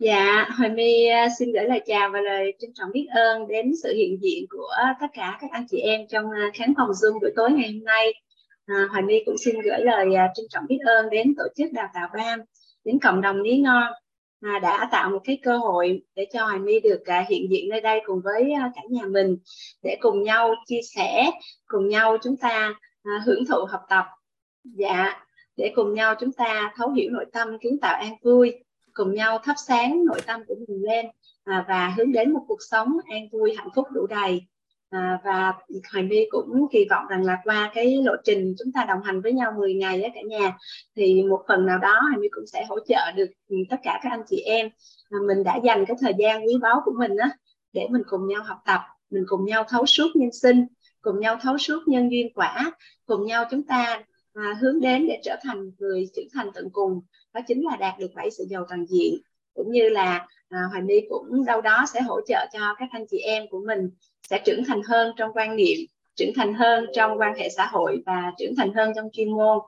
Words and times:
Dạ, 0.00 0.48
Hoài 0.58 0.70
My 0.70 1.06
à, 1.06 1.28
xin 1.38 1.52
gửi 1.52 1.64
lời 1.64 1.80
chào 1.86 2.10
và 2.12 2.20
lời 2.20 2.52
trân 2.58 2.70
trọng 2.74 2.90
biết 2.92 3.06
ơn 3.10 3.48
đến 3.48 3.72
sự 3.82 3.94
hiện 3.94 4.18
diện 4.22 4.46
của 4.50 4.68
tất 5.00 5.06
cả 5.12 5.38
các 5.40 5.50
anh 5.52 5.66
chị 5.70 5.78
em 5.78 6.00
trong 6.08 6.30
à, 6.30 6.50
khán 6.54 6.74
phòng 6.76 6.90
Zoom 6.90 7.20
buổi 7.20 7.30
tối 7.36 7.50
ngày 7.52 7.72
hôm 7.72 7.84
nay. 7.84 8.12
À, 8.66 8.88
Hoài 8.90 9.02
My 9.02 9.22
cũng 9.26 9.38
xin 9.38 9.60
gửi 9.60 9.78
lời 9.78 10.14
à, 10.14 10.28
trân 10.34 10.46
trọng 10.50 10.66
biết 10.68 10.78
ơn 10.86 11.10
đến 11.10 11.34
tổ 11.38 11.44
chức 11.56 11.72
đào 11.72 11.88
tạo 11.94 12.08
BAM, 12.14 12.40
đến 12.84 12.98
cộng 12.98 13.20
đồng 13.20 13.40
lý 13.40 13.58
Ngon 13.58 13.92
à, 14.40 14.58
đã 14.58 14.88
tạo 14.92 15.10
một 15.10 15.20
cái 15.24 15.38
cơ 15.42 15.58
hội 15.58 16.02
để 16.14 16.26
cho 16.32 16.44
Hoài 16.44 16.58
My 16.58 16.80
được 16.80 17.06
à, 17.06 17.26
hiện 17.28 17.50
diện 17.50 17.68
nơi 17.68 17.80
đây 17.80 18.00
cùng 18.06 18.20
với 18.24 18.52
à, 18.52 18.72
cả 18.74 18.82
nhà 18.90 19.02
mình 19.10 19.36
để 19.82 19.96
cùng 20.00 20.22
nhau 20.22 20.54
chia 20.66 20.80
sẻ, 20.96 21.30
cùng 21.66 21.88
nhau 21.88 22.16
chúng 22.22 22.36
ta 22.36 22.74
à, 23.02 23.22
hưởng 23.26 23.46
thụ 23.46 23.64
học 23.70 23.80
tập. 23.88 24.04
Dạ, 24.64 25.26
để 25.56 25.72
cùng 25.74 25.94
nhau 25.94 26.14
chúng 26.20 26.32
ta 26.32 26.72
thấu 26.76 26.90
hiểu 26.90 27.10
nội 27.10 27.24
tâm 27.32 27.58
kiến 27.58 27.78
tạo 27.80 27.94
an 27.94 28.14
vui 28.22 28.52
cùng 28.94 29.14
nhau 29.14 29.38
thắp 29.44 29.54
sáng 29.66 30.04
nội 30.04 30.20
tâm 30.26 30.40
của 30.46 30.54
mình 30.68 30.82
lên 30.82 31.06
à, 31.44 31.64
và 31.68 31.94
hướng 31.96 32.12
đến 32.12 32.32
một 32.32 32.44
cuộc 32.48 32.58
sống 32.70 32.96
an 33.12 33.28
vui 33.32 33.54
hạnh 33.58 33.68
phúc 33.74 33.86
đủ 33.92 34.06
đầy. 34.06 34.46
À, 34.90 35.20
và 35.24 35.52
Hoài 35.92 36.04
My 36.04 36.26
cũng 36.30 36.66
kỳ 36.72 36.86
vọng 36.90 37.04
rằng 37.08 37.24
là 37.24 37.38
qua 37.44 37.70
cái 37.74 38.02
lộ 38.02 38.12
trình 38.24 38.54
chúng 38.58 38.72
ta 38.72 38.84
đồng 38.84 39.02
hành 39.02 39.20
với 39.20 39.32
nhau 39.32 39.52
10 39.58 39.74
ngày 39.74 40.02
á 40.02 40.10
cả 40.14 40.20
nhà 40.20 40.56
thì 40.96 41.22
một 41.22 41.42
phần 41.48 41.66
nào 41.66 41.78
đó 41.78 42.00
Hoài 42.00 42.18
My 42.18 42.28
cũng 42.30 42.46
sẽ 42.46 42.64
hỗ 42.68 42.78
trợ 42.88 43.12
được 43.16 43.30
tất 43.70 43.76
cả 43.82 44.00
các 44.02 44.10
anh 44.10 44.22
chị 44.28 44.40
em. 44.40 44.68
À, 45.10 45.18
mình 45.26 45.44
đã 45.44 45.58
dành 45.64 45.84
cái 45.86 45.96
thời 46.00 46.12
gian 46.18 46.46
quý 46.46 46.54
báu 46.62 46.82
của 46.84 46.92
mình 46.98 47.16
á 47.16 47.30
để 47.72 47.86
mình 47.90 48.02
cùng 48.08 48.28
nhau 48.28 48.42
học 48.42 48.58
tập 48.66 48.80
mình 49.10 49.24
cùng 49.28 49.44
nhau 49.44 49.64
thấu 49.68 49.86
suốt 49.86 50.08
nhân 50.14 50.32
sinh 50.32 50.66
cùng 51.00 51.20
nhau 51.20 51.36
thấu 51.42 51.58
suốt 51.58 51.82
nhân 51.86 52.10
duyên 52.10 52.32
quả 52.34 52.72
cùng 53.06 53.26
nhau 53.26 53.44
chúng 53.50 53.62
ta 53.62 54.02
à, 54.34 54.54
hướng 54.60 54.80
đến 54.80 55.06
để 55.08 55.20
trở 55.24 55.36
thành 55.42 55.70
người 55.78 56.08
trưởng 56.16 56.28
thành 56.34 56.50
tận 56.54 56.68
cùng. 56.72 57.00
Đó 57.32 57.40
chính 57.48 57.64
là 57.64 57.76
đạt 57.76 57.98
được 57.98 58.10
bảy 58.14 58.30
sự 58.30 58.44
giàu 58.50 58.66
toàn 58.68 58.86
diện. 58.86 59.14
Cũng 59.54 59.72
như 59.72 59.88
là 59.88 60.26
à, 60.48 60.60
Hoài 60.70 60.82
My 60.82 61.00
cũng 61.08 61.44
đâu 61.44 61.60
đó 61.60 61.84
sẽ 61.94 62.00
hỗ 62.00 62.20
trợ 62.26 62.46
cho 62.52 62.74
các 62.78 62.88
anh 62.92 63.04
chị 63.10 63.18
em 63.18 63.44
của 63.50 63.62
mình 63.66 63.90
sẽ 64.22 64.42
trưởng 64.44 64.64
thành 64.64 64.82
hơn 64.82 65.12
trong 65.16 65.32
quan 65.34 65.56
niệm 65.56 65.78
trưởng 66.20 66.34
thành 66.36 66.54
hơn 66.54 66.86
trong 66.94 67.20
quan 67.20 67.34
hệ 67.34 67.48
xã 67.48 67.66
hội 67.66 68.02
và 68.06 68.32
trưởng 68.38 68.56
thành 68.56 68.72
hơn 68.74 68.92
trong 68.96 69.08
chuyên 69.12 69.32
môn. 69.32 69.58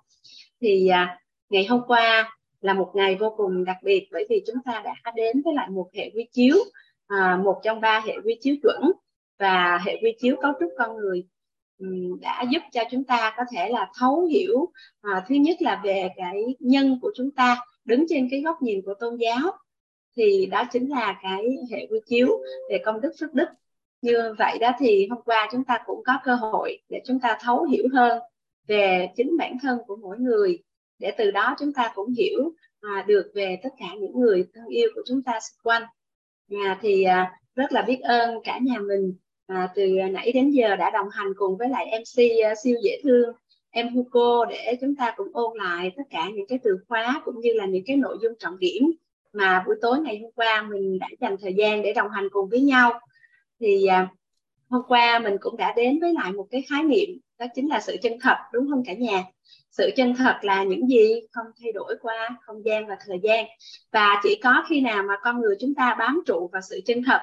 Thì 0.61 0.89
à, 0.89 1.19
ngày 1.51 1.67
hôm 1.67 1.81
qua 1.87 2.37
là 2.61 2.75
một 2.75 2.91
ngày 2.95 3.15
vô 3.15 3.35
cùng 3.37 3.65
đặc 3.65 3.77
biệt 3.83 4.09
bởi 4.13 4.27
vì 4.31 4.43
chúng 4.47 4.57
ta 4.65 4.83
đã 4.85 5.13
đến 5.17 5.43
với 5.45 5.55
lại 5.55 5.69
một 5.71 5.91
hệ 5.95 6.11
quy 6.15 6.29
chiếu 6.33 6.57
à, 7.07 7.41
một 7.45 7.61
trong 7.65 7.81
ba 7.81 8.01
hệ 8.07 8.15
quy 8.25 8.39
chiếu 8.41 8.57
chuẩn 8.63 8.93
và 9.39 9.81
hệ 9.87 9.99
quy 10.03 10.13
chiếu 10.19 10.37
cấu 10.43 10.53
trúc 10.61 10.71
con 10.79 10.97
người 10.97 11.25
đã 12.21 12.45
giúp 12.51 12.63
cho 12.73 12.81
chúng 12.91 13.05
ta 13.05 13.35
có 13.37 13.43
thể 13.53 13.69
là 13.69 13.91
thấu 13.99 14.27
hiểu 14.27 14.73
à, 15.01 15.25
thứ 15.29 15.35
nhất 15.35 15.63
là 15.63 15.81
về 15.85 16.09
cái 16.17 16.43
nhân 16.59 16.99
của 17.03 17.13
chúng 17.17 17.31
ta 17.31 17.61
đứng 17.85 18.05
trên 18.09 18.29
cái 18.31 18.41
góc 18.41 18.63
nhìn 18.63 18.83
của 18.83 18.95
tôn 19.01 19.17
giáo 19.17 19.53
thì 20.17 20.47
đó 20.47 20.65
chính 20.73 20.91
là 20.91 21.19
cái 21.23 21.43
hệ 21.71 21.87
quy 21.91 22.01
chiếu 22.07 22.29
về 22.71 22.79
công 22.85 23.01
đức 23.01 23.13
phước 23.21 23.35
đức. 23.35 23.49
Như 24.03 24.35
vậy 24.39 24.59
đó 24.59 24.71
thì 24.79 25.07
hôm 25.11 25.23
qua 25.25 25.49
chúng 25.53 25.65
ta 25.65 25.79
cũng 25.87 26.03
có 26.07 26.19
cơ 26.25 26.35
hội 26.35 26.79
để 26.89 27.01
chúng 27.07 27.21
ta 27.21 27.39
thấu 27.41 27.65
hiểu 27.65 27.85
hơn 27.93 28.23
về 28.67 29.09
chính 29.17 29.37
bản 29.39 29.57
thân 29.63 29.79
của 29.87 29.97
mỗi 29.97 30.19
người 30.19 30.63
để 30.99 31.15
từ 31.19 31.31
đó 31.31 31.57
chúng 31.59 31.73
ta 31.73 31.93
cũng 31.95 32.13
hiểu 32.19 32.53
à, 32.81 33.05
được 33.07 33.33
về 33.35 33.59
tất 33.63 33.71
cả 33.79 33.87
những 34.01 34.21
người 34.21 34.49
thân 34.55 34.67
yêu 34.67 34.89
của 34.95 35.03
chúng 35.07 35.23
ta 35.23 35.33
xung 35.41 35.63
quanh. 35.63 35.83
À, 36.51 36.79
thì 36.83 37.03
à, 37.03 37.33
rất 37.55 37.73
là 37.73 37.83
biết 37.83 38.01
ơn 38.01 38.39
cả 38.45 38.59
nhà 38.63 38.79
mình 38.79 39.17
à, 39.55 39.69
từ 39.75 39.87
nãy 40.11 40.33
đến 40.33 40.51
giờ 40.51 40.77
đã 40.77 40.91
đồng 40.91 41.09
hành 41.11 41.33
cùng 41.37 41.57
với 41.57 41.69
lại 41.69 41.87
MC 41.87 42.23
uh, 42.25 42.45
ờ, 42.45 42.55
siêu 42.63 42.77
dễ 42.85 43.01
thương 43.03 43.33
em 43.71 43.95
Hugo 43.95 44.45
để 44.45 44.77
chúng 44.81 44.95
ta 44.97 45.15
cũng 45.17 45.29
ôn 45.33 45.57
lại 45.57 45.93
tất 45.97 46.03
cả 46.11 46.29
những 46.35 46.47
cái 46.49 46.59
từ 46.63 46.79
khóa 46.89 47.23
cũng 47.25 47.41
như 47.41 47.53
là 47.53 47.67
những 47.67 47.85
cái 47.87 47.97
nội 47.97 48.19
dung 48.23 48.33
trọng 48.39 48.59
điểm 48.59 48.93
mà 49.33 49.63
buổi 49.67 49.77
tối 49.83 50.01
ngày 50.01 50.19
hôm 50.23 50.31
qua 50.35 50.63
mình 50.71 50.99
đã 50.99 51.07
dành 51.21 51.37
thời 51.41 51.55
gian 51.55 51.83
để 51.83 51.93
đồng 51.93 52.11
hành 52.11 52.29
cùng 52.33 52.49
với 52.49 52.61
nhau. 52.61 53.01
Thì 53.61 53.87
à, 53.87 54.09
hôm 54.69 54.83
qua 54.89 55.19
mình 55.19 55.37
cũng 55.41 55.57
đã 55.57 55.73
đến 55.77 56.01
với 56.01 56.13
lại 56.13 56.33
một 56.33 56.47
cái 56.51 56.63
khái 56.63 56.83
niệm 56.83 57.09
đó 57.39 57.47
chính 57.55 57.69
là 57.69 57.81
sự 57.81 57.97
chân 58.03 58.13
thật 58.21 58.37
đúng 58.53 58.71
không 58.71 58.83
cả 58.87 58.93
nhà? 58.93 59.25
Sự 59.71 59.91
chân 59.97 60.15
thật 60.15 60.39
là 60.43 60.65
những 60.65 60.89
gì 60.89 61.21
không 61.33 61.47
thay 61.63 61.73
đổi 61.73 61.97
qua 62.03 62.37
không 62.41 62.65
gian 62.65 62.87
và 62.87 62.97
thời 63.07 63.19
gian. 63.23 63.47
Và 63.93 64.21
chỉ 64.23 64.41
có 64.43 64.65
khi 64.69 64.81
nào 64.81 65.03
mà 65.03 65.15
con 65.23 65.41
người 65.41 65.57
chúng 65.61 65.75
ta 65.75 65.97
bám 65.99 66.23
trụ 66.27 66.51
vào 66.53 66.63
sự 66.63 66.81
chân 66.87 67.03
thật 67.07 67.21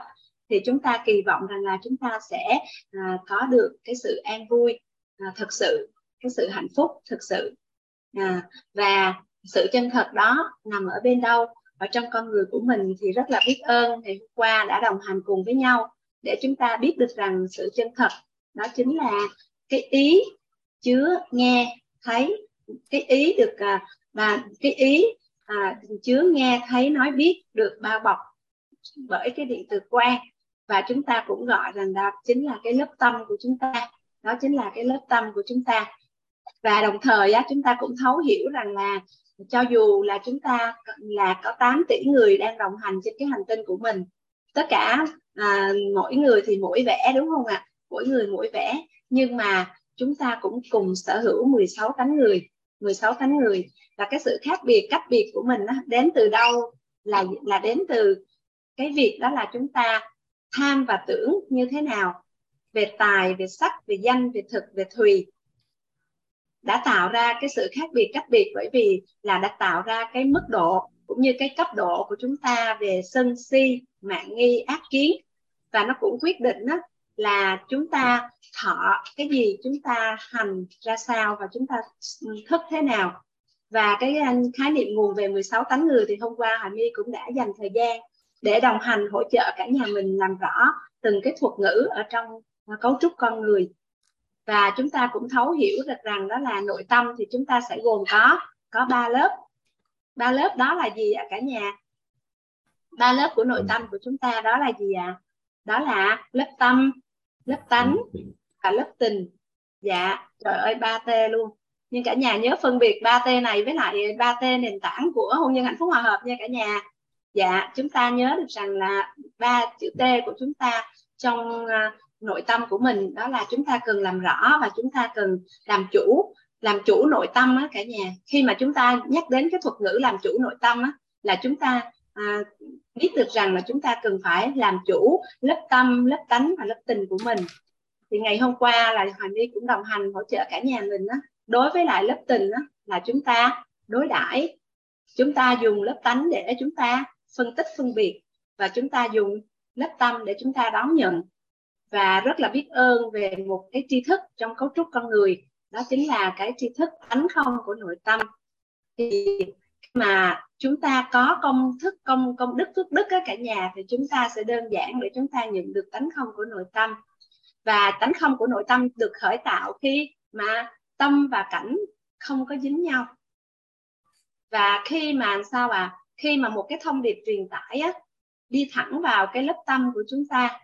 thì 0.50 0.60
chúng 0.66 0.80
ta 0.80 1.04
kỳ 1.06 1.22
vọng 1.26 1.48
rằng 1.48 1.62
là 1.62 1.78
chúng 1.84 1.98
ta 1.98 2.20
sẽ 2.30 2.60
à, 2.92 3.18
có 3.28 3.46
được 3.52 3.78
cái 3.84 3.96
sự 4.04 4.22
an 4.24 4.48
vui 4.50 4.80
à, 5.18 5.34
thực 5.36 5.54
sự 5.54 5.90
cái 6.20 6.30
sự 6.30 6.48
hạnh 6.48 6.68
phúc 6.76 6.92
thực 7.10 7.24
sự. 7.30 7.56
À, 8.18 8.44
và 8.74 9.14
sự 9.44 9.68
chân 9.72 9.90
thật 9.90 10.08
đó 10.14 10.52
nằm 10.66 10.88
ở 10.88 11.00
bên 11.04 11.22
đâu? 11.22 11.46
Ở 11.78 11.88
trong 11.92 12.06
con 12.12 12.30
người 12.30 12.44
của 12.52 12.60
mình 12.60 12.94
thì 13.02 13.12
rất 13.12 13.30
là 13.30 13.42
biết 13.48 13.60
ơn 13.64 14.02
ngày 14.02 14.18
hôm 14.20 14.28
qua 14.34 14.66
đã 14.70 14.80
đồng 14.84 15.00
hành 15.08 15.22
cùng 15.26 15.44
với 15.44 15.54
nhau 15.54 15.88
để 16.22 16.40
chúng 16.42 16.56
ta 16.56 16.78
biết 16.78 16.98
được 16.98 17.10
rằng 17.16 17.46
sự 17.52 17.70
chân 17.76 17.88
thật 17.96 18.10
đó 18.54 18.66
chính 18.76 18.98
là 18.98 19.12
cái 19.70 19.82
ý 19.82 20.22
chứa 20.82 21.20
nghe 21.32 21.78
thấy 22.04 22.48
cái 22.90 23.02
ý 23.02 23.34
được 23.38 23.56
à, 23.58 23.86
và 24.14 24.44
cái 24.60 24.74
ý 24.74 25.06
à, 25.46 25.80
chứa 26.04 26.24
nghe 26.34 26.62
thấy 26.70 26.90
nói 26.90 27.12
biết 27.12 27.42
được 27.54 27.78
bao 27.82 28.00
bọc 28.00 28.18
bởi 29.08 29.30
cái 29.36 29.46
điện 29.46 29.66
từ 29.70 29.80
quan 29.90 30.18
và 30.70 30.84
chúng 30.88 31.04
ta 31.04 31.24
cũng 31.28 31.46
gọi 31.46 31.72
rằng 31.76 31.94
đó 31.94 32.12
chính 32.26 32.46
là 32.46 32.60
cái 32.64 32.74
lớp 32.74 32.88
tâm 33.00 33.14
của 33.28 33.38
chúng 33.42 33.58
ta. 33.58 33.90
Đó 34.24 34.34
chính 34.42 34.56
là 34.56 34.72
cái 34.76 34.84
lớp 34.84 35.00
tâm 35.10 35.26
của 35.36 35.42
chúng 35.48 35.64
ta. 35.64 35.92
Và 36.64 36.82
đồng 36.82 36.98
thời 37.02 37.34
á, 37.34 37.46
chúng 37.50 37.64
ta 37.64 37.78
cũng 37.80 37.96
thấu 38.04 38.18
hiểu 38.18 38.50
rằng 38.54 38.74
là 38.74 39.00
cho 39.50 39.62
dù 39.62 40.04
là 40.04 40.20
chúng 40.26 40.40
ta 40.40 40.76
là 40.98 41.42
có 41.44 41.52
8 41.60 41.84
tỷ 41.88 42.04
người 42.06 42.38
đang 42.38 42.58
đồng 42.58 42.78
hành 42.82 43.00
trên 43.04 43.14
cái 43.20 43.28
hành 43.28 43.42
tinh 43.48 43.60
của 43.66 43.78
mình 43.78 44.04
tất 44.54 44.66
cả 44.70 45.06
à, 45.36 45.72
mỗi 45.96 46.16
người 46.16 46.42
thì 46.46 46.58
mỗi 46.58 46.84
vẽ 46.86 47.14
đúng 47.16 47.30
không 47.30 47.46
ạ? 47.46 47.66
Mỗi 47.90 48.08
người 48.08 48.28
mỗi 48.28 48.50
vẽ 48.54 48.76
nhưng 49.10 49.38
mà 49.38 49.76
chúng 49.96 50.16
ta 50.16 50.38
cũng 50.42 50.62
cùng 50.70 50.96
sở 50.96 51.20
hữu 51.20 51.46
16 51.46 51.94
tánh 51.98 52.16
người 52.16 52.50
16 52.80 53.14
tánh 53.14 53.38
người. 53.38 53.66
Và 53.98 54.08
cái 54.12 54.20
sự 54.20 54.38
khác 54.42 54.60
biệt 54.66 54.88
cách 54.90 55.04
biệt 55.10 55.32
của 55.34 55.44
mình 55.44 55.66
á, 55.66 55.76
đến 55.88 56.10
từ 56.16 56.30
đâu 56.30 56.72
là 57.04 57.24
là 57.46 57.60
đến 57.60 57.80
từ 57.90 58.16
cái 58.78 58.92
việc 58.96 59.18
đó 59.22 59.30
là 59.30 59.50
chúng 59.54 59.68
ta 59.68 60.02
tham 60.52 60.86
và 60.86 61.04
tưởng 61.08 61.40
như 61.50 61.68
thế 61.72 61.82
nào? 61.82 62.24
Về 62.74 62.96
tài, 63.00 63.34
về 63.34 63.48
sắc, 63.48 63.72
về 63.88 63.96
danh, 64.04 64.32
về 64.32 64.42
thực, 64.52 64.64
về 64.74 64.84
thùy. 64.96 65.26
Đã 66.62 66.82
tạo 66.86 67.10
ra 67.10 67.38
cái 67.42 67.50
sự 67.56 67.70
khác 67.76 67.90
biệt 67.94 68.12
cách 68.14 68.26
biệt 68.30 68.52
bởi 68.56 68.70
vì 68.74 69.02
là 69.22 69.38
đã 69.38 69.56
tạo 69.60 69.82
ra 69.82 70.10
cái 70.14 70.26
mức 70.26 70.44
độ 70.50 70.90
cũng 71.08 71.22
như 71.22 71.34
cái 71.40 71.54
cấp 71.58 71.68
độ 71.76 72.06
của 72.10 72.16
chúng 72.20 72.38
ta 72.38 72.78
về 72.82 73.02
sân 73.12 73.36
si, 73.38 73.82
mạng 74.02 74.36
nghi, 74.36 74.60
ác 74.60 74.82
kiến. 74.90 75.12
Và 75.72 75.86
nó 75.86 75.94
cũng 76.00 76.18
quyết 76.22 76.42
định 76.42 76.66
đó 76.66 76.76
là 77.16 77.64
chúng 77.70 77.88
ta 77.88 78.30
thọ 78.64 79.04
cái 79.16 79.30
gì, 79.30 79.58
chúng 79.64 79.82
ta 79.84 80.18
hành 80.20 80.66
ra 80.80 80.98
sao 80.98 81.38
và 81.40 81.48
chúng 81.54 81.68
ta 81.68 81.76
thức 82.50 82.62
thế 82.70 82.82
nào. 82.82 83.22
Và 83.70 83.98
cái 84.00 84.18
à, 84.18 84.36
khái 84.58 84.72
niệm 84.72 84.88
nguồn 84.96 85.16
về 85.16 85.28
16 85.28 85.64
tánh 85.70 85.88
người 85.88 86.06
thì 86.08 86.16
hôm 86.22 86.34
qua 86.38 86.58
Hà 86.62 86.70
My 86.70 86.84
cũng 86.94 87.12
đã 87.12 87.28
dành 87.36 87.52
thời 87.58 87.70
gian 87.76 88.00
để 88.42 88.60
đồng 88.60 88.80
hành 88.80 89.08
hỗ 89.12 89.24
trợ 89.32 89.54
cả 89.58 89.66
nhà 89.66 89.86
mình 89.94 90.18
làm 90.18 90.38
rõ 90.38 90.74
từng 91.02 91.20
cái 91.24 91.36
thuật 91.40 91.54
ngữ 91.60 91.88
ở 91.92 92.04
trong 92.04 92.26
à, 92.68 92.76
cấu 92.82 92.98
trúc 93.02 93.14
con 93.18 93.42
người. 93.42 93.70
Và 94.46 94.74
chúng 94.78 94.90
ta 94.90 95.10
cũng 95.14 95.30
thấu 95.30 95.52
hiểu 95.52 95.78
được 95.88 95.98
rằng 96.04 96.28
đó 96.28 96.40
là 96.40 96.62
nội 96.62 96.86
tâm 96.90 97.08
thì 97.18 97.26
chúng 97.32 97.46
ta 97.46 97.62
sẽ 97.70 97.78
gồm 97.84 98.04
có 98.12 98.40
có 98.70 98.86
ba 98.90 99.10
lớp. 99.10 99.38
Ba 100.16 100.32
lớp 100.32 100.56
đó 100.58 100.74
là 100.74 100.90
gì 100.96 101.12
ạ 101.12 101.24
cả 101.30 101.40
nhà? 101.40 101.72
Ba 102.98 103.14
lớp 103.14 103.32
của 103.36 103.44
nội 103.44 103.64
tâm 103.68 103.88
của 103.92 103.98
chúng 104.04 104.18
ta 104.18 104.42
đó 104.42 104.58
là 104.58 104.72
gì 104.80 104.94
ạ? 104.94 105.20
Đó 105.66 105.80
là 105.80 106.28
lớp 106.32 106.50
tâm 106.60 106.92
lớp 107.46 107.60
tánh 107.70 107.98
và 108.64 108.72
lớp 108.72 108.92
tình. 108.98 109.30
Dạ 109.82 110.30
trời 110.44 110.54
ơi 110.54 110.76
ba 110.76 111.00
t 111.00 111.10
luôn. 111.30 111.50
Nhưng 111.90 112.04
cả 112.04 112.14
nhà 112.14 112.38
nhớ 112.38 112.56
phân 112.62 112.80
biệt 112.80 113.02
ba 113.04 113.24
t 113.26 113.28
này 113.44 113.64
với 113.66 113.74
lại 113.74 114.16
ba 114.18 114.34
t 114.42 114.42
nền 114.42 114.80
tảng 114.80 115.10
của 115.16 115.34
hôn 115.38 115.54
nhân 115.54 115.66
hạnh 115.66 115.76
phúc 115.80 115.90
hòa 115.92 116.02
hợp 116.02 116.22
nha 116.26 116.36
cả 116.40 116.48
nhà 116.48 116.80
dạ 117.34 117.72
chúng 117.76 117.90
ta 117.90 118.10
nhớ 118.10 118.36
được 118.38 118.48
rằng 118.50 118.70
là 118.70 119.16
ba 119.40 119.66
chữ 119.80 119.90
T 119.98 120.02
của 120.26 120.34
chúng 120.40 120.54
ta 120.54 120.84
trong 121.18 121.66
à, 121.66 121.92
nội 122.20 122.42
tâm 122.42 122.66
của 122.70 122.78
mình 122.78 123.14
đó 123.16 123.28
là 123.28 123.46
chúng 123.50 123.66
ta 123.66 123.80
cần 123.86 124.02
làm 124.02 124.20
rõ 124.20 124.58
và 124.62 124.70
chúng 124.76 124.92
ta 124.92 125.12
cần 125.16 125.40
làm 125.66 125.88
chủ 125.92 126.34
làm 126.62 126.80
chủ 126.86 127.06
nội 127.06 127.28
tâm 127.34 127.56
á 127.56 127.68
cả 127.72 127.84
nhà. 127.84 128.12
Khi 128.26 128.44
mà 128.44 128.56
chúng 128.60 128.74
ta 128.74 129.02
nhắc 129.08 129.30
đến 129.30 129.50
cái 129.52 129.60
thuật 129.64 129.76
ngữ 129.82 129.98
làm 130.02 130.18
chủ 130.24 130.30
nội 130.40 130.56
tâm 130.62 130.84
á 130.84 130.92
là 131.24 131.40
chúng 131.44 131.56
ta 131.56 131.92
à, 132.14 132.40
biết 132.96 133.10
được 133.16 133.30
rằng 133.30 133.56
là 133.56 133.62
chúng 133.68 133.82
ta 133.82 134.00
cần 134.04 134.20
phải 134.24 134.52
làm 134.56 134.80
chủ 134.88 135.22
lớp 135.42 135.68
tâm 135.70 136.06
lớp 136.06 136.26
tánh 136.30 136.56
và 136.60 136.66
lớp 136.66 136.80
tình 136.86 137.06
của 137.10 137.18
mình. 137.26 137.40
Thì 138.12 138.20
ngày 138.20 138.38
hôm 138.38 138.56
qua 138.60 138.94
là 138.94 139.06
hoàng 139.18 139.34
my 139.34 139.52
cũng 139.54 139.68
đồng 139.68 139.84
hành 139.84 140.14
hỗ 140.14 140.22
trợ 140.24 140.46
cả 140.50 140.60
nhà 140.60 140.82
mình 140.82 141.08
á. 141.08 141.18
Đối 141.48 141.70
với 141.70 141.86
lại 141.86 142.04
lớp 142.04 142.18
tình 142.28 142.52
á 142.52 142.62
là 142.86 143.00
chúng 143.06 143.22
ta 143.22 143.64
đối 143.88 144.08
đãi 144.08 144.58
chúng 145.16 145.34
ta 145.34 145.58
dùng 145.62 145.84
lớp 145.84 146.00
tánh 146.04 146.30
để 146.30 146.56
chúng 146.60 146.76
ta 146.76 147.06
phân 147.38 147.56
tích, 147.56 147.68
phân 147.78 147.96
biệt 147.96 148.22
và 148.58 148.68
chúng 148.68 148.90
ta 148.90 149.08
dùng 149.14 149.42
lớp 149.76 149.96
tâm 150.00 150.26
để 150.26 150.36
chúng 150.40 150.54
ta 150.54 150.70
đón 150.74 150.96
nhận. 150.96 151.24
Và 151.92 152.20
rất 152.20 152.40
là 152.40 152.50
biết 152.50 152.68
ơn 152.70 153.12
về 153.14 153.36
một 153.48 153.70
cái 153.72 153.86
tri 153.90 154.04
thức 154.08 154.20
trong 154.38 154.56
cấu 154.56 154.70
trúc 154.76 154.88
con 154.92 155.10
người, 155.10 155.44
đó 155.72 155.82
chính 155.90 156.08
là 156.08 156.36
cái 156.38 156.54
tri 156.58 156.70
thức 156.78 156.90
tánh 157.10 157.28
không 157.36 157.58
của 157.66 157.76
nội 157.76 157.96
tâm. 158.04 158.20
Thì 158.98 159.40
mà 159.94 160.44
chúng 160.58 160.82
ta 160.82 161.10
có 161.12 161.40
công 161.42 161.78
thức, 161.82 161.94
công 162.04 162.36
công 162.38 162.58
đức, 162.58 162.66
phước 162.76 162.92
đức 162.92 163.08
cả 163.26 163.36
nhà 163.36 163.72
thì 163.76 163.82
chúng 163.90 164.02
ta 164.12 164.30
sẽ 164.36 164.44
đơn 164.44 164.64
giản 164.72 165.00
để 165.00 165.10
chúng 165.16 165.28
ta 165.28 165.46
nhận 165.46 165.74
được 165.74 165.90
tánh 165.92 166.10
không 166.16 166.28
của 166.36 166.46
nội 166.46 166.64
tâm. 166.74 166.94
Và 167.66 167.98
tánh 168.00 168.14
không 168.20 168.38
của 168.38 168.48
nội 168.48 168.64
tâm 168.68 168.88
được 168.96 169.12
khởi 169.22 169.38
tạo 169.46 169.74
khi 169.82 170.10
mà 170.32 170.72
tâm 170.98 171.28
và 171.32 171.48
cảnh 171.52 171.78
không 172.20 172.46
có 172.46 172.56
dính 172.58 172.84
nhau. 172.84 173.06
Và 174.52 174.84
khi 174.86 175.14
mà 175.14 175.42
sao 175.52 175.70
à 175.70 175.96
khi 176.20 176.38
mà 176.38 176.50
một 176.50 176.66
cái 176.70 176.80
thông 176.82 177.02
điệp 177.02 177.24
truyền 177.26 177.50
tải 177.50 177.80
á, 177.80 177.94
đi 178.50 178.70
thẳng 178.72 179.02
vào 179.02 179.28
cái 179.34 179.44
lớp 179.44 179.64
tâm 179.66 179.92
của 179.94 180.04
chúng 180.10 180.28
ta. 180.30 180.60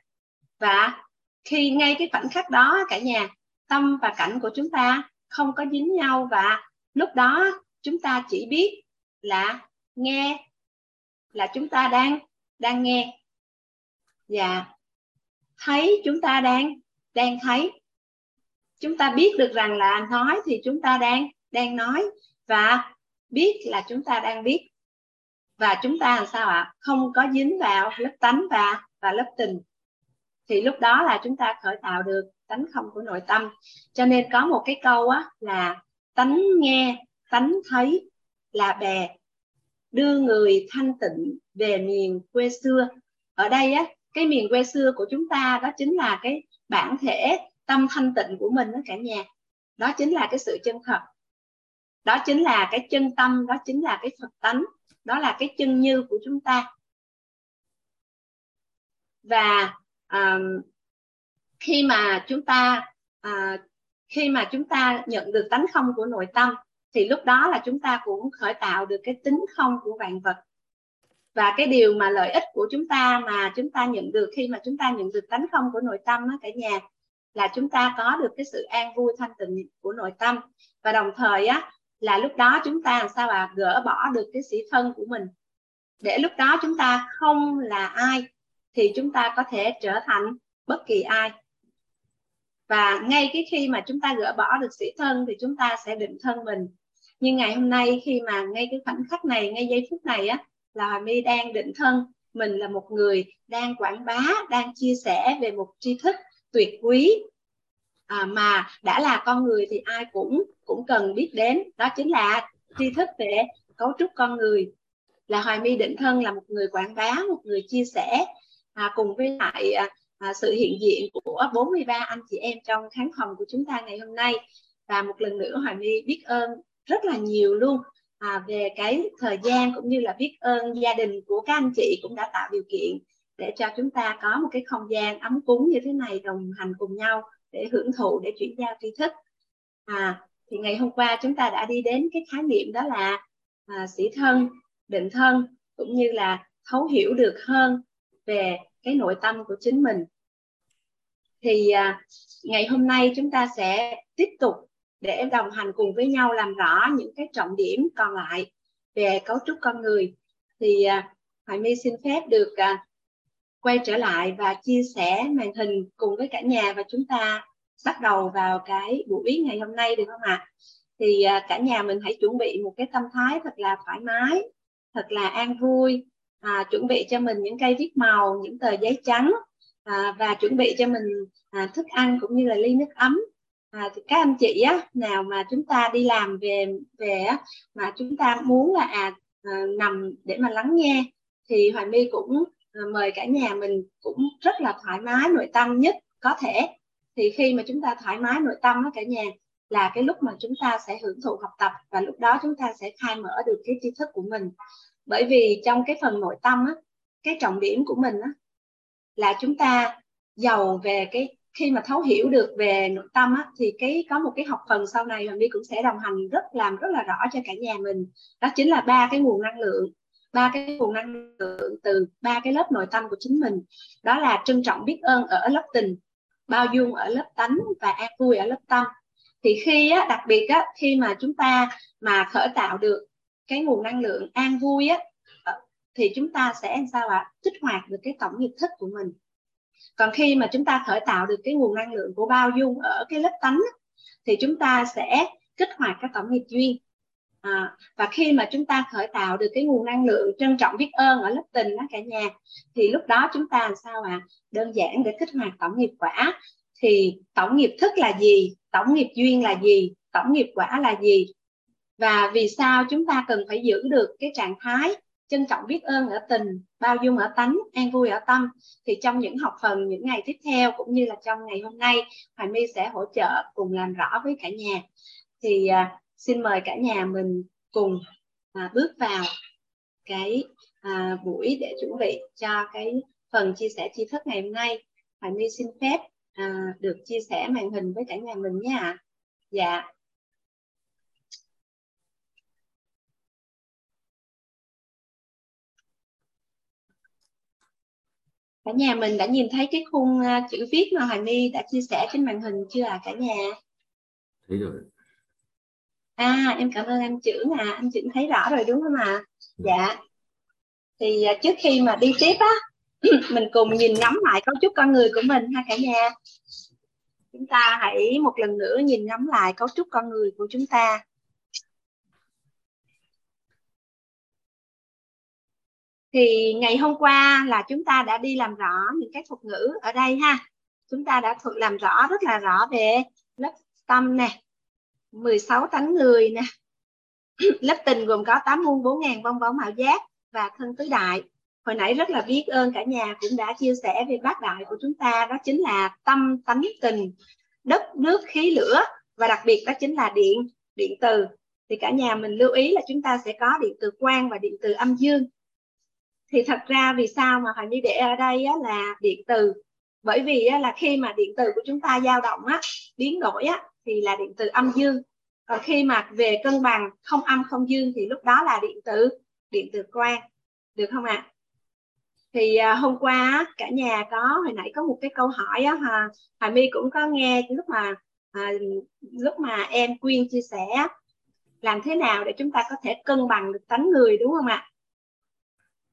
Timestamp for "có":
5.56-5.66, 27.16-27.26, 34.32-34.46, 77.98-78.18, 89.36-89.44, 134.22-134.40, 196.20-196.36, 214.10-214.20, 338.26-338.40, 353.40-353.58, 374.12-374.42, 374.76-374.84, 376.92-377.08, 382.70-382.76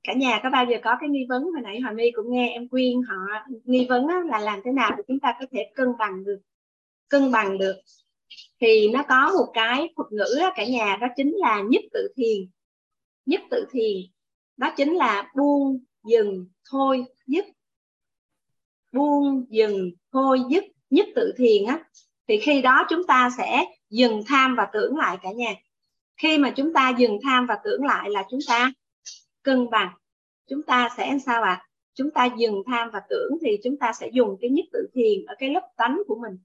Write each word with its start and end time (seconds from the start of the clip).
Cả 0.02 0.12
nhà 0.12 0.40
có 0.42 0.50
bao 0.50 0.64
giờ 0.64 0.76
có 0.82 0.96
cái 1.00 1.08
nghi 1.08 1.26
vấn? 1.28 1.42
Hồi 1.42 1.62
nãy 1.62 1.80
Hòa 1.80 1.92
My 1.92 2.10
cũng 2.10 2.32
nghe 2.32 2.52
em 2.52 2.68
quyên 2.68 3.02
họ 3.08 3.16
nghi 3.64 3.86
vấn 3.88 4.06
á, 4.06 4.22
là 4.26 4.38
làm 4.38 4.60
thế 4.64 4.72
nào 4.72 4.90
để 4.96 5.02
chúng 5.08 5.20
ta 5.20 5.34
có 5.40 5.46
thể 5.50 5.70
cân 5.74 5.88
bằng 5.98 6.24
được 6.24 6.38
cân 7.12 7.32
bằng 7.32 7.58
được, 7.58 7.76
thì 8.60 8.88
nó 8.88 9.02
có 9.08 9.32
một 9.38 9.50
cái 9.54 9.88
thuật 9.96 10.12
ngữ 10.12 10.40
cả 10.56 10.64
nhà, 10.66 10.98
đó 11.00 11.06
chính 11.16 11.32
là 11.36 11.62
nhất 11.70 11.82
tự 11.92 12.08
thiền. 12.16 12.50
Nhất 13.26 13.40
tự 13.50 13.66
thiền, 13.70 13.96
đó 14.56 14.74
chính 14.76 14.94
là 14.94 15.32
buông 15.36 15.84
dừng 16.04 16.46
thôi 16.70 17.04
dứt. 17.26 17.44
Buông 18.92 19.46
dừng 19.48 19.90
thôi 20.12 20.40
dứt, 20.50 20.64
nhất 20.90 21.06
tự 21.14 21.32
thiền 21.36 21.64
á. 21.66 21.84
Thì 22.28 22.40
khi 22.40 22.62
đó 22.62 22.86
chúng 22.88 23.06
ta 23.06 23.30
sẽ 23.38 23.64
dừng 23.90 24.22
tham 24.26 24.56
và 24.56 24.68
tưởng 24.72 24.96
lại 24.96 25.18
cả 25.22 25.32
nhà. 25.32 25.54
Khi 26.16 26.38
mà 26.38 26.52
chúng 26.56 26.72
ta 26.72 26.94
dừng 26.98 27.18
tham 27.22 27.46
và 27.46 27.58
tưởng 27.64 27.84
lại 27.84 28.10
là 28.10 28.24
chúng 28.30 28.40
ta 28.48 28.72
cân 29.42 29.70
bằng. 29.70 29.92
Chúng 30.50 30.62
ta 30.62 30.88
sẽ 30.96 31.18
sao 31.26 31.42
ạ? 31.42 31.50
À? 31.50 31.66
chúng 31.94 32.10
ta 32.10 32.28
dừng 32.38 32.62
tham 32.66 32.90
và 32.92 33.00
tưởng 33.08 33.38
thì 33.42 33.58
chúng 33.64 33.76
ta 33.76 33.92
sẽ 33.92 34.08
dùng 34.12 34.36
cái 34.40 34.50
nhất 34.50 34.64
tự 34.72 34.88
thiền 34.94 35.26
ở 35.26 35.34
cái 35.38 35.48
lớp 35.48 35.68
tánh 35.76 36.02
của 36.06 36.18
mình 36.22 36.38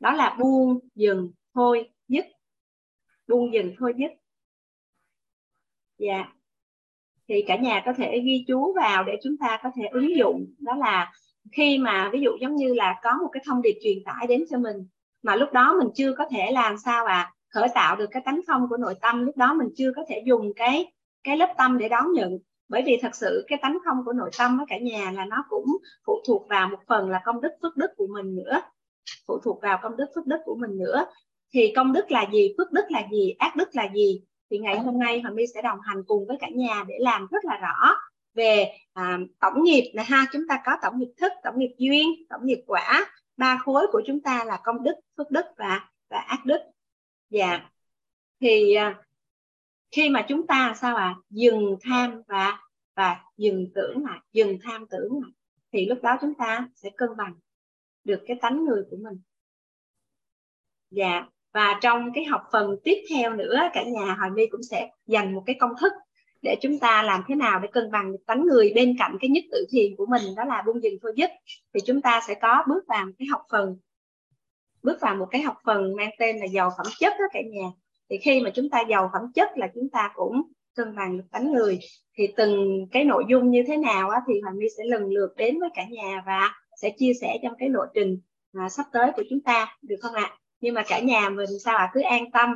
đó 0.00 0.12
là 0.12 0.36
buông 0.40 0.78
dừng 0.94 1.32
thôi 1.54 1.90
dứt. 2.08 2.24
Buông 3.28 3.52
dừng 3.52 3.74
thôi 3.78 3.94
dứt. 3.98 4.10
Dạ. 5.98 6.12
Yeah 6.12 6.36
thì 7.28 7.44
cả 7.46 7.56
nhà 7.56 7.82
có 7.86 7.92
thể 7.92 8.20
ghi 8.24 8.44
chú 8.48 8.74
vào 8.76 9.04
để 9.04 9.12
chúng 9.22 9.36
ta 9.36 9.58
có 9.62 9.70
thể 9.76 9.82
ứng 9.92 10.16
dụng. 10.16 10.46
Đó 10.58 10.74
là 10.76 11.12
khi 11.52 11.78
mà 11.78 12.10
ví 12.12 12.20
dụ 12.20 12.30
giống 12.40 12.56
như 12.56 12.74
là 12.74 13.00
có 13.02 13.10
một 13.22 13.28
cái 13.32 13.42
thông 13.46 13.62
điệp 13.62 13.78
truyền 13.82 13.98
tải 14.04 14.26
đến 14.26 14.44
cho 14.50 14.58
mình, 14.58 14.76
mà 15.22 15.36
lúc 15.36 15.52
đó 15.52 15.76
mình 15.78 15.88
chưa 15.94 16.14
có 16.18 16.24
thể 16.30 16.50
làm 16.52 16.78
sao 16.78 17.04
à 17.06 17.32
khởi 17.48 17.68
tạo 17.74 17.96
được 17.96 18.06
cái 18.10 18.22
tánh 18.24 18.40
không 18.46 18.66
của 18.70 18.76
nội 18.76 18.94
tâm, 19.00 19.24
lúc 19.26 19.36
đó 19.36 19.54
mình 19.54 19.68
chưa 19.76 19.92
có 19.96 20.02
thể 20.08 20.22
dùng 20.26 20.52
cái 20.56 20.92
cái 21.24 21.36
lớp 21.36 21.54
tâm 21.58 21.78
để 21.78 21.88
đón 21.88 22.12
nhận. 22.12 22.38
Bởi 22.68 22.82
vì 22.86 22.98
thật 23.02 23.14
sự 23.14 23.44
cái 23.48 23.58
tánh 23.62 23.78
không 23.84 23.96
của 24.04 24.12
nội 24.12 24.30
tâm 24.38 24.56
với 24.56 24.66
cả 24.68 24.78
nhà 24.78 25.12
là 25.12 25.24
nó 25.24 25.44
cũng 25.48 25.64
phụ 26.06 26.20
thuộc 26.26 26.48
vào 26.48 26.68
một 26.68 26.78
phần 26.86 27.10
là 27.10 27.20
công 27.24 27.40
đức, 27.40 27.52
phước 27.62 27.76
đức 27.76 27.90
của 27.96 28.06
mình 28.06 28.36
nữa 28.36 28.60
phụ 29.26 29.38
thuộc 29.44 29.62
vào 29.62 29.78
công 29.82 29.96
đức 29.96 30.06
phước 30.14 30.26
đức 30.26 30.38
của 30.44 30.56
mình 30.60 30.78
nữa. 30.78 31.06
Thì 31.54 31.72
công 31.76 31.92
đức 31.92 32.10
là 32.10 32.26
gì 32.32 32.54
phước 32.58 32.72
đức 32.72 32.84
là 32.88 33.08
gì 33.12 33.34
ác 33.38 33.56
đức 33.56 33.68
là 33.72 33.88
gì? 33.94 34.22
Thì 34.50 34.58
ngày 34.58 34.78
hôm 34.78 34.98
nay 34.98 35.20
Hoàng 35.20 35.34
My 35.34 35.44
sẽ 35.54 35.62
đồng 35.62 35.80
hành 35.80 36.02
cùng 36.06 36.26
với 36.26 36.36
cả 36.40 36.48
nhà 36.54 36.84
để 36.88 36.94
làm 36.98 37.26
rất 37.30 37.44
là 37.44 37.56
rõ 37.56 37.94
về 38.34 38.72
à, 38.92 39.18
tổng 39.40 39.62
nghiệp 39.62 39.92
này 39.94 40.04
ha. 40.04 40.26
Chúng 40.32 40.42
ta 40.48 40.60
có 40.64 40.72
tổng 40.82 40.98
nghiệp 40.98 41.12
thức 41.20 41.32
tổng 41.42 41.58
nghiệp 41.58 41.74
duyên 41.78 42.08
tổng 42.28 42.40
nghiệp 42.44 42.62
quả. 42.66 43.06
Ba 43.36 43.58
khối 43.64 43.86
của 43.92 44.02
chúng 44.06 44.20
ta 44.20 44.44
là 44.44 44.60
công 44.64 44.82
đức 44.82 44.94
phước 45.16 45.30
đức 45.30 45.46
và 45.56 45.90
và 46.10 46.18
ác 46.18 46.44
đức. 46.44 46.58
Dạ. 47.30 47.70
Thì 48.40 48.74
à, 48.74 49.02
khi 49.90 50.10
mà 50.10 50.26
chúng 50.28 50.46
ta 50.46 50.74
sao 50.76 50.96
à 50.96 51.16
dừng 51.30 51.76
tham 51.82 52.22
và 52.26 52.58
và 52.96 53.20
dừng 53.36 53.66
tưởng 53.74 54.04
lại 54.04 54.18
dừng 54.32 54.58
tham 54.62 54.86
tưởng 54.90 55.20
lại 55.22 55.30
thì 55.72 55.86
lúc 55.86 55.98
đó 56.02 56.16
chúng 56.20 56.34
ta 56.34 56.68
sẽ 56.74 56.90
cân 56.96 57.08
bằng 57.16 57.34
được 58.06 58.20
cái 58.26 58.36
tánh 58.42 58.64
người 58.64 58.82
của 58.90 58.96
mình. 58.96 59.20
Dạ 60.90 61.26
và 61.56 61.78
trong 61.82 62.12
cái 62.14 62.24
học 62.24 62.42
phần 62.52 62.76
tiếp 62.84 63.04
theo 63.10 63.34
nữa 63.34 63.60
cả 63.72 63.82
nhà 63.82 64.14
Hoài 64.18 64.30
My 64.30 64.46
cũng 64.46 64.62
sẽ 64.62 64.90
dành 65.06 65.34
một 65.34 65.42
cái 65.46 65.56
công 65.60 65.70
thức 65.80 65.92
để 66.42 66.56
chúng 66.60 66.78
ta 66.78 67.02
làm 67.02 67.22
thế 67.28 67.34
nào 67.34 67.60
để 67.60 67.68
cân 67.72 67.90
bằng 67.90 68.12
tánh 68.26 68.46
người 68.46 68.72
bên 68.74 68.96
cạnh 68.98 69.16
cái 69.20 69.30
nhất 69.30 69.44
tự 69.52 69.66
thiền 69.70 69.96
của 69.96 70.06
mình 70.06 70.22
đó 70.36 70.44
là 70.44 70.62
buông 70.66 70.82
dừng 70.82 70.94
thôi 71.02 71.12
dứt. 71.16 71.30
Thì 71.74 71.80
chúng 71.86 72.00
ta 72.02 72.20
sẽ 72.28 72.34
có 72.34 72.64
bước 72.68 72.84
vào 72.88 73.06
cái 73.18 73.26
học 73.30 73.42
phần 73.50 73.76
bước 74.82 75.00
vào 75.00 75.14
một 75.14 75.26
cái 75.30 75.42
học 75.42 75.56
phần 75.64 75.96
mang 75.96 76.10
tên 76.18 76.38
là 76.38 76.46
giàu 76.46 76.70
phẩm 76.76 76.86
chất 76.98 77.12
đó 77.18 77.24
cả 77.32 77.40
nhà. 77.52 77.68
Thì 78.10 78.18
khi 78.18 78.40
mà 78.40 78.50
chúng 78.54 78.70
ta 78.70 78.80
giàu 78.90 79.10
phẩm 79.12 79.22
chất 79.34 79.48
là 79.56 79.68
chúng 79.74 79.90
ta 79.90 80.10
cũng 80.14 80.42
cân 80.74 80.96
bằng 80.96 81.18
được 81.18 81.24
tánh 81.30 81.52
người. 81.52 81.78
Thì 82.18 82.26
từng 82.36 82.86
cái 82.92 83.04
nội 83.04 83.24
dung 83.28 83.50
như 83.50 83.64
thế 83.66 83.76
nào 83.76 84.10
á, 84.10 84.20
thì 84.28 84.40
Hoàng 84.40 84.58
My 84.58 84.66
sẽ 84.78 84.84
lần 84.84 85.08
lượt 85.08 85.34
đến 85.36 85.60
với 85.60 85.68
cả 85.74 85.84
nhà 85.90 86.22
và 86.26 86.52
sẽ 86.76 86.90
chia 86.98 87.12
sẻ 87.20 87.38
trong 87.42 87.54
cái 87.58 87.68
lộ 87.68 87.84
trình 87.94 88.20
à, 88.52 88.68
sắp 88.68 88.86
tới 88.92 89.10
của 89.16 89.22
chúng 89.30 89.40
ta 89.40 89.76
được 89.82 89.96
không 90.02 90.14
ạ? 90.14 90.38
nhưng 90.60 90.74
mà 90.74 90.82
cả 90.88 91.00
nhà 91.00 91.28
mình 91.28 91.58
sao 91.64 91.76
ạ 91.76 91.84
à? 91.84 91.90
cứ 91.94 92.00
an 92.00 92.30
tâm 92.30 92.50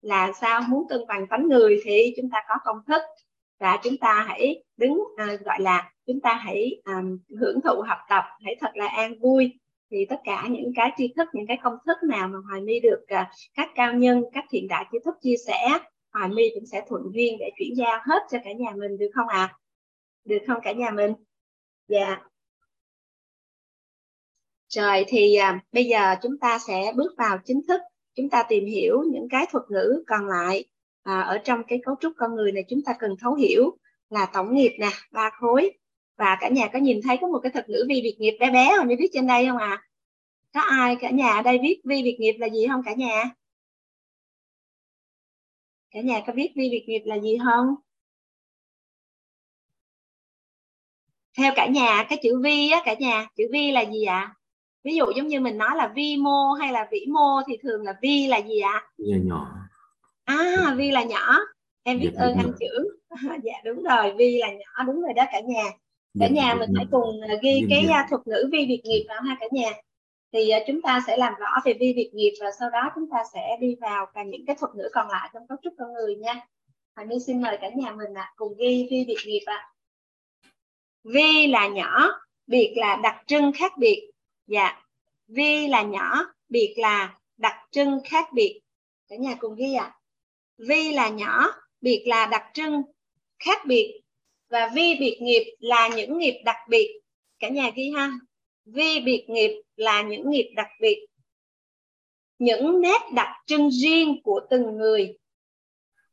là 0.00 0.32
sao 0.40 0.62
muốn 0.68 0.88
cân 0.88 1.06
bằng 1.08 1.26
tánh 1.26 1.48
người 1.48 1.80
thì 1.84 2.14
chúng 2.16 2.30
ta 2.30 2.38
có 2.48 2.54
công 2.64 2.76
thức 2.86 3.02
và 3.60 3.80
chúng 3.82 3.96
ta 3.96 4.24
hãy 4.28 4.64
đứng 4.76 5.04
à, 5.16 5.36
gọi 5.44 5.60
là 5.60 5.92
chúng 6.06 6.20
ta 6.20 6.34
hãy 6.34 6.80
à, 6.84 7.02
hưởng 7.40 7.60
thụ 7.60 7.82
học 7.88 7.98
tập 8.08 8.24
hãy 8.44 8.56
thật 8.60 8.70
là 8.74 8.86
an 8.86 9.18
vui 9.20 9.52
thì 9.90 10.06
tất 10.08 10.20
cả 10.24 10.46
những 10.50 10.72
cái 10.76 10.90
tri 10.96 11.12
thức 11.16 11.28
những 11.32 11.46
cái 11.46 11.58
công 11.62 11.74
thức 11.86 11.96
nào 12.08 12.28
mà 12.28 12.38
hoài 12.48 12.60
my 12.60 12.80
được 12.80 13.04
à, 13.06 13.30
các 13.54 13.68
cao 13.74 13.92
nhân 13.92 14.22
các 14.32 14.44
thiện 14.50 14.68
đại 14.68 14.84
tri 14.92 14.98
thức 15.04 15.14
chia 15.22 15.36
sẻ 15.46 15.78
hoài 16.12 16.28
my 16.28 16.50
cũng 16.54 16.66
sẽ 16.66 16.84
thuận 16.88 17.02
duyên 17.14 17.36
để 17.38 17.50
chuyển 17.58 17.76
giao 17.76 18.00
hết 18.06 18.22
cho 18.30 18.38
cả 18.44 18.52
nhà 18.52 18.70
mình 18.76 18.98
được 18.98 19.10
không 19.14 19.28
ạ 19.28 19.38
à? 19.38 19.54
được 20.24 20.38
không 20.46 20.58
cả 20.62 20.72
nhà 20.72 20.90
mình 20.90 21.12
dạ 21.88 22.06
yeah. 22.06 22.22
Rồi 24.74 25.04
thì 25.08 25.34
à, 25.34 25.60
bây 25.72 25.84
giờ 25.84 26.14
chúng 26.22 26.38
ta 26.38 26.58
sẽ 26.58 26.92
bước 26.96 27.14
vào 27.18 27.38
chính 27.44 27.60
thức, 27.68 27.80
chúng 28.14 28.30
ta 28.30 28.44
tìm 28.48 28.66
hiểu 28.66 29.02
những 29.12 29.28
cái 29.30 29.46
thuật 29.50 29.64
ngữ 29.68 30.04
còn 30.06 30.26
lại 30.26 30.64
à, 31.02 31.20
ở 31.20 31.38
trong 31.38 31.62
cái 31.68 31.80
cấu 31.84 31.94
trúc 32.00 32.12
con 32.16 32.34
người 32.34 32.52
này 32.52 32.64
chúng 32.68 32.82
ta 32.82 32.94
cần 32.98 33.16
thấu 33.20 33.34
hiểu 33.34 33.78
là 34.10 34.26
tổng 34.32 34.54
nghiệp 34.54 34.76
nè, 34.80 34.90
ba 35.12 35.30
khối 35.30 35.72
và 36.16 36.36
cả 36.40 36.48
nhà 36.48 36.68
có 36.72 36.78
nhìn 36.78 37.00
thấy 37.02 37.16
có 37.20 37.28
một 37.28 37.40
cái 37.42 37.52
thuật 37.52 37.68
ngữ 37.68 37.84
vi 37.88 38.00
biệt 38.02 38.16
nghiệp 38.18 38.36
bé 38.40 38.50
bé 38.50 38.76
hồi 38.76 38.86
Như 38.86 38.96
viết 38.98 39.10
trên 39.12 39.26
đây 39.26 39.46
không 39.46 39.56
ạ? 39.56 39.68
À? 39.68 39.82
Có 40.54 40.60
ai 40.60 40.96
cả 41.00 41.10
nhà 41.10 41.32
ở 41.32 41.42
đây 41.42 41.58
viết 41.62 41.80
vi 41.84 42.02
biệt 42.02 42.16
nghiệp 42.20 42.34
là 42.38 42.48
gì 42.48 42.66
không 42.70 42.82
cả 42.84 42.94
nhà? 42.94 43.24
Cả 45.90 46.00
nhà 46.00 46.22
có 46.26 46.32
biết 46.32 46.52
vi 46.56 46.70
biệt 46.70 46.84
nghiệp 46.86 47.02
là 47.04 47.18
gì 47.18 47.38
không? 47.44 47.74
Theo 51.38 51.52
cả 51.56 51.66
nhà 51.66 52.06
cái 52.08 52.18
chữ 52.22 52.40
vi 52.44 52.70
á 52.70 52.82
cả 52.84 52.94
nhà, 52.98 53.26
chữ 53.36 53.44
vi 53.52 53.72
là 53.72 53.80
gì 53.80 54.04
ạ? 54.04 54.20
À? 54.20 54.34
Ví 54.84 54.94
dụ 54.94 55.04
giống 55.16 55.26
như 55.26 55.40
mình 55.40 55.58
nói 55.58 55.76
là 55.76 55.92
vi 55.94 56.16
mô 56.16 56.52
hay 56.52 56.72
là 56.72 56.88
vĩ 56.90 57.06
mô 57.08 57.42
thì 57.46 57.56
thường 57.62 57.82
là 57.82 57.94
vi 58.02 58.26
là 58.26 58.38
gì 58.38 58.60
ạ? 58.60 58.82
À? 58.98 59.18
nhỏ. 59.24 59.52
À 60.24 60.74
vi 60.76 60.90
là 60.90 61.02
nhỏ. 61.02 61.38
Em 61.82 62.00
biết 62.00 62.10
dạ, 62.14 62.24
ơn 62.24 62.34
anh 62.36 62.52
chữ. 62.60 62.96
Dạ 63.42 63.52
đúng 63.64 63.82
rồi. 63.82 64.14
Vi 64.18 64.38
là 64.38 64.52
nhỏ 64.52 64.84
đúng 64.86 65.00
rồi 65.00 65.12
đó 65.12 65.24
cả 65.32 65.40
nhà. 65.40 65.64
Cả 66.20 66.26
dạ, 66.26 66.28
nhà 66.28 66.54
mình 66.54 66.70
hãy 66.76 66.86
cùng 66.90 67.20
à, 67.28 67.34
ghi 67.42 67.60
dạ, 67.60 67.66
cái 67.70 67.86
dạ. 67.88 68.06
thuật 68.10 68.26
ngữ 68.26 68.48
vi 68.52 68.66
việc 68.66 68.80
nghiệp 68.84 69.04
vào 69.08 69.22
ha 69.22 69.36
cả 69.40 69.46
nhà. 69.52 69.70
Thì 70.32 70.50
uh, 70.56 70.62
chúng 70.66 70.82
ta 70.82 71.00
sẽ 71.06 71.16
làm 71.16 71.34
rõ 71.34 71.48
về 71.64 71.72
vi 71.80 71.92
việc 71.96 72.10
nghiệp 72.14 72.32
và 72.40 72.50
sau 72.58 72.70
đó 72.70 72.90
chúng 72.94 73.10
ta 73.10 73.18
sẽ 73.34 73.56
đi 73.60 73.76
vào 73.80 74.06
cả 74.14 74.22
những 74.22 74.46
cái 74.46 74.56
thuật 74.58 74.74
ngữ 74.74 74.88
còn 74.92 75.08
lại 75.08 75.30
trong 75.34 75.46
cấu 75.46 75.58
trúc 75.62 75.74
con 75.78 75.92
người 75.92 76.16
nha. 76.16 76.40
Hoàng 76.96 77.08
My 77.08 77.18
xin 77.26 77.42
mời 77.42 77.58
cả 77.60 77.68
nhà 77.76 77.90
mình 77.90 78.14
ạ 78.14 78.22
à, 78.22 78.32
cùng 78.36 78.54
ghi 78.58 78.88
vi 78.90 79.04
việc 79.08 79.18
nghiệp 79.26 79.42
ạ. 79.46 79.56
À. 79.56 79.70
vi 81.04 81.46
là 81.46 81.68
nhỏ 81.68 82.10
biệt 82.46 82.74
là 82.76 83.00
đặc 83.02 83.16
trưng 83.26 83.52
khác 83.52 83.72
biệt 83.78 84.10
dạ. 84.46 84.82
Vi 85.26 85.66
là 85.66 85.82
nhỏ, 85.82 86.34
biệt 86.48 86.74
là 86.76 87.18
đặc 87.36 87.56
trưng 87.70 87.98
khác 88.04 88.28
biệt. 88.32 88.60
Cả 89.08 89.16
nhà 89.16 89.34
cùng 89.38 89.54
ghi 89.54 89.74
ạ. 89.74 89.84
À. 89.84 89.96
vi 90.58 90.92
là 90.92 91.08
nhỏ, 91.08 91.46
biệt 91.80 92.04
là 92.06 92.26
đặc 92.26 92.42
trưng 92.54 92.82
khác 93.38 93.66
biệt. 93.66 94.00
Và 94.48 94.70
vi 94.74 94.96
biệt 95.00 95.18
nghiệp 95.20 95.56
là 95.58 95.88
những 95.88 96.18
nghiệp 96.18 96.42
đặc 96.44 96.56
biệt. 96.68 97.00
Cả 97.38 97.48
nhà 97.48 97.70
ghi 97.74 97.90
ha. 97.90 98.10
Vi 98.64 99.00
biệt 99.00 99.24
nghiệp 99.28 99.62
là 99.76 100.02
những 100.02 100.30
nghiệp 100.30 100.52
đặc 100.56 100.68
biệt. 100.80 101.06
Những 102.38 102.80
nét 102.80 103.00
đặc 103.14 103.28
trưng 103.46 103.70
riêng 103.70 104.20
của 104.24 104.40
từng 104.50 104.76
người. 104.76 105.16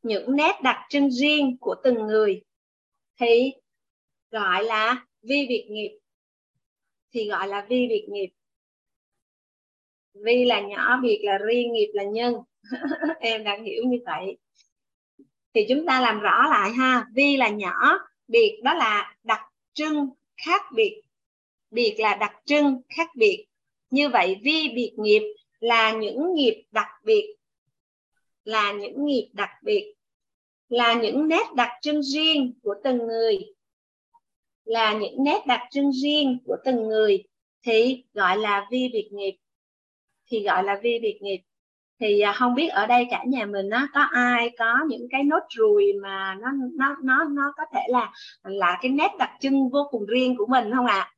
Những 0.02 0.36
nét 0.36 0.60
đặc 0.62 0.76
trưng 0.88 1.10
riêng 1.10 1.56
của 1.60 1.74
từng 1.84 2.06
người. 2.06 2.42
Thì 3.20 3.52
gọi 4.30 4.64
là 4.64 5.06
vi 5.22 5.46
biệt 5.48 5.66
nghiệp 5.70 5.98
thì 7.12 7.28
gọi 7.28 7.48
là 7.48 7.66
vi 7.68 7.86
biệt 7.88 8.06
nghiệp. 8.08 8.28
Vi 10.14 10.44
là 10.44 10.60
nhỏ 10.60 11.00
biệt 11.02 11.20
là 11.22 11.38
riêng, 11.38 11.72
nghiệp 11.72 11.90
là 11.92 12.04
nhân. 12.04 12.34
Em 13.20 13.44
đang 13.44 13.64
hiểu 13.64 13.82
như 13.86 13.98
vậy. 14.06 14.36
Thì 15.54 15.66
chúng 15.68 15.86
ta 15.86 16.00
làm 16.00 16.20
rõ 16.20 16.48
lại 16.50 16.70
ha. 16.70 17.06
Vi 17.14 17.36
là 17.36 17.48
nhỏ 17.48 17.98
biệt 18.28 18.60
đó 18.62 18.74
là 18.74 19.16
đặc 19.22 19.40
trưng 19.72 20.08
khác 20.36 20.62
biệt. 20.74 21.02
Biệt 21.70 21.94
là 21.98 22.16
đặc 22.16 22.32
trưng 22.44 22.80
khác 22.88 23.10
biệt. 23.16 23.46
Như 23.90 24.08
vậy, 24.08 24.40
vi 24.42 24.68
biệt 24.74 24.92
nghiệp 24.96 25.34
là 25.60 25.92
những 25.92 26.34
nghiệp 26.34 26.64
đặc 26.70 26.88
biệt. 27.04 27.36
Là 28.44 28.72
những 28.72 29.06
nghiệp 29.06 29.28
đặc 29.32 29.50
biệt. 29.62 29.94
Là 30.68 30.94
những 30.94 31.28
nét 31.28 31.44
đặc 31.54 31.70
trưng 31.82 32.02
riêng 32.02 32.52
của 32.62 32.74
từng 32.84 32.98
người 32.98 33.54
là 34.64 34.92
những 34.92 35.24
nét 35.24 35.42
đặc 35.46 35.60
trưng 35.70 35.90
riêng 35.92 36.38
của 36.44 36.56
từng 36.64 36.88
người 36.88 37.24
thì 37.66 38.04
gọi 38.14 38.36
là 38.36 38.66
vi 38.70 38.90
biệt 38.92 39.08
nghiệp 39.12 39.36
thì 40.30 40.44
gọi 40.44 40.64
là 40.64 40.80
vi 40.82 40.98
biệt 41.02 41.18
nghiệp 41.22 41.40
thì 42.00 42.20
à, 42.20 42.32
không 42.32 42.54
biết 42.54 42.68
ở 42.68 42.86
đây 42.86 43.06
cả 43.10 43.24
nhà 43.26 43.46
mình 43.46 43.68
nó 43.68 43.86
có 43.94 44.00
ai 44.00 44.54
có 44.58 44.78
những 44.88 45.06
cái 45.10 45.22
nốt 45.22 45.40
ruồi 45.48 45.92
mà 46.02 46.36
nó 46.40 46.48
nó 46.74 46.96
nó 47.02 47.24
nó 47.24 47.52
có 47.56 47.62
thể 47.74 47.80
là 47.88 48.12
là 48.42 48.78
cái 48.82 48.90
nét 48.90 49.10
đặc 49.18 49.30
trưng 49.40 49.70
vô 49.70 49.88
cùng 49.90 50.06
riêng 50.06 50.36
của 50.36 50.46
mình 50.46 50.70
không 50.76 50.86
ạ 50.86 50.98
à? 50.98 51.10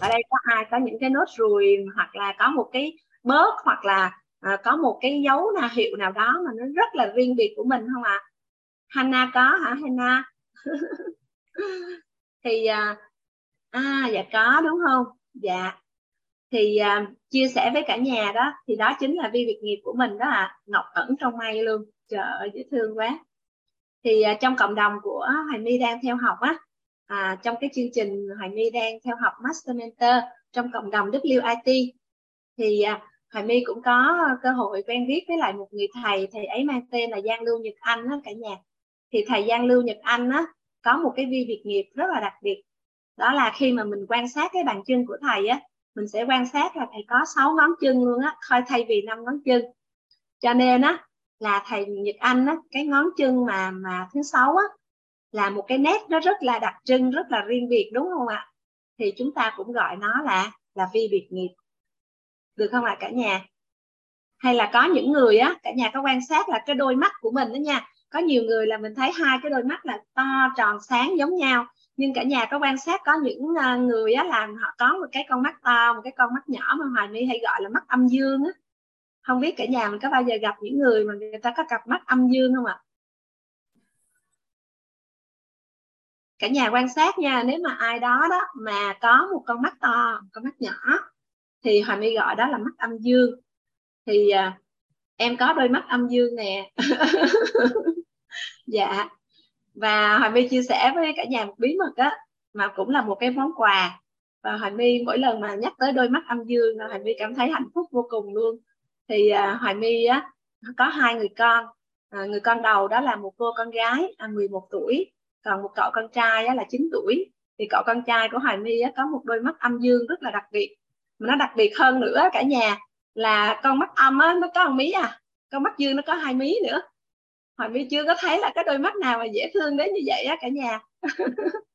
ở 0.00 0.08
đây 0.08 0.22
có 0.30 0.36
ai 0.42 0.64
có 0.70 0.78
những 0.78 0.98
cái 1.00 1.10
nốt 1.10 1.24
ruồi 1.36 1.76
hoặc 1.94 2.16
là 2.16 2.34
có 2.38 2.50
một 2.50 2.68
cái 2.72 2.92
bớt 3.22 3.54
hoặc 3.64 3.84
là 3.84 4.18
à, 4.40 4.56
có 4.64 4.76
một 4.76 4.98
cái 5.00 5.22
dấu 5.24 5.50
nào 5.50 5.68
hiệu 5.72 5.96
nào 5.96 6.12
đó 6.12 6.34
mà 6.46 6.50
nó 6.56 6.64
rất 6.76 6.94
là 6.94 7.12
riêng 7.14 7.36
biệt 7.36 7.54
của 7.56 7.64
mình 7.64 7.86
không 7.94 8.02
ạ 8.02 8.12
à? 8.12 8.24
Hana 8.88 9.30
có 9.34 9.40
hả 9.40 9.76
Hana 9.82 10.24
thì 12.44 12.66
à, 12.66 12.96
à 13.70 14.08
dạ 14.12 14.22
có 14.32 14.60
đúng 14.64 14.78
không? 14.86 15.06
Dạ. 15.34 15.80
Thì 16.52 16.76
à, 16.76 17.06
chia 17.30 17.48
sẻ 17.48 17.70
với 17.72 17.82
cả 17.86 17.96
nhà 17.96 18.32
đó 18.34 18.52
thì 18.68 18.76
đó 18.76 18.96
chính 19.00 19.16
là 19.16 19.30
vi 19.32 19.46
việc 19.46 19.58
nghiệp 19.62 19.80
của 19.84 19.92
mình 19.92 20.18
đó 20.18 20.26
à 20.28 20.58
ngọc 20.66 20.84
ẩn 20.92 21.16
trong 21.20 21.38
mây 21.38 21.62
luôn. 21.62 21.84
Trời 22.08 22.26
ơi 22.38 22.50
dễ 22.54 22.64
thương 22.70 22.98
quá. 22.98 23.18
Thì 24.04 24.22
à, 24.22 24.38
trong 24.40 24.56
cộng 24.56 24.74
đồng 24.74 24.92
của 25.02 25.26
Hoài 25.48 25.58
My 25.58 25.78
đang 25.78 25.98
theo 26.02 26.16
học 26.16 26.36
á 26.40 26.58
à, 27.08 27.36
trong 27.42 27.56
cái 27.60 27.70
chương 27.74 27.88
trình 27.92 28.26
Hoài 28.38 28.48
My 28.48 28.70
đang 28.70 28.98
theo 29.04 29.16
học 29.22 29.32
Master 29.42 29.76
Mentor 29.76 30.24
trong 30.52 30.72
cộng 30.72 30.90
đồng 30.90 31.10
WIT 31.10 31.90
thì 32.58 32.82
à, 32.82 33.02
Hoài 33.32 33.44
My 33.44 33.62
cũng 33.66 33.82
có 33.82 34.18
cơ 34.42 34.50
hội 34.50 34.82
quen 34.86 35.06
biết 35.06 35.24
với 35.28 35.38
lại 35.38 35.52
một 35.52 35.68
người 35.70 35.86
thầy 36.02 36.28
thầy 36.32 36.46
ấy 36.46 36.64
mang 36.64 36.80
tên 36.90 37.10
là 37.10 37.20
Giang 37.20 37.42
Lưu 37.42 37.58
Nhật 37.58 37.74
Anh 37.80 38.08
đó 38.08 38.20
cả 38.24 38.32
nhà. 38.32 38.56
Thì 39.12 39.24
thầy 39.28 39.44
Giang 39.48 39.66
Lưu 39.66 39.82
Nhật 39.82 39.98
Anh 40.02 40.30
á 40.30 40.46
có 40.88 40.96
một 40.96 41.12
cái 41.16 41.26
vi 41.26 41.44
việc 41.48 41.62
nghiệp 41.64 41.84
rất 41.94 42.06
là 42.14 42.20
đặc 42.20 42.32
biệt. 42.42 42.62
Đó 43.16 43.32
là 43.32 43.52
khi 43.56 43.72
mà 43.72 43.84
mình 43.84 44.06
quan 44.08 44.28
sát 44.28 44.50
cái 44.54 44.64
bàn 44.64 44.82
chân 44.86 45.06
của 45.06 45.16
thầy 45.22 45.48
á, 45.48 45.60
mình 45.94 46.08
sẽ 46.08 46.24
quan 46.28 46.48
sát 46.48 46.76
là 46.76 46.86
thầy 46.92 47.04
có 47.08 47.24
6 47.36 47.54
ngón 47.54 47.70
chân 47.80 48.04
luôn 48.04 48.20
á, 48.20 48.36
thôi 48.48 48.60
thay 48.68 48.84
vì 48.88 49.02
năm 49.02 49.24
ngón 49.24 49.34
chân. 49.44 49.62
Cho 50.38 50.54
nên 50.54 50.82
á, 50.82 51.06
là 51.38 51.64
thầy 51.66 51.86
Nhật 51.86 52.16
Anh 52.18 52.46
á, 52.46 52.56
cái 52.70 52.86
ngón 52.86 53.06
chân 53.16 53.46
mà 53.46 53.70
mà 53.70 54.08
thứ 54.14 54.22
sáu 54.22 54.56
á, 54.56 54.64
là 55.32 55.50
một 55.50 55.64
cái 55.68 55.78
nét 55.78 56.00
nó 56.08 56.20
rất 56.20 56.36
là 56.40 56.58
đặc 56.58 56.74
trưng, 56.84 57.10
rất 57.10 57.26
là 57.30 57.42
riêng 57.42 57.68
biệt, 57.68 57.90
đúng 57.92 58.08
không 58.18 58.28
ạ? 58.28 58.46
Thì 58.98 59.12
chúng 59.18 59.34
ta 59.34 59.52
cũng 59.56 59.72
gọi 59.72 59.96
nó 59.96 60.22
là 60.24 60.52
là 60.74 60.88
vi 60.94 61.08
biệt 61.10 61.28
nghiệp. 61.30 61.54
Được 62.56 62.68
không 62.72 62.84
ạ 62.84 62.96
cả 63.00 63.10
nhà? 63.10 63.44
Hay 64.38 64.54
là 64.54 64.70
có 64.72 64.84
những 64.84 65.12
người 65.12 65.38
á, 65.38 65.54
cả 65.62 65.72
nhà 65.76 65.90
có 65.94 66.02
quan 66.02 66.20
sát 66.28 66.48
là 66.48 66.62
cái 66.66 66.74
đôi 66.76 66.96
mắt 66.96 67.12
của 67.20 67.30
mình 67.30 67.48
đó 67.48 67.56
nha 67.56 67.86
có 68.10 68.18
nhiều 68.18 68.42
người 68.42 68.66
là 68.66 68.78
mình 68.78 68.94
thấy 68.94 69.10
hai 69.12 69.38
cái 69.42 69.50
đôi 69.50 69.64
mắt 69.64 69.86
là 69.86 69.98
to 70.14 70.52
tròn 70.56 70.78
sáng 70.80 71.18
giống 71.18 71.36
nhau 71.36 71.66
nhưng 71.98 72.14
cả 72.14 72.22
nhà 72.22 72.46
có 72.50 72.58
quan 72.58 72.78
sát 72.78 73.00
có 73.04 73.14
những 73.22 73.54
à, 73.58 73.76
người 73.76 74.12
á 74.14 74.24
làm 74.24 74.54
họ 74.54 74.74
có 74.78 74.92
một 74.92 75.06
cái 75.12 75.26
con 75.28 75.42
mắt 75.42 75.62
to 75.62 75.92
một 75.94 76.00
cái 76.04 76.12
con 76.16 76.34
mắt 76.34 76.48
nhỏ 76.48 76.76
mà 76.78 76.84
hoài 76.94 77.08
my 77.08 77.24
hay 77.24 77.40
gọi 77.42 77.62
là 77.62 77.68
mắt 77.68 77.88
âm 77.88 78.08
dương 78.08 78.44
á. 78.44 78.50
Không 79.22 79.40
biết 79.40 79.54
cả 79.56 79.66
nhà 79.66 79.88
mình 79.90 80.00
có 80.00 80.10
bao 80.10 80.22
giờ 80.22 80.36
gặp 80.42 80.56
những 80.62 80.78
người 80.78 81.04
mà 81.04 81.14
người 81.14 81.32
ta 81.42 81.54
có 81.56 81.64
cặp 81.68 81.86
mắt 81.88 82.02
âm 82.06 82.28
dương 82.28 82.54
không 82.56 82.66
ạ? 82.66 82.80
Cả 86.38 86.48
nhà 86.48 86.70
quan 86.72 86.88
sát 86.88 87.18
nha 87.18 87.42
nếu 87.46 87.58
mà 87.64 87.74
ai 87.78 87.98
đó 87.98 88.26
đó 88.30 88.40
mà 88.54 88.98
có 89.00 89.28
một 89.32 89.42
con 89.46 89.62
mắt 89.62 89.74
to 89.80 90.20
một 90.22 90.28
con 90.32 90.44
mắt 90.44 90.60
nhỏ 90.60 90.98
thì 91.64 91.80
hoài 91.80 91.98
my 91.98 92.14
gọi 92.14 92.36
đó 92.36 92.46
là 92.48 92.58
mắt 92.58 92.78
âm 92.78 92.98
dương. 92.98 93.30
Thì 94.06 94.30
à, 94.30 94.58
em 95.16 95.36
có 95.36 95.52
đôi 95.52 95.68
mắt 95.68 95.84
âm 95.88 96.08
dương 96.08 96.36
nè. 96.36 96.70
dạ. 98.66 99.08
Và 99.74 100.18
hoài 100.18 100.30
my 100.30 100.48
chia 100.48 100.62
sẻ 100.62 100.92
với 100.94 101.12
cả 101.16 101.24
nhà 101.24 101.44
một 101.44 101.54
bí 101.58 101.76
mật 101.78 101.92
á 101.96 102.16
mà 102.52 102.68
cũng 102.76 102.90
là 102.90 103.02
một 103.02 103.14
cái 103.14 103.30
món 103.30 103.50
quà. 103.56 104.00
Và 104.42 104.56
hoài 104.56 104.70
my 104.70 105.02
mỗi 105.06 105.18
lần 105.18 105.40
mà 105.40 105.54
nhắc 105.54 105.72
tới 105.78 105.92
đôi 105.92 106.08
mắt 106.08 106.22
âm 106.28 106.44
dương 106.44 106.78
hoài 106.78 106.98
my 106.98 107.12
cảm 107.18 107.34
thấy 107.34 107.50
hạnh 107.50 107.68
phúc 107.74 107.86
vô 107.90 108.06
cùng 108.10 108.34
luôn. 108.34 108.58
Thì 109.08 109.32
uh, 109.32 109.60
hoài 109.60 109.74
my 109.74 110.04
á 110.04 110.30
có 110.76 110.84
hai 110.84 111.14
người 111.14 111.28
con. 111.38 111.66
À, 112.10 112.24
người 112.24 112.40
con 112.40 112.62
đầu 112.62 112.88
đó 112.88 113.00
là 113.00 113.16
một 113.16 113.32
cô 113.36 113.52
con 113.56 113.70
gái 113.70 114.14
à, 114.18 114.26
11 114.26 114.68
tuổi. 114.70 115.10
Còn 115.44 115.62
một 115.62 115.70
cậu 115.74 115.90
con 115.94 116.08
trai 116.12 116.46
á, 116.46 116.54
là 116.54 116.64
9 116.70 116.88
tuổi. 116.92 117.30
Thì 117.58 117.66
cậu 117.70 117.82
con 117.86 118.02
trai 118.06 118.28
của 118.28 118.38
hoài 118.38 118.56
my 118.56 118.80
á, 118.80 118.92
có 118.96 119.06
một 119.06 119.20
đôi 119.24 119.40
mắt 119.40 119.60
âm 119.60 119.78
dương 119.78 120.06
rất 120.06 120.22
là 120.22 120.30
đặc 120.30 120.44
biệt. 120.52 120.76
Mà 121.18 121.26
nó 121.28 121.36
đặc 121.36 121.50
biệt 121.56 121.72
hơn 121.78 122.00
nữa 122.00 122.28
cả 122.32 122.42
nhà 122.42 122.76
là 123.14 123.60
con 123.62 123.78
mắt 123.78 123.90
âm 123.96 124.18
á, 124.18 124.34
nó 124.40 124.48
có 124.54 124.68
một 124.68 124.74
mí 124.74 124.90
à. 124.90 125.20
Con 125.50 125.62
mắt 125.62 125.78
dương 125.78 125.96
nó 125.96 126.02
có 126.06 126.14
hai 126.14 126.34
mí 126.34 126.54
nữa. 126.64 126.80
Hoài 127.58 127.70
My 127.70 127.86
chưa 127.90 128.04
có 128.04 128.14
thấy 128.18 128.38
là 128.38 128.52
cái 128.54 128.64
đôi 128.64 128.78
mắt 128.78 128.96
nào 128.96 129.18
mà 129.18 129.24
dễ 129.24 129.50
thương 129.54 129.76
đến 129.76 129.92
như 129.94 130.00
vậy 130.06 130.24
á 130.24 130.36
cả 130.40 130.48
nhà. 130.48 130.80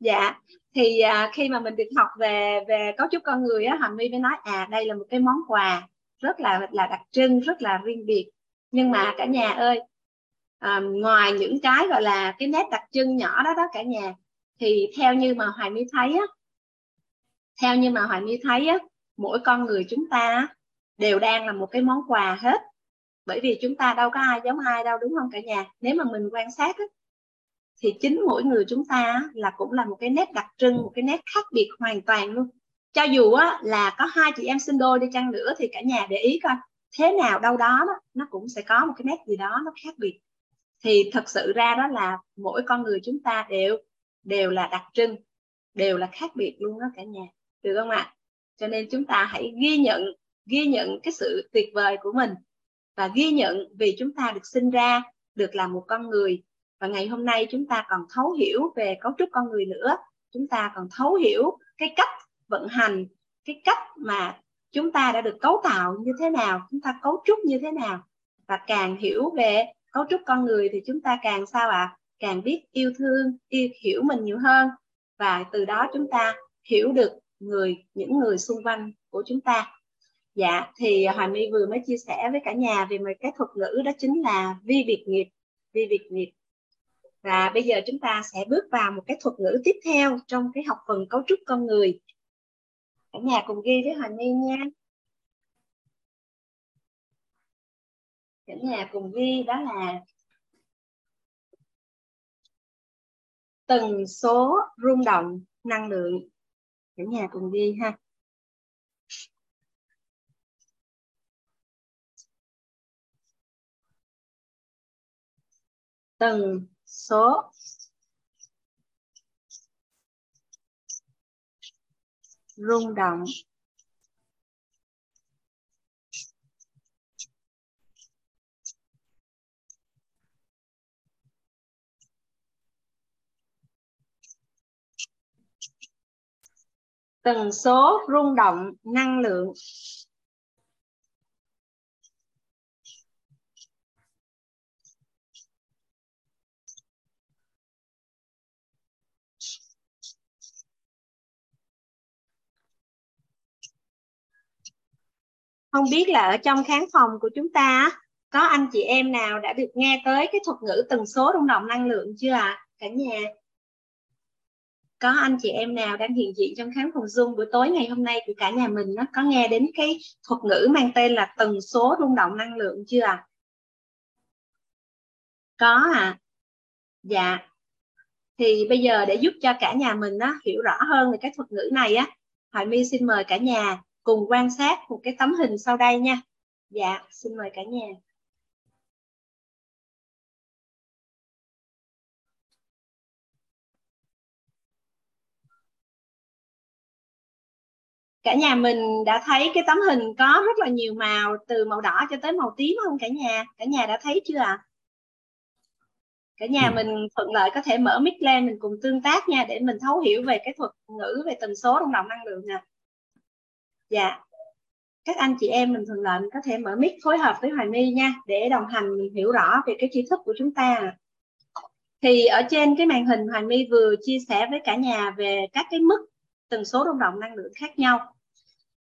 Dạ 0.00 0.34
thì 0.74 1.00
à, 1.00 1.30
khi 1.34 1.48
mà 1.48 1.60
mình 1.60 1.76
được 1.76 1.88
học 1.96 2.08
về 2.18 2.60
về 2.68 2.92
cấu 2.98 3.06
trúc 3.10 3.22
con 3.24 3.42
người 3.42 3.64
á 3.64 3.76
Hoài 3.76 3.90
My 3.90 4.08
mới 4.08 4.20
nói 4.20 4.32
à 4.44 4.68
đây 4.70 4.86
là 4.86 4.94
một 4.94 5.04
cái 5.10 5.20
món 5.20 5.36
quà 5.48 5.88
rất 6.18 6.40
là 6.40 6.68
là 6.72 6.86
đặc 6.86 7.00
trưng 7.10 7.40
rất 7.40 7.62
là 7.62 7.80
riêng 7.84 8.06
biệt. 8.06 8.30
Nhưng 8.70 8.90
mà 8.90 9.14
cả 9.18 9.24
nhà 9.24 9.50
ơi 9.50 9.80
à, 10.58 10.80
ngoài 10.80 11.32
những 11.32 11.60
cái 11.62 11.86
gọi 11.88 12.02
là 12.02 12.34
cái 12.38 12.48
nét 12.48 12.66
đặc 12.70 12.82
trưng 12.90 13.16
nhỏ 13.16 13.42
đó 13.42 13.54
đó 13.56 13.62
cả 13.72 13.82
nhà 13.82 14.14
thì 14.60 14.86
theo 14.98 15.14
như 15.14 15.34
mà 15.34 15.46
Hoài 15.46 15.70
My 15.70 15.84
thấy 15.92 16.12
á 16.12 16.26
theo 17.62 17.76
như 17.76 17.90
mà 17.90 18.02
Hoài 18.02 18.20
My 18.20 18.38
thấy 18.42 18.68
á 18.68 18.78
mỗi 19.16 19.38
con 19.44 19.64
người 19.64 19.86
chúng 19.90 20.04
ta 20.10 20.48
đều 20.98 21.18
đang 21.18 21.46
là 21.46 21.52
một 21.52 21.66
cái 21.66 21.82
món 21.82 21.98
quà 22.08 22.38
hết 22.40 22.60
bởi 23.30 23.40
vì 23.42 23.58
chúng 23.62 23.74
ta 23.76 23.94
đâu 23.94 24.10
có 24.10 24.20
ai 24.20 24.40
giống 24.44 24.58
ai 24.58 24.84
đâu 24.84 24.98
đúng 25.00 25.14
không 25.18 25.30
cả 25.32 25.40
nhà? 25.40 25.66
Nếu 25.80 25.94
mà 25.94 26.04
mình 26.12 26.28
quan 26.32 26.50
sát 26.50 26.78
á, 26.78 26.84
thì 27.82 27.94
chính 28.00 28.20
mỗi 28.28 28.42
người 28.42 28.64
chúng 28.68 28.84
ta 28.84 29.22
là 29.34 29.52
cũng 29.56 29.72
là 29.72 29.84
một 29.84 29.96
cái 30.00 30.10
nét 30.10 30.32
đặc 30.32 30.46
trưng 30.58 30.76
một 30.76 30.92
cái 30.94 31.02
nét 31.02 31.20
khác 31.34 31.46
biệt 31.52 31.68
hoàn 31.78 32.02
toàn 32.02 32.30
luôn. 32.30 32.48
Cho 32.92 33.02
dù 33.02 33.32
á, 33.32 33.60
là 33.62 33.94
có 33.98 34.04
hai 34.04 34.32
chị 34.36 34.46
em 34.46 34.58
sinh 34.58 34.78
đôi 34.78 34.98
đi 34.98 35.06
chăng 35.12 35.30
nữa 35.30 35.54
thì 35.58 35.68
cả 35.72 35.80
nhà 35.80 36.06
để 36.10 36.16
ý 36.16 36.40
coi 36.42 36.52
thế 36.98 37.12
nào 37.22 37.38
đâu 37.38 37.56
đó, 37.56 37.84
đó 37.86 37.94
nó 38.14 38.26
cũng 38.30 38.48
sẽ 38.48 38.62
có 38.62 38.86
một 38.86 38.92
cái 38.96 39.04
nét 39.04 39.18
gì 39.26 39.36
đó 39.36 39.60
nó 39.64 39.72
khác 39.84 39.94
biệt. 39.98 40.20
Thì 40.84 41.10
thật 41.12 41.28
sự 41.28 41.52
ra 41.54 41.74
đó 41.74 41.86
là 41.86 42.18
mỗi 42.36 42.62
con 42.66 42.82
người 42.82 43.00
chúng 43.04 43.22
ta 43.24 43.46
đều 43.50 43.76
đều 44.22 44.50
là 44.50 44.68
đặc 44.72 44.82
trưng 44.92 45.16
đều 45.74 45.98
là 45.98 46.08
khác 46.12 46.30
biệt 46.36 46.56
luôn 46.60 46.80
đó 46.80 46.86
cả 46.96 47.02
nhà. 47.02 47.24
Được 47.62 47.74
không 47.78 47.90
ạ? 47.90 48.14
Cho 48.56 48.66
nên 48.66 48.88
chúng 48.90 49.04
ta 49.04 49.24
hãy 49.24 49.52
ghi 49.62 49.78
nhận 49.78 50.02
ghi 50.46 50.66
nhận 50.66 51.00
cái 51.02 51.12
sự 51.12 51.48
tuyệt 51.52 51.68
vời 51.74 51.96
của 52.02 52.12
mình 52.12 52.30
và 52.96 53.10
ghi 53.14 53.30
nhận 53.30 53.56
vì 53.78 53.96
chúng 53.98 54.12
ta 54.12 54.32
được 54.34 54.46
sinh 54.46 54.70
ra, 54.70 55.02
được 55.34 55.54
là 55.54 55.66
một 55.66 55.84
con 55.88 56.10
người. 56.10 56.42
Và 56.80 56.86
ngày 56.86 57.06
hôm 57.06 57.24
nay 57.24 57.46
chúng 57.50 57.66
ta 57.66 57.86
còn 57.88 58.00
thấu 58.14 58.32
hiểu 58.32 58.72
về 58.76 58.98
cấu 59.00 59.12
trúc 59.18 59.28
con 59.32 59.50
người 59.50 59.66
nữa. 59.66 59.96
Chúng 60.32 60.48
ta 60.48 60.72
còn 60.74 60.88
thấu 60.96 61.14
hiểu 61.14 61.58
cái 61.78 61.92
cách 61.96 62.08
vận 62.48 62.68
hành, 62.68 63.06
cái 63.44 63.60
cách 63.64 63.78
mà 63.96 64.38
chúng 64.72 64.92
ta 64.92 65.12
đã 65.12 65.20
được 65.20 65.36
cấu 65.40 65.60
tạo 65.64 65.96
như 66.00 66.12
thế 66.18 66.30
nào, 66.30 66.66
chúng 66.70 66.80
ta 66.80 66.98
cấu 67.02 67.22
trúc 67.24 67.38
như 67.44 67.58
thế 67.62 67.70
nào. 67.72 68.02
Và 68.48 68.60
càng 68.66 68.96
hiểu 68.96 69.30
về 69.36 69.64
cấu 69.92 70.04
trúc 70.10 70.20
con 70.26 70.44
người 70.44 70.68
thì 70.72 70.80
chúng 70.86 71.00
ta 71.00 71.18
càng 71.22 71.46
sao 71.46 71.70
ạ? 71.70 71.78
À? 71.78 71.96
càng 72.20 72.42
biết 72.42 72.62
yêu 72.72 72.92
thương, 72.98 73.36
yêu 73.48 73.68
hiểu 73.82 74.02
mình 74.02 74.24
nhiều 74.24 74.38
hơn. 74.38 74.68
Và 75.18 75.44
từ 75.52 75.64
đó 75.64 75.90
chúng 75.92 76.06
ta 76.10 76.34
hiểu 76.64 76.92
được 76.92 77.12
người, 77.40 77.84
những 77.94 78.18
người 78.18 78.38
xung 78.38 78.62
quanh 78.62 78.92
của 79.10 79.22
chúng 79.26 79.40
ta 79.40 79.79
dạ 80.34 80.72
thì 80.76 81.06
hoài 81.06 81.28
my 81.28 81.50
vừa 81.52 81.66
mới 81.66 81.82
chia 81.86 81.96
sẻ 81.96 82.28
với 82.32 82.40
cả 82.44 82.52
nhà 82.52 82.86
về 82.90 82.98
một 82.98 83.10
cái 83.20 83.32
thuật 83.36 83.50
ngữ 83.56 83.82
đó 83.84 83.92
chính 83.98 84.22
là 84.22 84.56
vi 84.62 84.84
biệt 84.86 85.04
nghiệp, 85.06 85.30
vi 85.72 85.86
biệt 85.90 86.08
nghiệp. 86.10 86.32
Và 87.22 87.50
bây 87.54 87.62
giờ 87.62 87.80
chúng 87.86 87.98
ta 87.98 88.22
sẽ 88.32 88.44
bước 88.48 88.64
vào 88.72 88.92
một 88.92 89.02
cái 89.06 89.16
thuật 89.20 89.40
ngữ 89.40 89.60
tiếp 89.64 89.80
theo 89.84 90.18
trong 90.26 90.50
cái 90.54 90.64
học 90.64 90.78
phần 90.88 91.06
cấu 91.10 91.22
trúc 91.26 91.38
con 91.46 91.66
người. 91.66 92.00
Cả 93.12 93.18
nhà 93.22 93.42
cùng 93.46 93.62
ghi 93.64 93.82
với 93.84 93.94
hoài 93.94 94.10
my 94.10 94.26
nha. 94.32 94.56
Cả 98.46 98.54
nhà 98.62 98.88
cùng 98.92 99.12
ghi 99.12 99.42
đó 99.46 99.60
là 99.60 100.00
tần 103.66 104.06
số 104.06 104.56
rung 104.76 105.04
động 105.04 105.44
năng 105.64 105.88
lượng. 105.88 106.28
Cả 106.96 107.04
nhà 107.08 107.28
cùng 107.32 107.50
ghi 107.52 107.76
ha. 107.80 107.98
Tần 116.20 116.66
số. 116.86 117.50
Rung 122.56 122.94
động. 122.94 123.24
Tần 137.22 137.52
số 137.52 138.00
rung 138.12 138.34
động 138.34 138.72
năng 138.84 139.20
lượng. 139.20 139.52
Không 155.72 155.84
biết 155.90 156.08
là 156.08 156.20
ở 156.30 156.36
trong 156.36 156.64
khán 156.64 156.84
phòng 156.92 157.10
của 157.20 157.30
chúng 157.34 157.52
ta 157.52 157.90
có 158.30 158.40
anh 158.40 158.66
chị 158.72 158.82
em 158.82 159.12
nào 159.12 159.40
đã 159.40 159.52
được 159.52 159.68
nghe 159.74 160.02
tới 160.04 160.28
cái 160.32 160.40
thuật 160.44 160.56
ngữ 160.62 160.82
tần 160.88 161.06
số 161.06 161.30
rung 161.34 161.46
động 161.46 161.66
năng 161.66 161.86
lượng 161.86 162.14
chưa 162.18 162.32
ạ 162.32 162.40
à? 162.40 162.66
cả 162.78 162.88
nhà 162.88 163.20
có 165.00 165.10
anh 165.10 165.36
chị 165.42 165.50
em 165.50 165.74
nào 165.74 165.96
đang 165.96 166.14
hiện 166.14 166.32
diện 166.36 166.54
trong 166.56 166.70
khán 166.74 166.90
phòng 166.94 167.04
Zoom 167.04 167.36
buổi 167.36 167.46
tối 167.52 167.70
ngày 167.70 167.88
hôm 167.88 168.02
nay 168.02 168.20
của 168.26 168.32
cả 168.36 168.50
nhà 168.50 168.68
mình 168.68 168.94
nó 168.96 169.02
có 169.12 169.22
nghe 169.22 169.48
đến 169.48 169.66
cái 169.74 169.98
thuật 170.28 170.40
ngữ 170.44 170.68
mang 170.70 170.90
tên 170.94 171.14
là 171.14 171.34
tần 171.38 171.60
số 171.60 171.96
rung 172.00 172.14
động 172.14 172.36
năng 172.36 172.56
lượng 172.56 172.84
chưa 172.86 173.00
ạ? 173.00 173.12
À? 173.12 173.26
Có 175.58 175.90
à? 175.94 176.18
Dạ. 177.02 177.38
Thì 178.38 178.66
bây 178.68 178.78
giờ 178.78 179.04
để 179.04 179.14
giúp 179.14 179.32
cho 179.42 179.52
cả 179.60 179.72
nhà 179.72 179.94
mình 179.94 180.18
á, 180.18 180.34
hiểu 180.46 180.62
rõ 180.62 180.78
hơn 180.88 181.12
về 181.12 181.18
cái 181.20 181.32
thuật 181.36 181.52
ngữ 181.52 181.70
này 181.72 181.96
á, 181.96 182.06
Hoài 182.52 182.66
My 182.66 182.84
xin 182.84 183.06
mời 183.06 183.24
cả 183.24 183.36
nhà 183.36 183.82
cùng 184.10 184.30
quan 184.30 184.50
sát 184.50 184.78
một 184.90 185.00
cái 185.02 185.16
tấm 185.18 185.34
hình 185.34 185.58
sau 185.58 185.76
đây 185.76 185.98
nha. 185.98 186.20
Dạ, 186.70 187.02
xin 187.10 187.36
mời 187.36 187.50
cả 187.54 187.62
nhà. 187.62 187.86
cả 198.22 198.34
nhà 198.34 198.54
mình 198.54 199.04
đã 199.06 199.22
thấy 199.26 199.50
cái 199.54 199.64
tấm 199.66 199.78
hình 199.88 200.00
có 200.18 200.42
rất 200.46 200.58
là 200.58 200.68
nhiều 200.68 200.94
màu 200.94 201.36
từ 201.48 201.64
màu 201.64 201.80
đỏ 201.80 202.06
cho 202.10 202.16
tới 202.22 202.32
màu 202.32 202.54
tím 202.56 202.76
không 202.84 202.98
cả 202.98 203.08
nhà 203.08 203.44
cả 203.58 203.64
nhà 203.64 203.86
đã 203.86 203.98
thấy 204.02 204.20
chưa 204.24 204.38
ạ 204.38 204.44
à? 204.44 204.64
cả 206.36 206.46
nhà 206.46 206.68
ừ. 206.68 206.72
mình 206.74 207.06
thuận 207.16 207.32
lợi 207.32 207.50
có 207.54 207.62
thể 207.64 207.78
mở 207.78 207.98
mic 207.98 208.14
lên 208.22 208.46
mình 208.46 208.56
cùng 208.60 208.76
tương 208.82 209.02
tác 209.02 209.28
nha 209.28 209.44
để 209.48 209.58
mình 209.60 209.76
thấu 209.80 210.00
hiểu 210.00 210.22
về 210.26 210.38
cái 210.44 210.54
thuật 210.56 210.70
ngữ 210.88 211.22
về 211.26 211.36
tần 211.40 211.56
số 211.56 211.78
rung 211.80 211.92
động 211.92 212.08
năng 212.08 212.24
lượng 212.26 212.46
nè 212.46 212.62
dạ. 213.90 214.20
Các 215.04 215.16
anh 215.16 215.36
chị 215.40 215.48
em 215.48 215.72
mình 215.72 215.84
thuận 215.86 216.00
lợi 216.00 216.20
mình 216.20 216.30
có 216.32 216.40
thể 216.44 216.58
mở 216.58 216.76
mic 216.76 216.92
phối 217.04 217.18
hợp 217.18 217.36
với 217.40 217.50
Hoài 217.50 217.66
My 217.66 217.90
nha 217.90 218.14
để 218.26 218.48
đồng 218.48 218.66
hành 218.66 218.98
mình 218.98 219.14
hiểu 219.14 219.32
rõ 219.32 219.62
về 219.66 219.74
cái 219.78 219.88
tri 219.92 220.06
thức 220.10 220.20
của 220.24 220.34
chúng 220.38 220.54
ta. 220.54 220.92
Thì 222.02 222.26
ở 222.26 222.42
trên 222.50 222.76
cái 222.76 222.86
màn 222.86 223.06
hình 223.06 223.28
Hoài 223.28 223.42
My 223.42 223.66
vừa 223.70 223.94
chia 224.02 224.18
sẻ 224.28 224.46
với 224.50 224.60
cả 224.64 224.76
nhà 224.76 225.10
về 225.10 225.46
các 225.52 225.66
cái 225.70 225.80
mức 225.80 226.06
tần 226.48 226.64
số 226.64 226.84
rung 226.86 226.98
động 226.98 227.20
năng 227.20 227.34
lượng 227.34 227.52
khác 227.56 227.78
nhau. 227.78 228.14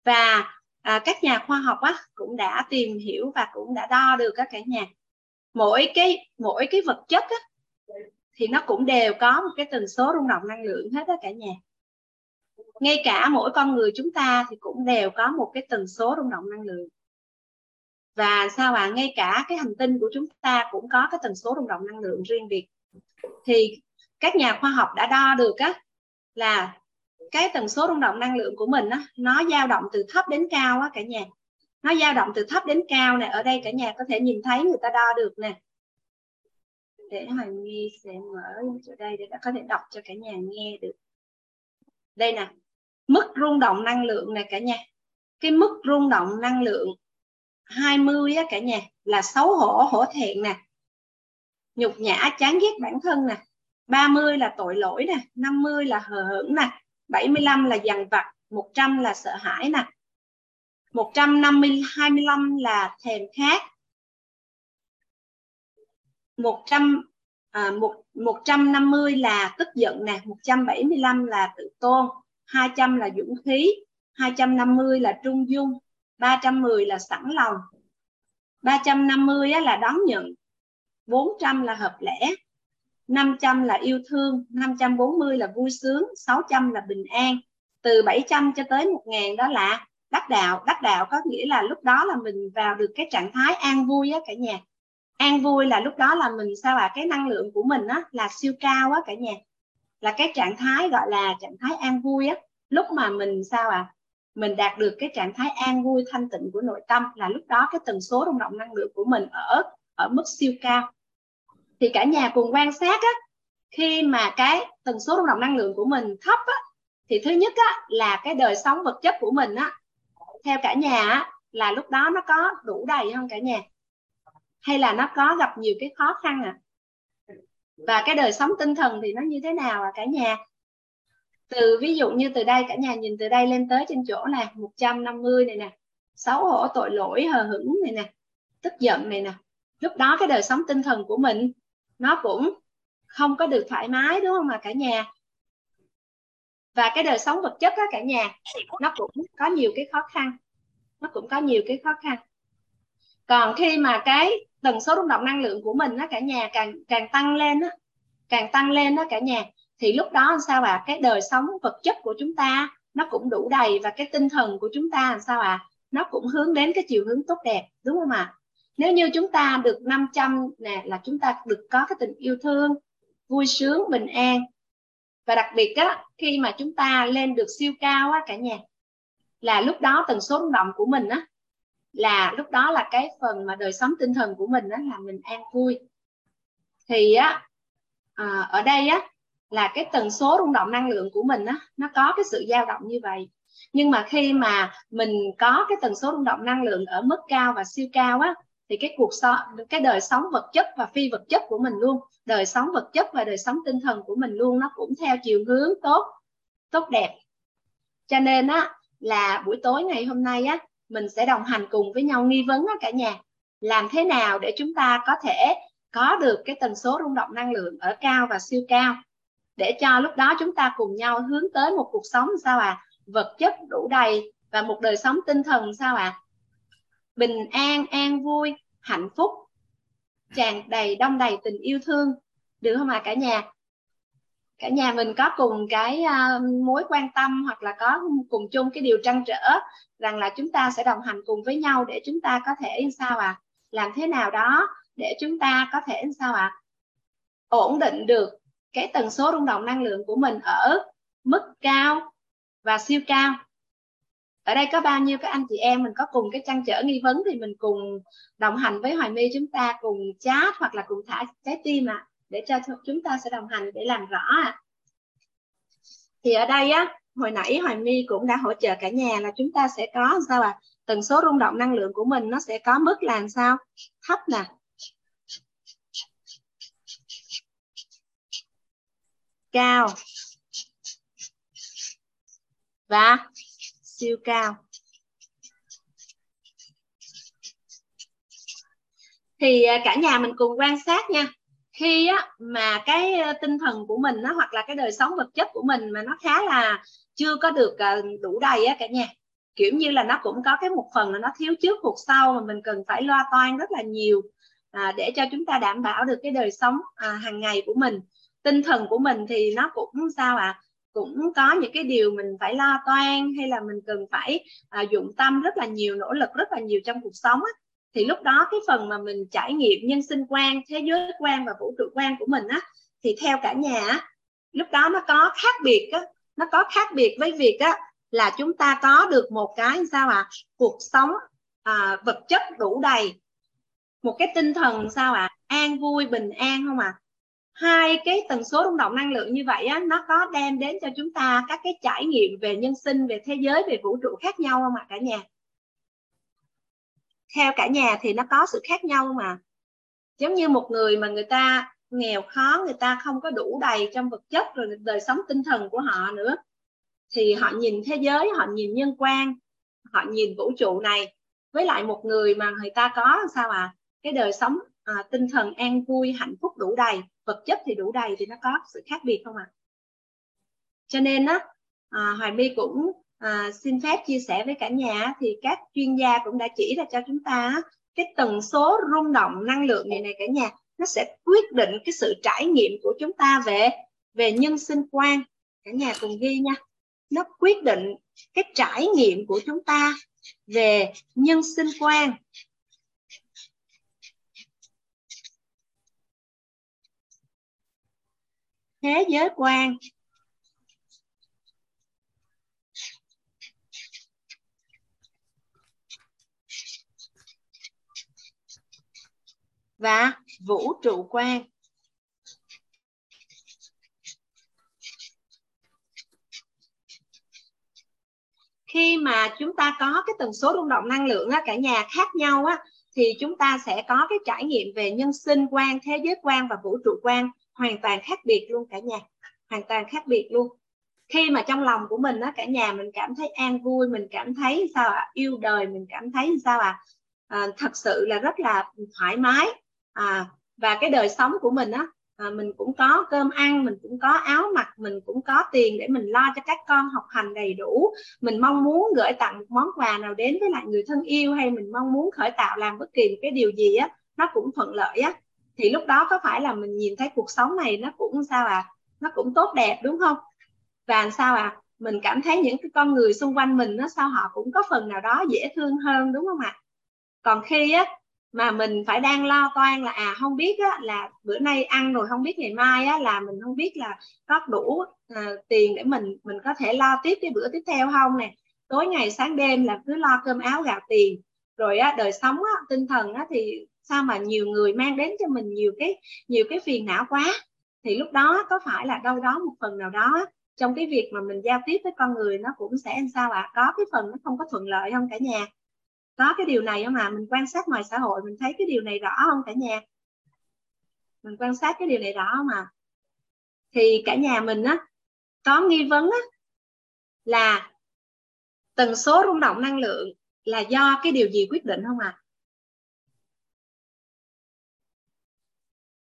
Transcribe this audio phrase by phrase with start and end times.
[0.04, 0.50] Và
[0.82, 4.32] à, các nhà khoa học á, cũng đã tìm hiểu và cũng đã đo được
[4.36, 4.86] các cả nhà.
[5.54, 7.36] Mỗi cái mỗi cái vật chất á,
[8.34, 11.16] thì nó cũng đều có một cái tần số rung động năng lượng hết đó
[11.22, 11.52] cả nhà
[12.82, 16.14] ngay cả mỗi con người chúng ta thì cũng đều có một cái tần số
[16.16, 16.88] rung động năng lượng.
[18.14, 18.82] Và sao ạ?
[18.82, 18.92] À?
[18.94, 21.86] ngay cả cái hành tinh của chúng ta cũng có cái tần số rung động
[21.86, 22.66] năng lượng riêng biệt.
[23.44, 23.80] Thì
[24.20, 25.82] các nhà khoa học đã đo được á,
[26.34, 26.78] là
[27.30, 30.24] cái tần số rung động năng lượng của mình á, nó dao động từ thấp
[30.28, 31.24] đến cao á cả nhà.
[31.82, 34.40] Nó dao động từ thấp đến cao nè, ở đây cả nhà có thể nhìn
[34.44, 35.60] thấy người ta đo được nè.
[37.10, 40.78] Để hoàng nghi sẽ mở chỗ đây để có thể đọc cho cả nhà nghe
[40.82, 40.92] được.
[42.16, 42.48] Đây nè
[43.12, 44.76] mức rung động năng lượng này cả nhà.
[45.40, 46.88] Cái mức rung động năng lượng
[47.64, 50.56] 20 á cả nhà là xấu hổ hổ thẹn nè.
[51.74, 53.36] Nhục nhã chán ghét bản thân nè.
[53.86, 58.98] 30 là tội lỗi nè 50 là hờ hững nè 75 là dằn vặt 100
[58.98, 59.84] là sợ hãi nè.
[60.92, 63.62] 150 25 là thèm khát.
[66.36, 67.02] 100
[67.50, 72.06] à, một, 150 là tức giận nè 175 là tự tôn.
[72.52, 73.70] 200 là dũng khí
[74.12, 75.78] 250 là trung dung
[76.18, 77.56] 310 là sẵn lòng.
[78.62, 80.26] 350 là đón nhận
[81.06, 82.34] 400 là hợp lẽ
[83.08, 87.36] 500 là yêu thương 540 là vui sướng 600 là bình an.
[87.82, 90.64] Từ 700 cho tới 1.000 đó là đắc đạo.
[90.66, 93.86] Đắc đạo có nghĩa là lúc đó là mình vào được cái trạng thái an
[93.86, 94.58] vui á cả nhà.
[95.18, 96.86] An vui là lúc đó là mình sao ạ?
[96.86, 99.32] À cái năng lượng của mình á là siêu cao á cả nhà
[100.02, 102.36] là cái trạng thái gọi là trạng thái an vui á.
[102.70, 103.94] Lúc mà mình sao à?
[104.34, 107.42] Mình đạt được cái trạng thái an vui, thanh tịnh của nội tâm là lúc
[107.48, 109.62] đó cái tần số rung động năng lượng của mình ở
[109.94, 110.92] ở mức siêu cao.
[111.80, 113.08] Thì cả nhà cùng quan sát á,
[113.70, 116.58] khi mà cái tần số rung động năng lượng của mình thấp á,
[117.10, 119.72] thì thứ nhất á là cái đời sống vật chất của mình á.
[120.44, 123.58] Theo cả nhà á, là lúc đó nó có đủ đầy không cả nhà?
[124.60, 126.58] Hay là nó có gặp nhiều cái khó khăn à?
[127.86, 130.36] Và cái đời sống tinh thần thì nó như thế nào à cả nhà?
[131.48, 134.26] Từ ví dụ như từ đây, cả nhà nhìn từ đây lên tới trên chỗ
[134.26, 135.76] này 150 này nè,
[136.14, 138.12] xấu hổ, tội lỗi, hờ hững này nè,
[138.62, 139.32] tức giận này nè.
[139.80, 141.52] Lúc đó cái đời sống tinh thần của mình,
[141.98, 142.54] nó cũng
[143.06, 145.12] không có được thoải mái, đúng không à cả nhà?
[146.74, 148.38] Và cái đời sống vật chất đó cả nhà,
[148.80, 150.36] nó cũng có nhiều cái khó khăn,
[151.00, 152.16] nó cũng có nhiều cái khó khăn
[153.26, 154.32] còn khi mà cái
[154.62, 157.60] tần số rung động năng lượng của mình nó cả nhà càng càng tăng lên
[157.60, 157.70] á,
[158.28, 159.44] càng tăng lên đó cả nhà,
[159.78, 160.82] thì lúc đó sao ạ à?
[160.86, 164.28] cái đời sống vật chất của chúng ta nó cũng đủ đầy và cái tinh
[164.28, 165.64] thần của chúng ta làm sao ạ à?
[165.90, 168.34] nó cũng hướng đến cái chiều hướng tốt đẹp, đúng không ạ à?
[168.76, 172.36] nếu như chúng ta được 500 nè, là chúng ta được có cái tình yêu
[172.42, 172.74] thương,
[173.28, 174.40] vui sướng, bình an
[175.26, 178.58] và đặc biệt á, khi mà chúng ta lên được siêu cao á cả nhà,
[179.40, 181.26] là lúc đó tần số rung động của mình á
[181.92, 184.98] là lúc đó là cái phần mà đời sống tinh thần của mình đó là
[184.98, 185.78] mình an vui.
[186.88, 187.48] Thì á
[188.14, 189.00] à, ở đây á
[189.50, 192.44] là cái tần số rung động năng lượng của mình á nó có cái sự
[192.48, 193.28] dao động như vậy.
[193.72, 197.18] Nhưng mà khi mà mình có cái tần số rung động năng lượng ở mức
[197.28, 198.34] cao và siêu cao á
[198.68, 199.36] thì cái cuộc sống
[199.68, 202.90] cái đời sống vật chất và phi vật chất của mình luôn đời sống vật
[202.92, 206.06] chất và đời sống tinh thần của mình luôn nó cũng theo chiều hướng tốt
[206.70, 207.18] tốt đẹp.
[208.06, 210.58] Cho nên á là buổi tối ngày hôm nay á
[210.92, 213.14] mình sẽ đồng hành cùng với nhau nghi vấn đó cả nhà.
[213.60, 215.54] Làm thế nào để chúng ta có thể
[215.90, 218.96] có được cái tần số rung động năng lượng ở cao và siêu cao?
[219.56, 222.84] Để cho lúc đó chúng ta cùng nhau hướng tới một cuộc sống sao à
[223.06, 226.18] vật chất đủ đầy và một đời sống tinh thần sao à
[227.16, 229.30] bình an an vui hạnh phúc
[230.34, 232.14] tràn đầy đông đầy tình yêu thương.
[232.60, 233.42] Được không ạ à, cả nhà?
[234.62, 238.70] Cả nhà mình có cùng cái uh, mối quan tâm hoặc là có cùng chung
[238.74, 239.58] cái điều trăn trở
[239.98, 242.88] rằng là chúng ta sẽ đồng hành cùng với nhau để chúng ta có thể
[242.98, 246.56] sao à làm thế nào đó để chúng ta có thể sao ạ à?
[247.48, 248.30] ổn định được
[248.72, 250.84] cái tần số rung động năng lượng của mình ở
[251.24, 252.12] mức cao
[252.62, 253.34] và siêu cao
[254.44, 256.82] ở đây có bao nhiêu các anh chị em mình có cùng cái trăn trở
[256.82, 257.98] nghi vấn thì mình cùng
[258.38, 261.86] đồng hành với Hoài My chúng ta cùng chat hoặc là cùng thả trái tim
[261.90, 264.60] ạ à, để cho chúng ta sẽ đồng hành để làm rõ ạ.
[266.24, 269.30] Thì ở đây á, hồi nãy Hoài My cũng đã hỗ trợ cả nhà là
[269.36, 272.40] chúng ta sẽ có sao à tần số rung động năng lượng của mình nó
[272.40, 273.56] sẽ có mức làm sao?
[274.08, 274.44] Thấp nè.
[279.52, 279.88] Cao.
[282.88, 283.18] Và
[283.82, 284.54] siêu cao.
[289.40, 291.32] Thì à, cả nhà mình cùng quan sát nha
[291.82, 295.30] khi á, mà cái tinh thần của mình á, hoặc là cái đời sống vật
[295.34, 298.86] chất của mình mà nó khá là chưa có được ờ, đủ đầy á cả
[298.86, 299.06] nhà
[299.56, 302.34] kiểu như là nó cũng có cái một phần là nó thiếu trước hụt sau
[302.34, 304.22] mà mình cần phải loa toan rất là nhiều
[304.70, 307.74] à, để cho chúng ta đảm bảo được cái đời sống à, hàng ngày của
[307.74, 308.00] mình
[308.42, 310.60] tinh thần của mình thì nó cũng sao ạ à?
[310.92, 314.82] cũng có những cái điều mình phải lo toan hay là mình cần phải à,
[314.82, 317.61] dụng tâm rất là nhiều nỗ lực rất là nhiều trong cuộc sống á
[317.94, 321.44] thì lúc đó cái phần mà mình trải nghiệm nhân sinh quan thế giới quan
[321.44, 322.60] và vũ trụ quan của mình á
[323.04, 324.08] thì theo cả nhà á
[324.52, 326.00] lúc đó nó có khác biệt á
[326.36, 327.78] nó có khác biệt với việc á
[328.10, 331.10] là chúng ta có được một cái sao à cuộc sống
[331.62, 333.14] à, vật chất đủ đầy
[334.02, 335.36] một cái tinh thần sao ạ à?
[335.46, 336.98] an vui bình an không ạ à?
[337.52, 340.76] hai cái tần số rung động năng lượng như vậy á nó có đem đến
[340.82, 343.96] cho chúng ta các cái trải nghiệm về nhân sinh về thế giới về vũ
[344.02, 345.18] trụ khác nhau không ạ à, cả nhà
[347.34, 349.38] theo cả nhà thì nó có sự khác nhau mà
[350.18, 353.90] giống như một người mà người ta nghèo khó người ta không có đủ đầy
[353.94, 356.36] trong vật chất rồi đời sống tinh thần của họ nữa
[357.14, 359.34] thì họ nhìn thế giới họ nhìn nhân quan
[359.92, 361.14] họ nhìn vũ trụ này
[361.52, 365.26] với lại một người mà người ta có sao à cái đời sống à, tinh
[365.32, 368.58] thần an vui hạnh phúc đủ đầy vật chất thì đủ đầy thì nó có
[368.72, 369.52] sự khác biệt không ạ à?
[370.86, 371.46] cho nên á
[371.90, 372.92] à, hoài my cũng
[373.22, 376.74] à, xin phép chia sẻ với cả nhà thì các chuyên gia cũng đã chỉ
[376.78, 377.62] ra cho chúng ta
[377.94, 381.70] cái tần số rung động năng lượng này này cả nhà nó sẽ quyết định
[381.84, 383.68] cái sự trải nghiệm của chúng ta về
[384.14, 385.22] về nhân sinh quan.
[385.64, 386.52] Cả nhà cùng ghi nha.
[387.10, 387.94] Nó quyết định
[388.34, 389.94] cái trải nghiệm của chúng ta
[390.46, 392.12] về nhân sinh quan.
[398.82, 399.76] Thế giới quan
[409.82, 410.12] và
[410.46, 411.42] vũ trụ quan
[418.66, 421.84] khi mà chúng ta có cái tần số rung động năng lượng á, cả nhà
[421.96, 422.58] khác nhau á
[422.96, 426.48] thì chúng ta sẽ có cái trải nghiệm về nhân sinh quan thế giới quan
[426.48, 428.98] và vũ trụ quan hoàn toàn khác biệt luôn cả nhà
[429.50, 430.48] hoàn toàn khác biệt luôn
[431.08, 434.06] khi mà trong lòng của mình á cả nhà mình cảm thấy an vui mình
[434.10, 435.10] cảm thấy sao ạ à?
[435.14, 436.80] yêu đời mình cảm thấy sao ạ
[437.28, 437.38] à?
[437.38, 439.61] à, thật sự là rất là thoải mái
[439.92, 440.26] à,
[440.56, 443.98] và cái đời sống của mình á à, mình cũng có cơm ăn mình cũng
[443.98, 447.34] có áo mặc mình cũng có tiền để mình lo cho các con học hành
[447.34, 447.94] đầy đủ.
[448.20, 451.34] Mình mong muốn gửi tặng một món quà nào đến với lại người thân yêu
[451.34, 454.30] hay mình mong muốn khởi tạo làm bất kỳ một cái điều gì á nó
[454.34, 455.14] cũng thuận lợi á.
[455.56, 458.46] Thì lúc đó có phải là mình nhìn thấy cuộc sống này nó cũng sao
[458.46, 458.64] à
[459.00, 460.16] nó cũng tốt đẹp đúng không?
[460.86, 464.08] Và sao à mình cảm thấy những cái con người xung quanh mình nó sao
[464.08, 466.56] họ cũng có phần nào đó dễ thương hơn đúng không ạ?
[467.22, 467.86] Còn khi á
[468.32, 471.92] mà mình phải đang lo toan là à không biết á, là bữa nay ăn
[471.92, 475.74] rồi không biết ngày mai á, là mình không biết là có đủ à, tiền
[475.74, 478.34] để mình mình có thể lo tiếp cái bữa tiếp theo không nè.
[478.68, 481.20] Tối ngày sáng đêm là cứ lo cơm áo gạo tiền.
[481.56, 485.10] Rồi á, đời sống á, tinh thần á, thì sao mà nhiều người mang đến
[485.18, 485.96] cho mình nhiều cái
[486.28, 487.24] nhiều cái phiền não quá.
[487.84, 491.10] Thì lúc đó có phải là đâu đó một phần nào đó trong cái việc
[491.12, 493.40] mà mình giao tiếp với con người nó cũng sẽ làm sao ạ?
[493.40, 493.50] À?
[493.54, 495.46] có cái phần nó không có thuận lợi không cả nhà?
[496.16, 498.66] Có cái điều này không mà mình quan sát ngoài xã hội, mình thấy cái
[498.66, 499.80] điều này rõ không cả nhà?
[501.22, 502.66] Mình quan sát cái điều này rõ không mà
[503.74, 504.78] thì cả nhà mình á,
[505.44, 506.18] có nghi vấn á,
[507.24, 507.70] là
[508.74, 510.08] tần số rung động năng lượng
[510.44, 512.18] là do cái điều gì quyết định không ạ?
[512.18, 512.22] À?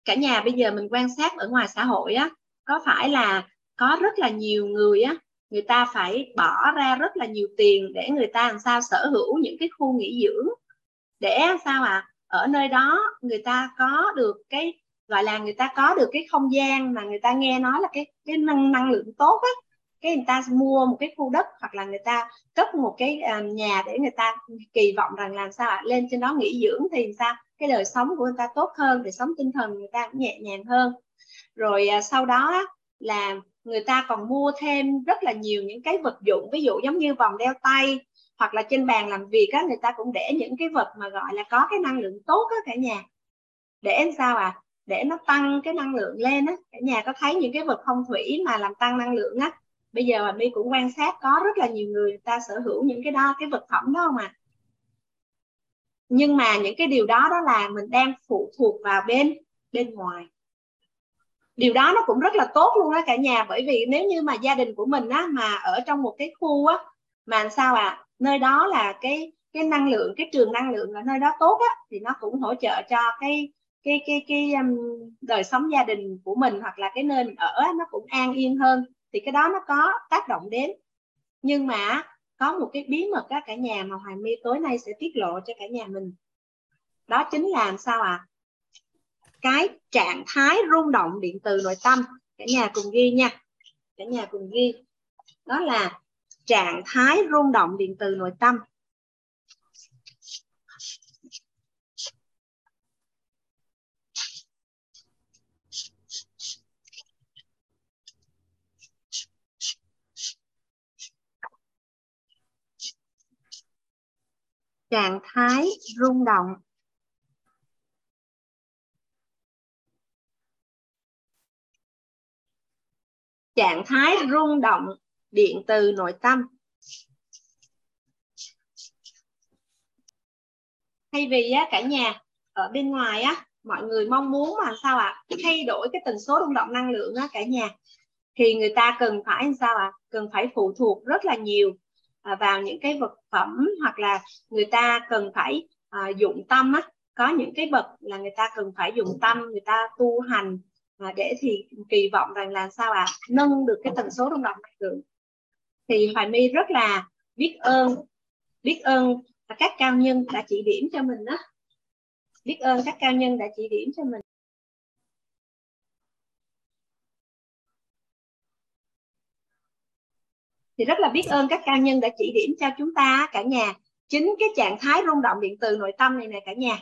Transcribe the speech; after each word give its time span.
cả 0.10 0.16
nhà 0.16 0.42
bây 0.42 0.54
giờ 0.54 0.72
mình 0.72 0.88
quan 0.92 1.16
sát 1.18 1.38
ở 1.38 1.48
ngoài 1.48 1.68
xã 1.68 1.84
hội 1.84 2.14
á, 2.14 2.30
có 2.66 2.82
phải 2.86 3.10
là 3.10 3.48
có 3.76 3.98
rất 4.02 4.20
là 4.20 4.30
nhiều 4.30 4.66
người 4.66 5.02
á 5.02 5.16
người 5.50 5.62
ta 5.62 5.88
phải 5.94 6.34
bỏ 6.36 6.72
ra 6.76 6.96
rất 6.96 7.18
là 7.18 7.26
nhiều 7.26 7.48
tiền 7.58 7.94
để 7.94 8.10
người 8.10 8.28
ta 8.28 8.48
làm 8.48 8.60
sao 8.60 8.82
sở 8.82 9.10
hữu 9.12 9.38
những 9.38 9.56
cái 9.60 9.70
khu 9.78 9.94
nghỉ 10.00 10.24
dưỡng. 10.24 10.48
Để 11.20 11.40
sao 11.66 11.84
à 11.84 12.08
ở 12.28 12.48
nơi 12.48 12.68
đó 12.68 13.00
người 13.22 13.42
ta 13.46 13.70
có 13.78 14.12
được 14.16 14.44
cái, 14.50 14.74
gọi 15.08 15.24
là 15.24 15.38
người 15.38 15.54
ta 15.54 15.74
có 15.76 15.96
được 15.96 16.10
cái 16.12 16.26
không 16.32 16.54
gian 16.54 16.94
mà 16.94 17.04
người 17.04 17.20
ta 17.20 17.34
nghe 17.34 17.60
nói 17.60 17.82
là 17.82 17.88
cái 17.94 18.06
cái 18.26 18.38
năng 18.38 18.72
năng 18.72 18.92
lượng 18.92 19.14
tốt 19.18 19.42
á. 19.44 19.50
Cái 20.02 20.16
người 20.16 20.26
ta 20.28 20.44
mua 20.52 20.86
một 20.86 20.98
cái 21.00 21.14
khu 21.18 21.30
đất 21.30 21.46
hoặc 21.62 21.76
là 21.76 21.86
người 21.86 22.00
ta 22.06 22.30
cất 22.56 22.76
một 22.76 22.96
cái 22.98 23.20
à, 23.20 23.40
nhà 23.40 23.84
để 23.86 24.00
người 24.00 24.12
ta 24.18 24.36
kỳ 24.74 24.94
vọng 24.98 25.16
rằng 25.18 25.36
làm 25.36 25.52
sao 25.52 25.70
ạ? 25.70 25.82
Lên 25.86 26.08
trên 26.12 26.20
đó 26.20 26.34
nghỉ 26.38 26.62
dưỡng 26.64 26.88
thì 26.92 27.12
sao? 27.20 27.36
Cái 27.58 27.70
đời 27.70 27.86
sống 27.86 28.10
của 28.18 28.26
người 28.26 28.34
ta 28.38 28.48
tốt 28.56 28.70
hơn, 28.78 29.04
đời 29.04 29.12
sống 29.12 29.30
tinh 29.38 29.52
thần 29.52 29.74
người 29.74 29.90
ta 29.92 30.08
cũng 30.12 30.20
nhẹ 30.20 30.40
nhàng 30.42 30.64
hơn. 30.64 30.94
Rồi 31.56 31.88
à, 31.88 32.02
sau 32.02 32.26
đó 32.26 32.68
là 33.00 33.36
người 33.64 33.84
ta 33.84 34.06
còn 34.08 34.28
mua 34.28 34.52
thêm 34.60 35.04
rất 35.04 35.24
là 35.24 35.32
nhiều 35.32 35.64
những 35.64 35.82
cái 35.82 35.98
vật 35.98 36.18
dụng 36.22 36.50
ví 36.52 36.62
dụ 36.62 36.80
giống 36.84 36.98
như 36.98 37.14
vòng 37.14 37.38
đeo 37.38 37.54
tay 37.64 38.00
hoặc 38.38 38.54
là 38.54 38.62
trên 38.70 38.86
bàn 38.86 39.10
làm 39.10 39.30
việc 39.30 39.50
á 39.52 39.64
người 39.68 39.78
ta 39.82 39.92
cũng 39.98 40.12
để 40.14 40.32
những 40.40 40.58
cái 40.60 40.70
vật 40.70 40.94
mà 40.98 41.10
gọi 41.10 41.34
là 41.34 41.44
có 41.50 41.68
cái 41.70 41.80
năng 41.80 42.00
lượng 42.00 42.20
tốt 42.26 42.48
á 42.50 42.58
cả 42.66 42.76
nhà. 42.76 43.04
Để 43.82 44.12
sao 44.18 44.38
à? 44.38 44.62
Để 44.86 45.04
nó 45.04 45.18
tăng 45.28 45.62
cái 45.64 45.74
năng 45.74 45.96
lượng 45.96 46.16
lên 46.18 46.46
á. 46.46 46.54
Cả 46.72 46.78
nhà 46.82 47.02
có 47.06 47.14
thấy 47.18 47.36
những 47.36 47.54
cái 47.54 47.64
vật 47.64 47.82
phong 47.86 48.04
thủy 48.08 48.42
mà 48.46 48.58
làm 48.58 48.76
tăng 48.76 48.98
năng 48.98 49.14
lượng 49.14 49.40
á? 49.40 49.52
Bây 49.94 50.06
giờ 50.06 50.24
mà 50.24 50.32
mi 50.32 50.50
cũng 50.50 50.72
quan 50.72 50.92
sát 50.92 51.16
có 51.22 51.40
rất 51.44 51.58
là 51.58 51.68
nhiều 51.68 51.88
người, 51.90 52.12
người 52.12 52.20
ta 52.24 52.40
sở 52.48 52.60
hữu 52.66 52.84
những 52.84 53.04
cái 53.04 53.12
đó 53.12 53.36
cái 53.40 53.50
vật 53.50 53.66
phẩm 53.72 53.94
đó 53.94 54.02
không 54.08 54.18
à? 54.18 54.36
Nhưng 56.10 56.38
mà 56.38 56.58
những 56.58 56.76
cái 56.78 56.88
điều 56.88 57.06
đó 57.06 57.28
đó 57.30 57.42
là 57.46 57.70
mình 57.70 57.90
đang 57.90 58.14
phụ 58.28 58.52
thuộc 58.58 58.76
vào 58.84 59.02
bên 59.08 59.38
bên 59.72 59.94
ngoài 59.94 60.26
điều 61.60 61.74
đó 61.74 61.92
nó 61.96 62.04
cũng 62.06 62.20
rất 62.20 62.36
là 62.36 62.46
tốt 62.54 62.74
luôn 62.80 62.94
đó 62.94 63.02
cả 63.06 63.16
nhà 63.16 63.46
bởi 63.50 63.64
vì 63.68 63.86
nếu 63.90 64.06
như 64.06 64.22
mà 64.22 64.34
gia 64.34 64.56
đình 64.56 64.76
của 64.76 64.86
mình 64.86 65.10
á 65.10 65.28
mà 65.34 65.56
ở 65.56 65.80
trong 65.88 66.02
một 66.02 66.16
cái 66.18 66.34
khu 66.40 66.66
á 66.66 66.78
mà 67.26 67.50
sao 67.50 67.76
à 67.76 68.06
nơi 68.20 68.40
đó 68.40 68.68
là 68.68 68.94
cái 69.02 69.32
cái 69.54 69.64
năng 69.64 69.90
lượng 69.90 70.14
cái 70.18 70.30
trường 70.34 70.52
năng 70.52 70.72
lượng 70.72 70.92
là 70.92 71.02
nơi 71.06 71.20
đó 71.20 71.32
tốt 71.40 71.60
á 71.70 71.76
thì 71.92 72.00
nó 72.00 72.12
cũng 72.20 72.40
hỗ 72.40 72.56
trợ 72.56 72.82
cho 72.90 72.98
cái 73.20 73.52
cái 73.84 74.02
cái 74.08 74.26
cái 74.28 74.54
um, 74.54 74.78
đời 75.22 75.44
sống 75.44 75.72
gia 75.72 75.84
đình 75.84 76.20
của 76.24 76.36
mình 76.36 76.60
hoặc 76.62 76.80
là 76.80 76.92
cái 76.96 77.04
nơi 77.04 77.24
mình 77.24 77.36
ở 77.36 77.64
nó 77.78 77.86
cũng 77.92 78.06
an 78.10 78.34
yên 78.34 78.58
hơn 78.58 78.86
thì 79.14 79.20
cái 79.26 79.32
đó 79.32 79.50
nó 79.54 79.60
có 79.68 79.92
tác 80.10 80.28
động 80.28 80.50
đến. 80.50 80.72
Nhưng 81.42 81.68
mà 81.68 82.04
có 82.38 82.60
một 82.60 82.70
cái 82.74 82.86
bí 82.90 83.08
mật 83.12 83.30
á 83.30 83.42
cả 83.46 83.56
nhà 83.56 83.84
mà 83.84 83.96
hoài 83.96 84.16
my 84.16 84.32
tối 84.44 84.60
nay 84.60 84.78
sẽ 84.78 84.92
tiết 85.00 85.12
lộ 85.14 85.40
cho 85.48 85.54
cả 85.60 85.68
nhà 85.72 85.86
mình. 85.88 86.14
Đó 87.08 87.24
chính 87.32 87.48
là 87.48 87.78
sao 87.78 88.02
à 88.02 88.26
cái 89.42 89.70
trạng 89.92 90.24
thái 90.28 90.58
rung 90.72 90.92
động 90.92 91.22
điện 91.22 91.40
từ 91.44 91.62
nội 91.64 91.76
tâm. 91.84 92.04
Cả 92.38 92.46
nhà 92.48 92.72
cùng 92.74 92.92
ghi 92.94 93.12
nha. 93.12 93.30
Cả 93.98 94.04
nhà 94.06 94.26
cùng 94.26 94.50
ghi. 94.54 94.74
Đó 95.46 95.60
là 95.60 96.00
trạng 96.46 96.82
thái 96.86 97.18
rung 97.32 97.52
động 97.52 97.78
điện 97.78 97.96
từ 98.00 98.16
nội 98.16 98.32
tâm. 98.40 98.58
Trạng 114.90 115.20
thái 115.24 115.68
rung 116.00 116.26
động 116.26 116.48
trạng 123.60 123.84
thái 123.86 124.16
rung 124.32 124.62
động 124.62 124.86
điện 125.32 125.62
từ 125.68 125.92
nội 125.98 126.14
tâm 126.22 126.44
thay 131.12 131.28
vì 131.32 131.52
á, 131.52 131.68
cả 131.72 131.82
nhà 131.82 132.22
ở 132.54 132.70
bên 132.74 132.90
ngoài 132.92 133.22
á 133.22 133.46
mọi 133.64 133.84
người 133.84 134.10
mong 134.10 134.32
muốn 134.32 134.56
mà 134.66 134.74
sao 134.84 134.98
ạ 134.98 135.06
à? 135.06 135.36
thay 135.44 135.64
đổi 135.68 135.88
cái 135.94 136.02
tần 136.06 136.16
số 136.28 136.40
rung 136.40 136.54
động 136.54 136.74
năng 136.74 136.92
lượng 136.92 137.16
á 137.16 137.28
cả 137.34 137.44
nhà 137.44 137.70
thì 138.36 138.54
người 138.54 138.74
ta 138.76 138.98
cần 139.00 139.22
phải 139.26 139.52
sao 139.60 139.78
ạ 139.78 139.86
à? 139.86 139.98
cần 140.10 140.30
phải 140.34 140.48
phụ 140.56 140.74
thuộc 140.78 141.06
rất 141.06 141.26
là 141.26 141.36
nhiều 141.36 141.72
à, 142.22 142.36
vào 142.36 142.62
những 142.62 142.80
cái 142.82 142.98
vật 143.00 143.16
phẩm 143.32 143.68
hoặc 143.82 144.00
là 144.00 144.20
người 144.50 144.66
ta 144.66 145.00
cần 145.10 145.32
phải 145.36 145.68
à, 145.90 146.10
dụng 146.10 146.48
tâm 146.50 146.74
á 146.74 146.82
có 147.16 147.30
những 147.30 147.54
cái 147.56 147.70
bậc 147.72 147.86
là 148.00 148.18
người 148.18 148.34
ta 148.38 148.50
cần 148.56 148.72
phải 148.78 148.92
dùng 148.96 149.20
tâm 149.22 149.42
người 149.42 149.62
ta 149.66 149.88
tu 149.98 150.20
hành 150.20 150.60
à, 151.00 151.14
để 151.16 151.36
thì 151.40 151.66
kỳ 151.90 152.10
vọng 152.14 152.34
rằng 152.34 152.50
là 152.50 152.70
sao 152.70 152.92
ạ? 152.92 153.06
À? 153.10 153.14
nâng 153.30 153.66
được 153.66 153.82
cái 153.84 153.94
tần 153.96 154.12
số 154.12 154.30
rung 154.32 154.44
động 154.44 154.58
năng 154.64 154.74
lượng 154.80 155.02
thì 155.88 156.14
hoài 156.14 156.30
my 156.30 156.48
rất 156.48 156.72
là 156.72 157.10
biết 157.36 157.58
ơn 157.60 157.96
biết 158.64 158.82
ơn 158.84 159.22
các 159.60 159.72
cao 159.78 159.96
nhân 159.96 160.26
đã 160.34 160.46
chỉ 160.48 160.62
điểm 160.66 160.90
cho 160.94 161.04
mình 161.04 161.26
đó. 161.26 161.38
Biết 162.46 162.58
ơn 162.60 162.82
các 162.86 162.96
cao 163.00 163.12
nhân 163.14 163.38
đã 163.38 163.46
chỉ 163.58 163.68
điểm 163.70 163.92
cho 163.98 164.04
mình. 164.04 164.22
Thì 170.78 170.86
rất 170.86 171.00
là 171.00 171.10
biết 171.10 171.24
ơn 171.30 171.48
các 171.50 171.62
cao 171.66 171.78
nhân 171.78 172.00
đã 172.00 172.10
chỉ 172.18 172.32
điểm 172.36 172.56
cho 172.60 172.68
chúng 172.78 172.94
ta 172.94 173.30
cả 173.32 173.42
nhà. 173.42 173.74
Chính 174.08 174.36
cái 174.40 174.50
trạng 174.56 174.78
thái 174.80 175.02
rung 175.06 175.22
động 175.22 175.42
điện 175.42 175.58
từ 175.62 175.78
nội 175.78 175.92
tâm 175.98 176.18
này 176.18 176.28
này 176.28 176.42
cả 176.46 176.54
nhà. 176.54 176.80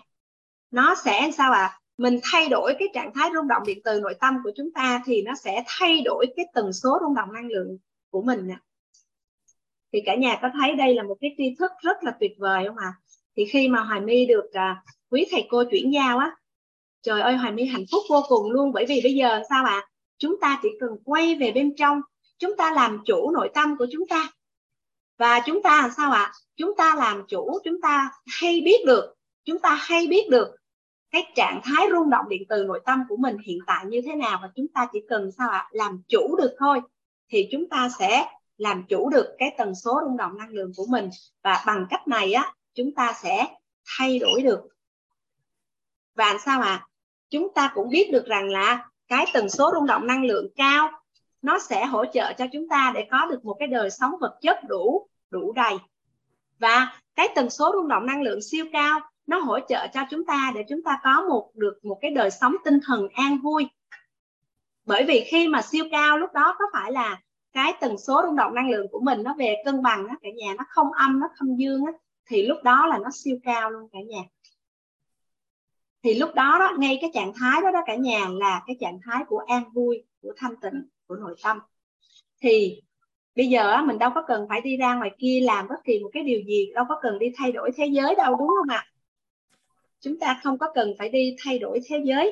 Nó 0.71 0.95
sẽ 0.95 1.31
sao 1.37 1.51
ạ? 1.51 1.61
à? 1.61 1.79
Mình 1.97 2.19
thay 2.23 2.49
đổi 2.49 2.75
cái 2.79 2.87
trạng 2.93 3.13
thái 3.13 3.29
rung 3.33 3.47
động 3.47 3.63
điện 3.65 3.79
từ 3.83 3.99
nội 3.99 4.13
tâm 4.19 4.35
của 4.43 4.51
chúng 4.55 4.71
ta 4.71 5.01
thì 5.05 5.21
nó 5.21 5.35
sẽ 5.35 5.63
thay 5.67 6.01
đổi 6.01 6.25
cái 6.35 6.45
tần 6.53 6.73
số 6.73 6.97
rung 7.01 7.15
động 7.15 7.33
năng 7.33 7.47
lượng 7.47 7.77
của 8.09 8.21
mình 8.21 8.47
nè 8.47 8.55
thì 9.93 10.01
cả 10.05 10.15
nhà 10.15 10.39
có 10.41 10.49
thấy 10.59 10.75
đây 10.75 10.95
là 10.95 11.03
một 11.03 11.17
cái 11.21 11.35
tri 11.37 11.55
thức 11.59 11.71
rất 11.81 12.03
là 12.03 12.11
tuyệt 12.19 12.31
vời 12.37 12.65
không 12.67 12.77
ạ 12.77 12.85
à? 12.85 12.97
thì 13.35 13.45
khi 13.45 13.67
mà 13.67 13.83
hoài 13.83 14.01
my 14.01 14.25
được 14.25 14.49
à, 14.53 14.83
quý 15.11 15.25
thầy 15.31 15.47
cô 15.49 15.63
chuyển 15.71 15.93
giao 15.93 16.17
á 16.17 16.35
trời 17.01 17.21
ơi 17.21 17.35
hoài 17.35 17.51
my 17.51 17.65
hạnh 17.65 17.85
phúc 17.91 18.03
vô 18.09 18.23
cùng 18.27 18.51
luôn 18.51 18.71
bởi 18.71 18.85
vì 18.85 19.01
bây 19.03 19.13
giờ 19.13 19.41
sao 19.49 19.65
ạ 19.65 19.73
à? 19.73 19.87
chúng 20.17 20.39
ta 20.41 20.59
chỉ 20.61 20.69
cần 20.79 20.89
quay 21.05 21.35
về 21.35 21.51
bên 21.51 21.75
trong 21.75 22.01
chúng 22.37 22.57
ta 22.57 22.73
làm 22.73 23.01
chủ 23.05 23.31
nội 23.31 23.49
tâm 23.53 23.77
của 23.77 23.87
chúng 23.91 24.07
ta 24.07 24.29
và 25.17 25.39
chúng 25.45 25.63
ta 25.63 25.81
làm 25.81 25.91
sao 25.97 26.11
ạ 26.11 26.23
à? 26.23 26.33
chúng 26.55 26.75
ta 26.77 26.95
làm 26.95 27.23
chủ 27.27 27.59
chúng 27.63 27.81
ta 27.81 28.11
hay 28.27 28.61
biết 28.65 28.85
được 28.85 29.15
chúng 29.45 29.59
ta 29.59 29.75
hay 29.81 30.07
biết 30.07 30.29
được 30.29 30.55
cái 31.17 31.31
trạng 31.35 31.61
thái 31.63 31.87
rung 31.91 32.09
động 32.09 32.25
điện 32.29 32.43
từ 32.49 32.63
nội 32.63 32.81
tâm 32.85 33.03
của 33.09 33.17
mình 33.17 33.37
hiện 33.45 33.59
tại 33.67 33.85
như 33.85 34.01
thế 34.05 34.15
nào 34.15 34.39
và 34.41 34.49
chúng 34.55 34.67
ta 34.67 34.87
chỉ 34.93 34.99
cần 35.09 35.31
sao 35.37 35.49
ạ? 35.49 35.57
À? 35.57 35.69
làm 35.71 36.01
chủ 36.07 36.35
được 36.37 36.55
thôi. 36.59 36.81
Thì 37.29 37.47
chúng 37.51 37.69
ta 37.69 37.89
sẽ 37.99 38.25
làm 38.57 38.83
chủ 38.89 39.09
được 39.09 39.35
cái 39.37 39.55
tần 39.57 39.75
số 39.75 39.99
rung 40.05 40.17
động 40.17 40.37
năng 40.37 40.49
lượng 40.49 40.71
của 40.75 40.85
mình. 40.89 41.09
Và 41.43 41.63
bằng 41.67 41.85
cách 41.89 42.07
này 42.07 42.33
á, 42.33 42.53
chúng 42.73 42.95
ta 42.95 43.13
sẽ 43.23 43.47
thay 43.97 44.19
đổi 44.19 44.41
được. 44.41 44.59
Và 46.15 46.37
sao 46.45 46.61
à 46.61 46.87
chúng 47.29 47.53
ta 47.53 47.71
cũng 47.73 47.89
biết 47.89 48.09
được 48.11 48.25
rằng 48.25 48.49
là 48.49 48.89
cái 49.07 49.25
tần 49.33 49.49
số 49.49 49.71
rung 49.73 49.85
động 49.85 50.07
năng 50.07 50.25
lượng 50.25 50.47
cao, 50.55 50.91
nó 51.41 51.59
sẽ 51.59 51.85
hỗ 51.85 52.05
trợ 52.05 52.33
cho 52.33 52.45
chúng 52.53 52.69
ta 52.69 52.91
để 52.95 53.07
có 53.11 53.25
được 53.25 53.45
một 53.45 53.55
cái 53.59 53.67
đời 53.67 53.89
sống 53.89 54.11
vật 54.21 54.37
chất 54.41 54.59
đủ 54.67 55.07
đủ 55.29 55.53
đầy. 55.53 55.77
Và 56.59 57.01
cái 57.15 57.27
tần 57.35 57.49
số 57.49 57.71
rung 57.73 57.87
động 57.87 58.05
năng 58.05 58.21
lượng 58.21 58.39
siêu 58.41 58.65
cao 58.73 58.99
nó 59.27 59.39
hỗ 59.39 59.59
trợ 59.59 59.87
cho 59.93 60.01
chúng 60.09 60.25
ta 60.25 60.51
để 60.55 60.63
chúng 60.69 60.83
ta 60.83 60.99
có 61.03 61.25
một, 61.29 61.51
được 61.55 61.79
một 61.83 61.97
cái 62.01 62.11
đời 62.11 62.31
sống 62.31 62.55
tinh 62.65 62.79
thần 62.85 63.07
an 63.13 63.37
vui. 63.37 63.67
Bởi 64.85 65.03
vì 65.07 65.23
khi 65.27 65.47
mà 65.47 65.61
siêu 65.61 65.85
cao, 65.91 66.17
lúc 66.17 66.33
đó 66.33 66.55
có 66.59 66.65
phải 66.73 66.91
là 66.91 67.21
cái 67.53 67.73
tần 67.79 67.97
số 67.97 68.21
rung 68.25 68.35
động 68.35 68.55
năng 68.55 68.69
lượng 68.69 68.87
của 68.91 68.99
mình 68.99 69.23
nó 69.23 69.35
về 69.37 69.55
cân 69.65 69.81
bằng 69.81 70.07
á, 70.07 70.15
cả 70.21 70.29
nhà 70.35 70.53
nó 70.57 70.63
không 70.69 70.91
âm, 70.91 71.19
nó 71.19 71.27
không 71.35 71.59
dương 71.59 71.85
á, 71.85 71.91
thì 72.27 72.45
lúc 72.45 72.57
đó 72.63 72.87
là 72.87 72.97
nó 72.97 73.09
siêu 73.13 73.37
cao 73.43 73.69
luôn 73.69 73.89
cả 73.93 73.99
nhà. 74.07 74.21
Thì 76.03 76.13
lúc 76.13 76.35
đó 76.35 76.57
đó, 76.59 76.73
ngay 76.77 76.97
cái 77.01 77.11
trạng 77.13 77.31
thái 77.39 77.61
đó 77.61 77.71
đó 77.71 77.81
cả 77.85 77.95
nhà 77.95 78.27
là 78.29 78.61
cái 78.67 78.75
trạng 78.79 78.99
thái 79.05 79.23
của 79.27 79.39
an 79.47 79.63
vui, 79.73 80.03
của 80.21 80.33
thanh 80.37 80.55
tịnh, 80.61 80.83
của 81.07 81.15
nội 81.15 81.35
tâm. 81.43 81.59
Thì 82.41 82.81
bây 83.35 83.47
giờ 83.47 83.81
mình 83.81 83.99
đâu 83.99 84.11
có 84.15 84.23
cần 84.27 84.45
phải 84.49 84.61
đi 84.61 84.77
ra 84.77 84.95
ngoài 84.95 85.11
kia 85.19 85.39
làm 85.43 85.67
bất 85.67 85.83
kỳ 85.83 85.99
một 85.99 86.09
cái 86.13 86.23
điều 86.23 86.41
gì, 86.47 86.71
đâu 86.75 86.85
có 86.89 86.99
cần 87.01 87.19
đi 87.19 87.31
thay 87.37 87.51
đổi 87.51 87.71
thế 87.75 87.85
giới 87.85 88.15
đâu, 88.15 88.35
đúng 88.35 88.47
không 88.47 88.69
ạ? 88.69 88.85
Chúng 89.99 90.19
ta 90.19 90.39
không 90.43 90.57
có 90.57 90.67
cần 90.75 90.93
phải 90.99 91.09
đi 91.09 91.35
thay 91.43 91.59
đổi 91.59 91.79
thế 91.89 92.01
giới, 92.05 92.31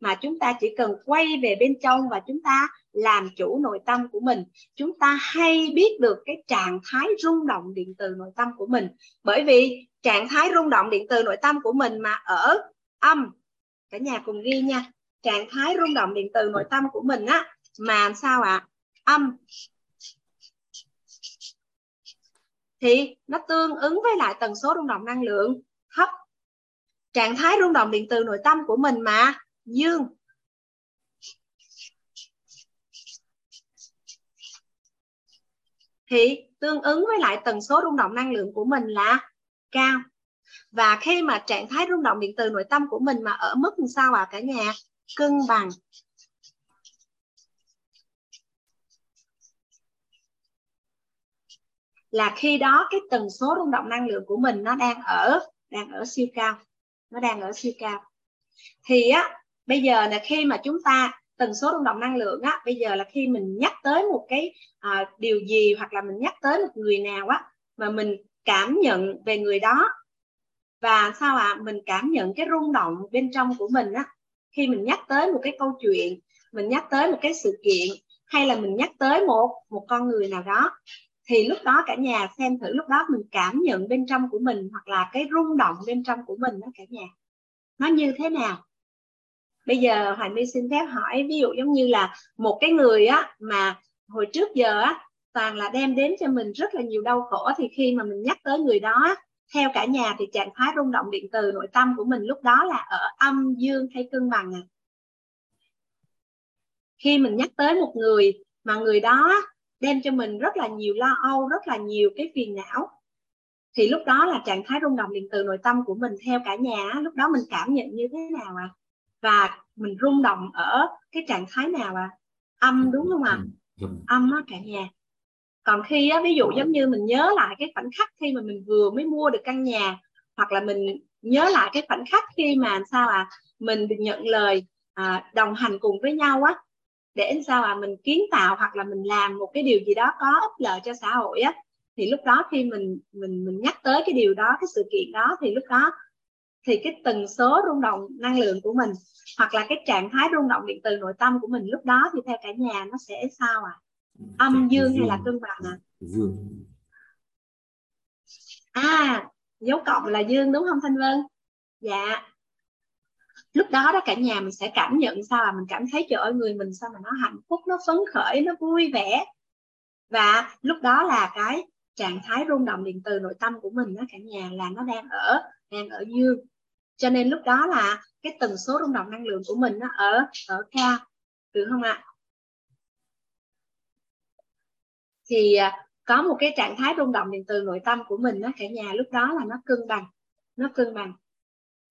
mà 0.00 0.14
chúng 0.14 0.38
ta 0.38 0.56
chỉ 0.60 0.74
cần 0.76 0.92
quay 1.04 1.26
về 1.42 1.56
bên 1.60 1.78
trong 1.82 2.00
và 2.10 2.20
chúng 2.26 2.42
ta 2.42 2.68
làm 2.92 3.30
chủ 3.36 3.58
nội 3.62 3.78
tâm 3.86 4.08
của 4.12 4.20
mình. 4.20 4.44
Chúng 4.74 4.98
ta 4.98 5.18
hay 5.20 5.72
biết 5.74 6.00
được 6.00 6.18
cái 6.26 6.42
trạng 6.46 6.80
thái 6.90 7.06
rung 7.18 7.46
động 7.46 7.74
điện 7.74 7.94
từ 7.98 8.14
nội 8.18 8.30
tâm 8.36 8.48
của 8.56 8.66
mình. 8.66 8.88
Bởi 9.24 9.44
vì 9.44 9.86
trạng 10.02 10.28
thái 10.28 10.48
rung 10.54 10.70
động 10.70 10.90
điện 10.90 11.06
từ 11.10 11.22
nội 11.22 11.36
tâm 11.42 11.58
của 11.62 11.72
mình 11.72 11.98
mà 11.98 12.12
ở 12.24 12.58
âm, 12.98 13.26
cả 13.90 13.98
nhà 13.98 14.22
cùng 14.26 14.42
ghi 14.42 14.60
nha, 14.60 14.92
trạng 15.22 15.46
thái 15.50 15.76
rung 15.78 15.94
động 15.94 16.14
điện 16.14 16.26
từ 16.34 16.50
nội 16.52 16.64
tâm 16.70 16.84
của 16.92 17.02
mình 17.02 17.26
á, 17.26 17.56
mà 17.78 18.12
sao 18.14 18.42
ạ? 18.42 18.50
À? 18.50 18.66
âm. 19.04 19.36
Thì 22.80 23.16
nó 23.26 23.38
tương 23.48 23.76
ứng 23.76 24.00
với 24.02 24.16
lại 24.18 24.34
tần 24.40 24.54
số 24.62 24.72
rung 24.76 24.86
động 24.86 25.04
năng 25.04 25.22
lượng 25.22 25.60
thấp 25.96 26.08
trạng 27.12 27.36
thái 27.36 27.56
rung 27.60 27.72
động 27.72 27.90
điện 27.90 28.06
từ 28.10 28.24
nội 28.24 28.38
tâm 28.44 28.58
của 28.66 28.76
mình 28.76 29.00
mà. 29.00 29.34
Dương. 29.64 30.06
Thì 36.10 36.38
tương 36.60 36.82
ứng 36.82 37.04
với 37.06 37.18
lại 37.18 37.40
tần 37.44 37.60
số 37.60 37.80
rung 37.82 37.96
động 37.96 38.14
năng 38.14 38.32
lượng 38.32 38.52
của 38.54 38.64
mình 38.64 38.84
là 38.86 39.30
cao. 39.70 40.00
Và 40.70 40.98
khi 41.00 41.22
mà 41.22 41.42
trạng 41.46 41.68
thái 41.68 41.86
rung 41.90 42.02
động 42.02 42.20
điện 42.20 42.34
từ 42.36 42.50
nội 42.50 42.64
tâm 42.70 42.86
của 42.90 42.98
mình 42.98 43.22
mà 43.22 43.32
ở 43.32 43.54
mức 43.54 43.78
làm 43.78 43.88
sao 43.88 44.14
ạ 44.14 44.22
à, 44.22 44.28
cả 44.30 44.40
nhà? 44.40 44.72
Cân 45.16 45.32
bằng. 45.48 45.68
Là 52.10 52.32
khi 52.36 52.58
đó 52.58 52.88
cái 52.90 53.00
tần 53.10 53.30
số 53.30 53.54
rung 53.58 53.70
động 53.70 53.88
năng 53.88 54.06
lượng 54.06 54.24
của 54.26 54.36
mình 54.36 54.62
nó 54.62 54.74
đang 54.74 55.02
ở 55.02 55.40
đang 55.70 55.90
ở 55.90 56.04
siêu 56.04 56.26
cao 56.34 56.58
nó 57.10 57.20
đang 57.20 57.40
ở 57.40 57.52
siêu 57.52 57.72
cao 57.78 58.02
thì 58.86 59.08
á 59.08 59.30
bây 59.66 59.82
giờ 59.82 60.06
là 60.06 60.20
khi 60.24 60.44
mà 60.44 60.60
chúng 60.64 60.76
ta 60.84 61.12
tần 61.36 61.54
số 61.54 61.70
rung 61.72 61.84
động 61.84 62.00
năng 62.00 62.16
lượng 62.16 62.42
á 62.42 62.60
bây 62.64 62.74
giờ 62.74 62.94
là 62.94 63.04
khi 63.12 63.26
mình 63.28 63.58
nhắc 63.58 63.72
tới 63.82 64.02
một 64.02 64.26
cái 64.28 64.54
à, 64.78 65.10
điều 65.18 65.40
gì 65.48 65.74
hoặc 65.78 65.92
là 65.92 66.02
mình 66.02 66.18
nhắc 66.18 66.34
tới 66.42 66.58
một 66.58 66.72
người 66.74 66.98
nào 66.98 67.28
á 67.28 67.44
mà 67.76 67.90
mình 67.90 68.16
cảm 68.44 68.78
nhận 68.82 69.22
về 69.24 69.38
người 69.38 69.60
đó 69.60 69.88
và 70.80 71.12
sao 71.20 71.36
ạ 71.36 71.54
à? 71.56 71.60
mình 71.62 71.78
cảm 71.86 72.10
nhận 72.10 72.34
cái 72.34 72.46
rung 72.50 72.72
động 72.72 72.96
bên 73.12 73.30
trong 73.32 73.54
của 73.58 73.68
mình 73.68 73.92
á 73.92 74.04
khi 74.56 74.66
mình 74.66 74.84
nhắc 74.84 75.00
tới 75.08 75.32
một 75.32 75.40
cái 75.42 75.56
câu 75.58 75.72
chuyện 75.80 76.20
mình 76.52 76.68
nhắc 76.68 76.84
tới 76.90 77.12
một 77.12 77.18
cái 77.22 77.34
sự 77.34 77.60
kiện 77.64 77.88
hay 78.26 78.46
là 78.46 78.56
mình 78.56 78.76
nhắc 78.76 78.90
tới 78.98 79.26
một 79.26 79.50
một 79.70 79.86
con 79.88 80.08
người 80.08 80.28
nào 80.28 80.42
đó 80.42 80.70
thì 81.30 81.48
lúc 81.48 81.58
đó 81.64 81.84
cả 81.86 81.94
nhà 81.94 82.28
xem 82.38 82.58
thử, 82.58 82.72
lúc 82.72 82.88
đó 82.88 83.06
mình 83.10 83.22
cảm 83.30 83.60
nhận 83.62 83.88
bên 83.88 84.06
trong 84.06 84.30
của 84.30 84.38
mình 84.38 84.68
hoặc 84.72 84.88
là 84.88 85.10
cái 85.12 85.28
rung 85.30 85.56
động 85.56 85.76
bên 85.86 86.04
trong 86.04 86.18
của 86.26 86.36
mình 86.40 86.60
đó 86.60 86.66
cả 86.74 86.84
nhà. 86.88 87.06
Nó 87.78 87.86
như 87.88 88.12
thế 88.18 88.30
nào? 88.30 88.64
Bây 89.66 89.76
giờ 89.76 90.14
hoài 90.16 90.30
my 90.30 90.46
xin 90.46 90.70
phép 90.70 90.84
hỏi, 90.84 91.26
ví 91.28 91.38
dụ 91.38 91.52
giống 91.58 91.72
như 91.72 91.86
là 91.86 92.14
một 92.36 92.58
cái 92.60 92.70
người 92.70 93.06
á 93.06 93.36
mà 93.38 93.80
hồi 94.08 94.26
trước 94.32 94.54
giờ 94.54 94.80
á 94.80 95.06
toàn 95.32 95.56
là 95.56 95.68
đem 95.68 95.94
đến 95.94 96.14
cho 96.20 96.26
mình 96.26 96.52
rất 96.52 96.74
là 96.74 96.82
nhiều 96.82 97.02
đau 97.02 97.26
khổ, 97.30 97.50
thì 97.56 97.68
khi 97.76 97.94
mà 97.94 98.04
mình 98.04 98.22
nhắc 98.22 98.38
tới 98.44 98.58
người 98.58 98.80
đó 98.80 99.16
theo 99.54 99.70
cả 99.74 99.84
nhà 99.84 100.14
thì 100.18 100.26
trạng 100.32 100.50
thái 100.54 100.72
rung 100.76 100.90
động 100.90 101.10
điện 101.10 101.26
từ 101.32 101.52
nội 101.54 101.66
tâm 101.72 101.94
của 101.96 102.04
mình 102.04 102.22
lúc 102.22 102.42
đó 102.42 102.64
là 102.64 102.76
ở 102.76 103.08
âm 103.16 103.54
dương 103.58 103.86
hay 103.94 104.08
cân 104.12 104.30
bằng 104.30 104.54
à? 104.54 104.62
Khi 106.98 107.18
mình 107.18 107.36
nhắc 107.36 107.50
tới 107.56 107.74
một 107.74 107.92
người 107.96 108.44
mà 108.64 108.74
người 108.74 109.00
đó 109.00 109.42
đem 109.80 110.02
cho 110.02 110.10
mình 110.10 110.38
rất 110.38 110.56
là 110.56 110.68
nhiều 110.68 110.94
lo 110.94 111.16
âu 111.22 111.48
rất 111.48 111.68
là 111.68 111.76
nhiều 111.76 112.10
cái 112.16 112.32
phiền 112.34 112.54
não. 112.54 112.88
Thì 113.76 113.88
lúc 113.88 114.02
đó 114.06 114.24
là 114.24 114.42
trạng 114.46 114.62
thái 114.66 114.80
rung 114.82 114.96
động 114.96 115.12
điện 115.12 115.28
từ 115.30 115.42
nội 115.42 115.58
tâm 115.62 115.84
của 115.84 115.94
mình 115.94 116.12
theo 116.26 116.40
cả 116.44 116.56
nhà 116.56 116.94
lúc 116.94 117.14
đó 117.14 117.28
mình 117.28 117.42
cảm 117.50 117.74
nhận 117.74 117.86
như 117.94 118.08
thế 118.12 118.18
nào 118.38 118.56
à? 118.56 118.68
Và 119.20 119.58
mình 119.76 119.96
rung 120.00 120.22
động 120.22 120.50
ở 120.54 120.88
cái 121.12 121.24
trạng 121.28 121.44
thái 121.50 121.68
nào 121.68 121.94
à? 121.94 122.10
Âm 122.58 122.90
đúng 122.92 123.08
không 123.12 123.22
ạ? 123.22 123.30
À? 123.30 123.44
âm 124.06 124.32
á 124.32 124.42
cả 124.46 124.58
nhà. 124.58 124.88
Còn 125.62 125.82
khi 125.82 126.08
á, 126.08 126.20
ví 126.24 126.34
dụ 126.34 126.50
giống 126.56 126.72
như 126.72 126.86
mình 126.86 127.06
nhớ 127.06 127.30
lại 127.36 127.56
cái 127.58 127.72
khoảnh 127.74 127.90
khắc 127.98 128.10
khi 128.20 128.32
mà 128.32 128.40
mình 128.40 128.64
vừa 128.66 128.90
mới 128.90 129.04
mua 129.04 129.30
được 129.30 129.40
căn 129.44 129.62
nhà 129.62 129.98
hoặc 130.36 130.52
là 130.52 130.60
mình 130.60 130.96
nhớ 131.22 131.48
lại 131.52 131.70
cái 131.72 131.82
khoảnh 131.88 132.04
khắc 132.10 132.24
khi 132.36 132.56
mà 132.56 132.80
sao 132.90 133.08
à 133.08 133.28
mình 133.58 133.88
được 133.88 133.96
nhận 133.98 134.26
lời 134.26 134.66
à, 134.94 135.30
đồng 135.34 135.54
hành 135.54 135.78
cùng 135.78 136.00
với 136.02 136.12
nhau 136.12 136.42
á 136.42 136.54
để 137.14 137.40
sao 137.46 137.62
à 137.62 137.74
mình 137.74 137.96
kiến 138.04 138.20
tạo 138.30 138.56
hoặc 138.56 138.76
là 138.76 138.84
mình 138.84 139.02
làm 139.02 139.38
một 139.38 139.50
cái 139.54 139.62
điều 139.62 139.78
gì 139.86 139.94
đó 139.94 140.12
có 140.20 140.40
ích 140.40 140.52
lợi 140.58 140.80
cho 140.84 140.94
xã 140.94 141.14
hội 141.14 141.40
á 141.40 141.54
thì 141.96 142.10
lúc 142.10 142.20
đó 142.24 142.44
khi 142.50 142.64
mình 142.64 142.98
mình 143.12 143.44
mình 143.44 143.60
nhắc 143.60 143.82
tới 143.82 144.02
cái 144.06 144.12
điều 144.12 144.34
đó 144.34 144.56
cái 144.60 144.68
sự 144.74 144.88
kiện 144.92 145.12
đó 145.12 145.36
thì 145.40 145.54
lúc 145.54 145.64
đó 145.68 145.92
thì 146.66 146.80
cái 146.84 147.00
tần 147.04 147.28
số 147.28 147.60
rung 147.66 147.80
động 147.80 148.06
năng 148.10 148.38
lượng 148.38 148.60
của 148.62 148.74
mình 148.74 148.90
hoặc 149.38 149.54
là 149.54 149.66
cái 149.68 149.78
trạng 149.86 150.10
thái 150.12 150.28
rung 150.32 150.48
động 150.48 150.66
điện 150.66 150.80
từ 150.84 150.96
nội 150.96 151.12
tâm 151.18 151.38
của 151.40 151.48
mình 151.48 151.66
lúc 151.66 151.84
đó 151.84 152.10
thì 152.14 152.20
theo 152.26 152.36
cả 152.42 152.48
nhà 152.58 152.84
nó 152.84 152.98
sẽ 153.08 153.24
sao 153.38 153.64
à 153.64 153.74
âm 154.38 154.68
dương, 154.70 154.94
dương 154.94 154.98
hay 154.98 155.08
là 155.08 155.18
cân 155.24 155.40
bằng 155.40 155.60
à 155.64 155.78
dương. 156.00 156.64
À 158.72 159.26
dấu 159.60 159.82
cộng 159.86 160.06
là 160.06 160.20
dương 160.20 160.52
đúng 160.52 160.64
không 160.68 160.78
thanh 160.82 160.96
vân? 160.96 161.22
Dạ 161.80 162.22
lúc 163.54 163.66
đó 163.70 163.90
đó 163.92 164.00
cả 164.04 164.14
nhà 164.14 164.40
mình 164.40 164.52
sẽ 164.52 164.72
cảm 164.74 164.98
nhận 164.98 165.24
sao 165.30 165.44
là 165.44 165.52
mình 165.52 165.66
cảm 165.68 165.84
thấy, 165.92 166.06
trời 166.10 166.20
ơi, 166.20 166.32
người 166.32 166.54
mình 166.54 166.74
sao 166.74 166.90
mà 166.94 166.98
nó 167.02 167.10
hạnh 167.22 167.36
phúc, 167.48 167.60
nó 167.68 167.78
phấn 167.86 167.96
khởi, 168.12 168.40
nó 168.40 168.52
vui 168.60 168.90
vẻ. 168.92 169.24
Và 170.10 170.56
lúc 170.62 170.76
đó 170.82 171.02
là 171.02 171.32
cái 171.34 171.64
trạng 171.94 172.20
thái 172.24 172.44
rung 172.48 172.64
động 172.64 172.84
điện 172.84 173.02
từ 173.04 173.18
nội 173.20 173.34
tâm 173.40 173.60
của 173.60 173.70
mình 173.70 173.94
đó 173.94 174.02
cả 174.12 174.18
nhà 174.18 174.50
là 174.52 174.70
nó 174.70 174.82
đang 174.82 175.08
ở 175.10 175.42
đang 175.70 175.88
ở 175.88 176.04
dương. 176.08 176.38
Cho 176.96 177.10
nên 177.10 177.28
lúc 177.28 177.40
đó 177.44 177.66
là 177.66 178.02
cái 178.22 178.36
tần 178.40 178.56
số 178.66 178.78
rung 178.80 178.92
động 178.92 179.10
năng 179.10 179.26
lượng 179.26 179.42
của 179.46 179.54
mình 179.56 179.78
nó 179.78 179.86
ở 179.96 180.26
ở 180.48 180.62
cao 180.70 180.98
được 181.52 181.66
không 181.70 181.82
ạ? 181.82 182.04
Thì 185.30 185.54
à, 185.54 185.86
có 186.04 186.22
một 186.22 186.36
cái 186.40 186.54
trạng 186.56 186.76
thái 186.78 186.94
rung 186.98 187.12
động 187.12 187.30
điện 187.30 187.44
từ 187.48 187.62
nội 187.62 187.80
tâm 187.84 188.02
của 188.08 188.16
mình 188.16 188.40
đó 188.42 188.48
cả 188.58 188.64
nhà, 188.68 188.92
lúc 188.94 189.06
đó 189.12 189.32
là 189.32 189.44
nó 189.48 189.56
cân 189.66 189.78
bằng, 189.88 190.04
nó 190.56 190.68
cân 190.74 190.94
bằng 190.94 191.12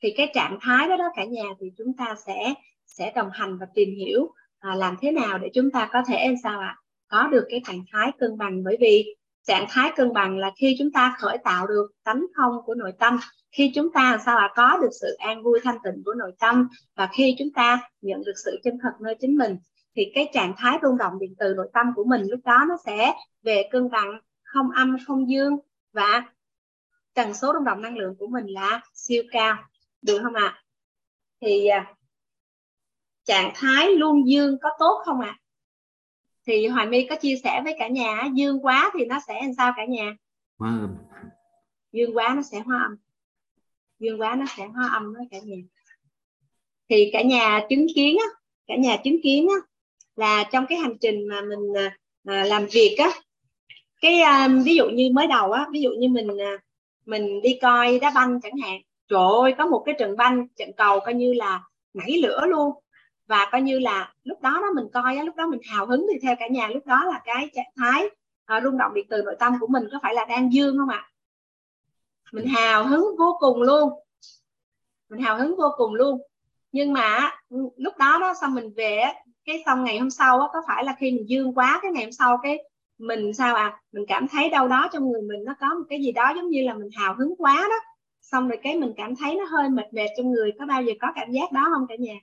thì 0.02 0.14
cái 0.18 0.32
trạng 0.34 0.58
thái 0.62 0.88
đó 0.88 0.98
đó 0.98 1.06
cả 1.16 1.24
nhà 1.24 1.44
thì 1.60 1.72
chúng 1.78 1.94
ta 1.98 2.16
sẽ 2.26 2.54
sẽ 2.86 3.12
đồng 3.16 3.30
hành 3.34 3.58
và 3.58 3.66
tìm 3.74 3.90
hiểu 3.98 4.34
à, 4.60 4.76
làm 4.76 4.96
thế 5.02 5.12
nào 5.12 5.38
để 5.38 5.50
chúng 5.54 5.72
ta 5.72 5.90
có 5.94 6.04
thể 6.08 6.36
sao 6.44 6.60
ạ 6.60 6.76
có 7.08 7.28
được 7.28 7.46
cái 7.50 7.62
trạng 7.68 7.84
thái 7.92 8.12
cân 8.20 8.38
bằng. 8.38 8.64
Bởi 8.64 8.78
vì 8.80 9.16
trạng 9.48 9.66
thái 9.70 9.92
cân 9.96 10.14
bằng 10.14 10.38
là 10.38 10.52
khi 10.58 10.76
chúng 10.80 10.92
ta 10.92 11.16
khởi 11.20 11.38
tạo 11.44 11.68
được 11.68 11.92
tánh 12.04 12.26
không 12.36 12.56
của 12.66 12.76
nội 12.76 12.92
tâm 13.00 13.20
khi 13.52 13.72
chúng 13.76 13.92
ta 13.92 14.20
sao 14.26 14.38
ạ 14.38 14.54
có 14.56 14.78
được 14.82 14.90
sự 15.02 15.16
an 15.20 15.44
vui 15.44 15.60
thanh 15.64 15.78
tịnh 15.84 16.04
của 16.06 16.14
nội 16.14 16.32
tâm 16.40 16.68
và 16.96 17.10
khi 17.14 17.36
chúng 17.40 17.54
ta 17.56 17.82
nhận 18.02 18.24
được 18.26 18.34
sự 18.46 18.60
chân 18.64 18.78
thật 18.84 18.92
nơi 19.02 19.16
chính 19.20 19.38
mình 19.38 19.58
thì 19.96 20.12
cái 20.16 20.30
trạng 20.34 20.54
thái 20.58 20.78
rung 20.82 20.98
động 20.98 21.14
điện 21.20 21.34
từ 21.40 21.54
nội 21.54 21.70
tâm 21.74 21.86
của 21.96 22.04
mình 22.04 22.22
lúc 22.30 22.40
đó 22.46 22.66
nó 22.70 22.78
sẽ 22.86 23.14
về 23.44 23.64
cân 23.72 23.90
bằng 23.90 24.20
không 24.44 24.72
âm 24.72 24.98
không 25.08 25.30
dương 25.30 25.58
và 25.94 26.24
tần 27.14 27.34
số 27.34 27.54
rung 27.54 27.64
động 27.64 27.82
năng 27.82 27.98
lượng 27.98 28.16
của 28.20 28.28
mình 28.28 28.46
là 28.48 28.82
siêu 28.94 29.24
cao 29.32 29.58
được 30.02 30.20
không 30.24 30.34
ạ 30.34 30.44
à? 30.44 30.64
thì 31.42 31.68
à, 31.68 31.96
trạng 33.24 33.52
thái 33.56 33.96
luôn 33.96 34.30
dương 34.30 34.58
có 34.62 34.70
tốt 34.80 35.02
không 35.06 35.22
ạ 35.22 35.28
à? 35.28 35.40
thì 36.48 36.68
hoài 36.68 36.88
my 36.88 37.08
có 37.10 37.16
chia 37.16 37.36
sẻ 37.44 37.62
với 37.64 37.76
cả 37.80 37.88
nhà 37.88 38.24
dương 38.34 38.66
quá 38.66 38.92
thì 38.94 39.06
nó 39.06 39.20
sẽ 39.28 39.42
làm 39.42 39.54
sao 39.58 39.74
cả 39.78 39.86
nhà 39.86 40.16
hóa 40.58 40.70
âm 40.70 40.98
dương 41.92 42.18
quá 42.18 42.34
nó 42.36 42.42
sẽ 42.42 42.60
hóa 42.60 42.82
âm 42.82 42.96
dương 44.00 44.22
quá 44.22 44.36
nó 44.36 44.46
sẽ 44.58 44.68
hóa 44.68 44.90
âm 44.94 45.14
đó 45.14 45.22
cả 45.32 45.38
nhà 45.44 45.58
thì 46.90 47.10
cả 47.14 47.22
nhà 47.22 47.66
chứng 47.70 47.88
kiến 47.96 48.18
á 48.20 48.26
cả 48.68 48.76
nhà 48.76 48.98
chứng 49.04 49.18
kiến 49.24 49.48
á 49.50 49.56
là 50.16 50.44
trong 50.52 50.66
cái 50.70 50.78
hành 50.78 50.98
trình 51.02 51.28
mà 51.28 51.42
mình 51.42 51.74
à, 51.78 51.98
à 52.26 52.44
làm 52.44 52.66
việc 52.72 52.96
á 52.98 53.12
cái 54.02 54.20
à, 54.20 54.48
ví 54.66 54.76
dụ 54.76 54.90
như 54.90 55.10
mới 55.14 55.28
đầu 55.28 55.52
á 55.52 55.68
ví 55.72 55.82
dụ 55.82 55.90
như 56.00 56.08
mình 56.10 56.42
à, 56.42 56.58
mình 57.06 57.42
đi 57.42 57.58
coi 57.62 58.00
đá 58.00 58.12
banh 58.16 58.42
chẳng 58.42 58.58
hạn 58.64 58.82
trời 59.10 59.22
ơi 59.42 59.56
có 59.58 59.66
một 59.66 59.84
cái 59.86 59.96
trận 60.00 60.18
banh 60.18 60.48
trận 60.48 60.72
cầu 60.78 61.00
coi 61.00 61.14
như 61.14 61.34
là 61.34 61.64
nảy 61.94 62.18
lửa 62.22 62.46
luôn. 62.48 62.74
Và 63.28 63.50
coi 63.52 63.62
như 63.62 63.80
là 63.80 64.14
lúc 64.24 64.42
đó 64.42 64.50
đó 64.62 64.68
mình 64.76 64.86
coi 64.94 65.18
á, 65.18 65.24
lúc 65.24 65.36
đó 65.36 65.48
mình 65.48 65.60
hào 65.64 65.86
hứng 65.86 66.08
thì 66.14 66.20
theo 66.22 66.36
cả 66.40 66.48
nhà 66.48 66.68
lúc 66.68 66.86
đó 66.86 67.06
là 67.06 67.22
cái 67.26 67.50
trạng 67.54 67.72
thái 67.78 68.06
uh, 68.58 68.64
rung 68.64 68.78
động 68.78 68.94
điện 68.94 69.06
từ 69.10 69.22
nội 69.22 69.36
tâm 69.40 69.54
của 69.60 69.68
mình 69.68 69.84
có 69.92 70.00
phải 70.04 70.14
là 70.14 70.26
đang 70.26 70.54
dương 70.54 70.78
không 70.78 70.90
ạ? 70.90 71.10
Mình 72.32 72.46
hào 72.46 72.88
hứng 72.88 73.06
vô 73.20 73.38
cùng 73.40 73.62
luôn. 73.62 73.90
Mình 75.10 75.22
hào 75.22 75.38
hứng 75.38 75.56
vô 75.56 75.68
cùng 75.78 75.94
luôn. 75.94 76.22
Nhưng 76.72 76.94
mà 76.94 77.32
lúc 77.78 77.98
đó 77.98 78.18
đó 78.22 78.34
xong 78.42 78.56
mình 78.56 78.74
về 78.76 79.04
cái 79.46 79.64
xong 79.66 79.84
ngày 79.84 80.00
hôm 80.00 80.10
sau 80.10 80.40
á, 80.40 80.48
có 80.54 80.62
phải 80.68 80.84
là 80.84 80.96
khi 81.00 81.12
mình 81.12 81.30
dương 81.30 81.54
quá 81.54 81.80
cái 81.82 81.92
ngày 81.92 82.04
hôm 82.04 82.12
sau 82.12 82.38
cái 82.44 82.60
mình 82.98 83.34
sao 83.34 83.56
à 83.56 83.82
mình 83.92 84.06
cảm 84.08 84.28
thấy 84.28 84.50
đâu 84.50 84.68
đó 84.68 84.90
trong 84.94 85.12
người 85.12 85.22
mình 85.22 85.44
nó 85.46 85.54
có 85.60 85.68
một 85.68 85.84
cái 85.90 86.02
gì 86.02 86.12
đó 86.12 86.34
giống 86.36 86.50
như 86.50 86.64
là 86.64 86.74
mình 86.74 86.90
hào 86.98 87.16
hứng 87.16 87.36
quá 87.38 87.68
đó 87.70 87.89
xong 88.32 88.48
rồi 88.48 88.60
cái 88.64 88.78
mình 88.78 88.94
cảm 88.98 89.16
thấy 89.16 89.36
nó 89.36 89.46
hơi 89.46 89.70
mệt 89.70 89.94
mệt 89.94 90.08
trong 90.18 90.32
người. 90.32 90.52
Có 90.60 90.66
bao 90.66 90.84
giờ 90.84 90.94
có 91.02 91.08
cảm 91.16 91.32
giác 91.32 91.52
đó 91.52 91.68
không 91.74 91.88
cả 91.90 91.96
nhà? 92.00 92.14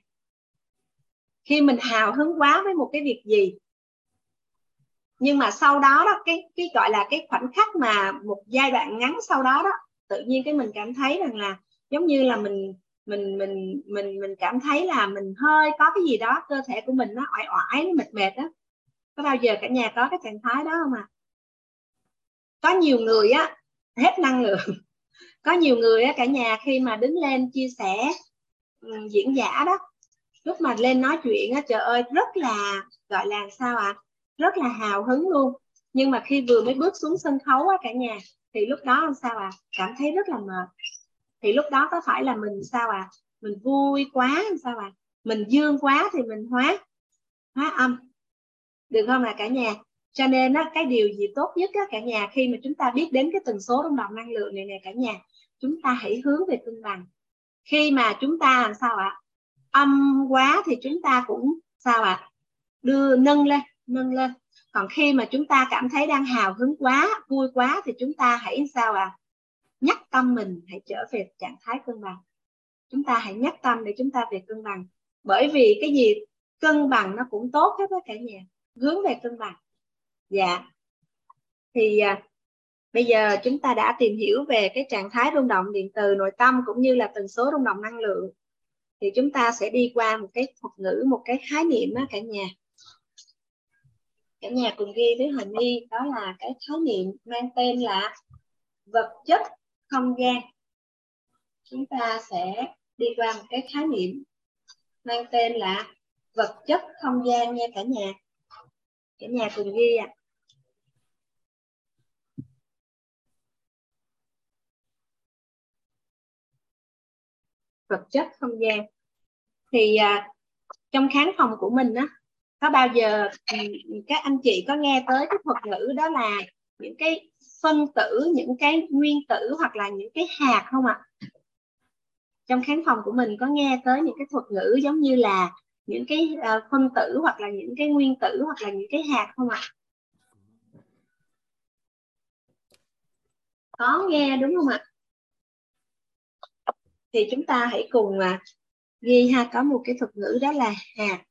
Khi 1.45 1.61
mình 1.61 1.77
hào 1.81 2.13
hứng 2.13 2.41
quá 2.41 2.61
với 2.63 2.73
một 2.73 2.89
cái 2.93 3.01
việc 3.01 3.21
gì, 3.25 3.57
nhưng 5.19 5.37
mà 5.37 5.51
sau 5.51 5.79
đó 5.79 6.03
đó, 6.05 6.21
cái 6.25 6.43
cái 6.55 6.69
gọi 6.73 6.89
là 6.89 7.07
cái 7.09 7.27
khoảnh 7.29 7.51
khắc 7.55 7.75
mà 7.75 8.11
một 8.11 8.43
giai 8.47 8.71
đoạn 8.71 8.97
ngắn 8.97 9.17
sau 9.27 9.43
đó 9.43 9.61
đó, 9.63 9.71
tự 10.07 10.23
nhiên 10.27 10.43
cái 10.43 10.53
mình 10.53 10.71
cảm 10.73 10.93
thấy 10.93 11.19
rằng 11.19 11.35
là 11.35 11.57
giống 11.89 12.05
như 12.05 12.23
là 12.23 12.37
mình 12.37 12.73
mình 13.05 13.37
mình 13.37 13.81
mình 13.85 14.19
mình 14.19 14.35
cảm 14.39 14.59
thấy 14.59 14.85
là 14.85 15.07
mình 15.07 15.33
hơi 15.37 15.69
có 15.79 15.85
cái 15.95 16.03
gì 16.09 16.17
đó, 16.17 16.43
cơ 16.49 16.61
thể 16.67 16.81
của 16.85 16.93
mình 16.93 17.09
nó 17.13 17.25
oải 17.37 17.47
oải, 17.47 17.83
nó 17.85 17.91
mệt 17.97 18.13
mệt 18.13 18.31
đó 18.37 18.43
có 19.15 19.23
bao 19.23 19.35
giờ 19.35 19.55
cả 19.61 19.67
nhà 19.67 19.91
có 19.95 20.07
cái 20.11 20.19
trạng 20.23 20.39
thái 20.43 20.63
đó 20.63 20.71
không 20.83 20.93
à 20.93 21.07
có 22.61 22.73
nhiều 22.73 22.99
người 22.99 23.29
á, 23.29 23.55
hết 23.95 24.19
năng 24.19 24.41
lượng 24.41 24.59
có 25.43 25.51
nhiều 25.51 25.75
người 25.75 26.03
cả 26.17 26.25
nhà 26.25 26.57
khi 26.65 26.79
mà 26.79 26.95
đứng 26.95 27.15
lên 27.17 27.51
chia 27.51 27.67
sẻ 27.77 28.11
ừ, 28.81 28.93
diễn 29.11 29.37
giả 29.37 29.63
đó, 29.65 29.77
lúc 30.43 30.61
mà 30.61 30.75
lên 30.79 31.01
nói 31.01 31.17
chuyện 31.23 31.53
á, 31.53 31.61
trời 31.67 31.79
ơi, 31.79 32.03
rất 32.13 32.37
là, 32.37 32.81
gọi 33.09 33.27
là 33.27 33.47
sao 33.59 33.77
ạ 33.77 33.85
à? 33.85 33.95
rất 34.37 34.57
là 34.57 34.67
hào 34.67 35.03
hứng 35.03 35.29
luôn. 35.29 35.53
Nhưng 35.93 36.11
mà 36.11 36.23
khi 36.25 36.45
vừa 36.49 36.61
mới 36.61 36.73
bước 36.73 36.93
xuống 37.01 37.17
sân 37.17 37.37
khấu 37.45 37.67
á, 37.67 37.77
cả 37.81 37.91
nhà, 37.91 38.17
thì 38.53 38.65
lúc 38.65 38.79
đó 38.85 39.01
làm 39.01 39.13
sao 39.13 39.37
à 39.37 39.49
cảm 39.77 39.93
thấy 39.97 40.11
rất 40.11 40.29
là 40.29 40.37
mệt. 40.37 40.67
Thì 41.41 41.53
lúc 41.53 41.65
đó 41.71 41.87
có 41.91 42.01
phải 42.05 42.23
là 42.23 42.35
mình 42.35 42.63
sao 42.71 42.89
à 42.89 43.09
mình 43.41 43.53
vui 43.63 44.09
quá 44.13 44.43
làm 44.49 44.57
sao 44.63 44.77
à 44.77 44.91
mình 45.23 45.45
dương 45.49 45.79
quá 45.79 46.09
thì 46.13 46.21
mình 46.21 46.45
hóa 46.45 46.85
hóa 47.55 47.73
âm. 47.77 47.99
Được 48.89 49.05
không 49.07 49.23
là 49.23 49.35
cả 49.37 49.47
nhà? 49.47 49.73
Cho 50.17 50.27
nên 50.27 50.53
á, 50.53 50.71
cái 50.73 50.85
điều 50.85 51.07
gì 51.07 51.27
tốt 51.35 51.53
nhất 51.55 51.69
á, 51.73 51.81
cả 51.89 51.99
nhà 51.99 52.27
khi 52.31 52.47
mà 52.47 52.57
chúng 52.63 52.73
ta 52.73 52.91
biết 52.95 53.09
đến 53.11 53.29
cái 53.31 53.41
tần 53.45 53.61
số 53.61 53.81
rung 53.83 53.95
động 53.95 54.15
năng 54.15 54.31
lượng 54.31 54.55
này 54.55 54.65
nè 54.65 54.79
cả 54.83 54.91
nhà 54.91 55.13
chúng 55.59 55.81
ta 55.83 55.93
hãy 55.93 56.21
hướng 56.25 56.39
về 56.49 56.57
cân 56.65 56.81
bằng. 56.81 57.05
Khi 57.63 57.91
mà 57.91 58.17
chúng 58.21 58.39
ta 58.39 58.61
làm 58.61 58.73
sao 58.73 58.97
ạ? 58.97 59.21
Âm 59.71 60.21
quá 60.29 60.63
thì 60.65 60.75
chúng 60.83 61.01
ta 61.03 61.23
cũng 61.27 61.59
sao 61.79 62.03
ạ? 62.03 62.29
Đưa 62.81 63.17
nâng 63.17 63.47
lên 63.47 63.59
nâng 63.87 64.13
lên. 64.13 64.31
Còn 64.71 64.87
khi 64.89 65.13
mà 65.13 65.25
chúng 65.31 65.45
ta 65.45 65.67
cảm 65.71 65.89
thấy 65.89 66.07
đang 66.07 66.25
hào 66.25 66.53
hứng 66.53 66.75
quá 66.79 67.09
vui 67.29 67.47
quá 67.53 67.81
thì 67.85 67.93
chúng 67.99 68.13
ta 68.13 68.37
hãy 68.37 68.65
sao 68.73 68.93
ạ? 68.93 69.17
Nhắc 69.81 70.09
tâm 70.11 70.35
mình 70.35 70.61
hãy 70.67 70.81
trở 70.85 71.05
về 71.11 71.31
trạng 71.37 71.55
thái 71.61 71.79
cân 71.85 72.01
bằng. 72.01 72.17
Chúng 72.89 73.03
ta 73.03 73.17
hãy 73.17 73.33
nhắc 73.33 73.55
tâm 73.61 73.83
để 73.83 73.93
chúng 73.97 74.11
ta 74.11 74.25
về 74.31 74.43
cân 74.47 74.63
bằng. 74.63 74.85
Bởi 75.23 75.49
vì 75.53 75.77
cái 75.81 75.93
gì? 75.93 76.13
Cân 76.59 76.89
bằng 76.89 77.15
nó 77.15 77.23
cũng 77.29 77.51
tốt 77.51 77.75
hết 77.79 77.85
với 77.89 77.99
cả 78.05 78.13
nhà. 78.13 78.39
Hướng 78.75 79.03
về 79.03 79.19
cân 79.23 79.37
bằng 79.37 79.55
dạ. 80.29 80.63
Thì 81.73 81.99
à, 81.99 82.23
bây 82.93 83.05
giờ 83.05 83.37
chúng 83.43 83.59
ta 83.59 83.73
đã 83.73 83.95
tìm 83.99 84.17
hiểu 84.17 84.45
về 84.49 84.69
cái 84.75 84.85
trạng 84.89 85.09
thái 85.09 85.31
rung 85.35 85.47
động 85.47 85.71
điện 85.73 85.89
từ 85.93 86.15
nội 86.15 86.31
tâm 86.37 86.61
cũng 86.65 86.81
như 86.81 86.95
là 86.95 87.11
tần 87.15 87.27
số 87.27 87.49
rung 87.51 87.63
động 87.63 87.81
năng 87.81 87.99
lượng. 87.99 88.31
Thì 89.01 89.11
chúng 89.15 89.31
ta 89.31 89.51
sẽ 89.51 89.69
đi 89.69 89.91
qua 89.95 90.17
một 90.17 90.27
cái 90.33 90.53
thuật 90.61 90.71
ngữ 90.77 91.03
một 91.07 91.21
cái 91.25 91.39
khái 91.49 91.63
niệm 91.63 91.93
đó 91.95 92.01
cả 92.09 92.19
nhà. 92.19 92.45
Cả 94.41 94.49
nhà 94.49 94.73
cùng 94.77 94.93
ghi 94.95 95.15
với 95.17 95.27
Huỳnh 95.27 95.51
My 95.51 95.87
đó 95.91 95.97
là 96.05 96.35
cái 96.39 96.51
khái 96.67 96.77
niệm 96.85 97.11
mang 97.25 97.49
tên 97.55 97.79
là 97.79 98.15
vật 98.85 99.13
chất 99.25 99.41
không 99.87 100.15
gian. 100.19 100.41
Chúng 101.63 101.85
ta 101.85 102.21
sẽ 102.29 102.73
đi 102.97 103.07
qua 103.17 103.33
một 103.33 103.43
cái 103.49 103.67
khái 103.73 103.87
niệm 103.87 104.23
mang 105.03 105.25
tên 105.31 105.53
là 105.53 105.87
vật 106.35 106.55
chất 106.67 106.81
không 107.03 107.27
gian 107.27 107.55
nha 107.55 107.65
cả 107.75 107.81
nhà. 107.81 108.13
Cả 109.19 109.27
nhà 109.27 109.49
cùng 109.55 109.73
ghi 109.77 109.95
ạ. 109.95 110.07
à. 110.09 110.16
Vật 117.89 118.01
chất 118.11 118.27
không 118.39 118.61
gian. 118.61 118.85
Thì 119.73 119.95
à, 119.95 120.29
trong 120.91 121.07
khán 121.13 121.31
phòng 121.37 121.51
của 121.59 121.69
mình 121.69 121.93
á 121.93 122.07
có 122.59 122.69
bao 122.69 122.87
giờ 122.87 123.29
các 124.07 124.23
anh 124.23 124.37
chị 124.43 124.65
có 124.67 124.75
nghe 124.75 125.05
tới 125.07 125.25
cái 125.29 125.37
thuật 125.43 125.57
ngữ 125.65 125.93
đó 125.95 126.09
là 126.09 126.41
những 126.79 126.95
cái 126.97 127.29
phân 127.61 127.85
tử 127.95 128.31
những 128.35 128.57
cái 128.59 128.87
nguyên 128.89 129.17
tử 129.29 129.55
hoặc 129.57 129.75
là 129.75 129.89
những 129.89 130.09
cái 130.13 130.27
hạt 130.39 130.67
không 130.71 130.85
ạ? 130.85 130.99
Trong 132.45 132.63
khán 132.63 132.83
phòng 132.85 132.99
của 133.05 133.11
mình 133.11 133.37
có 133.39 133.45
nghe 133.45 133.81
tới 133.85 134.01
những 134.01 134.15
cái 134.17 134.27
thuật 134.31 134.43
ngữ 134.49 134.79
giống 134.83 134.99
như 134.99 135.15
là 135.15 135.51
những 135.87 136.05
cái 136.07 136.37
uh, 136.39 136.63
phân 136.71 136.89
tử 136.95 137.17
hoặc 137.21 137.39
là 137.39 137.49
những 137.49 137.73
cái 137.77 137.87
nguyên 137.87 138.19
tử 138.19 138.41
hoặc 138.45 138.61
là 138.61 138.69
những 138.69 138.87
cái 138.91 139.03
hạt 139.03 139.33
không 139.35 139.49
ạ? 139.49 139.61
Có 143.77 144.07
nghe 144.09 144.37
đúng 144.37 144.55
không 144.55 144.67
ạ? 144.67 144.86
Thì 147.13 147.27
chúng 147.31 147.45
ta 147.45 147.65
hãy 147.65 147.87
cùng 147.91 148.17
uh, 148.17 148.41
ghi 149.01 149.29
ha 149.29 149.49
có 149.53 149.63
một 149.63 149.81
cái 149.85 149.95
thuật 149.99 150.11
ngữ 150.15 150.39
đó 150.41 150.51
là 150.51 150.73
hạt 150.97 151.23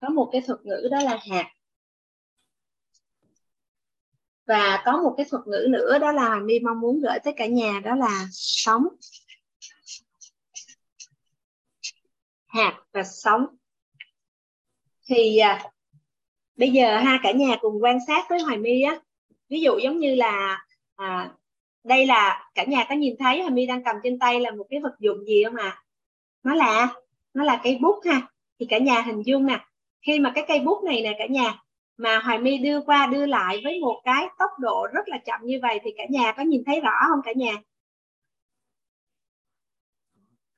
có 0.00 0.08
một 0.08 0.28
cái 0.32 0.42
thuật 0.46 0.60
ngữ 0.64 0.88
đó 0.90 0.98
là 1.02 1.18
hạt 1.30 1.54
và 4.46 4.82
có 4.84 5.02
một 5.02 5.14
cái 5.16 5.26
thuật 5.30 5.46
ngữ 5.46 5.66
nữa 5.70 5.98
đó 5.98 6.12
là 6.12 6.28
Hoàng 6.28 6.46
My 6.46 6.60
mong 6.60 6.80
muốn 6.80 7.00
gửi 7.00 7.18
tới 7.24 7.34
cả 7.36 7.46
nhà 7.46 7.80
đó 7.84 7.94
là 7.94 8.26
sống. 8.30 8.86
Hạt 12.46 12.80
và 12.92 13.02
sống. 13.02 13.46
Thì 15.08 15.38
à, 15.38 15.70
bây 16.56 16.70
giờ 16.70 16.98
ha 16.98 17.20
cả 17.22 17.32
nhà 17.32 17.56
cùng 17.60 17.82
quan 17.82 17.98
sát 18.06 18.24
với 18.30 18.40
Hoài 18.40 18.58
My 18.58 18.82
á. 18.82 19.00
Ví 19.48 19.60
dụ 19.60 19.78
giống 19.78 19.98
như 19.98 20.14
là 20.14 20.64
à, 20.96 21.30
đây 21.84 22.06
là 22.06 22.50
cả 22.54 22.64
nhà 22.64 22.84
có 22.88 22.94
nhìn 22.94 23.14
thấy 23.18 23.40
Hoài 23.40 23.50
My 23.50 23.66
đang 23.66 23.84
cầm 23.84 23.96
trên 24.02 24.18
tay 24.18 24.40
là 24.40 24.50
một 24.50 24.66
cái 24.70 24.80
vật 24.80 24.94
dụng 24.98 25.24
gì 25.26 25.44
không 25.44 25.56
ạ 25.56 25.68
à? 25.68 25.82
nó 26.42 26.54
là 26.54 26.94
nó 27.34 27.44
là 27.44 27.60
cây 27.64 27.78
bút 27.82 28.00
ha 28.04 28.28
thì 28.60 28.66
cả 28.66 28.78
nhà 28.78 29.00
hình 29.00 29.22
dung 29.26 29.46
nè 29.46 29.64
khi 30.06 30.20
mà 30.20 30.32
cái 30.34 30.44
cây 30.48 30.60
bút 30.60 30.84
này 30.84 31.02
nè 31.02 31.16
cả 31.18 31.26
nhà 31.26 31.54
mà 31.96 32.18
Hoài 32.18 32.38
My 32.38 32.58
đưa 32.58 32.80
qua 32.80 33.06
đưa 33.06 33.26
lại 33.26 33.60
với 33.64 33.80
một 33.80 34.00
cái 34.04 34.26
tốc 34.38 34.50
độ 34.58 34.86
rất 34.94 35.08
là 35.08 35.18
chậm 35.18 35.40
như 35.42 35.58
vậy 35.62 35.80
thì 35.82 35.90
cả 35.96 36.04
nhà 36.10 36.32
có 36.36 36.42
nhìn 36.42 36.62
thấy 36.66 36.80
rõ 36.80 36.92
không 37.08 37.20
cả 37.24 37.32
nhà 37.36 37.56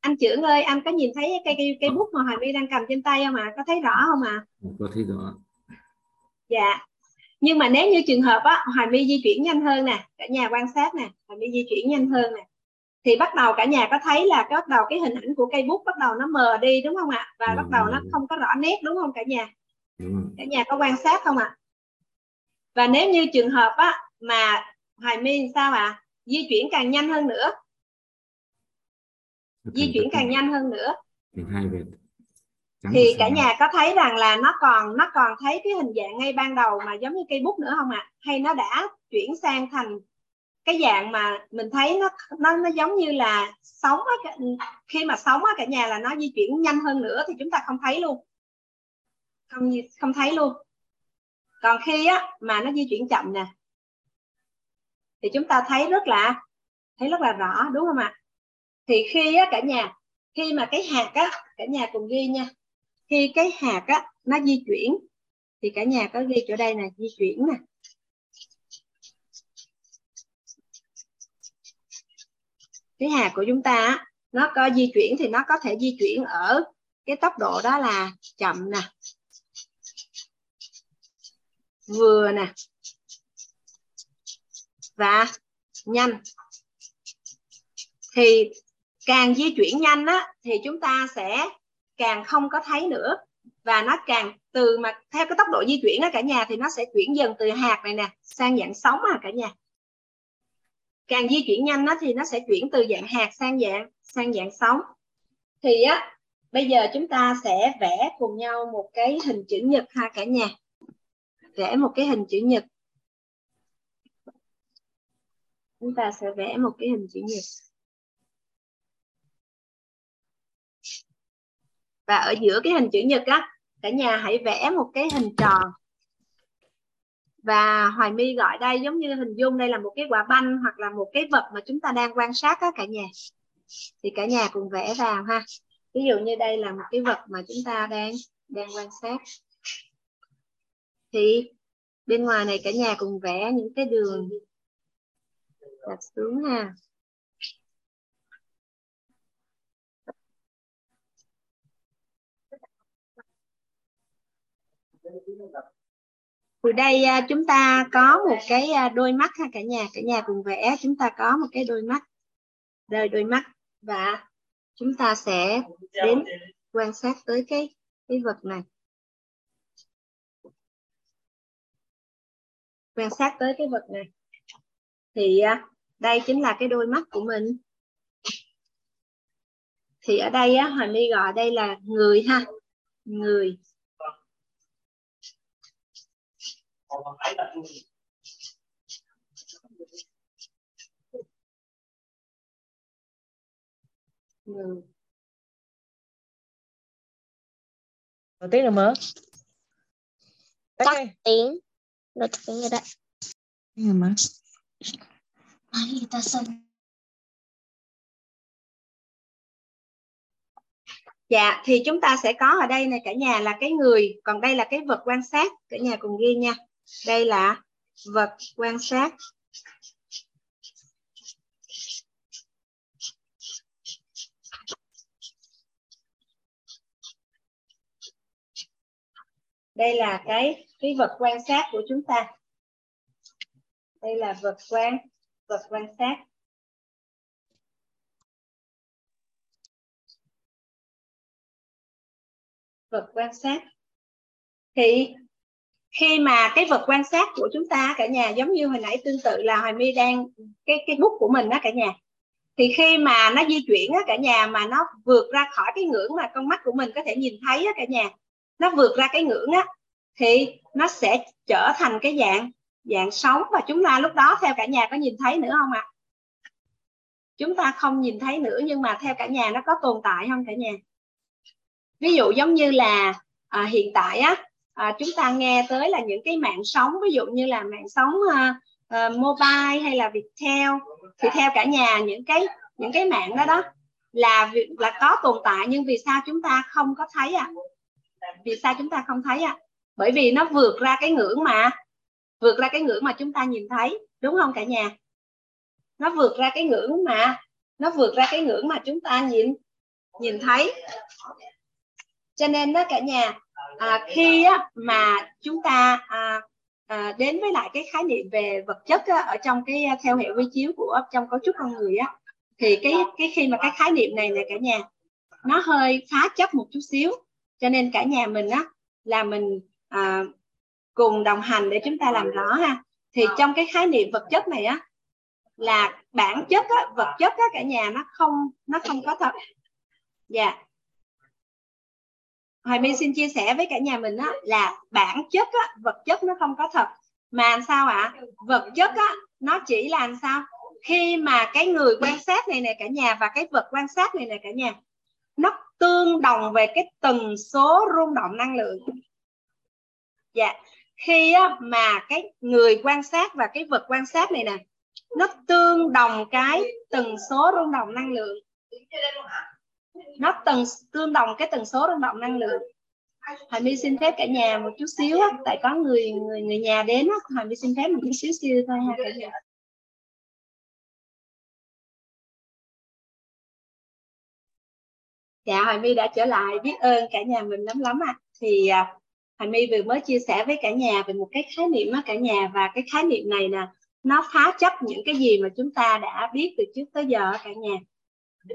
anh 0.01 0.17
trưởng 0.17 0.43
ơi 0.43 0.63
anh 0.63 0.81
có 0.85 0.91
nhìn 0.91 1.11
thấy 1.15 1.33
cây 1.45 1.55
cây, 1.59 1.79
cây 1.81 1.91
bút 1.91 2.09
mà 2.13 2.23
Hoài 2.23 2.37
My 2.37 2.53
đang 2.53 2.67
cầm 2.71 2.83
trên 2.89 3.03
tay 3.03 3.25
không 3.25 3.35
ạ 3.35 3.45
à? 3.45 3.55
có 3.57 3.63
thấy 3.67 3.81
rõ 3.81 4.05
không 4.07 4.23
ạ 4.23 4.45
à? 4.63 4.69
có 4.79 4.89
thấy 4.95 5.05
rõ 5.05 5.35
dạ 6.49 6.87
nhưng 7.41 7.59
mà 7.59 7.69
nếu 7.69 7.91
như 7.91 8.03
trường 8.07 8.23
hợp 8.23 8.41
á 8.45 8.65
Hoài 8.75 8.87
My 8.87 9.07
di 9.07 9.21
chuyển 9.25 9.43
nhanh 9.43 9.61
hơn 9.61 9.85
nè 9.85 10.05
cả 10.19 10.27
nhà 10.31 10.49
quan 10.53 10.67
sát 10.75 10.95
nè 10.95 11.09
Hoài 11.29 11.39
My 11.39 11.47
di 11.53 11.67
chuyển 11.71 11.91
nhanh 11.91 12.09
hơn 12.09 12.35
nè 12.35 12.47
thì 13.07 13.17
bắt 13.17 13.35
đầu 13.35 13.53
cả 13.57 13.65
nhà 13.65 13.89
có 13.91 13.99
thấy 14.03 14.27
là 14.27 14.49
bắt 14.51 14.69
đầu 14.69 14.85
cái 14.89 14.99
hình 14.99 15.15
ảnh 15.15 15.35
của 15.35 15.47
cây 15.53 15.63
bút 15.63 15.83
bắt 15.87 15.95
đầu 16.01 16.15
nó 16.15 16.27
mờ 16.27 16.57
đi 16.57 16.83
đúng 16.83 16.97
không 16.97 17.11
ạ? 17.11 17.35
Và 17.39 17.47
ừ. 17.47 17.57
bắt 17.57 17.67
đầu 17.71 17.85
nó 17.87 18.01
không 18.13 18.29
có 18.29 18.37
rõ 18.37 18.55
nét 18.59 18.81
đúng 18.85 18.97
không 18.97 19.13
cả 19.15 19.23
nhà? 19.27 19.49
Ừ. 19.99 20.07
cả 20.39 20.45
nhà 20.45 20.65
có 20.69 20.77
quan 20.77 20.97
sát 20.97 21.21
không 21.25 21.39
ạ? 21.39 21.57
Và 22.75 22.87
nếu 22.87 23.11
như 23.11 23.27
trường 23.33 23.51
hợp 23.51 23.75
á 23.77 23.93
mà 24.21 24.65
hoài 24.97 25.23
my 25.23 25.49
sao 25.55 25.73
ạ? 25.73 26.03
Di 26.27 26.47
chuyển 26.49 26.69
càng 26.71 26.91
nhanh 26.91 27.09
hơn 27.09 27.27
nữa. 27.27 27.51
Di 29.65 29.91
chuyển 29.95 30.09
càng 30.13 30.31
nhanh 30.31 30.53
hơn 30.53 30.71
nữa 30.71 30.95
thì 32.93 33.15
cả 33.19 33.29
nhà 33.29 33.57
có 33.59 33.69
thấy 33.73 33.95
rằng 33.95 34.17
là 34.17 34.37
nó 34.37 34.55
còn 34.61 34.97
nó 34.97 35.11
còn 35.15 35.33
thấy 35.41 35.61
cái 35.65 35.73
hình 35.73 35.93
dạng 35.97 36.19
ngay 36.19 36.33
ban 36.33 36.55
đầu 36.55 36.81
mà 36.87 36.95
giống 36.95 37.15
như 37.15 37.23
cây 37.29 37.41
bút 37.45 37.59
nữa 37.59 37.75
không 37.79 37.91
ạ? 37.91 38.11
Hay 38.19 38.39
nó 38.39 38.55
đã 38.55 38.89
chuyển 39.11 39.37
sang 39.43 39.71
thành 39.71 39.99
cái 40.65 40.79
dạng 40.83 41.13
mà 41.13 41.47
mình 41.51 41.71
thấy 41.73 41.99
nó 42.01 42.09
nó 42.39 42.57
nó 42.57 42.69
giống 42.69 42.97
như 42.97 43.13
là 43.13 43.53
sống 43.63 44.01
á, 44.25 44.33
khi 44.89 45.05
mà 45.05 45.17
sống 45.17 45.45
á 45.45 45.53
cả 45.57 45.65
nhà 45.65 45.87
là 45.87 45.99
nó 45.99 46.17
di 46.17 46.33
chuyển 46.35 46.63
nhanh 46.63 46.81
hơn 46.81 47.03
nữa 47.03 47.25
thì 47.29 47.35
chúng 47.39 47.51
ta 47.51 47.63
không 47.67 47.79
thấy 47.85 48.01
luôn. 48.01 48.25
Không 49.49 49.71
không 50.01 50.13
thấy 50.13 50.33
luôn. 50.33 50.53
Còn 51.63 51.81
khi 51.87 52.07
á 52.07 52.33
mà 52.41 52.61
nó 52.61 52.73
di 52.73 52.87
chuyển 52.91 53.09
chậm 53.09 53.33
nè 53.33 53.47
thì 55.23 55.29
chúng 55.35 55.45
ta 55.45 55.65
thấy 55.69 55.91
rất 55.91 56.07
là 56.07 56.43
thấy 56.99 57.09
rất 57.09 57.21
là 57.21 57.33
rõ 57.33 57.71
đúng 57.73 57.87
không 57.87 57.99
ạ? 57.99 58.15
Thì 58.89 59.03
khi 59.11 59.35
á 59.35 59.49
cả 59.51 59.61
nhà 59.61 59.93
khi 60.35 60.53
mà 60.53 60.69
cái 60.71 60.83
hạt 60.83 61.11
á 61.15 61.31
cả 61.57 61.65
nhà 61.69 61.87
cùng 61.93 62.09
ghi 62.09 62.27
nha 62.27 62.47
khi 63.11 63.33
cái 63.35 63.51
hạt 63.59 63.85
á, 63.87 64.13
nó 64.25 64.41
di 64.41 64.63
chuyển, 64.67 64.97
thì 65.63 65.71
cả 65.71 65.85
nhà 65.85 66.09
có 66.13 66.23
ghi 66.29 66.45
chỗ 66.49 66.57
đây 66.57 66.75
nè 66.75 66.83
di 66.99 67.07
chuyển 67.19 67.39
nè. 67.47 67.59
Cái 72.99 73.09
hạt 73.09 73.33
của 73.35 73.45
chúng 73.49 73.63
ta 73.63 74.07
nó 74.33 74.53
có 74.55 74.71
di 74.77 74.91
chuyển 74.95 75.17
thì 75.19 75.29
nó 75.29 75.45
có 75.49 75.55
thể 75.63 75.77
di 75.81 75.97
chuyển 75.99 76.25
ở 76.25 76.65
cái 77.07 77.17
tốc 77.17 77.33
độ 77.39 77.61
đó 77.65 77.79
là 77.79 78.13
chậm 78.37 78.71
nè. 78.71 78.81
Vừa 81.87 82.33
nè. 82.33 82.53
Và 84.97 85.27
nhanh. 85.85 86.21
Thì 88.15 88.51
càng 89.07 89.35
di 89.35 89.55
chuyển 89.57 89.81
nhanh 89.81 90.07
á, 90.07 90.35
thì 90.45 90.53
chúng 90.65 90.81
ta 90.81 91.07
sẽ 91.15 91.49
càng 91.97 92.25
không 92.25 92.49
có 92.49 92.61
thấy 92.65 92.87
nữa. 92.87 93.17
Và 93.65 93.83
nó 93.83 93.97
càng 94.07 94.33
từ 94.53 94.79
mà 94.79 95.01
theo 95.11 95.27
cái 95.27 95.39
tốc 95.39 95.47
độ 95.53 95.65
di 95.69 95.81
chuyển 95.83 96.01
đó 96.01 96.11
cả 96.13 96.21
nhà, 96.21 96.45
thì 96.49 96.57
nó 96.57 96.69
sẽ 96.77 96.85
chuyển 96.95 97.17
dần 97.17 97.35
từ 97.39 97.51
hạt 97.51 97.81
này 97.85 97.95
nè 97.95 98.09
sang 98.23 98.59
dạng 98.59 98.75
sóng 98.75 99.01
à 99.13 99.19
cả 99.23 99.31
nhà. 99.31 99.55
Càng 101.09 101.29
di 101.29 101.45
chuyển 101.47 101.65
nhanh 101.65 101.85
nó 101.85 101.95
thì 102.01 102.15
nó 102.15 102.25
sẽ 102.25 102.41
chuyển 102.49 102.71
từ 102.73 102.87
dạng 102.91 103.07
hạt 103.07 103.31
sang 103.35 103.61
dạng 103.61 103.91
sang 104.03 104.33
dạng 104.33 104.51
sóng. 104.51 104.81
Thì 105.63 105.83
á, 105.83 106.19
bây 106.53 106.69
giờ 106.69 106.87
chúng 106.95 107.09
ta 107.09 107.37
sẽ 107.45 107.73
vẽ 107.81 108.11
cùng 108.19 108.37
nhau 108.37 108.71
một 108.73 108.91
cái 108.93 109.19
hình 109.27 109.45
chữ 109.49 109.57
nhật 109.65 109.85
ha 109.91 110.11
cả 110.15 110.25
nhà. 110.25 110.49
Vẽ 111.57 111.77
một 111.77 111.93
cái 111.95 112.07
hình 112.07 112.25
chữ 112.29 112.39
nhật. 112.45 112.65
Chúng 115.81 115.95
ta 115.95 116.11
sẽ 116.21 116.27
vẽ 116.37 116.57
một 116.57 116.73
cái 116.79 116.89
hình 116.89 117.07
chữ 117.13 117.21
nhật. 117.25 117.45
Và 122.07 122.17
ở 122.17 122.35
giữa 122.41 122.61
cái 122.65 122.73
hình 122.73 122.91
chữ 122.93 123.01
nhật 123.07 123.23
á, 123.27 123.49
cả 123.83 123.91
nhà 123.91 124.17
hãy 124.17 124.43
vẽ 124.45 124.71
một 124.71 124.91
cái 124.95 125.09
hình 125.15 125.37
tròn. 125.37 125.63
Và 127.43 127.89
hoài 127.89 128.13
my 128.13 128.35
gọi 128.35 128.59
đây 128.59 128.81
giống 128.81 128.99
như 128.99 129.15
hình 129.15 129.35
dung, 129.37 129.59
đây 129.59 129.69
là 129.69 129.79
một 129.79 129.93
cái 129.97 130.07
quả 130.09 130.27
banh 130.29 130.59
hoặc 130.63 130.79
là 130.79 130.91
một 130.91 131.11
cái 131.13 131.29
vật 131.31 131.51
mà 131.55 131.61
chúng 131.67 131.81
ta 131.81 131.93
đang 131.93 132.19
quan 132.19 132.35
sát 132.35 132.61
á 132.61 132.71
cả 132.75 132.85
nhà. 132.85 133.05
Thì 134.03 134.11
cả 134.17 134.27
nhà 134.27 134.49
cùng 134.53 134.69
vẽ 134.69 134.95
vào 134.99 135.23
ha. 135.23 135.45
Ví 135.95 136.01
dụ 136.09 136.19
như 136.19 136.37
đây 136.37 136.57
là 136.57 136.73
một 136.73 136.85
cái 136.91 137.01
vật 137.01 137.25
mà 137.29 137.43
chúng 137.49 137.57
ta 137.65 137.87
đang 137.87 138.13
đang 138.49 138.69
quan 138.77 138.89
sát. 139.03 139.17
Thì 141.13 141.51
bên 142.07 142.25
ngoài 142.25 142.45
này 142.45 142.61
cả 142.65 142.71
nhà 142.71 142.95
cùng 142.99 143.21
vẽ 143.21 143.53
những 143.53 143.75
cái 143.77 143.85
đường. 143.85 144.29
Đặt 145.89 145.99
xuống 146.17 146.45
ha. 146.45 146.75
Từ 156.63 156.73
đây 156.73 157.05
à, 157.05 157.27
chúng 157.29 157.47
ta 157.47 157.89
có 157.93 158.25
một 158.29 158.37
cái 158.49 158.71
à, 158.71 158.89
đôi 158.89 159.13
mắt 159.13 159.31
ha, 159.39 159.45
cả 159.53 159.63
nhà. 159.63 159.87
Cả 159.93 160.01
nhà 160.05 160.23
cùng 160.27 160.43
vẽ, 160.43 160.77
chúng 160.81 160.97
ta 160.97 161.11
có 161.19 161.37
một 161.37 161.47
cái 161.53 161.65
đôi 161.65 161.83
mắt. 161.83 162.03
Đời 162.89 163.09
đôi 163.09 163.25
mắt 163.25 163.43
và 163.83 164.29
chúng 164.75 164.95
ta 164.95 165.15
sẽ 165.15 165.63
đến 165.93 166.25
quan 166.73 166.93
sát 166.93 167.17
tới 167.27 167.45
cái 167.49 167.75
cái 168.09 168.21
vật 168.25 168.45
này. 168.45 168.63
Quan 172.95 173.11
sát 173.19 173.37
tới 173.39 173.55
cái 173.59 173.67
vật 173.69 173.87
này. 173.91 174.05
Thì 175.15 175.39
à, 175.39 175.69
đây 175.99 176.21
chính 176.27 176.43
là 176.43 176.57
cái 176.59 176.69
đôi 176.69 176.87
mắt 176.87 177.03
của 177.11 177.25
mình. 177.25 177.59
Thì 180.01 180.19
ở 180.19 180.31
đây 180.31 180.57
á 180.57 180.69
Hoàng 180.69 180.93
My 180.93 181.11
gọi 181.11 181.33
đây 181.33 181.53
là 181.53 181.77
người 181.83 182.23
ha. 182.23 182.45
Người. 183.05 183.59
Người 194.45 194.83
Đầu 198.41 198.51
tiếng 198.53 198.63
rồi 198.63 198.73
mơ. 198.73 198.95
Tắt 200.77 200.87
tiếng. 201.25 201.59
Tắt 202.21 202.31
tiếng 202.47 202.61
rồi 202.61 202.71
đấy. 202.71 202.81
Tiếng 203.75 203.87
rồi 203.87 203.95
mơ. 203.95 204.09
Ai 205.71 205.83
người 205.93 206.09
ta 206.11 206.21
xong. 206.21 206.45
Dạ, 211.29 211.63
thì 211.65 211.83
chúng 211.87 212.01
ta 212.01 212.17
sẽ 212.23 212.33
có 212.41 212.59
ở 212.61 212.67
đây 212.67 212.87
này 212.87 213.01
cả 213.05 213.13
nhà 213.13 213.41
là 213.41 213.57
cái 213.61 213.73
người, 213.73 214.21
còn 214.25 214.41
đây 214.41 214.57
là 214.57 214.67
cái 214.71 214.81
vật 214.87 215.03
quan 215.05 215.23
sát, 215.25 215.53
cả 215.69 215.77
nhà 215.81 215.97
cùng 216.01 216.17
ghi 216.21 216.35
nha. 216.35 216.55
Đây 217.07 217.27
là 217.27 217.63
vật 218.15 218.37
quan 218.57 218.79
sát. 218.79 219.15
Đây 229.75 229.97
là 229.97 230.23
cái 230.27 230.67
cái 230.79 230.95
vật 230.99 231.17
quan 231.19 231.39
sát 231.49 231.69
của 231.73 231.83
chúng 231.89 232.03
ta. 232.09 232.33
Đây 234.03 234.17
là 234.17 234.39
vật 234.43 234.57
quan 234.71 234.97
vật 235.49 235.61
quan 235.69 235.87
sát. 235.99 236.17
vật 242.91 243.11
quan 243.15 243.35
sát 243.35 243.63
thì 244.75 245.15
khi 246.01 246.19
mà 246.19 246.53
cái 246.55 246.65
vật 246.65 246.85
quan 246.87 247.05
sát 247.05 247.29
của 247.35 247.49
chúng 247.53 247.69
ta 247.69 247.95
cả 247.99 248.07
nhà 248.07 248.29
giống 248.29 248.53
như 248.53 248.67
hồi 248.67 248.79
nãy 248.79 249.03
tương 249.05 249.21
tự 249.25 249.43
là 249.43 249.57
hoài 249.57 249.73
my 249.73 249.93
đang 249.93 250.27
cái 250.67 250.85
cái 250.87 250.97
bút 251.01 251.13
của 251.19 251.29
mình 251.29 251.49
đó 251.49 251.59
cả 251.63 251.71
nhà. 251.71 251.93
Thì 252.59 252.73
khi 252.77 252.99
mà 252.99 253.31
nó 253.31 253.45
di 253.49 253.65
chuyển 253.67 253.93
á 253.93 254.01
cả 254.07 254.17
nhà 254.17 254.47
mà 254.47 254.67
nó 254.67 254.79
vượt 255.05 255.33
ra 255.33 255.49
khỏi 255.53 255.73
cái 255.75 255.85
ngưỡng 255.85 256.17
mà 256.17 256.31
con 256.35 256.49
mắt 256.49 256.61
của 256.65 256.73
mình 256.73 256.91
có 256.95 257.01
thể 257.07 257.17
nhìn 257.17 257.35
thấy 257.47 257.67
á 257.67 257.73
cả 257.77 257.85
nhà 257.89 258.11
nó 258.59 258.71
vượt 258.71 258.97
ra 258.97 259.09
cái 259.13 259.23
ngưỡng 259.23 259.51
á 259.51 259.67
thì 260.19 260.49
nó 260.75 260.89
sẽ 260.89 261.25
trở 261.47 261.73
thành 261.77 261.99
cái 262.03 262.19
dạng 262.19 262.51
dạng 262.85 263.11
sống 263.11 263.43
và 263.53 263.61
chúng 263.67 263.85
ta 263.85 264.01
lúc 264.01 264.15
đó 264.15 264.39
theo 264.41 264.55
cả 264.57 264.67
nhà 264.67 264.87
có 264.91 264.97
nhìn 264.97 265.17
thấy 265.25 265.39
nữa 265.39 265.55
không 265.61 265.73
ạ? 265.73 265.87
Chúng 267.39 267.57
ta 267.57 267.73
không 267.77 268.01
nhìn 268.01 268.19
thấy 268.19 268.39
nữa 268.39 268.59
nhưng 268.65 268.83
mà 268.83 268.99
theo 269.01 269.15
cả 269.19 269.27
nhà 269.27 269.51
nó 269.51 269.61
có 269.67 269.73
tồn 269.83 270.01
tại 270.05 270.27
không 270.29 270.45
cả 270.47 270.53
nhà? 270.55 270.73
Ví 272.01 272.15
dụ 272.15 272.31
giống 272.31 272.55
như 272.55 272.71
là 272.71 273.15
à, 273.49 273.65
hiện 273.65 273.91
tại 273.95 274.19
á 274.19 274.46
à, 274.77 274.97
chúng 274.99 275.09
ta 275.17 275.31
nghe 275.31 275.67
tới 275.69 275.91
là 275.91 276.01
những 276.01 276.21
cái 276.25 276.37
mạng 276.37 276.61
sống 276.65 276.93
ví 277.03 277.11
dụ 277.13 277.27
như 277.27 277.47
là 277.47 277.63
mạng 277.63 277.89
sống 277.89 278.15
à, 278.35 278.61
à, 278.89 279.09
mobile 279.09 279.81
hay 279.83 279.97
là 279.97 280.11
Viettel. 280.15 280.71
Thì 281.19 281.29
theo 281.33 281.51
cả 281.55 281.65
nhà 281.65 281.99
những 281.99 282.25
cái 282.25 282.47
những 282.77 282.93
cái 282.93 283.05
mạng 283.05 283.37
đó 283.37 283.45
đó 283.47 283.63
là 284.13 284.51
là 284.79 284.99
có 285.01 285.17
tồn 285.23 285.39
tại 285.45 285.67
nhưng 285.69 285.85
vì 285.85 285.99
sao 286.05 286.21
chúng 286.27 286.43
ta 286.43 286.63
không 286.69 286.95
có 286.99 287.07
thấy 287.13 287.35
à 287.35 287.51
vì 288.45 288.57
sao 288.63 288.75
chúng 288.79 288.91
ta 288.91 289.05
không 289.07 289.23
thấy 289.23 289.43
à 289.43 289.57
bởi 289.97 290.13
vì 290.13 290.33
nó 290.33 290.49
vượt 290.53 290.81
ra 290.81 290.97
cái 291.01 291.11
ngưỡng 291.11 291.45
mà 291.45 291.71
vượt 292.41 292.59
ra 292.59 292.69
cái 292.73 292.81
ngưỡng 292.81 293.05
mà 293.05 293.13
chúng 293.13 293.33
ta 293.33 293.45
nhìn 293.45 293.69
thấy 293.69 293.99
đúng 294.21 294.37
không 294.41 294.53
cả 294.55 294.65
nhà? 294.65 294.91
Nó 295.99 296.11
vượt 296.11 296.37
ra 296.39 296.51
cái 296.55 296.65
ngưỡng 296.65 297.05
mà 297.05 297.41
nó 297.79 297.91
vượt 297.91 298.15
ra 298.17 298.27
cái 298.31 298.41
ngưỡng 298.41 298.69
mà 298.69 298.83
chúng 298.85 299.01
ta 299.01 299.27
nhìn 299.29 299.55
nhìn 300.21 300.39
thấy 300.41 300.75
cho 302.37 302.49
nên 302.49 302.73
đó 302.73 302.85
cả 302.89 302.99
nhà 302.99 303.39
à, 303.79 304.07
khi 304.09 304.45
á, 304.45 304.69
mà 304.75 305.31
chúng 305.41 305.63
ta 305.63 305.99
à, 306.09 306.41
à, 306.87 307.13
đến 307.19 307.41
với 307.41 307.53
lại 307.53 307.71
cái 307.73 307.89
khái 307.93 308.03
niệm 308.05 308.27
về 308.33 308.65
vật 308.67 308.79
chất 308.87 309.07
á, 309.07 309.21
ở 309.21 309.37
trong 309.37 309.63
cái 309.67 309.85
à, 309.85 309.97
theo 310.03 310.17
hệ 310.17 310.29
quy 310.37 310.45
chiếu 310.53 310.73
của 310.77 311.01
trong 311.13 311.29
cấu 311.31 311.41
trúc 311.45 311.55
con 311.59 311.73
người 311.73 311.97
á 311.97 312.15
thì 312.59 312.77
cái 312.83 312.95
cái 313.19 313.33
khi 313.35 313.49
mà 313.49 313.59
cái 313.63 313.71
khái 313.77 313.93
niệm 313.93 314.17
này 314.17 314.31
nè 314.31 314.47
cả 314.49 314.57
nhà 314.61 314.79
nó 315.47 315.63
hơi 315.65 316.07
phá 316.11 316.29
chấp 316.37 316.55
một 316.55 316.67
chút 316.73 316.81
xíu. 316.91 317.13
Cho 317.59 317.69
nên 317.69 317.91
cả 317.93 318.03
nhà 318.03 318.27
mình 318.27 318.51
á 318.51 318.65
là 319.05 319.23
mình 319.23 319.61
à, 319.89 320.25
cùng 320.95 321.25
đồng 321.25 321.41
hành 321.41 321.71
để 321.71 321.81
chúng 321.85 321.99
ta 321.99 322.13
làm 322.13 322.31
rõ 322.31 322.53
ha. 322.53 322.83
Thì 323.13 323.25
trong 323.39 323.53
cái 323.57 323.67
khái 323.73 323.87
niệm 323.87 324.09
vật 324.13 324.27
chất 324.31 324.49
này 324.49 324.65
á 324.65 324.81
là 325.57 326.03
bản 326.13 326.45
chất 326.49 326.67
á, 326.69 326.87
vật 326.97 327.15
chất 327.19 327.33
á, 327.37 327.45
cả 327.53 327.63
nhà 327.63 327.91
nó 327.91 328.05
không 328.13 328.33
nó 328.67 328.79
không 328.79 329.03
có 329.07 329.17
thật. 329.21 329.33
Dạ. 330.29 330.45
yeah. 330.45 330.66
Hoài 332.67 332.81
My 332.81 332.97
xin 332.97 333.13
chia 333.15 333.29
sẻ 333.29 333.55
với 333.55 333.67
cả 333.71 333.79
nhà 333.79 333.99
mình 333.99 334.17
á, 334.17 334.33
là 334.43 334.77
bản 334.91 335.23
chất 335.31 335.49
á, 335.53 335.75
vật 335.83 336.03
chất 336.07 336.23
nó 336.23 336.35
không 336.39 336.55
có 336.59 336.69
thật. 336.73 336.87
Mà 337.31 337.59
sao 337.69 337.89
ạ? 337.89 338.13
À? 338.15 338.23
vật 338.47 338.71
chất 338.75 338.91
á, 338.97 339.13
nó 339.41 339.61
chỉ 339.67 339.89
là 339.89 340.09
sao? 340.23 340.43
Khi 340.83 341.17
mà 341.17 341.51
cái 341.55 341.67
người 341.67 341.95
quan 342.01 342.19
sát 342.19 342.49
này 342.49 342.61
nè 342.61 342.77
cả 342.79 342.87
nhà 342.87 343.17
và 343.21 343.31
cái 343.35 343.49
vật 343.51 343.69
quan 343.71 343.89
sát 343.89 344.15
này 344.15 344.27
nè 344.27 344.39
cả 344.43 344.51
nhà 344.51 344.75
nó 345.37 345.59
tương 345.79 346.21
đồng 346.21 346.53
về 346.53 346.67
cái 346.75 346.93
tần 347.01 347.37
số 347.53 347.85
rung 347.97 348.15
động 348.15 348.37
năng 348.37 348.57
lượng. 348.57 348.79
Dạ 350.35 350.53
khi 350.97 351.33
á, 351.33 351.57
mà 351.61 352.01
cái 352.09 352.33
người 352.41 352.81
quan 352.85 353.03
sát 353.03 353.35
và 353.35 353.47
cái 353.55 353.65
vật 353.65 353.85
quan 353.89 354.07
sát 354.07 354.33
này 354.33 354.45
nè 354.45 354.57
nó 355.17 355.27
tương 355.47 355.93
đồng 355.93 356.25
cái 356.31 356.63
tần 356.91 357.17
số 357.31 357.51
rung 357.55 357.73
động 357.73 357.95
năng 357.95 358.13
lượng 358.13 358.39
nó 360.21 360.43
tần 360.45 360.65
tương 360.93 361.13
đồng 361.13 361.29
cái 361.39 361.49
tần 361.51 361.65
số 361.65 361.87
rung 361.91 362.01
động 362.01 362.21
năng 362.21 362.39
lượng 362.39 362.63
Hoài 363.51 363.63
My 363.63 363.77
xin 363.77 363.99
phép 363.99 364.15
cả 364.19 364.27
nhà 364.27 364.59
một 364.59 364.71
chút 364.79 364.87
xíu 364.99 365.21
á, 365.21 365.29
tại 365.45 365.59
có 365.63 365.75
người 365.75 366.11
người 366.13 366.43
người 366.43 366.59
nhà 366.59 366.83
đến 366.83 367.09
á, 367.09 367.17
Hoài 367.35 367.47
My 367.47 367.57
xin 367.57 367.75
phép 367.77 367.89
một 367.89 367.99
chút 368.03 368.11
xíu 368.21 368.33
xíu 368.41 368.65
thôi 368.69 368.79
ha 368.89 368.95
cả 369.05 369.11
nhà. 369.17 369.31
Dạ 375.45 375.63
Hoài 375.65 375.79
My 375.79 375.95
đã 375.95 376.13
trở 376.17 376.25
lại 376.25 376.59
biết 376.63 376.75
ơn 376.81 377.05
cả 377.13 377.23
nhà 377.23 377.43
mình 377.43 377.61
lắm 377.61 377.79
lắm 377.79 378.01
ạ. 378.07 378.15
À. 378.17 378.21
Thì 378.41 378.69
Hoài 379.39 379.51
My 379.51 379.67
vừa 379.71 379.83
mới 379.83 380.01
chia 380.01 380.19
sẻ 380.19 380.45
với 380.47 380.57
cả 380.63 380.71
nhà 380.71 381.03
về 381.07 381.15
một 381.15 381.29
cái 381.33 381.45
khái 381.57 381.69
niệm 381.69 381.93
á 381.93 382.03
cả 382.07 382.15
nhà 382.15 382.51
và 382.55 382.71
cái 382.75 382.85
khái 382.93 383.03
niệm 383.05 383.29
này 383.29 383.49
nè 383.49 383.67
nó 384.03 384.29
phá 384.33 384.57
chấp 384.59 384.73
những 384.83 385.01
cái 385.07 385.15
gì 385.17 385.39
mà 385.43 385.49
chúng 385.57 385.71
ta 385.75 385.99
đã 386.03 386.31
biết 386.35 386.55
từ 386.59 386.65
trước 386.75 386.85
tới 386.93 387.07
giờ 387.07 387.33
cả 387.45 387.51
nhà. 387.57 387.77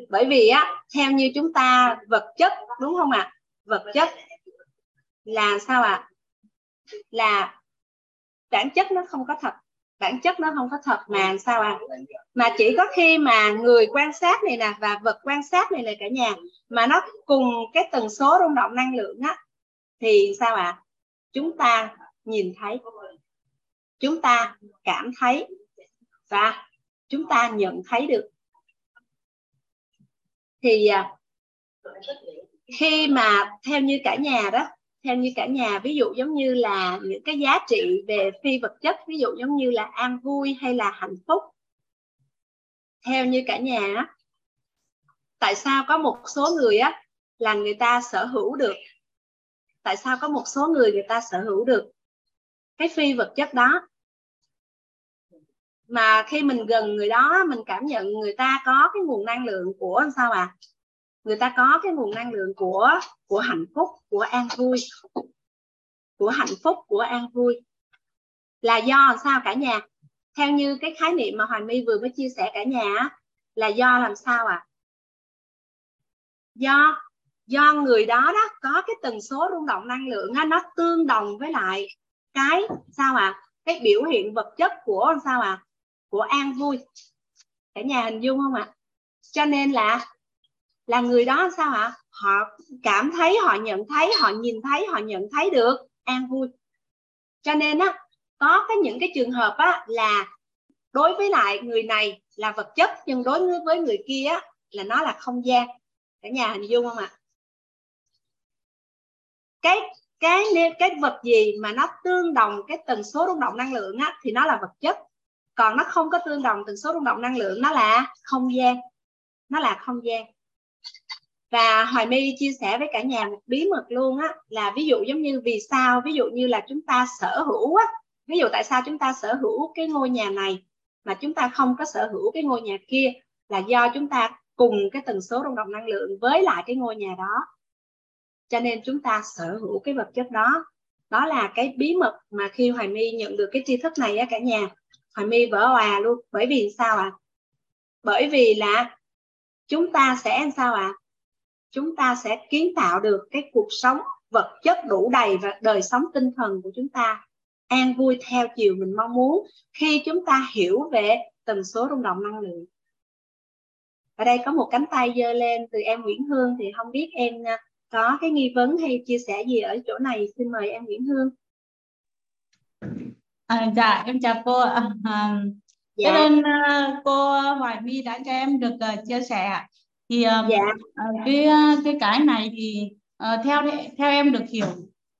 Bởi 0.09 0.25
vì 0.25 0.47
á, 0.47 0.83
theo 0.95 1.11
như 1.11 1.31
chúng 1.35 1.53
ta, 1.53 1.97
vật 2.07 2.33
chất, 2.37 2.53
đúng 2.81 2.95
không 2.97 3.11
ạ? 3.11 3.19
À? 3.19 3.33
Vật 3.65 3.83
chất 3.93 4.09
là 5.23 5.57
sao 5.59 5.83
ạ? 5.83 5.91
À? 5.91 6.09
Là 7.09 7.61
bản 8.49 8.69
chất 8.69 8.91
nó 8.91 9.05
không 9.09 9.25
có 9.27 9.35
thật 9.41 9.53
bản 10.01 10.21
chất 10.21 10.39
nó 10.39 10.51
không 10.55 10.69
có 10.71 10.77
thật 10.83 10.99
mà 11.07 11.35
sao 11.37 11.61
à 11.61 11.79
mà 12.33 12.49
chỉ 12.57 12.75
có 12.77 12.87
khi 12.93 13.17
mà 13.17 13.51
người 13.51 13.87
quan 13.91 14.13
sát 14.13 14.43
này 14.43 14.57
nè 14.57 14.73
và 14.79 14.99
vật 15.03 15.19
quan 15.23 15.43
sát 15.43 15.71
này 15.71 15.83
là 15.83 15.91
cả 15.99 16.07
nhà, 16.11 16.33
mà 16.69 16.87
nó 16.87 17.01
cùng 17.25 17.45
cái 17.73 17.89
tần 17.91 18.09
số 18.09 18.37
rung 18.39 18.55
động 18.55 18.75
năng 18.75 18.95
lượng 18.95 19.19
á, 19.21 19.37
thì 19.99 20.33
sao 20.39 20.55
ạ 20.55 20.63
à? 20.63 20.81
chúng 21.33 21.57
ta 21.57 21.95
nhìn 22.25 22.53
thấy, 22.61 22.79
chúng 23.99 24.21
ta 24.21 24.57
cảm 24.83 25.11
thấy 25.19 25.47
và 26.29 26.67
chúng 27.07 27.27
ta 27.29 27.49
nhận 27.49 27.81
thấy 27.89 28.07
được 28.07 28.29
thì 30.63 30.87
à, 30.87 31.17
khi 32.79 33.07
mà 33.07 33.51
theo 33.67 33.79
như 33.79 33.99
cả 34.03 34.15
nhà 34.15 34.49
đó, 34.51 34.67
theo 35.03 35.15
như 35.15 35.31
cả 35.35 35.45
nhà, 35.45 35.79
ví 35.79 35.95
dụ 35.95 36.13
giống 36.13 36.33
như 36.33 36.53
là 36.53 36.99
những 37.03 37.23
cái 37.23 37.39
giá 37.39 37.59
trị 37.67 38.03
về 38.07 38.31
phi 38.43 38.59
vật 38.59 38.75
chất, 38.81 38.95
ví 39.07 39.17
dụ 39.17 39.35
giống 39.37 39.55
như 39.55 39.71
là 39.71 39.83
an 39.83 40.19
vui 40.23 40.57
hay 40.61 40.73
là 40.73 40.91
hạnh 40.91 41.15
phúc, 41.27 41.43
theo 43.05 43.25
như 43.25 43.43
cả 43.47 43.57
nhà 43.57 44.05
tại 45.41 45.55
sao 45.55 45.85
có 45.87 45.97
một 45.97 46.17
số 46.35 46.55
người 46.55 46.77
á 46.77 47.03
là 47.37 47.53
người 47.53 47.73
ta 47.73 48.01
sở 48.01 48.25
hữu 48.25 48.55
được? 48.55 48.75
Tại 49.83 49.97
sao 49.97 50.17
có 50.21 50.27
một 50.27 50.43
số 50.45 50.67
người 50.67 50.91
người 50.91 51.05
ta 51.09 51.21
sở 51.31 51.41
hữu 51.43 51.65
được 51.65 51.91
cái 52.77 52.89
phi 52.95 53.13
vật 53.13 53.33
chất 53.35 53.53
đó? 53.53 53.87
Mà 55.91 56.23
khi 56.27 56.43
mình 56.43 56.65
gần 56.65 56.95
người 56.95 57.09
đó 57.09 57.43
mình 57.49 57.59
cảm 57.65 57.85
nhận 57.85 58.13
người 58.13 58.33
ta 58.37 58.61
có 58.65 58.89
cái 58.93 59.01
nguồn 59.05 59.25
năng 59.25 59.45
lượng 59.45 59.73
của 59.79 60.03
sao 60.15 60.31
à 60.31 60.55
người 61.23 61.35
ta 61.35 61.53
có 61.57 61.79
cái 61.83 61.91
nguồn 61.93 62.15
năng 62.15 62.33
lượng 62.33 62.53
của 62.55 62.89
của 63.27 63.39
hạnh 63.39 63.65
phúc 63.75 63.89
của 64.09 64.19
an 64.19 64.47
vui. 64.57 64.77
Của 66.17 66.29
hạnh 66.29 66.55
phúc 66.63 66.77
của 66.87 66.99
an 66.99 67.27
vui. 67.33 67.61
Là 68.61 68.77
do 68.77 69.17
sao 69.23 69.41
cả 69.43 69.53
nhà? 69.53 69.79
Theo 70.37 70.51
như 70.51 70.77
cái 70.81 70.95
khái 70.99 71.13
niệm 71.13 71.37
mà 71.37 71.45
Hoàng 71.45 71.67
My 71.67 71.83
vừa 71.87 71.99
mới 71.99 72.09
chia 72.09 72.29
sẻ 72.37 72.51
cả 72.53 72.63
nhà 72.63 73.09
là 73.55 73.67
do 73.67 73.99
làm 73.99 74.15
sao 74.15 74.47
à 74.47 74.65
do 76.55 77.01
do 77.47 77.73
người 77.73 78.05
đó 78.05 78.21
đó 78.21 78.49
có 78.61 78.81
cái 78.87 78.95
tần 79.01 79.21
số 79.21 79.49
rung 79.51 79.65
động 79.65 79.87
năng 79.87 80.07
lượng 80.07 80.33
á, 80.33 80.45
nó 80.45 80.61
tương 80.75 81.07
đồng 81.07 81.37
với 81.37 81.51
lại 81.51 81.87
cái 82.33 82.61
sao 82.91 83.15
à 83.15 83.41
cái 83.65 83.79
biểu 83.83 84.03
hiện 84.03 84.33
vật 84.33 84.53
chất 84.57 84.71
của 84.85 85.15
sao 85.23 85.41
à 85.41 85.63
của 86.11 86.21
an 86.21 86.53
vui. 86.53 86.79
Cả 87.75 87.81
nhà 87.81 88.03
hình 88.03 88.19
dung 88.19 88.39
không 88.39 88.53
ạ? 88.53 88.73
Cho 89.31 89.45
nên 89.45 89.71
là 89.71 90.05
là 90.87 91.01
người 91.01 91.25
đó 91.25 91.49
sao 91.57 91.73
ạ? 91.73 91.93
Họ 92.09 92.57
cảm 92.83 93.11
thấy, 93.11 93.37
họ 93.43 93.55
nhận 93.55 93.83
thấy, 93.89 94.13
họ 94.19 94.29
nhìn 94.29 94.61
thấy, 94.61 94.87
họ 94.87 94.99
nhận 94.99 95.27
thấy 95.31 95.49
được 95.49 95.77
an 96.03 96.27
vui. 96.27 96.47
Cho 97.41 97.53
nên 97.53 97.79
á, 97.79 97.99
có 98.37 98.65
cái 98.67 98.77
những 98.83 98.99
cái 98.99 99.11
trường 99.15 99.31
hợp 99.31 99.55
á, 99.57 99.85
là 99.87 100.27
đối 100.93 101.15
với 101.15 101.29
lại 101.29 101.59
người 101.59 101.83
này 101.83 102.21
là 102.35 102.51
vật 102.51 102.71
chất, 102.75 102.89
nhưng 103.05 103.23
đối 103.23 103.59
với 103.65 103.79
người 103.79 103.97
kia 104.07 104.25
á, 104.25 104.41
là 104.71 104.83
nó 104.83 105.01
là 105.01 105.17
không 105.19 105.45
gian. 105.45 105.67
Cả 106.21 106.29
nhà 106.29 106.53
hình 106.53 106.69
dung 106.69 106.89
không 106.89 106.97
ạ? 106.97 107.11
Cái 109.61 109.79
cái 110.19 110.43
cái 110.79 110.91
vật 111.01 111.21
gì 111.23 111.53
mà 111.59 111.71
nó 111.71 111.87
tương 112.03 112.33
đồng 112.33 112.61
cái 112.67 112.77
tần 112.87 113.03
số 113.03 113.25
rung 113.27 113.39
động 113.39 113.57
năng 113.57 113.73
lượng 113.73 113.97
á, 113.97 114.19
thì 114.21 114.31
nó 114.31 114.45
là 114.45 114.59
vật 114.61 114.71
chất 114.79 114.97
còn 115.55 115.77
nó 115.77 115.83
không 115.83 116.09
có 116.09 116.19
tương 116.25 116.43
đồng 116.43 116.63
tần 116.67 116.77
số 116.77 116.93
rung 116.93 117.03
động 117.03 117.21
năng 117.21 117.37
lượng, 117.37 117.61
nó 117.61 117.71
là 117.71 118.13
không 118.23 118.55
gian. 118.55 118.77
Nó 119.49 119.59
là 119.59 119.77
không 119.85 120.05
gian. 120.05 120.25
Và 121.51 121.83
hoài 121.83 122.05
my 122.05 122.35
chia 122.39 122.51
sẻ 122.59 122.77
với 122.77 122.87
cả 122.93 123.01
nhà 123.01 123.25
một 123.25 123.39
bí 123.47 123.67
mật 123.69 123.85
luôn 123.89 124.17
á, 124.17 124.35
là 124.49 124.73
ví 124.75 124.85
dụ 124.85 125.03
giống 125.07 125.21
như 125.21 125.41
vì 125.45 125.59
sao, 125.69 126.01
ví 126.05 126.13
dụ 126.13 126.25
như 126.33 126.47
là 126.47 126.65
chúng 126.69 126.81
ta 126.81 127.07
sở 127.19 127.43
hữu 127.43 127.75
á, 127.75 127.85
ví 128.27 128.37
dụ 128.37 128.47
tại 128.51 128.63
sao 128.63 128.81
chúng 128.85 128.99
ta 128.99 129.13
sở 129.21 129.33
hữu 129.33 129.73
cái 129.75 129.87
ngôi 129.87 130.09
nhà 130.09 130.29
này 130.29 130.63
mà 131.03 131.13
chúng 131.13 131.33
ta 131.33 131.51
không 131.53 131.75
có 131.79 131.85
sở 131.85 132.09
hữu 132.11 132.31
cái 132.31 132.43
ngôi 132.43 132.61
nhà 132.61 132.77
kia 132.87 133.13
là 133.49 133.59
do 133.59 133.89
chúng 133.93 134.09
ta 134.09 134.39
cùng 134.55 134.89
cái 134.91 135.01
tần 135.05 135.21
số 135.21 135.41
rung 135.43 135.55
động 135.55 135.71
năng 135.71 135.87
lượng 135.87 136.09
với 136.21 136.41
lại 136.41 136.63
cái 136.67 136.75
ngôi 136.75 136.95
nhà 136.95 137.15
đó. 137.17 137.45
Cho 138.49 138.59
nên 138.59 138.81
chúng 138.85 139.01
ta 139.01 139.21
sở 139.35 139.57
hữu 139.61 139.79
cái 139.79 139.93
vật 139.93 140.09
chất 140.13 140.31
đó. 140.31 140.65
Đó 141.09 141.25
là 141.25 141.51
cái 141.55 141.73
bí 141.77 141.95
mật 141.95 142.19
mà 142.29 142.49
khi 142.53 142.69
hoài 142.69 142.87
my 142.87 143.11
nhận 143.11 143.37
được 143.37 143.49
cái 143.51 143.63
tri 143.65 143.77
thức 143.77 143.93
này 143.99 144.17
á 144.17 144.25
cả 144.29 144.39
nhà 144.39 144.69
hoài 145.15 145.27
mi 145.27 145.45
vỡ 145.51 145.67
hòa 145.67 145.99
luôn. 145.99 146.19
Bởi 146.31 146.45
vì 146.47 146.73
sao 146.77 146.97
ạ? 146.97 147.11
À? 147.13 147.17
bởi 148.03 148.29
vì 148.29 148.55
là 148.55 148.97
chúng 149.67 149.91
ta 149.91 150.17
sẽ 150.23 150.39
làm 150.39 150.51
sao 150.51 150.73
ạ? 150.73 150.81
À? 150.81 150.97
chúng 151.71 151.95
ta 151.95 152.15
sẽ 152.23 152.45
kiến 152.49 152.75
tạo 152.75 152.99
được 152.99 153.27
cái 153.31 153.49
cuộc 153.53 153.67
sống 153.69 153.97
vật 154.29 154.59
chất 154.63 154.77
đủ 154.89 155.09
đầy 155.09 155.37
và 155.37 155.59
đời 155.61 155.81
sống 155.81 156.03
tinh 156.13 156.31
thần 156.37 156.61
của 156.63 156.71
chúng 156.75 156.89
ta. 156.89 157.25
An 157.67 157.93
vui 157.97 158.19
theo 158.29 158.47
chiều 158.55 158.75
mình 158.75 158.95
mong 158.95 159.13
muốn 159.13 159.47
khi 159.73 160.01
chúng 160.05 160.25
ta 160.25 160.47
hiểu 160.55 160.89
về 160.91 161.17
tần 161.45 161.63
số 161.63 161.87
rung 161.89 162.01
động 162.01 162.23
năng 162.23 162.39
lượng. 162.39 162.65
Ở 164.15 164.25
đây 164.25 164.37
có 164.45 164.51
một 164.51 164.69
cánh 164.71 164.85
tay 164.91 165.13
giơ 165.17 165.33
lên 165.33 165.61
từ 165.71 165.79
em 165.79 166.01
Nguyễn 166.01 166.23
Hương 166.23 166.55
thì 166.59 166.65
không 166.77 166.91
biết 166.91 167.09
em 167.13 167.43
à, 167.45 167.57
có 167.89 168.17
cái 168.21 168.29
nghi 168.29 168.51
vấn 168.55 168.77
hay 168.77 169.03
chia 169.05 169.17
sẻ 169.27 169.43
gì 169.47 169.59
ở 169.59 169.77
chỗ 169.87 169.97
này. 169.97 170.27
Xin 170.37 170.51
mời 170.51 170.69
em 170.69 170.85
Nguyễn 170.85 171.05
Hương 171.05 171.29
à, 173.51 173.71
dạ 173.75 174.03
em 174.05 174.19
chào 174.19 174.41
cô 174.45 174.59
à, 174.59 174.89
à, 175.03 175.35
dạ. 175.95 176.11
ơn 176.13 176.39
uh, 176.39 177.03
cô 177.03 177.39
Hoài 177.39 177.81
My 177.81 178.01
đã 178.01 178.19
cho 178.25 178.31
em 178.31 178.59
được 178.59 178.73
uh, 178.73 178.99
chia 179.07 179.21
sẻ 179.21 179.61
thì 180.09 180.25
uh, 180.25 180.49
dạ. 180.49 180.57
uh, 180.57 181.21
cái 181.25 181.47
cái 181.83 181.97
cái 181.99 182.19
này 182.19 182.51
thì 182.57 182.89
uh, 183.23 183.45
theo 183.45 183.61
theo 183.97 184.09
em 184.09 184.31
được 184.31 184.43
hiểu 184.49 184.65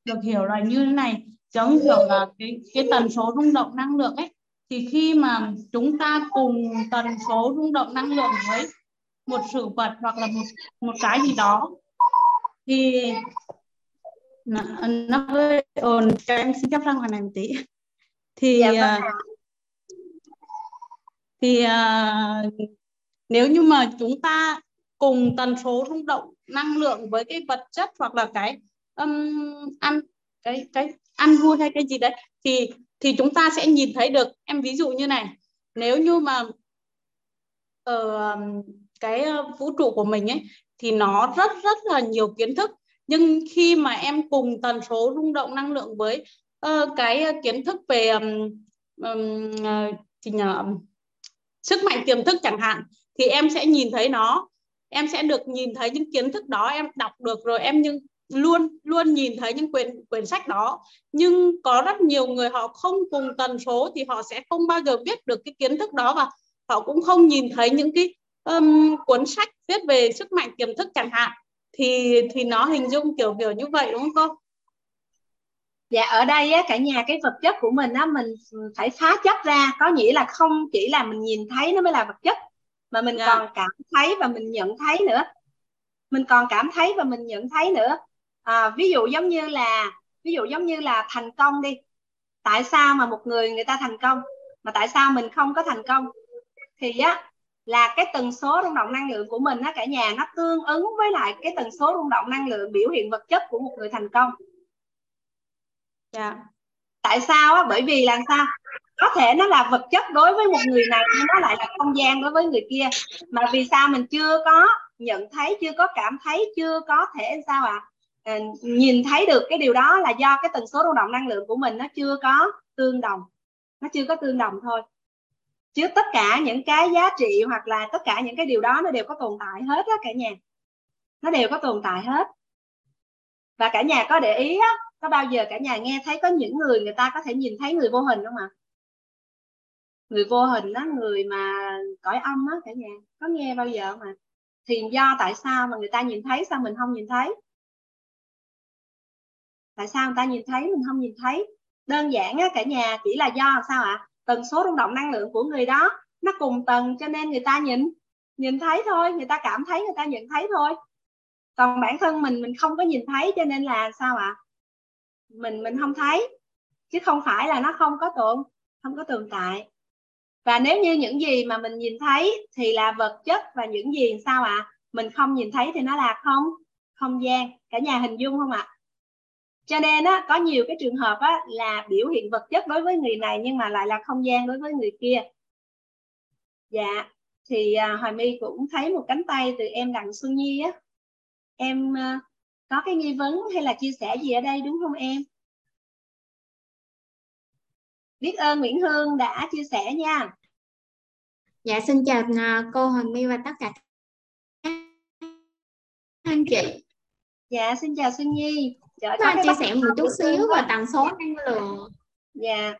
được 0.06 0.24
hiểu 0.24 0.46
là 0.46 0.60
như 0.60 0.86
thế 0.86 0.92
này. 0.92 1.24
Giống 1.54 1.80
kiểu 1.84 2.06
là 2.10 2.26
cái 2.40 2.58
cái 2.74 2.88
tần 2.92 3.10
số 3.10 3.34
rung 3.36 3.54
động 3.54 3.76
năng 3.76 3.96
lượng 3.96 4.16
ấy 4.16 4.34
thì 4.70 4.88
khi 4.92 5.14
mà 5.14 5.52
chúng 5.72 5.98
ta 5.98 6.28
cùng 6.30 6.74
tần 6.92 7.06
số 7.30 7.54
rung 7.56 7.74
động 7.74 7.94
năng 7.94 8.16
lượng 8.16 8.32
với 8.50 8.68
một 9.28 9.42
sự 9.54 9.70
vật 9.70 9.94
hoặc 10.02 10.18
là 10.18 10.28
một 10.28 10.44
một 10.82 10.94
cái 11.02 11.20
gì 11.22 11.34
đó 11.38 11.72
thì 12.68 13.14
nó, 14.46 14.62
nó 14.88 15.18
hơi 15.18 15.66
ồn. 15.76 16.10
Cho 16.26 16.36
em 16.36 16.52
xin 16.62 16.72
phép 16.72 16.82
ra 16.86 16.94
ngoài 16.94 17.10
này 17.12 17.22
một 17.22 17.32
tí 17.36 17.50
thì 18.36 18.60
dạ, 18.60 18.98
uh, 18.98 19.04
thì 21.42 21.66
uh, 21.66 22.54
nếu 23.30 23.48
như 23.48 23.62
mà 23.62 23.92
chúng 24.00 24.22
ta 24.22 24.62
cùng 24.98 25.36
tần 25.38 25.56
số 25.64 25.86
rung 25.90 26.06
động 26.06 26.34
năng 26.48 26.78
lượng 26.78 27.10
với 27.10 27.24
cái 27.24 27.42
vật 27.48 27.64
chất 27.72 27.90
hoặc 28.00 28.16
là 28.16 28.30
cái 28.34 28.58
um, 28.96 29.70
ăn 29.80 30.00
cái 30.44 30.68
cái 30.74 30.94
ăn 31.16 31.38
vui 31.38 31.58
hay 31.58 31.72
cái 31.74 31.88
gì 31.88 31.98
đấy 31.98 32.16
thì 32.46 32.70
thì 33.00 33.16
chúng 33.18 33.34
ta 33.34 33.50
sẽ 33.56 33.68
nhìn 33.68 33.94
thấy 33.94 34.10
được. 34.10 34.28
Em 34.44 34.62
ví 34.62 34.76
dụ 34.76 34.90
như 34.90 35.08
này 35.08 35.28
nếu 35.76 35.98
như 35.98 36.20
mà 36.20 36.44
ở 37.84 38.34
uh, 38.34 38.66
cái 39.00 39.26
vũ 39.60 39.72
trụ 39.78 39.92
của 39.92 40.06
mình 40.06 40.32
ấy 40.32 40.42
thì 40.78 40.92
nó 40.92 41.34
rất 41.38 41.52
rất 41.64 41.78
là 41.84 42.00
nhiều 42.00 42.34
kiến 42.38 42.56
thức 42.56 42.72
nhưng 43.08 43.40
khi 43.52 43.76
mà 43.76 43.92
em 43.92 44.30
cùng 44.30 44.62
tần 44.62 44.80
số 44.90 45.14
rung 45.16 45.34
động 45.34 45.56
năng 45.56 45.72
lượng 45.72 45.98
với 45.98 46.26
uh, 46.68 46.90
cái 46.98 47.24
ờ, 47.24 47.32
kiến 47.44 47.66
thức 47.66 47.82
về 47.88 48.08
um, 48.08 48.24
um, 49.04 49.52
thì 50.26 50.32
nhờ, 50.32 50.66
sức 51.64 51.84
mạnh 51.84 52.04
tiềm 52.06 52.24
thức 52.24 52.40
chẳng 52.44 52.60
hạn 52.60 52.84
thì 53.20 53.26
em 53.26 53.50
sẽ 53.50 53.66
nhìn 53.66 53.92
thấy 53.92 54.10
nó. 54.10 54.48
Em 54.90 55.08
sẽ 55.08 55.24
được 55.24 55.48
nhìn 55.48 55.74
thấy 55.76 55.90
những 55.90 56.12
kiến 56.12 56.32
thức 56.32 56.48
đó 56.48 56.68
em 56.68 56.86
đọc 56.96 57.12
được 57.20 57.40
rồi 57.46 57.60
em 57.60 57.82
nhưng 57.82 58.00
luôn 58.30 58.78
luôn 58.84 59.14
nhìn 59.14 59.38
thấy 59.38 59.54
những 59.54 59.72
quyển 59.72 60.06
quyển 60.10 60.26
sách 60.26 60.48
đó. 60.48 60.80
Nhưng 61.12 61.62
có 61.64 61.82
rất 61.86 62.02
nhiều 62.02 62.28
người 62.28 62.50
họ 62.50 62.68
không 62.68 62.96
cùng 63.12 63.30
tần 63.38 63.60
số 63.60 63.90
thì 63.96 64.06
họ 64.08 64.22
sẽ 64.30 64.44
không 64.50 64.68
bao 64.68 64.80
giờ 64.86 64.98
biết 64.98 65.26
được 65.26 65.40
cái 65.46 65.54
kiến 65.60 65.78
thức 65.78 65.94
đó 65.94 66.14
và 66.16 66.30
họ 66.70 66.82
cũng 66.82 67.02
không 67.02 67.28
nhìn 67.28 67.50
thấy 67.56 67.70
những 67.70 67.92
cái 67.96 68.16
um, 68.44 68.96
cuốn 69.06 69.26
sách 69.26 69.50
viết 69.68 69.82
về 69.88 70.12
sức 70.12 70.32
mạnh 70.32 70.52
tiềm 70.58 70.76
thức 70.78 70.88
chẳng 70.96 71.10
hạn. 71.12 71.32
Thì 71.74 72.22
thì 72.34 72.44
nó 72.44 72.66
hình 72.66 72.92
dung 72.92 73.18
kiểu 73.18 73.36
kiểu 73.40 73.52
như 73.52 73.66
vậy 73.68 73.92
đúng 73.92 74.02
không 74.02 74.12
cô? 74.16 74.36
Dạ 75.92 76.04
ở 76.04 76.26
đây 76.26 76.54
á, 76.54 76.64
cả 76.68 76.78
nhà 76.78 77.04
cái 77.08 77.20
vật 77.24 77.34
chất 77.42 77.56
của 77.62 77.72
mình 77.72 77.94
á 77.94 78.06
mình 78.06 78.26
phải 78.78 78.90
phá 78.90 79.16
chấp 79.24 79.36
ra. 79.44 79.72
Có 79.80 79.90
nghĩa 79.90 80.14
là 80.14 80.26
không 80.26 80.66
chỉ 80.72 80.90
là 80.90 81.04
mình 81.04 81.22
nhìn 81.22 81.48
thấy 81.50 81.74
nó 81.74 81.82
mới 81.82 81.94
là 81.94 82.04
vật 82.04 82.16
chất 82.24 82.38
mà 82.92 83.02
mình 83.02 83.18
yeah. 83.18 83.30
Dạ. 83.30 83.36
còn 83.36 83.48
cảm 83.56 83.70
thấy 83.96 84.16
và 84.20 84.28
mình 84.28 84.52
nhận 84.52 84.78
thấy 84.78 84.98
nữa. 85.10 85.24
Mình 86.12 86.26
còn 86.26 86.46
cảm 86.50 86.70
thấy 86.74 86.94
và 86.98 87.04
mình 87.04 87.28
nhận 87.28 87.50
thấy 87.50 87.72
nữa. 87.72 87.98
À, 88.44 88.70
ví 88.70 88.92
dụ 88.92 89.06
giống 89.06 89.30
như 89.30 89.48
là 89.48 89.92
ví 90.24 90.34
dụ 90.34 90.46
giống 90.46 90.66
như 90.66 90.80
là 90.80 91.08
thành 91.10 91.32
công 91.32 91.62
đi. 91.62 91.78
Tại 92.44 92.64
sao 92.64 92.96
mà 92.96 93.06
một 93.06 93.20
người 93.26 93.52
người 93.52 93.64
ta 93.64 93.78
thành 93.80 93.98
công 93.98 94.22
mà 94.64 94.72
tại 94.72 94.88
sao 94.88 95.12
mình 95.12 95.30
không 95.30 95.54
có 95.54 95.64
thành 95.64 95.84
công? 95.88 96.06
Thì 96.82 97.00
á 97.00 97.32
là 97.66 97.94
cái 97.96 98.06
tần 98.14 98.32
số 98.32 98.62
rung 98.64 98.76
động 98.76 98.92
năng 98.92 99.12
lượng 99.12 99.28
của 99.30 99.40
mình 99.40 99.62
á 99.62 99.72
cả 99.76 99.86
nhà 99.86 100.14
nó 100.18 100.28
tương 100.36 100.64
ứng 100.64 100.86
với 100.98 101.12
lại 101.12 101.36
cái 101.42 101.54
tần 101.56 101.70
số 101.80 101.94
rung 101.94 102.10
động 102.10 102.30
năng 102.30 102.48
lượng 102.48 102.72
biểu 102.72 102.90
hiện 102.90 103.10
vật 103.10 103.24
chất 103.28 103.44
của 103.50 103.60
một 103.60 103.76
người 103.78 103.90
thành 103.90 104.10
công 104.10 104.32
yeah. 106.12 106.38
tại 107.02 107.22
sao 107.22 107.56
á? 107.56 107.66
Bởi 107.70 107.82
vì 107.82 108.06
là 108.06 108.20
sao? 108.28 108.46
Có 108.98 109.08
thể 109.16 109.34
nó 109.34 109.48
là 109.48 109.68
vật 109.72 109.88
chất 109.92 110.04
đối 110.14 110.34
với 110.34 110.48
một 110.48 110.60
người 110.68 110.84
này, 110.90 111.04
nhưng 111.18 111.26
nó 111.28 111.40
lại 111.40 111.56
là 111.60 111.68
không 111.78 111.98
gian 111.98 112.22
đối 112.22 112.32
với 112.32 112.46
người 112.46 112.68
kia. 112.70 112.90
Mà 113.30 113.42
vì 113.52 113.68
sao 113.72 113.88
mình 113.88 114.08
chưa 114.08 114.42
có 114.46 114.68
nhận 115.00 115.28
thấy, 115.32 115.58
chưa 115.62 115.72
có 115.78 115.88
cảm 115.96 116.18
thấy, 116.24 116.54
chưa 116.56 116.80
có 116.88 117.06
thể 117.20 117.42
sao 117.48 117.66
ạ? 117.66 117.74
À? 117.74 117.88
nhìn 118.62 119.04
thấy 119.10 119.26
được 119.26 119.44
cái 119.50 119.58
điều 119.58 119.74
đó 119.74 120.00
là 120.00 120.10
do 120.10 120.38
cái 120.42 120.52
tần 120.54 120.68
số 120.68 120.84
rung 120.84 120.96
động 120.96 121.12
năng 121.12 121.28
lượng 121.28 121.48
của 121.48 121.56
mình 121.56 121.78
nó 121.78 121.86
chưa 121.96 122.18
có 122.22 122.52
tương 122.76 123.02
đồng. 123.02 123.22
Nó 123.82 123.88
chưa 123.94 124.06
có 124.06 124.16
tương 124.16 124.38
đồng 124.38 124.54
thôi. 124.64 124.82
Chứ 125.74 125.88
tất 125.96 126.06
cả 126.14 126.40
những 126.44 126.64
cái 126.64 126.90
giá 126.94 127.10
trị 127.18 127.44
hoặc 127.48 127.68
là 127.68 127.88
tất 127.92 128.02
cả 128.06 128.22
những 128.22 128.36
cái 128.36 128.46
điều 128.46 128.62
đó 128.62 128.82
nó 128.84 128.92
đều 128.92 129.04
có 129.08 129.16
tồn 129.20 129.38
tại 129.40 129.64
hết 129.64 129.86
á 129.86 129.96
cả 130.02 130.10
nhà. 130.16 130.30
Nó 131.22 131.32
đều 131.32 131.50
có 131.50 131.58
tồn 131.58 131.82
tại 131.84 132.02
hết. 132.02 132.28
Và 133.58 133.70
cả 133.74 133.82
nhà 133.82 134.06
có 134.10 134.20
để 134.20 134.38
ý 134.38 134.60
á 134.60 134.78
có 135.02 135.10
bao 135.10 135.26
giờ 135.26 135.46
cả 135.50 135.58
nhà 135.58 135.78
nghe 135.78 136.02
thấy 136.06 136.20
có 136.22 136.28
những 136.28 136.58
người 136.58 136.80
người 136.80 136.94
ta 136.98 137.12
có 137.14 137.22
thể 137.26 137.34
nhìn 137.34 137.54
thấy 137.60 137.74
người 137.74 137.90
vô 137.90 138.02
hình 138.02 138.20
không 138.26 138.38
ạ? 138.38 138.50
Người 140.10 140.26
vô 140.30 140.46
hình 140.46 140.74
đó 140.74 140.86
người 141.00 141.24
mà 141.24 141.70
cõi 142.02 142.20
âm 142.24 142.48
á 142.52 142.58
cả 142.66 142.72
nhà, 142.76 142.88
có 143.20 143.28
nghe 143.28 143.56
bao 143.56 143.68
giờ 143.68 143.96
mà 144.00 144.14
thì 144.68 144.76
do 144.92 145.16
tại 145.20 145.36
sao 145.36 145.68
mà 145.68 145.78
người 145.78 145.90
ta 145.92 146.02
nhìn 146.02 146.24
thấy, 146.24 146.46
sao 146.50 146.60
mình 146.64 146.74
không 146.78 146.94
nhìn 146.94 147.06
thấy? 147.10 147.36
Tại 149.76 149.88
sao 149.88 150.08
người 150.08 150.16
ta 150.18 150.26
nhìn 150.26 150.42
thấy, 150.48 150.62
mình 150.62 150.84
không 150.88 151.00
nhìn 151.00 151.14
thấy? 151.24 151.48
Đơn 151.88 152.14
giản 152.14 152.38
á 152.38 152.48
cả 152.54 152.64
nhà, 152.64 152.98
chỉ 153.04 153.16
là 153.18 153.28
do 153.28 153.62
sao 153.68 153.84
ạ? 153.84 153.96
À? 154.00 154.08
tần 154.26 154.42
số 154.52 154.64
rung 154.66 154.76
động 154.76 154.94
năng 154.94 155.12
lượng 155.12 155.30
của 155.34 155.44
người 155.44 155.66
đó, 155.66 155.90
nó 156.22 156.32
cùng 156.40 156.66
tầng 156.66 156.98
cho 157.00 157.08
nên 157.08 157.30
người 157.30 157.42
ta 157.46 157.60
nhìn 157.60 157.94
nhìn 158.38 158.60
thấy 158.60 158.84
thôi, 158.86 159.12
người 159.14 159.26
ta 159.26 159.40
cảm 159.44 159.64
thấy, 159.68 159.80
người 159.80 159.94
ta 159.96 160.06
nhận 160.06 160.24
thấy 160.34 160.48
thôi. 160.58 160.76
Còn 161.56 161.82
bản 161.82 161.98
thân 162.00 162.22
mình 162.22 162.42
mình 162.42 162.54
không 162.60 162.78
có 162.78 162.84
nhìn 162.84 163.02
thấy 163.08 163.32
cho 163.36 163.46
nên 163.46 163.64
là 163.64 163.92
sao 164.00 164.18
ạ? 164.18 164.26
à? 164.26 164.42
Mình 165.34 165.64
mình 165.64 165.80
không 165.80 165.94
thấy. 165.94 166.38
Chứ 166.92 167.00
không 167.06 167.22
phải 167.26 167.48
là 167.48 167.60
nó 167.60 167.74
không 167.80 167.94
có 168.00 168.12
tồn 168.16 168.44
không 168.84 168.96
có 168.96 169.04
tồn 169.04 169.28
tại. 169.32 169.70
Và 170.46 170.60
nếu 170.60 170.82
như 170.82 170.94
những 170.94 171.22
gì 171.22 171.46
mà 171.46 171.58
mình 171.58 171.78
nhìn 171.78 171.94
thấy 172.00 172.48
thì 172.58 172.74
là 172.74 172.92
vật 172.98 173.22
chất 173.26 173.42
và 173.56 173.66
những 173.66 173.94
gì 173.94 174.18
sao 174.26 174.44
ạ? 174.44 174.58
À? 174.60 174.68
mình 174.94 175.10
không 175.12 175.34
nhìn 175.34 175.52
thấy 175.52 175.72
thì 175.74 175.82
nó 175.82 175.96
là 175.96 176.22
không 176.24 176.44
không 176.94 177.24
gian. 177.24 177.50
Cả 177.70 177.80
nhà 177.80 178.00
hình 178.00 178.20
dung 178.20 178.40
không 178.40 178.52
ạ? 178.52 178.60
À? 178.60 178.72
cho 179.66 179.80
nên 179.80 180.04
á, 180.04 180.26
có 180.28 180.36
nhiều 180.36 180.66
cái 180.68 180.78
trường 180.80 180.96
hợp 180.96 181.18
á, 181.22 181.40
là 181.48 181.88
biểu 181.90 182.08
hiện 182.08 182.30
vật 182.32 182.48
chất 182.50 182.68
đối 182.68 182.82
với 182.82 182.98
người 182.98 183.16
này 183.16 183.40
nhưng 183.44 183.58
mà 183.58 183.70
lại 183.70 183.88
là 183.88 184.00
không 184.06 184.26
gian 184.26 184.48
đối 184.48 184.60
với 184.60 184.74
người 184.74 184.92
kia. 185.00 185.22
Dạ 186.70 187.10
thì 187.50 187.74
à, 187.74 187.98
hoài 188.02 188.12
my 188.12 188.38
cũng 188.40 188.66
thấy 188.72 188.90
một 188.90 189.06
cánh 189.08 189.22
tay 189.28 189.56
từ 189.60 189.66
em 189.66 189.94
đặng 189.94 190.14
xuân 190.14 190.36
nhi 190.36 190.62
á. 190.62 190.72
Em 191.56 191.98
à, 191.98 192.20
có 192.72 192.82
cái 192.86 192.96
nghi 192.96 193.14
vấn 193.14 193.42
hay 193.54 193.64
là 193.64 193.74
chia 193.74 193.92
sẻ 194.00 194.16
gì 194.22 194.32
ở 194.32 194.42
đây 194.42 194.62
đúng 194.62 194.78
không 194.82 194.94
em? 194.94 195.24
Biết 198.20 198.34
ơn 198.38 198.60
Nguyễn 198.60 198.82
Hương 198.82 199.18
đã 199.18 199.48
chia 199.52 199.64
sẻ 199.72 199.94
nha. 199.94 200.36
Dạ 201.64 201.80
xin 201.88 202.06
chào 202.06 202.24
à, 202.38 202.70
cô 202.74 202.88
Hoài 202.88 203.04
My 203.04 203.26
và 203.26 203.38
tất 203.46 203.52
cả 203.60 203.74
anh 206.24 206.46
chị. 206.50 206.84
Dạ 207.50 207.76
xin 207.82 207.96
chào 207.96 208.12
Xuân 208.18 208.32
Nhi. 208.32 208.78
Trời, 209.02 209.18
có 209.20 209.36
chia 209.44 209.54
sẻ 209.60 209.76
một 209.76 209.88
chút 209.98 210.08
xíu 210.18 210.48
về 210.56 210.62
tần 210.70 210.86
số 210.94 211.10
năng 211.20 211.36
lượng. 211.46 211.90
Dạ. 212.34 212.74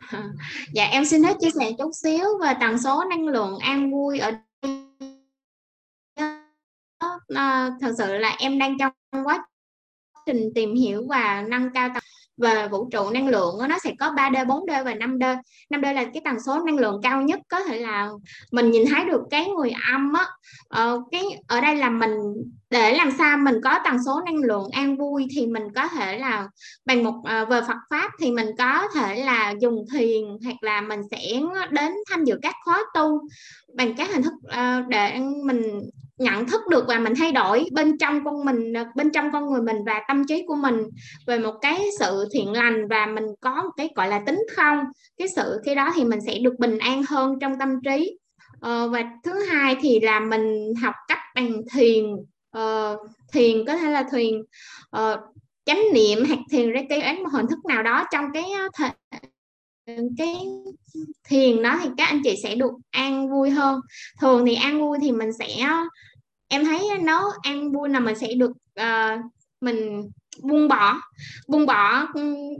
Dạ 0.72 0.84
em 0.84 1.04
xin 1.04 1.22
hết 1.22 1.36
chia 1.40 1.50
sẻ 1.50 1.72
chút 1.78 1.90
xíu 1.94 2.24
về 2.42 2.52
tần 2.60 2.78
số 2.78 3.04
năng 3.10 3.28
lượng 3.28 3.58
an 3.58 3.92
vui 3.92 4.18
ở 4.18 4.32
uh, 7.32 7.72
thật 7.80 7.94
sự 7.98 8.16
là 8.16 8.36
em 8.38 8.58
đang 8.58 8.78
trong 8.78 8.92
quá 9.24 9.46
trình 10.26 10.48
tìm 10.54 10.74
hiểu 10.74 11.06
và 11.08 11.44
nâng 11.48 11.70
cao 11.74 11.88
tầng 11.88 12.02
về 12.38 12.68
vũ 12.68 12.88
trụ 12.92 13.10
năng 13.10 13.28
lượng 13.28 13.54
nó 13.68 13.78
sẽ 13.84 13.94
có 13.98 14.10
3D, 14.10 14.46
4D 14.46 14.84
và 14.84 14.94
5D. 14.94 15.36
5D 15.70 15.94
là 15.94 16.04
cái 16.04 16.22
tần 16.24 16.40
số 16.46 16.58
năng 16.58 16.76
lượng 16.76 17.00
cao 17.02 17.22
nhất 17.22 17.40
có 17.48 17.60
thể 17.60 17.78
là 17.78 18.08
mình 18.52 18.70
nhìn 18.70 18.82
thấy 18.90 19.04
được 19.04 19.22
cái 19.30 19.46
người 19.46 19.70
âm 19.92 20.12
á. 20.12 20.26
Ờ, 20.68 21.02
cái 21.10 21.22
ở 21.48 21.60
đây 21.60 21.76
là 21.76 21.90
mình 21.90 22.10
để 22.70 22.94
làm 22.96 23.10
sao 23.18 23.36
mình 23.36 23.54
có 23.64 23.78
tần 23.84 23.96
số 24.06 24.20
năng 24.26 24.36
lượng 24.36 24.68
an 24.72 24.96
vui 24.96 25.26
thì 25.30 25.46
mình 25.46 25.62
có 25.74 25.88
thể 25.88 26.18
là 26.18 26.48
bằng 26.84 27.04
một 27.04 27.14
ờ, 27.24 27.42
uh, 27.42 27.48
về 27.48 27.60
Phật 27.60 27.78
pháp 27.90 28.10
thì 28.20 28.30
mình 28.30 28.48
có 28.58 28.88
thể 28.94 29.24
là 29.24 29.54
dùng 29.60 29.84
thiền 29.92 30.22
hoặc 30.44 30.56
là 30.60 30.80
mình 30.80 31.00
sẽ 31.10 31.40
đến 31.70 31.92
tham 32.10 32.24
dự 32.24 32.38
các 32.42 32.54
khóa 32.64 32.82
tu 32.94 33.20
bằng 33.74 33.94
các 33.96 34.10
hình 34.10 34.22
thức 34.22 34.34
uh, 34.44 34.88
để 34.88 35.18
mình 35.44 35.80
nhận 36.18 36.46
thức 36.46 36.60
được 36.70 36.84
và 36.88 36.98
mình 36.98 37.12
thay 37.18 37.32
đổi 37.32 37.66
bên 37.72 37.98
trong 37.98 38.24
con 38.24 38.44
mình 38.44 38.72
bên 38.94 39.10
trong 39.10 39.32
con 39.32 39.50
người 39.50 39.62
mình 39.62 39.76
và 39.86 40.02
tâm 40.08 40.26
trí 40.26 40.44
của 40.46 40.54
mình 40.54 40.76
về 41.26 41.38
một 41.38 41.54
cái 41.60 41.88
sự 41.98 42.28
thiện 42.32 42.52
lành 42.52 42.88
và 42.88 43.06
mình 43.06 43.24
có 43.40 43.62
một 43.62 43.70
cái 43.76 43.90
gọi 43.94 44.08
là 44.08 44.18
tính 44.26 44.38
không 44.56 44.84
cái 45.18 45.28
sự 45.36 45.60
khi 45.64 45.74
đó 45.74 45.92
thì 45.94 46.04
mình 46.04 46.20
sẽ 46.26 46.38
được 46.38 46.54
bình 46.58 46.78
an 46.78 47.02
hơn 47.08 47.38
trong 47.40 47.58
tâm 47.58 47.80
trí. 47.84 48.18
Ờ, 48.60 48.88
và 48.88 49.04
thứ 49.24 49.44
hai 49.44 49.76
thì 49.80 50.00
là 50.00 50.20
mình 50.20 50.74
học 50.82 50.94
cách 51.08 51.18
bằng 51.34 51.52
thiền 51.74 52.04
ờ, 52.50 52.96
thiền 53.32 53.64
có 53.66 53.76
thể 53.76 53.90
là 53.90 54.04
thiền 54.12 54.34
ờ, 54.90 55.20
chánh 55.64 55.82
niệm 55.94 56.24
hoặc 56.28 56.38
thiền 56.50 56.70
ra 56.70 56.80
cái 56.88 57.00
án 57.00 57.22
một 57.22 57.28
hình 57.32 57.46
thức 57.46 57.58
nào 57.68 57.82
đó 57.82 58.04
trong 58.12 58.24
cái 58.34 58.44
thể, 58.78 58.90
cái 60.18 60.36
thiền 61.28 61.62
đó 61.62 61.78
thì 61.82 61.88
các 61.96 62.08
anh 62.08 62.20
chị 62.24 62.34
sẽ 62.42 62.54
được 62.54 62.72
an 62.90 63.30
vui 63.30 63.50
hơn. 63.50 63.80
Thường 64.20 64.46
thì 64.46 64.54
an 64.54 64.80
vui 64.80 64.98
thì 65.02 65.12
mình 65.12 65.30
sẽ 65.38 65.46
em 66.48 66.64
thấy 66.64 66.88
nó 67.00 67.32
an 67.42 67.72
vui 67.72 67.88
là 67.88 68.00
mình 68.00 68.14
sẽ 68.14 68.34
được 68.34 68.50
uh, 68.80 69.20
mình 69.60 70.10
buông 70.42 70.68
bỏ 70.68 71.00
buông 71.48 71.66
bỏ 71.66 72.06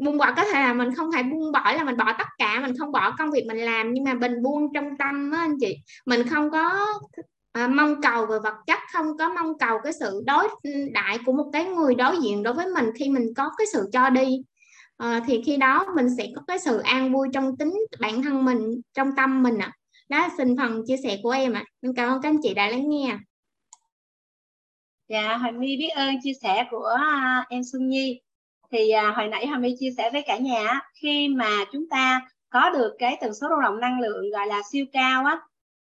buông 0.00 0.18
bỏ 0.18 0.32
có 0.36 0.44
thể 0.44 0.60
là 0.60 0.72
mình 0.72 0.94
không 0.94 1.10
phải 1.12 1.22
buông 1.22 1.52
bỏ 1.52 1.72
là 1.72 1.84
mình 1.84 1.96
bỏ 1.96 2.12
tất 2.18 2.28
cả 2.38 2.60
mình 2.60 2.76
không 2.78 2.92
bỏ 2.92 3.14
công 3.18 3.30
việc 3.30 3.44
mình 3.48 3.58
làm 3.58 3.92
nhưng 3.92 4.04
mà 4.04 4.14
mình 4.14 4.42
buông 4.42 4.72
trong 4.74 4.96
tâm 4.98 5.30
á 5.30 5.38
anh 5.38 5.54
chị 5.60 5.76
mình 6.06 6.28
không 6.28 6.50
có 6.50 6.86
à, 7.52 7.68
mong 7.68 8.00
cầu 8.02 8.26
về 8.26 8.38
vật 8.38 8.54
chất 8.66 8.78
không 8.92 9.16
có 9.18 9.28
mong 9.28 9.58
cầu 9.58 9.78
cái 9.84 9.92
sự 10.00 10.22
đối 10.26 10.48
đại 10.92 11.18
của 11.26 11.32
một 11.32 11.50
cái 11.52 11.64
người 11.64 11.94
đối 11.94 12.16
diện 12.22 12.42
đối 12.42 12.54
với 12.54 12.66
mình 12.66 12.90
khi 12.98 13.08
mình 13.08 13.34
có 13.36 13.50
cái 13.58 13.66
sự 13.72 13.88
cho 13.92 14.10
đi 14.10 14.42
à, 14.96 15.20
thì 15.26 15.42
khi 15.46 15.56
đó 15.56 15.86
mình 15.96 16.06
sẽ 16.16 16.28
có 16.36 16.42
cái 16.46 16.58
sự 16.58 16.78
an 16.78 17.12
vui 17.12 17.28
trong 17.32 17.56
tính 17.56 17.74
bản 18.00 18.22
thân 18.22 18.44
mình 18.44 18.80
trong 18.94 19.10
tâm 19.16 19.42
mình 19.42 19.58
ạ 19.58 19.72
à. 19.72 19.76
đó 20.08 20.28
xin 20.38 20.56
phần 20.56 20.82
chia 20.86 20.96
sẻ 21.02 21.18
của 21.22 21.30
em 21.30 21.52
ạ 21.52 21.64
à. 21.82 21.88
cảm 21.96 22.08
ơn 22.08 22.22
các 22.22 22.28
anh 22.28 22.38
chị 22.42 22.54
đã 22.54 22.68
lắng 22.68 22.88
nghe 22.88 23.18
Dạ, 25.08 25.36
Hoài 25.36 25.52
My 25.52 25.76
biết 25.76 25.88
ơn 25.88 26.14
chia 26.22 26.32
sẻ 26.42 26.66
của 26.70 26.90
uh, 26.94 27.48
em 27.48 27.62
Xuân 27.72 27.88
Nhi. 27.88 28.20
Thì 28.70 28.92
uh, 29.08 29.16
hồi 29.16 29.28
nãy 29.28 29.46
Hoài 29.46 29.60
My 29.60 29.74
chia 29.78 29.90
sẻ 29.96 30.10
với 30.10 30.22
cả 30.26 30.38
nhà 30.38 30.80
khi 31.02 31.28
mà 31.28 31.64
chúng 31.72 31.88
ta 31.88 32.28
có 32.50 32.70
được 32.70 32.96
cái 32.98 33.18
tần 33.20 33.34
số 33.34 33.48
rung 33.48 33.62
động 33.62 33.80
năng 33.80 34.00
lượng 34.00 34.30
gọi 34.30 34.46
là 34.46 34.62
siêu 34.72 34.86
cao 34.92 35.24
á 35.24 35.40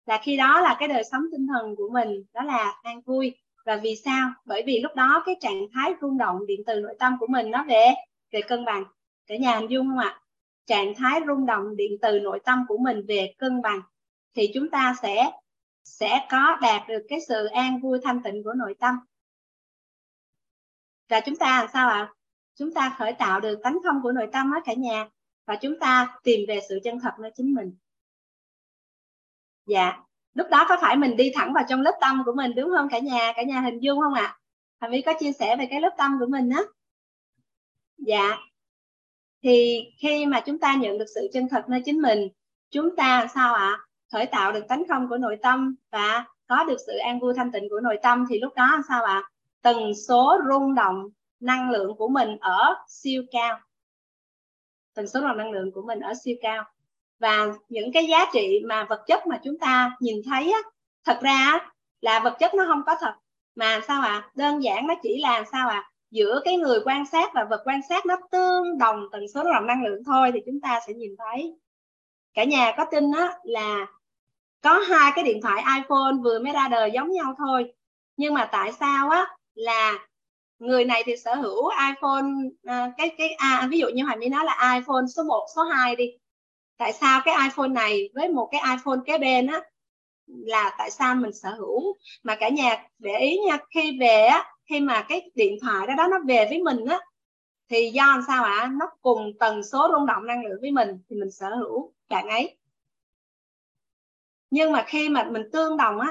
là 0.05 0.19
khi 0.23 0.37
đó 0.37 0.61
là 0.61 0.75
cái 0.79 0.87
đời 0.87 1.03
sống 1.11 1.21
tinh 1.31 1.47
thần 1.47 1.75
của 1.75 1.89
mình 1.93 2.23
đó 2.33 2.43
là 2.43 2.73
an 2.83 3.01
vui. 3.01 3.35
Và 3.65 3.75
vì 3.75 3.95
sao? 3.95 4.29
Bởi 4.45 4.63
vì 4.65 4.79
lúc 4.79 4.95
đó 4.95 5.23
cái 5.25 5.35
trạng 5.41 5.67
thái 5.73 5.93
rung 6.01 6.17
động 6.17 6.45
điện 6.47 6.61
từ 6.65 6.79
nội 6.79 6.95
tâm 6.99 7.13
của 7.19 7.27
mình 7.27 7.51
nó 7.51 7.63
về 7.63 7.85
về 8.31 8.41
cân 8.41 8.65
bằng. 8.65 8.83
Cả 9.27 9.35
nhà 9.37 9.55
hình 9.55 9.69
dung 9.69 9.87
không 9.89 9.99
ạ? 9.99 10.19
Trạng 10.67 10.93
thái 10.95 11.19
rung 11.27 11.45
động 11.45 11.75
điện 11.75 11.91
từ 12.01 12.19
nội 12.19 12.39
tâm 12.45 12.65
của 12.67 12.77
mình 12.77 13.05
về 13.07 13.33
cân 13.37 13.61
bằng 13.61 13.81
thì 14.35 14.51
chúng 14.53 14.69
ta 14.69 14.95
sẽ 15.01 15.31
sẽ 15.83 16.27
có 16.31 16.57
đạt 16.61 16.81
được 16.89 17.05
cái 17.09 17.19
sự 17.27 17.45
an 17.45 17.79
vui 17.79 17.99
thanh 18.03 18.23
tịnh 18.23 18.43
của 18.43 18.53
nội 18.53 18.75
tâm 18.79 18.95
và 21.11 21.19
chúng 21.19 21.35
ta 21.35 21.59
làm 21.59 21.69
sao 21.73 21.89
ạ 21.89 21.99
à? 21.99 22.13
chúng 22.55 22.73
ta 22.73 22.95
khởi 22.97 23.13
tạo 23.13 23.39
được 23.39 23.59
tánh 23.63 23.77
không 23.83 24.01
của 24.03 24.11
nội 24.11 24.27
tâm 24.31 24.51
á 24.51 24.61
cả 24.65 24.73
nhà, 24.73 25.07
và 25.45 25.55
chúng 25.55 25.79
ta 25.79 26.17
tìm 26.23 26.39
về 26.47 26.59
sự 26.69 26.79
chân 26.83 26.99
thật 26.99 27.11
nơi 27.19 27.31
chính 27.35 27.53
mình 27.53 27.77
dạ 29.65 29.97
lúc 30.33 30.47
đó 30.51 30.65
có 30.69 30.77
phải 30.81 30.95
mình 30.95 31.15
đi 31.17 31.31
thẳng 31.35 31.53
vào 31.53 31.63
trong 31.69 31.81
lớp 31.81 31.97
tâm 32.01 32.23
của 32.25 32.33
mình, 32.35 32.55
đúng 32.55 32.69
không 32.77 32.87
cả 32.89 32.99
nhà 32.99 33.33
cả 33.35 33.43
nhà 33.43 33.61
hình 33.61 33.79
dung 33.79 33.99
không 33.99 34.13
ạ 34.13 34.37
à? 34.79 34.89
Vy 34.89 35.01
có 35.01 35.13
chia 35.19 35.31
sẻ 35.31 35.55
về 35.57 35.67
cái 35.69 35.81
lớp 35.81 35.95
tâm 35.97 36.17
của 36.19 36.25
mình 36.29 36.49
á 36.49 36.61
dạ 37.97 38.37
thì 39.43 39.83
khi 40.01 40.25
mà 40.25 40.39
chúng 40.45 40.59
ta 40.59 40.75
nhận 40.75 40.97
được 40.97 41.05
sự 41.15 41.27
chân 41.33 41.47
thật 41.49 41.63
nơi 41.69 41.81
chính 41.85 42.01
mình, 42.01 42.29
chúng 42.69 42.95
ta 42.95 43.27
sao 43.33 43.53
ạ 43.53 43.61
à? 43.61 43.79
khởi 44.11 44.25
tạo 44.25 44.51
được 44.51 44.67
tánh 44.67 44.83
không 44.89 45.09
của 45.09 45.17
nội 45.17 45.37
tâm 45.41 45.75
và 45.91 46.25
có 46.47 46.63
được 46.63 46.77
sự 46.87 46.97
an 46.97 47.19
vui 47.19 47.33
thanh 47.37 47.51
tịnh 47.51 47.69
của 47.69 47.79
nội 47.79 47.99
tâm 48.03 48.25
thì 48.29 48.39
lúc 48.39 48.53
đó 48.55 48.81
sao 48.89 49.03
ạ 49.03 49.13
à? 49.13 49.30
Tần 49.61 49.95
số 50.07 50.37
rung 50.49 50.75
động 50.75 51.09
năng 51.39 51.71
lượng 51.71 51.95
của 51.97 52.07
mình 52.07 52.37
ở 52.41 52.75
siêu 52.87 53.23
cao. 53.31 53.59
Tần 54.93 55.07
số 55.07 55.19
rung 55.19 55.27
động 55.27 55.37
năng 55.37 55.51
lượng 55.51 55.71
của 55.71 55.81
mình 55.81 55.99
ở 55.99 56.13
siêu 56.23 56.35
cao. 56.41 56.63
Và 57.19 57.47
những 57.69 57.91
cái 57.93 58.05
giá 58.05 58.25
trị 58.33 58.59
mà 58.67 58.85
vật 58.89 59.03
chất 59.07 59.27
mà 59.27 59.39
chúng 59.43 59.59
ta 59.59 59.97
nhìn 59.99 60.21
thấy 60.25 60.51
á, 60.51 60.59
thật 61.05 61.19
ra 61.21 61.59
là 62.01 62.19
vật 62.19 62.35
chất 62.39 62.53
nó 62.53 62.65
không 62.67 62.81
có 62.85 62.95
thật. 62.99 63.13
Mà 63.55 63.81
sao 63.87 64.01
ạ? 64.01 64.07
À? 64.07 64.29
đơn 64.35 64.63
giản 64.63 64.87
nó 64.87 64.93
chỉ 65.03 65.21
là 65.21 65.43
sao 65.51 65.69
ạ? 65.69 65.75
À? 65.75 65.87
giữa 66.11 66.41
cái 66.45 66.57
người 66.57 66.79
quan 66.85 67.05
sát 67.05 67.29
và 67.33 67.43
vật 67.49 67.61
quan 67.65 67.79
sát 67.89 68.05
nó 68.05 68.15
tương 68.31 68.77
đồng 68.77 69.03
tần 69.11 69.27
số 69.33 69.43
rung 69.43 69.53
động 69.53 69.67
năng 69.67 69.83
lượng 69.83 70.03
thôi 70.05 70.31
thì 70.33 70.39
chúng 70.45 70.61
ta 70.61 70.79
sẽ 70.87 70.93
nhìn 70.93 71.15
thấy. 71.17 71.55
Cả 72.33 72.43
nhà 72.43 72.73
có 72.77 72.85
tin 72.91 73.11
á 73.11 73.33
là 73.43 73.87
có 74.61 74.79
hai 74.79 75.11
cái 75.15 75.23
điện 75.23 75.41
thoại 75.41 75.63
iPhone 75.77 76.13
vừa 76.23 76.39
mới 76.39 76.53
ra 76.53 76.67
đời 76.67 76.91
giống 76.93 77.11
nhau 77.11 77.35
thôi. 77.37 77.73
Nhưng 78.17 78.33
mà 78.33 78.49
tại 78.51 78.71
sao 78.71 79.09
á 79.09 79.27
là 79.61 80.07
người 80.59 80.85
này 80.85 81.03
thì 81.05 81.17
sở 81.17 81.35
hữu 81.35 81.67
iPhone 81.67 82.25
uh, 82.51 82.93
cái 82.97 83.15
cái 83.17 83.29
à, 83.33 83.67
ví 83.71 83.79
dụ 83.79 83.87
như 83.87 84.03
Hoài 84.03 84.17
minh 84.17 84.31
nói 84.31 84.45
là 84.45 84.73
iPhone 84.75 85.03
số 85.15 85.23
1, 85.23 85.45
số 85.55 85.63
2 85.63 85.95
đi. 85.95 86.05
Tại 86.77 86.93
sao 86.93 87.21
cái 87.25 87.35
iPhone 87.43 87.67
này 87.67 88.09
với 88.13 88.29
một 88.29 88.49
cái 88.51 88.61
iPhone 88.77 88.99
kế 89.05 89.17
bên 89.17 89.47
á 89.47 89.61
là 90.27 90.75
tại 90.77 90.91
sao 90.91 91.15
mình 91.15 91.33
sở 91.33 91.49
hữu? 91.55 91.97
Mà 92.23 92.35
cả 92.35 92.49
nhà 92.49 92.83
để 92.99 93.19
ý 93.19 93.39
nha 93.47 93.57
khi 93.75 93.97
về 93.99 94.25
á 94.25 94.45
khi 94.69 94.79
mà 94.79 95.05
cái 95.09 95.31
điện 95.35 95.57
thoại 95.61 95.87
đó 95.87 95.93
đó 95.97 96.07
nó 96.11 96.17
về 96.27 96.45
với 96.49 96.61
mình 96.63 96.85
á 96.85 96.99
thì 97.69 97.91
do 97.93 98.05
làm 98.05 98.21
sao 98.27 98.43
ạ? 98.43 98.57
À? 98.59 98.71
nó 98.79 98.85
cùng 99.01 99.31
tần 99.39 99.63
số 99.63 99.87
rung 99.91 100.05
động 100.05 100.27
năng 100.27 100.45
lượng 100.45 100.57
với 100.61 100.71
mình 100.71 100.89
thì 101.09 101.15
mình 101.15 101.31
sở 101.31 101.55
hữu 101.55 101.93
bạn 102.09 102.27
ấy 102.27 102.57
nhưng 104.49 104.71
mà 104.71 104.83
khi 104.87 105.09
mà 105.09 105.23
mình 105.23 105.43
tương 105.51 105.77
đồng 105.77 105.99
á 105.99 106.07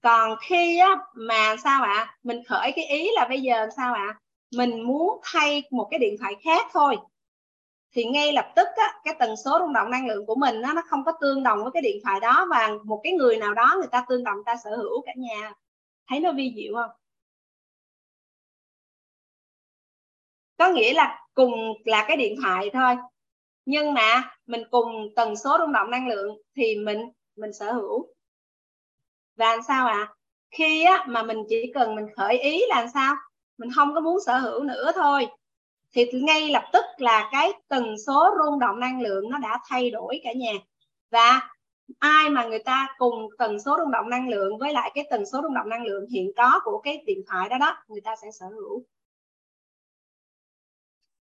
còn 0.00 0.36
khi 0.40 0.78
á 0.78 0.98
mà 1.14 1.56
sao 1.64 1.82
ạ? 1.82 1.92
À? 1.92 2.16
mình 2.22 2.42
khởi 2.48 2.72
cái 2.76 2.84
ý 2.86 3.10
là 3.14 3.26
bây 3.28 3.42
giờ 3.42 3.68
sao 3.76 3.94
ạ? 3.94 4.06
À? 4.08 4.20
mình 4.56 4.82
muốn 4.86 5.20
thay 5.22 5.62
một 5.70 5.88
cái 5.90 5.98
điện 6.00 6.16
thoại 6.20 6.34
khác 6.44 6.66
thôi. 6.72 6.96
Thì 7.92 8.04
ngay 8.04 8.32
lập 8.32 8.52
tức 8.56 8.66
á, 8.76 9.00
cái 9.04 9.14
tần 9.18 9.36
số 9.44 9.58
rung 9.60 9.72
động 9.72 9.90
năng 9.90 10.06
lượng 10.06 10.26
của 10.26 10.34
mình 10.34 10.62
á, 10.62 10.72
nó 10.74 10.82
không 10.88 11.04
có 11.04 11.12
tương 11.20 11.42
đồng 11.42 11.62
với 11.62 11.70
cái 11.74 11.82
điện 11.82 12.00
thoại 12.04 12.20
đó 12.20 12.46
và 12.50 12.68
một 12.84 13.00
cái 13.04 13.12
người 13.12 13.36
nào 13.36 13.54
đó 13.54 13.76
người 13.78 13.88
ta 13.92 14.04
tương 14.08 14.24
đồng 14.24 14.36
ta 14.46 14.56
sở 14.64 14.76
hữu 14.76 15.02
cả 15.06 15.12
nhà. 15.16 15.52
Thấy 16.08 16.20
nó 16.20 16.32
vi 16.32 16.52
diệu 16.56 16.74
không? 16.74 16.90
Có 20.58 20.68
nghĩa 20.68 20.94
là 20.94 21.26
cùng 21.34 21.52
là 21.84 22.04
cái 22.08 22.16
điện 22.16 22.36
thoại 22.42 22.70
thôi. 22.72 22.96
Nhưng 23.66 23.94
mà 23.94 24.36
mình 24.46 24.62
cùng 24.70 25.08
tần 25.16 25.36
số 25.36 25.58
rung 25.58 25.72
động 25.72 25.90
năng 25.90 26.08
lượng 26.08 26.38
thì 26.56 26.76
mình 26.76 26.98
mình 27.36 27.52
sở 27.52 27.72
hữu 27.72 28.08
và 29.40 29.46
làm 29.52 29.62
sao 29.62 29.86
ạ? 29.86 30.08
À? 30.10 30.14
khi 30.50 30.84
á, 30.84 31.04
mà 31.08 31.22
mình 31.22 31.38
chỉ 31.48 31.72
cần 31.74 31.94
mình 31.94 32.06
khởi 32.16 32.38
ý 32.38 32.62
là 32.68 32.80
làm 32.80 32.88
sao? 32.94 33.14
Mình 33.58 33.70
không 33.76 33.94
có 33.94 34.00
muốn 34.00 34.18
sở 34.26 34.38
hữu 34.38 34.64
nữa 34.64 34.92
thôi. 34.94 35.26
Thì 35.92 36.06
ngay 36.12 36.48
lập 36.50 36.64
tức 36.72 36.84
là 36.98 37.28
cái 37.32 37.52
tần 37.68 37.94
số 38.06 38.34
rung 38.38 38.58
động 38.58 38.80
năng 38.80 39.00
lượng 39.02 39.30
nó 39.30 39.38
đã 39.38 39.60
thay 39.68 39.90
đổi 39.90 40.20
cả 40.24 40.32
nhà. 40.32 40.52
Và 41.10 41.50
ai 41.98 42.30
mà 42.30 42.44
người 42.44 42.58
ta 42.58 42.88
cùng 42.98 43.28
tần 43.38 43.60
số 43.60 43.76
rung 43.78 43.90
động 43.90 44.10
năng 44.10 44.28
lượng 44.28 44.58
với 44.58 44.72
lại 44.72 44.90
cái 44.94 45.04
tần 45.10 45.26
số 45.26 45.40
rung 45.42 45.54
động 45.54 45.68
năng 45.68 45.84
lượng 45.84 46.06
hiện 46.10 46.32
có 46.36 46.60
của 46.64 46.78
cái 46.78 47.02
điện 47.06 47.22
thoại 47.26 47.48
đó 47.48 47.58
đó 47.58 47.76
người 47.88 48.00
ta 48.00 48.16
sẽ 48.22 48.30
sở 48.30 48.46
hữu 48.46 48.84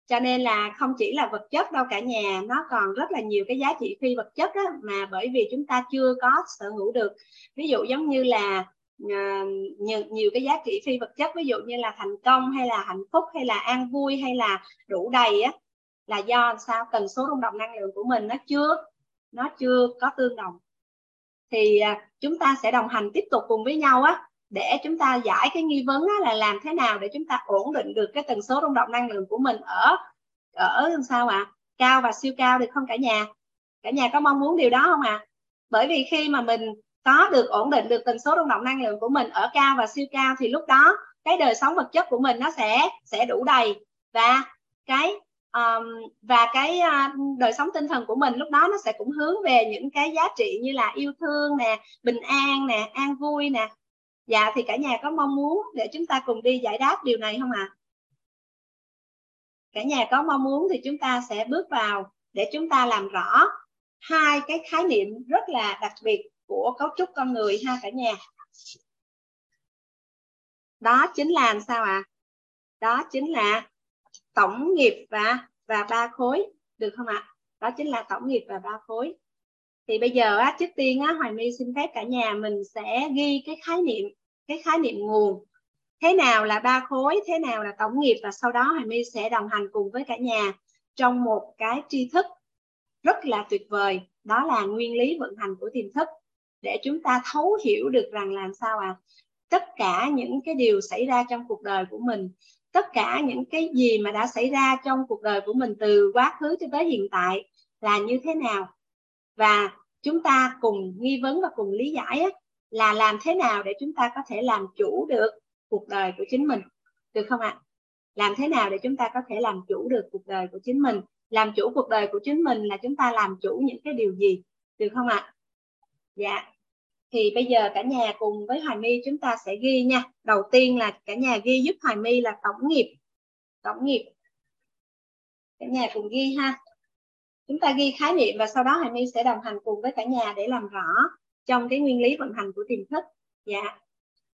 cho 0.10 0.20
nên 0.20 0.42
là 0.42 0.76
không 0.78 0.94
chỉ 0.98 1.14
là 1.14 1.30
vật 1.32 1.48
chất 1.52 1.72
đâu 1.72 1.86
cả 1.90 2.00
nhà 2.00 2.42
nó 2.46 2.66
còn 2.70 2.94
rất 2.94 3.12
là 3.12 3.22
nhiều 3.22 3.46
cái 3.48 3.60
giá 3.60 3.74
trị 3.80 3.98
phi 4.02 4.16
vật 4.16 4.32
chất 4.36 4.54
á, 4.54 4.64
mà 4.84 5.06
bởi 5.12 5.30
vì 5.34 5.48
chúng 5.52 5.66
ta 5.66 5.86
chưa 5.92 6.16
có 6.22 6.30
sở 6.60 6.70
hữu 6.70 6.92
được. 6.92 7.12
Ví 7.56 7.68
dụ 7.68 7.84
giống 7.84 8.10
như 8.10 8.24
là 8.24 8.66
uh, 9.04 9.48
nhiều, 9.80 10.04
nhiều 10.12 10.30
cái 10.34 10.44
giá 10.44 10.54
trị 10.66 10.82
phi 10.86 11.00
vật 11.00 11.14
chất 11.18 11.32
ví 11.36 11.44
dụ 11.46 11.58
như 11.66 11.78
là 11.78 11.96
thành 11.98 12.18
công 12.26 12.52
hay 12.52 12.68
là 12.68 12.84
hạnh 12.84 13.04
phúc 13.12 13.24
hay 13.34 13.46
là 13.46 13.60
an 13.60 13.90
vui 13.92 14.18
hay 14.18 14.36
là 14.36 14.64
đủ 14.88 15.10
đầy 15.10 15.42
á 15.42 15.52
là 16.08 16.18
do 16.18 16.56
sao? 16.68 16.86
Tần 16.92 17.08
số 17.08 17.26
rung 17.30 17.42
động 17.42 17.58
năng 17.58 17.76
lượng 17.76 17.92
của 17.96 18.04
mình 18.04 18.28
nó 18.28 18.36
chưa 18.48 18.76
nó 19.32 19.50
chưa 19.60 19.88
có 20.02 20.10
tương 20.18 20.36
đồng. 20.36 20.58
Thì 21.52 21.80
uh, 21.92 21.98
chúng 22.20 22.40
ta 22.40 22.56
sẽ 22.64 22.72
đồng 22.72 22.88
hành 22.88 23.10
tiếp 23.14 23.24
tục 23.32 23.44
cùng 23.48 23.64
với 23.64 23.78
nhau 23.78 24.04
á 24.04 24.29
để 24.50 24.78
chúng 24.84 24.98
ta 24.98 25.16
giải 25.16 25.50
cái 25.54 25.64
nghi 25.64 25.84
vấn 25.88 26.08
là 26.22 26.34
làm 26.34 26.60
thế 26.64 26.74
nào 26.74 27.00
để 27.00 27.10
chúng 27.14 27.26
ta 27.26 27.44
ổn 27.46 27.74
định 27.74 27.94
được 27.94 28.10
cái 28.14 28.24
tần 28.28 28.42
số 28.42 28.60
rung 28.62 28.74
động 28.74 28.92
năng 28.92 29.12
lượng 29.12 29.26
của 29.30 29.38
mình 29.38 29.58
ở 29.62 29.98
ở 30.54 30.90
làm 30.90 31.04
sao 31.04 31.28
ạ 31.28 31.38
à? 31.38 31.52
cao 31.78 32.02
và 32.02 32.12
siêu 32.12 32.34
cao 32.38 32.60
được 32.60 32.66
không 32.74 32.86
cả 32.88 32.96
nhà 32.96 33.26
cả 33.84 33.92
nhà 33.92 34.10
có 34.14 34.20
mong 34.20 34.40
muốn 34.40 34.58
điều 34.58 34.70
đó 34.70 34.82
không 34.86 35.02
ạ 35.02 35.12
à? 35.12 35.26
bởi 35.70 35.88
vì 35.88 36.08
khi 36.12 36.30
mà 36.30 36.42
mình 36.42 36.62
có 37.04 37.30
được 37.30 37.50
ổn 37.50 37.70
định 37.70 37.88
được 37.88 38.02
tần 38.06 38.20
số 38.20 38.36
rung 38.38 38.48
động 38.48 38.64
năng 38.64 38.82
lượng 38.82 39.00
của 39.00 39.10
mình 39.10 39.30
ở 39.30 39.50
cao 39.54 39.76
và 39.78 39.88
siêu 39.88 40.06
cao 40.12 40.36
thì 40.40 40.48
lúc 40.48 40.64
đó 40.68 40.98
cái 41.24 41.38
đời 41.38 41.56
sống 41.56 41.76
vật 41.76 41.90
chất 41.92 42.06
của 42.10 42.20
mình 42.20 42.40
nó 42.40 42.52
sẽ 42.52 42.90
sẽ 43.06 43.26
đủ 43.26 43.44
đầy 43.44 43.76
và 44.14 44.44
cái 44.86 45.14
um, 45.54 45.84
và 46.22 46.48
cái 46.54 46.80
uh, 46.80 47.38
đời 47.38 47.54
sống 47.54 47.70
tinh 47.74 47.88
thần 47.88 48.06
của 48.06 48.16
mình 48.16 48.34
lúc 48.36 48.50
đó 48.52 48.68
nó 48.72 48.78
sẽ 48.86 48.94
cũng 48.98 49.12
hướng 49.12 49.36
về 49.44 49.66
những 49.72 49.92
cái 49.92 50.12
giá 50.16 50.24
trị 50.38 50.60
như 50.64 50.72
là 50.72 50.92
yêu 50.96 51.12
thương 51.20 51.58
nè 51.58 51.80
bình 52.04 52.20
an 52.20 52.68
nè 52.68 52.90
an 52.94 53.16
vui 53.16 53.50
nè 53.50 53.70
dạ 54.30 54.52
thì 54.56 54.62
cả 54.68 54.76
nhà 54.76 54.98
có 55.04 55.12
mong 55.12 55.36
muốn 55.36 55.62
để 55.76 55.90
chúng 55.94 56.06
ta 56.06 56.24
cùng 56.26 56.42
đi 56.42 56.60
giải 56.64 56.78
đáp 56.78 56.98
điều 57.04 57.18
này 57.18 57.38
không 57.40 57.52
ạ 57.52 57.70
à? 57.72 57.76
cả 59.72 59.84
nhà 59.84 60.08
có 60.12 60.24
mong 60.24 60.44
muốn 60.44 60.68
thì 60.72 60.82
chúng 60.84 60.98
ta 60.98 61.22
sẽ 61.30 61.46
bước 61.50 61.68
vào 61.70 62.12
để 62.34 62.50
chúng 62.54 62.70
ta 62.70 62.86
làm 62.86 63.08
rõ 63.08 63.46
hai 64.00 64.42
cái 64.48 64.60
khái 64.70 64.84
niệm 64.84 65.08
rất 65.28 65.50
là 65.50 65.78
đặc 65.82 65.94
biệt 66.04 66.30
của 66.46 66.76
cấu 66.80 66.90
trúc 66.98 67.10
con 67.16 67.34
người 67.34 67.62
ha 67.66 67.80
cả 67.82 67.90
nhà 67.90 68.14
đó 70.80 71.12
chính 71.16 71.30
là 71.30 71.54
làm 71.54 71.62
sao 71.62 71.84
ạ 71.84 71.92
à? 71.92 72.04
đó 72.80 73.04
chính 73.12 73.32
là 73.32 73.70
tổng 74.34 74.74
nghiệp 74.76 75.08
và 75.10 75.48
và 75.68 75.88
ba 75.90 76.08
khối 76.08 76.46
được 76.78 76.94
không 76.98 77.08
ạ 77.08 77.24
à? 77.28 77.34
đó 77.60 77.70
chính 77.78 77.88
là 77.88 78.06
tổng 78.10 78.28
nghiệp 78.28 78.46
và 78.50 78.60
ba 78.60 78.80
khối 78.88 79.16
thì 79.88 79.98
bây 80.00 80.10
giờ 80.10 80.38
á, 80.38 80.56
trước 80.60 80.70
tiên 80.76 81.02
á, 81.02 81.14
Hoài 81.14 81.32
My 81.32 81.50
xin 81.60 81.74
phép 81.76 81.90
cả 81.94 82.04
nhà 82.04 82.34
mình 82.34 82.64
sẽ 82.76 83.10
ghi 83.16 83.44
cái 83.46 83.56
khái 83.64 83.82
niệm 83.82 84.06
cái 84.50 84.62
khái 84.66 84.78
niệm 84.78 85.00
nguồn. 85.00 85.46
Thế 86.02 86.14
nào 86.14 86.46
là 86.46 86.60
ba 86.60 86.86
khối, 86.90 87.22
thế 87.28 87.40
nào 87.40 87.64
là 87.64 87.76
tổng 87.80 88.00
nghiệp, 88.00 88.20
và 88.24 88.32
sau 88.32 88.52
đó 88.52 88.64
Hoài 88.64 88.86
My 88.86 89.04
sẽ 89.14 89.30
đồng 89.30 89.48
hành 89.48 89.68
cùng 89.72 89.92
với 89.92 90.04
cả 90.04 90.18
nhà 90.18 90.54
trong 90.96 91.24
một 91.24 91.54
cái 91.58 91.82
tri 91.90 92.10
thức 92.14 92.26
rất 93.04 93.26
là 93.26 93.46
tuyệt 93.50 93.62
vời, 93.70 94.02
đó 94.24 94.46
là 94.48 94.62
nguyên 94.62 94.98
lý 94.98 95.18
vận 95.20 95.36
hành 95.38 95.56
của 95.60 95.70
tiềm 95.74 95.86
thức. 95.96 96.08
Để 96.62 96.78
chúng 96.84 97.04
ta 97.04 97.22
thấu 97.32 97.60
hiểu 97.64 97.90
được 97.90 98.10
rằng 98.12 98.34
làm 98.34 98.54
sao 98.54 98.80
à 98.80 98.96
tất 99.50 99.64
cả 99.76 100.10
những 100.14 100.40
cái 100.46 100.56
điều 100.56 100.82
xảy 100.82 101.06
ra 101.06 101.26
trong 101.30 101.46
cuộc 101.48 101.62
đời 101.62 101.86
của 101.90 101.98
mình, 101.98 102.30
tất 102.72 102.86
cả 102.94 103.22
những 103.26 103.46
cái 103.46 103.70
gì 103.76 103.98
mà 103.98 104.12
đã 104.12 104.28
xảy 104.28 104.50
ra 104.50 104.78
trong 104.86 105.00
cuộc 105.08 105.22
đời 105.22 105.42
của 105.46 105.54
mình 105.54 105.76
từ 105.80 106.12
quá 106.14 106.38
khứ 106.40 106.56
cho 106.60 106.68
tới 106.72 106.86
hiện 106.86 107.08
tại 107.12 107.50
là 107.82 107.98
như 107.98 108.20
thế 108.24 108.36
nào? 108.36 108.68
Và 109.36 109.72
chúng 110.02 110.24
ta 110.24 110.58
cùng 110.62 110.96
nghi 111.00 111.20
vấn 111.24 111.42
và 111.42 111.50
cùng 111.56 111.72
lý 111.72 111.92
giải 111.92 112.26
là 112.70 112.94
làm 112.94 113.18
thế 113.24 113.36
nào 113.36 113.64
để 113.64 113.74
chúng 113.80 113.94
ta 113.94 114.12
có 114.16 114.22
thể 114.28 114.42
làm 114.42 114.68
chủ 114.76 115.06
được 115.10 115.32
cuộc 115.70 115.88
đời 115.88 116.12
của 116.18 116.24
chính 116.30 116.48
mình? 116.48 116.62
Được 117.14 117.26
không 117.30 117.40
ạ? 117.40 117.62
Làm 118.16 118.34
thế 118.38 118.48
nào 118.48 118.70
để 118.70 118.78
chúng 118.84 118.98
ta 118.98 119.10
có 119.14 119.20
thể 119.30 119.40
làm 119.40 119.62
chủ 119.68 119.90
được 119.90 120.10
cuộc 120.12 120.28
đời 120.28 120.48
của 120.52 120.60
chính 120.64 120.82
mình? 120.82 121.02
Làm 121.30 121.54
chủ 121.56 121.72
cuộc 121.76 121.90
đời 121.90 122.08
của 122.12 122.20
chính 122.24 122.44
mình 122.44 122.64
là 122.64 122.78
chúng 122.78 122.96
ta 122.96 123.12
làm 123.12 123.38
chủ 123.42 123.62
những 123.64 123.82
cái 123.84 123.94
điều 123.94 124.16
gì? 124.16 124.42
Được 124.78 124.88
không 124.94 125.08
ạ? 125.08 125.34
Dạ. 126.16 126.54
Thì 127.12 127.32
bây 127.36 127.46
giờ 127.46 127.70
cả 127.74 127.82
nhà 127.82 128.14
cùng 128.20 128.46
với 128.48 128.60
hoài 128.60 128.78
my 128.78 129.02
chúng 129.06 129.18
ta 129.18 129.36
sẽ 129.46 129.56
ghi 129.56 129.84
nha. 129.84 130.04
Đầu 130.24 130.42
tiên 130.52 130.78
là 130.78 131.00
cả 131.06 131.16
nhà 131.16 131.38
ghi 131.44 131.62
giúp 131.62 131.76
hoài 131.82 131.96
my 131.96 132.22
là 132.22 132.38
tổng 132.44 132.68
nghiệp. 132.68 132.96
Tổng 133.62 133.86
nghiệp. 133.86 134.10
Cả 135.60 135.66
nhà 135.66 135.88
cùng 135.94 136.10
ghi 136.10 136.36
ha. 136.36 136.60
Chúng 137.48 137.60
ta 137.60 137.74
ghi 137.78 137.96
khái 138.00 138.14
niệm 138.14 138.36
và 138.40 138.48
sau 138.48 138.64
đó 138.64 138.78
hoài 138.78 138.92
my 138.92 139.06
sẽ 139.14 139.24
đồng 139.24 139.42
hành 139.42 139.58
cùng 139.64 139.82
với 139.82 139.92
cả 139.96 140.04
nhà 140.04 140.34
để 140.38 140.48
làm 140.48 140.68
rõ 140.68 140.88
trong 141.50 141.68
cái 141.70 141.80
nguyên 141.80 142.02
lý 142.02 142.18
vận 142.20 142.34
hành 142.38 142.52
của 142.56 142.64
tiềm 142.68 142.80
thức. 142.90 143.04
Dạ. 143.46 143.80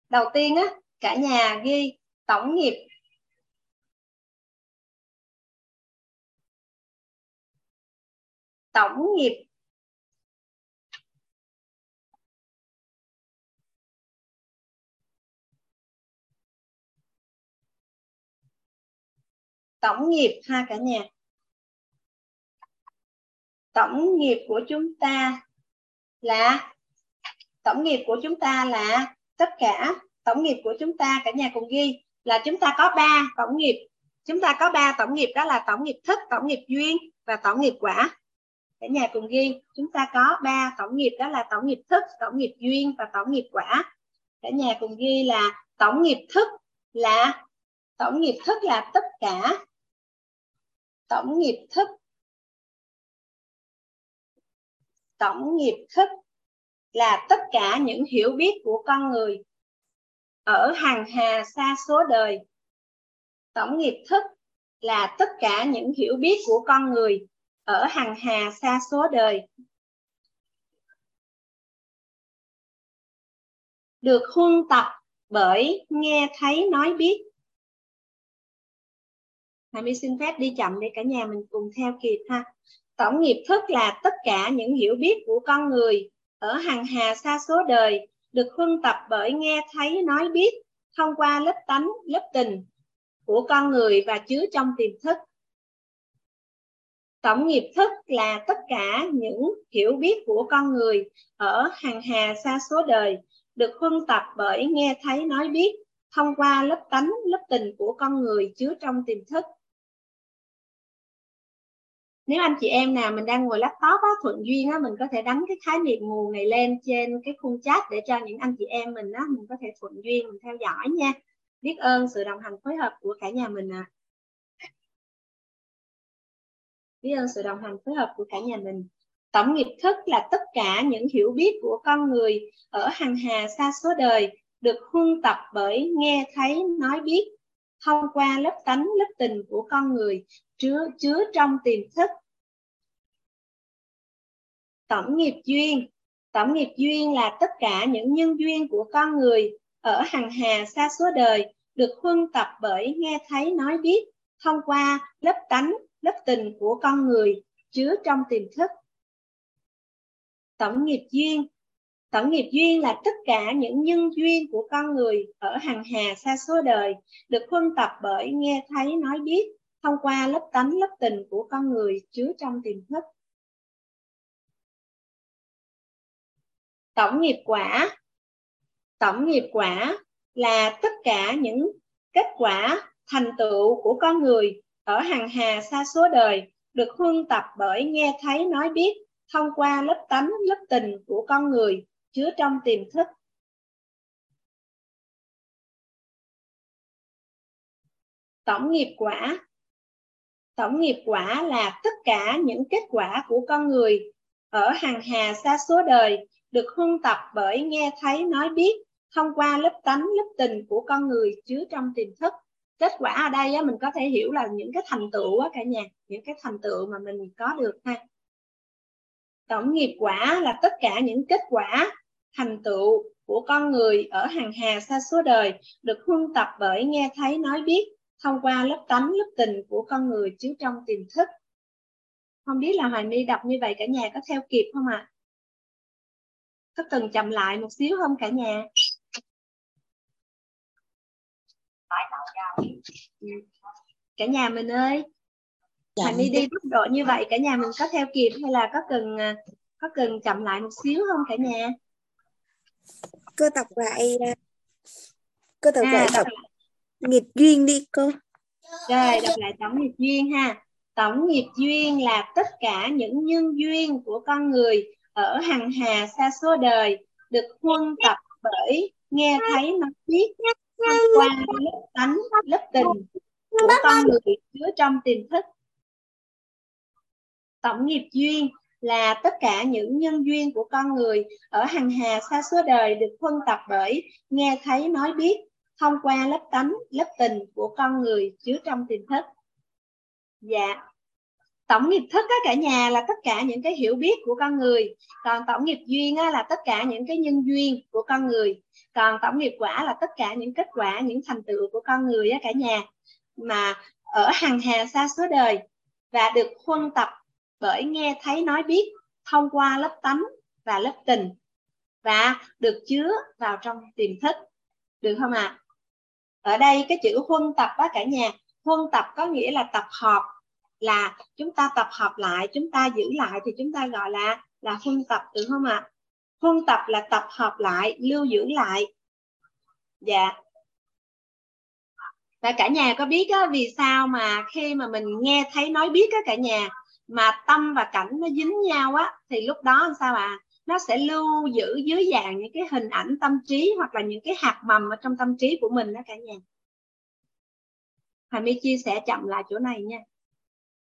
Đầu 0.09 0.25
tiên 0.33 0.55
á, 0.55 0.63
cả 0.99 1.15
nhà 1.15 1.61
ghi 1.65 1.97
tổng 2.25 2.55
nghiệp. 2.55 2.87
Tổng 8.71 8.97
nghiệp. 9.17 9.45
Tổng 19.79 20.09
nghiệp 20.09 20.41
ha 20.45 20.65
cả 20.69 20.75
nhà. 20.77 20.99
Tổng 23.73 24.17
nghiệp 24.19 24.45
của 24.47 24.61
chúng 24.69 24.93
ta 24.99 25.41
là 26.21 26.73
tổng 27.63 27.83
nghiệp 27.83 28.03
của 28.07 28.17
chúng 28.23 28.39
ta 28.39 28.65
là 28.65 29.15
tất 29.37 29.49
cả 29.59 29.95
tổng 30.23 30.43
nghiệp 30.43 30.61
của 30.63 30.73
chúng 30.79 30.97
ta 30.97 31.21
cả 31.25 31.31
nhà 31.35 31.51
cùng 31.53 31.67
ghi 31.69 32.03
là 32.23 32.41
chúng 32.45 32.57
ta 32.57 32.75
có 32.77 32.93
ba 32.95 33.23
tổng 33.37 33.57
nghiệp 33.57 33.87
chúng 34.25 34.41
ta 34.41 34.57
có 34.59 34.71
ba 34.71 34.95
tổng 34.97 35.13
nghiệp 35.13 35.31
đó 35.35 35.45
là 35.45 35.63
tổng 35.67 35.83
nghiệp 35.83 35.99
thức 36.03 36.19
tổng 36.29 36.47
nghiệp 36.47 36.65
duyên 36.67 36.97
và 37.25 37.35
tổng 37.35 37.61
nghiệp 37.61 37.77
quả 37.79 38.17
cả 38.79 38.87
nhà 38.87 39.07
cùng 39.13 39.27
ghi 39.27 39.61
chúng 39.75 39.91
ta 39.91 40.09
có 40.13 40.37
ba 40.43 40.75
tổng 40.77 40.95
nghiệp 40.95 41.15
đó 41.19 41.27
là 41.27 41.47
tổng 41.51 41.65
nghiệp 41.67 41.81
thức 41.89 42.03
tổng 42.19 42.37
nghiệp 42.37 42.55
duyên 42.59 42.95
và 42.97 43.09
tổng 43.13 43.31
nghiệp 43.31 43.49
quả 43.51 43.95
cả 44.41 44.49
nhà 44.53 44.73
cùng 44.79 44.95
ghi 44.97 45.23
là 45.23 45.63
tổng 45.77 46.01
nghiệp 46.01 46.27
thức 46.33 46.47
là 46.93 47.45
tổng 47.97 48.21
nghiệp 48.21 48.39
thức 48.45 48.63
là 48.63 48.91
tất 48.93 49.03
cả 49.19 49.65
tổng 51.07 51.39
nghiệp 51.39 51.67
thức 51.71 51.87
tổng 55.17 55.57
nghiệp 55.57 55.85
thức 55.95 56.09
là 56.93 57.25
tất 57.29 57.39
cả 57.51 57.77
những 57.77 58.05
hiểu 58.05 58.31
biết 58.31 58.61
của 58.63 58.83
con 58.85 59.11
người 59.11 59.43
ở 60.43 60.71
hàng 60.75 61.05
hà 61.11 61.43
xa 61.55 61.75
số 61.87 62.03
đời. 62.09 62.39
Tổng 63.53 63.77
nghiệp 63.77 64.03
thức 64.09 64.21
là 64.81 65.15
tất 65.19 65.29
cả 65.39 65.65
những 65.65 65.91
hiểu 65.97 66.15
biết 66.19 66.41
của 66.45 66.63
con 66.67 66.93
người 66.93 67.27
ở 67.63 67.85
hàng 67.89 68.15
hà 68.19 68.51
xa 68.61 68.79
số 68.91 69.07
đời. 69.11 69.41
Được 74.01 74.21
huân 74.35 74.63
tập 74.69 74.85
bởi 75.29 75.85
nghe 75.89 76.29
thấy 76.37 76.69
nói 76.71 76.93
biết. 76.93 77.23
Hà 79.73 79.81
My 79.81 79.95
xin 79.95 80.19
phép 80.19 80.35
đi 80.39 80.53
chậm 80.57 80.79
để 80.79 80.91
cả 80.93 81.01
nhà 81.01 81.25
mình 81.25 81.41
cùng 81.49 81.69
theo 81.77 81.99
kịp 82.01 82.25
ha. 82.29 82.43
Tổng 82.95 83.21
nghiệp 83.21 83.43
thức 83.47 83.61
là 83.67 83.99
tất 84.03 84.13
cả 84.23 84.49
những 84.49 84.75
hiểu 84.75 84.95
biết 84.99 85.23
của 85.25 85.39
con 85.45 85.69
người 85.69 86.09
ở 86.41 86.53
hàng 86.53 86.85
hà 86.85 87.15
xa 87.15 87.39
số 87.47 87.63
đời 87.67 88.07
được 88.31 88.47
huân 88.57 88.81
tập 88.83 88.95
bởi 89.09 89.33
nghe 89.33 89.61
thấy 89.71 90.01
nói 90.01 90.29
biết 90.29 90.53
thông 90.97 91.15
qua 91.15 91.39
lớp 91.39 91.55
tánh, 91.67 91.91
lớp 92.05 92.29
tình 92.33 92.65
của 93.25 93.45
con 93.49 93.71
người 93.71 94.03
và 94.07 94.17
chứa 94.17 94.45
trong 94.53 94.73
tiềm 94.77 94.89
thức. 95.03 95.17
Tổng 97.21 97.47
nghiệp 97.47 97.71
thức 97.75 97.91
là 98.07 98.43
tất 98.47 98.57
cả 98.67 99.05
những 99.13 99.53
hiểu 99.71 99.95
biết 99.95 100.23
của 100.25 100.47
con 100.49 100.73
người 100.73 101.05
ở 101.37 101.69
hàng 101.73 102.01
hà 102.01 102.33
xa 102.43 102.59
số 102.69 102.83
đời 102.87 103.17
được 103.55 103.71
huân 103.79 103.93
tập 104.07 104.23
bởi 104.37 104.65
nghe 104.65 104.99
thấy 105.03 105.25
nói 105.25 105.49
biết 105.49 105.75
thông 106.15 106.35
qua 106.35 106.63
lớp 106.63 106.85
tánh, 106.89 107.11
lớp 107.25 107.41
tình 107.49 107.75
của 107.77 107.93
con 107.93 108.21
người 108.21 108.53
chứa 108.57 108.73
trong 108.81 109.03
tiềm 109.05 109.17
thức 109.29 109.45
nếu 112.31 112.41
anh 112.41 112.55
chị 112.59 112.67
em 112.67 112.93
nào 112.93 113.11
mình 113.11 113.25
đang 113.25 113.45
ngồi 113.45 113.59
laptop 113.59 114.01
á, 114.01 114.09
thuận 114.23 114.45
duyên 114.45 114.71
á, 114.71 114.79
mình 114.79 114.93
có 114.99 115.05
thể 115.11 115.21
đánh 115.21 115.45
cái 115.47 115.57
khái 115.65 115.79
niệm 115.79 115.99
nguồn 116.01 116.31
này 116.31 116.45
lên 116.45 116.79
trên 116.85 117.21
cái 117.23 117.33
khung 117.41 117.61
chat 117.61 117.83
để 117.91 118.01
cho 118.07 118.19
những 118.25 118.37
anh 118.37 118.55
chị 118.59 118.65
em 118.65 118.93
mình 118.93 119.11
á, 119.11 119.23
mình 119.29 119.45
có 119.49 119.55
thể 119.61 119.67
thuận 119.81 119.93
duyên 120.03 120.27
mình 120.27 120.39
theo 120.43 120.55
dõi 120.61 120.89
nha. 120.97 121.13
Biết 121.61 121.75
ơn 121.79 122.07
sự 122.09 122.23
đồng 122.23 122.39
hành 122.39 122.53
phối 122.63 122.75
hợp 122.75 122.97
của 123.01 123.15
cả 123.19 123.29
nhà 123.29 123.47
mình 123.47 123.73
à 123.73 123.85
biết 127.01 127.13
ơn 127.17 127.27
sự 127.35 127.41
đồng 127.43 127.61
hành 127.61 127.77
phối 127.85 127.95
hợp 127.95 128.13
của 128.17 128.25
cả 128.29 128.39
nhà 128.39 128.57
mình. 128.57 128.87
Tổng 129.31 129.53
nghiệp 129.53 129.77
thức 129.83 129.95
là 130.05 130.27
tất 130.31 130.41
cả 130.53 130.81
những 130.81 131.07
hiểu 131.13 131.31
biết 131.31 131.59
của 131.61 131.81
con 131.83 132.11
người 132.11 132.51
ở 132.69 132.89
hàng 132.91 133.15
hà 133.15 133.47
xa 133.57 133.71
số 133.83 133.89
đời 133.97 134.37
được 134.61 134.77
huân 134.91 135.21
tập 135.21 135.37
bởi 135.53 135.93
nghe 135.97 136.25
thấy 136.35 136.63
nói 136.79 137.01
biết 137.01 137.31
thông 137.85 138.05
qua 138.13 138.39
lớp 138.39 138.61
tánh 138.65 138.85
lớp 138.99 139.13
tình 139.17 139.43
của 139.49 139.67
con 139.69 139.93
người 139.93 140.25
chứa 140.57 140.87
chứa 140.99 141.23
trong 141.33 141.57
tiềm 141.63 141.79
thức 141.95 142.09
tổng 144.91 145.17
nghiệp 145.17 145.41
duyên. 145.45 145.87
Tổng 146.31 146.53
nghiệp 146.53 146.73
duyên 146.77 147.13
là 147.13 147.37
tất 147.39 147.49
cả 147.59 147.85
những 147.85 148.13
nhân 148.13 148.39
duyên 148.39 148.67
của 148.67 148.89
con 148.93 149.19
người 149.19 149.51
ở 149.81 150.01
hằng 150.05 150.31
hà 150.31 150.65
xa 150.65 150.89
số 150.99 151.05
đời 151.15 151.53
được 151.75 151.89
huân 152.01 152.31
tập 152.33 152.47
bởi 152.61 152.95
nghe 152.97 153.17
thấy, 153.27 153.51
nói 153.51 153.77
biết, 153.77 154.05
thông 154.43 154.57
qua 154.65 155.13
lớp 155.21 155.35
tánh, 155.49 155.73
lớp 156.01 156.21
tình 156.25 156.53
của 156.59 156.79
con 156.81 157.07
người 157.07 157.41
chứa 157.69 157.95
trong 158.05 158.19
tiềm 158.29 158.41
thức. 158.57 158.71
Tổng 160.57 160.85
nghiệp 160.85 161.07
duyên. 161.11 161.47
Tổng 162.09 162.29
nghiệp 162.29 162.49
duyên 162.51 162.81
là 162.81 163.01
tất 163.03 163.15
cả 163.25 163.51
những 163.51 163.83
nhân 163.83 164.09
duyên 164.15 164.51
của 164.51 164.67
con 164.71 164.95
người 164.95 165.25
ở 165.39 165.57
hằng 165.57 165.83
hà 165.93 166.15
xa 166.15 166.35
số 166.47 166.61
đời 166.61 166.93
được 167.29 167.43
huân 167.51 167.75
tập 167.75 167.91
bởi 168.03 168.31
nghe 168.31 168.65
thấy, 168.69 168.95
nói 168.95 169.19
biết, 169.19 169.43
thông 169.83 169.95
qua 170.01 170.27
lớp 170.27 170.49
tánh, 170.53 170.77
lớp 170.79 170.95
tình 170.99 171.23
của 171.29 171.47
con 171.51 171.69
người 171.69 171.99
chứa 172.11 172.31
trong 172.37 172.61
tiềm 172.63 172.85
thức. 172.89 173.03
Tổng 176.93 177.21
nghiệp 177.21 177.41
quả. 177.45 177.97
Tổng 178.99 179.25
nghiệp 179.25 179.49
quả 179.51 179.97
là 180.33 180.79
tất 180.81 180.91
cả 181.03 181.33
những 181.33 181.71
kết 182.13 182.25
quả 182.37 182.89
thành 183.11 183.31
tựu 183.37 183.81
của 183.81 183.97
con 184.01 184.23
người 184.23 184.61
ở 184.83 184.99
hàng 184.99 185.29
hà 185.29 185.61
xa 185.61 185.83
số 185.95 186.09
đời 186.09 186.51
được 186.73 186.87
huân 186.97 187.25
tập 187.29 187.43
bởi 187.57 187.83
nghe 187.83 188.17
thấy 188.21 188.45
nói 188.45 188.69
biết 188.69 188.93
thông 189.33 189.47
qua 189.55 189.81
lớp 189.81 190.05
tánh, 190.09 190.29
lớp 190.47 190.65
tình 190.69 191.03
của 191.07 191.25
con 191.27 191.49
người 191.49 191.85
chứa 192.11 192.29
trong 192.37 192.59
tiềm 192.65 192.79
thức. 192.93 193.07
Tổng 198.43 198.71
nghiệp 198.71 198.95
quả. 198.97 199.47
Tổng 200.55 200.79
nghiệp 200.79 201.03
quả 201.05 201.43
là 201.43 201.79
tất 201.83 201.93
cả 202.03 202.37
những 202.43 202.63
kết 202.69 202.83
quả 202.89 203.25
của 203.27 203.45
con 203.47 203.67
người 203.67 203.99
ở 204.49 204.69
hàng 204.69 205.01
hà 205.01 205.33
xa 205.43 205.57
số 205.69 205.81
đời 205.87 206.27
được 206.51 206.65
huân 206.75 207.01
tập 207.03 207.17
bởi 207.35 207.63
nghe 207.63 207.91
thấy 208.01 208.23
nói 208.23 208.49
biết 208.49 208.73
thông 209.15 209.27
qua 209.35 209.57
lớp 209.57 209.81
tánh 209.83 210.01
lớp 210.01 210.25
tình 210.37 210.65
của 210.69 210.81
con 210.87 211.07
người 211.07 211.31
chứa 211.45 211.63
trong 211.71 211.91
tiềm 211.95 212.07
thức. 212.19 212.33
Kết 212.79 212.91
quả 212.99 213.13
ở 213.13 213.29
đây 213.29 213.53
á, 213.53 213.61
mình 213.61 213.75
có 213.81 213.91
thể 213.95 214.05
hiểu 214.05 214.31
là 214.31 214.47
những 214.53 214.71
cái 214.73 214.83
thành 214.87 215.11
tựu 215.11 215.39
á, 215.39 215.49
cả 215.53 215.63
nhà 215.63 215.81
những 216.07 216.21
cái 216.25 216.35
thành 216.41 216.59
tựu 216.61 216.87
mà 216.91 216.99
mình 216.99 217.29
có 217.37 217.47
được 217.59 217.79
ha. 217.85 217.95
Tổng 219.47 219.73
nghiệp 219.73 219.95
quả 219.99 220.39
là 220.39 220.59
tất 220.61 220.73
cả 220.81 220.99
những 220.99 221.25
kết 221.29 221.41
quả 221.49 221.91
thành 222.37 222.63
tựu 222.63 223.03
của 223.25 223.45
con 223.47 223.71
người 223.71 224.07
ở 224.11 224.25
hàng 224.25 224.51
hà 224.61 224.79
xa 224.79 224.99
số 225.11 225.21
đời 225.21 225.53
được 225.83 225.97
huân 226.07 226.33
tập 226.35 226.47
bởi 226.59 226.85
nghe 226.85 227.09
thấy 227.15 227.37
nói 227.37 227.61
biết 227.61 227.83
thông 228.23 228.39
qua 228.41 228.65
lớp 228.65 228.85
tánh 228.87 229.11
lớp 229.11 229.31
tình 229.37 229.63
của 229.69 229.85
con 229.89 230.09
người 230.09 230.35
chứa 230.39 230.49
trong 230.59 230.75
tiềm 230.87 230.99
thức. 231.15 231.27
Không 232.45 232.59
biết 232.59 232.75
là 232.75 232.87
hoài 232.87 233.03
my 233.03 233.23
đọc 233.23 233.39
như 233.45 233.57
vậy 233.61 233.75
cả 233.77 233.85
nhà 233.85 234.09
có 234.13 234.19
theo 234.29 234.41
kịp 234.49 234.71
không 234.73 234.87
ạ? 234.87 234.97
à? 234.97 235.10
Có 236.75 236.83
cần 236.89 237.11
chậm 237.11 237.29
lại 237.29 237.57
một 237.57 237.67
xíu 237.71 237.97
không 237.97 238.15
cả 238.19 238.29
nhà? 238.29 238.63
Cả 244.17 244.25
nhà 244.25 244.49
mình 244.49 244.67
ơi 244.67 245.03
dạ. 245.95 246.05
Hành 246.05 246.17
đi 246.17 246.29
đi 246.29 246.47
tốc 246.51 246.63
độ 246.63 246.85
như 246.91 247.05
vậy 247.05 247.25
cả 247.29 247.37
nhà 247.37 247.55
mình 247.55 247.69
có 247.79 247.87
theo 247.91 248.05
kịp 248.13 248.29
hay 248.43 248.51
là 248.51 248.69
có 248.73 248.79
cần 248.89 249.17
à, 249.17 249.35
có 249.77 249.87
cần 249.95 250.21
chậm 250.21 250.43
lại 250.43 250.61
một 250.61 250.69
xíu 250.83 251.03
không 251.11 251.21
cả 251.29 251.35
nhà? 251.39 251.69
Cô 253.37 253.45
đọc 253.55 253.67
lại 253.75 254.17
à, 254.25 254.33
cô 255.61 255.71
đọc 255.71 255.85
à, 255.85 255.91
lại 255.91 256.09
đọc 256.13 256.27
nghiệp 256.99 257.23
duyên 257.35 257.65
đi 257.65 257.85
cô. 257.91 258.11
Rồi 258.89 259.19
đọc 259.23 259.35
lại 259.37 259.53
tổng 259.59 259.81
nghiệp 259.81 259.93
duyên 259.97 260.31
ha. 260.31 260.65
Tổng 260.93 261.27
nghiệp 261.27 261.47
duyên 261.57 262.03
là 262.03 262.31
tất 262.35 262.47
cả 262.59 262.87
những 262.87 263.25
nhân 263.25 263.59
duyên 263.59 264.03
của 264.03 264.23
con 264.25 264.51
người 264.51 264.85
ở 265.13 265.39
hằng 265.39 265.71
hà 265.71 266.07
xa 266.07 266.29
số 266.41 266.57
đời, 266.57 267.05
được 267.29 267.47
huân 267.61 267.95
tập 268.03 268.17
bởi 268.43 268.91
nghe 269.09 269.39
thấy 269.51 269.71
nói 269.71 269.89
biết 270.07 270.27
thông 270.87 270.97
qua 271.17 271.27
lớp 271.59 271.87
tánh, 271.93 272.17
lớp 272.43 272.67
tình 272.73 273.05
của 273.49 273.67
con 273.83 274.03
người 274.03 274.35
chứa 274.53 274.65
trong 274.75 274.99
tiềm 275.03 275.29
thức. 275.29 275.45
Tổng 277.61 277.85
nghiệp 277.85 278.09
duyên 278.11 278.49
là 278.79 279.21
tất 279.23 279.33
cả 279.39 279.63
những 279.63 279.97
nhân 279.97 280.25
duyên 280.25 280.53
của 280.53 280.67
con 280.71 280.95
người 280.95 281.25
ở 281.49 281.65
hằng 281.65 281.89
hà 281.89 282.19
xa 282.29 282.41
số 282.51 282.57
đời 282.67 282.95
được 282.95 283.15
huân 283.21 283.33
tập 283.47 283.59
bởi 283.69 284.03
nghe 284.29 284.61
thấy, 284.63 284.87
nói 284.87 285.13
biết, 285.13 285.37
thông 285.79 285.93
qua 286.03 286.27
lớp 286.27 286.41
tánh, 286.51 286.73
lớp 286.89 287.07
tình 287.19 287.39
của 287.55 287.75
con 287.77 288.01
người 288.01 288.35
chứa 288.39 288.57
trong 288.65 288.85
tiềm 288.89 288.99
thức. 289.09 289.25
Dạ 290.41 290.90
tổng 291.71 291.89
nghiệp 291.89 292.07
thức 292.11 292.25
á, 292.29 292.35
cả 292.43 292.53
nhà 292.53 292.89
là 292.89 293.05
tất 293.07 293.13
cả 293.23 293.41
những 293.41 293.61
cái 293.61 293.75
hiểu 293.75 293.95
biết 293.95 294.13
của 294.25 294.35
con 294.39 294.59
người. 294.59 294.95
Còn 295.23 295.43
tổng 295.47 295.65
nghiệp 295.65 295.83
duyên 295.85 296.15
á, 296.15 296.31
là 296.31 296.43
tất 296.49 296.59
cả 296.65 296.83
những 296.83 297.07
cái 297.07 297.17
nhân 297.17 297.43
duyên 297.45 297.81
của 297.91 298.01
con 298.01 298.27
người. 298.27 298.61
Còn 298.93 299.17
tổng 299.21 299.37
nghiệp 299.37 299.55
quả 299.59 299.83
là 299.83 299.95
tất 300.01 300.09
cả 300.17 300.33
những 300.33 300.53
kết 300.53 300.67
quả 300.73 300.99
những 300.99 301.21
thành 301.27 301.43
tựu 301.43 301.67
của 301.71 301.81
con 301.85 302.07
người 302.07 302.29
á, 302.29 302.39
cả 302.43 302.51
nhà 302.55 302.81
mà 303.37 303.75
ở 304.03 304.29
hàng 304.33 304.59
hà 304.59 304.85
xa 304.85 305.07
số 305.17 305.23
đời. 305.31 305.59
Và 306.11 306.31
được 306.35 306.47
huân 306.65 306.91
tập 306.95 307.09
bởi 307.59 307.83
nghe 307.83 308.19
thấy 308.21 308.41
nói 308.41 308.63
biết 308.63 308.91
thông 309.31 309.49
qua 309.49 309.77
lớp 309.77 309.99
tánh 310.01 310.23
và 310.65 310.79
lớp 310.79 310.93
tình. 311.05 311.29
Và 312.03 312.35
được 312.59 312.83
chứa 312.87 313.11
vào 313.37 313.57
trong 313.61 313.77
tiềm 313.95 314.11
thức. 314.21 314.35
Được 315.01 315.15
không 315.19 315.31
ạ? 315.31 315.41
À? 315.41 315.57
ở 316.41 316.57
đây 316.57 316.85
cái 316.89 316.99
chữ 317.03 317.19
huân 317.27 317.53
tập 317.57 317.69
á 317.77 317.89
cả 317.93 318.03
nhà 318.03 318.29
huân 318.65 318.79
tập 318.91 319.05
có 319.15 319.25
nghĩa 319.25 319.51
là 319.51 319.69
tập 319.73 319.85
hợp 320.01 320.23
là 320.81 321.17
chúng 321.35 321.53
ta 321.53 321.69
tập 321.75 321.87
hợp 321.91 322.13
lại 322.17 322.47
chúng 322.53 322.71
ta 322.71 322.89
giữ 322.95 323.03
lại 323.13 323.39
thì 323.45 323.51
chúng 323.57 323.71
ta 323.73 323.87
gọi 323.87 324.09
là 324.09 324.43
là 324.61 324.79
phân 324.85 325.03
tập 325.09 325.21
được 325.35 325.45
không 325.49 325.63
ạ? 325.63 325.89
Phân 326.41 326.65
tập 326.67 326.79
là 326.87 327.07
tập 327.09 327.23
hợp 327.29 327.55
lại 327.59 327.97
lưu 327.99 328.25
giữ 328.25 328.45
lại. 328.49 328.93
Dạ. 330.01 330.31
Và 332.41 332.51
cả 332.57 332.67
nhà 332.67 332.95
có 332.97 333.05
biết 333.05 333.27
á, 333.31 333.47
vì 333.51 333.73
sao 333.77 334.07
mà 334.07 334.45
khi 334.53 334.75
mà 334.75 334.87
mình 334.87 335.05
nghe 335.21 335.49
thấy 335.53 335.69
nói 335.69 335.89
biết 335.89 336.11
á 336.11 336.19
cả 336.25 336.35
nhà 336.35 336.69
mà 337.07 337.43
tâm 337.47 337.73
và 337.73 337.89
cảnh 337.93 338.09
nó 338.11 338.29
dính 338.29 338.61
nhau 338.61 338.95
á 338.95 339.13
thì 339.29 339.41
lúc 339.41 339.57
đó 339.63 339.83
làm 339.83 339.93
sao 339.99 340.15
à 340.15 340.39
nó 340.65 340.79
sẽ 340.87 340.97
lưu 340.97 341.47
giữ 341.47 341.75
dưới 341.85 342.09
dạng 342.13 342.37
những 342.37 342.51
cái 342.53 342.63
hình 342.71 342.89
ảnh 342.89 343.17
tâm 343.21 343.39
trí 343.45 343.73
hoặc 343.77 343.95
là 343.95 344.01
những 344.01 344.21
cái 344.23 344.35
hạt 344.37 344.61
mầm 344.65 344.89
ở 344.89 344.95
trong 344.95 345.17
tâm 345.17 345.37
trí 345.37 345.57
của 345.61 345.69
mình 345.69 345.93
đó 345.93 346.01
cả 346.07 346.15
nhà. 346.15 346.33
Hà 348.29 348.39
My 348.39 348.59
chia 348.61 348.77
sẻ 348.85 348.99
chậm 349.07 349.27
lại 349.27 349.43
chỗ 349.49 349.59
này 349.59 349.81
nha 349.81 349.97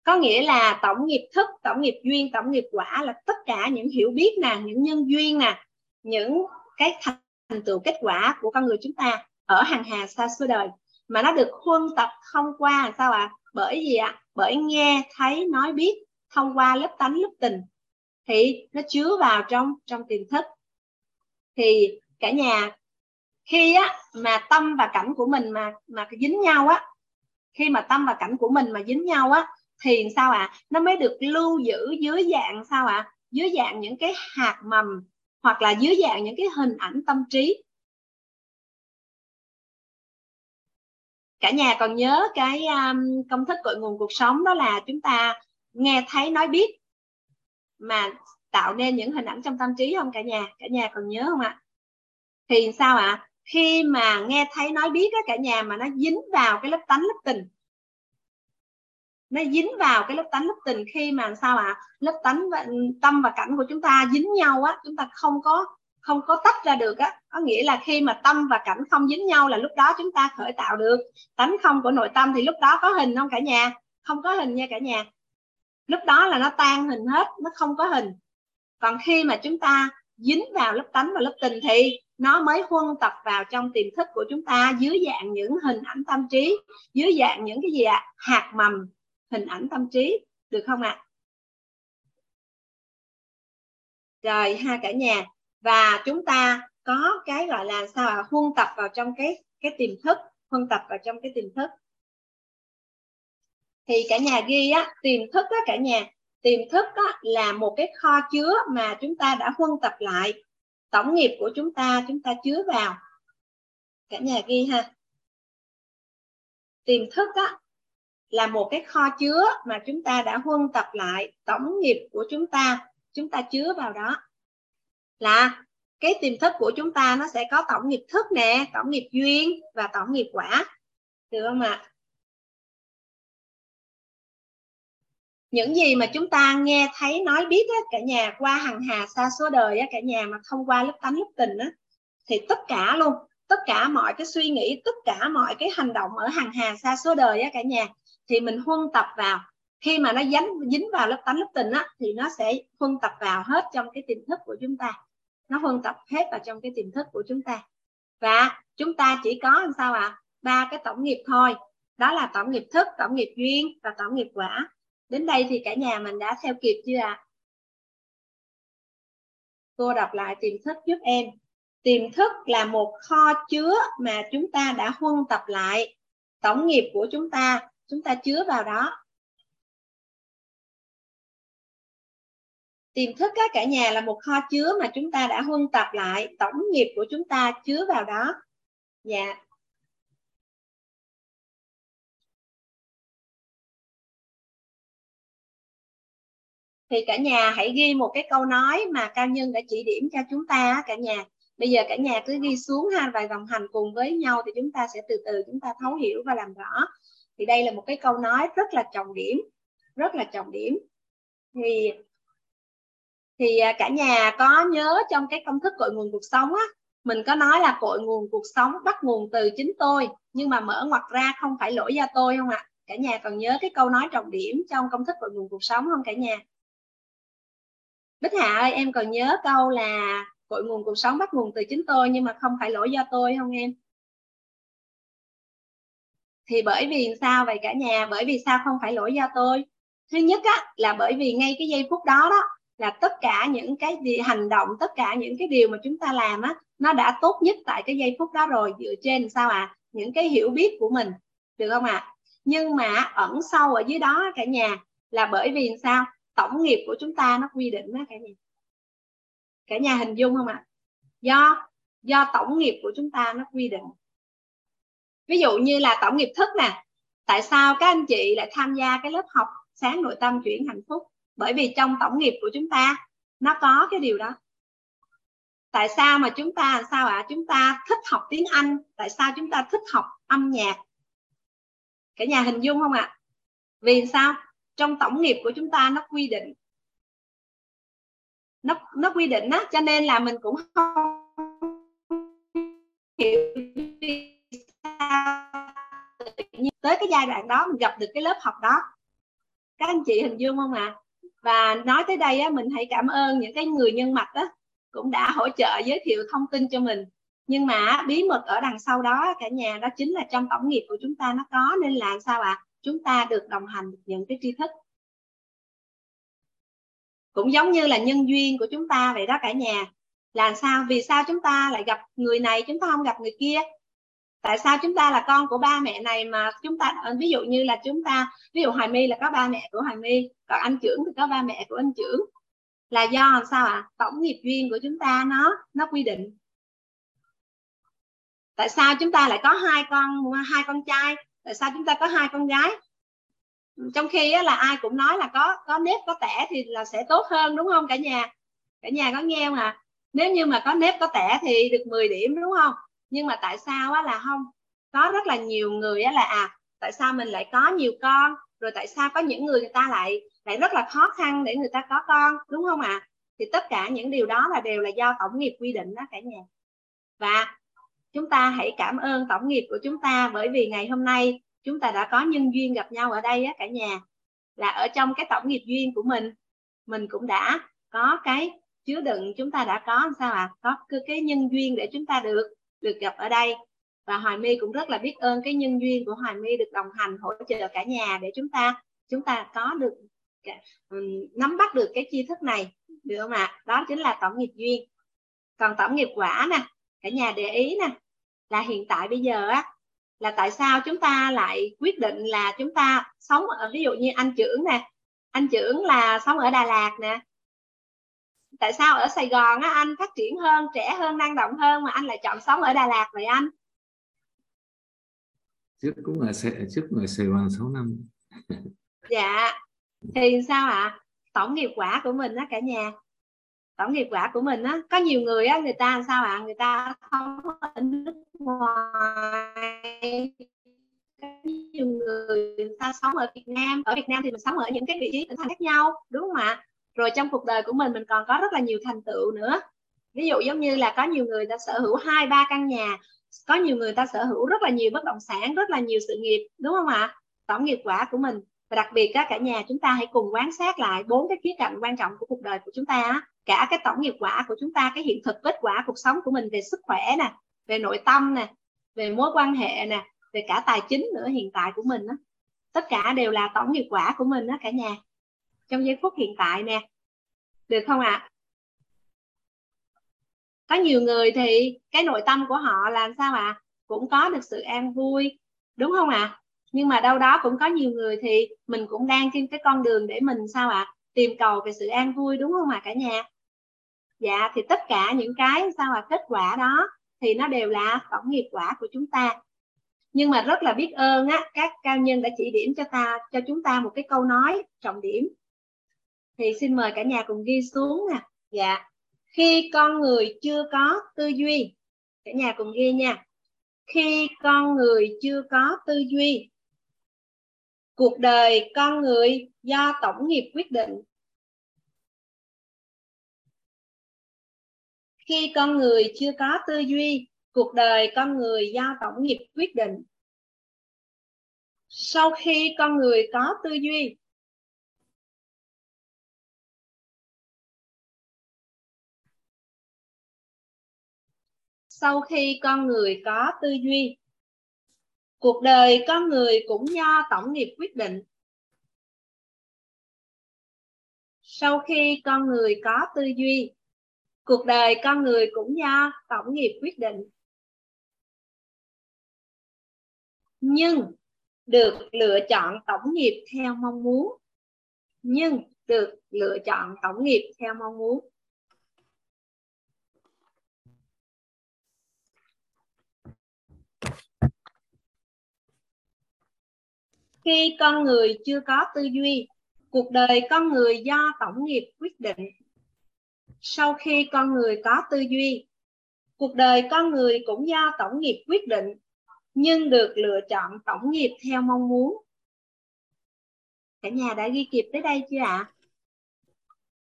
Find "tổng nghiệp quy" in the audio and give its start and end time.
365.20-365.74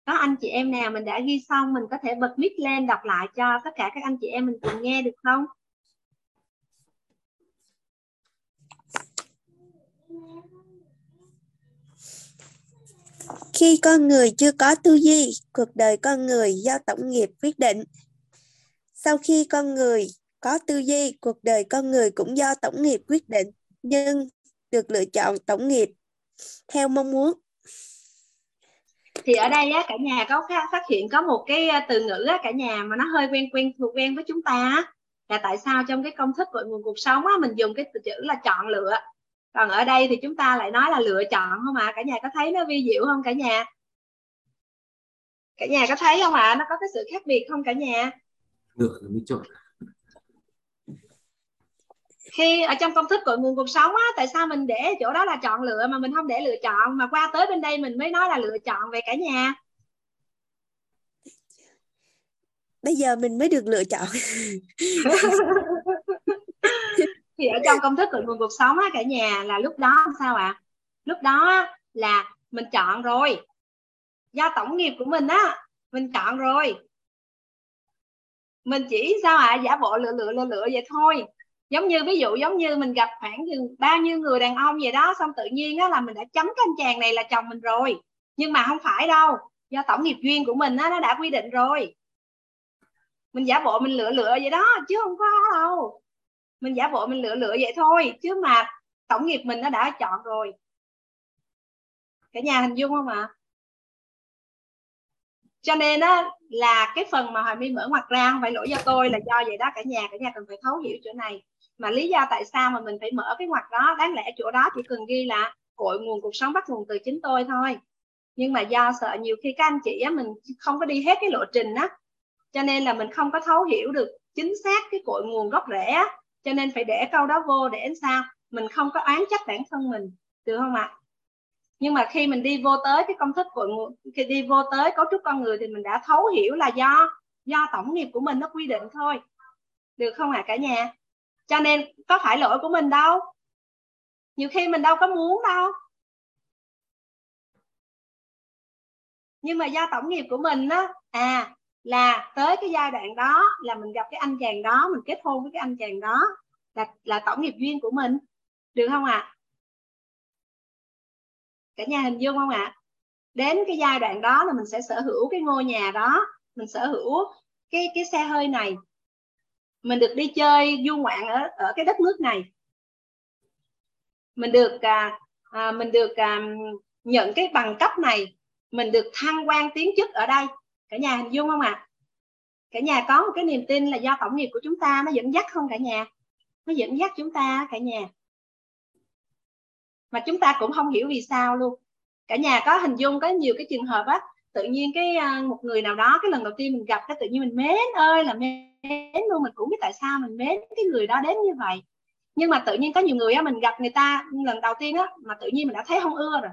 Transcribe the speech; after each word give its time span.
có 0.05 0.13
anh 0.13 0.35
chị 0.41 0.47
em 0.47 0.71
nào 0.71 0.91
mình 0.91 1.05
đã 1.05 1.19
ghi 1.19 1.39
xong 1.49 1.73
mình 1.73 1.83
có 1.91 1.97
thể 2.03 2.15
bật 2.15 2.33
mic 2.37 2.53
lên 2.59 2.87
đọc 2.87 2.99
lại 3.03 3.27
cho 3.35 3.59
tất 3.63 3.69
cả 3.75 3.91
các 3.95 4.03
anh 4.03 4.17
chị 4.21 4.27
em 4.27 4.45
mình 4.45 4.55
cùng 4.61 4.81
nghe 4.81 5.01
được 5.01 5.11
không? 5.23 5.45
Khi 13.59 13.79
con 13.83 14.07
người 14.07 14.31
chưa 14.37 14.51
có 14.51 14.75
tư 14.75 14.93
duy, 14.93 15.31
cuộc 15.53 15.75
đời 15.75 15.97
con 15.97 16.25
người 16.25 16.53
do 16.53 16.77
tổng 16.85 17.09
nghiệp 17.09 17.29
quyết 17.41 17.59
định. 17.59 17.83
Sau 18.93 19.17
khi 19.17 19.47
con 19.49 19.75
người 19.75 20.07
có 20.39 20.59
tư 20.67 20.77
duy, 20.77 21.17
cuộc 21.21 21.43
đời 21.43 21.63
con 21.69 21.91
người 21.91 22.11
cũng 22.11 22.37
do 22.37 22.55
tổng 22.61 22.81
nghiệp 22.81 23.01
quyết 23.07 23.29
định, 23.29 23.47
nhưng 23.83 24.27
được 24.71 24.91
lựa 24.91 25.05
chọn 25.05 25.35
tổng 25.45 25.67
nghiệp 25.67 25.89
theo 26.67 26.87
mong 26.87 27.11
muốn. 27.11 27.33
thì 29.23 29.33
ở 29.33 29.49
đây 29.49 29.71
á, 29.71 29.85
cả 29.87 29.95
nhà 29.99 30.25
có 30.29 30.41
phát 30.71 30.81
hiện 30.89 31.09
có 31.09 31.21
một 31.21 31.43
cái 31.47 31.69
ờ, 31.69 31.79
từ 31.89 32.05
ngữ 32.05 32.25
á, 32.27 32.39
cả 32.43 32.51
nhà 32.51 32.83
mà 32.83 32.95
nó 32.95 33.05
hơi 33.13 33.27
quen 33.31 33.49
quen 33.53 33.71
thuộc 33.79 33.95
quen 33.95 34.15
với 34.15 34.23
chúng 34.27 34.41
ta 34.41 34.51
á, 34.51 34.93
là 35.29 35.39
tại 35.43 35.57
sao 35.57 35.83
trong 35.87 36.03
cái 36.03 36.11
công 36.17 36.31
thức 36.37 36.47
cội 36.51 36.63
nguồn 36.65 36.83
cuộc 36.83 36.99
sống 36.99 37.27
á, 37.27 37.33
mình 37.41 37.51
dùng 37.55 37.73
cái 37.73 37.85
từ 37.93 37.99
chữ 38.05 38.11
là 38.17 38.35
chọn 38.43 38.67
lựa 38.67 38.91
còn 39.55 39.69
ở 39.69 39.83
đây 39.83 40.07
thì 40.07 40.17
chúng 40.21 40.35
ta 40.35 40.57
lại 40.57 40.71
nói 40.71 40.91
là 40.91 40.99
lựa 40.99 41.23
chọn 41.31 41.59
không 41.65 41.75
ạ? 41.75 41.85
À? 41.85 41.93
cả 41.95 42.01
nhà 42.01 42.15
có 42.23 42.29
thấy 42.33 42.51
nó 42.51 42.65
vi 42.65 42.85
diệu 42.89 43.05
không 43.05 43.23
cả 43.23 43.31
nhà? 43.31 43.65
Cả 45.57 45.65
nhà 45.65 45.85
có 45.89 45.95
thấy 45.95 46.19
không 46.23 46.33
ạ? 46.33 46.41
À? 46.41 46.55
nó 46.55 46.65
có 46.69 46.75
cái 46.79 46.89
sự 46.93 47.07
khác 47.11 47.21
biệt 47.25 47.45
không 47.49 47.63
cả 47.63 47.73
nhà? 47.73 48.11
Lựa 48.75 48.97
là 49.01 49.09
mới 49.09 49.21
chọn. 49.25 49.41
Khi 52.31 52.63
ở 52.63 52.73
trong 52.79 52.93
công 52.93 53.05
thức 53.09 53.19
cội 53.25 53.37
nguồn 53.37 53.55
cuộc 53.55 53.69
sống 53.69 53.95
á 53.95 54.03
tại 54.17 54.27
sao 54.27 54.47
mình 54.47 54.67
để 54.67 54.93
chỗ 54.99 55.13
đó 55.13 55.25
là 55.25 55.39
chọn 55.43 55.61
lựa 55.61 55.87
mà 55.87 55.99
mình 55.99 56.13
không 56.15 56.27
để 56.27 56.39
lựa 56.39 56.55
chọn? 56.63 56.97
Mà 56.97 57.07
qua 57.11 57.29
tới 57.33 57.47
bên 57.49 57.61
đây 57.61 57.77
mình 57.77 57.97
mới 57.97 58.11
nói 58.11 58.29
là 58.29 58.37
lựa 58.37 58.57
chọn 58.65 58.89
về 58.91 58.99
cả 59.05 59.15
nhà. 59.15 59.53
Bây 62.81 62.95
giờ 62.95 63.15
mình 63.15 63.37
mới 63.37 63.49
được 63.49 63.67
lựa 63.67 63.83
chọn 63.83 64.07
thì 67.37 67.47
ở 67.47 67.59
trong 67.65 67.77
công 67.81 67.95
thức 67.95 68.09
cội 68.11 68.23
nguồn 68.23 68.37
cuộc 68.39 68.51
sống 68.57 68.79
á, 68.79 68.89
cả 68.93 69.01
nhà, 69.01 69.43
là 69.43 69.59
lúc 69.59 69.79
đó 69.79 70.05
sao 70.19 70.35
ạ? 70.35 70.43
À? 70.43 70.61
lúc 71.05 71.17
đó 71.23 71.67
là 71.93 72.35
mình 72.51 72.65
chọn 72.71 73.01
rồi. 73.01 73.41
Do 74.33 74.51
tổng 74.55 74.77
nghiệp 74.77 74.95
của 74.99 75.05
mình 75.05 75.27
á, 75.27 75.65
mình 75.91 76.11
chọn 76.13 76.37
rồi. 76.37 76.75
Mình 78.65 78.85
chỉ 78.89 79.15
sao 79.23 79.37
ạ? 79.37 79.47
À? 79.47 79.61
giả 79.65 79.75
bộ 79.75 79.97
lựa 79.97 80.11
lựa 80.17 80.31
lựa 80.31 80.45
lựa 80.45 80.65
vậy 80.73 80.85
thôi. 80.89 81.23
Giống 81.69 81.87
như, 81.87 82.03
ví 82.05 82.19
dụ 82.19 82.35
giống 82.35 82.57
như 82.57 82.75
mình 82.75 82.93
gặp 82.93 83.09
khoảng 83.19 83.45
bao 83.79 83.97
nhiêu 83.97 84.19
người 84.19 84.39
đàn 84.39 84.55
ông 84.55 84.77
vậy 84.81 84.91
đó, 84.91 85.13
xong 85.19 85.31
tự 85.37 85.43
nhiên 85.51 85.77
á 85.77 85.89
là 85.89 86.01
mình 86.01 86.15
đã 86.15 86.23
chấm 86.33 86.45
cái 86.45 86.65
anh 86.67 86.75
chàng 86.77 86.99
này 86.99 87.13
là 87.13 87.23
chồng 87.23 87.49
mình 87.49 87.59
rồi. 87.59 87.95
Nhưng 88.37 88.53
mà 88.53 88.63
không 88.67 88.77
phải 88.83 89.07
đâu, 89.07 89.37
do 89.69 89.81
tổng 89.87 90.03
nghiệp 90.03 90.17
duyên 90.21 90.45
của 90.45 90.53
mình 90.53 90.77
á, 90.77 90.89
nó 90.89 90.99
đã 90.99 91.17
quy 91.19 91.29
định 91.29 91.49
rồi. 91.49 91.95
Mình 93.33 93.47
giả 93.47 93.59
bộ 93.59 93.79
mình 93.79 93.97
lựa 93.97 94.11
lựa 94.11 94.37
vậy 94.41 94.49
đó, 94.49 94.65
chứ 94.87 94.95
không 95.03 95.17
có 95.17 95.25
đâu 95.53 96.01
mình 96.65 96.77
giả 96.77 96.87
bộ 96.87 97.07
mình 97.07 97.21
lựa 97.21 97.35
lựa 97.35 97.55
vậy 97.61 97.73
thôi, 97.75 98.13
chứ 98.21 98.39
mà 98.43 98.67
tổng 99.07 99.25
nghiệp 99.25 99.41
mình 99.45 99.61
nó 99.61 99.69
đã 99.69 99.91
chọn 99.99 100.23
rồi. 100.23 100.53
Cả 102.33 102.41
nhà 102.41 102.61
hình 102.61 102.75
dung 102.75 102.91
không 102.91 103.07
ạ? 103.07 103.15
À? 103.15 103.33
cho 105.65 105.75
nên 105.75 105.99
đó 105.99 106.37
là 106.49 106.91
cái 106.95 107.05
phần 107.11 107.33
mà 107.33 107.41
hoài 107.41 107.55
my 107.55 107.69
mở 107.69 107.87
ngoặt 107.89 108.03
ra 108.09 108.31
không 108.31 108.41
phải 108.41 108.51
lỗi 108.51 108.69
do 108.69 108.77
tôi, 108.85 109.09
là 109.09 109.19
do 109.25 109.43
vậy 109.47 109.57
đó 109.57 109.65
cả 109.75 109.81
nhà 109.85 110.01
cả 110.11 110.17
nhà 110.19 110.31
cần 110.35 110.43
phải 110.47 110.57
thấu 110.63 110.77
hiểu 110.77 110.97
chỗ 111.03 111.11
này. 111.15 111.43
Mà 111.77 111.89
lý 111.89 112.07
do 112.07 112.27
tại 112.29 112.45
sao 112.45 112.71
mà 112.71 112.79
mình 112.79 112.97
phải 113.01 113.11
mở 113.11 113.35
cái 113.39 113.47
ngoặt 113.47 113.63
đó, 113.71 113.95
đáng 113.99 114.13
lẽ 114.13 114.31
chỗ 114.37 114.51
đó 114.51 114.69
chỉ 114.75 114.81
cần 114.87 114.99
ghi 115.09 115.25
là 115.25 115.53
cội 115.75 115.99
nguồn 115.99 116.21
cuộc 116.21 116.35
sống 116.35 116.53
bắt 116.53 116.69
nguồn 116.69 116.85
từ 116.89 116.97
chính 117.05 117.19
tôi 117.23 117.43
thôi. 117.43 117.77
Nhưng 118.35 118.53
mà 118.53 118.61
do 118.61 118.91
sợ 119.01 119.17
nhiều 119.21 119.35
khi 119.43 119.53
các 119.57 119.65
anh 119.65 119.79
chị 119.83 119.99
á, 119.99 120.09
mình 120.09 120.27
không 120.59 120.79
có 120.79 120.85
đi 120.85 121.03
hết 121.03 121.17
cái 121.21 121.29
lộ 121.29 121.45
trình 121.53 121.73
á, 121.75 121.89
cho 122.53 122.63
nên 122.63 122.83
là 122.83 122.93
mình 122.93 123.11
không 123.11 123.31
có 123.31 123.39
thấu 123.45 123.63
hiểu 123.63 123.91
được 123.91 124.17
chính 124.35 124.53
xác 124.63 124.83
cái 124.91 125.01
cội 125.05 125.23
nguồn 125.25 125.49
gốc 125.49 125.63
rễ 125.69 125.85
á 125.85 126.17
cho 126.45 126.53
nên 126.53 126.71
phải 126.71 126.83
để 126.83 127.09
câu 127.11 127.27
đó 127.27 127.43
vô 127.47 127.69
để 127.69 127.93
sao? 128.01 128.23
Mình 128.51 128.67
không 128.69 128.89
có 128.93 128.99
oán 128.99 129.23
trách 129.29 129.41
bản 129.47 129.61
thân 129.71 129.89
mình 129.89 130.11
được 130.45 130.57
không 130.57 130.75
ạ? 130.75 130.97
Nhưng 131.79 131.93
mà 131.93 132.07
khi 132.11 132.27
mình 132.27 132.43
đi 132.43 132.61
vô 132.63 132.77
tới 132.83 133.03
cái 133.07 133.15
công 133.19 133.33
thức 133.33 133.47
cội 133.53 133.67
nguồn 133.69 133.95
khi 134.15 134.23
đi 134.23 134.47
vô 134.47 134.63
tới 134.71 134.91
cấu 134.95 135.05
trúc 135.11 135.21
con 135.23 135.43
người 135.43 135.57
thì 135.57 135.67
mình 135.67 135.83
đã 135.83 136.01
thấu 136.05 136.27
hiểu 136.27 136.55
là 136.55 136.67
do 136.67 137.09
do 137.45 137.67
tổng 137.71 137.93
nghiệp 137.93 138.09
của 138.13 138.19
mình 138.19 138.39
nó 138.39 138.49
quy 138.53 138.67
định 138.67 138.83
thôi. 138.93 139.21
Được 139.97 140.13
không 140.17 140.31
ạ 140.31 140.39
à, 140.39 140.43
cả 140.47 140.55
nhà? 140.55 140.93
Cho 141.47 141.59
nên 141.59 141.85
có 142.07 142.19
phải 142.23 142.37
lỗi 142.37 142.59
của 142.61 142.69
mình 142.69 142.89
đâu. 142.89 143.19
Nhiều 144.35 144.49
khi 144.51 144.67
mình 144.67 144.81
đâu 144.81 144.95
có 144.99 145.07
muốn 145.07 145.41
đâu. 145.47 145.71
Nhưng 149.41 149.57
mà 149.57 149.65
do 149.65 149.87
tổng 149.91 150.09
nghiệp 150.09 150.25
của 150.29 150.37
mình 150.37 150.69
á 150.69 150.93
à 151.11 151.55
là 151.85 152.31
tới 152.35 152.57
cái 152.61 152.69
giai 152.69 152.91
đoạn 152.91 153.15
đó 153.15 153.43
là 153.61 153.75
mình 153.75 153.93
gặp 153.93 154.07
cái 154.11 154.17
anh 154.17 154.37
chàng 154.39 154.61
đó 154.61 154.89
mình 154.93 155.01
kết 155.05 155.19
hôn 155.23 155.43
với 155.43 155.51
cái 155.51 155.59
anh 155.59 155.77
chàng 155.77 155.99
đó 155.99 156.21
là 156.75 156.85
là 157.03 157.21
tổng 157.25 157.41
nghiệp 157.41 157.53
duyên 157.57 157.79
của 157.79 157.91
mình. 157.91 158.17
Được 158.73 158.87
không 158.89 159.05
ạ? 159.05 159.17
À? 159.17 159.31
cả 161.75 161.83
nhà 161.87 162.01
hình 162.01 162.17
dung 162.17 162.37
không 162.37 162.49
ạ? 162.49 162.63
À? 162.75 162.75
đến 163.35 163.57
cái 163.67 163.77
giai 163.77 163.99
đoạn 163.99 164.21
đó 164.21 164.43
là 164.43 164.53
mình 164.53 164.65
sẽ 164.65 164.81
sở 164.89 165.01
hữu 165.01 165.29
cái 165.29 165.41
ngôi 165.41 165.63
nhà 165.63 165.91
đó 165.93 166.25
mình 166.55 166.67
sở 166.67 166.87
hữu 166.87 167.33
cái 167.71 167.87
cái 167.95 168.03
xe 168.11 168.23
hơi 168.23 168.47
này. 168.47 168.75
Mình 169.83 169.99
được 169.99 170.13
đi 170.15 170.27
chơi 170.27 170.83
du 170.87 170.97
ngoạn 170.97 171.27
ở 171.27 171.47
ở 171.57 171.73
cái 171.75 171.85
đất 171.85 171.99
nước 171.99 172.21
này. 172.21 172.45
Mình 174.35 174.51
được 174.51 174.81
à, 174.81 175.19
à, 175.43 175.71
mình 175.71 175.91
được 175.91 176.15
à, 176.15 176.41
nhận 177.03 177.33
cái 177.35 177.49
bằng 177.53 177.75
cấp 177.79 177.91
này. 177.99 178.35
Mình 178.71 178.91
được 178.91 179.11
thăng 179.13 179.49
quan 179.49 179.69
tiến 179.75 179.89
chức 179.97 180.09
ở 180.13 180.25
đây 180.25 180.45
cả 180.89 180.97
nhà 180.97 181.17
hình 181.17 181.33
dung 181.33 181.49
không 181.49 181.61
ạ? 181.61 181.71
À? 181.71 181.85
cả 182.75 182.81
nhà 182.81 183.05
có 183.07 183.21
một 183.21 183.31
cái 183.35 183.43
niềm 183.43 183.65
tin 183.67 183.85
là 183.85 183.97
do 183.97 184.17
tổng 184.19 184.35
nghiệp 184.35 184.49
của 184.53 184.59
chúng 184.63 184.79
ta 184.79 185.03
nó 185.05 185.11
dẫn 185.11 185.33
dắt 185.33 185.45
không 185.51 185.67
cả 185.69 185.77
nhà? 185.77 186.05
Nó 186.65 186.73
dẫn 186.73 186.99
dắt 186.99 187.11
chúng 187.17 187.33
ta, 187.33 187.67
cả 187.71 187.77
nhà. 187.77 187.99
Mà 190.11 190.23
chúng 190.25 190.39
ta 190.39 190.57
cũng 190.59 190.71
không 190.71 190.89
hiểu 190.89 191.07
vì 191.07 191.21
sao 191.21 191.57
luôn. 191.57 191.79
Cả 192.27 192.35
nhà 192.35 192.61
có 192.65 192.77
hình 192.77 192.95
dung, 192.95 193.19
có 193.19 193.27
nhiều 193.27 193.53
cái 193.57 193.67
trường 193.69 193.85
hợp 193.85 194.03
á, 194.07 194.21
tự 194.53 194.63
nhiên 194.63 194.91
cái 194.93 195.15
ờ, 195.15 195.41
một 195.43 195.59
người 195.63 195.81
nào 195.81 195.95
đó, 195.95 196.19
cái 196.21 196.31
lần 196.31 196.43
đầu 196.43 196.53
tiên 196.57 196.73
mình 196.73 196.85
gặp 196.85 197.01
cái 197.07 197.17
tự 197.19 197.27
nhiên 197.31 197.41
mình 197.41 197.55
mến 197.55 197.77
ơi, 197.95 198.23
là 198.23 198.33
mến 198.33 199.21
luôn, 199.29 199.43
mình 199.43 199.53
cũng 199.55 199.69
biết 199.69 199.77
tại 199.81 199.93
sao 200.01 200.19
mình 200.19 200.37
mến 200.37 200.59
cái 200.75 200.85
người 200.91 201.07
đó 201.07 201.15
đến 201.23 201.37
như 201.45 201.53
vậy. 201.59 201.83
Nhưng 202.35 202.49
mà 202.49 202.63
tự 202.65 202.77
nhiên 202.77 202.93
có 202.93 203.01
nhiều 203.01 203.15
người 203.15 203.33
á, 203.33 203.41
mình 203.41 203.59
gặp 203.59 203.81
người 203.81 203.89
ta 203.89 204.25
lần 204.45 204.61
đầu 204.61 204.73
tiên 204.79 204.95
á, 204.95 205.07
mà 205.23 205.35
tự 205.41 205.49
nhiên 205.53 205.67
mình 205.67 205.75
đã 205.75 205.83
thấy 205.87 205.99
không 206.01 206.15
ưa 206.15 206.41
rồi. 206.41 206.51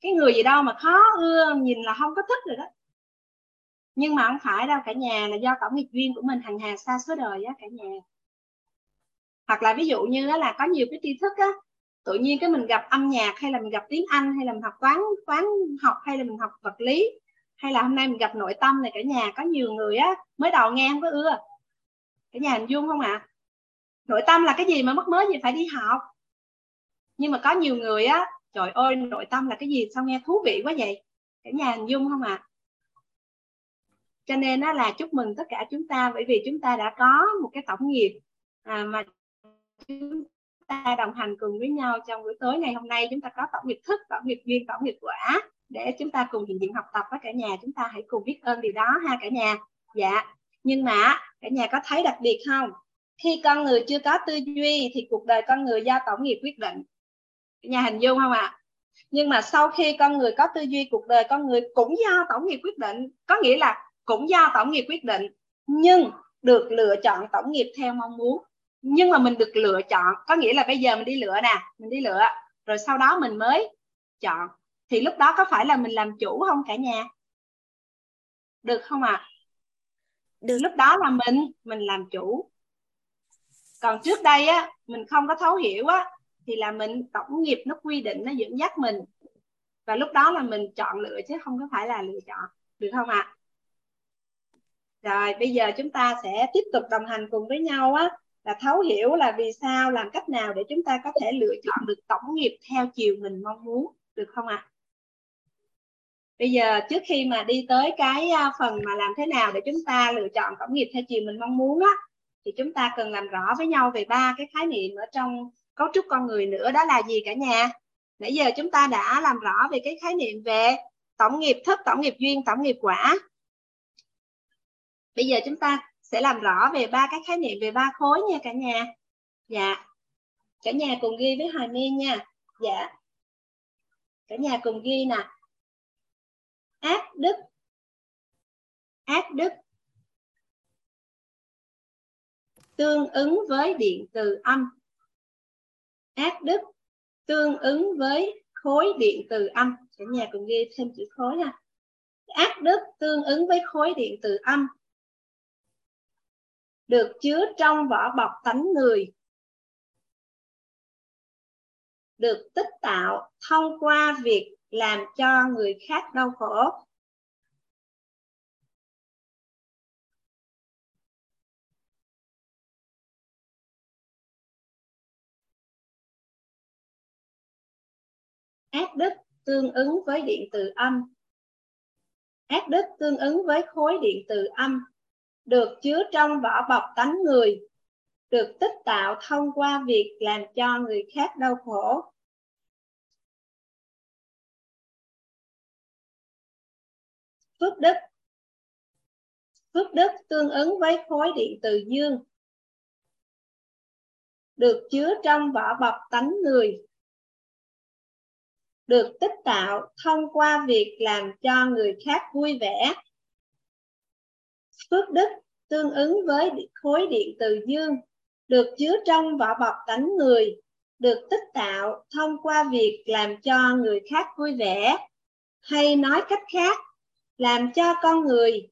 Cái 0.00 0.12
người 0.12 0.34
gì 0.34 0.42
đâu 0.42 0.62
mà 0.62 0.74
khó 0.74 0.98
ưa, 1.18 1.54
nhìn 1.54 1.82
là 1.82 1.94
không 1.98 2.14
có 2.14 2.22
thích 2.28 2.38
rồi 2.46 2.56
đó 2.56 2.64
nhưng 3.98 4.14
mà 4.14 4.26
không 4.26 4.38
phải 4.42 4.66
đâu, 4.66 4.80
cả 4.84 4.92
nhà 4.92 5.28
là 5.28 5.36
do 5.36 5.54
tổng 5.60 5.74
nghiệp 5.74 5.88
duyên 5.92 6.14
của 6.14 6.22
mình 6.24 6.40
hằng 6.40 6.58
hà 6.58 6.76
xa 6.76 6.98
số 7.06 7.14
đời 7.14 7.44
á, 7.44 7.54
cả 7.60 7.66
nhà 7.72 7.90
hoặc 9.48 9.62
là 9.62 9.74
ví 9.74 9.86
dụ 9.86 10.02
như 10.02 10.26
là 10.26 10.54
có 10.58 10.64
nhiều 10.64 10.86
cái 10.90 11.00
tri 11.02 11.18
thức 11.20 11.32
á, 11.36 11.48
tự 12.04 12.14
nhiên 12.14 12.38
cái 12.40 12.50
mình 12.50 12.66
gặp 12.66 12.86
âm 12.90 13.08
nhạc, 13.08 13.38
hay 13.38 13.52
là 13.52 13.60
mình 13.60 13.70
gặp 13.70 13.84
tiếng 13.88 14.04
Anh, 14.10 14.36
hay 14.36 14.46
là 14.46 14.52
mình 14.52 14.62
học 14.62 14.74
toán 14.80 14.96
toán 15.26 15.44
học, 15.82 15.96
hay 16.04 16.18
là 16.18 16.24
mình 16.24 16.38
học 16.38 16.50
vật 16.62 16.80
lý, 16.80 17.10
hay 17.56 17.72
là 17.72 17.82
hôm 17.82 17.94
nay 17.94 18.08
mình 18.08 18.18
gặp 18.18 18.36
nội 18.36 18.54
tâm 18.60 18.82
này, 18.82 18.90
cả 18.94 19.00
nhà, 19.02 19.32
có 19.36 19.42
nhiều 19.42 19.72
người 19.72 19.96
á, 19.96 20.14
mới 20.38 20.50
đầu 20.50 20.72
nghe 20.72 20.88
không 20.92 21.00
có 21.02 21.10
ưa 21.10 21.38
cả 22.32 22.38
nhà 22.38 22.52
hình 22.52 22.66
dung 22.70 22.88
không 22.88 23.00
ạ 23.00 23.12
à? 23.12 23.26
nội 24.08 24.22
tâm 24.26 24.44
là 24.44 24.54
cái 24.56 24.66
gì 24.66 24.82
mà 24.82 24.92
mất 24.94 25.08
mới 25.08 25.26
gì 25.32 25.38
phải 25.42 25.52
đi 25.52 25.66
học 25.66 26.00
nhưng 27.16 27.32
mà 27.32 27.40
có 27.44 27.52
nhiều 27.52 27.76
người 27.76 28.06
á, 28.06 28.26
trời 28.52 28.70
ơi, 28.70 28.96
nội 28.96 29.26
tâm 29.30 29.48
là 29.48 29.56
cái 29.60 29.68
gì 29.68 29.88
sao 29.94 30.04
nghe 30.04 30.20
thú 30.26 30.42
vị 30.44 30.62
quá 30.64 30.74
vậy 30.78 31.02
cả 31.44 31.50
nhà 31.54 31.72
hình 31.72 31.88
dung 31.88 32.08
không 32.08 32.22
ạ 32.22 32.34
à? 32.34 32.44
Cho 34.28 34.36
nên 34.36 34.60
đó 34.60 34.72
là 34.72 34.94
chúc 34.98 35.14
mừng 35.14 35.36
tất 35.36 35.44
cả 35.48 35.64
chúng 35.70 35.88
ta 35.88 36.10
bởi 36.14 36.24
vì 36.28 36.42
chúng 36.46 36.60
ta 36.60 36.76
đã 36.76 36.94
có 36.98 37.24
một 37.42 37.50
cái 37.52 37.62
tổng 37.66 37.88
nghiệp 37.88 38.20
à, 38.62 38.84
mà 38.84 39.02
chúng 39.88 40.24
ta 40.66 40.94
đồng 40.98 41.14
hành 41.14 41.36
cùng 41.40 41.58
với 41.58 41.68
nhau 41.68 41.98
trong 42.06 42.22
buổi 42.22 42.36
tối 42.40 42.58
ngày 42.58 42.74
hôm 42.74 42.88
nay. 42.88 43.08
Chúng 43.10 43.20
ta 43.20 43.28
có 43.36 43.42
tổng 43.52 43.62
nghiệp 43.66 43.80
thức 43.86 44.00
tổng 44.08 44.22
nghiệp 44.24 44.42
duyên 44.44 44.66
tổng 44.66 44.84
nghiệp 44.84 44.98
quả 45.00 45.40
để 45.68 45.96
chúng 45.98 46.10
ta 46.10 46.28
cùng 46.30 46.44
hiện 46.46 46.58
diện 46.60 46.74
học 46.74 46.84
tập 46.92 47.04
với 47.10 47.20
cả 47.22 47.30
nhà. 47.32 47.48
Chúng 47.62 47.72
ta 47.72 47.88
hãy 47.92 48.02
cùng 48.08 48.24
biết 48.24 48.40
ơn 48.42 48.60
điều 48.60 48.72
đó 48.72 48.86
ha 49.08 49.18
cả 49.20 49.28
nhà. 49.28 49.56
Dạ. 49.94 50.24
Nhưng 50.64 50.84
mà 50.84 51.20
cả 51.40 51.48
nhà 51.52 51.66
có 51.72 51.78
thấy 51.84 52.02
đặc 52.02 52.16
biệt 52.20 52.38
không? 52.48 52.70
Khi 53.22 53.40
con 53.44 53.64
người 53.64 53.84
chưa 53.88 53.98
có 53.98 54.18
tư 54.26 54.36
duy 54.36 54.90
thì 54.94 55.06
cuộc 55.10 55.26
đời 55.26 55.42
con 55.48 55.64
người 55.64 55.82
do 55.82 55.98
tổng 56.06 56.22
nghiệp 56.22 56.38
quyết 56.42 56.58
định. 56.58 56.82
Cả 57.62 57.68
nhà 57.68 57.82
hình 57.82 57.98
dung 57.98 58.18
không 58.18 58.32
ạ? 58.32 58.40
À? 58.40 58.54
nhưng 59.10 59.28
mà 59.28 59.42
sau 59.42 59.70
khi 59.70 59.96
con 59.98 60.18
người 60.18 60.32
có 60.38 60.46
tư 60.54 60.60
duy 60.62 60.88
cuộc 60.90 61.06
đời 61.06 61.24
con 61.28 61.46
người 61.46 61.60
cũng 61.74 61.94
do 62.04 62.26
tổng 62.28 62.46
nghiệp 62.46 62.60
quyết 62.62 62.78
định. 62.78 63.08
Có 63.26 63.36
nghĩa 63.42 63.56
là 63.56 63.87
cũng 64.08 64.28
do 64.28 64.50
tổng 64.54 64.70
nghiệp 64.70 64.84
quyết 64.88 65.04
định 65.04 65.22
nhưng 65.66 66.10
được 66.42 66.72
lựa 66.72 66.94
chọn 67.02 67.26
tổng 67.32 67.50
nghiệp 67.50 67.72
theo 67.78 67.94
mong 67.94 68.16
muốn. 68.16 68.42
Nhưng 68.82 69.10
mà 69.10 69.18
mình 69.18 69.38
được 69.38 69.52
lựa 69.54 69.80
chọn 69.90 70.14
có 70.26 70.36
nghĩa 70.36 70.52
là 70.52 70.64
bây 70.66 70.78
giờ 70.78 70.96
mình 70.96 71.04
đi 71.04 71.20
lựa 71.20 71.40
nè 71.42 71.54
mình 71.78 71.90
đi 71.90 72.00
lựa 72.00 72.22
rồi 72.66 72.78
sau 72.78 72.98
đó 72.98 73.18
mình 73.20 73.36
mới 73.36 73.68
chọn. 74.20 74.48
Thì 74.90 75.00
lúc 75.00 75.14
đó 75.18 75.34
có 75.36 75.44
phải 75.50 75.66
là 75.66 75.76
mình 75.76 75.92
làm 75.92 76.18
chủ 76.20 76.44
không 76.48 76.62
cả 76.68 76.76
nhà? 76.76 77.04
Được 78.62 78.80
không 78.84 79.02
ạ? 79.02 79.12
À? 79.12 79.26
được. 80.40 80.58
Lúc 80.62 80.72
đó 80.76 80.96
là 80.96 81.10
mình 81.10 81.52
mình 81.64 81.78
làm 81.78 82.04
chủ. 82.10 82.50
Còn 83.80 84.00
trước 84.04 84.22
đây 84.22 84.46
á 84.46 84.70
mình 84.86 85.06
không 85.06 85.28
có 85.28 85.34
thấu 85.40 85.56
hiểu 85.56 85.86
á 85.86 86.10
thì 86.46 86.56
là 86.56 86.72
mình 86.72 87.08
tổng 87.12 87.42
nghiệp 87.42 87.62
nó 87.66 87.74
quy 87.82 88.00
định 88.00 88.24
nó 88.24 88.30
dẫn 88.30 88.58
dắt 88.58 88.78
mình. 88.78 88.96
Và 89.86 89.96
lúc 89.96 90.08
đó 90.14 90.30
là 90.30 90.42
mình 90.42 90.72
chọn 90.76 91.00
lựa 91.00 91.20
chứ 91.28 91.34
không 91.44 91.58
có 91.58 91.68
phải 91.72 91.88
là 91.88 92.02
lựa 92.02 92.20
chọn. 92.26 92.44
Được 92.78 92.90
không 92.94 93.08
ạ? 93.08 93.18
à? 93.18 93.37
Rồi, 95.08 95.34
bây 95.38 95.50
giờ 95.50 95.70
chúng 95.76 95.90
ta 95.90 96.14
sẽ 96.22 96.46
tiếp 96.52 96.64
tục 96.72 96.82
đồng 96.90 97.06
hành 97.06 97.28
cùng 97.30 97.48
với 97.48 97.60
nhau 97.60 97.94
á, 97.94 98.10
là 98.44 98.56
thấu 98.60 98.80
hiểu 98.80 99.14
là 99.14 99.34
vì 99.38 99.50
sao, 99.60 99.90
làm 99.90 100.10
cách 100.12 100.28
nào 100.28 100.54
để 100.54 100.62
chúng 100.68 100.82
ta 100.84 101.00
có 101.04 101.12
thể 101.20 101.32
lựa 101.32 101.54
chọn 101.64 101.86
được 101.86 101.98
tổng 102.08 102.34
nghiệp 102.34 102.58
theo 102.70 102.86
chiều 102.94 103.14
mình 103.20 103.42
mong 103.42 103.64
muốn, 103.64 103.86
được 104.16 104.26
không 104.34 104.46
ạ 104.46 104.56
à? 104.56 104.68
bây 106.38 106.50
giờ 106.50 106.80
trước 106.90 107.02
khi 107.06 107.24
mà 107.24 107.42
đi 107.42 107.66
tới 107.68 107.92
cái 107.96 108.30
à, 108.30 108.52
phần 108.58 108.78
mà 108.84 108.94
làm 108.96 109.12
thế 109.16 109.26
nào 109.26 109.52
để 109.52 109.60
chúng 109.66 109.84
ta 109.86 110.12
lựa 110.12 110.28
chọn 110.28 110.54
tổng 110.60 110.74
nghiệp 110.74 110.90
theo 110.94 111.02
chiều 111.08 111.22
mình 111.26 111.38
mong 111.40 111.56
muốn 111.56 111.80
á, 111.84 111.92
thì 112.44 112.52
chúng 112.56 112.72
ta 112.72 112.92
cần 112.96 113.12
làm 113.12 113.28
rõ 113.28 113.54
với 113.58 113.66
nhau 113.66 113.90
về 113.94 114.04
ba 114.04 114.34
cái 114.38 114.46
khái 114.54 114.66
niệm 114.66 114.96
ở 114.96 115.04
trong 115.12 115.50
cấu 115.74 115.88
trúc 115.94 116.04
con 116.08 116.26
người 116.26 116.46
nữa, 116.46 116.70
đó 116.72 116.84
là 116.84 117.02
gì 117.08 117.22
cả 117.24 117.34
nhà 117.34 117.70
nãy 118.18 118.34
giờ 118.34 118.50
chúng 118.56 118.70
ta 118.70 118.86
đã 118.86 119.20
làm 119.20 119.38
rõ 119.38 119.68
về 119.70 119.78
cái 119.84 119.98
khái 120.02 120.14
niệm 120.14 120.42
về 120.44 120.76
tổng 121.16 121.40
nghiệp, 121.40 121.62
thức 121.66 121.78
tổng 121.84 122.00
nghiệp, 122.00 122.14
duyên 122.18 122.44
tổng 122.44 122.62
nghiệp 122.62 122.76
quả 122.80 123.14
bây 125.18 125.26
giờ 125.26 125.36
chúng 125.44 125.56
ta 125.56 125.92
sẽ 126.02 126.20
làm 126.20 126.40
rõ 126.40 126.70
về 126.74 126.86
ba 126.86 127.08
cái 127.10 127.20
khái 127.26 127.36
niệm, 127.36 127.58
về 127.60 127.70
ba 127.70 127.90
khối 127.94 128.20
nha 128.30 128.38
cả 128.42 128.52
nhà. 128.52 128.86
Dạ. 129.48 129.86
Cả 130.62 130.70
nhà 130.70 130.94
cùng 131.00 131.16
ghi 131.16 131.36
với 131.38 131.48
hoài 131.48 131.68
mi 131.68 131.88
nha. 131.90 132.26
Dạ. 132.60 132.98
Cả 134.26 134.36
nhà 134.36 134.58
cùng 134.62 134.82
ghi 134.82 135.04
nè. 135.04 135.28
Ác 136.80 137.16
đức. 137.16 137.36
Ác 139.04 139.24
đức. 139.34 139.52
Tương 142.76 143.06
ứng 143.06 143.40
với 143.48 143.74
điện 143.74 144.06
từ 144.12 144.40
âm. 144.44 144.70
Ác 146.14 146.42
đức 146.42 146.60
tương 147.26 147.58
ứng 147.58 147.98
với 147.98 148.42
khối 148.52 148.86
điện 148.98 149.26
từ 149.30 149.46
âm. 149.46 149.76
Cả 149.98 150.04
nhà 150.10 150.28
cùng 150.32 150.46
ghi 150.46 150.70
thêm 150.76 150.92
chữ 150.96 151.04
khối 151.10 151.36
nha. 151.36 151.52
Ác 152.26 152.62
đức 152.62 152.78
tương 152.98 153.24
ứng 153.24 153.46
với 153.46 153.60
khối 153.66 153.94
điện 153.96 154.14
từ 154.22 154.38
âm 154.42 154.68
được 156.88 157.12
chứa 157.22 157.44
trong 157.58 157.88
vỏ 157.88 158.16
bọc 158.16 158.30
tánh 158.44 158.64
người, 158.74 159.12
được 162.18 162.48
tích 162.54 162.66
tạo 162.82 163.30
thông 163.48 163.80
qua 163.80 164.16
việc 164.22 164.56
làm 164.70 165.04
cho 165.16 165.48
người 165.56 165.78
khác 165.88 166.02
đau 166.14 166.30
khổ. 166.38 166.84
Ác 178.70 178.96
đức 178.96 179.12
tương 179.44 179.72
ứng 179.72 180.04
với 180.06 180.22
điện 180.22 180.48
từ 180.52 180.72
âm. 180.76 181.14
Ác 182.46 182.68
đức 182.68 182.82
tương 182.98 183.16
ứng 183.16 183.46
với 183.46 183.62
khối 183.74 183.92
điện 184.02 184.24
từ 184.28 184.48
âm 184.56 184.84
được 185.48 185.78
chứa 185.82 186.02
trong 186.12 186.40
vỏ 186.40 186.68
bọc 186.68 186.82
tánh 186.96 187.14
người. 187.24 187.60
Được 188.30 188.56
tích 188.60 188.72
tạo 188.84 189.20
thông 189.22 189.52
qua 189.52 189.84
việc 189.86 190.16
làm 190.20 190.42
cho 190.56 190.78
người 190.78 191.06
khác 191.14 191.30
đau 191.38 191.56
khổ. 191.64 192.12
Phước 197.60 197.78
đức. 197.78 197.94
Phước 199.74 199.94
đức 199.94 200.10
tương 200.28 200.50
ứng 200.50 200.78
với 200.80 200.96
khối 201.08 201.28
điện 201.36 201.58
từ 201.62 201.84
dương. 201.86 202.24
Được 204.56 204.88
chứa 204.90 205.14
trong 205.24 205.52
vỏ 205.52 205.78
bọc 205.80 205.94
tánh 206.10 206.30
người. 206.44 206.86
Được 208.86 209.16
tích 209.20 209.32
tạo 209.44 209.92
thông 210.04 210.32
qua 210.32 210.64
việc 210.68 210.96
làm 211.00 211.32
cho 211.42 211.66
người 211.66 211.96
khác 212.04 212.22
vui 212.34 212.58
vẻ. 212.60 212.94
Phước 214.90 215.10
đức 215.10 215.28
tương 215.68 215.90
ứng 215.90 216.26
với 216.26 216.68
khối 216.74 217.06
điện 217.10 217.36
từ 217.40 217.60
dương, 217.66 217.96
được 218.48 218.74
chứa 218.78 218.96
trong 219.06 219.38
vỏ 219.38 219.54
bọc 219.60 219.74
tánh 219.86 220.16
người, 220.16 220.60
được 220.98 221.26
tích 221.30 221.42
tạo 221.54 222.04
thông 222.14 222.36
qua 222.42 222.68
việc 222.72 223.02
làm 223.06 223.40
cho 223.42 223.76
người 223.76 224.00
khác 224.10 224.26
vui 224.38 224.56
vẻ, 224.58 224.96
hay 225.60 225.96
nói 225.96 226.22
cách 226.28 226.42
khác, 226.52 226.78
làm 227.36 227.72
cho 227.74 227.94
con 228.02 228.24
người 228.24 228.70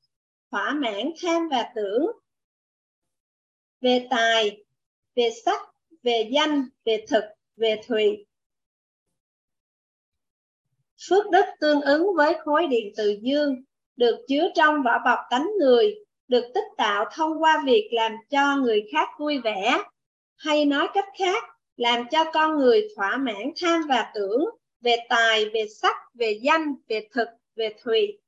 thỏa 0.51 0.74
mãn 0.74 1.12
tham 1.22 1.48
và 1.48 1.72
tưởng 1.74 2.06
về 3.80 4.06
tài, 4.10 4.64
về 5.14 5.30
sắc, 5.44 5.60
về 6.02 6.30
danh, 6.32 6.68
về 6.84 7.05
thực, 7.09 7.24
về 7.56 7.80
thùy. 7.86 8.26
Phước 11.09 11.30
đức 11.30 11.44
tương 11.60 11.80
ứng 11.80 12.06
với 12.16 12.34
khối 12.44 12.66
điện 12.66 12.93
từ 12.97 13.18
dương, 13.22 13.62
được 13.97 14.24
chứa 14.28 14.48
trong 14.55 14.82
vỏ 14.82 14.98
bọc 15.05 15.18
tánh 15.30 15.51
người, 15.59 16.05
được 16.28 16.51
tích 16.55 16.65
tạo 16.77 17.05
thông 17.12 17.43
qua 17.43 17.62
việc 17.66 17.89
làm 17.93 18.12
cho 18.31 18.57
người 18.57 18.89
khác 18.93 19.09
vui 19.19 19.39
vẻ, 19.44 19.78
hay 20.36 20.65
nói 20.65 20.89
cách 20.94 21.09
khác, 21.19 21.44
làm 21.77 22.09
cho 22.11 22.24
con 22.32 22.59
người 22.59 22.89
thỏa 22.97 23.16
mãn 23.16 23.53
tham 23.61 23.81
và 23.89 24.12
tưởng 24.15 24.44
về 24.81 24.97
tài, 25.09 25.44
về 25.55 25.66
sắc, 25.69 25.97
về 26.15 26.40
danh, 26.43 26.74
về 26.89 27.09
thực, 27.12 27.28
về 27.57 27.74
thùy. 27.82 28.19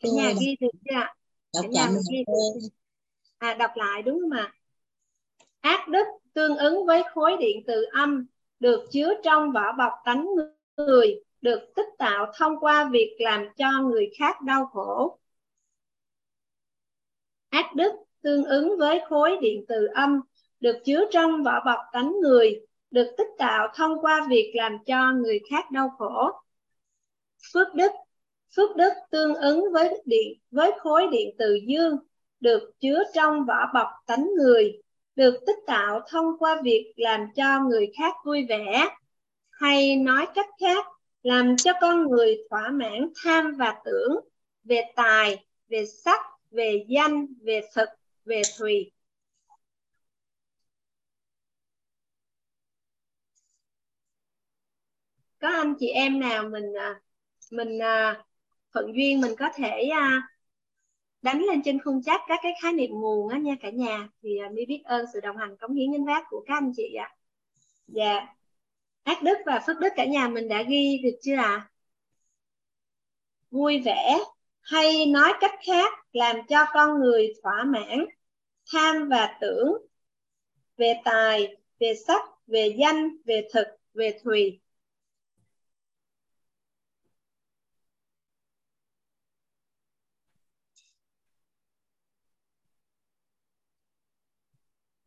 Cả 0.00 0.08
nhà 0.16 0.32
ghi 0.40 0.56
được 0.60 0.68
chưa 0.84 0.94
ạ? 0.94 1.14
Cả 1.52 1.60
nhà 1.70 1.88
ghi 2.10 2.24
được 2.26 2.68
à, 3.38 3.54
đọc 3.54 3.70
lại 3.76 4.02
đúng 4.02 4.20
không 4.20 4.38
ạ 4.38 4.52
ác 5.60 5.88
đức 5.88 6.04
tương 6.32 6.56
ứng 6.56 6.86
với 6.86 7.02
khối 7.14 7.36
điện 7.40 7.62
từ 7.66 7.84
âm 7.92 8.26
được 8.60 8.84
chứa 8.92 9.14
trong 9.24 9.52
vỏ 9.52 9.72
bọc 9.78 9.92
tánh 10.04 10.28
người 10.76 11.22
được 11.40 11.60
tích 11.76 11.88
tạo 11.98 12.32
thông 12.36 12.60
qua 12.60 12.88
việc 12.92 13.16
làm 13.18 13.46
cho 13.56 13.70
người 13.82 14.10
khác 14.18 14.42
đau 14.42 14.66
khổ. 14.66 15.18
Ác 17.48 17.74
đức 17.74 17.92
tương 18.22 18.44
ứng 18.44 18.78
với 18.78 19.00
khối 19.08 19.36
điện 19.40 19.64
từ 19.68 19.86
âm 19.94 20.20
được 20.60 20.76
chứa 20.84 21.04
trong 21.12 21.42
vỏ 21.42 21.64
bọc 21.66 21.78
tánh 21.92 22.12
người 22.22 22.60
được 22.90 23.14
tích 23.16 23.28
tạo 23.38 23.68
thông 23.74 24.00
qua 24.00 24.26
việc 24.30 24.52
làm 24.54 24.78
cho 24.86 25.12
người 25.12 25.40
khác 25.50 25.70
đau 25.70 25.90
khổ. 25.98 26.30
Phước 27.52 27.74
đức 27.74 27.90
phước 28.56 28.76
đức 28.76 28.92
tương 29.10 29.34
ứng 29.34 29.64
với 29.72 30.02
điện 30.04 30.38
với 30.50 30.72
khối 30.78 31.06
điện 31.12 31.34
từ 31.38 31.58
dương 31.66 31.96
được 32.40 32.70
chứa 32.80 33.02
trong 33.14 33.44
vỏ 33.44 33.70
bọc 33.74 33.88
tánh 34.06 34.30
người, 34.36 34.80
được 35.16 35.40
tích 35.46 35.58
tạo 35.66 36.00
thông 36.08 36.38
qua 36.38 36.60
việc 36.64 36.92
làm 36.96 37.26
cho 37.36 37.60
người 37.68 37.92
khác 37.98 38.14
vui 38.24 38.46
vẻ, 38.48 38.86
hay 39.50 39.96
nói 39.96 40.26
cách 40.34 40.48
khác, 40.60 40.86
làm 41.22 41.56
cho 41.56 41.72
con 41.80 42.06
người 42.10 42.36
thỏa 42.50 42.68
mãn 42.70 43.12
tham 43.24 43.52
và 43.58 43.80
tưởng 43.84 44.20
về 44.64 44.82
tài, 44.96 45.44
về 45.68 45.86
sắc, 45.86 46.20
về 46.50 46.84
danh, 46.88 47.26
về 47.42 47.60
thực, 47.74 47.88
về 48.24 48.42
thùy. 48.58 48.92
Có 55.40 55.48
anh 55.48 55.74
chị 55.80 55.86
em 55.88 56.20
nào 56.20 56.48
mình 56.48 56.72
à, 56.78 57.00
mình 57.50 57.78
phận 57.80 58.16
thuận 58.72 58.96
duyên 58.96 59.20
mình 59.20 59.32
có 59.38 59.48
thể 59.56 59.88
à, 59.92 60.22
đánh 61.22 61.42
lên 61.42 61.62
trên 61.64 61.78
khung 61.84 62.02
chat 62.02 62.20
các 62.28 62.40
cái 62.42 62.52
khái 62.62 62.72
niệm 62.72 62.90
nguồn 62.90 63.28
á 63.28 63.38
nha 63.38 63.54
cả 63.60 63.70
nhà. 63.70 64.08
Thì 64.22 64.38
à, 64.38 64.46
uh, 64.46 64.52
mi 64.52 64.66
biết 64.66 64.82
ơn 64.84 65.06
sự 65.12 65.20
đồng 65.20 65.36
hành 65.36 65.56
cống 65.56 65.74
hiến 65.74 65.92
gánh 65.92 66.04
vác 66.04 66.24
của 66.30 66.44
các 66.46 66.54
anh 66.54 66.72
chị 66.76 66.94
ạ. 66.94 67.14
Dạ. 67.86 68.26
Ác 69.02 69.22
đức 69.22 69.38
và 69.46 69.62
phước 69.66 69.78
đức 69.80 69.88
cả 69.96 70.04
nhà 70.04 70.28
mình 70.28 70.48
đã 70.48 70.62
ghi 70.62 71.00
được 71.02 71.18
chưa 71.22 71.36
ạ? 71.36 71.42
À? 71.42 71.70
vui 73.50 73.80
vẻ 73.84 74.18
hay 74.60 75.06
nói 75.06 75.32
cách 75.40 75.54
khác 75.66 75.92
làm 76.12 76.36
cho 76.48 76.64
con 76.72 77.00
người 77.00 77.32
thỏa 77.42 77.64
mãn 77.64 78.06
tham 78.72 79.08
và 79.08 79.38
tưởng 79.40 79.72
về 80.76 80.94
tài 81.04 81.56
về 81.80 81.94
sắc 82.06 82.22
về 82.46 82.76
danh 82.78 83.16
về 83.24 83.48
thực 83.52 83.66
về 83.94 84.18
thùy. 84.24 84.60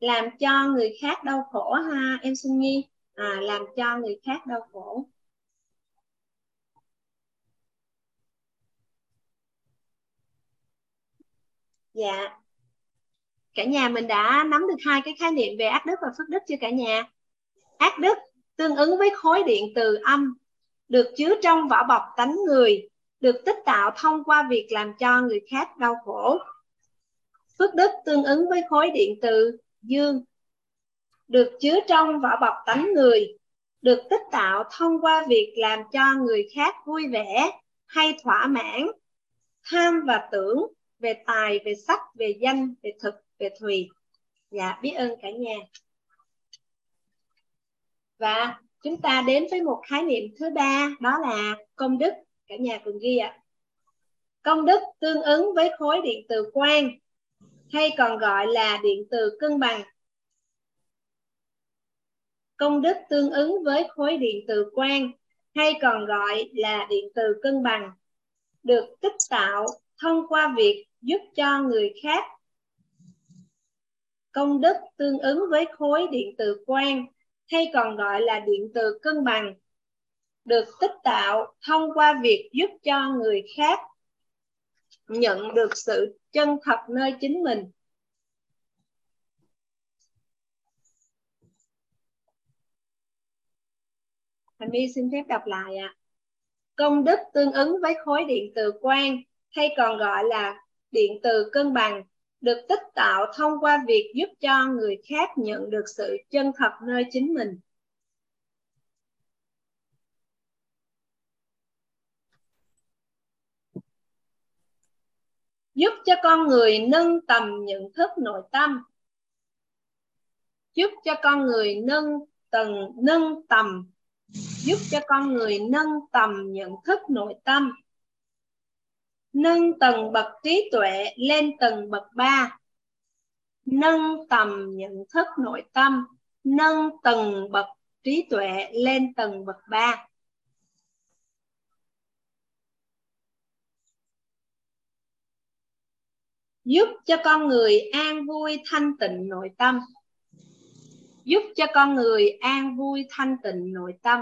Làm 0.03 0.25
cho 0.39 0.67
người 0.67 0.97
khác 1.01 1.23
đau 1.23 1.47
khổ 1.51 1.73
ha 1.73 2.19
em 2.21 2.35
Xuân 2.35 2.59
Nhi. 2.59 2.87
À, 3.15 3.37
làm 3.41 3.65
cho 3.77 3.97
người 3.97 4.19
khác 4.25 4.47
đau 4.47 4.67
khổ. 4.73 5.07
Dạ. 11.93 12.37
Cả 13.53 13.63
nhà 13.63 13.89
mình 13.89 14.07
đã 14.07 14.43
nắm 14.47 14.67
được 14.67 14.75
hai 14.85 15.01
cái 15.05 15.15
khái 15.19 15.31
niệm 15.31 15.57
về 15.59 15.65
ác 15.65 15.85
đức 15.85 15.95
và 16.01 16.07
phước 16.17 16.29
đức 16.29 16.39
chưa 16.47 16.55
cả 16.61 16.69
nhà? 16.69 17.03
Ác 17.77 17.99
đức 17.99 18.17
tương 18.55 18.75
ứng 18.75 18.97
với 18.97 19.09
khối 19.15 19.43
điện 19.43 19.63
từ 19.75 19.95
âm 20.05 20.37
được 20.89 21.13
chứa 21.17 21.35
trong 21.43 21.67
vỏ 21.67 21.83
bọc 21.83 22.03
tánh 22.17 22.35
người 22.47 22.89
được 23.19 23.35
tích 23.45 23.57
tạo 23.65 23.91
thông 23.97 24.23
qua 24.23 24.47
việc 24.49 24.67
làm 24.71 24.93
cho 24.99 25.21
người 25.21 25.41
khác 25.51 25.77
đau 25.77 25.95
khổ. 26.05 26.37
Phước 27.59 27.75
đức 27.75 27.89
tương 28.05 28.23
ứng 28.23 28.49
với 28.49 28.61
khối 28.69 28.89
điện 28.89 29.19
từ 29.21 29.57
dương, 29.83 30.23
được 31.27 31.57
chứa 31.61 31.79
trong 31.87 32.21
vỏ 32.21 32.29
bọc 32.41 32.53
tánh 32.65 32.93
người, 32.93 33.37
được 33.81 34.03
tích 34.09 34.21
tạo 34.31 34.63
thông 34.71 35.01
qua 35.01 35.25
việc 35.27 35.53
làm 35.57 35.79
cho 35.93 36.13
người 36.13 36.49
khác 36.55 36.75
vui 36.85 37.07
vẻ 37.07 37.51
hay 37.85 38.17
thỏa 38.23 38.47
mãn, 38.47 38.87
tham 39.63 40.01
và 40.07 40.29
tưởng 40.31 40.67
về 40.99 41.23
tài, 41.25 41.59
về 41.65 41.75
sắc 41.75 41.99
về 42.15 42.37
danh, 42.41 42.73
về 42.83 42.91
thực, 42.99 43.15
về 43.39 43.49
thùy. 43.59 43.89
Dạ 44.51 44.79
biết 44.81 44.91
ơn 44.91 45.15
cả 45.21 45.31
nhà. 45.31 45.55
Và 48.17 48.59
chúng 48.83 49.01
ta 49.01 49.23
đến 49.27 49.47
với 49.51 49.61
một 49.61 49.81
khái 49.87 50.03
niệm 50.03 50.23
thứ 50.39 50.49
ba, 50.49 50.89
đó 50.99 51.19
là 51.21 51.55
công 51.75 51.97
đức. 51.97 52.13
Cả 52.47 52.55
nhà 52.55 52.79
cùng 52.85 52.99
ghi 53.01 53.17
ạ. 53.17 53.39
Công 54.41 54.65
đức 54.65 54.79
tương 54.99 55.21
ứng 55.21 55.53
với 55.55 55.71
khối 55.77 56.01
điện 56.03 56.25
từ 56.29 56.51
quan 56.53 56.89
hay 57.73 57.93
còn 57.97 58.17
gọi 58.17 58.47
là 58.47 58.79
điện 58.83 59.03
từ 59.11 59.37
cân 59.39 59.59
bằng. 59.59 59.81
Công 62.57 62.81
đức 62.81 62.97
tương 63.09 63.31
ứng 63.31 63.63
với 63.63 63.87
khối 63.89 64.17
điện 64.17 64.45
từ 64.47 64.69
quang, 64.73 65.11
hay 65.55 65.73
còn 65.81 66.05
gọi 66.05 66.49
là 66.53 66.87
điện 66.89 67.05
từ 67.15 67.21
cân 67.41 67.63
bằng, 67.63 67.91
được 68.63 68.85
tích 69.01 69.15
tạo 69.29 69.67
thông 70.01 70.27
qua 70.27 70.53
việc 70.57 70.85
giúp 71.01 71.19
cho 71.35 71.61
người 71.61 71.93
khác. 72.03 72.23
Công 74.31 74.61
đức 74.61 74.75
tương 74.97 75.19
ứng 75.19 75.43
với 75.49 75.65
khối 75.77 76.07
điện 76.11 76.35
từ 76.37 76.63
quang, 76.65 77.05
hay 77.51 77.71
còn 77.73 77.95
gọi 77.95 78.21
là 78.21 78.39
điện 78.39 78.71
từ 78.73 78.99
cân 79.01 79.23
bằng, 79.23 79.55
được 80.45 80.65
tích 80.79 80.93
tạo 81.03 81.53
thông 81.67 81.93
qua 81.93 82.19
việc 82.23 82.49
giúp 82.53 82.69
cho 82.83 83.09
người 83.09 83.43
khác 83.57 83.79
nhận 85.07 85.53
được 85.55 85.77
sự 85.77 86.17
chân 86.31 86.57
thật 86.65 86.79
nơi 86.89 87.13
chính 87.21 87.43
mình 87.43 87.71
Hành 94.63 94.71
My, 94.71 94.87
xin 94.95 95.09
phép 95.11 95.23
đọc 95.27 95.41
lại 95.45 95.77
ạ. 95.77 95.87
À. 95.87 95.97
Công 96.75 97.03
đức 97.03 97.19
tương 97.33 97.51
ứng 97.51 97.81
với 97.81 97.93
khối 98.05 98.23
điện 98.23 98.51
từ 98.55 98.71
quang 98.81 99.17
hay 99.49 99.73
còn 99.77 99.97
gọi 99.97 100.23
là 100.23 100.55
điện 100.91 101.19
từ 101.23 101.49
cân 101.51 101.73
bằng, 101.73 102.03
được 102.41 102.65
tích 102.69 102.79
tạo 102.95 103.25
thông 103.35 103.59
qua 103.59 103.83
việc 103.87 104.11
giúp 104.15 104.27
cho 104.39 104.65
người 104.65 104.97
khác 105.09 105.29
nhận 105.37 105.69
được 105.69 105.83
sự 105.97 106.17
chân 106.29 106.51
thật 106.57 106.71
nơi 106.87 107.05
chính 107.11 107.33
mình. 107.33 107.59
Giúp 115.75 115.93
cho 116.05 116.13
con 116.23 116.47
người 116.47 116.79
nâng 116.79 117.25
tầm 117.25 117.65
nhận 117.65 117.81
thức 117.93 118.09
nội 118.17 118.41
tâm. 118.51 118.83
Giúp 120.73 120.91
cho 121.05 121.15
con 121.23 121.45
người 121.45 121.75
nâng 121.75 122.05
tầng, 122.49 122.91
nâng 122.97 123.47
tầm. 123.47 123.91
Giúp 124.63 124.77
cho 124.91 124.99
con 125.07 125.33
người 125.33 125.59
nâng 125.59 125.87
tầm 126.11 126.51
nhận 126.51 126.71
thức 126.85 126.99
nội 127.09 127.35
tâm. 127.43 127.71
Nâng 129.33 129.79
tầng 129.79 130.11
bậc 130.11 130.25
trí 130.43 130.69
tuệ 130.71 131.13
lên 131.17 131.57
tầng 131.59 131.89
bậc 131.89 132.03
ba. 132.15 132.59
Nâng 133.65 134.27
tầm 134.29 134.75
nhận 134.75 135.03
thức 135.13 135.27
nội 135.39 135.63
tâm. 135.73 136.07
Nâng 136.43 136.89
tầng 137.03 137.51
bậc 137.51 137.65
trí 138.03 138.27
tuệ 138.29 138.71
lên 138.73 139.13
tầng 139.13 139.45
bậc 139.45 139.57
ba. 139.69 140.07
Giúp 146.65 146.87
cho 147.05 147.17
con 147.23 147.47
người 147.47 147.79
an 147.79 148.25
vui, 148.25 148.61
thanh 148.65 148.97
tịnh 148.99 149.29
nội 149.29 149.49
tâm. 149.57 149.79
Giúp 151.23 151.43
cho 151.55 151.65
con 151.73 151.95
người 151.95 152.29
an 152.29 152.77
vui, 152.77 153.05
thanh 153.09 153.37
tịnh 153.43 153.73
nội 153.73 153.93
tâm. 154.01 154.19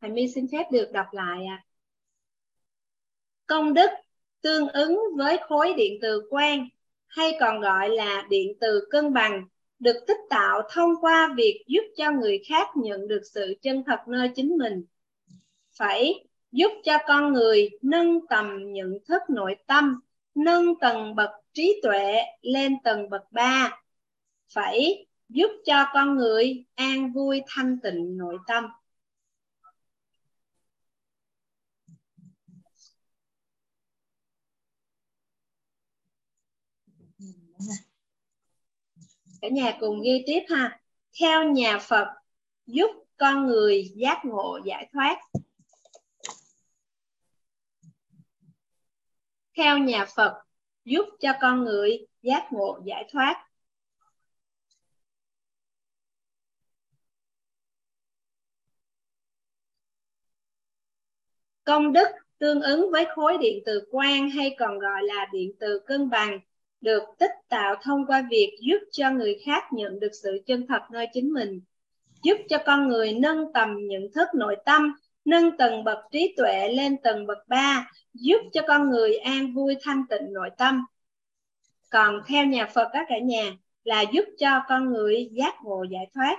Thầy 0.00 0.10
mi 0.10 0.28
xin 0.28 0.46
phép 0.52 0.64
được 0.72 0.92
đọc 0.92 1.06
lại 1.12 1.46
à 1.46 1.64
công 3.46 3.74
đức 3.74 3.90
tương 4.42 4.68
ứng 4.68 4.98
với 5.16 5.38
khối 5.48 5.74
điện 5.76 5.98
từ 6.02 6.26
quen, 6.30 6.68
hay 7.06 7.36
còn 7.40 7.60
gọi 7.60 7.88
là 7.88 8.26
điện 8.30 8.52
từ 8.60 8.86
cân 8.90 9.12
bằng, 9.12 9.46
được 9.78 9.96
tích 10.06 10.18
tạo 10.30 10.62
thông 10.70 10.90
qua 11.00 11.34
việc 11.36 11.64
giúp 11.66 11.82
cho 11.96 12.10
người 12.10 12.42
khác 12.48 12.68
nhận 12.76 13.08
được 13.08 13.22
sự 13.34 13.54
chân 13.62 13.84
thật 13.86 13.98
nơi 14.06 14.30
chính 14.34 14.56
mình. 14.58 14.84
Phải 15.78 16.24
giúp 16.52 16.72
cho 16.84 16.98
con 17.06 17.32
người 17.32 17.70
nâng 17.82 18.26
tầm 18.26 18.72
nhận 18.72 18.98
thức 19.08 19.22
nội 19.28 19.56
tâm 19.66 20.00
nâng 20.34 20.78
tầng 20.80 21.14
bậc 21.14 21.30
trí 21.52 21.80
tuệ 21.82 22.22
lên 22.42 22.76
tầng 22.84 23.10
bậc 23.10 23.32
ba, 23.32 23.80
phải 24.54 25.06
giúp 25.28 25.48
cho 25.64 25.86
con 25.94 26.16
người 26.16 26.64
an 26.74 27.12
vui, 27.12 27.42
thanh 27.46 27.78
tịnh, 27.82 28.16
nội 28.16 28.38
tâm. 28.46 28.64
Cả 39.40 39.48
nhà 39.48 39.76
cùng 39.80 40.02
ghi 40.02 40.24
tiếp 40.26 40.40
ha. 40.48 40.80
Theo 41.20 41.44
nhà 41.44 41.78
Phật, 41.78 42.06
giúp 42.66 42.90
con 43.16 43.46
người 43.46 43.92
giác 43.96 44.24
ngộ, 44.24 44.58
giải 44.64 44.88
thoát. 44.92 45.16
Theo 49.56 49.78
nhà 49.78 50.06
Phật 50.16 50.34
giúp 50.84 51.06
cho 51.20 51.32
con 51.40 51.64
người 51.64 52.06
giác 52.22 52.52
ngộ 52.52 52.80
giải 52.84 53.08
thoát. 53.12 53.46
Công 61.64 61.92
đức 61.92 62.08
tương 62.38 62.62
ứng 62.62 62.90
với 62.90 63.06
khối 63.14 63.38
điện 63.40 63.62
từ 63.66 63.88
quang 63.90 64.30
hay 64.30 64.56
còn 64.58 64.78
gọi 64.78 65.02
là 65.02 65.26
điện 65.32 65.52
từ 65.60 65.80
cân 65.86 66.10
bằng 66.10 66.40
được 66.80 67.02
tích 67.18 67.30
tạo 67.48 67.74
thông 67.82 68.06
qua 68.06 68.26
việc 68.30 68.56
giúp 68.60 68.78
cho 68.92 69.10
người 69.10 69.38
khác 69.46 69.64
nhận 69.72 70.00
được 70.00 70.10
sự 70.22 70.42
chân 70.46 70.66
thật 70.66 70.82
nơi 70.90 71.06
chính 71.12 71.32
mình, 71.32 71.60
giúp 72.22 72.36
cho 72.48 72.58
con 72.66 72.88
người 72.88 73.12
nâng 73.12 73.52
tầm 73.52 73.76
nhận 73.86 74.02
thức 74.14 74.28
nội 74.34 74.56
tâm, 74.64 74.94
nâng 75.24 75.56
tầng 75.56 75.84
bậc 75.84 75.98
trí 76.12 76.34
tuệ 76.36 76.68
lên 76.68 76.96
tầng 77.02 77.26
bậc 77.26 77.48
ba, 77.48 77.90
giúp 78.14 78.38
cho 78.52 78.62
con 78.68 78.90
người 78.90 79.16
an 79.16 79.54
vui 79.54 79.76
thanh 79.82 80.04
tịnh 80.10 80.32
nội 80.32 80.50
tâm. 80.58 80.86
Còn 81.90 82.20
theo 82.26 82.44
nhà 82.46 82.66
Phật 82.74 82.88
các 82.92 83.06
cả 83.08 83.18
nhà 83.18 83.50
là 83.84 84.04
giúp 84.12 84.24
cho 84.38 84.60
con 84.68 84.92
người 84.92 85.28
giác 85.32 85.54
ngộ 85.64 85.84
giải 85.90 86.10
thoát. 86.14 86.36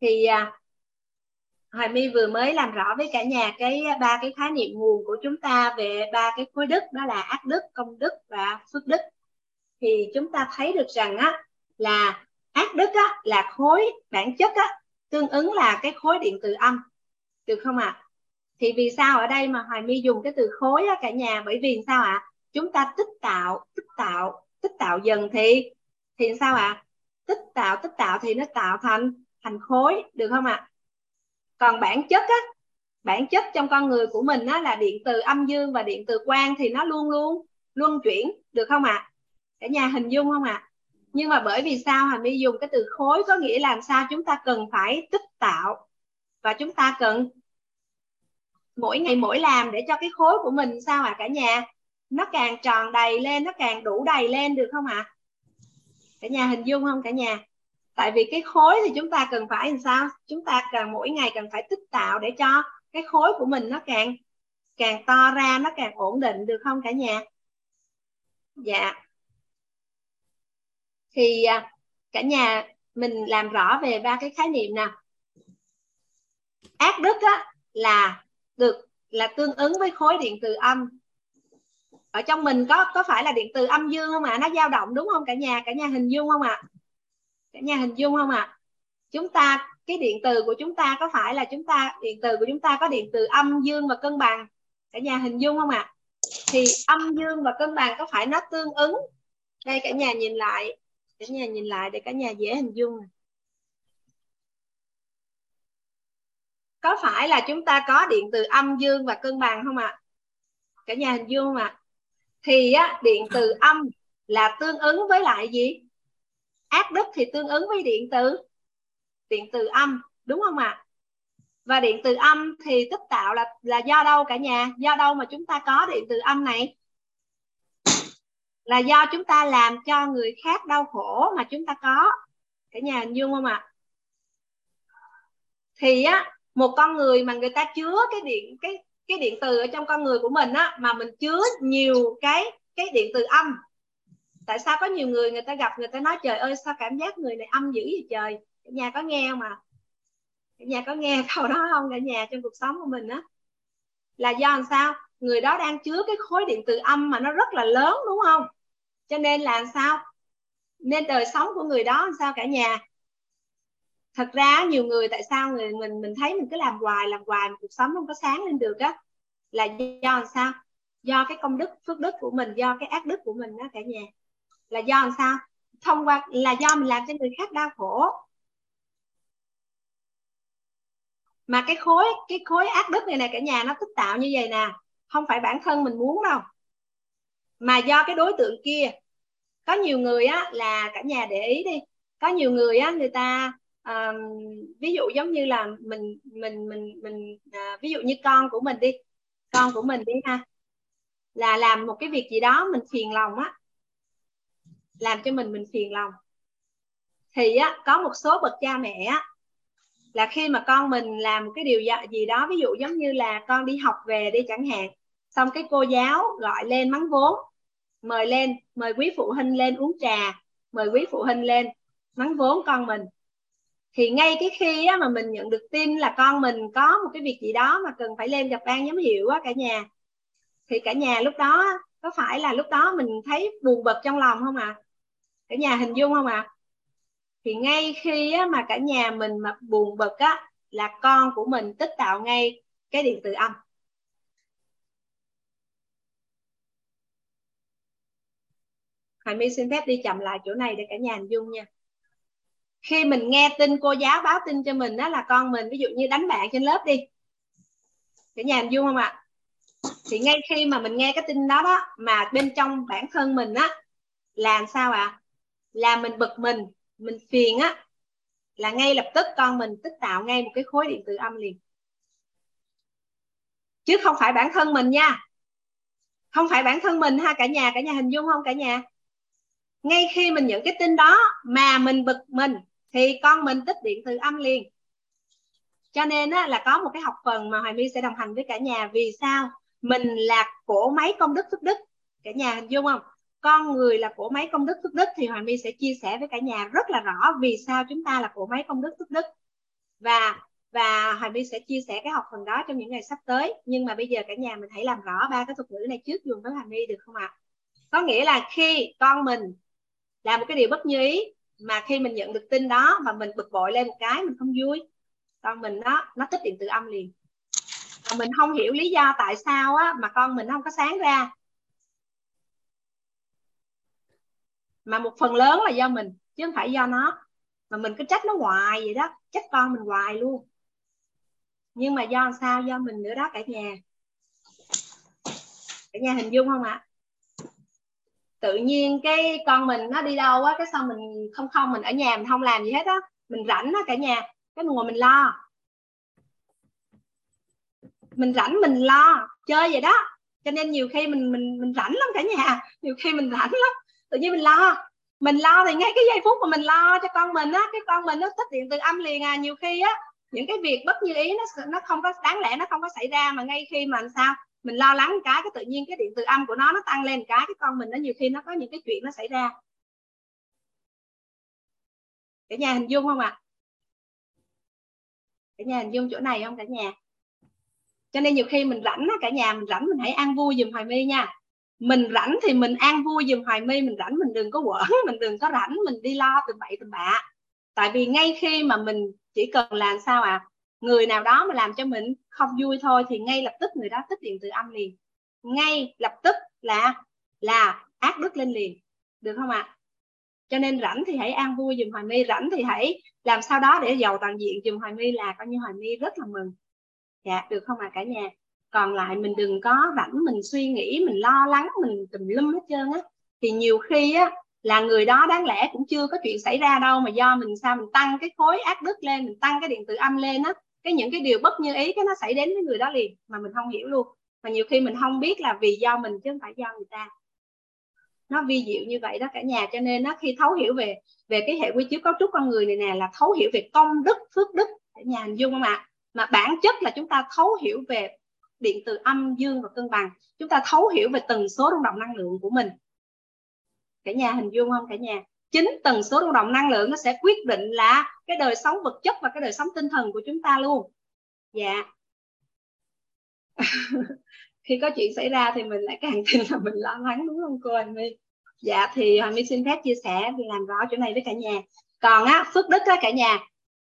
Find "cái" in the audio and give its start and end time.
3.58-3.82, 4.22-4.32, 6.36-6.46, 15.82-15.92, 20.22-20.32, 42.60-42.68, 50.00-50.10, 58.30-58.42, 62.92-63.02, 74.20-74.30, 89.86-89.98, 138.10-138.20, 138.60-138.84, 139.08-139.18, 142.20-142.44, 142.76-142.86, 156.06-156.16, 171.28-171.38, 172.80-172.88, 181.66-181.76, 182.28-182.40, 188.06-188.16, 202.00-202.08, 211.54-211.64, 215.54-215.64, 224.40-224.50, 227.12-227.22, 242.90-243.02, 261.14-261.24, 270.54-270.64, 280.64-280.76, 286.92-287.02, 302.04-302.12, 305.44-305.54, 310.48-310.56, 314.00-314.22, 339.02-339.38, 340.58-340.66, 344.56-344.64, 355.94-356.04, 357.72-357.80, 360.46-360.56, 365.24-365.40, 365.42-365.50, 365.88-365.96, 367.28-367.44, 367.46-367.54, 368.70-368.80, 418.20-418.30, 419.60-419.68, 420.84-420.92, 421.10-421.20, 421.92-422.04, 431.46-431.58, 448.26-448.36, 449.34-449.40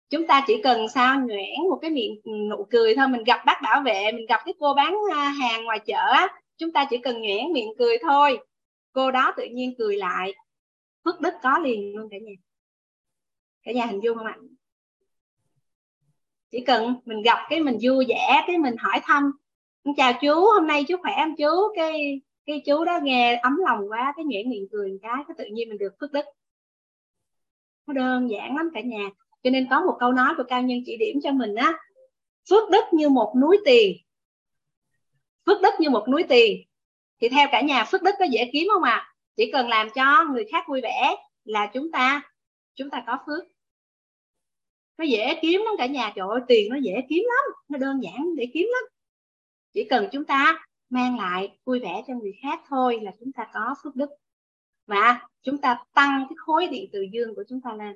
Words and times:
chúng 0.10 0.28
ta 0.28 0.44
chỉ 0.48 0.62
cần 0.64 0.88
sao 0.88 1.20
nhuyễn 1.20 1.70
một 1.70 1.80
cái 1.82 1.92
miệng 1.92 2.22
ừ, 2.24 2.32
nụ 2.50 2.68
cười 2.70 2.96
thôi. 2.96 3.08
Mình 3.08 3.24
gặp 3.24 3.42
bác 3.46 3.62
bảo 3.64 3.82
vệ, 3.82 4.12
mình 4.12 4.26
gặp 4.26 4.42
cái 4.46 4.54
cô 4.60 4.74
bán 4.74 4.96
à, 5.14 5.30
hàng 5.30 5.64
ngoài 5.64 5.80
chợ 5.80 6.12
á, 6.14 6.28
chúng 6.58 6.72
ta 6.72 6.86
chỉ 6.90 6.98
cần 6.98 7.22
nhuyễn 7.22 7.54
miệng 7.54 7.70
cười 7.80 7.98
thôi. 8.02 8.40
Cô 8.94 9.12
đó 9.12 9.34
tự 9.38 9.46
nhiên 9.46 9.74
cười 9.78 9.96
lại 9.98 10.34
phước 11.06 11.22
đức 11.22 11.34
có 11.44 11.60
liền 11.60 11.96
luôn 11.96 12.10
cả 12.12 12.18
nhà. 12.18 12.34
Cả 13.64 13.72
nhà 13.72 13.86
hình 13.86 14.04
dung 14.04 14.18
không 14.18 14.28
ạ? 14.28 14.38
Chỉ 16.52 16.64
cần 16.66 16.96
mình 17.06 17.22
gặp 17.22 17.38
cái 17.50 17.62
mình 17.62 17.78
vui 17.82 18.06
vẻ, 18.10 18.44
cái 18.48 18.58
mình 18.58 18.76
hỏi 18.78 19.00
thăm 19.04 19.32
chào 19.98 20.14
chú, 20.22 20.34
hôm 20.34 20.68
nay 20.68 20.86
chú 20.88 20.98
khỏe 21.02 21.14
không 21.18 21.36
chú? 21.36 21.74
Cái 21.76 22.22
cái 22.46 22.62
chú 22.66 22.86
đó 22.86 23.00
nghe 23.04 23.40
ấm 23.44 23.58
lòng 23.68 23.90
quá, 23.90 24.14
cái 24.16 24.26
nhuyễn 24.26 24.50
miệng 24.50 24.68
cười 24.72 24.92
một 24.92 24.98
cái 25.02 25.24
cái 25.28 25.36
tự 25.38 25.46
nhiên 25.52 25.70
mình 25.70 25.78
được 25.78 25.94
phước 26.00 26.12
đức. 26.12 26.26
Nó 27.88 27.94
đơn 27.94 28.30
giản 28.30 28.56
lắm 28.56 28.70
cả 28.74 28.82
nhà. 28.82 29.10
Cho 29.44 29.50
nên 29.50 29.68
có 29.70 29.82
một 29.82 29.98
câu 30.00 30.12
nói 30.12 30.34
của 30.38 30.44
cao 30.48 30.62
nhân 30.62 30.80
chỉ 30.86 30.98
điểm 30.98 31.20
cho 31.24 31.32
mình 31.32 31.56
á, 31.56 31.74
phước 32.50 32.70
đức 32.70 32.84
như 32.92 33.10
một 33.10 33.34
núi 33.42 33.58
tiền. 33.66 33.98
Phước 35.46 35.62
đức 35.62 35.74
như 35.80 35.90
một 35.90 36.08
núi 36.10 36.24
tiền. 36.30 36.62
Thì 37.22 37.30
theo 37.30 37.48
cả 37.52 37.62
nhà, 37.62 37.86
phước 37.86 38.04
đức 38.04 38.16
có 38.20 38.26
dễ 38.26 38.50
kiếm 38.54 38.68
không 38.74 38.84
ạ? 38.84 38.92
à? 38.92 39.09
Chỉ 39.40 39.52
cần 39.52 39.68
làm 39.68 39.88
cho 39.96 40.26
người 40.34 40.46
khác 40.52 40.66
vui 40.68 40.82
vẻ 40.82 41.16
là 41.44 41.72
chúng 41.74 41.92
ta 41.92 42.22
chúng 42.76 42.90
ta 42.90 43.04
có 43.08 43.18
phước. 43.26 43.44
Nó 44.98 45.06
dễ 45.06 45.40
kiếm 45.42 45.62
lắm 45.66 45.74
cả 45.78 45.86
nhà, 45.86 46.14
trời 46.16 46.28
ơi, 46.30 46.42
tiền 46.48 46.70
nó 46.70 46.78
dễ 46.82 47.02
kiếm 47.10 47.24
lắm, 47.28 47.56
nó 47.70 47.78
đơn 47.78 48.04
giản 48.04 48.36
để 48.36 48.50
kiếm 48.54 48.68
lắm. 48.74 48.84
Chỉ 49.74 49.84
cần 49.90 50.10
chúng 50.12 50.26
ta 50.26 50.66
mang 50.90 51.18
lại 51.18 51.58
vui 51.66 51.80
vẻ 51.80 52.04
cho 52.08 52.14
người 52.14 52.34
khác 52.42 52.62
thôi 52.68 53.00
là 53.02 53.12
chúng 53.20 53.32
ta 53.32 53.48
có 53.54 53.76
phước 53.84 53.96
đức. 53.96 54.10
Và 54.86 55.28
chúng 55.42 55.58
ta 55.58 55.84
tăng 55.94 56.26
cái 56.30 56.36
khối 56.38 56.68
điện 56.68 56.90
từ 56.94 57.06
dương 57.12 57.36
của 57.36 57.44
chúng 57.50 57.62
ta 57.62 57.74
lên. 57.74 57.96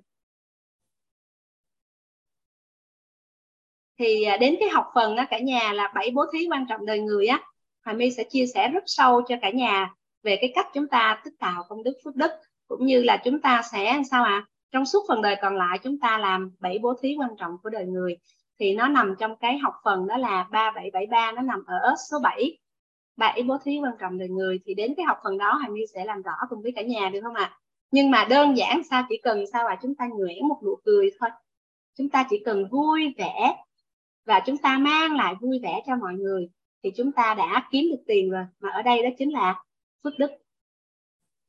Thì 4.00 4.24
à, 4.24 4.38
đến 4.38 4.56
cái 4.60 4.70
học 4.70 4.86
phần 4.96 5.16
đó 5.16 5.24
cả 5.30 5.40
nhà 5.40 5.74
là 5.74 5.92
bảy 5.96 6.12
bố 6.12 6.26
thí 6.34 6.48
quan 6.52 6.66
trọng 6.70 6.86
đời 6.86 7.00
người 7.00 7.28
á 7.28 7.44
Hà 7.82 7.94
My 7.94 8.12
sẽ 8.12 8.24
chia 8.30 8.46
sẻ 8.48 8.70
rất 8.70 8.84
sâu 8.86 9.22
cho 9.28 9.36
cả 9.42 9.50
nhà 9.50 9.94
về 10.24 10.38
cái 10.42 10.52
cách 10.56 10.68
chúng 10.74 10.88
ta 10.88 11.22
tích 11.24 11.34
tạo 11.40 11.64
công 11.70 11.84
đức 11.84 11.94
phước 12.04 12.16
đức, 12.16 12.32
cũng 12.68 12.86
như 12.86 13.04
là 13.04 13.18
chúng 13.24 13.42
ta 13.42 13.62
sẽ 13.72 14.02
sao 14.12 14.24
ạ? 14.24 14.32
À? 14.32 14.48
trong 14.74 14.86
suốt 14.86 15.06
phần 15.08 15.22
đời 15.22 15.36
còn 15.42 15.58
lại, 15.58 15.80
chúng 15.84 16.00
ta 16.00 16.18
làm 16.18 16.52
bảy 16.60 16.80
bố 16.80 16.94
thí 17.02 17.16
quan 17.20 17.30
trọng 17.40 17.58
của 17.64 17.70
đời 17.70 17.86
người. 17.86 18.18
Thì 18.60 18.76
nó 18.76 18.88
nằm 18.88 19.16
trong 19.20 19.36
cái 19.36 19.58
học 19.58 19.74
phần 19.84 20.08
đó 20.08 20.18
là 20.18 20.48
3773 20.52 21.32
nó 21.32 21.42
nằm 21.42 21.64
ở 21.66 21.94
số 22.12 22.20
7 22.24 22.58
bảy 23.18 23.44
bố 23.44 23.58
thí 23.64 23.80
quan 23.84 23.94
trọng 24.00 24.18
đời 24.18 24.30
người, 24.30 24.60
thì 24.66 24.74
đến 24.74 24.94
cái 24.98 25.06
học 25.06 25.18
phần 25.24 25.38
đó 25.38 25.54
Hà 25.62 25.70
My 25.70 25.82
sẽ 25.94 26.06
làm 26.06 26.22
rõ 26.22 26.32
cùng 26.50 26.62
với 26.62 26.72
cả 26.76 26.82
nhà, 26.82 27.10
được 27.10 27.20
không 27.24 27.36
ạ? 27.36 27.44
À? 27.44 27.58
nhưng 27.92 28.12
mà 28.12 28.26
đơn 28.30 28.58
giản 28.58 28.82
sao? 28.90 29.06
Chỉ 29.10 29.18
cần 29.24 29.44
sao 29.54 29.68
à 29.68 29.80
chúng 29.82 29.96
ta 29.96 30.06
nhuyễn 30.18 30.48
một 30.48 30.60
nụ 30.66 30.80
cười 30.86 31.12
thôi. 31.20 31.30
Chúng 31.98 32.10
ta 32.10 32.28
chỉ 32.30 32.42
cần 32.46 32.68
vui 32.72 33.14
vẻ 33.18 33.56
và 34.26 34.40
chúng 34.46 34.58
ta 34.58 34.78
mang 34.78 35.16
lại 35.16 35.36
vui 35.42 35.60
vẻ 35.64 35.82
cho 35.88 35.96
mọi 35.96 36.14
người, 36.14 36.50
thì 36.84 36.92
chúng 36.98 37.12
ta 37.12 37.34
đã 37.34 37.68
kiếm 37.72 37.86
được 37.92 38.04
tiền 38.08 38.30
rồi. 38.30 38.44
Mà 38.60 38.70
ở 38.70 38.82
đây 38.82 39.04
đó 39.04 39.10
chính 39.18 39.34
là 39.34 39.64
phước 40.04 40.18
đức. 40.18 40.32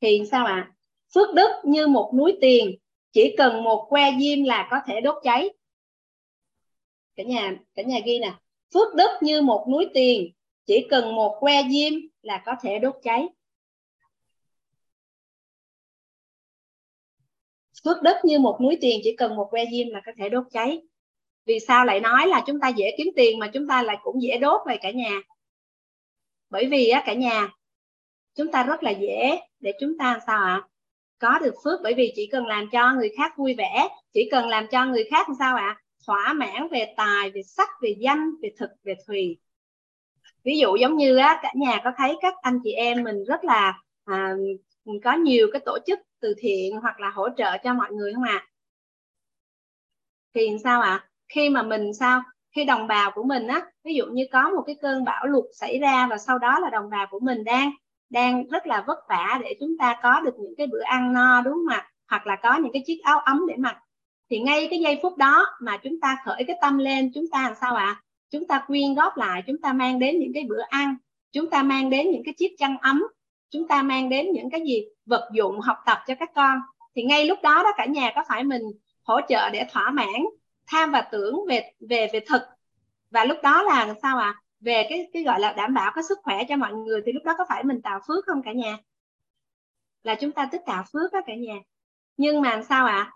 Thì 0.01 0.21
sao 0.31 0.45
ạ? 0.45 0.53
À? 0.53 0.75
phước 1.15 1.33
đức 1.35 1.49
như 1.63 1.87
một 1.87 2.11
núi 2.17 2.37
tiền, 2.41 2.75
chỉ 3.11 3.35
cần 3.37 3.63
một 3.63 3.87
que 3.89 4.11
diêm 4.19 4.43
là 4.43 4.67
có 4.71 4.79
thể 4.87 5.01
đốt 5.01 5.15
cháy. 5.23 5.49
Cả 7.15 7.23
nhà 7.23 7.55
cả 7.75 7.83
nhà 7.83 7.99
ghi 8.05 8.19
nè. 8.19 8.33
Phước 8.73 8.95
đức 8.95 9.09
như 9.21 9.41
một 9.41 9.67
núi 9.71 9.87
tiền, 9.93 10.31
chỉ 10.65 10.87
cần 10.89 11.15
một 11.15 11.37
que 11.39 11.63
diêm 11.71 11.93
là 12.21 12.43
có 12.45 12.55
thể 12.61 12.79
đốt 12.79 12.95
cháy. 13.03 13.27
Phước 17.83 18.01
đức 18.01 18.15
như 18.23 18.39
một 18.39 18.57
núi 18.61 18.77
tiền, 18.81 18.99
chỉ 19.03 19.15
cần 19.15 19.35
một 19.35 19.47
que 19.51 19.65
diêm 19.71 19.87
là 19.89 20.01
có 20.05 20.11
thể 20.17 20.29
đốt 20.29 20.43
cháy. 20.51 20.81
Vì 21.45 21.59
sao 21.59 21.85
lại 21.85 21.99
nói 21.99 22.27
là 22.27 22.43
chúng 22.47 22.59
ta 22.59 22.69
dễ 22.69 22.95
kiếm 22.97 23.07
tiền 23.15 23.39
mà 23.39 23.49
chúng 23.53 23.67
ta 23.67 23.83
lại 23.83 23.97
cũng 24.03 24.21
dễ 24.21 24.37
đốt 24.37 24.61
vậy 24.65 24.77
cả 24.81 24.91
nhà? 24.91 25.21
Bởi 26.49 26.65
vì 26.65 26.89
á 26.89 27.03
cả 27.05 27.13
nhà 27.13 27.49
chúng 28.35 28.51
ta 28.51 28.63
rất 28.63 28.83
là 28.83 28.91
dễ 28.91 29.39
để 29.59 29.71
chúng 29.79 29.97
ta 29.97 30.19
sao 30.27 30.43
ạ 30.43 30.53
à? 30.53 30.67
có 31.19 31.39
được 31.39 31.53
phước 31.63 31.79
bởi 31.83 31.93
vì 31.93 32.13
chỉ 32.15 32.29
cần 32.31 32.45
làm 32.45 32.69
cho 32.71 32.93
người 32.93 33.09
khác 33.17 33.37
vui 33.37 33.55
vẻ 33.57 33.87
chỉ 34.13 34.29
cần 34.31 34.47
làm 34.47 34.67
cho 34.71 34.85
người 34.85 35.03
khác 35.11 35.27
sao 35.39 35.55
ạ 35.55 35.77
à? 35.77 35.81
thỏa 36.07 36.33
mãn 36.33 36.67
về 36.71 36.93
tài 36.97 37.31
về 37.31 37.41
sắc 37.43 37.69
về 37.81 37.95
danh 37.99 38.31
về 38.41 38.49
thực 38.57 38.69
về 38.83 38.95
thùy 39.07 39.37
ví 40.43 40.59
dụ 40.59 40.75
giống 40.75 40.97
như 40.97 41.17
á 41.17 41.39
cả 41.43 41.51
nhà 41.55 41.81
có 41.83 41.91
thấy 41.97 42.17
các 42.21 42.33
anh 42.41 42.59
chị 42.63 42.71
em 42.71 43.03
mình 43.03 43.23
rất 43.23 43.43
là 43.43 43.81
à, 44.05 44.35
có 45.03 45.13
nhiều 45.13 45.47
cái 45.53 45.61
tổ 45.65 45.77
chức 45.87 45.99
từ 46.19 46.33
thiện 46.37 46.75
hoặc 46.81 46.99
là 46.99 47.09
hỗ 47.09 47.27
trợ 47.37 47.57
cho 47.63 47.73
mọi 47.73 47.91
người 47.91 48.13
không 48.13 48.23
ạ 48.23 48.43
à? 48.43 48.47
thì 50.33 50.49
sao 50.63 50.81
ạ 50.81 50.89
à? 50.89 51.09
khi 51.27 51.49
mà 51.49 51.63
mình 51.63 51.93
sao 51.93 52.21
khi 52.55 52.65
đồng 52.65 52.87
bào 52.87 53.11
của 53.15 53.23
mình 53.23 53.47
á 53.47 53.61
ví 53.83 53.93
dụ 53.93 54.05
như 54.05 54.25
có 54.31 54.49
một 54.49 54.63
cái 54.67 54.75
cơn 54.81 55.03
bão 55.03 55.25
lụt 55.25 55.45
xảy 55.53 55.79
ra 55.79 56.07
và 56.09 56.17
sau 56.17 56.39
đó 56.39 56.59
là 56.59 56.69
đồng 56.69 56.89
bào 56.89 57.07
của 57.11 57.19
mình 57.19 57.43
đang 57.43 57.71
đang 58.09 58.47
rất 58.47 58.67
là 58.67 58.83
vất 58.87 58.99
vả 59.09 59.39
để 59.43 59.55
chúng 59.59 59.77
ta 59.77 59.95
có 60.03 60.19
được 60.19 60.35
những 60.39 60.53
cái 60.57 60.67
bữa 60.67 60.83
ăn 60.83 61.13
no, 61.13 61.41
đúng 61.41 61.53
không 61.53 61.67
ạ? 61.67 61.89
Hoặc 62.07 62.27
là 62.27 62.35
có 62.43 62.55
những 62.55 62.73
cái 62.73 62.83
chiếc 62.85 63.01
áo 63.03 63.19
ấm 63.19 63.41
để 63.47 63.55
mặc. 63.57 63.77
Thì 64.29 64.39
ngay 64.39 64.67
cái 64.69 64.79
giây 64.79 64.99
phút 65.03 65.17
đó 65.17 65.45
mà 65.61 65.77
chúng 65.77 65.99
ta 65.99 66.17
khởi 66.25 66.43
cái 66.47 66.57
tâm 66.61 66.77
lên, 66.77 67.11
chúng 67.13 67.25
ta 67.31 67.43
làm 67.43 67.53
sao 67.61 67.75
ạ? 67.75 67.85
À? 67.85 68.01
chúng 68.35 68.47
ta 68.47 68.63
quyên 68.67 68.93
góp 68.93 69.17
lại, 69.17 69.43
chúng 69.47 69.61
ta 69.61 69.73
mang 69.73 69.99
đến 69.99 70.19
những 70.19 70.31
cái 70.33 70.43
bữa 70.49 70.61
ăn, 70.69 70.95
chúng 71.31 71.49
ta 71.49 71.63
mang 71.63 71.89
đến 71.89 72.11
những 72.11 72.21
cái 72.25 72.33
chiếc 72.37 72.55
chăn 72.57 72.77
ấm, 72.77 73.03
chúng 73.49 73.67
ta 73.67 73.83
mang 73.83 74.09
đến 74.09 74.31
những 74.31 74.49
cái 74.49 74.61
gì? 74.61 74.85
Vật 75.05 75.29
dụng 75.33 75.59
học 75.59 75.77
tập 75.85 75.99
cho 76.07 76.15
các 76.19 76.29
con. 76.35 76.59
Thì 76.95 77.03
ngay 77.03 77.25
lúc 77.25 77.39
đó 77.43 77.63
đó 77.63 77.71
cả 77.77 77.85
nhà 77.85 78.11
có 78.15 78.23
phải 78.27 78.43
mình 78.43 78.61
hỗ 79.03 79.21
trợ 79.29 79.49
để 79.49 79.67
thỏa 79.71 79.91
mãn, 79.91 80.25
tham 80.67 80.91
và 80.91 81.01
tưởng 81.01 81.45
về 81.49 81.71
về 81.89 82.07
về 82.13 82.19
thực. 82.27 82.41
Và 83.11 83.25
lúc 83.25 83.37
đó 83.43 83.63
là 83.63 83.93
sao 84.01 84.17
à 84.17 84.35
về 84.59 84.85
cái 84.89 85.09
cái 85.13 85.23
gọi 85.23 85.39
là 85.39 85.53
đảm 85.53 85.73
bảo 85.73 85.91
cái 85.95 86.03
sức 86.03 86.19
khỏe 86.23 86.43
cho 86.49 86.55
mọi 86.55 86.73
người 86.73 87.01
thì 87.05 87.11
lúc 87.11 87.23
đó 87.23 87.35
có 87.37 87.45
phải 87.49 87.63
mình 87.63 87.81
tạo 87.81 87.99
phước 88.07 88.25
không 88.25 88.41
cả 88.43 88.51
nhà? 88.51 88.77
Là 90.03 90.15
chúng 90.15 90.31
ta 90.31 90.49
tích 90.51 90.61
tạo 90.65 90.83
phước 90.93 91.13
đó 91.13 91.19
cả 91.27 91.35
nhà. 91.35 91.55
Nhưng 92.17 92.41
mà 92.41 92.63
sao 92.69 92.85
ạ? 92.85 92.95
À? 92.95 93.11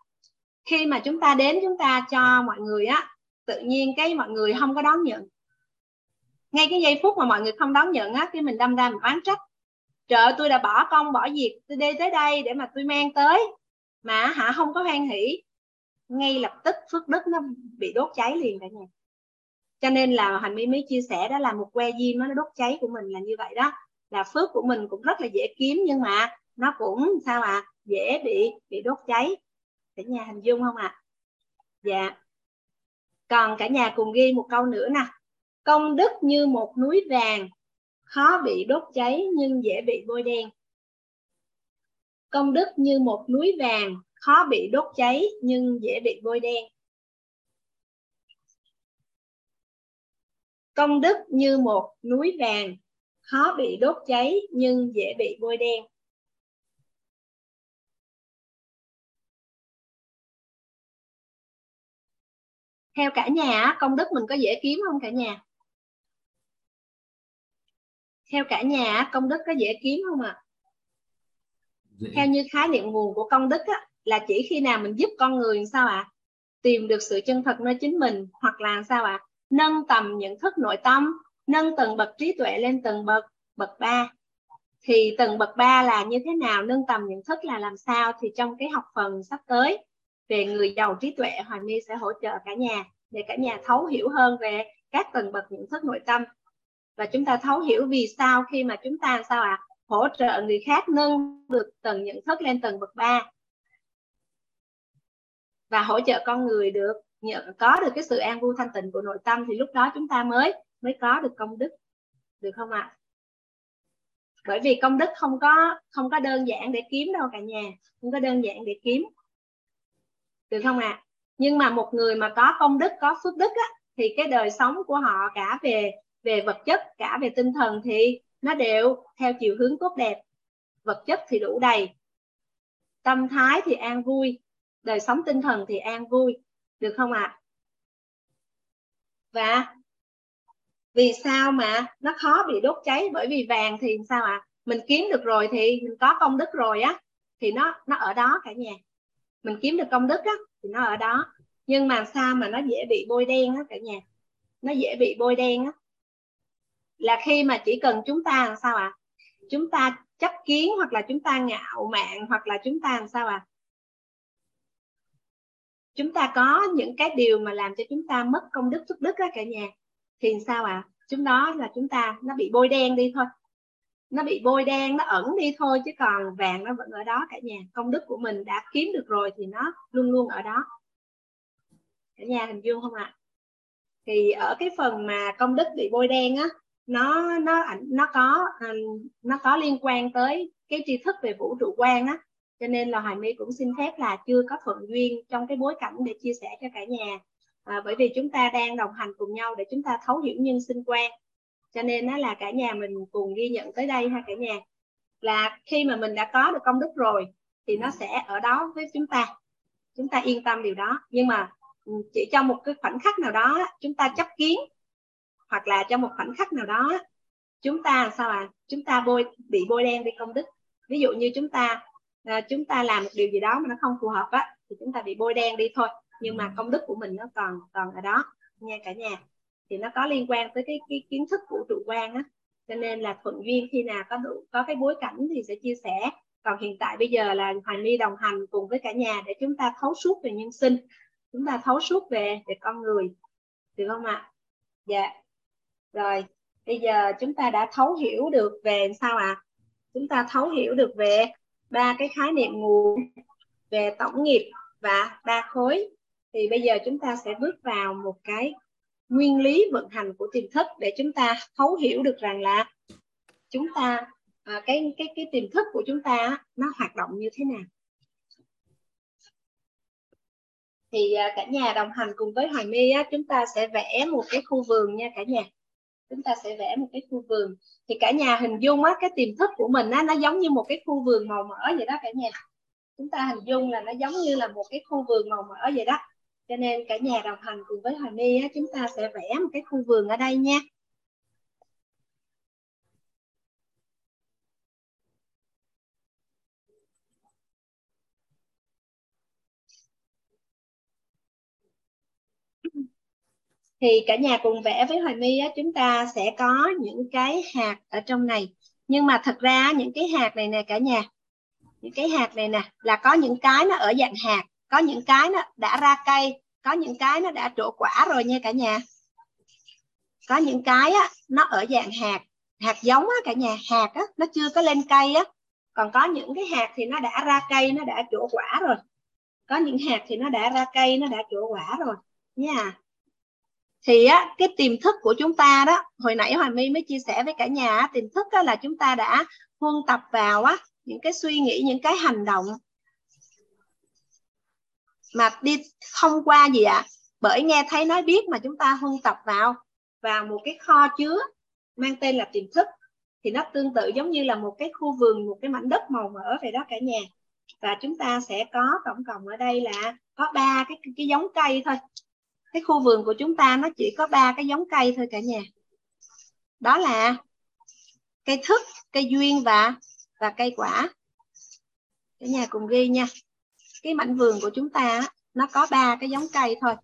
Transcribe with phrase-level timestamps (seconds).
[0.70, 3.08] khi mà chúng ta đến chúng ta cho mọi người á,
[3.46, 5.28] tự nhiên cái mọi người không có đón nhận.
[6.52, 8.90] Ngay cái giây phút mà mọi người không đón nhận á, cái mình đâm ra
[8.90, 9.40] mình oán trách.
[10.08, 13.14] Trời tôi đã bỏ công, bỏ việc, tôi đi tới đây để mà tôi mang
[13.14, 13.40] tới.
[14.04, 15.42] Mà hả, không có hoan hỷ.
[16.08, 17.40] Ngay lập tức phước đức nó
[17.78, 18.86] bị đốt cháy liền cả nhà
[19.82, 22.48] cho nên là hành mi mới chia sẻ đó là một que diêm nó đốt
[22.56, 23.72] cháy của mình là như vậy đó.
[24.10, 27.64] Là phước của mình cũng rất là dễ kiếm nhưng mà nó cũng, sao à
[27.86, 29.36] dễ bị bị đốt cháy.
[29.96, 30.88] Cả nhà hình dung không ạ?
[30.88, 31.02] À?
[31.84, 32.18] dạ.
[33.28, 35.06] Còn cả nhà cùng ghi một câu nữa nè.
[35.64, 37.50] Công đức như một núi vàng,
[38.04, 40.50] khó bị đốt cháy nhưng dễ bị bôi đen.
[42.30, 46.66] Công đức như một núi vàng, khó bị đốt cháy nhưng dễ bị bôi đen.
[50.80, 52.76] Công đức như một núi vàng
[53.22, 55.86] khó bị đốt cháy nhưng dễ bị bôi đen
[62.98, 65.42] theo cả nhà công đức mình có dễ kiếm không cả nhà
[68.32, 70.44] theo cả nhà công đức có dễ kiếm không ạ à?
[72.16, 75.10] theo như khái niệm nguồn của công đức á, là chỉ khi nào mình giúp
[75.18, 76.10] con người sao ạ à?
[76.62, 79.29] tìm được sự chân thật nơi chính mình hoặc là sao ạ à?
[79.50, 81.18] Nâng tầm nhận thức nội tâm
[81.48, 84.14] nâng tầng bậc trí tuệ lên tầng bậc bậc ba.
[84.82, 86.64] Thì tầng bậc ba là như thế nào?
[86.64, 88.12] Nâng tầm nhận thức là làm sao?
[88.22, 89.86] Thì trong cái học phần sắp tới
[90.30, 93.58] về người giàu trí tuệ Hoàng My sẽ hỗ trợ cả nhà để cả nhà
[93.66, 96.24] thấu hiểu hơn về các tầng bậc nhận thức nội tâm.
[96.98, 99.60] Và chúng ta thấu hiểu vì sao khi mà chúng ta sao ạ?
[99.62, 103.32] À, hỗ trợ người khác nâng được tầng nhận thức lên tầng bậc ba.
[105.70, 106.94] Và hỗ trợ con người được
[107.58, 110.08] có được cái sự an vui thanh tịnh của nội tâm thì lúc đó chúng
[110.08, 111.70] ta mới mới có được công đức
[112.42, 112.96] được không ạ à?
[114.48, 117.62] bởi vì công đức không có không có đơn giản để kiếm đâu cả nhà
[118.02, 119.04] không có đơn giản để kiếm
[120.50, 121.04] được không ạ à?
[121.38, 123.68] nhưng mà một người mà có công đức có phước đức á,
[123.98, 125.92] thì cái đời sống của họ cả về
[126.24, 130.22] về vật chất cả về tinh thần thì nó đều theo chiều hướng tốt đẹp
[130.84, 131.90] vật chất thì đủ đầy
[133.04, 134.40] tâm thái thì an vui
[134.84, 136.38] đời sống tinh thần thì an vui
[136.80, 137.40] được không ạ à?
[139.32, 139.76] và
[140.94, 144.46] vì sao mà nó khó bị đốt cháy bởi vì vàng thì sao ạ à?
[144.66, 147.00] mình kiếm được rồi thì mình có công đức rồi á,
[147.42, 148.72] thì nó nó ở đó cả nhà
[149.44, 150.34] mình kiếm được công đức á,
[150.64, 151.26] thì nó ở đó
[151.68, 154.00] nhưng mà sao mà nó dễ bị bôi đen á cả nhà
[154.62, 155.72] nó dễ bị bôi đen á
[156.98, 158.98] là khi mà chỉ cần chúng ta làm sao ạ à?
[159.50, 163.08] chúng ta chấp kiến hoặc là chúng ta ngạo mạn hoặc là chúng ta làm
[163.08, 163.49] sao ạ à?
[166.00, 169.02] Chúng ta có những cái điều mà làm cho chúng ta mất công đức, phước
[169.02, 169.68] đức á cả nhà.
[170.22, 170.74] Thì sao ạ?
[170.74, 170.88] À?
[171.10, 173.26] chúng đó là chúng ta, nó bị bôi đen đi thôi.
[174.10, 177.28] Nó bị bôi đen, nó ẩn đi thôi, chứ còn vàng nó vẫn ở đó
[177.30, 177.58] cả nhà.
[177.74, 180.66] Công đức của mình đã kiếm được rồi thì nó luôn luôn ở đó.
[182.16, 183.04] Cả nhà hình dung không ạ?
[183.04, 183.16] À?
[184.10, 186.48] thì ở cái phần mà công đức bị bôi đen á,
[186.88, 188.46] nó nó nó có
[189.22, 192.18] nó có liên quan tới cái tri thức về vũ trụ quan á
[192.60, 195.58] cho nên là hoài my cũng xin phép là chưa có thuận duyên trong cái
[195.58, 197.20] bối cảnh để chia sẻ cho cả nhà.
[197.64, 200.36] À, bởi vì chúng ta đang đồng hành cùng nhau để chúng ta thấu hiểu
[200.40, 201.12] nhân sinh quan.
[201.74, 204.60] Cho nên đó là cả nhà mình cùng ghi nhận tới đây ha cả nhà.
[205.22, 207.26] Là khi mà mình đã có được công đức rồi
[207.68, 209.36] thì nó sẽ ở đó với chúng ta.
[209.98, 211.00] Chúng ta yên tâm điều đó.
[211.10, 211.52] Nhưng mà
[211.86, 214.60] ừ, chỉ trong một cái khoảnh khắc nào đó chúng ta chấp kiến
[215.50, 217.00] hoặc là trong một khoảnh khắc nào đó
[217.62, 220.46] chúng ta sao à chúng ta bôi bị bôi đen đi công đức.
[220.90, 221.84] Ví dụ như chúng ta
[222.30, 224.76] à, chúng ta làm một điều gì đó mà nó không phù hợp á thì
[224.80, 225.88] chúng ta bị bôi đen đi thôi.
[226.22, 228.26] Nhưng mà công đức của mình nó còn còn ở đó
[228.60, 229.22] nha cả nhà.
[229.70, 232.24] Thì nó có liên quan tới cái, cái kiến thức vũ trụ quan á.
[232.68, 235.56] Cho nên là thuận duyên khi nào có đủ có cái bối cảnh thì sẽ
[235.64, 236.10] chia sẻ.
[236.44, 239.34] Còn hiện tại bây giờ là hoài my đồng hành cùng với cả nhà để
[239.40, 240.78] chúng ta thấu suốt về nhân sinh.
[241.34, 243.10] Chúng ta thấu suốt về về con người.
[243.78, 244.32] Được không ạ?
[244.86, 245.10] Dạ.
[245.94, 246.26] Rồi
[246.66, 249.26] bây giờ chúng ta đã thấu hiểu được về sao ạ?
[249.26, 249.44] À?
[249.94, 251.26] chúng ta thấu hiểu được về
[251.70, 253.10] ba cái khái niệm nguồn
[253.70, 254.52] về tổng nghiệp
[254.82, 255.90] và ba khối.
[256.34, 258.54] Thì bây giờ chúng ta sẽ bước vào một cái
[259.10, 262.72] nguyên lý vận hành của tiềm thức để chúng ta thấu hiểu được rằng là
[263.50, 264.08] chúng ta
[264.44, 267.62] à, cái cái cái tiềm thức của chúng ta nó hoạt động như thế nào.
[270.92, 274.06] Thì à, cả nhà đồng hành cùng với Hoài My á, chúng ta sẽ vẽ
[274.12, 275.42] một cái khu vườn nha cả nhà
[276.10, 277.56] chúng ta sẽ vẽ một cái khu vườn.
[277.90, 280.50] Thì cả nhà hình dung á, cái tiềm thức của mình á, nó giống như
[280.50, 282.30] một cái khu vườn màu mỡ vậy đó cả nhà.
[282.98, 285.72] Chúng ta hình dung là nó giống như là một cái khu vườn màu mỡ
[285.76, 285.98] vậy đó.
[286.50, 289.34] Cho nên cả nhà đồng hành cùng với Hoàng My á, chúng ta sẽ vẽ
[289.40, 290.60] một cái khu vườn ở đây nha.
[303.82, 307.44] Thì cả nhà cùng vẽ với Hoài My á, chúng ta sẽ có những cái
[307.56, 308.50] hạt ở trong này.
[308.88, 311.04] Nhưng mà thật ra những cái hạt này nè cả nhà
[311.82, 315.02] những cái hạt này nè là có những cái nó ở dạng hạt có những
[315.06, 318.52] cái nó đã ra cây có những cái nó đã trổ quả rồi nha cả
[318.52, 318.80] nhà.
[320.30, 322.22] Có những cái á, nó ở dạng hạt
[322.60, 325.24] hạt giống á cả nhà hạt á, nó chưa có lên cây á.
[325.74, 328.76] Còn có những cái hạt thì nó đã ra cây nó đã trổ quả rồi.
[329.48, 331.96] Có những hạt thì nó đã ra cây nó đã trổ quả rồi.
[332.36, 332.74] Nha
[333.88, 337.00] thì á, cái tiềm thức của chúng ta đó, hồi nãy Hoàng My mới chia
[337.08, 339.26] sẻ với cả nhà tiềm thức đó là chúng ta đã
[339.60, 342.46] huân tập vào á, những cái suy nghĩ, những cái hành động
[345.16, 345.64] mà đi
[346.02, 346.86] thông qua gì ạ?
[347.22, 349.56] Bởi nghe thấy nói biết mà chúng ta huân tập vào
[350.02, 351.18] vào một cái kho chứa
[351.76, 352.68] mang tên là tiềm thức.
[353.24, 355.82] Thì nó tương tự giống như là một cái khu vườn, một cái mảnh đất
[355.90, 357.00] màu mỡ vậy đó cả nhà.
[357.62, 361.28] Và chúng ta sẽ có tổng cộng ở đây là có ba cái cái giống
[361.36, 361.76] cây thôi
[362.54, 365.20] cái khu vườn của chúng ta nó chỉ có ba cái giống cây thôi cả
[365.20, 365.42] nhà.
[366.60, 367.16] Đó là
[368.26, 368.62] cây thức
[368.92, 369.76] cây duyên và
[370.20, 370.90] và cây quả.
[372.20, 373.08] Cả nhà cùng ghi nha.
[373.84, 376.76] Cái mảnh vườn của chúng ta nó có ba cái giống cây thôi.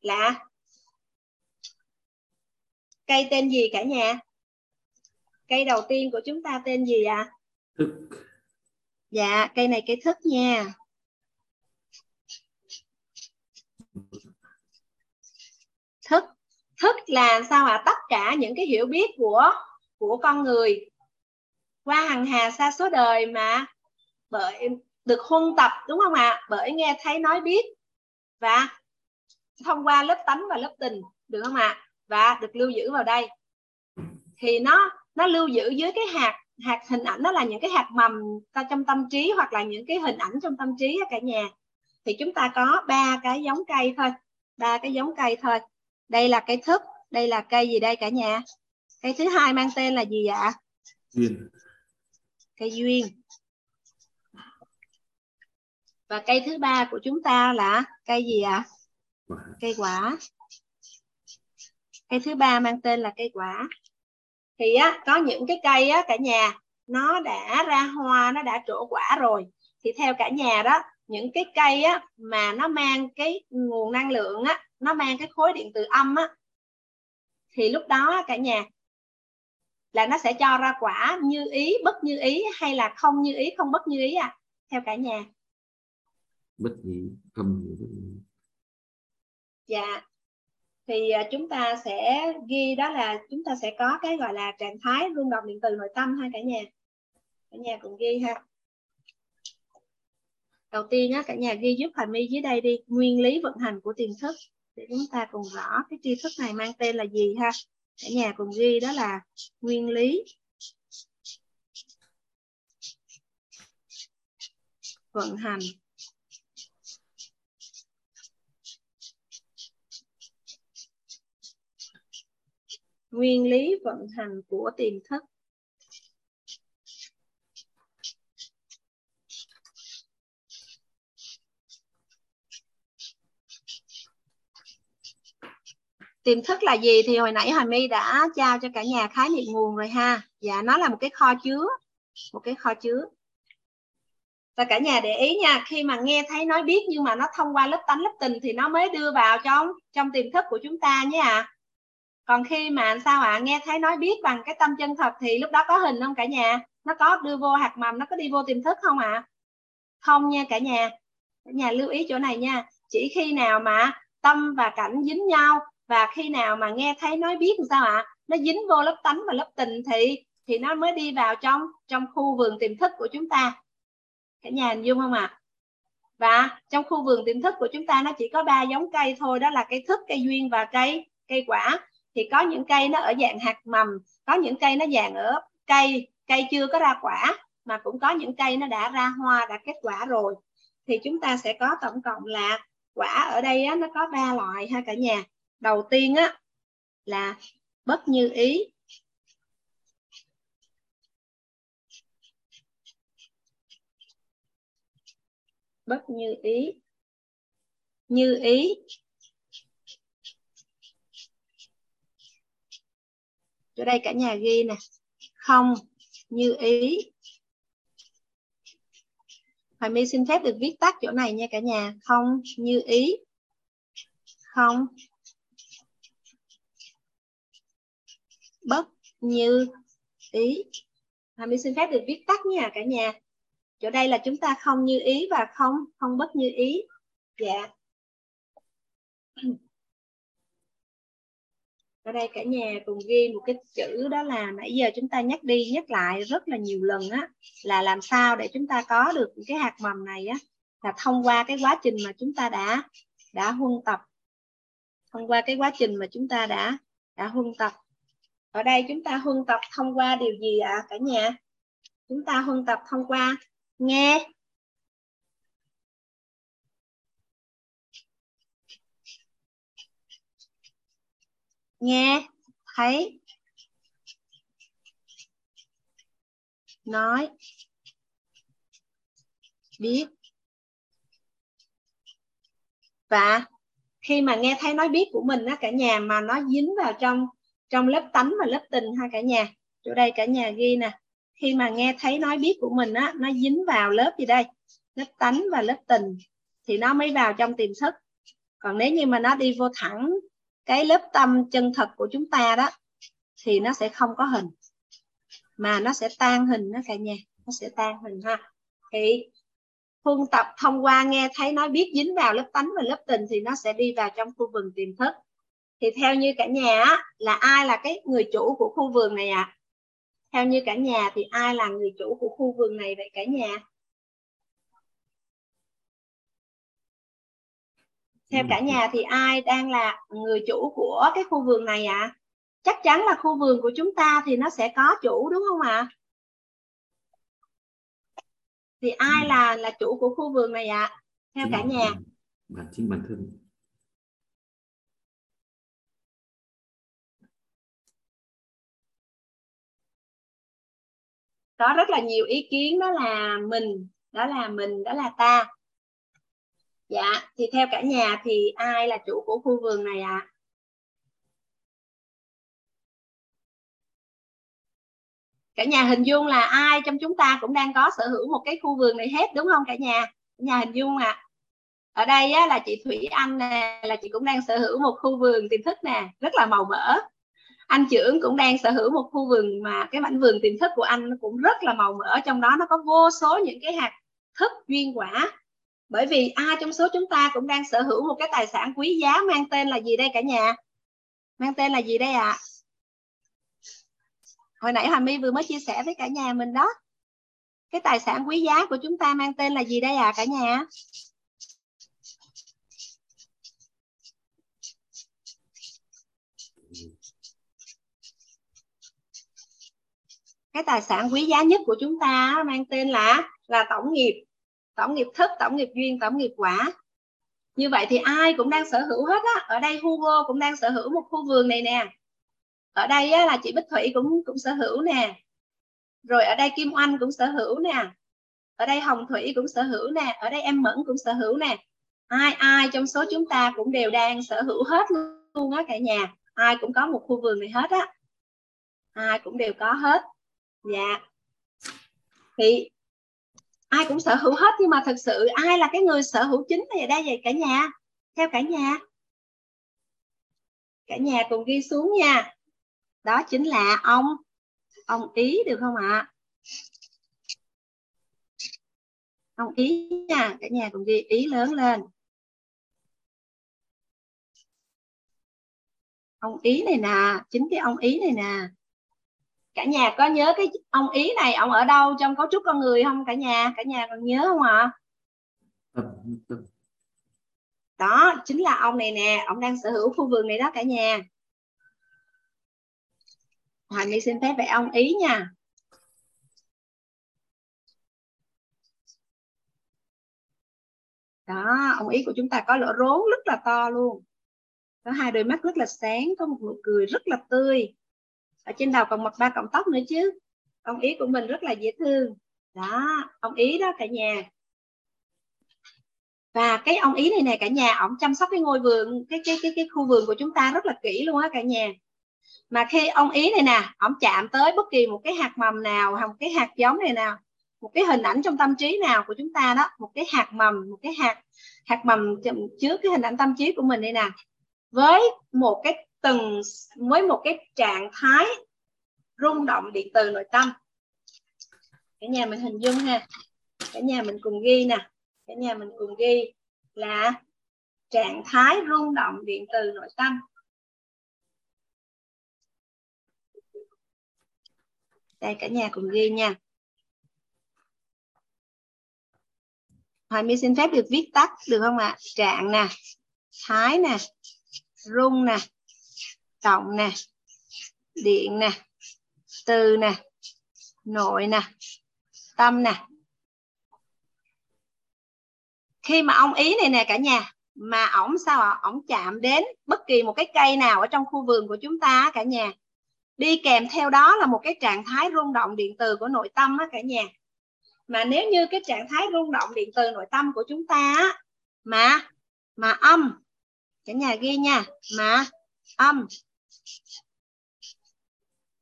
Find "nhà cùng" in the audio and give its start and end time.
97.60-97.96, 108.14-108.50, 242.42-242.98, 450.96-451.44, 460.50-460.84, 545.48-545.88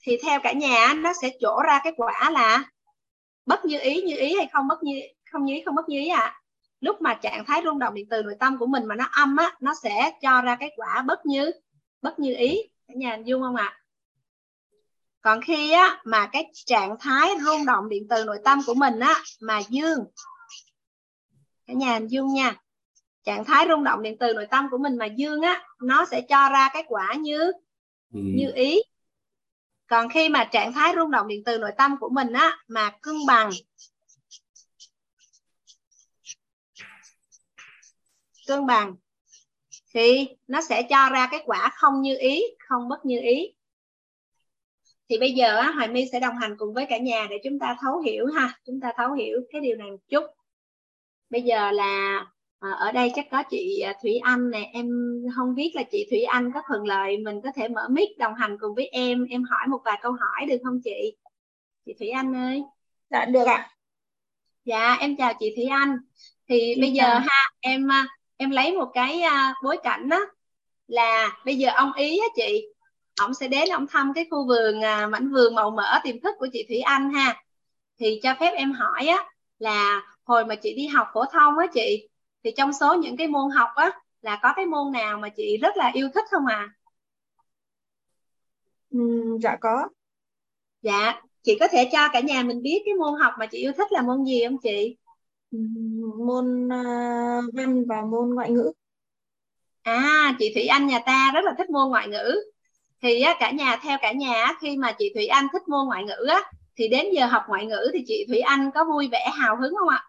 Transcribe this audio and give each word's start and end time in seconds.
thì 0.02 0.18
theo 0.22 0.40
cả 0.43 0.52
nhà 0.52 0.94
nó 0.97 1.12
sẽ 1.22 1.31
trổ 1.40 1.60
ra 1.66 1.81
cái 1.85 1.93
quả 1.97 2.31
là 2.31 2.64
bất 3.47 3.64
như 3.64 3.78
ý 3.81 4.02
như 4.02 4.16
ý 4.16 4.36
hay 4.36 4.48
không 4.52 4.68
bất 4.68 4.82
như, 4.82 5.01
không 5.32 5.44
như 5.44 5.55
ý, 5.55 5.62
không 5.64 5.74
bất 5.74 5.89
như 5.89 5.98
ý 5.98 6.09
à 6.09 6.40
lúc 6.81 7.02
mà 7.02 7.14
trạng 7.14 7.44
thái 7.44 7.62
rung 7.64 7.78
động 7.78 7.94
điện 7.94 8.06
từ 8.10 8.22
nội 8.22 8.35
tâm 8.40 8.59
của 8.59 8.66
mình 8.66 8.85
mà 8.86 8.94
nó 8.94 9.09
âm 9.12 9.36
á, 9.36 9.56
nó 9.60 9.74
sẽ 9.82 10.12
cho 10.22 10.40
ra 10.40 10.56
cái 10.56 10.70
quả 10.77 11.02
bất 11.06 11.27
như 11.27 11.51
bất 12.02 12.18
như 12.18 12.35
ý 12.36 12.62
cả 12.89 12.94
nhà 12.97 13.10
hình 13.10 13.27
dung 13.27 13.43
không 13.43 13.56
ạ 13.56 13.64
à? 13.64 13.81
còn 15.20 15.40
khi 15.40 15.72
á, 15.72 16.01
mà 16.05 16.27
cái 16.27 16.51
trạng 16.66 16.97
thái 17.01 17.31
rung 17.44 17.66
động 17.66 17.89
điện 17.89 18.06
từ 18.10 18.24
nội 18.24 18.39
tâm 18.44 18.60
của 18.66 18.74
mình 18.74 19.01
á, 19.01 19.14
mà 19.40 19.62
dương, 19.68 20.05
cả 21.66 21.74
nhà 21.74 21.93
hình 21.93 22.06
dung 22.06 22.35
nha, 22.35 22.55
trạng 23.24 23.44
thái 23.44 23.66
rung 23.68 23.85
động 23.85 24.02
điện 24.02 24.16
từ 24.20 24.32
nội 24.32 24.47
tâm 24.51 24.68
của 24.70 24.78
mình 24.78 24.97
mà 24.97 25.06
dương 25.06 25.43
á, 25.43 25.64
nó 25.81 26.05
sẽ 26.10 26.20
cho 26.20 26.48
ra 26.48 26.70
cái 26.72 26.85
quả 26.89 27.14
như 27.14 27.52
ừ. 28.12 28.20
như 28.23 28.53
ý. 28.55 28.82
Còn 29.87 30.09
khi 30.09 30.28
mà 30.28 30.45
trạng 30.45 30.73
thái 30.73 30.93
rung 30.97 31.11
động 31.11 31.28
điện 31.28 31.43
từ 31.45 31.59
nội 31.59 31.70
tâm 31.78 31.97
của 32.01 32.09
mình 32.09 32.32
á 32.32 32.59
mà 32.69 32.91
cân 33.03 33.15
bằng 33.27 33.51
cân 38.47 38.66
bằng 38.66 38.95
thì 39.95 40.28
nó 40.47 40.61
sẽ 40.61 40.82
cho 40.91 41.09
ra 41.12 41.28
cái 41.31 41.43
quả 41.47 41.70
không 41.74 42.03
như 42.03 42.16
ý 42.19 42.43
không 42.69 42.89
bất 42.89 43.07
như 43.07 43.20
ý. 43.20 43.53
Thì 45.09 45.19
bây 45.19 45.32
giờ 45.32 45.57
á, 45.57 45.70
Hoài 45.70 45.89
My 45.89 46.05
sẽ 46.12 46.20
đồng 46.20 46.37
hành 46.37 46.57
cùng 46.59 46.74
với 46.74 46.87
cả 46.89 46.99
nhà 46.99 47.27
để 47.31 47.37
chúng 47.45 47.59
ta 47.59 47.77
thấu 47.81 47.99
hiểu 48.01 48.27
ha. 48.27 48.59
Chúng 48.66 48.81
ta 48.81 48.93
thấu 48.97 49.12
hiểu 49.12 49.41
cái 49.53 49.61
điều 49.61 49.77
này 49.77 49.91
một 49.91 50.01
chút. 50.09 50.24
Bây 51.31 51.43
giờ 51.43 51.70
là 51.70 52.27
à, 52.61 52.70
ở 52.70 52.93
đây 52.93 53.12
chắc 53.15 53.27
có 53.31 53.43
chị 53.43 53.81
à, 53.81 53.95
Thủy 54.03 54.20
Anh 54.23 54.51
nè 54.51 54.70
em 54.73 54.89
không 55.37 55.55
biết 55.55 55.73
là 55.74 55.82
chị 55.82 56.07
Thủy 56.11 56.23
Anh 56.23 56.51
có 56.55 56.62
thuận 56.69 56.87
lợi 56.87 57.19
mình 57.19 57.41
có 57.45 57.53
thể 57.55 57.69
mở 57.69 57.89
mic 57.91 58.19
đồng 58.19 58.35
hành 58.35 58.57
cùng 58.61 58.74
với 58.74 58.87
em 58.87 59.24
em 59.24 59.45
hỏi 59.45 59.69
một 59.69 59.78
vài 59.85 59.99
câu 60.03 60.12
hỏi 60.12 60.47
được 60.49 60.57
không 60.65 60.81
chị? 60.85 61.16
Chị 61.87 61.95
Thủy 61.99 62.09
Anh 62.09 62.35
ơi. 62.35 62.62
Dạ 63.11 63.24
được 63.24 63.45
ạ. 63.45 63.70
Dạ 64.65 64.97
em 65.01 65.16
chào 65.16 65.32
chị 65.41 65.53
Thủy 65.57 65.65
Anh. 65.65 65.97
Thì 66.49 66.73
chị 66.74 66.81
bây 66.81 66.95
chào. 66.97 67.09
giờ 67.09 67.19
ha 67.19 67.51
em 67.61 67.93
à, 67.93 68.07
em 68.37 68.51
lấy 68.51 68.73
một 68.73 68.91
cái 68.95 69.23
bối 69.62 69.77
cảnh 69.82 70.09
đó 70.09 70.20
là 70.87 71.39
bây 71.45 71.57
giờ 71.57 71.69
ông 71.74 71.93
ý 71.93 72.19
á 72.19 72.27
chị 72.37 72.66
ông 73.20 73.35
sẽ 73.35 73.49
đến 73.49 73.69
ông 73.69 73.87
thăm 73.87 74.12
cái 74.15 74.27
khu 74.31 74.47
vườn 74.49 74.81
mảnh 75.11 75.31
vườn 75.32 75.55
màu 75.55 75.70
mỡ 75.70 76.01
tiềm 76.05 76.20
thức 76.20 76.35
của 76.39 76.49
chị 76.53 76.65
Thủy 76.69 76.81
Anh 76.81 77.12
ha. 77.12 77.43
Thì 77.99 78.20
cho 78.23 78.35
phép 78.41 78.53
em 78.57 78.73
hỏi 78.73 79.07
á 79.07 79.24
là 79.59 80.03
hồi 80.24 80.45
mà 80.45 80.55
chị 80.55 80.74
đi 80.74 80.87
học 80.87 81.07
phổ 81.15 81.24
thông 81.32 81.59
á 81.59 81.66
chị 81.74 82.09
thì 82.45 82.51
trong 82.57 82.73
số 82.73 82.95
những 82.95 83.17
cái 83.17 83.29
môn 83.29 83.51
học 83.51 83.69
á 83.75 83.91
là 84.23 84.39
có 84.43 84.53
cái 84.57 84.67
môn 84.67 84.93
nào 84.93 85.19
mà 85.19 85.29
chị 85.29 85.57
rất 85.57 85.77
là 85.77 85.91
yêu 85.95 86.09
thích 86.15 86.25
không 86.31 86.47
à 86.47 86.69
ừ, 88.91 88.99
dạ 89.43 89.57
có. 89.61 89.89
Dạ 90.83 91.21
chị 91.43 91.57
có 91.61 91.69
thể 91.73 91.89
cho 91.93 92.09
cả 92.12 92.21
nhà 92.21 92.43
mình 92.43 92.62
biết 92.62 92.83
cái 92.85 92.95
môn 92.95 93.21
học 93.21 93.33
mà 93.39 93.47
chị 93.47 93.59
yêu 93.59 93.73
thích 93.77 93.93
là 93.93 94.03
môn 94.03 94.25
gì 94.25 94.45
không 94.45 94.59
chị? 94.62 94.97
Ừ, 95.51 95.59
môn 96.27 96.67
uh, 96.67 97.55
văn 97.55 97.85
và 97.89 98.03
môn 98.11 98.35
ngoại 98.35 98.51
ngữ. 98.51 98.73
À 99.83 100.37
chị 100.39 100.53
Thủy 100.55 100.67
Anh 100.67 100.87
nhà 100.87 100.99
ta 101.07 101.31
rất 101.35 101.45
là 101.45 101.55
thích 101.59 101.71
môn 101.71 101.89
ngoại 101.89 102.09
ngữ. 102.09 102.41
Thì 103.03 103.21
á, 103.21 103.37
cả 103.41 103.51
nhà 103.51 103.77
theo 103.83 103.99
cả 104.03 104.12
nhà 104.12 104.53
khi 104.61 104.77
mà 104.77 104.93
chị 104.99 105.12
Thủy 105.15 105.27
Anh 105.27 105.47
thích 105.53 105.62
môn 105.69 105.87
ngoại 105.87 106.05
ngữ 106.05 106.27
á 106.29 106.43
thì 106.77 106.89
đến 106.89 107.07
giờ 107.12 107.27
học 107.27 107.43
ngoại 107.49 107.67
ngữ 107.67 107.91
thì 107.93 108.05
chị 108.07 108.25
Thủy 108.29 108.41
Anh 108.41 108.71
có 108.75 108.85
vui 108.85 109.09
vẻ 109.12 109.31
hào 109.35 109.57
hứng 109.57 109.75
không 109.79 109.89
ạ 109.89 110.05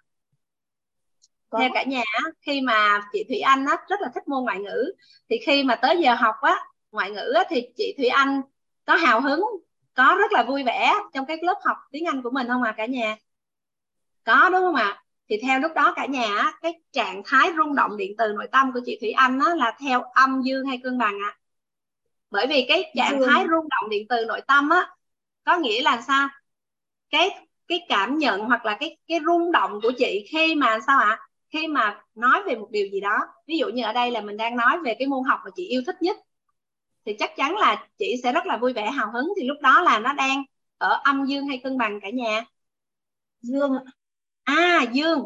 có. 1.52 1.60
theo 1.60 1.70
cả 1.74 1.84
nhà 1.84 2.04
khi 2.42 2.62
mà 2.62 3.02
chị 3.14 3.24
Thủy 3.28 3.40
Anh 3.40 3.66
á, 3.66 3.78
rất 3.90 4.02
là 4.02 4.10
thích 4.16 4.28
môn 4.28 4.44
ngoại 4.44 4.60
ngữ 4.60 4.92
thì 5.30 5.38
khi 5.46 5.64
mà 5.64 5.76
tới 5.76 5.98
giờ 6.00 6.14
học 6.14 6.36
á 6.42 6.56
ngoại 6.92 7.12
ngữ 7.12 7.34
á, 7.36 7.44
thì 7.50 7.68
chị 7.78 7.94
Thủy 7.98 8.08
Anh 8.08 8.42
có 8.86 8.96
hào 8.96 9.22
hứng 9.22 9.44
có 9.94 10.16
rất 10.20 10.32
là 10.32 10.44
vui 10.44 10.64
vẻ 10.64 10.94
trong 11.14 11.26
cái 11.26 11.38
lớp 11.42 11.60
học 11.64 11.78
tiếng 11.92 12.06
Anh 12.06 12.22
của 12.22 12.30
mình 12.30 12.48
không 12.48 12.64
à 12.64 12.74
cả 12.78 12.86
nhà 12.86 13.18
có 14.24 14.50
đúng 14.50 14.62
không 14.62 14.76
ạ 14.76 15.04
thì 15.30 15.40
theo 15.42 15.60
lúc 15.60 15.72
đó 15.76 15.94
cả 15.96 16.06
nhà 16.06 16.52
cái 16.62 16.74
trạng 16.92 17.22
thái 17.26 17.50
rung 17.58 17.76
động 17.76 17.98
điện 17.98 18.16
từ 18.18 18.34
nội 18.34 18.48
tâm 18.52 18.72
của 18.74 18.80
chị 18.86 18.98
Thủy 19.02 19.12
Anh 19.12 19.40
á, 19.40 19.56
là 19.56 19.78
theo 19.80 20.02
âm 20.14 20.42
dương 20.42 20.66
hay 20.66 20.80
cân 20.84 20.98
bằng 20.98 21.14
ạ 21.14 21.30
à? 21.30 21.38
bởi 22.32 22.48
vì 22.48 22.66
cái 22.68 22.94
trạng 22.96 23.20
dương. 23.20 23.30
thái 23.30 23.46
rung 23.50 23.68
động 23.70 23.90
điện 23.90 24.08
từ 24.10 24.26
nội 24.26 24.42
tâm 24.48 24.70
á 24.70 24.90
có 25.44 25.58
nghĩa 25.58 25.82
là 25.82 26.02
sao 26.02 26.30
cái 27.10 27.30
cái 27.68 27.86
cảm 27.90 28.18
nhận 28.18 28.42
hoặc 28.42 28.66
là 28.66 28.78
cái 28.80 28.98
cái 29.08 29.20
rung 29.26 29.52
động 29.52 29.80
của 29.84 29.92
chị 29.98 30.28
khi 30.32 30.56
mà 30.56 30.80
sao 30.88 31.00
ạ 31.00 31.10
à? 31.10 31.20
Khi 31.52 31.68
mà 31.68 32.04
nói 32.16 32.44
về 32.48 32.56
một 32.56 32.68
điều 32.72 32.88
gì 32.92 33.00
đó 33.00 33.18
ví 33.48 33.58
dụ 33.58 33.68
như 33.68 33.84
ở 33.84 33.94
đây 33.94 34.12
là 34.12 34.22
mình 34.22 34.38
đang 34.38 34.58
nói 34.58 34.80
về 34.84 34.96
cái 35.00 35.08
môn 35.08 35.24
học 35.24 35.40
mà 35.46 35.52
chị 35.56 35.68
yêu 35.68 35.82
thích 35.86 36.02
nhất 36.02 36.18
thì 37.06 37.16
chắc 37.20 37.36
chắn 37.36 37.58
là 37.58 37.88
chị 37.98 38.16
sẽ 38.24 38.32
rất 38.32 38.46
là 38.46 38.58
vui 38.58 38.74
vẻ 38.74 38.92
hào 38.92 39.12
hứng. 39.12 39.34
Thì 39.38 39.48
lúc 39.48 39.58
đó 39.62 39.82
là 39.82 40.00
nó 40.00 40.14
đang 40.14 40.44
ở 40.78 41.02
âm 41.04 41.26
dương 41.26 41.48
hay 41.48 41.62
cân 41.64 41.78
bằng 41.78 42.00
cả 42.02 42.10
nhà. 42.10 42.46
Dương 43.42 43.72
à 44.44 44.86
dương. 44.94 45.26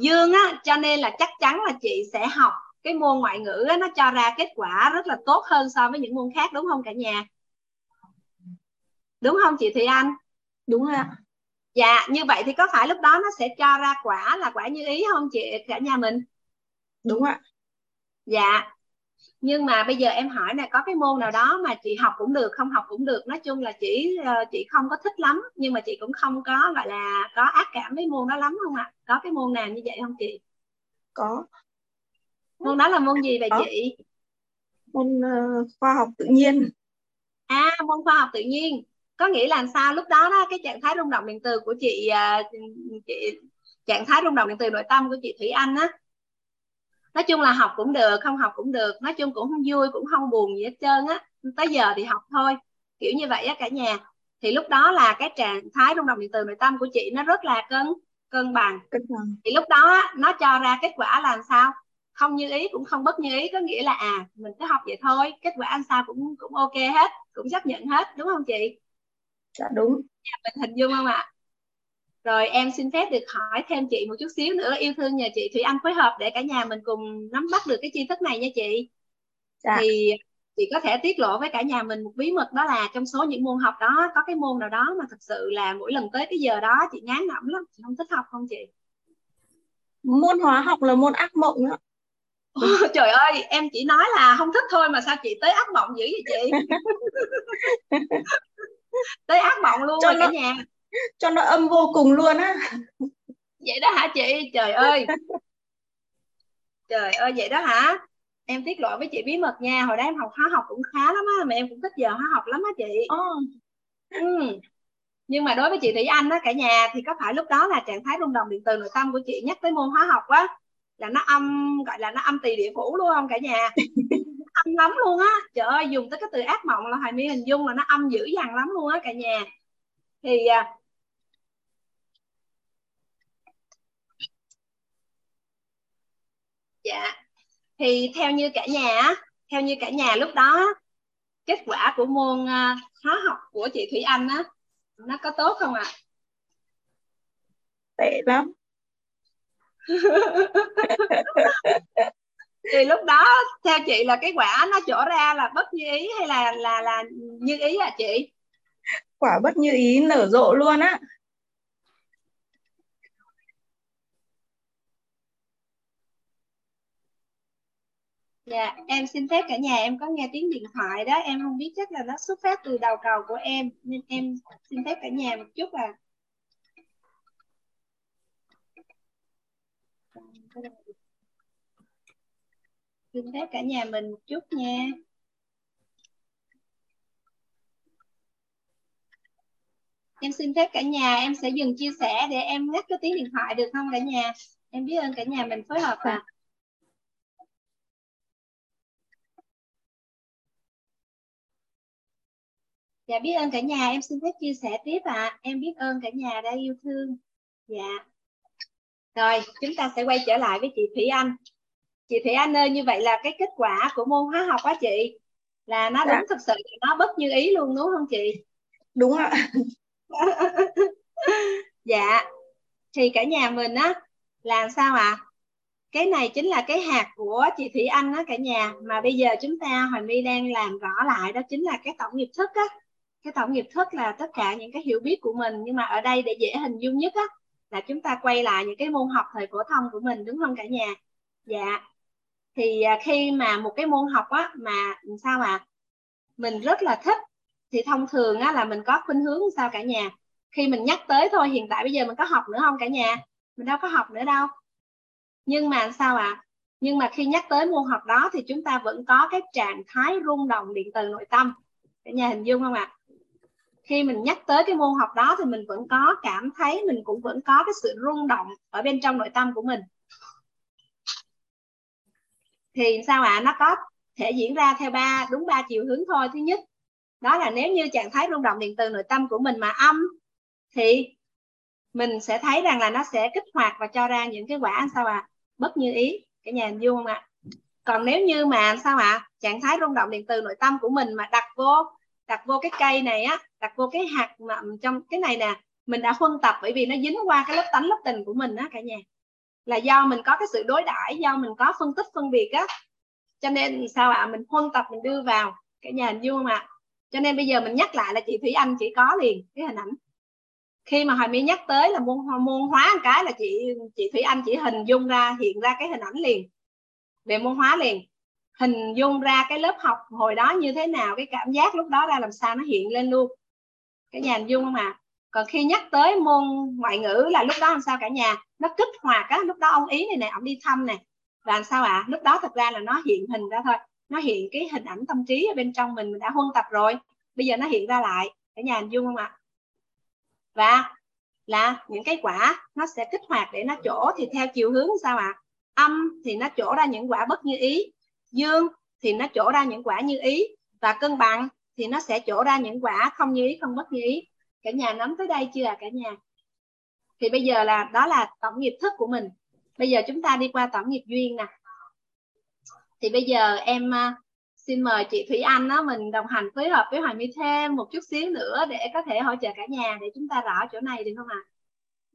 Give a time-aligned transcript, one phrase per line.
[0.00, 2.52] Dương á cho nên là chắc chắn là chị sẽ học
[2.82, 5.90] cái môn ngoại ngữ á, nó cho ra kết quả rất là tốt hơn so
[5.90, 7.24] với những môn khác đúng không cả nhà?
[9.20, 10.14] Đúng không chị Thủy Anh?
[10.66, 11.16] Đúng ạ
[11.74, 14.68] dạ như vậy thì có phải lúc đó nó sẽ cho ra quả là quả
[14.68, 16.24] như ý không chị cả nhà mình?
[17.04, 17.40] Đúng ạ.
[18.26, 18.76] Dạ.
[19.40, 22.12] Nhưng mà bây giờ em hỏi này có cái môn nào đó mà chị học
[22.18, 25.20] cũng được không học cũng được nói chung là chị ờ, chị không có thích
[25.20, 28.36] lắm nhưng mà chị cũng không có gọi là có ác cảm với môn đó
[28.36, 28.92] lắm không ạ?
[29.06, 30.40] Có cái môn nào như vậy không chị?
[31.14, 31.44] Có.
[32.58, 33.62] Môn đó là môn gì vậy có.
[33.64, 33.96] chị?
[34.92, 36.70] Môn uh, khoa học tự nhiên.
[37.46, 38.82] À môn khoa học tự nhiên
[39.20, 39.94] có nghĩa là sao?
[39.94, 42.42] Lúc đó đó cái trạng thái rung động điện từ của chị à,
[43.08, 43.38] chị
[43.86, 45.88] trạng thái rung động điện từ nội tâm của chị Thủy Anh á.
[47.14, 49.88] Nói chung là học cũng được không học cũng được nói chung cũng không vui
[49.92, 51.24] cũng không buồn gì hết trơn á.
[51.56, 52.56] Tới giờ thì học thôi
[53.00, 53.98] kiểu như vậy á cả nhà.
[54.42, 57.10] Thì lúc đó là cái trạng thái rung động điện từ nội tâm của chị
[57.14, 57.86] nó rất là cân
[58.30, 58.80] cân bằng.
[59.44, 61.72] Thì lúc đó nó cho ra kết quả là sao?
[62.12, 64.80] Không như ý cũng không bất như ý có nghĩa là à mình cứ học
[64.86, 68.28] vậy thôi kết quả ăn sao cũng cũng ok hết cũng chấp nhận hết đúng
[68.28, 68.78] không chị
[69.58, 69.92] dạ đúng.
[70.44, 71.32] Mình hình dung không ạ?
[72.24, 74.74] Rồi em xin phép được hỏi thêm chị một chút xíu nữa.
[74.78, 77.62] Yêu thương nhờ chị Thủy Anh phối hợp để cả nhà mình cùng nắm bắt
[77.68, 78.88] được cái chi thức này nha chị.
[79.64, 79.76] Dạ.
[79.80, 80.12] thì
[80.56, 83.06] chị có thể tiết lộ với cả nhà mình một bí mật đó là trong
[83.06, 85.92] số những môn học đó có cái môn nào đó mà thật sự là mỗi
[85.92, 88.66] lần tới cái giờ đó chị ngán ngẩm lắm chị không thích học không chị?
[90.02, 91.78] Môn hóa học là môn ác mộng đó.
[92.94, 95.90] Trời ơi em chỉ nói là không thích thôi mà sao chị tới ác mộng
[95.98, 96.66] dữ vậy chị
[99.26, 100.54] tới ác mộng luôn cho rồi nó, cả nhà.
[101.18, 102.54] cho nó âm vô cùng luôn á.
[103.58, 104.50] Vậy đó hả chị?
[104.54, 105.06] Trời ơi.
[106.88, 107.98] Trời ơi vậy đó hả?
[108.46, 109.84] Em tiết lộ với chị bí mật nha.
[109.84, 112.08] Hồi đó em học hóa học cũng khá lắm á mà em cũng thích giờ
[112.10, 113.08] hóa học lắm á chị.
[113.14, 113.42] Oh.
[114.10, 114.58] ừ.
[115.28, 117.66] nhưng mà đối với chị Thủy Anh á cả nhà thì có phải lúc đó
[117.66, 120.08] là trạng thái rung động điện từ nội tâm của chị nhắc tới môn hóa
[120.12, 120.46] học á
[121.00, 123.68] là nó âm, gọi là nó âm tỳ địa phủ luôn, không cả nhà
[124.64, 127.28] âm lắm luôn á trời ơi, dùng tới cái từ ác mộng là hoài mi
[127.28, 129.44] hình dung là nó âm dữ dằn lắm luôn á cả nhà
[130.22, 130.74] thì à,
[136.84, 137.12] dạ
[137.78, 139.14] thì theo như cả nhà
[139.52, 140.74] theo như cả nhà lúc đó,
[141.46, 144.44] kết quả của môn à, hóa học của chị Thủy Anh á,
[144.96, 145.82] nó có tốt không ạ?
[145.84, 145.92] À?
[147.96, 148.52] Tệ lắm
[152.72, 153.24] thì lúc đó
[153.64, 156.82] theo chị là cái quả nó chỗ ra là bất như ý hay là là
[156.82, 157.04] là
[157.40, 158.32] như ý à chị?
[159.18, 160.98] Quả bất như ý nở rộ luôn á.
[168.46, 171.58] Dạ, em xin phép cả nhà em có nghe tiếng điện thoại đó, em không
[171.58, 174.34] biết chắc là nó xuất phát từ đầu cầu của em nên em
[174.70, 175.94] xin phép cả nhà một chút à.
[183.12, 184.86] Xin phép cả nhà mình một chút nha.
[190.20, 193.14] Em xin phép cả nhà em sẽ dừng chia sẻ để em ngắt cái tiếng
[193.14, 194.32] điện thoại được không cả nhà?
[194.70, 196.24] Em biết ơn cả nhà mình phối hợp à.
[203.06, 205.14] Dạ biết ơn cả nhà, em xin phép chia sẻ tiếp ạ.
[205.14, 205.38] À.
[205.42, 207.16] Em biết ơn cả nhà đã yêu thương.
[207.66, 208.09] Dạ.
[209.14, 211.36] Rồi, chúng ta sẽ quay trở lại với chị Thủy Anh.
[212.08, 214.74] Chị Thủy Anh ơi, như vậy là cái kết quả của môn hóa học á
[214.80, 215.18] chị
[215.66, 216.18] là nó dạ.
[216.18, 218.44] đúng thực sự nó bất như ý luôn đúng không chị?
[218.94, 219.48] Đúng ạ.
[221.84, 222.24] dạ.
[222.96, 223.94] Thì cả nhà mình á
[224.42, 225.00] làm sao ạ?
[225.00, 225.18] À?
[225.92, 229.14] Cái này chính là cái hạt của chị Thủy Anh á cả nhà mà bây
[229.14, 232.28] giờ chúng ta Hoài My đang làm rõ lại đó chính là cái tổng nghiệp
[232.36, 232.64] thức á
[233.22, 235.84] cái tổng nghiệp thức là tất cả những cái hiểu biết của mình nhưng mà
[235.84, 237.24] ở đây để dễ hình dung nhất á
[237.70, 240.38] là chúng ta quay lại những cái môn học thời phổ thông của mình, đúng
[240.38, 240.86] không cả nhà?
[241.46, 241.80] Dạ.
[242.56, 245.64] Thì à, khi mà một cái môn học á mà sao mà
[246.36, 247.18] mình rất là thích,
[247.72, 250.10] thì thông thường á là mình có khuynh hướng sao cả nhà?
[250.52, 252.86] Khi mình nhắc tới thôi, hiện tại bây giờ mình có học nữa không cả
[252.86, 253.16] nhà?
[253.56, 254.46] Mình đâu có học nữa đâu.
[255.46, 256.24] Nhưng mà sao ạ?
[256.24, 256.44] À?
[256.80, 259.82] nhưng mà khi nhắc tới môn học đó thì chúng ta vẫn có cái trạng
[259.86, 261.54] thái rung động điện từ nội tâm.
[262.04, 262.92] Cả nhà hình dung không ạ?
[262.92, 262.96] à?
[263.90, 267.00] Khi mình nhắc tới cái môn học đó thì mình vẫn có cảm thấy mình
[267.04, 269.80] cũng vẫn có cái sự rung động ở bên trong nội tâm của mình
[272.74, 273.40] thì sao ạ à?
[273.40, 273.76] nó có
[274.16, 276.60] thể diễn ra theo ba, đúng ba chiều hướng thôi thứ nhất,
[277.20, 279.68] đó là nếu như trạng thái rung động điện từ nội tâm của mình mà
[279.68, 280.00] âm,
[280.74, 281.08] thì
[281.92, 284.88] mình sẽ thấy rằng là nó sẽ kích hoạt và cho ra những cái quả
[284.94, 285.28] sao ạ à?
[285.58, 287.28] bất như ý cả nhà hình dung không ạ
[287.84, 289.28] còn nếu như mà sao ạ à?
[289.40, 291.74] trạng thái rung động điện từ nội tâm của mình mà đặt vô
[292.30, 295.54] đặt vô cái cây này á, đặt vô cái hạt mà trong cái này nè,
[295.86, 298.34] mình đã phân tập bởi vì nó dính qua cái lớp tánh lớp tình của
[298.34, 298.96] mình á cả nhà.
[299.64, 302.50] Là do mình có cái sự đối đãi, do mình có phân tích, phân biệt
[302.52, 302.66] á.
[303.40, 304.18] Cho nên sao ạ?
[304.18, 304.26] À?
[304.26, 305.56] mình phân tập, mình đưa vào.
[305.82, 306.68] Cả nhà hình dung không ạ
[307.10, 309.64] cho nên bây giờ mình nhắc lại là chị Thủy Anh chỉ có liền cái
[309.64, 309.90] hình ảnh.
[310.84, 314.10] Khi mà hồi mới nhắc tới là môn môn hóa một cái là chị chị
[314.12, 316.48] Thủy Anh chỉ hình dung ra, hiện ra cái hình ảnh liền.
[317.24, 318.09] Về môn hóa liền
[318.60, 321.88] hình dung ra cái lớp học hồi đó như thế nào, cái cảm giác lúc
[321.88, 323.32] đó ra làm sao nó hiện lên luôn.
[324.12, 325.00] Cái nhà hình dung không à
[325.30, 326.42] còn khi nhắc tới môn
[326.76, 328.36] ngoại ngữ là lúc đó làm sao cả nhà?
[328.58, 330.98] Nó kích hoạt á, lúc đó ông ý này nè, ông đi thăm nè.
[331.44, 331.92] Và làm sao ạ?
[331.92, 332.04] À?
[332.08, 333.74] lúc đó thật ra là nó hiện hình ra thôi.
[334.08, 336.64] Nó hiện cái hình ảnh tâm trí ở bên trong mình mình đã huân tập
[336.70, 336.96] rồi.
[337.36, 338.30] Bây giờ nó hiện ra lại.
[338.56, 339.24] Cả nhà hình dung không ạ?
[339.24, 339.36] À?
[340.54, 340.96] và
[341.46, 344.88] là những cái quả nó sẽ kích hoạt để nó chỗ thì theo chiều hướng
[345.02, 345.34] sao ạ?
[345.34, 345.40] À?
[345.74, 347.92] âm thì nó chỗ ra những quả bất như ý
[348.32, 348.68] dương
[349.02, 350.46] thì nó chỗ ra những quả như ý
[350.80, 353.92] và cân bằng thì nó sẽ chỗ ra những quả không như ý không bất
[353.92, 354.26] như ý.
[354.62, 356.16] Cả nhà nắm tới đây chưa à cả nhà?
[357.20, 359.24] Thì bây giờ là đó là tổng nghiệp thức của mình.
[359.78, 361.46] Bây giờ chúng ta đi qua tổng nghiệp duyên nè.
[363.00, 364.18] Thì bây giờ em uh,
[364.56, 367.76] xin mời chị Thủy Anh đó mình đồng hành phối hợp với Hoàng My thêm
[367.76, 370.66] một chút xíu nữa để có thể hỗ trợ cả nhà để chúng ta rõ
[370.72, 371.36] chỗ này được không ạ?
[371.36, 371.48] À?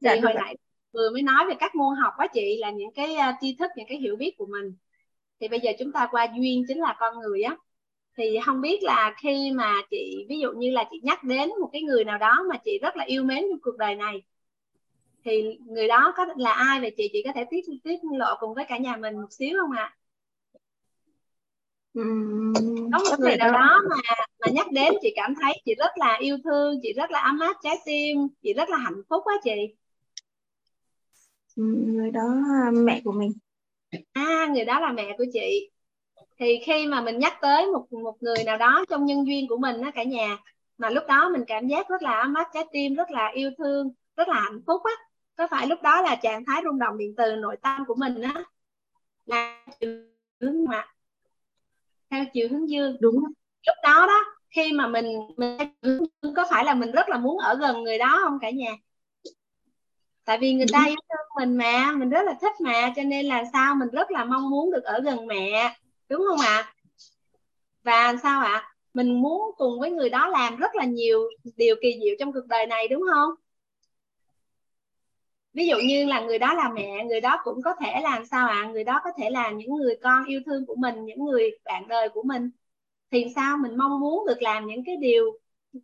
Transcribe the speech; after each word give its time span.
Dạ, 0.00 0.16
hồi 0.22 0.34
nãy 0.34 0.56
vừa 0.92 1.10
mới 1.10 1.22
nói 1.22 1.44
về 1.48 1.54
các 1.58 1.74
môn 1.74 1.96
học 1.96 2.14
đó 2.18 2.26
chị 2.34 2.58
là 2.58 2.70
những 2.70 2.92
cái 2.94 3.16
uh, 3.16 3.34
tri 3.40 3.56
thức 3.58 3.70
những 3.76 3.86
cái 3.88 3.98
hiểu 3.98 4.16
biết 4.16 4.34
của 4.38 4.46
mình 4.46 4.76
thì 5.40 5.48
bây 5.48 5.60
giờ 5.60 5.70
chúng 5.78 5.92
ta 5.92 6.08
qua 6.10 6.28
duyên 6.38 6.64
chính 6.68 6.78
là 6.78 6.96
con 6.98 7.18
người 7.18 7.42
á. 7.42 7.56
Thì 8.18 8.38
không 8.46 8.60
biết 8.60 8.82
là 8.82 9.14
khi 9.22 9.50
mà 9.54 9.74
chị 9.90 10.26
ví 10.28 10.38
dụ 10.38 10.52
như 10.52 10.70
là 10.70 10.84
chị 10.90 11.00
nhắc 11.02 11.24
đến 11.24 11.50
một 11.60 11.68
cái 11.72 11.82
người 11.82 12.04
nào 12.04 12.18
đó 12.18 12.44
mà 12.50 12.56
chị 12.64 12.78
rất 12.82 12.96
là 12.96 13.04
yêu 13.04 13.24
mến 13.24 13.44
trong 13.50 13.60
cuộc 13.62 13.76
đời 13.76 13.94
này 13.94 14.22
thì 15.26 15.58
người 15.66 15.88
đó 15.88 16.14
có 16.16 16.26
là 16.36 16.52
ai 16.52 16.80
vậy 16.80 16.94
chị 16.96 17.10
chị 17.12 17.22
có 17.24 17.32
thể 17.34 17.44
tiết 17.50 17.64
tiết 17.84 17.96
lộ 18.18 18.34
cùng 18.40 18.54
với 18.54 18.64
cả 18.68 18.78
nhà 18.78 18.96
mình 18.96 19.14
một 19.14 19.32
xíu 19.32 19.58
không 19.60 19.76
ạ? 19.76 19.96
Có 22.92 22.98
một 23.10 23.16
người 23.18 23.36
nào 23.36 23.52
đó. 23.52 23.80
mà 23.90 23.96
mà 24.40 24.52
nhắc 24.52 24.72
đến 24.72 24.94
chị 25.02 25.12
cảm 25.16 25.34
thấy 25.40 25.62
chị 25.64 25.74
rất 25.78 25.90
là 25.96 26.18
yêu 26.20 26.38
thương 26.44 26.80
chị 26.82 26.92
rất 26.92 27.10
là 27.10 27.20
ấm 27.20 27.38
áp 27.38 27.56
trái 27.62 27.76
tim 27.86 28.18
chị 28.42 28.52
rất 28.52 28.68
là 28.68 28.76
hạnh 28.76 29.02
phúc 29.08 29.22
quá 29.24 29.34
chị. 29.44 29.74
Người 31.56 32.10
đó 32.10 32.34
mẹ 32.72 33.00
của 33.04 33.12
mình 33.12 33.32
à 34.12 34.46
người 34.54 34.64
đó 34.64 34.80
là 34.80 34.92
mẹ 34.92 35.14
của 35.18 35.24
chị. 35.32 35.70
Thì 36.38 36.58
khi 36.66 36.86
mà 36.86 37.00
mình 37.00 37.18
nhắc 37.18 37.38
tới 37.40 37.66
một 37.66 37.86
một 37.92 38.16
người 38.20 38.44
nào 38.46 38.56
đó 38.58 38.84
trong 38.88 39.04
nhân 39.04 39.26
duyên 39.26 39.48
của 39.48 39.56
mình 39.56 39.80
á 39.80 39.90
cả 39.94 40.02
nhà 40.02 40.38
mà 40.78 40.90
lúc 40.90 41.04
đó 41.08 41.28
mình 41.28 41.44
cảm 41.46 41.66
giác 41.66 41.88
rất 41.88 42.02
là 42.02 42.20
ấm 42.20 42.34
áp 42.34 42.48
trái 42.54 42.64
tim 42.72 42.94
rất 42.94 43.10
là 43.10 43.30
yêu 43.34 43.50
thương 43.58 43.90
rất 44.16 44.28
là 44.28 44.40
hạnh 44.40 44.60
phúc 44.66 44.82
á. 44.84 44.92
Có 45.36 45.46
phải 45.50 45.66
lúc 45.66 45.82
đó 45.82 46.02
là 46.02 46.16
trạng 46.16 46.44
thái 46.44 46.62
rung 46.64 46.78
động 46.78 46.98
điện 46.98 47.14
từ 47.16 47.36
nội 47.36 47.56
tâm 47.62 47.84
của 47.86 47.94
mình 47.94 48.22
á? 48.22 48.44
Là 49.26 49.64
chiều 49.80 49.90
hướng 50.40 50.64
ngoại 50.64 50.86
theo 52.10 52.24
chiều 52.32 52.48
hướng 52.50 52.70
dương. 52.70 52.96
Đúng. 53.00 53.16
Lúc 53.66 53.76
đó 53.82 54.06
đó 54.06 54.24
khi 54.50 54.72
mà 54.72 54.86
mình 54.86 55.06
mình 55.36 56.34
có 56.36 56.46
phải 56.50 56.64
là 56.64 56.74
mình 56.74 56.90
rất 56.90 57.08
là 57.08 57.18
muốn 57.18 57.38
ở 57.38 57.54
gần 57.54 57.82
người 57.82 57.98
đó 57.98 58.20
không 58.24 58.38
cả 58.40 58.50
nhà 58.50 58.72
tại 60.26 60.38
vì 60.38 60.54
người 60.54 60.66
ta 60.72 60.84
yêu 60.86 60.96
thương 61.08 61.26
mình 61.36 61.56
mà 61.56 61.92
mình 61.92 62.10
rất 62.10 62.22
là 62.22 62.34
thích 62.40 62.60
mà 62.60 62.92
cho 62.96 63.02
nên 63.02 63.26
là 63.26 63.44
sao 63.52 63.74
mình 63.74 63.88
rất 63.92 64.10
là 64.10 64.24
mong 64.24 64.50
muốn 64.50 64.72
được 64.72 64.84
ở 64.84 65.00
gần 65.00 65.26
mẹ 65.26 65.76
đúng 66.08 66.22
không 66.28 66.40
ạ? 66.40 66.72
Và 67.82 68.16
sao 68.22 68.40
ạ? 68.40 68.74
Mình 68.94 69.22
muốn 69.22 69.50
cùng 69.56 69.80
với 69.80 69.90
người 69.90 70.10
đó 70.10 70.28
làm 70.28 70.56
rất 70.56 70.74
là 70.74 70.84
nhiều 70.84 71.20
điều 71.56 71.76
kỳ 71.82 71.98
diệu 72.02 72.14
trong 72.18 72.32
cuộc 72.32 72.46
đời 72.48 72.66
này 72.66 72.88
đúng 72.88 73.02
không? 73.12 73.30
Ví 75.52 75.66
dụ 75.66 75.76
như 75.76 76.04
là 76.04 76.20
người 76.20 76.38
đó 76.38 76.54
là 76.54 76.70
mẹ 76.74 77.04
người 77.04 77.20
đó 77.20 77.40
cũng 77.44 77.62
có 77.62 77.74
thể 77.80 78.00
làm 78.02 78.26
sao 78.26 78.48
ạ? 78.48 78.62
À? 78.64 78.70
người 78.72 78.84
đó 78.84 79.00
có 79.04 79.10
thể 79.18 79.30
là 79.30 79.50
những 79.50 79.74
người 79.76 79.96
con 80.02 80.24
yêu 80.24 80.40
thương 80.46 80.66
của 80.66 80.76
mình 80.76 81.04
những 81.04 81.24
người 81.24 81.50
bạn 81.64 81.88
đời 81.88 82.08
của 82.08 82.22
mình. 82.22 82.50
Thì 83.10 83.26
sao? 83.34 83.56
Mình 83.56 83.76
mong 83.76 84.00
muốn 84.00 84.26
được 84.26 84.42
làm 84.42 84.66
những 84.66 84.84
cái 84.86 84.96
điều 84.96 85.38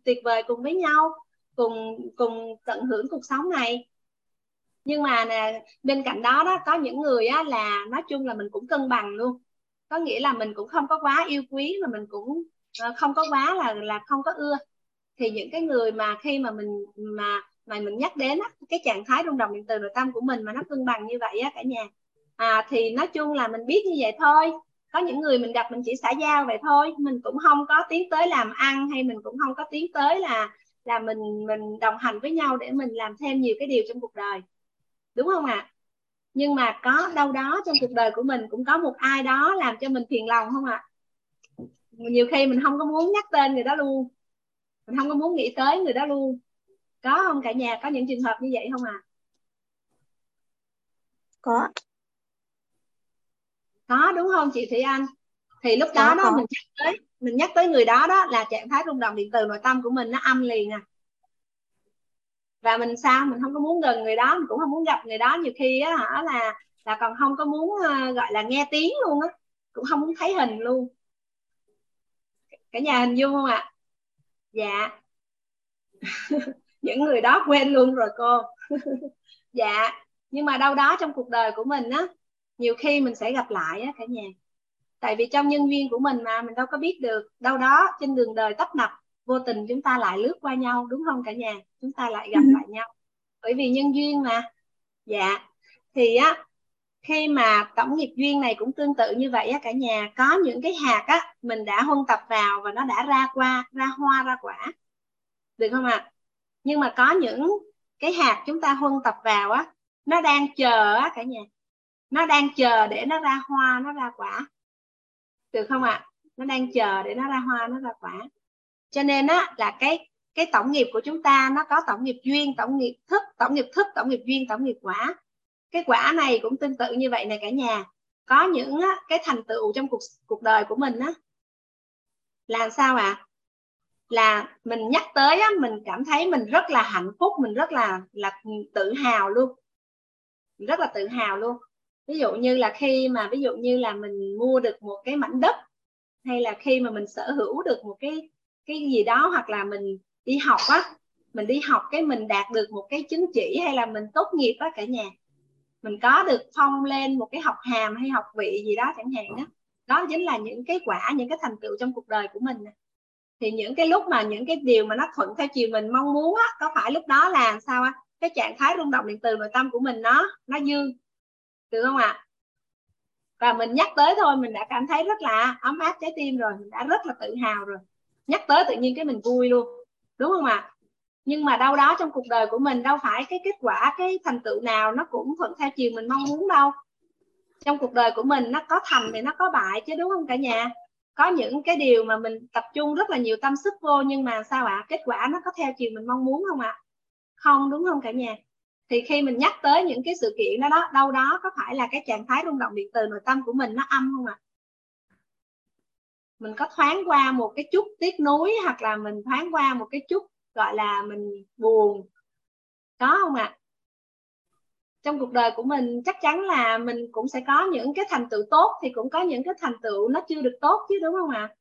tuyệt 0.05 0.17
vời 0.23 0.43
cùng 0.47 0.63
với 0.63 0.75
nhau 0.75 1.13
cùng 1.55 1.97
cùng 2.15 2.55
tận 2.65 2.85
hưởng 2.85 3.07
cuộc 3.09 3.25
sống 3.29 3.49
này 3.49 3.87
nhưng 4.85 5.03
mà 5.03 5.25
nè, 5.25 5.65
bên 5.83 6.03
cạnh 6.05 6.21
đó 6.21 6.43
đó 6.45 6.59
có 6.65 6.73
những 6.77 7.01
người 7.01 7.27
á 7.27 7.43
là 7.43 7.79
nói 7.89 8.01
chung 8.09 8.27
là 8.27 8.33
mình 8.33 8.47
cũng 8.51 8.67
cân 8.67 8.89
bằng 8.89 9.09
luôn. 9.15 9.37
Có 9.89 9.97
nghĩa 9.97 10.19
là 10.19 10.33
mình 10.33 10.53
cũng 10.53 10.67
không 10.67 10.87
có 10.89 10.99
quá 11.01 11.25
yêu 11.29 11.43
quý 11.49 11.75
mà 11.81 11.87
mình 11.99 12.07
cũng 12.09 12.43
ờ, 12.81 12.93
không 12.97 13.13
có 13.13 13.25
quá 13.29 13.53
là 13.55 13.73
là 13.73 13.99
không 14.07 14.23
có 14.23 14.31
ưa. 14.37 14.57
Thì 15.17 15.29
những 15.31 15.49
cái 15.51 15.61
người 15.61 15.91
mà 15.91 16.17
khi 16.21 16.39
mà 16.39 16.51
mình 16.51 16.85
mà 16.95 17.41
mà 17.65 17.79
mình 17.79 17.97
nhắc 17.97 18.17
đến 18.17 18.39
á, 18.39 18.49
cái 18.69 18.81
trạng 18.85 19.05
thái 19.05 19.23
rung 19.25 19.37
động 19.37 19.53
điện 19.53 19.65
từ 19.67 19.79
nội 19.79 19.91
tâm 19.95 20.11
của 20.13 20.21
mình 20.21 20.43
mà 20.43 20.53
nó 20.53 20.61
cân 20.69 20.85
bằng 20.85 21.05
như 21.07 21.17
vậy 21.21 21.39
á 21.39 21.51
cả 21.55 21.61
nhà. 21.63 21.83
À, 22.35 22.67
thì 22.69 22.91
nói 22.95 23.07
chung 23.07 23.33
là 23.33 23.47
mình 23.47 23.65
biết 23.67 23.83
như 23.85 23.95
vậy 24.01 24.11
thôi. 24.19 24.51
Có 24.93 24.99
những 24.99 25.19
người 25.21 25.39
mình 25.39 25.51
gặp 25.51 25.71
mình 25.71 25.81
chỉ 25.85 25.91
xã 26.01 26.11
giao 26.21 26.45
vậy 26.45 26.57
thôi. 26.61 26.93
Mình 26.99 27.21
cũng 27.23 27.37
không 27.43 27.65
có 27.67 27.75
tiến 27.89 28.09
tới 28.09 28.27
làm 28.27 28.53
ăn 28.57 28.89
hay 28.89 29.03
mình 29.03 29.17
cũng 29.23 29.37
không 29.39 29.55
có 29.57 29.63
tiến 29.71 29.85
tới 29.93 30.19
là 30.19 30.49
là 30.85 30.99
mình 30.99 31.45
mình 31.47 31.79
đồng 31.79 31.97
hành 31.97 32.19
với 32.19 32.31
nhau 32.31 32.57
để 32.57 32.71
mình 32.71 32.89
làm 32.93 33.15
thêm 33.19 33.41
nhiều 33.41 33.55
cái 33.59 33.67
điều 33.67 33.83
trong 33.87 33.99
cuộc 34.01 34.15
đời 34.15 34.41
đúng 35.15 35.27
không 35.27 35.45
ạ? 35.45 35.55
À? 35.55 35.69
nhưng 36.33 36.55
mà 36.55 36.79
có 36.83 37.11
đâu 37.15 37.31
đó 37.31 37.61
trong 37.65 37.75
cuộc 37.81 37.91
đời 37.91 38.11
của 38.15 38.23
mình 38.23 38.41
cũng 38.49 38.65
có 38.65 38.77
một 38.77 38.95
ai 38.97 39.23
đó 39.23 39.55
làm 39.55 39.75
cho 39.81 39.89
mình 39.89 40.03
phiền 40.09 40.27
lòng 40.27 40.49
không 40.51 40.65
ạ? 40.65 40.85
À? 41.57 41.65
nhiều 41.91 42.27
khi 42.31 42.47
mình 42.47 42.61
không 42.63 42.79
có 42.79 42.85
muốn 42.85 43.11
nhắc 43.13 43.25
tên 43.31 43.53
người 43.53 43.63
đó 43.63 43.75
luôn. 43.75 44.07
Mình 44.87 44.97
không 44.97 45.09
có 45.09 45.15
muốn 45.15 45.35
nghĩ 45.35 45.53
tới 45.55 45.79
người 45.79 45.93
đó 45.93 46.05
luôn. 46.05 46.39
Có 47.03 47.23
không 47.27 47.41
cả 47.41 47.51
nhà? 47.51 47.79
Có 47.83 47.89
những 47.89 48.05
trường 48.07 48.21
hợp 48.21 48.37
như 48.41 48.49
vậy 48.53 48.69
không 48.71 48.83
ạ? 48.83 48.93
À? 48.93 49.05
có. 51.41 51.67
Có 53.87 54.11
đúng 54.11 54.27
không 54.35 54.49
chị 54.53 54.67
Thủy 54.69 54.81
Anh? 54.81 55.05
Thì 55.63 55.75
lúc 55.75 55.89
đó 55.95 56.15
đó 56.15 56.31
mình 56.35 56.45
nhắc 56.49 56.63
tới 56.77 56.99
mình 57.19 57.37
nhắc 57.37 57.51
tới 57.55 57.67
người 57.67 57.85
đó 57.85 58.07
đó 58.07 58.25
là 58.25 58.45
trạng 58.51 58.69
thái 58.69 58.83
rung 58.85 58.99
động 58.99 59.15
điện 59.15 59.29
từ 59.33 59.45
nội 59.45 59.59
tâm 59.63 59.81
của 59.83 59.89
mình 59.89 60.11
nó 60.11 60.19
âm 60.23 60.41
liền 60.41 60.71
à 60.71 60.81
và 62.63 62.77
mình 62.77 62.97
sao? 62.97 63.25
Mình 63.25 63.39
không 63.43 63.53
có 63.53 63.59
muốn 63.59 63.81
gần 63.81 64.03
người 64.03 64.15
đó, 64.15 64.35
mình 64.39 64.47
cũng 64.49 64.59
không 64.59 64.71
muốn 64.71 64.83
gặp 64.83 65.05
người 65.05 65.17
đó. 65.17 65.37
Nhiều 65.43 65.53
khi 65.57 65.79
á 65.81 65.97
hả, 65.97 66.23
là 66.25 66.53
là 66.85 66.97
còn 66.99 67.13
không 67.19 67.35
có 67.37 67.45
muốn 67.45 67.71
ờ, 67.83 68.11
gọi 68.11 68.27
là 68.31 68.41
nghe 68.43 68.67
tiếng 68.71 68.91
luôn 69.07 69.21
á, 69.21 69.27
cũng 69.73 69.85
không 69.89 69.99
muốn 70.01 70.13
thấy 70.19 70.33
hình 70.33 70.59
luôn. 70.59 70.87
Cả 72.71 72.79
nhà 72.79 72.99
hình 72.99 73.15
dung 73.15 73.33
không 73.33 73.45
ạ? 73.45 73.73
Dạ. 74.53 74.99
Những 76.81 76.99
người 77.01 77.21
đó 77.21 77.43
quên 77.47 77.73
luôn 77.73 77.95
rồi 77.95 78.09
cô. 78.17 78.41
Dạ. 79.53 79.91
Nhưng 80.31 80.45
mà 80.45 80.57
đâu 80.57 80.75
đó 80.75 80.97
trong 80.99 81.13
cuộc 81.13 81.29
đời 81.29 81.51
của 81.55 81.63
mình 81.63 81.89
á, 81.89 82.07
nhiều 82.57 82.75
khi 82.79 83.01
mình 83.01 83.15
sẽ 83.15 83.31
gặp 83.31 83.51
lại 83.51 83.81
á 83.81 83.91
cả 83.97 84.05
nhà. 84.09 84.23
Tại 84.99 85.15
vì 85.15 85.27
trong 85.31 85.49
nhân 85.49 85.69
viên 85.69 85.89
của 85.89 85.99
mình 85.99 86.23
mà, 86.23 86.41
mình 86.41 86.55
đâu 86.55 86.65
có 86.71 86.77
biết 86.77 86.99
được. 87.01 87.29
Đâu 87.39 87.57
đó 87.57 87.87
trên 87.99 88.15
đường 88.15 88.35
đời 88.35 88.53
tấp 88.57 88.75
nập 88.75 88.89
vô 89.25 89.39
tình 89.39 89.65
chúng 89.69 89.81
ta 89.81 89.97
lại 89.97 90.17
lướt 90.17 90.37
qua 90.41 90.53
nhau 90.55 90.85
đúng 90.85 91.03
không 91.05 91.23
cả 91.25 91.31
nhà? 91.31 91.53
Chúng 91.81 91.91
ta 91.93 92.09
lại 92.09 92.29
gặp 92.33 92.41
lại 92.45 92.65
nhau. 92.67 92.93
Bởi 93.41 93.53
vì 93.53 93.69
nhân 93.69 93.95
duyên 93.95 94.21
mà. 94.21 94.43
Dạ. 95.05 95.39
Thì 95.95 96.15
á 96.15 96.45
khi 97.01 97.27
mà 97.27 97.71
tổng 97.75 97.97
nghiệp 97.97 98.13
duyên 98.15 98.41
này 98.41 98.55
cũng 98.59 98.71
tương 98.71 98.95
tự 98.95 99.15
như 99.15 99.29
vậy 99.31 99.49
á 99.49 99.59
cả 99.63 99.71
nhà 99.71 100.11
có 100.15 100.39
những 100.43 100.61
cái 100.61 100.73
hạt 100.73 101.03
á 101.07 101.35
mình 101.41 101.65
đã 101.65 101.81
huân 101.83 101.99
tập 102.07 102.19
vào 102.29 102.61
và 102.63 102.71
nó 102.71 102.85
đã 102.85 103.05
ra 103.07 103.27
qua 103.33 103.65
ra 103.71 103.85
hoa 103.85 104.23
ra 104.23 104.37
quả. 104.41 104.73
Được 105.57 105.69
không 105.71 105.85
ạ? 105.85 105.97
À? 105.97 106.11
nhưng 106.63 106.79
mà 106.79 106.93
có 106.97 107.11
những 107.11 107.47
cái 107.99 108.13
hạt 108.13 108.43
chúng 108.47 108.61
ta 108.61 108.73
huân 108.73 108.93
tập 109.03 109.15
vào 109.23 109.51
á 109.51 109.73
nó 110.05 110.21
đang 110.21 110.47
chờ 110.55 110.95
á 110.95 111.11
cả 111.15 111.23
nhà. 111.23 111.41
Nó 112.09 112.25
đang 112.25 112.49
chờ 112.55 112.87
để 112.87 113.05
nó 113.05 113.19
ra 113.19 113.41
hoa 113.47 113.81
nó 113.83 113.93
ra 113.93 114.11
quả. 114.17 114.47
Được 115.53 115.65
không 115.69 115.83
ạ? 115.83 115.91
À? 115.91 116.13
nó 116.37 116.45
đang 116.45 116.71
chờ 116.71 117.03
để 117.03 117.15
nó 117.15 117.27
ra 117.29 117.37
hoa 117.39 117.67
nó 117.67 117.79
ra 117.79 117.89
quả 117.99 118.13
cho 118.93 119.03
nên 119.03 119.27
á 119.27 119.53
là 119.57 119.77
cái 119.79 120.09
cái 120.33 120.45
tổng 120.51 120.71
nghiệp 120.71 120.87
của 120.93 121.01
chúng 121.03 121.23
ta 121.23 121.51
nó 121.55 121.63
có 121.69 121.81
tổng 121.87 122.03
nghiệp 122.03 122.19
duyên 122.23 122.55
tổng 122.57 122.77
nghiệp 122.77 122.95
thức 123.07 123.21
tổng 123.37 123.53
nghiệp 123.53 123.65
thức 123.75 123.87
tổng 123.95 124.09
nghiệp 124.09 124.21
duyên 124.25 124.47
tổng 124.49 124.63
nghiệp 124.63 124.77
quả. 124.81 125.15
Cái 125.71 125.83
quả 125.85 126.13
này 126.15 126.39
cũng 126.41 126.57
tương 126.57 126.77
tự 126.77 126.93
như 126.93 127.09
vậy 127.09 127.25
này 127.25 127.39
cả 127.41 127.49
nhà. 127.49 127.85
Có 128.25 128.43
những 128.43 128.81
á, 128.81 129.01
cái 129.07 129.19
thành 129.23 129.43
tựu 129.43 129.73
trong 129.73 129.87
cuộc 129.87 129.99
cuộc 130.25 130.41
đời 130.41 130.63
của 130.69 130.75
mình 130.75 130.99
á. 130.99 131.13
Là 132.47 132.69
sao 132.69 132.95
ạ? 132.95 133.03
À? 133.03 133.25
là 134.13 134.57
mình 134.63 134.89
nhắc 134.89 135.03
tới 135.15 135.39
á, 135.39 135.49
mình 135.59 135.73
cảm 135.85 136.05
thấy 136.05 136.27
mình 136.27 136.45
rất 136.45 136.69
là 136.69 136.81
hạnh 136.81 137.11
phúc 137.19 137.33
mình 137.41 137.53
rất 137.53 137.71
là 137.71 138.01
là 138.11 138.41
tự 138.73 138.93
hào 138.93 139.29
luôn. 139.29 139.49
Mình 140.57 140.67
rất 140.67 140.79
là 140.79 140.91
tự 140.95 141.07
hào 141.07 141.37
luôn. 141.37 141.57
Ví 142.07 142.19
dụ 142.19 142.31
như 142.35 142.57
là 142.57 142.73
khi 142.77 143.09
mà 143.09 143.29
ví 143.31 143.41
dụ 143.41 143.55
như 143.55 143.77
là 143.77 143.93
mình 143.93 144.37
mua 144.37 144.59
được 144.59 144.83
một 144.83 145.01
cái 145.05 145.15
mảnh 145.15 145.39
đất 145.39 145.55
hay 146.25 146.41
là 146.41 146.55
khi 146.59 146.79
mà 146.79 146.91
mình 146.91 147.07
sở 147.07 147.31
hữu 147.31 147.63
được 147.63 147.81
một 147.83 147.97
cái 147.99 148.29
cái 148.65 148.79
gì 148.79 149.03
đó 149.03 149.27
hoặc 149.27 149.49
là 149.49 149.63
mình 149.63 149.97
đi 150.25 150.37
học 150.37 150.59
á, 150.69 150.83
mình 151.33 151.47
đi 151.47 151.59
học 151.59 151.83
cái 151.91 152.01
mình 152.01 152.27
đạt 152.27 152.45
được 152.53 152.71
một 152.71 152.87
cái 152.89 153.03
chứng 153.09 153.25
chỉ 153.33 153.59
hay 153.63 153.75
là 153.75 153.85
mình 153.85 154.03
tốt 154.13 154.27
nghiệp 154.33 154.55
á 154.59 154.71
cả 154.75 154.85
nhà. 154.85 155.05
Mình 155.81 155.99
có 156.01 156.23
được 156.23 156.41
phong 156.55 156.85
lên 156.85 157.19
một 157.19 157.29
cái 157.31 157.41
học 157.41 157.55
hàm 157.61 157.95
hay 157.95 158.09
học 158.09 158.25
vị 158.35 158.63
gì 158.65 158.75
đó 158.75 158.93
chẳng 158.97 159.11
hạn 159.11 159.35
đó 159.37 159.43
đó 159.87 160.05
chính 160.09 160.21
là 160.21 160.37
những 160.37 160.65
cái 160.65 160.79
quả, 160.85 161.11
những 161.15 161.29
cái 161.29 161.37
thành 161.41 161.55
tựu 161.61 161.71
trong 161.79 161.93
cuộc 161.93 162.07
đời 162.07 162.27
của 162.33 162.39
mình 162.39 162.57
thì 163.39 163.51
những 163.51 163.75
cái 163.75 163.87
lúc 163.87 164.03
mà 164.09 164.21
những 164.21 164.45
cái 164.45 164.55
điều 164.55 164.85
mà 164.85 164.95
nó 164.95 165.07
thuận 165.15 165.29
theo 165.37 165.47
chiều 165.53 165.69
mình 165.71 165.89
mong 165.89 166.13
muốn 166.13 166.35
á, 166.35 166.43
có 166.59 166.71
phải 166.75 166.91
lúc 166.91 167.07
đó 167.07 167.29
là 167.29 167.59
sao 167.59 167.83
á? 167.83 167.93
Cái 168.19 168.29
trạng 168.35 168.55
thái 168.59 168.75
rung 168.77 168.91
động 168.91 169.07
điện 169.07 169.19
từ 169.19 169.37
nội 169.37 169.49
tâm 169.53 169.69
của 169.71 169.79
mình 169.79 170.01
nó 170.01 170.29
nó 170.47 170.59
dư. 170.59 170.93
Được 171.71 171.83
không 171.85 171.97
ạ? 171.97 172.25
Và 173.39 173.53
mình 173.53 173.73
nhắc 173.73 173.87
tới 173.95 174.15
thôi, 174.17 174.37
mình 174.37 174.53
đã 174.53 174.65
cảm 174.69 174.87
thấy 174.87 175.03
rất 175.03 175.21
là 175.21 175.57
ấm 175.61 175.79
áp 175.79 175.97
trái 176.01 176.13
tim 176.15 176.37
rồi, 176.37 176.53
mình 176.59 176.69
đã 176.69 176.83
rất 176.83 177.05
là 177.05 177.13
tự 177.21 177.35
hào 177.35 177.65
rồi 177.65 177.77
nhắc 178.27 178.41
tới 178.47 178.63
tự 178.67 178.75
nhiên 178.75 178.95
cái 178.95 179.05
mình 179.05 179.21
vui 179.23 179.49
luôn, 179.49 179.67
đúng 180.17 180.31
không 180.31 180.45
ạ? 180.45 180.69
Nhưng 181.25 181.45
mà 181.45 181.57
đâu 181.57 181.75
đó 181.75 181.95
trong 181.99 182.11
cuộc 182.11 182.27
đời 182.29 182.47
của 182.47 182.57
mình 182.59 182.83
đâu 182.83 182.97
phải 183.03 183.25
cái 183.29 183.39
kết 183.43 183.55
quả, 183.61 183.93
cái 183.97 184.19
thành 184.23 184.39
tựu 184.39 184.61
nào 184.61 184.91
nó 184.91 185.05
cũng 185.05 185.35
thuận 185.37 185.53
theo 185.59 185.69
chiều 185.75 185.91
mình 185.95 186.07
mong 186.07 186.23
muốn 186.29 186.47
đâu. 186.47 186.71
Trong 187.65 187.77
cuộc 187.77 187.93
đời 187.93 188.11
của 188.15 188.23
mình 188.23 188.51
nó 188.51 188.61
có 188.69 188.79
thành 188.85 189.11
thì 189.13 189.21
nó 189.21 189.33
có 189.37 189.51
bại 189.53 189.81
chứ, 189.85 189.93
đúng 189.97 190.09
không 190.09 190.27
cả 190.27 190.35
nhà? 190.35 190.69
Có 191.15 191.27
những 191.27 191.63
cái 191.63 191.75
điều 191.75 192.03
mà 192.03 192.17
mình 192.17 192.47
tập 192.53 192.63
trung 192.73 192.95
rất 192.95 193.09
là 193.09 193.17
nhiều 193.17 193.35
tâm 193.41 193.55
sức 193.63 193.73
vô 193.81 194.01
nhưng 194.01 194.23
mà 194.23 194.43
sao 194.43 194.65
ạ? 194.65 194.85
Kết 194.89 195.01
quả 195.05 195.27
nó 195.31 195.39
có 195.45 195.51
theo 195.57 195.73
chiều 195.77 195.91
mình 195.95 196.07
mong 196.07 196.25
muốn 196.25 196.43
không 196.49 196.59
ạ? 196.59 196.79
Không, 197.35 197.71
đúng 197.71 197.85
không 197.89 198.01
cả 198.01 198.11
nhà? 198.11 198.35
Thì 198.89 199.01
khi 199.01 199.21
mình 199.21 199.37
nhắc 199.37 199.53
tới 199.61 199.83
những 199.83 200.01
cái 200.05 200.13
sự 200.21 200.35
kiện 200.37 200.61
đó 200.61 200.69
đó, 200.69 200.89
đâu 200.93 201.11
đó 201.11 201.39
có 201.43 201.49
phải 201.57 201.75
là 201.75 201.87
cái 201.91 202.03
trạng 202.07 202.25
thái 202.27 202.43
rung 202.45 202.59
động 202.59 202.75
điện 202.75 202.87
từ 202.93 203.07
nội 203.09 203.19
tâm 203.25 203.41
của 203.45 203.53
mình 203.53 203.75
nó 203.75 203.85
âm 203.89 204.13
không 204.17 204.25
ạ? 204.25 204.39
Mình 206.39 206.53
có 206.57 206.67
thoáng 206.75 207.01
qua 207.05 207.31
một 207.31 207.53
cái 207.55 207.67
chút 207.71 207.87
tiếc 207.99 208.19
nuối 208.19 208.53
hoặc 208.63 208.81
là 208.81 208.95
mình 208.95 209.21
thoáng 209.25 209.49
qua 209.51 209.73
một 209.73 209.87
cái 209.91 210.01
chút, 210.09 210.23
gọi 210.55 210.75
là, 210.75 211.01
mình 211.01 211.43
buồn 211.57 212.07
có 212.99 213.17
không 213.21 213.35
ạ 213.35 213.43
à? 213.43 213.57
trong 215.03 215.19
cuộc 215.19 215.31
đời 215.31 215.51
của 215.55 215.63
mình, 215.63 216.01
chắc 216.05 216.15
chắn 216.21 216.41
là 216.41 216.77
mình 216.77 216.97
cũng 217.11 217.27
sẽ 217.27 217.43
có 217.47 217.65
những 217.65 217.93
cái 217.93 218.05
thành 218.09 218.29
tựu 218.29 218.41
tốt 218.51 218.71
thì 218.81 218.89
cũng 218.89 219.09
có 219.09 219.21
những 219.21 219.43
cái 219.43 219.53
thành 219.59 219.75
tựu 219.81 220.09
nó 220.09 220.21
chưa 220.29 220.41
được 220.41 220.57
tốt 220.61 220.85
chứ, 220.89 220.99
đúng 221.01 221.13
không 221.13 221.29
ạ 221.29 221.49
à? 221.51 221.55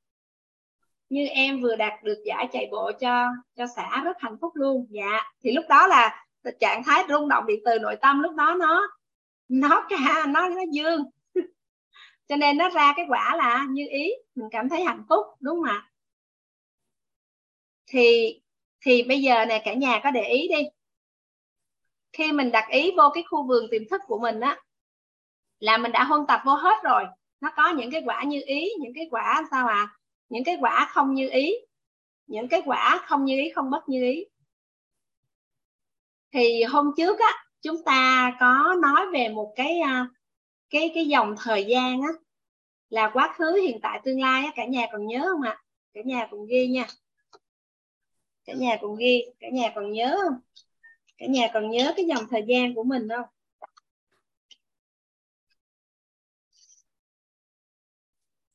như 1.12 1.26
em 1.26 1.62
vừa 1.62 1.76
đạt 1.76 2.02
được 2.02 2.22
giải 2.24 2.48
chạy 2.52 2.68
bộ 2.70 2.92
cho 3.00 3.28
cho 3.56 3.66
xã 3.76 4.02
rất 4.04 4.16
hạnh 4.20 4.36
phúc 4.40 4.52
luôn 4.54 4.86
dạ 4.90 5.22
thì 5.42 5.52
lúc 5.52 5.64
đó 5.68 5.86
là 5.86 6.26
trạng 6.60 6.84
thái 6.84 7.04
rung 7.08 7.28
động 7.28 7.46
điện 7.46 7.60
từ 7.64 7.78
nội 7.78 7.96
tâm, 8.00 8.22
lúc 8.22 8.34
đó 8.34 8.54
nó 8.58 8.88
nó 9.48 9.86
ca, 9.88 10.26
nó 10.26 10.48
nó 10.48 10.62
dương 10.72 11.04
cho 12.32 12.36
nên 12.36 12.56
nó 12.56 12.68
ra 12.68 12.92
cái 12.96 13.06
quả 13.08 13.36
là 13.36 13.66
như 13.70 13.86
ý, 13.90 14.12
mình 14.34 14.48
cảm 14.52 14.68
thấy 14.68 14.84
hạnh 14.84 15.04
phúc, 15.08 15.26
đúng 15.40 15.56
không 15.56 15.64
ạ? 15.64 15.90
Thì 17.86 18.40
thì 18.80 19.02
bây 19.02 19.22
giờ 19.22 19.44
nè, 19.44 19.62
cả 19.64 19.74
nhà 19.74 20.00
có 20.04 20.10
để 20.10 20.22
ý 20.22 20.48
đi. 20.48 20.62
Khi 22.12 22.32
mình 22.32 22.50
đặt 22.52 22.68
ý 22.70 22.90
vô 22.96 23.10
cái 23.14 23.24
khu 23.30 23.46
vườn 23.46 23.66
tiềm 23.70 23.82
thức 23.90 24.00
của 24.06 24.18
mình 24.18 24.40
á, 24.40 24.60
là 25.58 25.78
mình 25.78 25.92
đã 25.92 26.04
huân 26.04 26.26
tập 26.28 26.40
vô 26.44 26.54
hết 26.54 26.82
rồi. 26.84 27.04
Nó 27.40 27.50
có 27.56 27.70
những 27.70 27.90
cái 27.90 28.02
quả 28.04 28.22
như 28.22 28.42
ý, 28.46 28.70
những 28.80 28.92
cái 28.94 29.08
quả 29.10 29.42
sao 29.50 29.66
à 29.66 29.98
những 30.28 30.44
cái 30.44 30.56
quả 30.60 30.88
không 30.90 31.14
như 31.14 31.28
ý. 31.30 31.52
Những 32.26 32.48
cái 32.48 32.62
quả 32.64 33.00
không 33.06 33.24
như 33.24 33.36
ý, 33.36 33.50
không 33.54 33.70
bất 33.70 33.88
như 33.88 34.04
ý. 34.04 34.24
Thì 36.32 36.62
hôm 36.62 36.90
trước 36.96 37.20
á, 37.20 37.44
chúng 37.62 37.84
ta 37.84 38.32
có 38.40 38.76
nói 38.82 39.06
về 39.12 39.28
một 39.28 39.52
cái 39.56 39.78
à, 39.80 40.06
cái 40.72 40.90
cái 40.94 41.06
dòng 41.06 41.34
thời 41.38 41.64
gian 41.64 42.02
á 42.02 42.08
là 42.92 43.10
quá 43.12 43.34
khứ, 43.38 43.54
hiện 43.62 43.78
tại, 43.82 44.00
tương 44.04 44.20
lai 44.20 44.44
cả 44.56 44.66
nhà 44.66 44.86
còn 44.92 45.06
nhớ 45.06 45.24
không 45.32 45.42
ạ? 45.42 45.62
Cả 45.94 46.00
nhà 46.04 46.26
cùng 46.30 46.46
ghi 46.46 46.68
nha. 46.68 46.86
Cả 48.44 48.52
nhà 48.52 48.76
cùng 48.80 48.96
ghi, 48.96 49.24
cả 49.40 49.48
nhà 49.52 49.72
còn 49.74 49.92
nhớ 49.92 50.18
không? 50.22 50.40
Cả 51.18 51.26
nhà 51.26 51.50
còn 51.54 51.70
nhớ 51.70 51.92
cái 51.96 52.04
dòng 52.06 52.24
thời 52.30 52.42
gian 52.48 52.74
của 52.74 52.82
mình 52.82 53.08
không? 53.08 53.26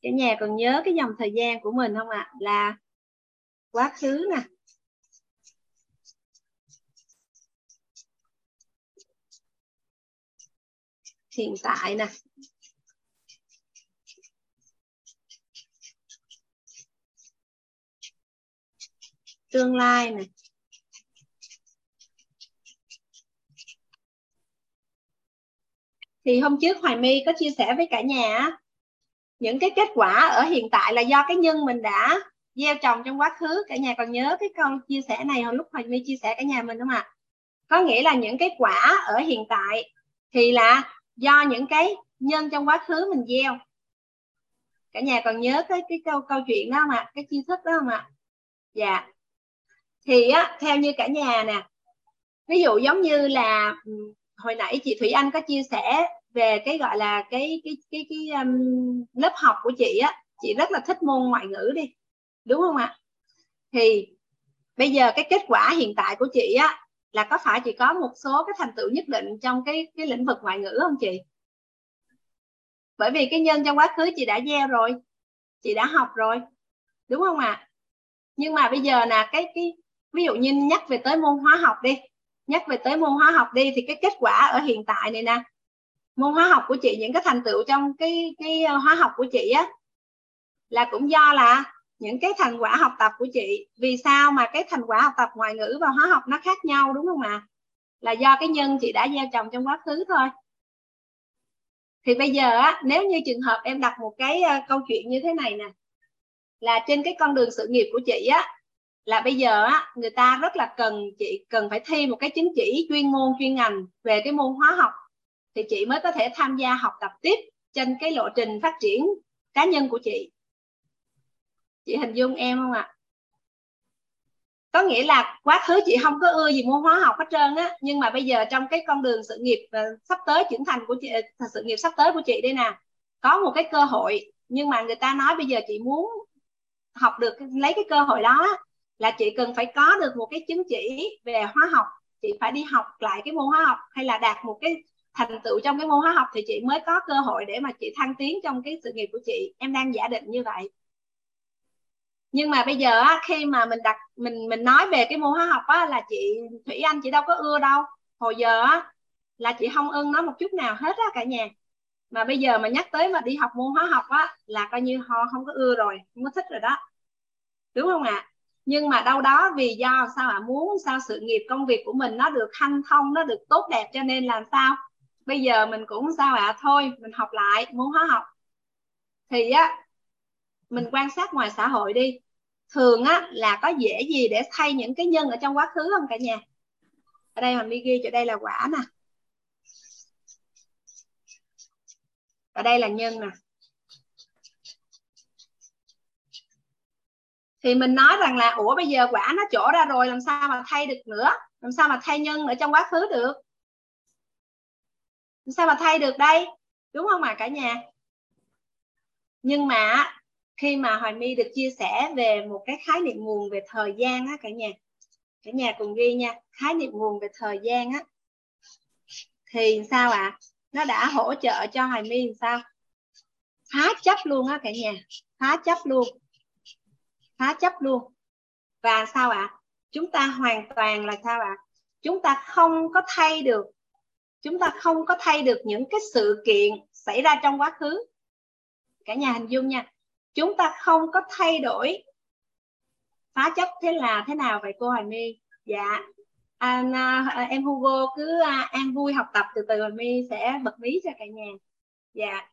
Cả 0.02 0.10
nhà 0.10 0.36
còn 0.40 0.56
nhớ 0.56 0.82
cái 0.84 0.94
dòng 0.94 1.10
thời 1.18 1.32
gian 1.36 1.60
của 1.60 1.72
mình 1.72 1.94
không 1.98 2.08
ạ? 2.08 2.32
Là 2.40 2.78
quá 3.70 3.92
khứ 4.00 4.26
nè. 4.30 4.42
Hiện 11.36 11.54
tại 11.62 11.94
nè. 11.94 12.06
Tương 19.52 19.76
lai 19.76 20.10
này. 20.10 20.28
Thì 26.24 26.40
hôm 26.40 26.56
trước 26.60 26.76
Hoài 26.80 26.96
My 26.96 27.22
có 27.26 27.32
chia 27.38 27.50
sẻ 27.50 27.74
với 27.76 27.86
cả 27.90 28.00
nhà 28.00 28.50
những 29.38 29.58
cái 29.58 29.70
kết 29.76 29.88
quả 29.94 30.14
ở 30.14 30.42
hiện 30.42 30.68
tại 30.70 30.92
là 30.94 31.02
do 31.02 31.24
cái 31.28 31.36
nhân 31.36 31.64
mình 31.64 31.82
đã 31.82 32.20
gieo 32.54 32.74
trồng 32.82 33.02
trong 33.04 33.20
quá 33.20 33.36
khứ. 33.38 33.64
Cả 33.68 33.76
nhà 33.76 33.94
còn 33.98 34.12
nhớ 34.12 34.36
cái 34.40 34.48
câu 34.56 34.66
chia 34.88 35.00
sẻ 35.08 35.24
này 35.24 35.42
hồi 35.42 35.54
lúc 35.54 35.66
Hoài 35.72 35.84
My 35.84 36.02
chia 36.06 36.16
sẻ 36.22 36.34
cả 36.36 36.42
nhà 36.42 36.62
mình 36.62 36.78
không 36.78 36.88
ạ? 36.88 37.08
Có 37.68 37.80
nghĩa 37.80 38.02
là 38.02 38.14
những 38.14 38.38
cái 38.38 38.50
quả 38.58 39.04
ở 39.06 39.18
hiện 39.18 39.44
tại 39.48 39.92
thì 40.32 40.52
là 40.52 40.94
do 41.16 41.42
những 41.42 41.66
cái 41.66 41.94
nhân 42.18 42.50
trong 42.50 42.68
quá 42.68 42.84
khứ 42.86 43.12
mình 43.14 43.26
gieo. 43.26 43.58
Cả 44.92 45.00
nhà 45.00 45.20
còn 45.24 45.40
nhớ 45.40 45.62
cái 45.68 45.80
cái 45.88 45.98
câu 46.04 46.20
câu 46.28 46.40
chuyện 46.46 46.70
đó 46.70 46.78
không 46.80 46.90
ạ? 46.90 47.10
Cái 47.14 47.26
chi 47.30 47.42
thức 47.48 47.60
đó 47.64 47.72
không 47.78 47.88
ạ? 47.88 48.10
Dạ 48.74 49.06
thì 50.08 50.28
á 50.28 50.56
theo 50.60 50.76
như 50.76 50.92
cả 50.96 51.06
nhà 51.06 51.44
nè 51.46 51.66
ví 52.48 52.62
dụ 52.62 52.78
giống 52.78 53.02
như 53.02 53.28
là 53.28 53.74
ừ, 53.84 53.92
hồi 54.36 54.54
nãy 54.54 54.80
chị 54.84 54.96
Thủy 55.00 55.10
Anh 55.10 55.30
có 55.30 55.40
chia 55.40 55.62
sẻ 55.70 56.08
về 56.34 56.62
cái 56.64 56.78
gọi 56.78 56.96
là 56.96 57.24
cái 57.30 57.60
cái 57.64 57.76
cái 57.90 58.06
cái 58.08 58.42
um, 58.42 58.58
lớp 59.12 59.32
học 59.34 59.56
của 59.62 59.72
chị 59.78 59.98
á 59.98 60.22
chị 60.42 60.54
rất 60.54 60.70
là 60.70 60.80
thích 60.86 61.02
môn 61.02 61.28
ngoại 61.28 61.46
ngữ 61.46 61.72
đi 61.74 61.82
đúng 62.44 62.60
không 62.60 62.76
ạ? 62.76 62.96
Thì 63.72 64.06
bây 64.76 64.90
giờ 64.90 65.12
cái 65.16 65.26
kết 65.30 65.42
quả 65.48 65.74
hiện 65.78 65.94
tại 65.96 66.16
của 66.16 66.26
chị 66.32 66.54
á 66.54 66.80
là 67.12 67.26
có 67.30 67.38
phải 67.44 67.60
chị 67.64 67.72
có 67.72 67.92
một 67.92 68.10
số 68.24 68.44
cái 68.46 68.54
thành 68.58 68.70
tựu 68.76 68.90
nhất 68.90 69.04
định 69.08 69.26
trong 69.42 69.62
cái 69.66 69.86
cái 69.96 70.06
lĩnh 70.06 70.26
vực 70.26 70.38
ngoại 70.42 70.58
ngữ 70.58 70.78
không 70.80 70.94
chị? 71.00 71.20
Bởi 72.98 73.10
vì 73.10 73.28
cái 73.30 73.40
nhân 73.40 73.64
trong 73.64 73.78
quá 73.78 73.94
khứ 73.96 74.10
chị 74.16 74.26
đã 74.26 74.40
gieo 74.46 74.68
rồi 74.68 74.94
chị 75.62 75.74
đã 75.74 75.86
học 75.86 76.08
rồi 76.14 76.40
đúng 77.08 77.20
không 77.20 77.38
ạ? 77.38 77.68
Nhưng 78.36 78.54
mà 78.54 78.68
bây 78.70 78.80
giờ 78.80 79.04
là 79.04 79.28
cái 79.32 79.52
cái 79.54 79.72
ví 80.12 80.24
dụ 80.24 80.34
như 80.34 80.52
nhắc 80.52 80.88
về 80.88 80.98
tới 80.98 81.16
môn 81.16 81.38
hóa 81.38 81.56
học 81.56 81.76
đi. 81.82 81.98
Nhắc 82.46 82.68
về 82.68 82.76
tới 82.76 82.96
môn 82.96 83.10
hóa 83.10 83.30
học 83.30 83.48
đi 83.54 83.72
thì 83.74 83.84
cái 83.86 83.96
kết 84.02 84.12
quả 84.18 84.48
ở 84.52 84.60
hiện 84.60 84.84
tại 84.84 85.10
này 85.10 85.22
nè. 85.22 85.42
Môn 86.16 86.32
hóa 86.34 86.48
học 86.48 86.64
của 86.68 86.76
chị, 86.82 86.96
những 87.00 87.12
cái 87.12 87.22
thành 87.24 87.42
tựu 87.44 87.64
trong 87.68 87.96
cái 87.96 88.34
cái 88.38 88.62
ờ, 88.62 88.76
hóa 88.76 88.94
học 88.94 89.10
của 89.16 89.26
chị 89.32 89.50
á, 89.50 89.68
là 90.68 90.88
cũng 90.90 91.10
do 91.10 91.32
là 91.32 91.64
những 91.98 92.20
cái 92.20 92.32
thành 92.38 92.58
quả 92.58 92.76
học 92.76 92.92
tập 92.98 93.12
của 93.18 93.26
chị. 93.32 93.66
Vì 93.80 93.96
sao 94.04 94.32
mà 94.32 94.46
cái 94.52 94.64
thành 94.70 94.82
quả 94.86 95.00
học 95.02 95.12
tập 95.16 95.28
ngoại 95.34 95.54
ngữ 95.54 95.78
và 95.80 95.88
hóa 95.88 96.06
học 96.06 96.22
nó 96.28 96.40
khác 96.44 96.58
nhau, 96.64 96.92
đúng 96.92 97.06
không 97.06 97.22
ạ? 97.22 97.42
Là 98.00 98.12
do 98.12 98.36
cái 98.40 98.48
nhân 98.48 98.78
chị 98.80 98.92
đã 98.92 99.08
gieo 99.14 99.24
trồng 99.32 99.48
trong 99.52 99.66
quá 99.66 99.80
khứ 99.84 100.04
thôi. 100.08 100.28
Thì 102.06 102.14
bây 102.14 102.30
giờ 102.30 102.50
á, 102.50 102.80
nếu 102.84 103.06
như 103.06 103.20
trường 103.26 103.40
hợp 103.40 103.60
em 103.64 103.80
đặt 103.80 103.96
một 104.00 104.14
cái 104.18 104.42
ờ, 104.42 104.60
câu 104.68 104.80
chuyện 104.88 105.10
như 105.10 105.20
thế 105.22 105.34
này 105.34 105.56
nè, 105.56 105.64
là 106.60 106.84
trên 106.86 107.02
cái 107.02 107.16
con 107.18 107.34
đường 107.34 107.50
sự 107.50 107.66
nghiệp 107.70 107.88
của 107.92 108.00
chị 108.06 108.26
á 108.26 108.57
là 109.08 109.20
bây 109.20 109.34
giờ 109.34 109.64
á, 109.64 109.92
người 109.96 110.10
ta 110.10 110.38
rất 110.42 110.56
là 110.56 110.74
cần, 110.76 111.10
chị 111.18 111.44
cần 111.50 111.70
phải 111.70 111.80
thi 111.86 112.06
một 112.06 112.16
cái 112.16 112.30
chứng 112.30 112.48
chỉ 112.56 112.86
chuyên 112.88 113.12
môn, 113.12 113.32
chuyên 113.38 113.54
ngành 113.54 113.86
về 114.04 114.20
cái 114.24 114.32
môn 114.32 114.54
hóa 114.54 114.76
học. 114.78 114.90
Thì 115.54 115.62
chị 115.68 115.86
mới 115.86 116.00
có 116.02 116.12
thể 116.12 116.28
tham 116.34 116.56
gia 116.56 116.74
học 116.74 116.92
tập 117.00 117.10
tiếp 117.22 117.36
trên 117.72 117.96
cái 118.00 118.10
lộ 118.10 118.28
trình 118.36 118.60
phát 118.62 118.74
triển 118.80 119.06
cá 119.54 119.64
nhân 119.64 119.88
của 119.88 119.98
chị. 120.04 120.30
Chị 121.86 121.96
hình 121.96 122.12
dung 122.12 122.34
em 122.34 122.58
không 122.58 122.72
ạ? 122.72 122.94
Có 124.72 124.82
nghĩa 124.82 125.04
là 125.04 125.40
quá 125.42 125.64
khứ 125.66 125.80
chị 125.86 125.96
không 126.02 126.18
có 126.20 126.28
ưa 126.30 126.48
gì 126.50 126.62
môn 126.62 126.82
hóa 126.82 127.00
học 127.04 127.16
hết 127.18 127.24
trơn 127.30 127.56
á, 127.56 127.70
nhưng 127.80 128.00
mà 128.00 128.10
bây 128.10 128.24
giờ 128.24 128.44
trong 128.50 128.66
cái 128.70 128.84
con 128.86 129.02
đường 129.02 129.24
sự 129.28 129.38
nghiệp 129.40 129.68
ờ, 129.70 129.82
sắp 130.08 130.18
tới 130.26 130.44
trưởng 130.50 130.64
thành 130.64 130.80
của 130.86 130.96
chị 131.00 131.08
ờ, 131.38 131.46
sự 131.54 131.62
nghiệp 131.64 131.76
sắp 131.76 131.92
tới 131.96 132.12
của 132.12 132.22
chị 132.26 132.40
đây 132.42 132.52
nè, 132.52 132.78
có 133.20 133.38
một 133.38 133.52
cái 133.54 133.68
cơ 133.72 133.84
hội. 133.84 134.32
Nhưng 134.48 134.68
mà 134.68 134.82
người 134.82 134.96
ta 134.96 135.14
nói 135.14 135.34
bây 135.36 135.46
giờ 135.46 135.60
chị 135.68 135.78
muốn 135.78 136.10
học 136.94 137.12
được, 137.20 137.34
lấy 137.60 137.72
cái 137.74 137.84
cơ 137.90 138.00
hội 138.00 138.22
đó 138.22 138.58
là 138.98 139.10
chị 139.18 139.30
cần 139.36 139.54
phải 139.54 139.66
có 139.74 139.96
được 140.00 140.12
một 140.16 140.26
cái 140.30 140.44
chứng 140.48 140.62
chỉ 140.68 141.08
về 141.24 141.42
hóa 141.54 141.66
học. 141.72 141.86
Chị 142.22 142.28
phải 142.40 142.52
đi 142.52 142.62
học 142.62 142.86
lại 143.00 143.20
cái 143.24 143.32
môn 143.34 143.46
hóa 143.46 143.64
học 143.66 143.78
hay 143.90 144.04
là 144.04 144.18
đạt 144.18 144.44
một 144.44 144.58
cái 144.60 144.76
thành 145.14 145.38
tựu 145.44 145.60
trong 145.64 145.78
cái 145.78 145.86
môn 145.88 146.00
hóa 146.02 146.12
học 146.12 146.26
thì 146.34 146.42
chị 146.46 146.60
mới 146.66 146.80
có 146.86 147.00
cơ 147.06 147.14
hội 147.14 147.44
để 147.44 147.60
mà 147.60 147.70
chị 147.80 147.92
thăng 147.96 148.14
tiến 148.18 148.38
trong 148.42 148.62
cái 148.62 148.80
sự 148.84 148.90
nghiệp 148.94 149.06
của 149.12 149.18
chị. 149.26 149.54
Em 149.58 149.72
đang 149.72 149.94
giả 149.94 150.08
định 150.08 150.24
như 150.30 150.42
vậy. 150.44 150.70
Nhưng 152.32 152.50
mà 152.50 152.64
bây 152.64 152.76
giờ 152.76 153.00
á, 153.00 153.20
khi 153.28 153.44
mà 153.46 153.64
mình 153.66 153.78
đặt 153.84 153.96
mình 154.16 154.48
mình 154.48 154.64
nói 154.64 154.86
về 154.92 155.06
cái 155.08 155.18
môn 155.18 155.30
hóa 155.32 155.46
học 155.46 155.62
á, 155.66 155.86
là 155.86 156.02
chị 156.08 156.16
thủy 156.66 156.76
anh 156.80 157.00
chị 157.02 157.10
đâu 157.10 157.22
có 157.26 157.34
ưa 157.34 157.58
đâu. 157.58 157.82
Hồi 158.18 158.34
giờ 158.38 158.62
á, 158.62 158.92
là 159.38 159.52
chị 159.58 159.68
không 159.74 159.90
ưng 159.90 160.12
nó 160.12 160.22
một 160.22 160.32
chút 160.38 160.52
nào 160.52 160.74
hết 160.80 160.96
á 160.96 161.04
cả 161.14 161.24
nhà. 161.24 161.48
Mà 162.10 162.24
bây 162.24 162.38
giờ 162.38 162.58
mà 162.58 162.68
nhắc 162.68 162.88
tới 162.92 163.08
mà 163.08 163.20
đi 163.20 163.36
học 163.36 163.50
môn 163.56 163.72
hóa 163.74 163.86
học 163.92 164.04
á 164.08 164.36
là 164.46 164.68
coi 164.72 164.80
như 164.82 164.98
họ 165.08 165.16
không 165.32 165.44
có 165.46 165.52
ưa 165.54 165.74
rồi 165.76 165.98
không 166.14 166.24
có 166.24 166.30
thích 166.34 166.44
rồi 166.50 166.60
đó. 166.60 166.76
Đúng 167.74 167.86
không 167.92 168.02
ạ? 168.02 168.12
à? 168.14 168.30
Nhưng 168.68 168.88
mà 168.88 169.02
đâu 169.02 169.20
đó 169.20 169.52
vì 169.56 169.74
do 169.78 170.08
sao 170.16 170.30
ạ? 170.30 170.40
Muốn 170.40 170.78
sao 170.84 170.98
sự 171.08 171.20
nghiệp, 171.20 171.46
công 171.48 171.66
việc 171.66 171.82
của 171.86 171.92
mình 171.92 172.16
nó 172.16 172.30
được 172.30 172.48
hanh 172.52 172.82
thông, 172.88 173.14
nó 173.14 173.24
được 173.24 173.38
tốt 173.48 173.66
đẹp 173.70 173.90
cho 173.92 174.02
nên 174.02 174.24
làm 174.24 174.42
sao? 174.52 174.76
Bây 175.26 175.40
giờ 175.40 175.66
mình 175.66 175.84
cũng 175.86 176.08
sao 176.16 176.36
ạ? 176.36 176.46
À? 176.46 176.56
thôi, 176.60 176.92
mình 176.98 177.12
học 177.14 177.28
lại, 177.32 177.66
muốn 177.72 177.92
hóa 177.92 178.06
học. 178.10 178.22
Thì 179.30 179.50
á, 179.50 179.76
mình 180.70 180.84
quan 180.92 181.10
sát 181.16 181.34
ngoài 181.34 181.50
xã 181.56 181.68
hội 181.68 181.92
đi. 181.92 182.18
Thường 182.74 183.04
á, 183.04 183.28
là 183.32 183.58
có 183.62 183.68
dễ 183.68 184.02
gì 184.08 184.28
để 184.28 184.42
thay 184.52 184.72
những 184.72 184.94
cái 184.94 185.06
nhân 185.06 185.30
ở 185.30 185.36
trong 185.42 185.56
quá 185.56 185.70
khứ 185.74 185.80
không 185.98 186.06
cả 186.10 186.16
nhà? 186.20 186.36
Ở 187.34 187.42
đây 187.42 187.56
mình 187.56 187.70
đi 187.70 187.80
ghi 187.84 188.00
cho 188.04 188.10
đây 188.10 188.26
là 188.26 188.36
quả 188.36 188.68
nè. 188.72 188.78
Ở 192.52 192.62
đây 192.62 192.78
là 192.78 192.88
nhân 192.88 193.20
nè. 193.20 193.28
Thì 197.62 197.74
mình 197.74 197.94
nói 197.94 198.16
rằng 198.20 198.36
là 198.36 198.50
ủa 198.50 198.76
bây 198.76 198.86
giờ 198.86 199.06
quả 199.10 199.32
nó 199.36 199.42
chỗ 199.50 199.70
ra 199.72 199.84
rồi 199.84 200.06
làm 200.06 200.20
sao 200.20 200.48
mà 200.48 200.62
thay 200.66 200.86
được 200.86 200.98
nữa? 201.06 201.30
Làm 201.60 201.72
sao 201.72 201.88
mà 201.88 202.00
thay 202.02 202.18
nhân 202.18 202.46
ở 202.46 202.54
trong 202.54 202.72
quá 202.72 202.88
khứ 202.90 203.06
được? 203.10 203.32
Làm 205.44 205.52
sao 205.52 205.66
mà 205.66 205.76
thay 205.78 205.98
được 205.98 206.18
đây? 206.18 206.46
Đúng 206.92 207.06
không 207.10 207.22
ạ 207.22 207.30
à, 207.30 207.34
cả 207.34 207.48
nhà? 207.48 207.74
Nhưng 209.42 209.66
mà 209.66 210.12
khi 210.56 210.76
mà 210.76 210.96
Hoài 210.96 211.12
My 211.12 211.34
được 211.34 211.48
chia 211.54 211.70
sẻ 211.78 212.12
về 212.16 212.46
một 212.46 212.62
cái 212.66 212.76
khái 212.86 213.00
niệm 213.00 213.16
nguồn 213.16 213.50
về 213.50 213.60
thời 213.68 213.94
gian 213.98 214.26
á 214.26 214.36
cả 214.42 214.48
nhà 214.48 214.68
cả 215.42 215.50
nhà 215.54 215.72
cùng 215.78 215.94
ghi 215.94 216.14
nha 216.14 216.34
khái 216.52 216.74
niệm 216.74 216.90
nguồn 216.92 217.20
về 217.20 217.28
thời 217.34 217.58
gian 217.62 217.92
á 217.92 218.00
thì 219.50 219.82
sao 219.90 220.10
ạ? 220.10 220.18
À? 220.18 220.38
nó 220.72 220.84
đã 220.84 221.06
hỗ 221.06 221.34
trợ 221.34 221.66
cho 221.72 221.86
Hoài 221.86 222.02
My 222.02 222.26
làm 222.26 222.34
sao? 222.40 222.60
Phá 223.72 223.88
chấp 224.02 224.18
luôn 224.24 224.48
á 224.48 224.58
cả 224.62 224.70
nhà 224.70 224.92
phá 225.38 225.56
chấp 225.64 225.78
luôn 225.84 226.08
phá 227.38 227.54
chấp 227.60 227.72
luôn. 227.80 228.12
Và 228.82 229.06
sao 229.14 229.30
ạ? 229.30 229.48
À? 229.50 229.54
chúng 229.90 230.10
ta 230.10 230.26
hoàn 230.26 230.68
toàn 230.76 231.06
là 231.06 231.16
sao 231.24 231.40
ạ? 231.40 231.56
À? 231.58 231.64
chúng 232.02 232.22
ta 232.22 232.42
không 232.46 232.92
có 232.92 233.02
thay 233.06 233.42
được 233.42 233.66
chúng 234.42 234.58
ta 234.58 234.72
không 234.80 235.06
có 235.06 235.16
thay 235.20 235.42
được 235.42 235.58
những 235.64 235.84
cái 235.90 236.00
sự 236.14 236.42
kiện 236.46 236.72
xảy 236.92 237.22
ra 237.22 237.40
trong 237.42 237.60
quá 237.60 237.76
khứ. 237.78 238.04
Cả 239.04 239.14
nhà 239.14 239.32
hình 239.32 239.46
dung 239.46 239.68
nha. 239.68 239.92
Chúng 240.34 240.56
ta 240.56 240.74
không 240.80 241.02
có 241.12 241.20
thay 241.30 241.58
đổi 241.58 242.02
phá 243.34 243.52
chấp 243.56 243.68
thế 243.82 243.92
là 243.92 244.24
thế 244.26 244.34
nào 244.34 244.60
vậy 244.62 244.72
cô 244.78 244.88
Hoài 244.88 245.04
My? 245.04 245.40
Dạ. 245.64 246.00
À, 246.58 246.84
à, 246.94 247.26
à, 247.34 247.42
em 247.42 247.64
Hugo 247.64 248.06
cứ 248.16 248.40
à, 248.40 248.68
an 248.72 248.94
vui 248.94 249.12
học 249.12 249.26
tập 249.34 249.46
từ 249.54 249.62
từ 249.68 249.78
Hoài 249.78 249.92
My 249.92 250.22
sẽ 250.30 250.60
bật 250.62 250.80
mí 250.80 251.00
cho 251.04 251.10
cả 251.18 251.24
nhà. 251.26 251.52
Dạ. 252.14 252.48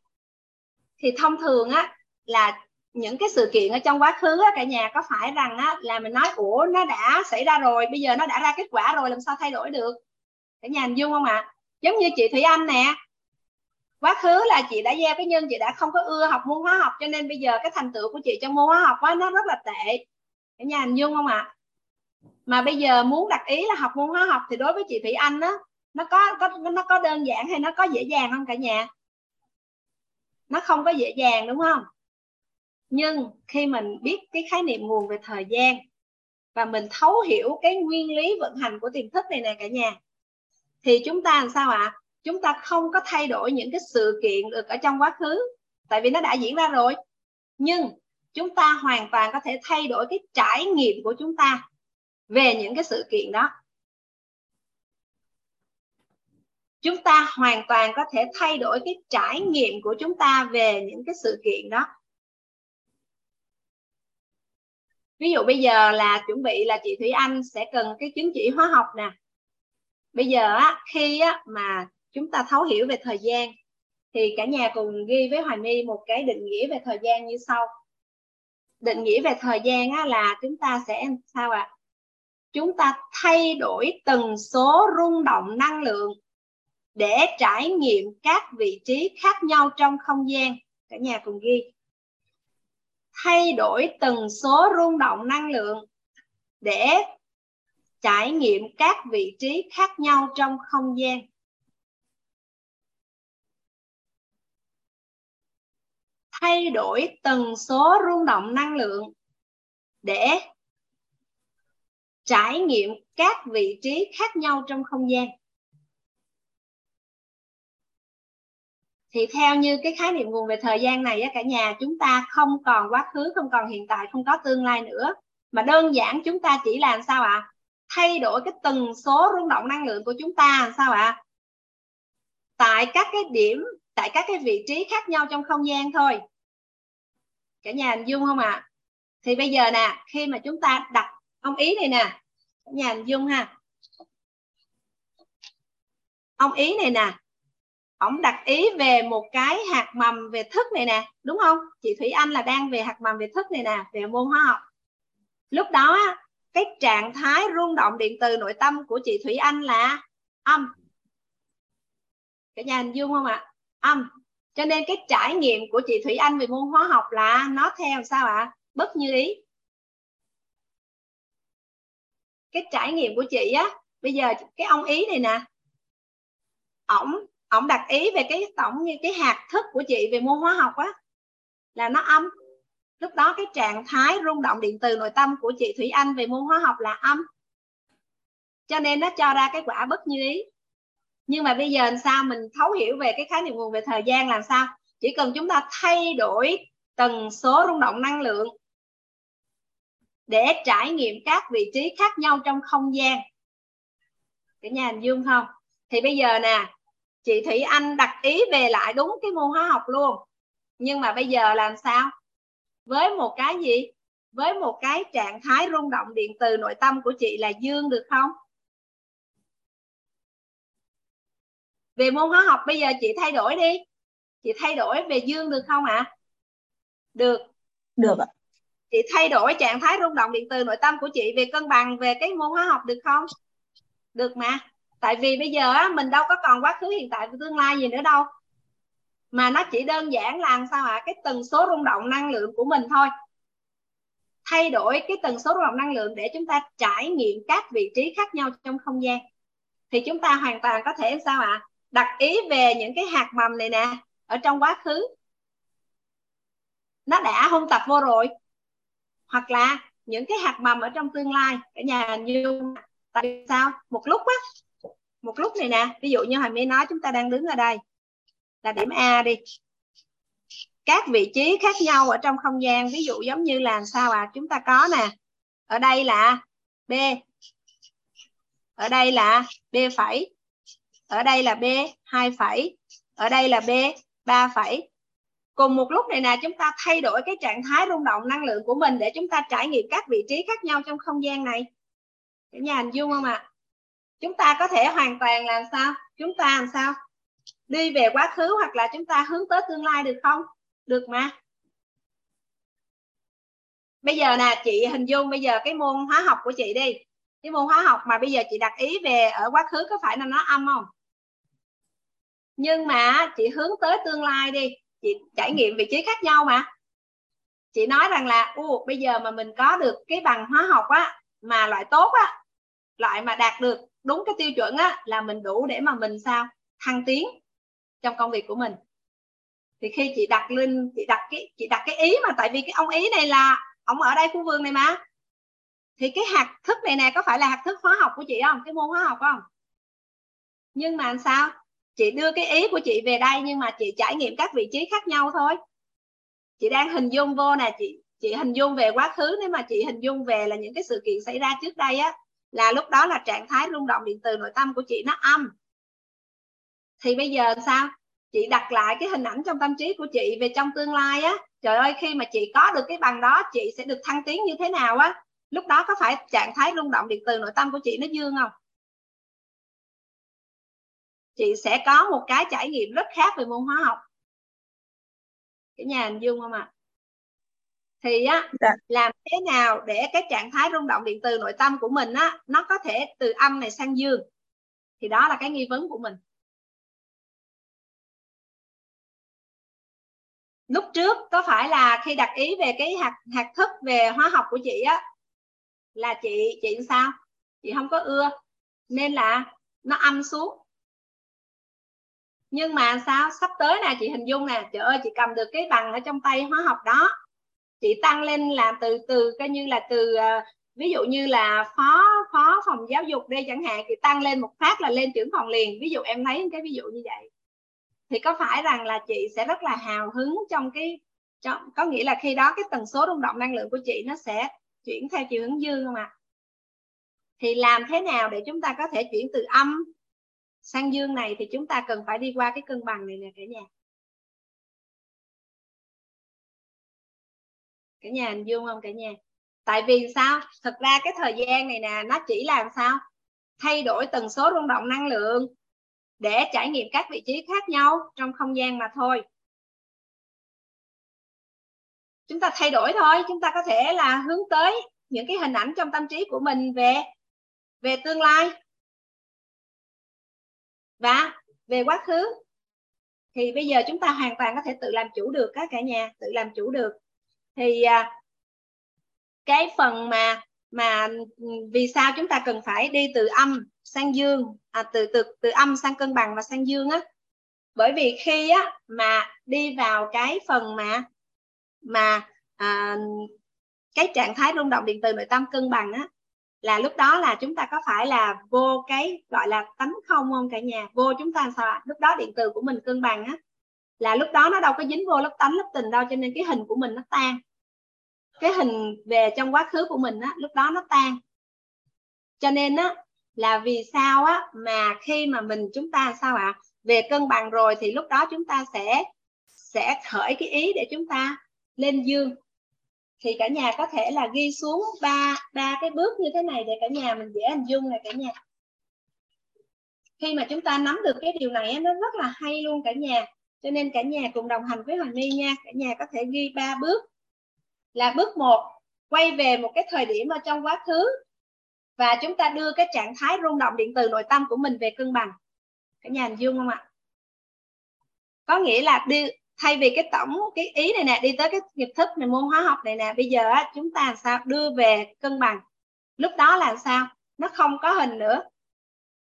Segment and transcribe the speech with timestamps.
[0.97, 2.65] Thì thông thường á là
[2.95, 5.77] những cái sự kiện ở trong quá khứ á, cả nhà có phải rằng á,
[5.81, 8.67] là mình nói ủa nó đã xảy ra rồi bây giờ nó đã ra kết
[8.71, 9.95] quả rồi làm sao thay đổi được?
[10.61, 11.33] Cả nhà hình dung không ạ?
[11.33, 11.51] À?
[11.81, 12.93] giống như chị Thủy Anh nè.
[13.99, 16.61] Quá khứ là chị đã gieo cái nhân chị đã không có ưa học môn
[16.61, 18.97] hóa học cho nên bây giờ cái thành tựu của chị trong môn hóa học
[19.01, 20.05] á, nó rất là tệ.
[20.57, 21.37] Cả nhà hình dung không ạ?
[21.37, 21.55] À?
[22.45, 24.99] mà bây giờ muốn đặt ý là học môn hóa học thì đối với chị
[25.03, 25.51] Thủy Anh á
[25.93, 28.87] nó có có nó có đơn giản hay nó có dễ dàng không cả nhà?
[30.49, 31.83] Nó không có dễ dàng đúng không?
[32.89, 35.75] Nhưng khi mình biết cái khái niệm nguồn về thời gian
[36.53, 39.67] và mình thấu hiểu cái nguyên lý vận hành của tiềm thức này nè cả
[39.67, 39.99] nhà,
[40.83, 41.77] thì chúng ta làm sao ạ?
[41.77, 41.99] À?
[42.25, 45.39] chúng ta không có thay đổi những cái sự kiện được ở trong quá khứ,
[45.89, 46.95] tại vì nó đã diễn ra rồi.
[47.57, 47.89] Nhưng
[48.33, 51.69] chúng ta hoàn toàn có thể thay đổi cái trải nghiệm của chúng ta
[52.27, 53.49] về những cái sự kiện đó.
[56.81, 60.81] Chúng ta hoàn toàn có thể thay đổi cái trải nghiệm của chúng ta về
[60.81, 61.87] những cái sự kiện đó.
[65.19, 68.31] Ví dụ bây giờ là chuẩn bị là chị Thủy Anh sẽ cần cái chứng
[68.33, 69.11] chỉ hóa học nè.
[70.13, 73.49] Bây giờ á khi á mà chúng ta thấu hiểu về thời gian
[74.13, 77.27] thì cả nhà cùng ghi với Hoài My một cái định nghĩa về thời gian
[77.27, 77.67] như sau.
[78.79, 81.59] Định nghĩa về thời gian á, là chúng ta sẽ sao ạ?
[81.59, 81.75] À?
[82.55, 86.11] chúng ta thay đổi tần số rung động năng lượng
[86.93, 90.55] để trải nghiệm các vị trí khác nhau trong không gian.
[90.89, 91.63] Cả nhà cùng ghi
[93.23, 95.85] thay đổi tần số rung động năng lượng
[96.61, 96.87] để
[98.01, 101.19] trải nghiệm các vị trí khác nhau trong không gian.
[106.31, 109.13] Thay đổi tần số rung động năng lượng
[110.01, 110.27] để
[112.23, 115.27] trải nghiệm các vị trí khác nhau trong không gian.
[119.15, 121.99] Thì theo như cái khái niệm nguồn về thời gian này á, cả nhà chúng
[121.99, 125.13] ta không còn quá khứ, không còn hiện tại, không có tương lai nữa
[125.51, 127.47] mà đơn giản chúng ta chỉ làm sao ạ à?
[127.89, 131.01] thay đổi cái tần số rung động năng lượng của chúng ta làm sao ạ
[131.01, 131.23] à?
[132.57, 136.19] tại các cái điểm, tại các cái vị trí khác nhau trong không gian thôi
[137.63, 138.69] cả nhà hình dung không ạ à?
[139.23, 142.21] thì bây giờ nè, khi mà chúng ta đặt ông ý này nè,
[142.65, 143.57] cả nhà hình dung ha
[146.35, 147.13] ông ý này nè
[147.97, 151.57] ổng đặt ý về một cái hạt mầm về thức này nè, đúng không?
[151.81, 154.43] Chị thủy anh là đang về hạt mầm về thức này nè, về môn hóa
[154.47, 154.59] học.
[155.49, 156.17] Lúc đó
[156.53, 160.01] cái trạng thái rung động điện từ nội tâm của chị thủy anh là
[160.43, 160.67] âm.
[162.55, 163.53] Cả nhà hình dung không ạ?
[163.79, 164.09] Âm.
[164.53, 167.71] Cho nên cái trải nghiệm của chị thủy anh về môn hóa học là nó
[167.77, 168.55] theo sao ạ?
[168.73, 169.35] Bất như ý.
[172.51, 173.69] Cái trải nghiệm của chị á,
[174.01, 175.41] bây giờ cái ông ý này nè,
[176.85, 177.15] ổng
[177.55, 180.53] ông đặt ý về cái tổng như cái hạt thức của chị về môn hóa
[180.53, 180.93] học á,
[181.73, 182.29] là nó âm
[182.99, 186.15] lúc đó cái trạng thái rung động điện từ nội tâm của chị Thủy Anh
[186.15, 187.25] về môn hóa học là âm
[188.67, 190.43] cho nên nó cho ra cái quả bất như ý.
[191.27, 193.81] Nhưng mà bây giờ làm sao mình thấu hiểu về cái khái niệm nguồn về
[193.85, 194.67] thời gian làm sao?
[194.99, 196.57] Chỉ cần chúng ta thay đổi
[196.95, 198.47] tần số rung động năng lượng
[200.27, 203.19] để trải nghiệm các vị trí khác nhau trong không gian.
[204.61, 205.45] Cả nhà hình dung không?
[205.89, 206.65] Thì bây giờ nè
[207.25, 210.15] chị Thủy Anh đặt ý về lại đúng cái môn hóa học luôn.
[210.77, 212.11] Nhưng mà bây giờ làm sao?
[212.85, 213.87] Với một cái gì?
[214.31, 217.89] Với một cái trạng thái rung động điện từ nội tâm của chị là dương
[217.89, 218.31] được không?
[221.95, 223.79] Về môn hóa học bây giờ chị thay đổi đi.
[224.43, 225.95] Chị thay đổi về dương được không ạ?
[225.95, 226.15] À?
[227.13, 227.37] được.
[227.95, 228.25] Được ạ.
[228.91, 231.69] Chị thay đổi trạng thái rung động điện từ nội tâm của chị về cân
[231.69, 233.25] bằng về cái môn hóa học được không?
[234.13, 234.59] Được mà
[235.05, 237.57] tại vì bây giờ á, mình đâu có còn quá khứ hiện tại và tương
[237.57, 238.23] lai gì nữa đâu.
[239.31, 240.93] Mà nó chỉ đơn giản là sao ạ?
[240.93, 241.03] À?
[241.05, 243.07] cái tần số rung động năng lượng của mình thôi.
[244.45, 247.65] Thay đổi cái tần số rung động năng lượng để chúng ta trải nghiệm các
[247.71, 249.19] vị trí khác nhau trong không gian.
[249.91, 251.47] Thì chúng ta hoàn toàn có thể sao ạ?
[251.47, 251.65] À?
[251.91, 253.87] đặt ý về những cái hạt mầm này nè
[254.25, 255.07] ở trong quá khứ.
[257.05, 258.27] Nó đã hôn tập vô rồi.
[259.27, 262.61] Hoặc là những cái hạt mầm ở trong tương lai cả nhà như
[263.11, 263.71] tại sao?
[263.89, 264.64] Một lúc á
[265.25, 267.55] một lúc này nè, ví dụ như hồi mới nói chúng ta đang đứng ở
[267.55, 267.77] đây.
[268.63, 269.35] Là điểm A đi.
[270.85, 274.11] Các vị trí khác nhau ở trong không gian, ví dụ giống như là sao
[274.11, 275.07] à chúng ta có nè.
[275.67, 276.37] Ở đây là
[276.87, 276.93] B.
[278.75, 280.33] Ở đây là B phẩy.
[281.07, 281.63] Ở đây là B
[282.03, 282.77] 2 phẩy.
[283.15, 283.69] Ở đây là B
[284.25, 284.89] 3 phẩy.
[285.55, 288.43] Cùng một lúc này nè, chúng ta thay đổi cái trạng thái rung động năng
[288.43, 291.23] lượng của mình để chúng ta trải nghiệm các vị trí khác nhau trong không
[291.23, 291.65] gian này.
[292.51, 293.33] Cả nhà hình dung không ạ?
[293.33, 293.54] à?
[294.25, 295.93] Chúng ta có thể hoàn toàn làm sao?
[296.17, 296.93] Chúng ta làm sao?
[297.67, 300.41] Đi về quá khứ hoặc là chúng ta hướng tới tương lai được không?
[300.85, 301.29] Được mà.
[304.01, 306.93] Bây giờ nè, chị hình dung bây giờ cái môn hóa học của chị đi.
[307.43, 309.97] Cái môn hóa học mà bây giờ chị đặt ý về ở quá khứ có
[310.01, 310.85] phải là nó âm không?
[312.57, 314.75] Nhưng mà chị hướng tới tương lai đi.
[315.01, 316.65] Chị trải nghiệm vị trí khác nhau mà.
[317.73, 320.85] Chị nói rằng là u bây giờ mà mình có được cái bằng hóa học
[320.89, 322.43] á, mà loại tốt á,
[322.97, 326.19] loại mà đạt được đúng cái tiêu chuẩn á, là mình đủ để mà mình
[326.19, 326.47] sao?
[326.79, 327.27] Thăng tiến
[328.01, 328.73] trong công việc của mình.
[329.81, 332.61] Thì khi chị đặt lên, chị đặt cái, chị đặt cái ý mà tại vì
[332.61, 335.03] cái ông ý này là ông ở đây khu vườn này mà.
[335.99, 338.41] Thì cái hạt thức này nè, có phải là hạt thức hóa học của chị
[338.43, 338.61] không?
[338.65, 339.39] Cái môn hóa học không?
[340.73, 341.49] Nhưng mà sao?
[341.95, 344.69] Chị đưa cái ý của chị về đây nhưng mà chị trải nghiệm các vị
[344.71, 345.55] trí khác nhau thôi.
[346.59, 349.61] Chị đang hình dung vô nè, chị chị hình dung về quá khứ, nếu mà
[349.61, 352.13] chị hình dung về là những cái sự kiện xảy ra trước đây á
[352.55, 355.13] là lúc đó là trạng thái rung động điện từ nội tâm của chị nó
[355.21, 355.49] âm.
[357.03, 357.89] Thì bây giờ sao?
[358.31, 361.21] Chị đặt lại cái hình ảnh trong tâm trí của chị về trong tương lai
[361.21, 361.35] á.
[361.61, 364.41] Trời ơi, khi mà chị có được cái bằng đó, chị sẽ được thăng tiến
[364.45, 365.23] như thế nào á?
[365.49, 368.07] Lúc đó có phải trạng thái rung động điện từ nội tâm của chị nó
[368.11, 368.51] dương không?
[371.35, 373.97] Chị sẽ có một cái trải nghiệm rất khác về môn hóa học.
[375.77, 376.71] Cái nhà hình dung không ạ?
[376.71, 376.74] à?
[378.05, 378.69] Thì á dạ.
[378.87, 382.13] làm thế nào để cái trạng thái rung động điện từ nội tâm của mình
[382.13, 384.21] á nó có thể từ âm này sang dương?
[385.01, 386.13] Thì đó là cái nghi vấn của mình.
[390.67, 394.29] Lúc trước có phải là khi đặt ý về cái hạt hạt thức về hóa
[394.29, 395.01] học của chị á
[395.93, 397.11] là chị chị sao?
[397.63, 398.29] Chị không có ưa
[398.89, 399.53] nên là
[399.83, 400.57] nó âm xuống.
[402.51, 403.29] Nhưng mà sao?
[403.41, 405.99] Sắp tới nè chị hình dung nè trời ơi chị cầm được cái bằng ở
[405.99, 407.24] trong tay hóa học đó
[407.85, 410.43] chị tăng lên là từ từ coi như là từ uh,
[410.75, 414.39] ví dụ như là phó phó phòng giáo dục đây chẳng hạn thì tăng lên
[414.39, 415.79] một phát là lên trưởng phòng liền.
[415.81, 417.29] Ví dụ em thấy cái ví dụ như vậy.
[418.09, 420.99] Thì có phải rằng là chị sẽ rất là hào hứng trong cái
[421.41, 424.03] trong, có nghĩa là khi đó cái tần số rung động năng lượng của chị
[424.05, 424.47] nó sẽ
[424.85, 426.03] chuyển theo chiều hướng dương không ạ?
[426.03, 426.15] À?
[427.39, 429.83] thì làm thế nào để chúng ta có thể chuyển từ âm
[430.61, 433.31] sang dương này thì chúng ta cần phải đi qua cái cân bằng này nè
[433.35, 433.61] cả nhà.
[438.05, 439.09] Cả nhà hình dung không cả nhà?
[439.63, 440.41] Tại vì sao?
[440.63, 442.97] Thực ra cái thời gian này nè, nó chỉ làm sao?
[443.59, 445.47] Thay đổi tần số rung động năng lượng
[446.19, 449.21] để trải nghiệm các vị trí khác nhau trong không gian mà thôi.
[452.27, 455.53] Chúng ta thay đổi thôi, chúng ta có thể là hướng tới những cái hình
[455.53, 456.95] ảnh trong tâm trí của mình về
[457.81, 458.49] về tương lai.
[460.99, 462.25] Và về quá khứ,
[463.35, 465.81] thì bây giờ chúng ta hoàn toàn có thể tự làm chủ được các cả
[465.81, 466.91] nhà, tự làm chủ được
[467.55, 468.11] thì à,
[469.45, 474.15] cái phần mà mà ừ, vì sao chúng ta cần phải đi từ âm sang
[474.15, 477.01] dương à, từ từ từ âm sang cân bằng và sang dương á?
[477.75, 481.03] Bởi vì khi á mà đi vào cái phần mà
[481.81, 482.97] mà à,
[483.95, 486.07] cái trạng thái rung động điện từ nội tâm cân bằng á
[486.61, 490.31] là lúc đó là chúng ta có phải là vô cái gọi là tánh không
[490.31, 490.87] không cả nhà?
[490.93, 491.81] Vô chúng ta sao ạ?
[491.85, 493.37] Lúc đó điện từ của mình cân bằng á
[493.99, 496.31] là lúc đó nó đâu có dính vô lớp tánh, lớp tình đâu, cho nên
[496.35, 497.39] cái hình của mình nó tan.
[498.39, 501.19] Cái hình về trong quá khứ của mình á, lúc đó nó tan.
[502.39, 502.95] Cho nên á,
[503.35, 506.59] là vì sao á, mà khi mà mình chúng ta sao ạ?
[506.83, 509.03] Về cân bằng rồi thì lúc đó chúng ta sẽ
[509.47, 511.37] sẽ khởi cái ý để chúng ta
[511.75, 512.35] lên dương.
[513.19, 516.63] Thì cả nhà có thể là ghi xuống ba ba cái bước như thế này
[516.63, 518.31] để cả nhà mình dễ hình dung này cả nhà.
[520.19, 522.91] Khi mà chúng ta nắm được cái điều này nó rất là hay luôn cả
[522.93, 523.25] nhà
[523.65, 525.55] cho nên cả nhà cùng đồng hành với Hoàng My nha.
[525.63, 527.03] Cả nhà có thể ghi ba bước.
[527.93, 528.79] Là bước một,
[529.09, 531.05] quay về một cái thời điểm ở trong quá khứ.
[531.97, 534.77] Và chúng ta đưa cái trạng thái rung động điện từ nội tâm của mình
[534.77, 535.31] về cân bằng.
[536.01, 536.89] Cả nhà hình dung không ạ?
[538.45, 539.27] Có nghĩa là đi,
[539.57, 542.43] thay vì cái tổng, cái ý này nè, đi tới cái nghiệp thức này, môn
[542.43, 544.39] hóa học này nè, bây giờ chúng ta làm sao?
[544.45, 545.59] Đưa về cân bằng.
[546.17, 547.07] Lúc đó là sao?
[547.37, 548.43] Nó không có hình nữa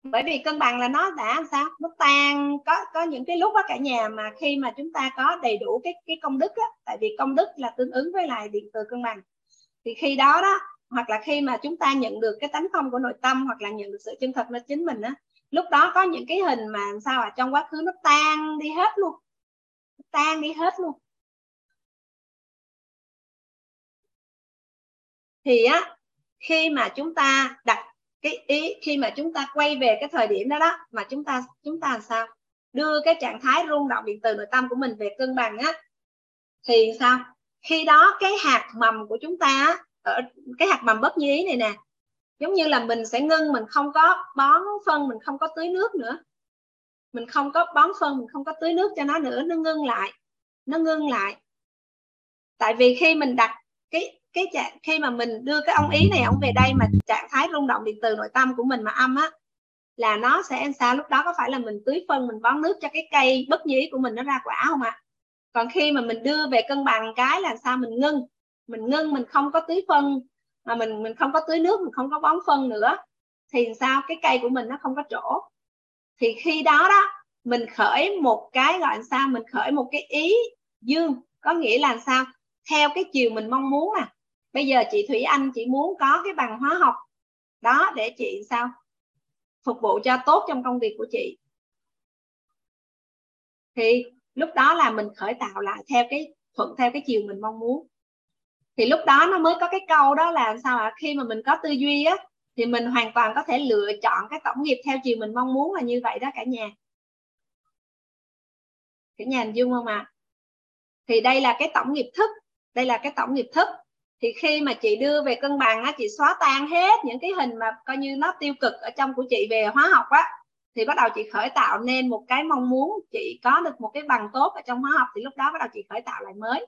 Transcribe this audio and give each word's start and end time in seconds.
bởi 0.02 0.22
vì 0.26 0.38
cân 0.44 0.58
bằng 0.58 0.78
là 0.80 0.88
nó 0.88 1.10
đã 1.10 1.42
sao? 1.50 1.64
Nó 1.80 1.88
tan, 1.98 2.58
có 2.66 2.72
có 2.94 3.02
những 3.02 3.24
cái 3.24 3.36
lúc 3.36 3.54
đó 3.54 3.62
cả 3.68 3.76
nhà 3.76 4.08
mà 4.08 4.30
khi 4.40 4.56
mà 4.56 4.72
chúng 4.76 4.92
ta 4.92 5.10
có 5.16 5.36
đầy 5.42 5.56
đủ 5.58 5.80
cái 5.84 5.94
cái 6.06 6.18
công 6.22 6.38
đức 6.38 6.52
á, 6.56 6.66
tại 6.84 6.98
vì 7.00 7.16
công 7.18 7.34
đức 7.34 7.48
là 7.56 7.70
tương 7.76 7.90
ứng 7.90 8.12
với 8.12 8.26
lại 8.28 8.48
điện 8.48 8.64
từ 8.72 8.80
cân 8.90 9.02
bằng. 9.02 9.20
Thì 9.84 9.94
khi 9.94 10.16
đó 10.16 10.40
đó, 10.42 10.60
hoặc 10.90 11.10
là 11.10 11.20
khi 11.24 11.40
mà 11.40 11.56
chúng 11.62 11.76
ta 11.76 11.92
nhận 11.94 12.20
được 12.20 12.38
cái 12.40 12.50
tánh 12.52 12.66
không 12.72 12.90
của 12.90 12.98
nội 12.98 13.14
tâm, 13.22 13.46
hoặc 13.46 13.62
là 13.62 13.70
nhận 13.70 13.92
được 13.92 13.98
sự 14.04 14.12
chân 14.20 14.32
thật 14.32 14.46
nơi 14.50 14.62
chính 14.68 14.84
mình 14.84 15.00
á, 15.02 15.14
lúc 15.50 15.64
đó 15.70 15.92
có 15.94 16.02
những 16.02 16.24
cái 16.28 16.38
hình 16.38 16.68
mà 16.68 16.80
sao 17.04 17.22
à 17.22 17.32
trong 17.36 17.54
quá 17.54 17.68
khứ 17.70 17.80
nó 17.84 17.92
tan 18.04 18.58
đi 18.58 18.70
hết 18.70 18.90
luôn. 18.96 19.14
Tan 20.12 20.40
đi 20.40 20.52
hết 20.52 20.74
luôn. 20.80 20.92
Thì 25.44 25.64
á, 25.64 25.96
khi 26.40 26.70
mà 26.70 26.88
chúng 26.96 27.14
ta 27.14 27.56
đặt 27.64 27.91
cái 28.22 28.44
ý 28.46 28.74
khi 28.82 28.96
mà 28.96 29.10
chúng 29.10 29.32
ta 29.32 29.46
quay 29.54 29.76
về 29.76 29.96
cái 30.00 30.08
thời 30.12 30.26
điểm 30.26 30.48
đó 30.48 30.58
đó, 30.58 30.78
mà 30.90 31.04
chúng 31.04 31.24
ta 31.24 31.44
chúng 31.62 31.80
ta 31.80 31.92
làm 31.92 32.00
sao? 32.00 32.26
Đưa 32.72 33.00
cái 33.04 33.16
trạng 33.20 33.40
thái 33.40 33.64
rung 33.68 33.88
động 33.88 34.04
điện 34.04 34.20
từ 34.22 34.34
nội 34.34 34.46
tâm 34.50 34.68
của 34.68 34.76
mình 34.76 34.94
về 34.98 35.14
cân 35.18 35.34
bằng 35.34 35.58
á, 35.58 35.72
thì 36.68 36.92
sao? 36.98 37.18
Khi 37.68 37.84
đó 37.84 38.16
cái 38.20 38.32
hạt 38.44 38.72
mầm 38.76 39.08
của 39.08 39.18
chúng 39.22 39.38
ta 39.38 39.78
ở, 40.02 40.20
cái 40.58 40.68
hạt 40.68 40.80
mầm 40.84 41.00
bất 41.00 41.18
như 41.18 41.26
ý 41.26 41.44
này 41.44 41.56
nè, 41.56 41.72
giống 42.38 42.54
như 42.54 42.68
là 42.68 42.84
mình 42.84 43.06
sẽ 43.06 43.20
ngưng, 43.20 43.52
mình 43.52 43.64
không 43.68 43.92
có 43.92 44.24
bón 44.36 44.62
phân, 44.86 45.08
mình 45.08 45.18
không 45.22 45.38
có 45.38 45.48
tưới 45.56 45.68
nước 45.68 45.94
nữa. 45.94 46.18
Mình 47.12 47.26
không 47.26 47.52
có 47.52 47.66
bón 47.74 47.90
phân, 48.00 48.18
mình 48.18 48.28
không 48.32 48.44
có 48.44 48.52
tưới 48.60 48.72
nước 48.72 48.92
cho 48.96 49.04
nó 49.04 49.18
nữa, 49.18 49.42
nó 49.42 49.56
ngưng 49.56 49.86
lại, 49.86 50.12
nó 50.66 50.78
ngưng 50.78 51.08
lại. 51.08 51.36
Tại 52.58 52.74
vì 52.74 52.96
khi 53.00 53.14
mình 53.14 53.36
đặt 53.36 53.62
cái 53.90 54.20
cái 54.32 54.46
trạng, 54.52 54.78
khi 54.82 54.98
mà 54.98 55.10
mình 55.10 55.44
đưa 55.44 55.60
cái 55.60 55.74
ông 55.74 55.90
ý 55.90 56.10
này, 56.10 56.22
ông 56.22 56.38
về 56.42 56.52
đây 56.54 56.74
mà 56.74 56.86
trạng 57.06 57.28
thái 57.30 57.48
rung 57.52 57.66
động 57.66 57.84
điện 57.84 57.98
từ 58.02 58.16
nội 58.16 58.28
tâm 58.34 58.54
của 58.56 58.64
mình 58.64 58.82
mà 58.82 58.90
âm 58.90 59.16
á, 59.16 59.30
là 59.96 60.16
nó 60.16 60.42
sẽ 60.42 60.62
làm 60.62 60.72
sao? 60.72 60.96
Lúc 60.96 61.06
đó 61.08 61.22
có 61.24 61.34
phải 61.38 61.50
là 61.50 61.58
mình 61.58 61.80
tưới 61.86 62.04
phân, 62.08 62.26
mình 62.26 62.42
bón 62.42 62.62
nước 62.62 62.76
cho 62.80 62.88
cái 62.92 63.08
cây 63.10 63.46
bất 63.50 63.66
nhí 63.66 63.88
của 63.92 63.98
mình 63.98 64.14
nó 64.14 64.22
ra 64.22 64.40
quả 64.44 64.64
không 64.68 64.82
ạ? 64.82 65.02
Còn 65.52 65.68
khi 65.72 65.92
mà 65.92 66.00
mình 66.00 66.22
đưa 66.22 66.46
về 66.46 66.62
cân 66.68 66.84
bằng 66.84 67.12
cái 67.16 67.40
là 67.40 67.56
sao? 67.64 67.76
Mình 67.76 68.00
ngưng 68.00 68.26
mình 68.66 68.86
ngưng, 68.90 69.12
mình 69.12 69.24
không 69.28 69.52
có 69.52 69.60
tưới 69.60 69.84
phân, 69.88 70.20
mà 70.64 70.74
mình 70.74 71.02
mình 71.02 71.14
không 71.14 71.32
có 71.32 71.40
tưới 71.48 71.58
nước, 71.58 71.80
mình 71.80 71.92
không 71.92 72.10
có 72.10 72.18
bón 72.18 72.36
phân 72.46 72.68
nữa, 72.68 72.96
thì 73.52 73.68
sao? 73.80 74.02
Cái 74.08 74.16
cây 74.22 74.38
của 74.42 74.48
mình 74.48 74.68
nó 74.68 74.78
không 74.82 74.94
có 74.96 75.02
chỗ 75.10 75.40
thì 76.20 76.34
khi 76.38 76.62
đó 76.62 76.88
đó, 76.88 77.02
mình 77.44 77.66
khởi 77.76 78.20
một 78.20 78.50
cái 78.52 78.78
gọi 78.78 78.96
là 78.96 79.02
sao? 79.10 79.28
Mình 79.28 79.42
khởi 79.52 79.70
một 79.70 79.88
cái 79.92 80.00
ý 80.02 80.34
dương, 80.80 81.14
có 81.40 81.52
nghĩa 81.52 81.78
là 81.78 81.96
sao? 82.06 82.24
Theo 82.70 82.88
cái 82.94 83.04
chiều 83.12 83.30
mình 83.30 83.50
mong 83.50 83.70
muốn 83.70 83.94
à 83.94 84.12
bây 84.52 84.66
giờ 84.66 84.82
chị 84.90 85.06
Thủy 85.08 85.22
Anh, 85.22 85.50
chị 85.54 85.66
muốn 85.66 85.96
có 86.00 86.20
cái 86.24 86.34
bằng 86.34 86.58
hóa 86.58 86.78
học 86.80 86.94
đó 87.60 87.92
để 87.96 88.14
chị 88.18 88.42
sao? 88.50 88.70
Phục 89.64 89.80
vụ 89.82 89.98
cho 90.04 90.18
tốt 90.26 90.44
trong 90.48 90.62
công 90.62 90.78
việc 90.78 90.94
của 90.98 91.06
chị. 91.10 91.38
Thì 93.76 94.04
lúc 94.34 94.50
đó 94.54 94.74
là 94.74 94.90
mình 94.90 95.08
khởi 95.16 95.34
tạo 95.34 95.60
lại 95.60 95.84
theo 95.88 96.04
cái 96.10 96.34
thuận, 96.54 96.74
theo 96.78 96.90
cái 96.92 97.02
chiều 97.06 97.22
mình 97.26 97.40
mong 97.40 97.58
muốn. 97.58 97.86
Thì 98.76 98.86
lúc 98.86 99.00
đó 99.06 99.26
nó 99.30 99.38
mới 99.38 99.54
có 99.60 99.68
cái 99.70 99.80
câu 99.88 100.14
đó 100.14 100.30
là 100.30 100.56
sao 100.64 100.78
ạ? 100.78 100.84
À? 100.84 100.94
khi 101.00 101.14
mà 101.14 101.24
mình 101.24 101.42
có 101.46 101.56
tư 101.62 101.70
duy 101.70 102.04
á, 102.04 102.16
thì 102.56 102.66
mình 102.66 102.86
hoàn 102.86 103.12
toàn 103.14 103.32
có 103.34 103.42
thể 103.46 103.58
lựa 103.58 103.92
chọn 104.02 104.24
cái 104.30 104.40
tổng 104.44 104.62
nghiệp 104.62 104.82
theo 104.86 104.98
chiều 105.04 105.16
mình 105.20 105.34
mong 105.34 105.54
muốn 105.54 105.74
là 105.74 105.80
như 105.80 106.00
vậy 106.02 106.18
đó 106.18 106.28
cả 106.34 106.44
nhà. 106.44 106.70
Cả 109.16 109.24
nhà 109.24 109.38
hình 109.44 109.52
dung 109.52 109.72
không 109.72 109.86
ạ? 109.86 109.96
À? 109.96 110.12
thì 111.08 111.20
đây 111.20 111.40
là 111.40 111.56
cái 111.58 111.70
tổng 111.74 111.92
nghiệp 111.92 112.10
thức, 112.14 112.30
đây 112.74 112.86
là 112.86 113.00
cái 113.02 113.12
tổng 113.16 113.34
nghiệp 113.34 113.46
thức 113.52 113.68
thì 114.22 114.32
khi 114.32 114.60
mà 114.60 114.74
chị 114.74 114.96
đưa 114.96 115.22
về 115.22 115.34
cân 115.34 115.58
bằng 115.58 115.84
á 115.84 115.92
chị 115.98 116.06
xóa 116.18 116.36
tan 116.40 116.66
hết 116.66 117.04
những 117.04 117.18
cái 117.18 117.30
hình 117.30 117.58
mà 117.58 117.66
coi 117.86 117.96
như 117.96 118.16
nó 118.16 118.34
tiêu 118.40 118.54
cực 118.60 118.72
ở 118.72 118.90
trong 118.90 119.14
của 119.14 119.24
chị 119.30 119.46
về 119.50 119.66
hóa 119.74 119.90
học 119.94 120.06
á 120.10 120.22
thì 120.76 120.84
bắt 120.84 120.96
đầu 120.96 121.08
chị 121.14 121.30
khởi 121.32 121.50
tạo 121.54 121.78
nên 121.78 122.08
một 122.08 122.24
cái 122.28 122.44
mong 122.44 122.70
muốn 122.70 123.00
chị 123.12 123.40
có 123.44 123.60
được 123.60 123.80
một 123.80 123.90
cái 123.94 124.02
bằng 124.02 124.28
tốt 124.32 124.52
ở 124.54 124.60
trong 124.66 124.82
hóa 124.82 124.92
học 124.98 125.08
thì 125.16 125.22
lúc 125.22 125.36
đó 125.36 125.50
bắt 125.52 125.58
đầu 125.58 125.68
chị 125.74 125.80
khởi 125.90 126.00
tạo 126.00 126.22
lại 126.22 126.34
mới. 126.34 126.66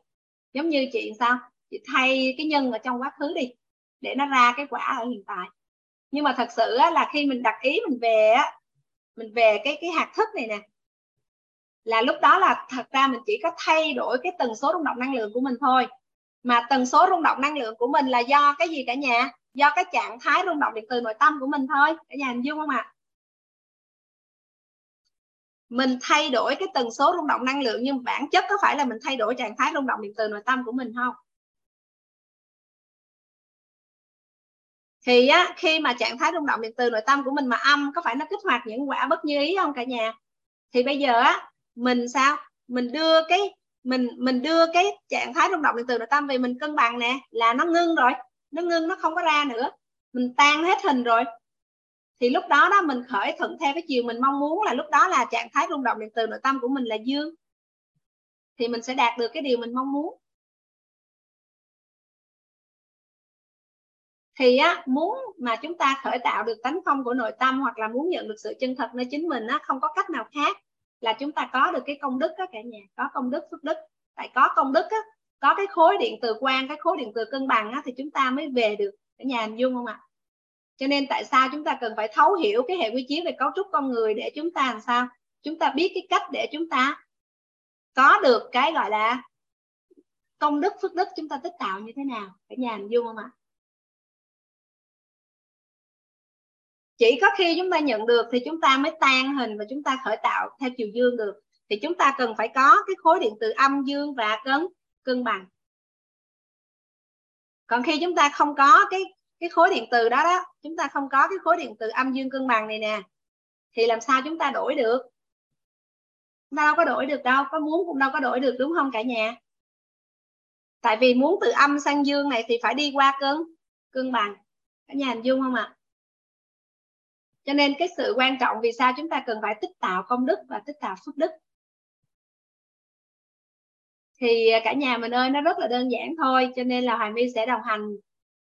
Giống 0.53 0.69
như 0.69 0.89
chị 0.93 1.13
sao? 1.19 1.39
Chị 1.71 1.81
thay 1.95 2.35
cái 2.39 2.47
nhân 2.47 2.73
ở 2.73 2.79
trong 2.79 3.03
quá 3.03 3.13
khứ 3.19 3.33
đi 3.35 3.53
để 4.01 4.15
nó 4.15 4.27
ra 4.27 4.55
cái 4.57 4.67
quả 4.71 4.97
ở 4.99 5.05
hiện 5.05 5.23
tại. 5.27 5.49
Nhưng 6.11 6.25
mà 6.25 6.35
thật 6.37 6.49
sự 6.57 6.77
á, 6.77 6.91
là 6.91 7.11
khi 7.13 7.27
mình 7.27 7.43
đặt 7.43 7.55
ý 7.63 7.81
mình 7.89 7.99
về 8.03 8.31
á 8.31 8.53
mình 9.17 9.35
về 9.35 9.59
cái 9.65 9.79
cái 9.81 9.91
hạt 9.91 10.13
thức 10.17 10.29
này 10.35 10.47
nè 10.47 10.59
là 11.85 12.03
lúc 12.03 12.17
đó 12.23 12.39
là 12.39 12.67
thật 12.71 12.87
ra 12.93 13.07
mình 13.07 13.21
chỉ 13.27 13.41
có 13.43 13.51
thay 13.59 13.93
đổi 13.93 14.19
cái 14.23 14.33
tần 14.39 14.57
số 14.57 14.73
rung 14.73 14.85
động 14.85 14.99
năng 14.99 15.15
lượng 15.15 15.31
của 15.35 15.41
mình 15.41 15.55
thôi 15.61 15.87
mà 16.45 16.67
tần 16.71 16.87
số 16.87 17.07
rung 17.11 17.23
động 17.23 17.41
năng 17.41 17.59
lượng 17.59 17.75
của 17.79 17.87
mình 17.87 18.07
là 18.07 18.19
do 18.19 18.55
cái 18.59 18.69
gì 18.69 18.85
cả 18.87 18.95
nhà? 18.95 19.31
Do 19.55 19.71
cái 19.77 19.85
trạng 19.93 20.21
thái 20.21 20.43
rung 20.47 20.61
động 20.61 20.75
điện 20.75 20.85
từ 20.91 21.01
nội 21.01 21.15
tâm 21.21 21.37
của 21.41 21.47
mình 21.47 21.67
thôi. 21.75 21.97
Cả 22.09 22.17
nhà 22.19 22.29
hình 22.29 22.45
dung 22.45 22.59
không 22.59 22.71
ạ? 22.71 22.77
À? 22.77 22.95
mình 25.75 25.99
thay 26.03 26.31
đổi 26.31 26.55
cái 26.59 26.69
tần 26.75 26.91
số 26.91 27.13
rung 27.17 27.27
động 27.27 27.45
năng 27.45 27.63
lượng 27.63 27.83
nhưng 27.83 28.05
bản 28.05 28.31
chất 28.33 28.45
có 28.49 28.57
phải 28.63 28.77
là 28.77 28.85
mình 28.85 28.99
thay 29.05 29.17
đổi 29.17 29.35
trạng 29.39 29.57
thái 29.59 29.71
rung 29.75 29.87
động 29.87 30.03
điện 30.03 30.13
từ 30.17 30.29
nội 30.29 30.41
tâm 30.47 30.63
của 30.67 30.73
mình 30.73 30.93
không? 30.97 31.15
Thì 35.07 35.29
á, 35.29 35.55
khi 35.57 35.81
mà 35.81 35.93
trạng 35.99 36.19
thái 36.19 36.31
rung 36.35 36.47
động 36.47 36.61
điện 36.61 36.73
từ 36.77 36.91
nội 36.91 37.01
tâm 37.07 37.25
của 37.25 37.31
mình 37.31 37.47
mà 37.47 37.57
âm 37.57 37.93
có 37.95 38.03
phải 38.05 38.15
nó 38.15 38.27
kích 38.31 38.41
hoạt 38.45 38.63
những 38.67 38.89
quả 38.89 39.07
bất 39.07 39.25
như 39.25 39.41
ý 39.41 39.57
không 39.59 39.75
cả 39.75 39.85
nhà? 39.85 40.13
Thì 40.73 40.83
bây 40.83 40.99
giờ 40.99 41.13
á 41.21 41.51
mình 41.75 42.09
sao? 42.09 42.37
Mình 42.69 42.93
đưa 42.93 43.29
cái 43.29 43.55
mình 43.85 44.09
mình 44.19 44.43
đưa 44.43 44.67
cái 44.73 44.87
trạng 45.09 45.35
thái 45.35 45.49
rung 45.53 45.63
động 45.63 45.77
điện 45.77 45.87
từ 45.89 45.99
nội 45.99 46.09
tâm 46.11 46.27
về 46.27 46.39
mình 46.39 46.59
cân 46.61 46.77
bằng 46.77 46.99
nè, 46.99 47.19
là 47.31 47.55
nó 47.55 47.65
ngưng 47.65 47.95
rồi, 47.95 48.13
nó 48.51 48.63
ngưng, 48.63 48.89
nó 48.89 48.97
không 49.01 49.15
có 49.15 49.23
ra 49.23 49.45
nữa, 49.49 49.71
mình 50.13 50.35
tan 50.37 50.65
hết 50.65 50.79
hình 50.85 51.03
rồi. 51.03 51.25
Thì 52.21 52.31
lúc 52.31 52.45
đó 52.49 52.69
đó, 52.71 52.83
mình 52.83 53.03
khởi 53.09 53.35
thuận 53.39 53.57
theo 53.61 53.75
cái 53.75 53.83
chiều 53.89 54.03
mình 54.03 54.21
mong 54.21 54.41
muốn 54.41 54.63
là 54.63 54.75
lúc 54.75 54.87
đó 54.93 55.09
là 55.09 55.27
trạng 55.31 55.49
thái 55.53 55.67
rung 55.71 55.85
động 55.85 56.01
điện 56.01 56.09
từ 56.15 56.27
nội 56.27 56.41
tâm 56.43 56.59
của 56.61 56.69
mình 56.69 56.85
là 56.85 56.97
dương. 56.97 57.35
Thì 58.59 58.69
mình 58.69 58.83
sẽ 58.83 58.95
đạt 58.95 59.19
được 59.19 59.29
cái 59.35 59.43
điều 59.43 59.59
mình 59.59 59.75
mong 59.75 59.93
muốn. 59.93 60.19
Thì 64.39 64.57
á, 64.57 64.83
muốn 64.87 65.19
mà 65.39 65.57
chúng 65.57 65.79
ta 65.79 66.01
khởi 66.03 66.19
tạo 66.25 66.45
được 66.45 66.57
tánh 66.63 66.81
không 66.85 67.05
của 67.05 67.15
nội 67.15 67.33
tâm 67.39 67.61
hoặc 67.61 67.79
là 67.79 67.89
muốn 67.89 68.11
nhận 68.11 68.29
được 68.29 68.37
sự 68.39 68.55
chân 68.61 68.77
thật 68.77 68.91
nơi 68.95 69.07
chính 69.11 69.29
mình 69.29 69.47
á, 69.47 69.59
không 69.63 69.81
có 69.81 69.89
cách 69.97 70.11
nào 70.11 70.25
khác 70.35 70.57
là 71.05 71.13
chúng 71.13 71.33
ta 71.33 71.51
có 71.53 71.73
được 71.73 71.83
cái 71.87 71.99
công 72.03 72.19
đức 72.19 72.33
đó 72.39 72.47
cả 72.53 72.61
nhà, 72.65 72.79
có 72.97 73.09
công 73.15 73.31
đức 73.31 73.45
phước 73.51 73.65
đức. 73.65 73.77
Tại 74.15 74.31
có 74.35 74.49
công 74.57 74.73
đức 74.73 74.87
á, 74.91 74.99
có 75.41 75.55
cái 75.55 75.67
khối 75.67 75.97
điện 76.01 76.19
từ 76.23 76.35
quan 76.41 76.69
cái 76.69 76.77
khối 76.81 76.97
điện 76.97 77.13
từ 77.15 77.25
cân 77.31 77.49
bằng 77.49 77.73
á, 77.73 77.83
thì 77.85 77.93
chúng 77.97 78.11
ta 78.11 78.31
mới 78.31 78.49
về 78.49 78.77
được. 78.77 78.91
Cả 79.19 79.25
nhà 79.25 79.43
hình 79.43 79.57
dung 79.57 79.75
không 79.75 79.87
ạ? 79.87 80.01
Cho 80.77 80.87
nên 80.87 81.07
tại 81.09 81.25
sao 81.25 81.49
chúng 81.53 81.65
ta 81.65 81.79
cần 81.81 81.93
phải 81.97 82.09
thấu 82.13 82.35
hiểu 82.35 82.63
cái 82.69 82.77
hệ 82.77 82.91
quy 82.91 83.07
chiếu 83.09 83.23
về 83.25 83.37
cấu 83.39 83.51
trúc 83.57 83.67
con 83.73 83.91
người 83.91 84.15
để 84.15 84.33
chúng 84.35 84.51
ta 84.51 84.73
làm 84.73 84.81
sao? 84.81 85.09
Chúng 85.43 85.59
ta 85.59 85.73
biết 85.77 85.91
cái 85.95 86.07
cách 86.11 86.23
để 86.33 86.49
chúng 86.53 86.69
ta 86.69 87.05
có 87.95 88.21
được 88.23 88.49
cái, 88.53 88.73
gọi 88.73 88.91
là, 88.91 89.23
công 90.39 90.61
đức 90.61 90.73
phước 90.83 90.95
đức 90.95 91.09
chúng 91.17 91.29
ta 91.29 91.41
tích 91.43 91.53
tạo 91.59 91.81
như 91.81 91.93
thế 91.97 92.05
nào? 92.05 92.35
Cả 92.49 92.55
nhà 92.59 92.77
hình 92.77 92.89
dung 92.89 93.07
không 93.07 93.17
ạ? 93.17 93.31
Chỉ 96.97 97.19
có 97.21 97.27
khi 97.37 97.57
chúng 97.59 97.71
ta 97.71 97.79
nhận 97.79 98.07
được 98.07 98.27
thì 98.33 98.39
chúng 98.45 98.61
ta 98.61 98.79
mới 98.79 98.93
tan 99.01 99.35
hình 99.35 99.59
và 99.59 99.65
chúng 99.71 99.83
ta 99.83 99.99
khởi 100.05 100.17
tạo 100.23 100.57
theo 100.61 100.71
chiều 100.77 100.89
dương 100.95 101.17
được. 101.17 101.35
Thì 101.71 101.79
chúng 101.83 101.95
ta 101.95 102.15
cần 102.19 102.35
phải 102.39 102.49
có 102.55 102.77
cái 102.87 102.97
khối 102.99 103.21
điện 103.21 103.35
từ 103.41 103.51
âm, 103.51 103.83
dương 103.85 104.15
và 104.15 104.41
cân 104.45 104.67
cân 105.03 105.25
bằng. 105.25 105.47
Còn 107.67 107.83
khi 107.83 107.99
chúng 108.01 108.15
ta 108.15 108.29
không 108.29 108.55
có 108.55 108.87
cái 108.91 109.05
cái 109.41 109.51
khối 109.51 109.71
điện 109.71 109.85
từ 109.91 110.09
đó 110.09 110.25
đó, 110.25 110.45
chúng 110.63 110.77
ta 110.77 110.89
không 110.89 111.09
có 111.09 111.29
cái 111.29 111.39
khối 111.43 111.57
điện 111.57 111.75
từ 111.79 111.89
âm, 111.89 112.13
dương, 112.13 112.31
cân 112.31 112.47
bằng 112.47 112.69
này 112.69 112.79
nè, 112.79 113.01
thì 113.77 113.87
làm 113.87 114.01
sao 114.01 114.23
chúng 114.25 114.39
ta 114.39 114.51
đổi 114.51 114.75
được? 114.75 115.03
Chúng 116.51 116.57
ta 116.57 116.65
đâu 116.65 116.75
có 116.77 116.85
đổi 116.85 117.07
được 117.07 117.23
đâu, 117.25 117.45
có 117.51 117.59
muốn 117.59 117.87
cũng 117.87 117.99
đâu 117.99 118.11
có 118.13 118.21
đổi 118.21 118.41
được, 118.41 118.57
đúng 118.59 118.73
không 118.77 118.91
cả 118.93 119.03
nhà? 119.03 119.37
Tại 120.81 120.97
vì 121.01 121.15
muốn 121.15 121.39
từ 121.41 121.51
âm 121.51 121.81
sang 121.81 122.07
dương 122.07 122.29
này 122.29 122.45
thì 122.49 122.59
phải 122.63 122.75
đi 122.75 122.91
qua 122.95 123.17
cân 123.21 123.37
cân 123.91 124.13
bằng. 124.13 124.35
Cả 124.87 124.95
nhà 124.95 125.09
hình 125.09 125.23
dung 125.25 125.41
không 125.41 125.55
ạ? 125.55 125.63
à? 125.63 125.75
Cho 127.45 127.53
nên 127.53 127.75
cái 127.79 127.89
sự 127.97 128.15
quan 128.17 128.37
trọng 128.41 128.57
vì 128.63 128.73
sao 128.79 128.93
chúng 128.97 129.09
ta 129.09 129.23
cần 129.27 129.39
phải 129.43 129.55
tích 129.61 129.71
tạo 129.81 130.03
công 130.09 130.27
đức 130.27 130.39
và 130.49 130.61
tích 130.67 130.77
tạo 130.81 130.97
phước 131.07 131.17
đức 131.17 131.31
thì 134.21 134.51
à, 134.51 134.61
cả 134.65 134.73
nhà 134.73 134.99
mình 134.99 135.15
ơi, 135.15 135.31
nó 135.31 135.41
rất 135.41 135.59
là 135.59 135.69
đơn 135.69 135.89
giản 135.91 136.15
thôi, 136.23 136.49
cho 136.57 136.65
nên 136.65 136.85
là 136.85 136.97
Hoàng 136.97 137.15
my 137.15 137.23
sẽ 137.35 137.47
đồng 137.47 137.61
hành 137.65 137.91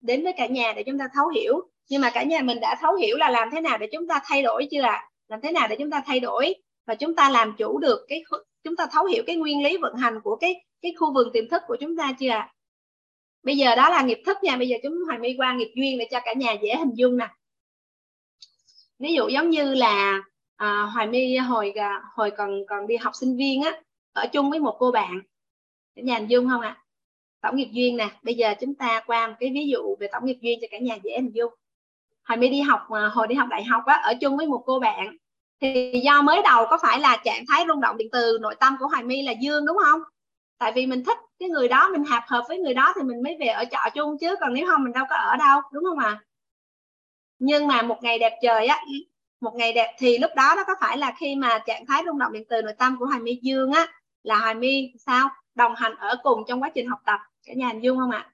đến 0.00 0.24
với 0.24 0.32
cả 0.36 0.46
nhà 0.46 0.72
để 0.76 0.82
chúng 0.82 0.98
ta 0.98 1.08
thấu 1.14 1.28
hiểu 1.28 1.68
nhưng 1.88 2.02
mà 2.02 2.10
cả 2.10 2.22
nhà 2.22 2.40
mình 2.40 2.60
đã 2.60 2.76
thấu 2.80 2.94
hiểu 2.94 3.16
là 3.16 3.30
làm 3.30 3.48
thế 3.52 3.60
nào 3.60 3.78
để 3.78 3.88
chúng 3.92 4.08
ta 4.08 4.20
thay 4.24 4.42
đổi 4.42 4.68
chưa 4.70 4.82
ạ 4.82 4.90
à? 4.90 5.08
làm 5.28 5.40
thế 5.40 5.52
nào 5.52 5.68
để 5.68 5.76
chúng 5.78 5.90
ta 5.90 6.02
thay 6.06 6.20
đổi 6.20 6.54
và 6.86 6.94
chúng 6.94 7.14
ta 7.14 7.30
làm 7.30 7.54
chủ 7.58 7.78
được 7.78 8.06
cái 8.08 8.22
chúng 8.64 8.76
ta 8.76 8.86
thấu 8.92 9.04
hiểu 9.04 9.22
cái 9.26 9.36
nguyên 9.36 9.62
lý 9.64 9.76
vận 9.76 9.96
hành 9.96 10.20
của 10.24 10.36
cái 10.36 10.64
cái 10.82 10.94
khu 10.98 11.14
vườn 11.14 11.28
tiềm 11.32 11.48
thức 11.48 11.62
của 11.66 11.76
chúng 11.80 11.96
ta 11.96 12.12
chưa 12.20 12.28
ạ 12.28 12.38
à? 12.38 12.52
bây 13.42 13.56
giờ 13.56 13.74
đó 13.74 13.90
là 13.90 14.02
nghiệp 14.02 14.18
thức 14.26 14.36
nha, 14.42 14.56
bây 14.56 14.68
giờ 14.68 14.76
chúng 14.82 14.94
Hoàng 15.06 15.20
my 15.20 15.34
qua 15.38 15.54
nghiệp 15.54 15.72
duyên 15.74 15.98
để 15.98 16.08
cho 16.10 16.20
cả 16.24 16.32
nhà 16.32 16.52
dễ 16.62 16.76
hình 16.76 16.94
dung 16.94 17.16
nè 17.16 17.28
ví 18.98 19.14
dụ 19.14 19.28
giống 19.28 19.50
như 19.50 19.74
là 19.74 20.20
à, 20.56 20.82
hoài 20.82 21.06
my 21.06 21.36
hồi 21.36 21.70
à, 21.70 22.02
hồi 22.14 22.30
còn 22.30 22.66
còn 22.68 22.86
đi 22.86 22.96
học 22.96 23.12
sinh 23.14 23.36
viên 23.36 23.62
á 23.62 23.80
ở 24.12 24.26
chung 24.32 24.50
với 24.50 24.60
một 24.60 24.76
cô 24.78 24.90
bạn 24.90 25.20
cả 25.96 26.02
nhà 26.02 26.14
hình 26.14 26.30
dung 26.30 26.48
không 26.48 26.60
ạ 26.60 26.68
à? 26.68 26.82
tổng 27.40 27.56
nghiệp 27.56 27.68
duyên 27.72 27.96
nè 27.96 28.08
bây 28.22 28.34
giờ 28.34 28.54
chúng 28.60 28.74
ta 28.74 29.02
qua 29.06 29.26
một 29.26 29.34
cái 29.40 29.50
ví 29.54 29.68
dụ 29.68 29.96
về 30.00 30.08
tổng 30.12 30.26
nghiệp 30.26 30.38
duyên 30.40 30.58
cho 30.62 30.66
cả 30.70 30.78
nhà 30.78 30.94
dễ 31.02 31.12
hình 31.16 31.30
dung 31.34 31.52
hồi 32.24 32.38
mới 32.38 32.48
đi 32.48 32.60
học 32.60 32.80
à, 32.90 33.08
hồi 33.12 33.26
đi 33.28 33.34
học 33.34 33.48
đại 33.50 33.64
học 33.64 33.82
á 33.86 33.94
ở 33.94 34.14
chung 34.20 34.36
với 34.36 34.46
một 34.46 34.62
cô 34.66 34.80
bạn 34.80 35.16
thì 35.60 36.00
do 36.04 36.22
mới 36.22 36.42
đầu 36.44 36.66
có 36.70 36.78
phải 36.82 37.00
là 37.00 37.16
trạng 37.24 37.44
thái 37.48 37.64
rung 37.68 37.80
động 37.80 37.96
điện 37.96 38.08
từ 38.12 38.38
nội 38.40 38.54
tâm 38.54 38.76
của 38.80 38.86
hoài 38.86 39.02
my 39.02 39.22
là 39.22 39.32
dương 39.32 39.66
đúng 39.66 39.76
không 39.84 40.00
tại 40.58 40.72
vì 40.72 40.86
mình 40.86 41.04
thích 41.04 41.18
cái 41.38 41.48
người 41.48 41.68
đó 41.68 41.88
mình 41.92 42.04
hợp 42.04 42.22
hợp 42.26 42.44
với 42.48 42.58
người 42.58 42.74
đó 42.74 42.92
thì 42.96 43.02
mình 43.02 43.22
mới 43.22 43.36
về 43.40 43.46
ở 43.46 43.64
trọ 43.70 43.90
chung 43.94 44.18
chứ 44.18 44.34
còn 44.40 44.54
nếu 44.54 44.66
không 44.66 44.84
mình 44.84 44.92
đâu 44.92 45.04
có 45.10 45.16
ở 45.16 45.36
đâu 45.36 45.60
đúng 45.72 45.84
không 45.84 45.98
ạ 45.98 46.06
à? 46.06 46.24
Nhưng 47.38 47.66
mà 47.66 47.82
một 47.82 47.98
ngày 48.02 48.18
đẹp 48.18 48.38
trời 48.42 48.66
á, 48.66 48.84
một 49.40 49.54
ngày 49.54 49.72
đẹp 49.72 49.94
thì 49.98 50.18
lúc 50.18 50.30
đó 50.36 50.54
nó 50.56 50.64
có 50.64 50.74
phải 50.80 50.98
là 50.98 51.14
khi 51.18 51.36
mà 51.36 51.58
trạng 51.66 51.86
thái 51.86 52.02
rung 52.06 52.18
động 52.18 52.32
điện 52.32 52.44
từ 52.48 52.62
nội 52.62 52.74
tâm 52.78 52.96
của 52.98 53.06
hoài 53.06 53.20
my 53.20 53.38
dương 53.42 53.72
á, 53.72 53.86
là 54.22 54.36
hoài 54.36 54.54
my 54.54 54.92
sao? 54.98 55.28
Đồng 55.54 55.74
hành 55.74 55.94
ở 55.98 56.16
cùng 56.22 56.42
trong 56.48 56.62
quá 56.62 56.70
trình 56.74 56.88
học 56.88 56.98
tập. 57.04 57.18
Cả 57.46 57.52
nhà 57.54 57.68
hình 57.68 57.80
dung 57.80 57.98
không 57.98 58.10
ạ? 58.10 58.32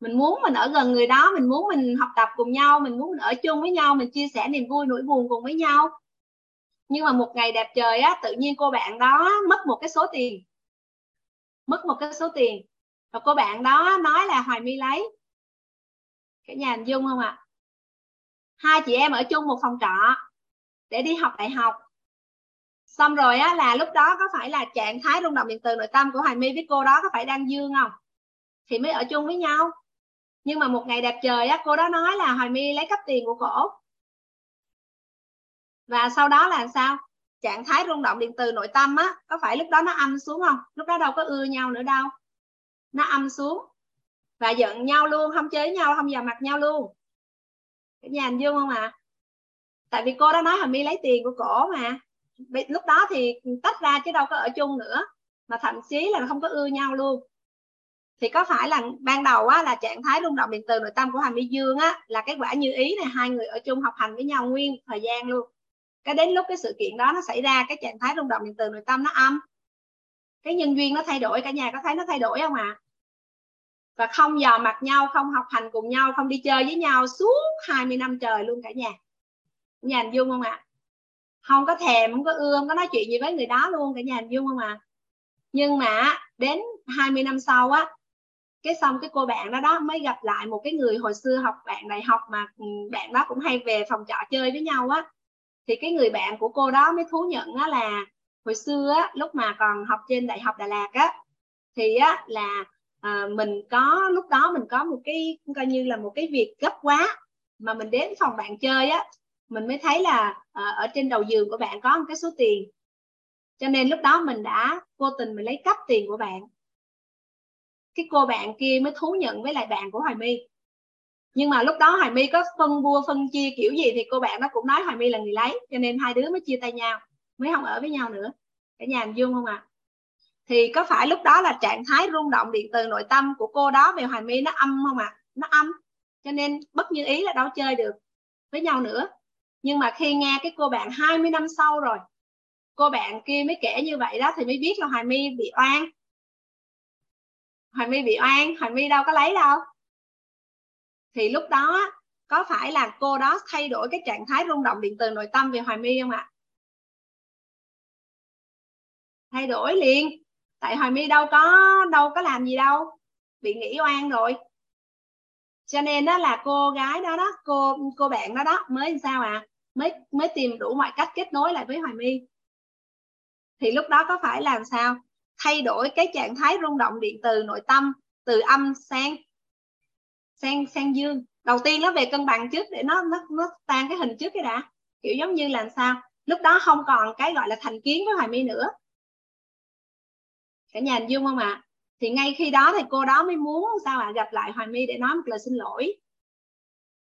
Mình 0.00 0.18
muốn 0.18 0.40
mình 0.42 0.54
ở 0.54 0.68
gần 0.68 0.92
người 0.92 1.06
đó, 1.06 1.30
mình 1.34 1.48
muốn 1.48 1.68
mình 1.68 1.96
học 1.96 2.08
tập 2.16 2.28
cùng 2.36 2.52
nhau, 2.52 2.80
mình 2.80 2.98
muốn 2.98 3.10
mình 3.10 3.20
ở 3.20 3.34
chung 3.34 3.60
với 3.60 3.70
nhau, 3.70 3.94
mình 3.94 4.10
chia 4.10 4.26
sẻ 4.34 4.48
niềm 4.48 4.68
vui 4.68 4.86
nỗi 4.86 5.02
buồn 5.02 5.28
cùng 5.28 5.44
với 5.44 5.54
nhau. 5.54 5.90
Nhưng 6.88 7.04
mà 7.04 7.12
một 7.12 7.32
ngày 7.34 7.52
đẹp 7.52 7.72
trời 7.74 8.00
á, 8.00 8.20
tự 8.22 8.32
nhiên 8.32 8.54
cô 8.56 8.70
bạn 8.70 8.98
đó 8.98 9.30
mất 9.48 9.66
một 9.66 9.78
cái 9.80 9.90
số 9.90 10.06
tiền. 10.12 10.42
Mất 11.66 11.84
một 11.86 11.96
cái 12.00 12.14
số 12.14 12.28
tiền. 12.34 12.66
Và 13.12 13.20
cô 13.24 13.34
bạn 13.34 13.62
đó 13.62 13.98
nói 14.02 14.26
là 14.26 14.40
hoài 14.40 14.60
my 14.60 14.76
lấy. 14.76 15.16
Cả 16.46 16.54
nhà 16.54 16.70
hình 16.70 16.84
dung 16.84 17.06
không 17.06 17.18
ạ? 17.18 17.47
Hai 18.58 18.82
chị 18.86 18.94
em 18.94 19.12
ở 19.12 19.22
chung 19.22 19.46
một 19.46 19.58
phòng 19.62 19.78
trọ 19.80 20.16
để 20.90 21.02
đi 21.02 21.14
học 21.14 21.32
đại 21.38 21.50
học. 21.50 21.74
Xong 22.86 23.14
rồi 23.14 23.38
á, 23.38 23.54
là 23.54 23.76
lúc 23.76 23.88
đó 23.94 24.16
có 24.18 24.24
phải 24.38 24.50
là 24.50 24.64
trạng 24.74 25.02
thái 25.02 25.20
rung 25.22 25.34
động 25.34 25.48
điện 25.48 25.58
từ 25.62 25.76
nội 25.76 25.86
tâm 25.92 26.10
của 26.12 26.20
hoài 26.20 26.36
my 26.36 26.52
với 26.54 26.66
cô 26.68 26.84
đó 26.84 27.00
có 27.02 27.08
phải 27.12 27.24
đang 27.24 27.50
dương 27.50 27.72
không? 27.80 27.90
Thì 28.70 28.78
mới 28.78 28.92
ở 28.92 29.04
chung 29.04 29.26
với 29.26 29.36
nhau. 29.36 29.70
Nhưng 30.44 30.58
mà 30.58 30.68
một 30.68 30.84
ngày 30.86 31.02
đẹp 31.02 31.20
trời 31.22 31.48
á, 31.48 31.62
cô 31.64 31.76
đó 31.76 31.88
nói 31.88 32.16
là 32.16 32.32
hoài 32.32 32.50
my 32.50 32.72
lấy 32.72 32.86
cắp 32.90 32.98
tiền 33.06 33.24
của 33.24 33.34
cổ. 33.34 33.70
Và 35.86 36.08
sau 36.16 36.28
đó 36.28 36.48
là 36.48 36.66
sao? 36.74 36.96
Trạng 37.42 37.64
thái 37.64 37.84
rung 37.88 38.02
động 38.02 38.18
điện 38.18 38.32
từ 38.36 38.52
nội 38.52 38.68
tâm 38.68 38.96
á, 38.96 39.14
có 39.26 39.38
phải 39.42 39.56
lúc 39.56 39.66
đó 39.70 39.82
nó 39.82 39.92
âm 39.92 40.18
xuống 40.18 40.40
không? 40.40 40.58
Lúc 40.74 40.88
đó 40.88 40.98
đâu 40.98 41.12
có 41.16 41.24
ưa 41.24 41.44
nhau 41.44 41.70
nữa 41.70 41.82
đâu. 41.82 42.04
Nó 42.92 43.04
âm 43.04 43.30
xuống 43.30 43.66
và 44.38 44.50
giận 44.50 44.84
nhau 44.84 45.06
luôn, 45.06 45.30
không 45.34 45.48
chế 45.50 45.72
nhau, 45.72 45.94
không 45.96 46.06
vào 46.12 46.22
mặt 46.22 46.36
nhau 46.42 46.58
luôn 46.58 46.94
cả 48.02 48.08
nhà 48.08 48.24
anh 48.24 48.38
dương 48.38 48.54
không 48.54 48.68
ạ 48.68 48.80
à? 48.80 48.98
tại 49.90 50.02
vì 50.04 50.14
cô 50.18 50.32
đã 50.32 50.42
nói 50.42 50.58
là 50.58 50.66
my 50.66 50.82
lấy 50.82 50.98
tiền 51.02 51.24
của 51.24 51.34
cổ 51.38 51.66
mà. 51.68 51.98
Lúc 52.68 52.82
đó 52.86 53.06
thì 53.10 53.34
tách 53.62 53.80
ra 53.80 53.98
chứ 54.04 54.12
đâu 54.12 54.26
có 54.30 54.36
ở 54.36 54.48
chung 54.56 54.78
nữa. 54.78 55.02
Mà 55.48 55.56
thậm 55.60 55.80
chí 55.88 56.08
là 56.12 56.26
không 56.28 56.40
có 56.40 56.48
ưa 56.48 56.66
nhau 56.66 56.94
luôn. 56.94 57.22
Thì 58.20 58.28
có 58.28 58.44
phải 58.44 58.68
là 58.68 58.82
ban 59.00 59.24
đầu 59.24 59.48
á, 59.48 59.62
là 59.62 59.74
trạng 59.74 60.02
thái 60.02 60.20
rung 60.22 60.36
động 60.36 60.50
điện 60.50 60.62
từ 60.68 60.80
nội 60.80 60.90
tâm 60.94 61.12
của 61.12 61.18
Hoàng 61.18 61.34
Mỹ 61.34 61.46
Dương 61.46 61.78
á 61.78 62.00
là 62.06 62.22
cái 62.26 62.36
quả 62.38 62.54
như 62.54 62.72
ý 62.76 62.96
này 62.96 63.06
hai 63.14 63.30
người 63.30 63.46
ở 63.46 63.58
chung 63.58 63.80
học 63.80 63.94
hành 63.96 64.14
với 64.14 64.24
nhau 64.24 64.46
nguyên 64.46 64.76
thời 64.86 65.00
gian 65.00 65.28
luôn. 65.28 65.50
Cái 66.04 66.14
đến 66.14 66.30
lúc 66.30 66.46
cái 66.48 66.56
sự 66.56 66.76
kiện 66.78 66.96
đó 66.96 67.12
nó 67.14 67.20
xảy 67.28 67.42
ra 67.42 67.64
cái 67.68 67.78
trạng 67.82 67.98
thái 67.98 68.14
rung 68.16 68.28
động 68.28 68.44
điện 68.44 68.54
từ 68.58 68.68
nội 68.68 68.82
tâm 68.86 69.02
nó 69.02 69.10
âm. 69.14 69.40
Cái 70.42 70.54
nhân 70.54 70.76
duyên 70.76 70.94
nó 70.94 71.02
thay 71.06 71.18
đổi 71.18 71.40
cả 71.40 71.50
nhà 71.50 71.70
có 71.72 71.78
thấy 71.82 71.94
nó 71.94 72.04
thay 72.08 72.18
đổi 72.18 72.38
không 72.40 72.54
ạ 72.54 72.62
à? 72.62 72.80
Và 73.98 74.06
không 74.06 74.40
dò 74.40 74.58
mặt 74.58 74.82
nhau, 74.82 75.08
không 75.12 75.30
học 75.30 75.44
hành 75.50 75.70
cùng 75.72 75.88
nhau, 75.88 76.12
không 76.16 76.28
đi 76.28 76.40
chơi 76.44 76.64
với 76.64 76.74
nhau 76.74 77.06
suốt 77.06 77.42
20 77.68 77.96
năm 77.96 78.18
trời 78.18 78.44
luôn 78.44 78.60
cả 78.62 78.70
nhà 78.74 78.90
nhà 79.82 80.02
hình 80.02 80.14
dung 80.14 80.30
không 80.30 80.40
ạ 80.40 80.50
à? 80.50 80.64
không 81.40 81.66
có 81.66 81.76
thèm, 81.76 82.12
không 82.12 82.24
có 82.24 82.32
ưa, 82.32 82.56
không 82.58 82.68
có 82.68 82.74
nói 82.74 82.86
chuyện 82.92 83.10
gì 83.10 83.18
với 83.20 83.32
người 83.32 83.46
đó 83.46 83.68
luôn 83.68 83.94
cả 83.94 84.00
nhà 84.02 84.14
hình 84.14 84.28
dung 84.28 84.46
không 84.46 84.58
ạ 84.58 84.66
à? 84.66 84.80
nhưng 85.52 85.78
mà 85.78 86.18
đến 86.38 86.58
20 86.98 87.22
năm 87.22 87.40
sau 87.40 87.70
á, 87.70 87.86
cái 88.62 88.74
xong 88.80 88.98
cái 89.00 89.10
cô 89.12 89.26
bạn 89.26 89.50
đó 89.50 89.60
đó 89.60 89.78
mới 89.78 90.00
gặp 90.00 90.16
lại 90.22 90.46
một 90.46 90.60
cái 90.64 90.72
người 90.72 90.96
hồi 90.96 91.14
xưa 91.14 91.36
học 91.36 91.54
bạn 91.66 91.88
đại 91.88 92.02
học 92.02 92.20
mà 92.30 92.46
ừ, 92.58 92.66
bạn 92.90 93.12
đó 93.12 93.24
cũng 93.28 93.38
hay 93.38 93.62
về 93.66 93.84
phòng 93.90 94.04
trọ 94.08 94.14
chơi 94.30 94.50
với 94.50 94.60
nhau 94.60 94.88
á 94.88 95.04
thì 95.66 95.76
cái 95.80 95.92
người 95.92 96.10
bạn 96.10 96.38
của 96.38 96.48
cô 96.48 96.70
đó 96.70 96.92
mới 96.92 97.04
thú 97.10 97.24
nhận 97.30 97.54
á 97.54 97.68
là 97.68 98.04
hồi 98.44 98.54
xưa 98.54 98.94
á, 98.96 99.10
lúc 99.14 99.34
mà 99.34 99.56
còn 99.58 99.84
học 99.84 100.00
trên 100.08 100.26
đại 100.26 100.40
học 100.40 100.54
Đà 100.58 100.66
Lạt 100.66 100.88
á, 100.92 101.14
thì 101.76 101.94
á 101.96 102.24
là 102.26 102.64
à, 103.00 103.26
mình 103.34 103.62
có 103.70 104.08
lúc 104.12 104.28
đó 104.28 104.52
mình 104.52 104.68
có 104.70 104.84
một 104.84 105.00
cái 105.04 105.38
coi 105.56 105.66
như 105.66 105.84
là 105.84 105.96
một 105.96 106.12
cái 106.14 106.28
việc 106.32 106.54
gấp 106.58 106.78
quá 106.82 107.16
mà 107.58 107.74
mình 107.74 107.90
đến 107.90 108.14
phòng 108.18 108.36
bạn 108.36 108.58
chơi 108.58 108.88
á 108.88 109.04
mình 109.48 109.66
mới 109.66 109.78
thấy 109.78 110.02
là 110.02 110.42
à, 110.52 110.64
ở 110.78 110.86
trên 110.94 111.08
đầu 111.08 111.22
giường 111.22 111.50
của 111.50 111.56
bạn 111.56 111.80
có 111.80 111.98
một 111.98 112.04
cái 112.08 112.16
số 112.16 112.28
tiền. 112.36 112.70
Cho 113.58 113.68
nên 113.68 113.88
lúc 113.88 114.00
đó 114.02 114.20
mình 114.20 114.42
đã 114.42 114.80
vô 114.98 115.10
tình 115.18 115.36
mình 115.36 115.44
lấy 115.44 115.60
cắp 115.64 115.76
tiền 115.86 116.06
của 116.08 116.16
bạn. 116.16 116.40
Cái 117.94 118.06
cô 118.10 118.26
bạn 118.26 118.54
kia 118.58 118.80
mới 118.82 118.92
thú 118.96 119.16
nhận 119.18 119.42
với 119.42 119.54
lại 119.54 119.66
bạn 119.66 119.90
của 119.90 120.00
hoài 120.00 120.14
my. 120.14 120.38
Nhưng 121.34 121.50
mà 121.50 121.62
lúc 121.62 121.76
đó 121.80 121.96
hoài 121.96 122.10
my 122.10 122.26
có 122.26 122.44
phân 122.58 122.82
bua 122.82 123.02
phân 123.06 123.28
chia 123.32 123.50
kiểu 123.56 123.72
gì 123.72 123.92
thì 123.94 124.04
cô 124.10 124.20
bạn 124.20 124.40
nó 124.40 124.48
cũng 124.52 124.66
nói 124.66 124.82
hoài 124.82 124.96
my 124.96 125.08
là 125.08 125.18
người 125.18 125.32
lấy 125.32 125.60
cho 125.70 125.78
nên 125.78 125.98
hai 125.98 126.14
đứa 126.14 126.30
mới 126.30 126.40
chia 126.40 126.58
tay 126.60 126.72
nhau 126.72 127.00
mới 127.38 127.52
không 127.54 127.64
ở 127.64 127.80
với 127.80 127.90
nhau 127.90 128.08
nữa. 128.08 128.32
Cả 128.78 128.86
nhà 128.88 129.00
hình 129.04 129.14
dung 129.16 129.34
không 129.34 129.44
ạ? 129.44 129.64
à? 129.64 129.66
Thì 130.48 130.72
có 130.74 130.84
phải 130.88 131.06
lúc 131.06 131.18
đó 131.24 131.40
là 131.40 131.58
trạng 131.60 131.82
thái 131.88 132.08
rung 132.12 132.30
động 132.30 132.52
điện 132.52 132.66
từ 132.72 132.86
nội 132.86 133.04
tâm 133.08 133.34
của 133.38 133.46
cô 133.46 133.70
đó 133.70 133.94
về 133.96 134.04
hoài 134.04 134.22
my 134.22 134.40
nó 134.40 134.52
âm 134.56 134.82
không 134.88 134.98
ạ? 134.98 135.06
À? 135.06 135.18
nó 135.38 135.48
âm. 135.50 135.72
Cho 136.24 136.32
nên 136.32 136.60
bất 136.72 136.92
như 136.92 137.04
ý 137.04 137.22
là 137.22 137.32
đâu 137.32 137.48
chơi 137.56 137.74
được 137.74 137.92
với 138.52 138.60
nhau 138.60 138.80
nữa. 138.80 139.08
Nhưng 139.62 139.78
mà 139.78 139.94
khi 139.96 140.14
nghe 140.14 140.38
cái 140.42 140.52
cô 140.56 140.68
bạn 140.68 140.90
20 140.90 141.30
năm 141.30 141.46
sau 141.56 141.80
rồi, 141.80 141.98
cô 142.74 142.90
bạn 142.90 143.20
kia 143.24 143.44
mới 143.46 143.56
kể 143.62 143.82
như 143.82 143.96
vậy 143.98 144.18
đó 144.18 144.32
thì 144.36 144.44
mới 144.44 144.58
biết 144.58 144.74
là 144.78 144.86
hoài 144.86 145.04
my 145.04 145.28
bị 145.38 145.50
oan. 145.56 145.84
Hoài 147.72 147.88
my 147.88 148.02
bị 148.02 148.18
oan, 148.20 148.56
hoài 148.56 148.70
my 148.70 148.88
đâu 148.88 149.02
có 149.06 149.12
lấy 149.12 149.34
đâu. 149.34 149.58
Thì 151.14 151.28
lúc 151.28 151.44
đó, 151.50 151.92
có 152.28 152.44
phải 152.48 152.72
là 152.72 152.96
cô 153.00 153.18
đó 153.18 153.40
thay 153.48 153.68
đổi 153.68 153.88
cái 153.90 154.02
trạng 154.06 154.24
thái 154.28 154.44
rung 154.48 154.62
động 154.62 154.80
điện 154.80 154.96
từ 154.98 155.10
nội 155.10 155.28
tâm 155.32 155.50
về 155.50 155.60
hoài 155.60 155.78
my 155.78 156.00
không 156.02 156.10
ạ? 156.10 156.30
Thay 159.32 159.46
đổi 159.46 159.76
liền 159.76 160.27
tại 160.60 160.76
hoài 160.76 160.90
my 160.90 161.06
đâu 161.06 161.26
có 161.30 161.68
đâu 161.92 162.10
có 162.14 162.20
làm 162.20 162.44
gì 162.44 162.56
đâu, 162.56 162.98
bị 163.40 163.54
nghỉ 163.54 163.78
oan 163.80 164.08
rồi. 164.08 164.34
Cho 165.66 165.80
nên 165.80 166.04
đó 166.04 166.18
là 166.18 166.42
cô 166.44 166.70
gái 166.70 167.00
đó 167.00 167.16
đó, 167.16 167.32
cô 167.44 167.78
cô 167.96 168.08
bạn 168.08 168.34
đó 168.34 168.44
đó 168.44 168.66
mới 168.70 168.98
sao 169.02 169.22
à? 169.22 169.46
Mới 169.74 169.92
mới 170.12 170.28
tìm 170.34 170.58
đủ 170.58 170.74
mọi 170.74 170.92
cách 170.96 171.10
kết 171.14 171.32
nối 171.32 171.52
lại 171.52 171.64
với 171.64 171.78
hoài 171.78 171.94
my. 171.94 172.20
Thì 173.60 173.70
lúc 173.72 173.84
đó 173.90 174.04
có 174.08 174.18
phải 174.22 174.42
làm 174.42 174.62
sao? 174.64 174.96
Thay 175.44 175.62
đổi 175.62 175.90
cái 175.96 176.10
trạng 176.14 176.34
thái 176.36 176.56
rung 176.62 176.78
động 176.78 177.00
điện 177.00 177.20
từ 177.22 177.42
nội 177.42 177.60
tâm, 177.66 177.92
từ 178.24 178.40
âm 178.40 178.72
sang 178.74 179.16
sang 180.34 180.66
sang 180.66 180.96
dương. 180.96 181.24
Đầu 181.44 181.58
tiên 181.64 181.80
nó 181.80 181.92
về 181.92 182.04
cân 182.06 182.26
bằng 182.26 182.50
trước 182.50 182.66
để 182.70 182.82
nó 182.82 183.02
nó 183.02 183.18
nó 183.30 183.50
tan 183.66 183.88
cái 183.88 183.98
hình 183.98 184.16
trước 184.18 184.28
cái 184.34 184.42
đã. 184.42 184.62
Kiểu 185.02 185.14
giống 185.18 185.34
như 185.34 185.48
là 185.48 185.68
sao? 185.76 186.02
Lúc 186.26 186.40
đó 186.42 186.58
không 186.62 186.82
còn 186.86 187.14
cái 187.18 187.34
gọi 187.34 187.48
là 187.48 187.56
thành 187.60 187.80
kiến 187.80 188.02
với 188.06 188.14
hoài 188.14 188.28
my 188.28 188.42
nữa 188.42 188.64
cả 190.72 190.80
nhà 190.80 190.94
hình 190.94 191.10
dung 191.10 191.24
không 191.24 191.38
ạ? 191.38 191.48
À? 191.48 191.62
thì 192.00 192.10
ngay 192.10 192.34
khi 192.38 192.50
đó 192.50 192.72
thì 192.78 192.84
cô 192.90 193.04
đó 193.04 193.22
mới 193.22 193.36
muốn 193.36 193.70
sao 193.84 194.00
ạ? 194.00 194.06
À, 194.06 194.12
gặp 194.12 194.32
lại 194.32 194.52
hoài 194.52 194.66
my 194.66 194.86
để 194.86 194.98
nói 194.98 195.14
một 195.14 195.22
lời 195.26 195.38
xin 195.44 195.54
lỗi. 195.54 195.94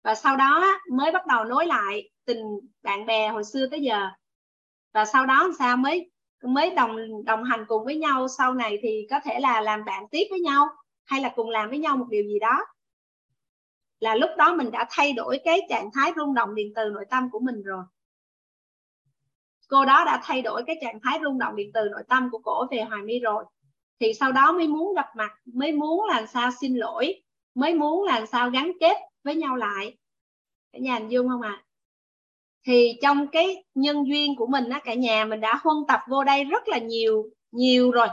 Và 0.04 0.14
sau 0.14 0.36
đó 0.36 0.80
mới 0.92 1.12
bắt 1.12 1.26
đầu 1.26 1.44
nối 1.44 1.66
lại 1.66 2.10
tình 2.24 2.44
bạn 2.82 3.06
bè 3.06 3.28
hồi 3.28 3.44
xưa 3.44 3.66
tới 3.70 3.80
giờ. 3.80 4.08
Và 4.94 5.04
sau 5.04 5.26
đó 5.26 5.50
sao 5.58 5.76
mới 5.76 6.10
mới 6.44 6.70
đồng 6.70 7.24
đồng 7.24 7.44
hành 7.44 7.64
cùng 7.68 7.84
với 7.84 7.96
nhau 7.96 8.28
sau 8.28 8.54
này 8.54 8.78
thì 8.82 9.06
có 9.10 9.20
thể 9.24 9.40
là 9.40 9.60
làm 9.60 9.84
bạn 9.84 10.04
tiếp 10.10 10.24
với 10.30 10.40
nhau 10.40 10.68
hay 11.04 11.20
là 11.20 11.32
cùng 11.36 11.48
làm 11.50 11.70
với 11.70 11.78
nhau 11.78 11.96
một 11.96 12.06
điều 12.10 12.22
gì 12.22 12.38
đó. 12.38 12.64
Là 14.00 14.14
lúc 14.14 14.30
đó 14.38 14.54
mình 14.54 14.70
đã 14.70 14.86
thay 14.90 15.12
đổi 15.12 15.40
cái 15.44 15.60
trạng 15.68 15.90
thái 15.94 16.12
rung 16.16 16.34
động 16.34 16.54
điện 16.54 16.72
từ 16.74 16.90
nội 16.90 17.04
tâm 17.10 17.30
của 17.30 17.38
mình 17.38 17.62
rồi 17.62 17.84
cô 19.70 19.84
đó 19.84 20.04
đã 20.04 20.20
thay 20.24 20.42
đổi 20.42 20.62
cái 20.66 20.76
trạng 20.80 21.00
thái 21.02 21.18
rung 21.22 21.38
động 21.38 21.56
điện 21.56 21.70
từ 21.74 21.88
nội 21.88 22.02
tâm 22.08 22.28
của 22.32 22.38
cổ 22.38 22.66
về 22.70 22.82
hoài 22.82 23.02
mi 23.02 23.18
rồi. 23.18 23.44
Thì 24.00 24.14
sau 24.14 24.32
đó 24.32 24.52
mới 24.52 24.68
muốn 24.68 24.94
gặp 24.94 25.06
mặt, 25.16 25.30
mới 25.44 25.72
muốn 25.72 26.04
làm 26.04 26.26
sao 26.26 26.50
xin 26.60 26.74
lỗi, 26.74 27.22
mới 27.54 27.74
muốn 27.74 28.04
làm 28.04 28.26
sao 28.26 28.50
gắn 28.50 28.72
kết 28.80 28.96
với 29.24 29.34
nhau 29.34 29.56
lại. 29.56 29.96
Cả 30.72 30.78
nhà 30.78 30.94
hình 30.94 31.08
dung 31.08 31.28
không 31.28 31.42
ạ? 31.42 31.62
À? 31.62 31.64
thì 32.66 32.98
trong 33.02 33.26
cái 33.28 33.64
nhân 33.74 34.06
duyên 34.06 34.36
của 34.36 34.46
mình 34.46 34.68
á, 34.68 34.80
cả 34.84 34.94
nhà 34.94 35.24
mình 35.24 35.40
đã 35.40 35.60
huân 35.62 35.76
tập 35.88 36.00
vô 36.08 36.24
đây 36.24 36.44
rất 36.44 36.68
là 36.68 36.78
nhiều 36.78 37.30
nhiều 37.52 37.90
rồi, 37.90 38.08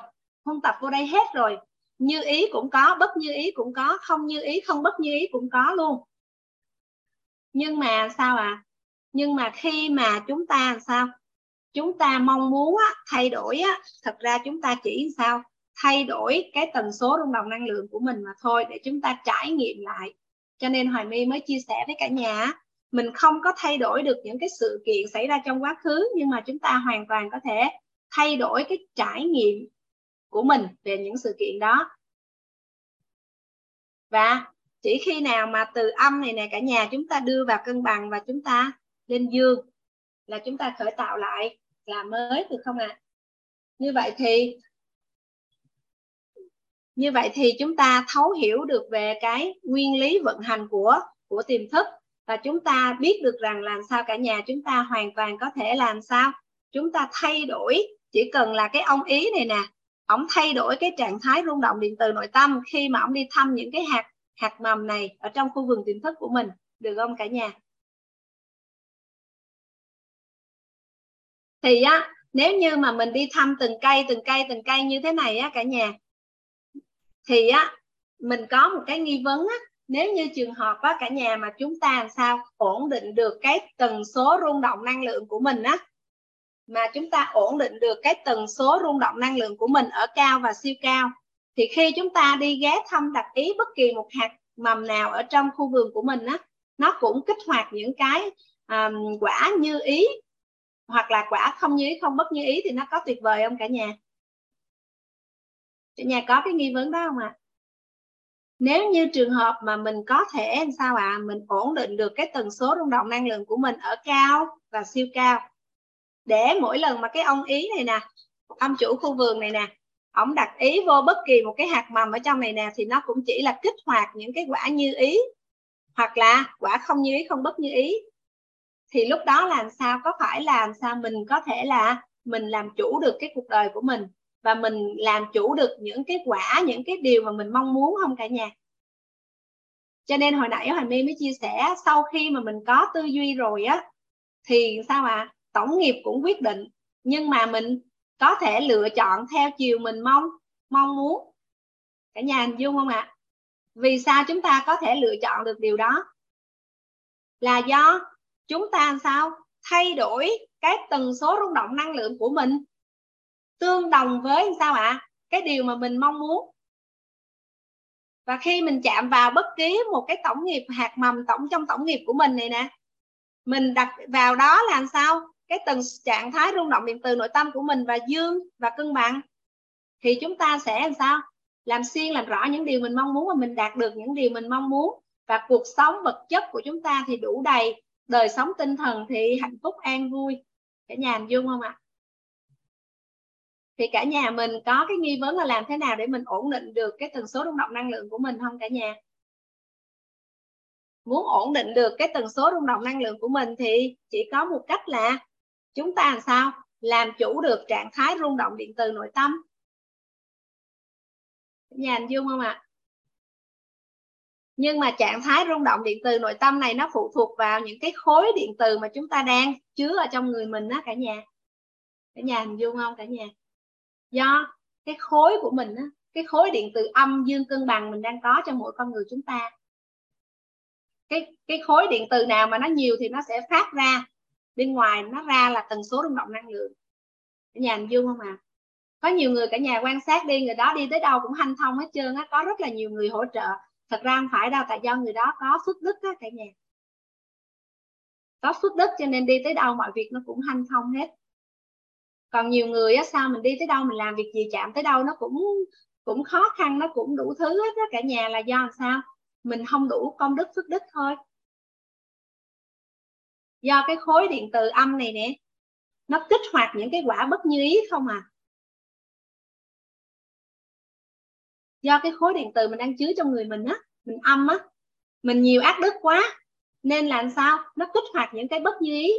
huân 0.45 0.61
tập 0.61 0.75
vô 0.81 0.89
đây 0.89 1.07
hết 1.07 1.27
rồi. 1.33 1.57
Như 1.99 2.21
ý 2.23 2.47
cũng 2.51 2.69
có, 2.69 2.95
bất 2.99 3.17
như 3.17 3.33
ý 3.33 3.51
cũng 3.51 3.73
có, 3.73 3.97
không 4.01 4.25
như 4.25 4.41
ý, 4.41 4.59
không 4.59 4.83
bất 4.83 4.99
như 4.99 5.11
ý 5.13 5.27
cũng 5.31 5.49
có 5.49 5.73
luôn. 5.77 6.03
Nhưng 7.53 7.79
mà 7.79 8.09
sao 8.17 8.37
à 8.37 8.63
nhưng 9.17 9.35
mà 9.35 9.51
khi 9.55 9.89
mà 9.89 10.19
chúng 10.27 10.47
ta 10.47 10.77
sao? 10.87 11.07
Chúng 11.77 11.97
ta 11.97 12.19
mong 12.19 12.49
muốn 12.49 12.77
á, 12.77 12.93
thay 13.07 13.29
đổi 13.29 13.59
á, 13.59 13.79
thật 14.03 14.15
ra 14.19 14.37
chúng 14.45 14.61
ta 14.61 14.75
chỉ 14.83 15.09
sao? 15.17 15.43
Thay 15.75 16.03
đổi 16.03 16.49
cái 16.53 16.71
tần 16.73 16.91
số 16.91 17.17
rung 17.19 17.33
động 17.33 17.49
năng 17.49 17.65
lượng 17.65 17.87
của 17.91 17.99
mình 17.99 18.23
mà 18.23 18.31
thôi 18.41 18.65
để 18.69 18.79
chúng 18.83 19.01
ta 19.01 19.19
trải 19.25 19.51
nghiệm 19.51 19.77
lại. 19.79 20.13
Cho 20.57 20.69
nên 20.69 20.87
hoài 20.87 21.05
my 21.05 21.25
mới 21.25 21.39
chia 21.39 21.57
sẻ 21.67 21.83
với 21.87 21.95
cả 21.99 22.07
nhà 22.07 22.53
mình 22.91 23.13
không 23.13 23.41
có 23.43 23.53
thay 23.57 23.77
đổi 23.77 24.03
được 24.03 24.17
những 24.23 24.39
cái 24.39 24.49
sự 24.59 24.83
kiện 24.85 25.07
xảy 25.13 25.27
ra 25.27 25.41
trong 25.45 25.63
quá 25.63 25.75
khứ 25.83 26.09
nhưng 26.15 26.29
mà 26.29 26.41
chúng 26.41 26.59
ta 26.59 26.77
hoàn 26.85 27.05
toàn 27.07 27.29
có 27.31 27.39
thể 27.43 27.63
thay 28.11 28.35
đổi 28.35 28.63
cái 28.69 28.77
trải 28.95 29.23
nghiệm 29.23 29.67
của 30.29 30.43
mình 30.43 30.67
về 30.83 30.97
những 30.97 31.17
sự 31.17 31.35
kiện 31.39 31.59
đó. 31.59 31.89
Và 34.09 34.45
chỉ 34.81 35.01
khi 35.05 35.21
nào 35.21 35.47
mà 35.47 35.65
từ 35.73 35.89
âm 35.89 36.21
này 36.21 36.33
nè 36.33 36.49
cả 36.51 36.59
nhà 36.59 36.87
chúng 36.91 37.07
ta 37.07 37.19
đưa 37.19 37.45
vào 37.45 37.59
cân 37.65 37.83
bằng 37.83 38.09
và 38.09 38.19
chúng 38.27 38.43
ta 38.43 38.71
lên 39.07 39.29
dương 39.29 39.59
là 40.27 40.39
chúng 40.45 40.57
ta 40.57 40.75
khởi 40.79 40.93
tạo 40.97 41.17
lại 41.17 41.57
là 41.87 42.03
mới 42.03 42.45
được 42.49 42.57
không 42.65 42.77
ạ? 42.77 42.87
À? 42.89 42.99
như 43.79 43.91
vậy 43.95 44.13
thì, 44.17 44.57
như 46.95 47.11
vậy 47.11 47.29
thì 47.33 47.51
chúng 47.59 47.75
ta 47.75 48.05
thấu 48.13 48.31
hiểu 48.31 48.65
được 48.65 48.83
về 48.91 49.17
cái 49.21 49.53
nguyên 49.63 49.99
lý 49.99 50.19
vận 50.19 50.39
hành 50.39 50.67
của 50.67 50.99
của 51.27 51.43
tiềm 51.47 51.69
thức 51.69 51.87
và 52.27 52.37
chúng 52.37 52.59
ta 52.59 52.97
biết 52.99 53.19
được 53.23 53.35
rằng 53.41 53.61
làm 53.61 53.79
sao 53.89 54.03
cả 54.07 54.15
nhà 54.15 54.41
chúng 54.47 54.63
ta 54.63 54.79
hoàn 54.89 55.13
toàn 55.15 55.37
có 55.37 55.51
thể 55.55 55.75
làm 55.75 56.01
sao. 56.01 56.31
Chúng 56.71 56.91
ta 56.91 57.09
thay 57.13 57.45
đổi, 57.45 57.87
chỉ 58.11 58.29
cần 58.33 58.53
là 58.53 58.67
cái 58.67 58.81
ông 58.81 59.03
ý 59.03 59.31
này 59.35 59.45
nè, 59.45 59.61
ông 60.05 60.25
thay 60.29 60.53
đổi 60.53 60.75
cái 60.79 60.91
trạng 60.97 61.19
thái 61.23 61.43
rung 61.45 61.61
động 61.61 61.79
điện 61.79 61.95
từ 61.99 62.11
nội 62.11 62.27
tâm 62.27 62.61
khi 62.71 62.89
mà 62.89 62.99
ông 62.99 63.13
đi 63.13 63.27
thăm 63.31 63.55
những 63.55 63.69
cái 63.71 63.83
hạt 63.83 64.03
hạt 64.35 64.61
mầm 64.61 64.87
này 64.87 65.17
ở 65.19 65.29
trong 65.29 65.49
khu 65.53 65.67
vườn 65.67 65.83
tiềm 65.85 66.01
thức 66.03 66.15
của 66.19 66.29
mình. 66.29 66.47
Được 66.79 66.95
không 66.95 67.15
cả 67.17 67.25
nhà? 67.25 67.51
Thì 71.61 71.81
á 71.81 72.09
nếu 72.33 72.57
như 72.57 72.77
mà 72.77 72.91
mình 72.91 73.13
đi 73.13 73.29
thăm 73.33 73.55
từng 73.59 73.73
cây 73.81 74.05
từng 74.07 74.23
cây 74.25 74.45
từng 74.49 74.63
cây 74.63 74.83
như 74.83 74.99
thế 75.03 75.13
này 75.13 75.37
á 75.37 75.51
cả 75.53 75.63
nhà 75.63 75.93
thì 77.27 77.47
á 77.47 77.75
mình 78.19 78.45
có 78.49 78.69
một 78.69 78.81
cái 78.87 78.99
nghi 78.99 79.21
vấn 79.25 79.47
á. 79.49 79.55
Nếu 79.87 80.13
như 80.13 80.27
trường 80.35 80.53
hợp 80.53 80.77
á 80.81 80.97
cả 80.99 81.09
nhà 81.09 81.35
mà 81.35 81.51
chúng 81.59 81.79
ta 81.79 81.97
làm 81.97 82.07
sao 82.17 82.39
ổn 82.57 82.89
định 82.89 83.15
được 83.15 83.39
cái 83.41 83.73
tần 83.77 84.05
số 84.05 84.39
rung 84.45 84.61
động 84.61 84.85
năng 84.85 85.03
lượng 85.03 85.27
của 85.27 85.39
mình 85.39 85.63
á 85.63 85.77
mà 86.67 86.81
chúng 86.93 87.09
ta 87.09 87.31
ổn 87.33 87.57
định 87.57 87.79
được 87.79 87.99
cái 88.03 88.21
tần 88.25 88.47
số 88.47 88.79
rung 88.83 88.99
động 88.99 89.19
năng 89.19 89.37
lượng 89.37 89.57
của 89.57 89.67
mình 89.67 89.89
ở 89.89 90.07
cao 90.15 90.39
và 90.39 90.53
siêu 90.53 90.73
cao 90.81 91.11
thì 91.57 91.67
khi 91.67 91.91
chúng 91.95 92.09
ta 92.09 92.37
đi 92.39 92.55
ghé 92.55 92.75
thăm 92.87 93.13
đặt 93.13 93.25
ý 93.33 93.53
bất 93.57 93.67
kỳ 93.75 93.91
một 93.91 94.07
hạt 94.19 94.29
mầm 94.57 94.87
nào 94.87 95.11
ở 95.11 95.23
trong 95.23 95.49
khu 95.55 95.67
vườn 95.67 95.91
của 95.93 96.01
mình 96.01 96.25
á 96.25 96.37
nó 96.77 96.97
cũng 96.99 97.25
kích 97.27 97.37
hoạt 97.47 97.67
những 97.73 97.93
cái 97.97 98.31
um, 98.67 99.19
quả 99.19 99.51
như 99.59 99.79
ý 99.83 100.07
hoặc 100.87 101.11
là 101.11 101.25
quả 101.29 101.55
không 101.59 101.75
như 101.75 101.85
ý 101.85 101.99
không 102.01 102.17
bất 102.17 102.31
như 102.31 102.43
ý 102.45 102.61
thì 102.63 102.71
nó 102.71 102.87
có 102.91 103.01
tuyệt 103.05 103.19
vời 103.21 103.43
không 103.49 103.57
cả 103.57 103.67
nhà? 103.67 103.93
Cả 105.95 106.03
nhà 106.03 106.21
có 106.27 106.41
cái 106.45 106.53
nghi 106.53 106.73
vấn 106.73 106.91
đó 106.91 107.07
không 107.07 107.17
ạ? 107.17 107.35
À? 107.35 107.37
nếu 108.59 108.89
như 108.89 109.07
trường 109.13 109.29
hợp 109.29 109.59
mà 109.63 109.77
mình 109.77 109.95
có 110.07 110.25
thể 110.33 110.55
làm 110.59 110.71
sao 110.71 110.95
ạ? 110.95 111.15
À, 111.15 111.19
mình 111.23 111.45
ổn 111.47 111.75
định 111.75 111.97
được 111.97 112.13
cái 112.15 112.31
tần 112.33 112.51
số 112.51 112.75
rung 112.79 112.89
động 112.89 113.09
năng 113.09 113.27
lượng 113.27 113.45
của 113.45 113.57
mình 113.57 113.75
ở 113.81 113.95
cao 114.03 114.57
và 114.71 114.83
siêu 114.83 115.07
cao. 115.13 115.49
Để 116.25 116.59
mỗi 116.61 116.79
lần 116.79 117.01
mà 117.01 117.07
cái 117.07 117.23
ông 117.23 117.43
ý 117.43 117.69
này 117.75 117.83
nè 117.83 117.99
ông 118.59 118.75
chủ 118.79 118.95
khu 119.01 119.13
vườn 119.13 119.39
này 119.39 119.51
nè 119.51 119.67
ông 120.11 120.35
đặt 120.35 120.55
ý 120.59 120.79
vô 120.87 121.01
bất 121.01 121.17
kỳ 121.27 121.41
một 121.41 121.53
cái 121.57 121.67
hạt 121.67 121.87
mầm 121.91 122.11
ở 122.11 122.19
trong 122.19 122.39
này 122.39 122.53
nè 122.53 122.69
thì 122.75 122.85
nó 122.85 123.01
cũng 123.05 123.17
chỉ 123.27 123.41
là 123.41 123.59
kích 123.61 123.75
hoạt 123.85 124.09
những 124.15 124.31
cái 124.35 124.45
quả 124.49 124.67
như 124.67 124.93
ý 124.97 125.17
hoặc 125.95 126.17
là 126.17 126.55
quả 126.59 126.77
không 126.77 127.01
như 127.01 127.11
ý 127.17 127.25
không 127.29 127.43
bất 127.43 127.59
như 127.59 127.69
ý 127.75 127.93
thì 128.91 129.05
lúc 129.05 129.19
đó 129.25 129.47
làm 129.47 129.69
sao 129.69 129.99
có 130.03 130.11
phải 130.19 130.43
làm 130.43 130.73
sao 130.81 130.95
mình 130.95 131.13
có 131.29 131.41
thể 131.41 131.65
là 131.65 132.01
mình 132.25 132.43
làm 132.43 132.69
chủ 132.77 132.99
được 132.99 133.17
cái 133.19 133.31
cuộc 133.35 133.47
đời 133.49 133.69
của 133.73 133.81
mình 133.81 134.07
và 134.43 134.55
mình 134.55 134.95
làm 134.97 135.25
chủ 135.33 135.55
được 135.55 135.77
những 135.79 136.03
cái 136.03 136.17
quả, 136.25 136.61
những 136.65 136.83
cái 136.85 136.97
điều 137.01 137.23
mà 137.23 137.31
mình 137.31 137.53
mong 137.53 137.73
muốn 137.73 137.95
không 138.01 138.15
cả 138.15 138.27
nhà 138.27 138.49
cho 140.07 140.17
nên 140.17 140.33
hồi 140.33 140.47
nãy 140.47 140.69
hoàng 140.69 140.89
my 140.89 141.03
mới 141.03 141.15
chia 141.19 141.31
sẻ, 141.41 141.75
sau 141.85 142.03
khi 142.03 142.29
mà 142.29 142.39
mình 142.39 142.55
có 142.67 142.87
tư 142.93 143.03
duy 143.03 143.35
rồi 143.35 143.63
á, 143.63 143.83
thì 144.47 144.79
sao 144.87 145.05
ạ 145.05 145.15
à? 145.15 145.33
tổng 145.53 145.77
nghiệp 145.77 146.01
cũng 146.03 146.23
quyết 146.23 146.41
định, 146.41 146.67
nhưng 147.03 147.29
mà 147.29 147.45
mình 147.45 147.81
có 148.19 148.35
thể 148.41 148.61
lựa 148.61 148.89
chọn 148.89 149.25
theo 149.33 149.49
chiều 149.57 149.79
mình 149.79 149.99
mong 149.99 150.23
mong 150.69 150.95
muốn 150.95 151.33
cả 152.13 152.21
nhà 152.21 152.41
hình 152.41 152.55
dung 152.57 152.75
không 152.75 152.87
ạ 152.87 152.99
à? 152.99 153.13
vì 153.75 153.99
sao 153.99 154.23
chúng 154.27 154.41
ta 154.41 154.63
có 154.65 154.75
thể 154.81 154.95
lựa 154.95 155.13
chọn 155.21 155.45
được 155.45 155.59
điều 155.59 155.77
đó 155.77 156.03
là 157.39 157.57
do 157.57 157.99
chúng 158.47 158.71
ta 158.71 158.79
làm 158.79 158.99
sao? 159.03 159.31
Thay 159.69 159.93
đổi 159.93 160.29
cái 160.61 160.77
tần 160.89 161.11
số 161.21 161.37
rung 161.41 161.53
động 161.53 161.75
năng 161.75 161.91
lượng 161.91 162.17
của 162.19 162.29
mình. 162.29 162.63
Tương 163.59 163.89
đồng 163.89 164.21
với 164.21 164.51
sao 164.59 164.73
ạ? 164.73 164.89
À? 164.89 165.07
cái 165.29 165.41
điều 165.41 165.63
mà 165.63 165.75
mình 165.75 165.97
mong 165.97 166.19
muốn. 166.19 166.49
Và 168.25 168.37
khi 168.41 168.61
mình 168.61 168.81
chạm 168.83 169.09
vào 169.09 169.31
bất 169.31 169.45
kỳ 169.57 169.77
một 169.91 170.05
cái 170.07 170.17
tổng 170.23 170.45
nghiệp, 170.45 170.65
hạt 170.69 170.93
mầm 170.97 171.25
tổng, 171.25 171.47
trong 171.51 171.67
tổng 171.67 171.85
nghiệp 171.85 172.03
của 172.07 172.13
mình 172.13 172.35
này 172.35 172.49
nè, 172.49 172.69
mình 173.45 173.73
đặt 173.73 173.95
vào 174.07 174.35
đó 174.35 174.61
làm 174.71 174.87
sao? 174.93 175.21
Cái 175.47 175.59
tầng 175.65 175.79
trạng 176.05 176.31
thái 176.31 176.51
rung 176.55 176.69
động 176.69 176.85
điện 176.85 176.99
từ 177.03 177.15
nội 177.15 177.27
tâm 177.33 177.51
của 177.53 177.61
mình 177.61 177.85
và 177.85 177.97
dương 178.07 178.39
và 178.59 178.69
cân 178.77 178.93
bằng. 178.93 179.21
Thì 180.03 180.17
chúng 180.21 180.37
ta 180.37 180.59
sẽ 180.65 180.81
làm 180.81 180.93
sao? 180.99 181.21
Làm 181.65 181.83
xuyên, 181.83 182.13
làm 182.13 182.25
rõ 182.25 182.45
những 182.45 182.65
điều 182.65 182.81
mình 182.81 182.95
mong 182.95 183.13
muốn 183.13 183.27
và 183.27 183.33
mình 183.37 183.55
đạt 183.55 183.75
được 183.75 183.93
những 183.95 184.15
điều 184.15 184.29
mình 184.29 184.49
mong 184.49 184.69
muốn. 184.69 184.99
Và 185.27 185.45
cuộc 185.47 185.63
sống 185.77 185.95
vật 186.03 186.25
chất 186.29 186.43
của 186.51 186.61
chúng 186.65 186.83
ta 186.83 187.03
thì 187.07 187.17
đủ 187.17 187.41
đầy 187.41 187.83
đời 188.07 188.29
sống 188.29 188.49
tinh 188.57 188.77
thần 188.77 189.05
thì 189.09 189.39
hạnh 189.41 189.57
phúc, 189.63 189.75
an 189.77 190.11
vui. 190.11 190.43
Cả 190.87 190.95
nhà 190.95 191.17
hình 191.17 191.27
dung 191.27 191.47
không 191.47 191.61
ạ? 191.61 191.79
Thì 193.77 193.85
cả 193.91 194.03
nhà 194.03 194.31
mình 194.31 194.51
có 194.65 194.85
cái 194.87 194.97
nghi 194.97 195.17
vấn 195.21 195.35
là 195.35 195.45
làm 195.45 195.63
thế 195.67 195.77
nào 195.77 195.95
để 195.95 196.07
mình 196.07 196.23
ổn 196.25 196.49
định 196.49 196.73
được 196.73 196.95
cái 196.97 197.09
tần 197.13 197.27
số 197.27 197.43
rung 197.45 197.57
động 197.57 197.73
năng 197.73 197.89
lượng 197.89 198.09
của 198.09 198.17
mình 198.17 198.37
không 198.39 198.59
cả 198.59 198.67
nhà? 198.67 198.95
Muốn 201.05 201.25
ổn 201.25 201.53
định 201.53 201.73
được 201.73 201.95
cái 201.97 202.11
tần 202.13 202.29
số 202.29 202.49
rung 202.53 202.65
động 202.65 202.83
năng 202.83 203.01
lượng 203.01 203.19
của 203.19 203.27
mình 203.27 203.49
thì 203.59 203.95
chỉ 204.09 204.29
có 204.31 204.45
một 204.45 204.65
cách 204.67 204.89
là 204.89 205.19
chúng 205.73 205.95
ta 205.95 206.11
làm 206.13 206.21
sao? 206.21 206.51
Làm 206.81 207.11
chủ 207.19 207.41
được 207.41 207.65
trạng 207.67 207.89
thái 207.93 208.15
rung 208.19 208.37
động 208.37 208.57
điện 208.57 208.73
từ 208.77 208.91
nội 208.91 209.11
tâm. 209.13 209.41
Nhà 211.69 211.93
hình 211.99 212.07
dung 212.09 212.27
không 212.27 212.39
ạ? 212.39 212.66
Nhưng 214.57 214.79
mà 214.79 214.91
trạng 214.91 215.21
thái 215.21 215.45
rung 215.49 215.63
động 215.63 215.83
điện 215.83 215.97
từ 216.03 216.19
nội 216.19 216.33
tâm 216.33 216.59
này 216.59 216.73
nó 216.73 216.89
phụ 216.93 217.11
thuộc 217.15 217.37
vào 217.37 217.59
những 217.59 217.79
cái 217.79 217.91
khối 217.95 218.31
điện 218.35 218.55
từ 218.59 218.77
mà 218.79 218.87
chúng 218.87 219.09
ta 219.09 219.23
đang 219.23 219.53
chứa 219.75 219.97
ở 219.97 220.07
trong 220.11 220.31
người 220.31 220.45
mình 220.45 220.69
đó 220.69 220.81
cả 220.85 220.93
nhà. 220.93 221.23
Cả 222.15 222.21
nhà 222.21 222.39
hình 222.39 222.59
dung 222.59 222.77
không 222.77 222.95
cả 222.95 223.05
nhà? 223.05 223.25
Do 224.11 224.55
cái 224.85 224.95
khối 224.99 225.33
của 225.41 225.51
mình 225.51 225.75
á, 225.75 225.83
cái 226.13 226.23
khối 226.23 226.51
điện 226.51 226.71
từ 226.73 226.87
âm 226.93 227.23
dương 227.27 227.45
cân 227.45 227.67
bằng 227.67 227.91
mình 227.91 228.01
đang 228.01 228.21
có 228.21 228.41
trong 228.45 228.57
mỗi 228.57 228.71
con 228.77 228.91
người 228.91 229.03
chúng 229.09 229.21
ta. 229.21 229.51
Cái 231.09 231.35
cái 231.47 231.59
khối 231.59 231.87
điện 231.91 232.07
từ 232.09 232.25
nào 232.25 232.47
mà 232.47 232.57
nó 232.57 232.67
nhiều 232.67 232.95
thì 232.99 233.09
nó 233.09 233.19
sẽ 233.27 233.41
phát 233.49 233.73
ra. 233.73 234.05
Bên 234.55 234.73
ngoài 234.73 235.03
nó 235.03 235.23
ra 235.23 235.49
là 235.49 235.67
tần 235.69 235.83
số 235.83 236.03
rung 236.03 236.15
động 236.15 236.31
năng 236.31 236.47
lượng. 236.47 236.73
Cả 237.53 237.59
nhà 237.61 237.75
hình 237.75 237.91
dung 237.91 238.07
không 238.07 238.19
à 238.19 238.37
có 238.99 239.09
nhiều 239.09 239.31
người 239.31 239.47
cả 239.51 239.57
nhà 239.57 239.79
quan 239.83 239.99
sát 240.01 240.25
đi, 240.25 240.45
người 240.45 240.55
đó 240.55 240.73
đi 240.75 240.87
tới 240.91 240.99
đâu 240.99 241.19
cũng 241.23 241.33
hanh 241.33 241.55
thông 241.55 241.77
hết 241.77 241.85
trơn 241.93 242.15
á, 242.15 242.27
có 242.31 242.43
rất 242.43 242.61
là 242.61 242.69
nhiều 242.69 242.89
người 242.89 243.09
hỗ 243.09 243.25
trợ 243.33 243.47
thật 243.89 244.01
ra 244.03 244.17
không 244.19 244.29
phải 244.31 244.49
đâu, 244.49 244.63
tại 244.69 244.79
do 244.83 244.95
người 244.95 245.13
đó 245.13 245.33
có 245.39 245.59
phước 245.65 245.81
đức 245.81 245.95
á 246.01 246.09
cả 246.19 246.27
nhà. 246.33 246.45
Có 248.41 248.53
phước 248.61 248.75
đức 248.75 248.89
cho 248.97 249.05
nên 249.05 249.25
đi 249.25 249.41
tới 249.43 249.53
đâu 249.53 249.75
mọi 249.75 249.91
việc 249.95 250.09
nó 250.11 250.19
cũng 250.25 250.39
hanh 250.39 250.63
thông 250.69 250.91
hết. 250.91 251.09
Còn 252.29 252.49
nhiều 252.49 252.67
người 252.67 252.95
á, 252.95 253.03
sao 253.03 253.29
mình 253.29 253.41
đi 253.41 253.55
tới 253.59 253.67
đâu, 253.67 253.83
mình 253.83 253.97
làm 253.97 254.15
việc 254.15 254.31
gì 254.35 254.49
chạm 254.51 254.73
tới 254.73 254.83
đâu, 254.83 255.03
nó 255.03 255.15
cũng 255.19 255.43
cũng 256.05 256.23
khó 256.23 256.49
khăn, 256.57 256.79
nó 256.79 256.87
cũng 256.93 257.15
đủ 257.15 257.33
thứ 257.39 257.49
hết 257.49 257.73
đó 257.77 257.83
cả 257.91 258.01
nhà, 258.01 258.29
là 258.29 258.39
do 258.39 258.57
làm 258.57 258.69
sao? 258.79 259.01
Mình 259.43 259.65
không 259.65 259.89
đủ 259.89 260.15
công 260.19 260.35
đức, 260.35 260.47
phước 260.55 260.67
đức 260.69 260.81
thôi. 260.93 261.15
Do 263.61 263.83
cái 263.87 263.95
khối 263.95 264.27
điện 264.27 264.49
từ 264.53 264.67
âm 264.67 264.97
này 264.97 265.11
nè, 265.13 265.35
nó 266.07 266.25
kích 266.29 266.41
hoạt 266.53 266.75
những 266.75 266.89
cái 266.91 267.03
quả 267.05 267.27
bất 267.31 267.45
như 267.45 267.61
ý 267.61 267.77
không 267.89 268.07
à. 268.07 268.21
Do 271.87 271.99
cái 272.03 272.11
khối 272.11 272.33
điện 272.33 272.51
từ 272.55 272.67
mình 272.67 272.77
đang 272.77 272.97
chứa 272.97 273.11
trong 273.17 273.31
người 273.31 273.45
mình 273.45 273.65
á, 273.65 273.75
mình 274.05 274.17
âm 274.23 274.47
á, 274.47 274.57
mình 275.23 275.41
nhiều 275.41 275.61
ác 275.61 275.79
đức 275.81 275.93
quá. 276.01 276.23
Nên 276.83 277.07
làm 277.07 277.29
sao? 277.29 277.57
Nó 277.75 277.85
kích 277.93 278.03
hoạt 278.13 278.33
những 278.33 278.47
cái 278.47 278.59
bất 278.59 278.81
như 278.81 278.91
ý. 278.91 279.11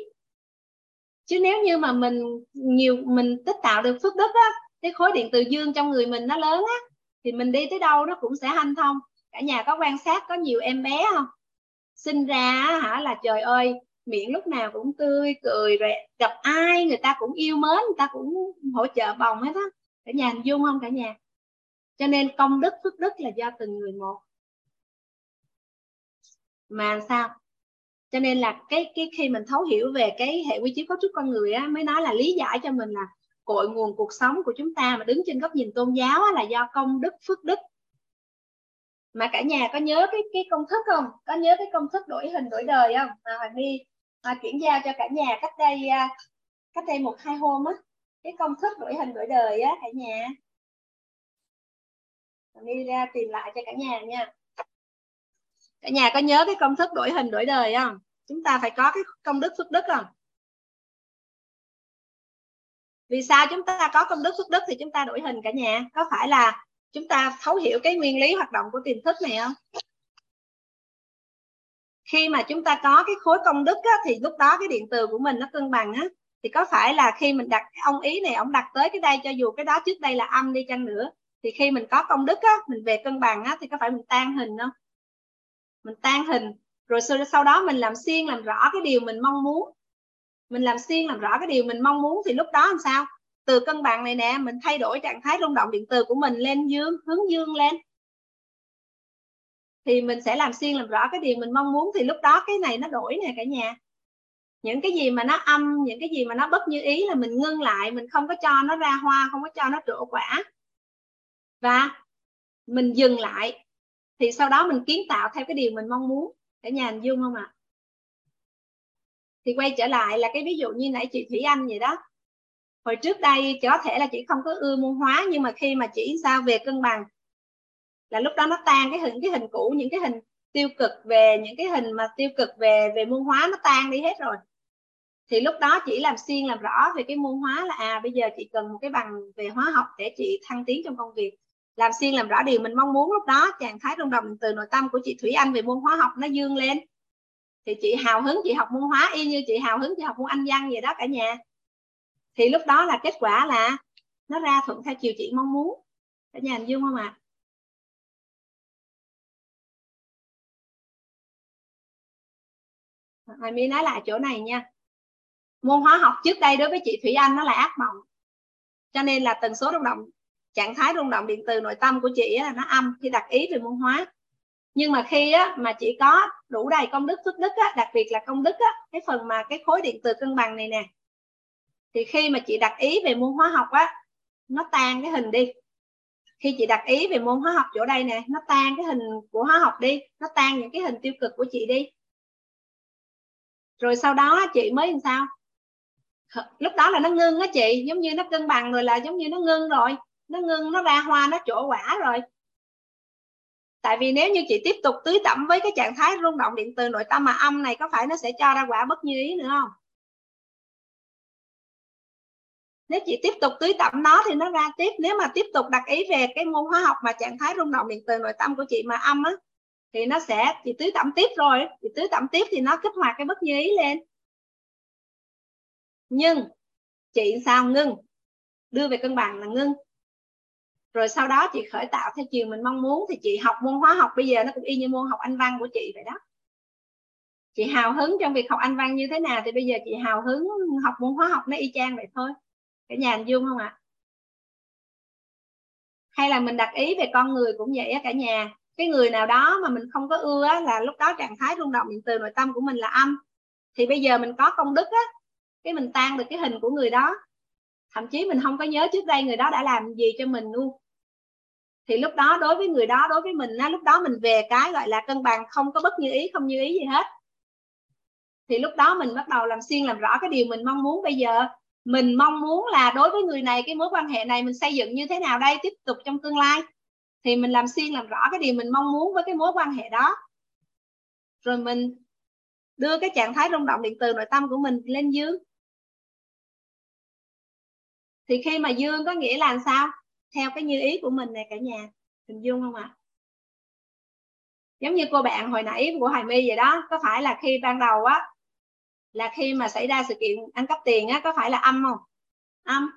Chứ 1.27 1.41
nếu 1.43 1.63
như 1.63 1.79
mà 1.79 1.93
mình 1.93 2.23
nhiều, 2.53 2.97
mình 2.97 3.45
tích 3.47 3.57
tạo 3.63 3.83
được 3.83 3.99
phước 4.03 4.17
đức 4.17 4.31
á, 4.35 4.51
cái 4.83 4.93
khối 4.93 5.13
điện 5.15 5.29
từ 5.33 5.41
dương 5.41 5.73
trong 5.73 5.91
người 5.91 6.07
mình 6.07 6.27
nó 6.27 6.37
lớn 6.37 6.65
á, 6.69 6.79
thì 7.25 7.33
mình 7.33 7.53
đi 7.53 7.67
tới 7.71 7.79
đâu 7.79 8.07
nó 8.07 8.17
cũng 8.21 8.37
sẽ 8.37 8.49
hanh 8.49 8.75
thông. 8.75 8.97
Cả 9.33 9.41
nhà 9.41 9.63
có 9.63 9.77
quan 9.81 9.99
sát 10.05 10.25
có 10.29 10.35
nhiều 10.35 10.61
em 10.61 10.83
bé 10.83 11.05
không? 11.15 11.27
Sinh 11.95 12.27
ra 12.27 12.81
hả 12.83 13.01
là 13.01 13.21
trời 13.23 13.41
ơi, 13.41 13.75
miệng 14.07 14.33
lúc 14.33 14.47
nào 14.47 14.71
cũng 14.73 14.93
tươi, 14.99 15.35
cười 15.43 15.77
rồi 15.77 15.91
gặp 16.19 16.31
ai 16.43 16.85
người 16.85 16.97
ta 16.97 17.17
cũng 17.19 17.33
yêu 17.33 17.57
mến, 17.57 17.79
người 17.87 17.99
ta 17.99 18.09
cũng 18.13 18.53
hỗ 18.75 18.87
trợ 18.87 19.15
bồng 19.15 19.43
hết 19.43 19.53
á. 19.55 19.65
Cả 20.05 20.13
nhà 20.15 20.29
hình 20.29 20.43
dung 20.45 20.63
không, 20.65 20.79
cả 20.83 20.89
nhà? 20.89 21.15
Cho 21.99 22.07
nên 22.07 22.29
công 22.39 22.61
đức 22.61 22.75
phước 22.85 22.99
đức 22.99 23.13
là 23.19 23.31
do 23.37 23.51
từng 23.59 23.79
người 23.79 23.93
một. 23.93 24.19
Mà 26.69 27.01
sao? 27.09 27.29
Cho 28.11 28.21
nên 28.21 28.39
là 28.39 28.63
cái 28.69 28.93
cái 28.95 29.11
khi 29.17 29.29
mình 29.29 29.43
thấu 29.49 29.63
hiểu 29.63 29.93
về 29.95 30.11
cái 30.19 30.45
hệ 30.51 30.59
quy 30.61 30.73
chiếu 30.75 30.85
cấu 30.89 30.97
trúc 31.03 31.11
con 31.15 31.31
người 31.31 31.53
á 31.53 31.67
mới 31.67 31.85
nói 31.85 32.03
là 32.03 32.13
lý 32.13 32.35
giải 32.39 32.59
cho 32.63 32.73
mình 32.73 32.91
là 32.91 33.07
cội 33.45 33.69
nguồn 33.69 33.97
cuộc 33.97 34.13
sống 34.13 34.37
của 34.45 34.53
chúng 34.57 34.75
ta 34.75 34.97
mà 34.97 35.05
đứng 35.05 35.23
trên 35.27 35.39
góc 35.39 35.55
nhìn 35.55 35.71
tôn 35.75 35.93
giáo 35.93 36.23
á, 36.23 36.33
là 36.35 36.43
do 36.43 36.69
công 36.73 37.01
đức 37.01 37.15
phước 37.27 37.45
đức. 37.45 37.59
Mà 39.13 39.31
cả 39.33 39.43
nhà 39.43 39.69
có 39.73 39.79
nhớ 39.79 40.07
cái 40.13 40.21
cái 40.33 40.47
công 40.51 40.65
thức 40.71 40.85
không? 40.87 41.05
Có 41.27 41.35
nhớ 41.37 41.55
cái 41.59 41.67
công 41.73 41.87
thức 41.93 42.09
đổi 42.09 42.31
hình 42.31 42.51
đổi 42.51 42.63
đời 42.63 42.95
không? 42.99 43.09
À, 43.23 43.35
hoàng 43.39 43.55
my 43.55 43.79
à, 44.23 44.39
chuyển 44.43 44.61
giao 44.63 44.81
cho 44.85 44.93
cả 44.99 45.09
nhà 45.13 45.39
cách 45.43 45.53
đây 45.59 45.89
à, 45.89 46.09
cách 46.75 46.85
đây 46.87 46.99
một 46.99 47.17
hai 47.19 47.37
hôm 47.37 47.65
á. 47.65 47.73
Cái 48.23 48.33
công 48.39 48.55
thức 48.63 48.79
đổi 48.79 48.95
hình 48.95 49.15
đổi 49.15 49.27
đời 49.27 49.61
á 49.61 49.77
cả 49.83 49.89
nhà 49.95 50.29
đi 52.67 52.85
ra 52.85 53.07
tìm 53.15 53.29
lại 53.29 53.53
cho 53.55 53.61
cả 53.67 53.73
nhà 53.73 54.01
nha. 54.01 54.33
Cả 55.81 55.89
nhà 55.89 56.11
có 56.15 56.19
nhớ 56.19 56.45
cái 56.47 56.55
công 56.61 56.77
thức 56.77 56.91
đổi 56.95 57.11
hình 57.11 57.31
đổi 57.31 57.47
đời 57.47 57.75
không? 57.79 57.99
Chúng 58.29 58.43
ta 58.45 58.59
phải 58.63 58.71
có 58.71 58.91
cái 58.95 59.03
công 59.23 59.41
đức 59.41 59.53
phước 59.59 59.71
đức 59.71 59.85
không? 59.89 60.05
Vì 63.09 63.23
sao 63.23 63.47
chúng 63.51 63.65
ta 63.65 63.91
có 63.93 64.05
công 64.09 64.23
đức 64.23 64.35
phước 64.39 64.51
đức 64.51 64.63
thì 64.69 64.77
chúng 64.81 64.93
ta 64.93 65.05
đổi 65.05 65.21
hình 65.21 65.37
cả 65.45 65.51
nhà? 65.51 65.85
Có 65.95 66.05
phải 66.11 66.29
là 66.29 66.67
chúng 66.93 67.09
ta 67.09 67.39
thấu 67.41 67.57
hiểu 67.57 67.79
cái 67.83 67.97
nguyên 67.97 68.21
lý 68.21 68.35
hoạt 68.35 68.53
động 68.53 68.67
của 68.73 68.81
tiềm 68.85 68.97
thức 69.05 69.17
này 69.23 69.39
không? 69.39 69.53
Khi 72.13 72.29
mà 72.29 72.43
chúng 72.43 72.65
ta 72.65 72.81
có 72.83 73.05
cái 73.07 73.15
khối 73.21 73.39
công 73.45 73.65
đức 73.65 73.77
á, 73.85 73.93
thì 74.05 74.19
lúc 74.23 74.33
đó 74.39 74.57
cái 74.59 74.69
điện 74.69 74.87
từ 74.91 75.07
của 75.07 75.19
mình 75.19 75.39
nó 75.39 75.49
cân 75.53 75.71
bằng 75.71 75.93
á. 75.93 76.05
Thì 76.43 76.49
có 76.49 76.67
phải 76.71 76.95
là 76.95 77.17
khi 77.19 77.33
mình 77.33 77.49
đặt 77.49 77.63
cái 77.73 77.81
ông 77.85 78.01
ý 78.01 78.21
này 78.21 78.35
ông 78.35 78.53
đặt 78.53 78.71
tới 78.75 78.89
cái 78.93 79.01
đây 79.01 79.19
cho 79.25 79.31
dù 79.31 79.51
cái 79.53 79.65
đó 79.65 79.79
trước 79.87 80.01
đây 80.01 80.15
là 80.15 80.25
âm 80.25 80.53
đi 80.53 80.65
chăng 80.69 80.85
nữa 80.85 81.11
thì 81.43 81.51
khi 81.51 81.71
mình 81.71 81.87
có 81.91 82.05
công 82.09 82.27
đức 82.27 82.39
á 82.43 82.55
mình 82.69 82.85
về 82.85 83.01
cân 83.05 83.21
bằng 83.21 83.45
á 83.45 83.57
thì 83.61 83.67
có 83.67 83.77
phải 83.81 83.91
mình 83.91 84.03
tan 84.09 84.33
hình 84.33 84.59
không? 84.59 84.71
Mình 85.85 85.95
tan 86.03 86.25
hình 86.25 86.53
rồi 86.89 87.01
sau, 87.01 87.25
sau 87.33 87.45
đó 87.45 87.63
mình 87.67 87.77
làm 87.77 87.97
xuyên 87.97 88.27
làm 88.27 88.43
rõ 88.43 88.71
cái 88.73 88.83
điều 88.85 89.01
mình 89.01 89.21
mong 89.21 89.43
muốn. 89.43 89.73
Mình 90.51 90.63
làm 90.63 90.79
xuyên 90.79 91.07
làm 91.07 91.21
rõ 91.21 91.39
cái 91.39 91.49
điều 91.49 91.65
mình 91.65 91.81
mong 91.81 92.03
muốn 92.03 92.23
thì 92.27 92.33
lúc 92.33 92.47
đó 92.53 92.67
làm 92.67 92.79
sao? 92.85 93.07
Từ 93.45 93.61
cân 93.61 93.83
bằng 93.83 94.05
này 94.05 94.15
nè 94.15 94.39
mình 94.41 94.59
thay 94.63 94.79
đổi 94.79 95.01
trạng 95.01 95.21
thái 95.25 95.39
rung 95.41 95.55
động 95.55 95.71
điện 95.71 95.85
từ 95.91 96.05
của 96.05 96.15
mình 96.15 96.35
lên 96.35 96.67
dương 96.67 96.97
hướng 97.07 97.31
dương 97.31 97.55
lên. 97.55 97.75
Thì 99.85 100.03
mình 100.03 100.23
sẽ 100.23 100.37
làm 100.37 100.53
xuyên 100.53 100.77
làm 100.77 100.87
rõ 100.87 101.09
cái 101.13 101.21
điều 101.21 101.37
mình 101.39 101.53
mong 101.53 101.73
muốn 101.73 101.91
thì 101.95 102.05
lúc 102.05 102.17
đó 102.23 102.45
cái 102.47 102.59
này 102.59 102.79
nó 102.79 102.89
đổi 102.89 103.17
nè 103.23 103.35
cả 103.37 103.45
nhà. 103.45 103.77
Những 104.63 104.81
cái 104.81 104.93
gì 104.93 105.11
mà 105.11 105.25
nó 105.25 105.37
âm 105.37 105.85
những 105.85 106.01
cái 106.01 106.09
gì 106.09 106.25
mà 106.25 106.35
nó 106.35 106.49
bất 106.49 106.69
như 106.69 106.81
ý 106.83 107.07
là 107.07 107.15
mình 107.15 107.39
ngưng 107.39 107.63
lại 107.63 107.91
mình 107.91 108.09
không 108.09 108.29
có 108.29 108.35
cho 108.43 108.63
nó 108.65 108.77
ra 108.77 108.93
hoa 109.03 109.29
không 109.33 109.43
có 109.43 109.49
cho 109.55 109.69
nó 109.69 109.81
trổ 109.87 110.05
quả 110.05 110.45
và 111.61 111.91
mình 112.67 112.93
dừng 112.93 113.21
lại, 113.21 113.65
thì 114.19 114.33
sau 114.33 114.49
đó 114.49 114.67
mình 114.67 114.85
kiến 114.85 115.01
tạo 115.09 115.29
theo 115.35 115.45
cái 115.49 115.55
điều 115.55 115.73
mình 115.75 115.89
mong 115.89 116.09
muốn. 116.09 116.33
Cả 116.63 116.71
nhà 116.71 116.91
hình 116.91 117.01
dung 117.01 117.23
không 117.23 117.35
ạ? 117.35 117.53
À? 117.53 117.55
thì 119.49 119.55
quay 119.55 119.75
trở 119.77 119.87
lại 119.87 120.19
là 120.19 120.29
cái 120.33 120.43
ví 120.45 120.57
dụ 120.57 120.69
như 120.71 120.91
nãy 120.91 121.07
chị 121.13 121.27
Thủy 121.31 121.39
Anh 121.41 121.67
vậy 121.67 121.79
đó. 121.79 121.97
Hồi 122.85 122.97
trước 122.97 123.21
đây 123.21 123.59
có 123.63 123.79
thể 123.85 123.99
là 123.99 124.07
chị 124.13 124.25
không 124.29 124.39
có 124.45 124.55
ưa 124.61 124.77
môn 124.77 124.95
hóa, 124.95 125.27
nhưng 125.31 125.43
mà 125.43 125.53
khi 125.53 125.75
mà 125.75 125.87
chị 125.87 126.17
sao 126.23 126.43
về 126.47 126.59
cân 126.59 126.83
bằng, 126.83 127.05
là 128.11 128.21
lúc 128.21 128.33
đó 128.37 128.47
nó 128.47 128.59
tan 128.67 128.91
cái 128.91 129.01
hình 129.01 129.15
cái 129.23 129.31
hình 129.31 129.49
cũ, 129.53 129.75
những 129.77 129.89
cái 129.91 130.01
hình 130.01 130.21
tiêu 130.53 130.69
cực 130.79 130.91
về, 131.05 131.39
những 131.45 131.55
cái 131.57 131.67
hình 131.67 131.93
mà 131.93 132.09
tiêu 132.17 132.31
cực 132.37 132.49
về 132.59 132.93
về 132.97 133.05
môn 133.05 133.25
hóa 133.25 133.49
nó 133.51 133.57
tan 133.63 133.91
đi 133.91 134.01
hết 134.01 134.15
rồi. 134.21 134.37
Thì 135.31 135.41
lúc 135.41 135.55
đó 135.61 135.83
chỉ 135.87 136.01
làm 136.01 136.15
xuyên 136.27 136.47
làm 136.47 136.59
rõ 136.59 136.93
về 136.97 137.03
cái 137.03 137.17
môn 137.17 137.39
hóa 137.39 137.65
là 137.67 137.75
à 137.79 138.01
bây 138.03 138.13
giờ 138.13 138.29
chị 138.37 138.49
cần 138.53 138.73
một 138.73 138.79
cái 138.81 138.91
bằng 138.91 139.13
về 139.37 139.49
hóa 139.49 139.71
học 139.75 139.87
để 139.99 140.15
chị 140.17 140.41
thăng 140.45 140.65
tiến 140.65 140.83
trong 140.85 140.97
công 140.97 141.15
việc 141.15 141.33
làm 141.79 141.93
xuyên 142.01 142.15
làm 142.15 142.29
rõ 142.29 142.43
điều 142.43 142.61
mình 142.61 142.75
mong 142.75 142.93
muốn 142.93 143.13
lúc 143.13 143.27
đó 143.27 143.51
trạng 143.61 143.79
thái 143.81 143.97
rung 143.99 144.11
động 144.11 144.25
từ 144.41 144.53
nội 144.53 144.67
tâm 144.71 144.89
của 144.93 145.01
chị 145.05 145.17
Thủy 145.21 145.31
Anh 145.33 145.53
về 145.53 145.63
môn 145.63 145.81
hóa 145.81 145.97
học 145.97 146.13
nó 146.19 146.27
dương 146.27 146.57
lên. 146.57 146.79
Thì 147.67 147.75
chị 147.83 147.95
hào 147.95 148.23
hứng, 148.23 148.41
chị 148.45 148.53
học 148.53 148.69
môn 148.73 148.83
hóa 148.83 149.11
y 149.15 149.27
như 149.27 149.43
chị 149.47 149.59
hào 149.59 149.79
hứng, 149.79 149.95
chị 149.97 150.03
học 150.03 150.17
môn 150.19 150.31
anh 150.31 150.45
văn 150.49 150.71
vậy 150.71 150.81
đó 150.81 150.95
cả 150.99 151.07
nhà. 151.07 151.37
Thì 152.35 152.49
lúc 152.49 152.63
đó 152.67 152.85
là 152.85 153.01
kết 153.03 153.15
quả 153.19 153.47
là 153.47 153.77
nó 154.29 154.41
ra 154.41 154.61
thuận 154.67 154.83
theo 154.83 154.95
chiều 155.01 155.13
chị 155.19 155.33
mong 155.35 155.53
muốn. 155.53 155.81
Cả 156.33 156.39
nhà 156.43 156.53
hình 156.53 156.69
dung 156.69 156.83
không 156.83 156.95
ạ? 156.95 157.19
À? 163.27 163.35
Hoài 163.39 163.53
My 163.53 163.69
nói 163.69 163.83
lại 163.83 164.03
chỗ 164.07 164.19
này 164.19 164.41
nha. 164.41 164.65
Môn 165.63 165.81
hóa 165.81 165.97
học 165.97 166.15
trước 166.25 166.39
đây 166.41 166.57
đối 166.57 166.69
với 166.69 166.81
chị 166.85 166.99
Thủy 167.03 167.13
Anh 167.13 167.37
nó 167.37 167.45
là 167.45 167.53
ác 167.53 167.75
mộng. 167.79 167.97
Cho 168.93 169.03
nên 169.03 169.23
là 169.23 169.39
tần 169.43 169.55
số 169.55 169.71
rung 169.73 169.85
động 169.85 169.99
trạng 170.55 170.75
thái 170.75 170.93
rung 170.97 171.11
động 171.11 171.27
điện 171.27 171.43
từ 171.47 171.61
nội 171.61 171.75
tâm 171.75 172.01
của 172.01 172.11
chị 172.15 172.39
là 172.39 172.53
nó 172.57 172.63
âm 172.69 172.95
khi 173.03 173.09
đặt 173.09 173.25
ý 173.29 173.47
về 173.53 173.59
môn 173.59 173.77
hóa. 173.77 174.07
Nhưng 174.75 174.93
mà 174.93 175.07
khi 175.09 175.33
á, 175.33 175.57
mà 175.59 175.73
chị 175.73 175.97
có 176.01 176.27
đủ 176.49 176.69
đầy 176.69 176.87
công 176.93 177.07
đức 177.07 177.21
phước 177.25 177.39
đức 177.39 177.53
á, 177.57 177.75
đặc 177.77 177.89
biệt 177.95 178.07
là 178.11 178.21
công 178.27 178.43
đức 178.43 178.55
á, 178.59 178.73
cái 178.93 179.01
phần 179.07 179.29
mà 179.29 179.43
cái 179.49 179.63
khối 179.67 179.81
điện 179.83 180.01
từ 180.03 180.13
cân 180.21 180.37
bằng 180.37 180.57
này 180.57 180.69
nè 180.69 180.83
thì 181.95 182.05
khi 182.05 182.31
mà 182.31 182.39
chị 182.39 182.59
đặt 182.59 182.79
ý 182.79 183.01
về 183.05 183.15
môn 183.15 183.33
hóa 183.33 183.49
học 183.49 183.67
á 183.71 183.95
nó 184.49 184.69
tan 184.73 185.03
cái 185.03 185.11
hình 185.11 185.31
đi. 185.31 185.53
Khi 186.41 186.55
chị 186.59 186.67
đặt 186.67 186.85
ý 186.87 187.09
về 187.09 187.19
môn 187.19 187.41
hóa 187.41 187.53
học 187.53 187.67
chỗ 187.75 187.87
đây 187.87 188.05
nè 188.05 188.23
nó 188.29 188.41
tan 188.49 188.75
cái 188.77 188.87
hình 188.87 188.99
của 189.31 189.45
hóa 189.45 189.59
học 189.59 189.75
đi 189.81 190.01
nó 190.21 190.29
tan 190.35 190.61
những 190.61 190.71
cái 190.71 190.83
hình 190.83 190.95
tiêu 191.03 191.13
cực 191.21 191.33
của 191.37 191.45
chị 191.53 191.67
đi. 191.67 191.91
Rồi 193.79 193.97
sau 193.97 194.15
đó 194.15 194.47
chị 194.55 194.71
mới 194.73 194.91
làm 194.91 195.01
sao? 195.05 195.27
Lúc 196.59 196.73
đó 196.77 196.91
là 196.91 196.99
nó 197.01 197.09
ngưng 197.09 197.41
á 197.41 197.47
chị 197.53 197.85
giống 197.89 198.01
như 198.01 198.15
nó 198.15 198.25
cân 198.31 198.49
bằng 198.49 198.73
rồi 198.73 198.85
là 198.85 198.97
giống 198.97 199.17
như 199.17 199.29
nó 199.29 199.39
ngưng 199.39 199.69
rồi 199.69 199.97
nó 200.29 200.39
ngưng, 200.39 200.73
nó 200.73 200.83
ra 200.83 201.01
hoa, 201.01 201.29
nó 201.31 201.39
trổ 201.47 201.67
quả 201.67 201.99
rồi. 202.05 202.19
Tại 203.83 203.97
vì 204.01 204.13
nếu 204.13 204.31
như 204.33 204.45
chị 204.49 204.61
tiếp 204.65 204.77
tục 204.83 204.95
tưới 205.05 205.19
tẩm 205.25 205.47
với 205.49 205.61
cái 205.61 205.73
trạng 205.77 205.95
thái 205.97 206.17
rung 206.23 206.39
động 206.39 206.55
điện 206.55 206.75
từ 206.77 206.89
nội 206.89 207.05
tâm 207.11 207.25
mà 207.25 207.33
âm 207.33 207.63
này 207.63 207.77
có 207.77 207.89
phải 207.93 208.07
nó 208.07 208.17
sẽ 208.17 208.31
cho 208.39 208.55
ra 208.55 208.65
quả 208.69 208.85
bất 208.85 209.05
như 209.05 209.15
ý 209.15 209.35
nữa 209.37 209.49
không? 209.49 209.71
Nếu 212.89 213.01
chị 213.07 213.21
tiếp 213.23 213.33
tục 213.41 213.53
tưới 213.61 213.73
tẩm 213.79 214.03
nó 214.03 214.23
thì 214.29 214.35
nó 214.35 214.51
ra 214.51 214.71
tiếp. 214.77 214.91
Nếu 214.99 215.19
mà 215.19 215.31
tiếp 215.35 215.47
tục 215.55 215.67
đặt 215.71 215.83
ý 215.87 216.05
về 216.11 216.27
cái 216.35 216.45
môn 216.45 216.65
hóa 216.71 216.81
học 216.81 216.97
mà 217.05 217.13
trạng 217.13 217.39
thái 217.39 217.55
rung 217.57 217.73
động 217.73 217.89
điện 217.89 218.03
từ 218.07 218.19
nội 218.19 218.33
tâm 218.39 218.57
của 218.57 218.65
chị 218.69 218.83
mà 218.87 218.97
âm 218.97 219.23
á, 219.23 219.33
thì 219.93 220.07
nó 220.07 220.21
sẽ, 220.21 220.55
chị 220.65 220.73
tưới 220.79 220.91
tẩm 220.95 221.13
tiếp 221.17 221.29
rồi, 221.37 221.61
chị 221.83 221.89
tưới 221.97 222.09
tẩm 222.11 222.27
tiếp 222.33 222.47
thì 222.51 222.61
nó 222.61 222.77
kích 222.83 222.93
hoạt 222.97 223.15
cái 223.19 223.25
bất 223.25 223.43
như 223.43 223.59
ý 223.59 223.71
lên. 223.77 223.99
Nhưng, 226.09 226.49
chị 227.13 227.35
sao 227.45 227.65
ngưng? 227.65 227.95
Đưa 228.71 228.89
về 228.89 228.97
cân 228.97 229.15
bằng 229.15 229.39
là 229.39 229.47
ngưng 229.47 229.73
rồi 230.95 231.09
sau 231.09 231.29
đó 231.29 231.51
chị 231.53 231.69
khởi 231.73 231.87
tạo 231.87 232.11
theo 232.17 232.27
chiều 232.31 232.47
mình 232.47 232.63
mong 232.63 232.83
muốn 232.83 233.07
thì 233.11 233.19
chị 233.23 233.37
học 233.37 233.57
môn 233.63 233.75
hóa 233.75 233.95
học. 233.95 234.11
Bây 234.17 234.27
giờ 234.27 234.45
nó 234.45 234.53
cũng 234.55 234.65
y 234.65 234.77
như 234.77 234.89
môn 234.89 235.11
học 235.11 235.19
anh 235.21 235.37
văn 235.37 235.57
của 235.61 235.69
chị 235.75 235.93
vậy 235.95 236.05
đó. 236.05 236.19
Chị 237.55 237.65
hào 237.65 237.93
hứng 237.93 238.17
trong 238.21 238.35
việc 238.35 238.51
học 238.51 238.59
anh 238.63 238.77
văn 238.77 238.97
như 238.97 239.07
thế 239.11 239.21
nào 239.21 239.43
thì 239.45 239.53
bây 239.53 239.67
giờ 239.67 239.77
chị 239.85 239.95
hào 239.95 240.23
hứng 240.23 240.49
học 240.85 240.95
môn 241.01 241.15
hóa 241.15 241.29
học 241.29 241.43
nó 241.49 241.57
y 241.57 241.71
chang 241.75 241.97
vậy 241.97 242.07
thôi. 242.15 242.31
Cả 242.89 242.95
nhà 242.99 243.17
hình 243.17 243.29
dung 243.29 243.45
không 243.49 243.59
ạ? 243.59 243.79
Hay 246.11 246.31
là 246.31 246.41
mình 246.41 246.57
đặt 246.57 246.75
ý 246.75 246.95
về 246.99 247.11
con 247.15 247.35
người 247.35 247.53
cũng 247.59 247.73
vậy 247.77 247.91
á 247.91 248.01
cả 248.05 248.13
nhà. 248.13 248.51
Cái 248.77 248.87
người 248.87 249.11
nào 249.11 249.27
đó 249.27 249.59
mà 249.63 249.69
mình 249.69 249.85
không 249.93 250.09
có 250.09 250.17
ưa 250.17 250.45
á, 250.45 250.61
là 250.61 250.81
lúc 250.81 250.95
đó 250.99 251.15
trạng 251.19 251.37
thái 251.41 251.55
rung 251.59 251.73
động 251.73 251.87
điện 251.91 252.01
từ 252.07 252.19
nội 252.19 252.31
tâm 252.37 252.53
của 252.55 252.61
mình 252.61 252.77
là 252.77 252.89
âm. 252.89 253.19
Thì 253.75 253.87
bây 253.87 254.01
giờ 254.01 254.19
mình 254.19 254.33
có 254.39 254.51
công 254.57 254.75
đức 254.75 254.87
á 254.91 255.03
cái 255.65 255.75
mình 255.75 255.93
tan 255.93 256.19
được 256.19 256.25
cái 256.31 256.39
hình 256.39 256.61
của 256.61 256.71
người 256.71 256.91
đó 256.91 257.15
thậm 257.95 258.07
chí 258.09 258.25
mình 258.25 258.41
không 258.43 258.59
có 258.59 258.65
nhớ 258.65 258.89
trước 258.93 259.05
đây 259.07 259.23
người 259.23 259.37
đó 259.37 259.51
đã 259.51 259.63
làm 259.63 259.95
gì 259.95 260.13
cho 260.19 260.27
mình 260.27 260.53
luôn. 260.53 260.79
Thì 261.89 261.97
lúc 261.97 262.13
đó 262.17 262.39
đối 262.41 262.55
với 262.55 262.69
người 262.69 262.87
đó 262.87 263.07
đối 263.11 263.23
với 263.23 263.33
mình 263.33 263.57
á, 263.59 263.69
lúc 263.69 263.83
đó 263.83 264.01
mình 264.01 264.13
về 264.23 264.43
cái 264.51 264.73
gọi 264.73 264.89
là 264.89 265.03
cân 265.07 265.23
bằng 265.23 265.45
không 265.51 265.73
có 265.73 265.81
bất 265.81 265.93
như 265.99 266.13
ý 266.13 266.31
không 266.33 266.47
như 266.47 266.61
ý 266.61 266.73
gì 266.73 266.85
hết. 266.85 267.07
Thì 268.49 268.59
lúc 268.59 268.73
đó 268.77 268.95
mình 268.95 269.15
bắt 269.15 269.29
đầu 269.29 269.47
làm 269.47 269.63
xuyên 269.63 269.85
làm 269.85 269.99
rõ 269.99 270.19
cái 270.21 270.31
điều 270.31 270.47
mình 270.47 270.65
mong 270.65 270.83
muốn 270.83 271.03
bây 271.03 271.15
giờ. 271.15 271.47
Mình 271.85 272.15
mong 272.15 272.41
muốn 272.41 272.67
là 272.73 272.93
đối 272.97 273.11
với 273.11 273.23
người 273.23 273.43
này 273.43 273.63
cái 273.67 273.75
mối 273.75 273.89
quan 273.91 274.09
hệ 274.09 274.25
này 274.25 274.43
mình 274.43 274.59
xây 274.59 274.75
dựng 274.75 274.95
như 274.95 275.07
thế 275.07 275.19
nào 275.19 275.39
đây 275.39 275.57
tiếp 275.63 275.73
tục 275.85 275.97
trong 276.05 276.19
tương 276.23 276.39
lai. 276.39 276.61
Thì 277.25 277.37
mình 277.37 277.51
làm 277.51 277.69
xuyên 277.69 277.93
làm 277.93 278.07
rõ 278.07 278.21
cái 278.31 278.41
điều 278.41 278.55
mình 278.55 278.73
mong 278.73 278.93
muốn 278.93 279.15
với 279.15 279.23
cái 279.27 279.35
mối 279.35 279.53
quan 279.55 279.73
hệ 279.73 279.89
đó. 279.89 280.17
Rồi 281.45 281.59
mình 281.59 281.97
đưa 282.77 282.99
cái 282.99 283.11
trạng 283.15 283.35
thái 283.35 283.49
rung 283.53 283.67
động 283.67 283.83
điện 283.83 283.95
từ 284.01 284.13
nội 284.13 284.27
tâm 284.31 284.49
của 284.49 284.59
mình 284.59 284.81
lên 284.85 285.11
dương 285.11 285.37
thì 288.29 288.43
khi 288.45 288.59
mà 288.59 288.69
dương 288.69 289.05
có 289.05 289.13
nghĩa 289.13 289.39
là 289.39 289.59
sao? 289.65 289.89
Theo 290.35 290.51
cái 290.55 290.65
như 290.65 290.81
ý 290.81 290.99
của 291.03 291.11
mình 291.11 291.33
này 291.33 291.47
cả 291.51 291.57
nhà. 291.57 291.89
Hình 292.29 292.41
dung 292.43 292.61
không 292.61 292.75
ạ? 292.75 292.95
Giống 294.81 294.95
như 294.95 295.05
cô 295.13 295.23
bạn 295.23 295.51
hồi 295.51 295.63
nãy 295.63 295.97
của 296.01 296.09
hoài 296.09 296.25
my 296.25 296.49
vậy 296.49 296.57
đó. 296.57 296.87
Có 296.91 296.99
phải 297.03 297.23
là 297.23 297.39
khi 297.43 297.59
ban 297.63 297.79
đầu 297.79 298.05
á, 298.05 298.29
là 299.13 299.33
khi 299.37 299.55
mà 299.55 299.69
xảy 299.69 299.87
ra 299.87 300.03
sự 300.09 300.15
kiện 300.21 300.39
ăn 300.55 300.67
cắp 300.67 300.79
tiền 300.85 301.09
á, 301.09 301.21
có 301.25 301.33
phải 301.37 301.51
là 301.51 301.59
âm 301.59 301.85
không? 301.85 301.99
Âm. 302.65 302.91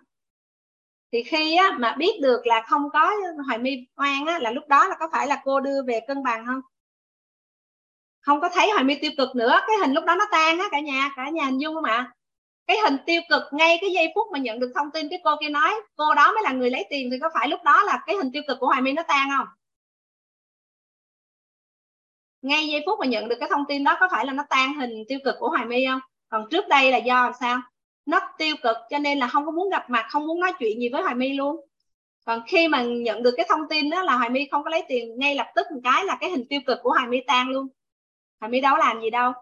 Thì 1.11 1.23
khi 1.23 1.55
á 1.55 1.75
mà 1.79 1.95
biết 1.97 2.19
được 2.21 2.47
là 2.47 2.61
không 2.69 2.89
có 2.93 3.11
hoài 3.45 3.57
my 3.57 3.85
oan 3.95 4.25
á, 4.25 4.39
là 4.39 4.51
lúc 4.51 4.67
đó 4.67 4.87
là 4.87 4.95
có 4.99 5.09
phải 5.11 5.27
là 5.27 5.41
cô 5.43 5.59
đưa 5.59 5.83
về 5.87 5.99
cân 6.07 6.23
bằng 6.23 6.45
không? 6.45 6.61
Không 8.21 8.41
có 8.41 8.49
thấy 8.49 8.71
hoài 8.71 8.83
my 8.83 8.95
tiêu 9.01 9.11
cực 9.17 9.35
nữa. 9.35 9.59
Cái 9.67 9.77
hình 9.81 9.93
lúc 9.93 10.05
đó 10.05 10.15
nó 10.15 10.25
tan 10.31 10.59
á 10.59 10.65
cả 10.71 10.79
nhà. 10.79 11.09
Cả 11.15 11.29
nhà 11.29 11.45
hình 11.45 11.61
dung 11.61 11.75
không 11.75 11.83
ạ? 11.83 12.11
Cái 12.67 12.77
hình 12.83 12.97
tiêu 13.05 13.21
cực 13.29 13.43
ngay 13.51 13.77
cái 13.81 13.91
giây 13.91 14.11
phút 14.15 14.27
mà 14.33 14.39
nhận 14.39 14.59
được 14.59 14.71
thông 14.75 14.91
tin 14.91 15.09
cái 15.09 15.19
cô 15.23 15.35
kia 15.41 15.49
nói, 15.49 15.73
cô 15.95 16.13
đó 16.15 16.31
mới 16.33 16.43
là 16.43 16.51
người 16.51 16.69
lấy 16.69 16.85
tiền 16.89 17.09
thì 17.11 17.19
có 17.21 17.29
phải 17.33 17.47
lúc 17.47 17.59
đó 17.63 17.83
là 17.83 17.99
cái 18.05 18.15
hình 18.15 18.31
tiêu 18.33 18.43
cực 18.47 18.57
của 18.59 18.67
hoài 18.67 18.81
my 18.81 18.93
nó 18.93 19.03
tan 19.07 19.29
không? 19.37 19.47
Ngay 22.41 22.67
giây 22.67 22.83
phút 22.85 22.99
mà 22.99 23.05
nhận 23.05 23.27
được 23.27 23.35
cái 23.39 23.49
thông 23.51 23.65
tin 23.67 23.83
đó 23.83 23.97
có 23.99 24.07
phải 24.11 24.25
là 24.25 24.33
nó 24.33 24.43
tan 24.49 24.73
hình 24.73 25.03
tiêu 25.07 25.19
cực 25.23 25.35
của 25.39 25.49
hoài 25.49 25.65
my 25.65 25.85
không? 25.85 25.99
Còn 26.29 26.45
trước 26.51 26.67
đây 26.67 26.91
là 26.91 26.97
do 26.97 27.31
sao? 27.39 27.61
Nó 28.05 28.19
tiêu 28.37 28.55
cực 28.63 28.77
cho 28.89 28.97
nên 28.99 29.19
là 29.19 29.27
không 29.27 29.45
có 29.45 29.51
muốn 29.51 29.69
gặp 29.69 29.89
mặt, 29.89 30.05
không 30.09 30.27
muốn 30.27 30.39
nói 30.39 30.53
chuyện 30.59 30.79
gì 30.79 30.89
với 30.89 31.01
hoài 31.01 31.15
my 31.15 31.33
luôn. 31.33 31.55
Còn 32.25 32.43
khi 32.47 32.67
mà 32.67 32.83
nhận 32.83 33.23
được 33.23 33.33
cái 33.37 33.45
thông 33.49 33.61
tin 33.69 33.89
đó 33.89 34.03
là 34.03 34.17
hoài 34.17 34.29
my 34.29 34.47
không 34.51 34.63
có 34.63 34.69
lấy 34.69 34.83
tiền, 34.87 35.19
ngay 35.19 35.35
lập 35.35 35.47
tức 35.55 35.67
một 35.73 35.79
cái 35.83 36.05
là 36.05 36.17
cái 36.19 36.29
hình 36.29 36.45
tiêu 36.49 36.59
cực 36.65 36.77
của 36.83 36.91
hoài 36.91 37.07
my 37.07 37.21
tan 37.27 37.49
luôn. 37.49 37.67
Hoài 38.39 38.51
my 38.51 38.61
đâu 38.61 38.77
làm 38.77 39.01
gì 39.01 39.09
đâu 39.09 39.33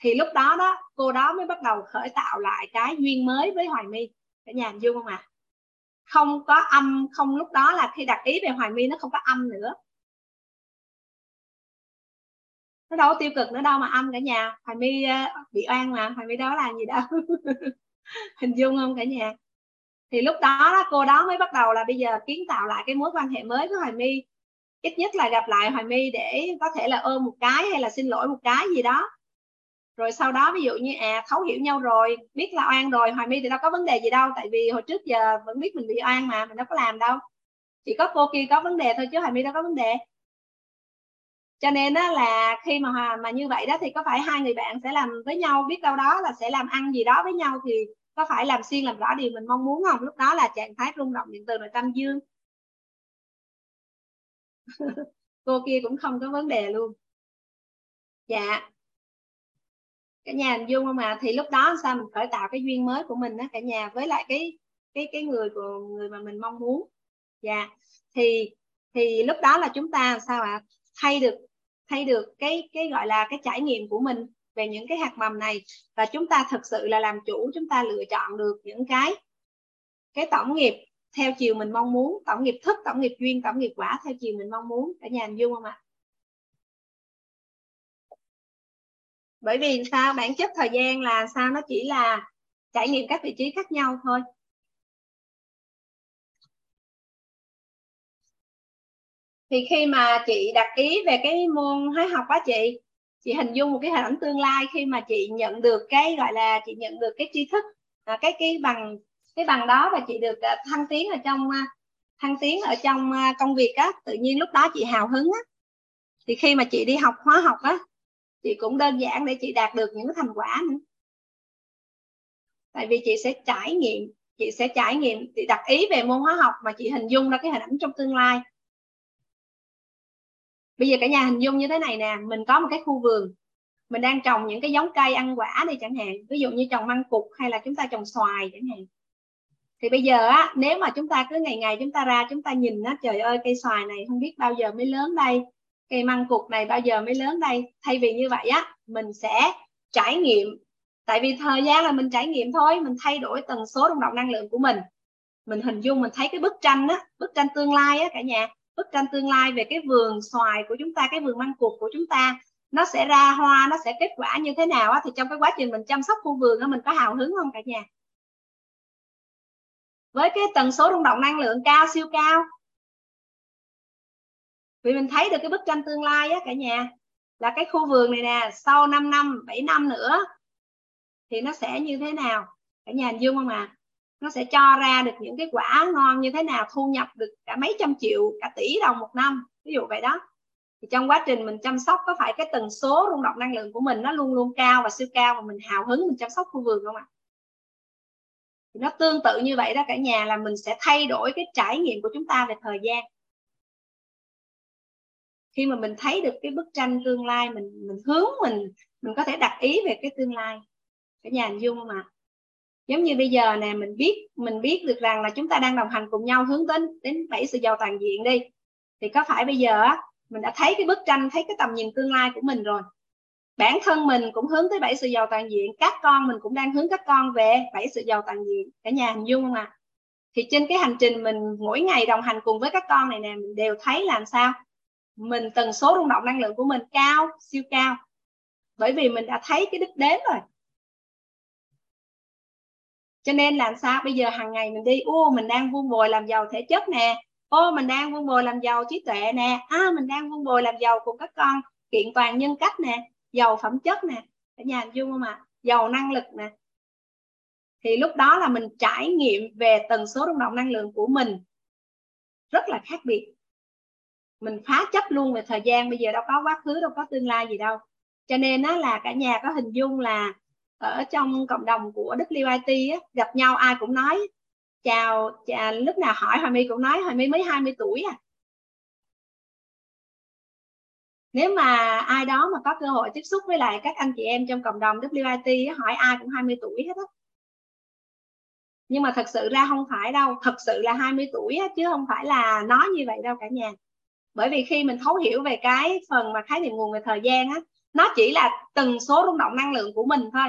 thì 0.00 0.14
lúc 0.14 0.28
đó 0.34 0.56
đó 0.58 0.76
cô 0.96 1.12
đó 1.12 1.32
mới 1.32 1.46
bắt 1.46 1.62
đầu 1.62 1.82
khởi 1.82 2.08
tạo 2.14 2.38
lại 2.38 2.68
cái 2.72 2.96
duyên 2.98 3.26
mới 3.26 3.50
với 3.50 3.66
hoài 3.66 3.84
my. 3.84 4.08
Cả 4.46 4.52
nhà 4.52 4.68
hình 4.68 4.82
dung 4.82 4.94
không 4.94 5.06
ạ? 5.06 5.22
À? 5.24 5.28
không 6.08 6.44
có 6.46 6.54
âm 6.54 7.08
không 7.12 7.36
lúc 7.36 7.52
đó 7.52 7.72
là 7.72 7.92
khi 7.96 8.04
đặt 8.04 8.20
ý 8.24 8.40
về 8.42 8.48
hoài 8.48 8.70
my 8.70 8.86
nó 8.86 8.96
không 9.00 9.10
có 9.10 9.18
âm 9.24 9.48
nữa. 9.48 9.74
Nó 12.90 12.96
đâu 12.96 13.12
có 13.12 13.18
tiêu 13.20 13.30
cực 13.36 13.52
nữa 13.52 13.60
đâu 13.60 13.78
mà 13.78 13.86
âm 13.86 14.12
cả 14.12 14.18
nhà. 14.18 14.56
Hoài 14.64 14.76
my 14.76 15.02
ờ, 15.04 15.24
bị 15.52 15.66
oan 15.68 15.92
mà. 15.92 16.08
Hoài 16.08 16.26
my 16.26 16.36
đó 16.36 16.54
là 16.54 16.72
gì 16.78 16.86
đâu? 16.86 17.00
Hình 18.40 18.58
dung 18.58 18.76
không 18.76 18.96
cả 18.96 19.04
nhà? 19.04 19.32
Thì 20.12 20.22
lúc 20.22 20.36
đó, 20.42 20.70
đó 20.72 20.84
cô 20.90 21.04
đó 21.04 21.26
mới 21.26 21.38
bắt 21.38 21.52
đầu 21.54 21.72
là 21.72 21.84
bây 21.84 21.96
giờ 21.96 22.18
kiến 22.26 22.40
tạo 22.48 22.66
lại 22.66 22.84
cái 22.86 22.94
mối 22.94 23.10
quan 23.14 23.28
hệ 23.28 23.42
mới 23.42 23.68
với 23.68 23.78
hoài 23.78 23.92
my. 23.92 24.22
Ít 24.82 24.98
nhất 24.98 25.14
là 25.14 25.28
gặp 25.28 25.44
lại 25.48 25.70
hoài 25.70 25.84
my 25.84 26.10
để 26.10 26.48
có 26.60 26.66
thể 26.76 26.88
là 26.88 26.98
ôm 27.00 27.24
một 27.24 27.34
cái 27.40 27.66
hay 27.72 27.80
là 27.80 27.90
xin 27.90 28.06
lỗi 28.06 28.28
một 28.28 28.38
cái 28.42 28.66
gì 28.76 28.82
đó 28.82 29.10
rồi 29.98 30.12
sau 30.12 30.32
đó 30.32 30.52
ví 30.54 30.62
dụ 30.62 30.72
như 30.80 30.92
à 31.00 31.24
thấu 31.28 31.42
hiểu 31.42 31.60
nhau 31.60 31.80
rồi, 31.80 32.16
biết 32.34 32.50
là 32.54 32.68
oan 32.68 32.90
rồi, 32.90 33.10
hoài 33.12 33.26
my 33.28 33.40
thì 33.42 33.48
đâu 33.48 33.58
có 33.62 33.70
vấn 33.70 33.84
đề 33.84 34.00
gì 34.04 34.10
đâu, 34.10 34.30
tại 34.36 34.48
vì 34.52 34.70
hồi 34.70 34.82
trước 34.82 35.04
giờ 35.04 35.38
vẫn 35.46 35.60
biết 35.60 35.76
mình 35.76 35.86
bị 35.88 35.94
oan 36.04 36.28
mà, 36.28 36.46
mình 36.46 36.56
đâu 36.56 36.66
có 36.70 36.76
làm 36.76 36.98
đâu. 36.98 37.18
Chỉ 37.84 37.94
có 37.98 38.10
cô 38.14 38.26
kia 38.32 38.46
có 38.50 38.60
vấn 38.62 38.76
đề 38.76 38.94
thôi 38.96 39.06
chứ 39.12 39.18
hoài 39.20 39.32
my 39.32 39.42
đâu 39.42 39.52
có 39.52 39.62
vấn 39.62 39.74
đề. 39.74 39.94
Cho 41.60 41.70
nên 41.70 41.94
đó 41.94 42.12
là 42.12 42.56
khi 42.64 42.78
mà 42.80 43.16
mà 43.16 43.30
như 43.30 43.48
vậy 43.48 43.66
đó 43.66 43.76
thì 43.80 43.90
có 43.94 44.02
phải 44.06 44.20
hai 44.20 44.40
người 44.40 44.54
bạn 44.54 44.80
sẽ 44.84 44.92
làm 44.92 45.10
với 45.26 45.36
nhau, 45.36 45.64
biết 45.68 45.80
đâu 45.82 45.96
đó 45.96 46.20
là 46.20 46.32
sẽ 46.40 46.50
làm 46.50 46.68
ăn 46.68 46.92
gì 46.92 47.04
đó 47.04 47.20
với 47.24 47.32
nhau 47.32 47.58
thì 47.66 47.72
có 48.14 48.26
phải 48.28 48.46
làm 48.46 48.62
xuyên 48.62 48.84
làm 48.84 48.98
rõ 48.98 49.14
điều 49.18 49.30
mình 49.34 49.46
mong 49.48 49.64
muốn 49.64 49.84
không? 49.90 50.00
Lúc 50.00 50.16
đó 50.16 50.34
là 50.34 50.48
trạng 50.56 50.74
thái 50.78 50.92
rung 50.96 51.12
động 51.12 51.30
điện 51.30 51.44
từ 51.46 51.58
nội 51.58 51.68
tâm 51.74 51.92
dương. 51.92 52.18
Cô 55.44 55.62
kia 55.66 55.80
cũng 55.82 55.96
không 55.96 56.20
có 56.20 56.30
vấn 56.30 56.48
đề 56.48 56.70
luôn. 56.70 56.92
Dạ 58.28 58.70
cả 60.24 60.32
nhà 60.32 60.56
hình 60.56 60.68
dung 60.68 60.84
không 60.84 60.98
à? 60.98 61.18
Thì 61.20 61.32
lúc 61.32 61.46
đó 61.50 61.76
sao 61.82 61.96
mình 61.96 62.06
khởi 62.14 62.26
tạo 62.30 62.48
cái 62.50 62.62
duyên 62.62 62.86
mới 62.86 63.04
của 63.04 63.14
mình 63.14 63.36
đó 63.36 63.44
cả 63.52 63.60
nhà, 63.60 63.90
với 63.94 64.06
lại 64.06 64.24
cái 64.28 64.58
cái 64.94 65.08
cái 65.12 65.22
người 65.22 65.48
của, 65.54 65.78
người 65.78 66.08
mà 66.08 66.18
mình 66.18 66.38
mong 66.40 66.58
muốn. 66.58 66.88
Dạ. 67.42 67.68
Thì 68.14 68.50
thì 68.94 69.22
lúc 69.22 69.36
đó 69.42 69.58
là 69.58 69.68
chúng 69.74 69.90
ta 69.90 70.18
sao 70.26 70.42
ạ? 70.42 70.50
À? 70.50 70.64
thay 71.02 71.20
được 71.20 71.34
thay 71.90 72.04
được 72.04 72.34
cái 72.38 72.68
cái 72.72 72.88
gọi 72.88 73.06
là 73.06 73.26
cái 73.30 73.38
trải 73.44 73.60
nghiệm 73.60 73.88
của 73.88 74.00
mình 74.00 74.26
về 74.54 74.68
những 74.68 74.86
cái 74.88 74.98
hạt 74.98 75.12
mầm 75.16 75.38
này. 75.38 75.64
Và 75.96 76.06
chúng 76.06 76.26
ta 76.26 76.46
thực 76.50 76.66
sự 76.66 76.86
là 76.86 77.00
làm 77.00 77.18
chủ, 77.26 77.50
chúng 77.54 77.68
ta 77.68 77.82
lựa 77.82 78.04
chọn 78.10 78.36
được 78.36 78.60
những 78.64 78.86
cái 78.88 79.14
cái 80.14 80.26
tổng 80.30 80.54
nghiệp 80.54 80.74
theo 81.16 81.32
chiều 81.38 81.54
mình 81.54 81.72
mong 81.72 81.92
muốn, 81.92 82.22
tổng 82.26 82.44
nghiệp 82.44 82.58
thức, 82.62 82.76
tổng 82.84 83.00
nghiệp 83.00 83.16
duyên, 83.18 83.42
tổng 83.42 83.58
nghiệp 83.58 83.72
quả 83.76 84.00
theo 84.04 84.14
chiều 84.20 84.38
mình 84.38 84.50
mong 84.50 84.68
muốn. 84.68 84.92
Cả 85.00 85.08
nhà 85.08 85.26
hình 85.26 85.36
dung 85.36 85.54
không 85.54 85.64
ạ? 85.64 85.80
Bởi 89.40 89.58
vì 89.58 89.82
sao? 89.90 90.14
Bản 90.14 90.34
chất 90.34 90.50
thời 90.56 90.68
gian 90.72 91.00
là 91.00 91.26
sao? 91.34 91.50
Nó 91.50 91.60
chỉ 91.68 91.84
là 91.88 92.30
trải 92.72 92.88
nghiệm 92.88 93.06
các 93.08 93.20
vị 93.24 93.34
trí 93.38 93.50
khác 93.56 93.72
nhau 93.72 93.98
thôi. 94.04 94.20
Thì 99.50 99.66
khi 99.70 99.86
mà 99.86 100.24
chị 100.26 100.52
đặt 100.54 100.66
ý 100.76 100.98
về 101.06 101.20
cái 101.22 101.48
môn 101.48 101.86
hóa 101.94 102.06
học 102.12 102.24
á 102.28 102.40
chị 102.46 102.78
chị 103.24 103.32
hình 103.32 103.52
dung 103.52 103.72
một 103.72 103.78
cái 103.82 103.90
hình 103.90 104.04
ảnh 104.04 104.16
tương 104.20 104.40
lai 104.40 104.64
khi 104.74 104.86
mà 104.86 105.00
chị 105.08 105.28
nhận 105.32 105.60
được 105.62 105.82
cái, 105.88 106.14
gọi 106.18 106.32
là, 106.32 106.60
chị 106.66 106.74
nhận 106.78 107.00
được 107.00 107.14
cái 107.18 107.30
tri 107.32 107.48
thức 107.52 107.64
à, 108.04 108.18
cái 108.20 108.34
cái 108.38 108.58
bằng 108.62 108.98
cái 109.36 109.44
bằng 109.44 109.66
đó 109.66 109.90
và 109.92 110.00
chị 110.08 110.18
được 110.18 110.40
à, 110.40 110.56
thăng 110.70 110.84
tiến 110.90 111.08
ở 111.10 111.16
trong 111.24 111.50
à, 111.50 111.66
thăng 112.22 112.36
tiến 112.40 112.60
ở 112.60 112.74
trong 112.82 113.12
công 113.38 113.54
việc 113.54 113.72
á, 113.76 113.92
tự 114.04 114.12
nhiên 114.20 114.38
lúc 114.38 114.48
đó 114.54 114.68
chị 114.74 114.84
hào 114.84 115.08
hứng 115.08 115.30
á. 115.34 115.40
Thì 116.26 116.34
khi 116.34 116.54
mà 116.54 116.64
chị 116.64 116.84
đi 116.84 116.96
học 116.96 117.14
hóa 117.24 117.40
học 117.40 117.56
á 117.62 117.78
chị 118.42 118.54
cũng 118.58 118.78
đơn 118.78 118.98
giản 118.98 119.26
để 119.26 119.38
chị 119.40 119.52
đạt 119.52 119.74
được 119.74 119.90
những 119.94 120.06
thành 120.16 120.28
quả 120.34 120.62
nữa. 120.70 120.78
Tại 122.72 122.86
vì 122.86 123.00
chị 123.04 123.16
sẽ 123.24 123.34
trải 123.46 123.74
nghiệm, 123.74 124.12
chị 124.38 124.50
sẽ 124.50 124.68
trải 124.74 124.96
nghiệm, 124.96 125.32
chị 125.36 125.46
đặt 125.46 125.60
ý 125.66 125.86
về 125.90 126.02
môn 126.02 126.20
hóa 126.20 126.34
học 126.34 126.52
mà 126.64 126.72
chị 126.78 126.90
hình 126.90 127.06
dung 127.08 127.30
ra 127.30 127.38
cái 127.42 127.50
hình 127.50 127.62
ảnh 127.62 127.78
trong 127.80 127.90
tương 127.96 128.14
lai. 128.16 128.40
Bây 130.78 130.88
giờ 130.88 130.96
cả 131.00 131.06
nhà 131.06 131.24
hình 131.24 131.38
dung 131.38 131.58
như 131.58 131.68
thế 131.68 131.78
này 131.78 131.96
nè, 131.96 132.16
mình 132.28 132.44
có 132.48 132.60
một 132.60 132.68
cái 132.70 132.80
khu 132.84 133.00
vườn, 133.02 133.34
mình 133.88 134.02
đang 134.02 134.20
trồng 134.24 134.46
những 134.46 134.60
cái 134.60 134.72
giống 134.72 134.88
cây 134.94 135.14
ăn 135.14 135.38
quả 135.38 135.64
đi 135.68 135.74
chẳng 135.80 135.94
hạn, 135.94 136.14
ví 136.30 136.38
dụ 136.38 136.50
như 136.50 136.66
trồng 136.70 136.86
măng 136.86 137.02
cụt 137.10 137.24
hay 137.38 137.50
là 137.50 137.58
chúng 137.64 137.74
ta 137.74 137.86
trồng 137.86 138.06
xoài 138.06 138.50
chẳng 138.52 138.66
hạn. 138.70 138.86
Thì 139.82 139.88
bây 139.88 140.02
giờ 140.02 140.26
á, 140.26 140.52
nếu 140.56 140.78
mà 140.78 140.90
chúng 140.96 141.08
ta 141.08 141.26
cứ 141.30 141.36
ngày 141.40 141.56
ngày 141.56 141.76
chúng 141.80 141.92
ta 141.92 142.04
ra 142.04 142.26
chúng 142.30 142.42
ta 142.42 142.52
nhìn 142.52 142.82
á, 142.82 142.96
trời 143.02 143.18
ơi, 143.18 143.38
cây 143.44 143.54
xoài 143.62 143.84
này 143.84 143.98
không 144.08 144.20
biết 144.20 144.34
bao 144.38 144.54
giờ 144.54 144.72
mới 144.72 144.86
lớn 144.86 145.14
đây 145.14 145.40
cây 145.90 146.04
măng 146.04 146.26
cụt 146.28 146.50
này 146.50 146.66
bao 146.66 146.80
giờ 146.80 147.00
mới 147.00 147.14
lớn 147.14 147.40
đây? 147.40 147.72
Thay 147.82 147.98
vì 147.98 148.12
như 148.12 148.28
vậy 148.28 148.48
á, 148.48 148.74
mình 148.86 149.12
sẽ 149.12 149.52
trải 149.92 150.16
nghiệm. 150.16 150.48
Tại 151.06 151.20
vì 151.20 151.36
thời 151.40 151.64
gian 151.64 151.84
là 151.84 151.92
mình 151.92 152.10
trải 152.10 152.26
nghiệm 152.26 152.52
thôi, 152.52 152.80
mình 152.80 152.94
thay 153.02 153.18
đổi 153.18 153.42
tần 153.48 153.66
số 153.66 153.88
rung 153.88 154.00
động 154.00 154.14
năng 154.14 154.30
lượng 154.30 154.48
của 154.48 154.58
mình. 154.58 154.76
Mình 155.46 155.60
hình 155.60 155.80
dung, 155.80 156.00
mình 156.00 156.10
thấy 156.14 156.28
cái 156.28 156.40
bức 156.40 156.52
tranh 156.60 156.88
á, 156.88 157.06
bức 157.18 157.30
tranh 157.34 157.46
tương 157.54 157.72
lai 157.72 158.00
á 158.00 158.08
cả 158.12 158.20
nhà. 158.20 158.48
Bức 158.76 158.86
tranh 158.92 159.04
tương 159.12 159.28
lai 159.28 159.52
về 159.52 159.64
cái 159.70 159.78
vườn 159.88 160.22
xoài 160.32 160.62
của 160.68 160.76
chúng 160.78 160.94
ta, 160.94 161.08
cái 161.10 161.20
vườn 161.20 161.38
măng 161.38 161.52
cụt 161.58 161.72
của 161.80 161.90
chúng 161.92 162.06
ta, 162.10 162.40
nó 162.70 162.84
sẽ 162.84 163.06
ra 163.06 163.32
hoa, 163.32 163.66
nó 163.70 163.76
sẽ 163.84 163.92
kết 164.00 164.10
quả 164.16 164.38
như 164.38 164.52
thế 164.56 164.66
nào 164.66 164.92
á, 164.92 165.00
thì 165.04 165.10
trong 165.16 165.28
cái 165.28 165.38
quá 165.38 165.50
trình 165.58 165.70
mình 165.70 165.84
chăm 165.88 166.02
sóc 166.02 166.18
khu 166.22 166.36
vườn 166.36 166.60
á, 166.60 166.66
mình 166.66 166.80
có 166.84 166.92
hào 166.92 167.14
hứng 167.14 167.34
không 167.38 167.50
cả 167.52 167.60
nhà? 167.64 167.82
Với 170.12 170.30
cái 170.34 170.44
tần 170.54 170.72
số 170.72 170.90
rung 170.92 171.02
động 171.02 171.20
năng 171.20 171.38
lượng 171.38 171.62
cao, 171.64 171.86
siêu 171.94 172.06
cao 172.12 172.44
vì 174.82 174.92
mình 174.92 175.08
thấy 175.08 175.30
được 175.30 175.38
cái 175.42 175.50
bức 175.50 175.60
tranh 175.66 175.82
tương 175.86 176.02
lai 176.02 176.30
á 176.30 176.40
cả 176.44 176.52
nhà, 176.52 176.90
là 177.38 177.52
cái 177.56 177.64
khu 177.72 177.88
vườn 177.88 178.10
này 178.10 178.22
nè, 178.22 178.50
sau 178.54 178.86
5 178.86 179.10
năm 179.10 179.42
7 179.46 179.62
năm 179.62 179.88
nữa, 179.88 180.18
thì 181.30 181.40
nó 181.40 181.52
sẽ 181.52 181.80
như 181.80 181.98
thế 181.98 182.12
nào? 182.12 182.46
Cả 182.86 182.92
nhà 182.92 183.06
hình 183.06 183.20
dung 183.20 183.36
không 183.36 183.48
à 183.48 183.74
nó 184.20 184.30
sẽ 184.30 184.44
cho 184.44 184.76
ra 184.80 185.02
được 185.02 185.12
những 185.20 185.36
cái 185.36 185.48
quả 185.52 185.86
ngon 185.94 186.20
như 186.20 186.30
thế 186.32 186.42
nào, 186.42 186.66
thu 186.72 186.86
nhập 186.86 187.08
được 187.14 187.34
cả 187.46 187.56
mấy 187.56 187.76
trăm 187.78 187.94
triệu, 188.00 188.32
cả 188.40 188.52
tỷ 188.56 188.78
đồng 188.80 188.98
một 188.98 189.14
năm, 189.14 189.46
ví 189.64 189.72
dụ 189.72 189.80
vậy 189.88 190.00
đó. 190.00 190.20
Thì 190.82 190.88
trong 190.90 191.10
quá 191.10 191.24
trình 191.26 191.46
mình 191.46 191.58
chăm 191.62 191.78
sóc 191.78 192.00
có 192.06 192.16
phải 192.18 192.34
cái 192.36 192.48
tần 192.52 192.70
số 192.70 193.08
rung 193.10 193.22
động 193.22 193.38
năng 193.38 193.54
lượng 193.54 193.72
của 193.72 193.80
mình 193.80 194.02
nó 194.02 194.12
luôn 194.12 194.34
luôn 194.34 194.52
cao 194.56 194.82
và 194.82 194.90
siêu 194.90 195.08
cao 195.14 195.34
và 195.34 195.40
mình 195.40 195.58
hào 195.68 195.84
hứng 195.86 196.06
mình 196.06 196.16
chăm 196.18 196.30
sóc 196.30 196.48
khu 196.50 196.62
vườn 196.64 196.84
không 196.84 196.96
ạ? 196.96 197.06
Thì 198.74 198.80
nó 198.80 198.90
tương 198.90 199.20
tự 199.24 199.40
như 199.40 199.56
vậy 199.56 199.74
đó 199.74 199.84
cả 199.88 199.96
nhà, 199.96 200.24
là 200.24 200.36
mình 200.36 200.56
sẽ 200.56 200.76
thay 200.80 201.06
đổi 201.06 201.32
cái 201.36 201.46
trải 201.54 201.78
nghiệm 201.78 202.02
của 202.02 202.08
chúng 202.14 202.26
ta 202.26 202.46
về 202.48 202.54
thời 202.62 202.78
gian 202.82 203.04
khi 205.58 205.66
mà 205.66 205.76
mình 205.76 205.94
thấy 205.98 206.20
được 206.20 206.34
cái 206.42 206.52
bức 206.52 206.66
tranh 206.74 207.00
tương 207.04 207.26
lai, 207.26 207.50
mình 207.50 207.70
mình 207.88 207.96
hướng 208.06 208.24
mình 208.42 208.72
mình 209.02 209.14
có 209.16 209.24
thể 209.24 209.36
đặt 209.36 209.58
ý 209.60 209.80
về 209.86 209.98
cái 210.02 210.10
tương 210.16 210.34
lai 210.34 210.58
cả 211.22 211.30
nhà 211.32 211.46
hình 211.46 211.58
dung 211.58 211.86
mà. 211.86 212.04
Giống 212.86 213.04
như 213.04 213.16
bây 213.16 213.28
giờ 213.28 213.56
nè, 213.56 213.74
mình 213.74 213.96
biết 213.96 214.28
mình 214.36 214.60
biết 214.60 214.84
được 214.86 214.98
rằng 215.00 215.22
là 215.22 215.30
chúng 215.30 215.48
ta 215.48 215.58
đang 215.58 215.76
đồng 215.76 215.88
hành 215.88 216.06
cùng 216.10 216.24
nhau 216.24 216.44
hướng 216.44 216.66
đến 216.66 216.82
đến 217.02 217.28
bảy 217.28 217.46
sự 217.46 217.58
giàu 217.58 217.76
toàn 217.78 217.98
diện 218.00 218.24
đi. 218.24 218.40
Thì 219.00 219.08
có 219.08 219.24
phải 219.28 219.44
bây 219.44 219.58
giờ 219.58 219.82
á, 219.82 220.02
mình 220.30 220.42
đã 220.42 220.52
thấy 220.56 220.74
cái 220.76 220.86
bức 220.86 220.98
tranh, 221.06 221.30
thấy 221.32 221.44
cái 221.48 221.56
tầm 221.58 221.74
nhìn 221.74 221.88
tương 221.96 222.12
lai 222.12 222.30
của 222.34 222.40
mình 222.44 222.62
rồi. 222.62 222.82
Bản 223.56 223.78
thân 223.82 224.06
mình 224.06 224.30
cũng 224.32 224.46
hướng 224.46 224.66
tới 224.70 224.80
bảy 224.80 224.96
sự 224.96 225.06
giàu 225.06 225.26
toàn 225.30 225.50
diện, 225.50 225.72
các 225.78 225.92
con 226.02 226.28
mình 226.28 226.36
cũng 226.40 226.54
đang 226.54 226.74
hướng 226.74 226.88
các 226.90 227.00
con 227.06 227.32
về 227.32 227.58
bảy 227.74 227.88
sự 227.94 228.00
giàu 228.06 228.22
toàn 228.26 228.44
diện, 228.44 228.70
cả 228.84 228.90
nhà 228.90 229.12
hình 229.12 229.24
dung 229.28 229.42
không 229.42 229.54
ạ? 229.54 229.72
À? 229.74 229.78
thì 230.36 230.46
trên 230.50 230.66
cái 230.66 230.78
hành 230.78 230.96
trình 231.00 231.22
mình 231.22 231.36
mỗi 231.58 231.80
ngày 231.80 232.06
đồng 232.06 232.22
hành 232.22 232.40
cùng 232.44 232.60
với 232.60 232.70
các 232.70 232.84
con 232.88 233.08
này 233.08 233.20
nè, 233.20 233.34
mình 233.36 233.54
đều 233.54 233.74
thấy 233.80 234.04
làm 234.04 234.26
sao? 234.26 234.52
Mình 235.18 235.50
tần 235.54 235.72
số 235.72 235.94
rung 235.96 236.08
động 236.08 236.24
năng 236.24 236.40
lượng 236.40 236.54
của 236.54 236.64
mình 236.64 236.82
cao, 236.92 237.28
siêu 237.40 237.62
cao. 237.70 237.96
Bởi 238.76 238.92
vì 238.92 239.08
mình 239.08 239.26
đã 239.26 239.40
thấy 239.44 239.68
cái 239.72 239.78
đích 239.80 239.96
đến 239.96 240.20
rồi. 240.30 240.40
Cho 243.22 243.32
nên 243.32 243.56
làm 243.56 243.76
sao? 243.76 244.00
Bây 244.04 244.12
giờ 244.12 244.30
hàng 244.30 244.52
ngày 244.52 244.70
mình 244.70 244.84
đi, 244.84 245.00
ô, 245.00 245.30
mình 245.30 245.48
đang 245.48 245.70
vun 245.70 245.88
bồi 245.88 246.08
làm 246.08 246.26
giàu 246.26 246.46
thể 246.50 246.62
chất 246.68 246.88
nè. 246.88 247.22
Ô, 247.48 247.70
mình 247.70 247.86
đang 247.86 248.12
vun 248.12 248.26
bồi 248.26 248.42
làm 248.42 248.60
giàu 248.60 248.84
trí 248.88 249.02
tuệ 249.06 249.32
nè. 249.32 249.66
À 249.68 249.90
mình 249.96 250.06
đang 250.06 250.30
vun 250.30 250.44
bồi 250.44 250.62
làm 250.62 250.74
giàu 250.80 251.00
cùng 251.04 251.18
các 251.18 251.30
con, 251.36 251.60
kiện 251.90 252.06
toàn 252.14 252.38
nhân 252.38 252.56
cách 252.60 252.80
nè, 252.80 253.10
giàu 253.32 253.56
phẩm 253.62 253.78
chất 253.78 254.04
nè. 254.04 254.22
Cả 254.56 254.62
nhà 254.66 254.80
hình 254.80 254.90
dung 254.92 255.12
không 255.12 255.22
ạ? 255.22 255.44
Giàu 255.62 255.88
năng 255.88 256.12
lực 256.12 256.24
nè. 256.32 256.50
Thì 257.84 257.96
lúc 257.96 258.16
đó 258.16 258.38
là 258.38 258.48
mình 258.48 258.68
trải 258.78 259.08
nghiệm 259.08 259.42
về 259.56 259.86
tần 259.88 260.06
số 260.06 260.26
rung 260.26 260.38
động 260.38 260.54
năng 260.54 260.70
lượng 260.70 260.92
của 260.92 261.06
mình 261.06 261.40
rất 262.50 262.68
là 262.68 262.80
khác 262.84 263.00
biệt 263.04 263.34
mình 264.40 264.60
phá 264.66 264.84
chấp 264.92 265.04
luôn 265.08 265.32
về 265.32 265.42
thời 265.42 265.60
gian 265.64 265.90
bây 265.90 265.98
giờ 265.98 266.12
đâu 266.12 266.22
có 266.28 266.42
quá 266.44 266.60
khứ 266.64 266.80
đâu 266.80 266.90
có 266.96 267.06
tương 267.10 267.26
lai 267.26 267.46
gì 267.50 267.58
đâu. 267.58 267.78
Cho 268.26 268.36
nên 268.36 268.62
nó 268.62 268.76
là 268.76 269.00
cả 269.04 269.12
nhà 269.12 269.38
có 269.42 269.50
hình 269.50 269.72
dung 269.72 270.00
là 270.00 270.32
ở 270.78 271.04
trong 271.04 271.46
cộng 271.46 271.64
đồng 271.64 271.92
của 271.92 272.16
WIT 272.30 272.92
á, 272.92 272.98
gặp 273.14 273.36
nhau 273.36 273.56
ai 273.56 273.74
cũng 273.80 273.94
nói 273.94 274.28
chào, 274.82 275.30
chào 275.46 275.72
lúc 275.72 275.98
nào 275.98 276.14
hỏi 276.16 276.38
Hoài 276.38 276.50
My 276.52 276.68
cũng 276.68 276.82
nói 276.82 277.00
Hoài 277.00 277.16
My 277.16 277.28
mới 277.28 277.42
20 277.42 277.74
tuổi 277.78 278.02
à. 278.10 278.18
Nếu 281.32 281.54
mà 281.54 281.98
ai 281.98 282.24
đó 282.26 282.50
mà 282.52 282.58
có 282.64 282.74
cơ 282.80 282.86
hội 282.86 283.10
tiếp 283.14 283.22
xúc 283.22 283.42
với 283.46 283.58
lại 283.58 283.80
các 283.82 283.96
anh 283.96 284.12
chị 284.16 284.22
em 284.22 284.46
trong 284.48 284.62
cộng 284.62 284.80
đồng 284.80 284.96
WIT 285.00 285.74
hỏi 285.78 285.92
ai 285.94 286.16
cũng 286.20 286.28
20 286.28 286.56
tuổi 286.60 286.84
hết 286.86 286.96
á. 286.96 287.02
Nhưng 288.88 289.02
mà 289.02 289.12
thật 289.16 289.28
sự 289.28 289.48
ra 289.48 289.66
không 289.68 289.84
phải 289.90 290.12
đâu 290.12 290.34
thật 290.42 290.54
sự 290.66 290.80
là 290.82 290.92
20 290.92 291.30
tuổi 291.32 291.56
á, 291.56 291.68
chứ 291.76 291.82
không 291.86 292.06
phải 292.08 292.24
là 292.24 292.62
nói 292.68 292.88
như 292.96 293.04
vậy 293.06 293.18
đâu 293.24 293.36
cả 293.40 293.46
nhà 293.50 293.72
bởi 294.38 294.48
vì 294.50 294.64
khi 294.64 294.84
mình 294.84 294.98
thấu 295.04 295.16
hiểu 295.16 295.42
về 295.42 295.56
cái 295.62 296.00
phần 296.10 296.32
mà 296.32 296.42
khái 296.42 296.60
niệm 296.60 296.72
nguồn 296.72 296.92
về 296.92 297.00
thời 297.04 297.20
gian 297.22 297.48
á, 297.50 297.60
nó 297.92 298.12
chỉ 298.16 298.32
là 298.32 298.50
từng 298.74 299.00
số 299.00 299.22
rung 299.26 299.38
động 299.38 299.56
năng 299.56 299.72
lượng 299.72 299.94
của 299.94 300.04
mình 300.04 300.20
thôi. 300.32 300.46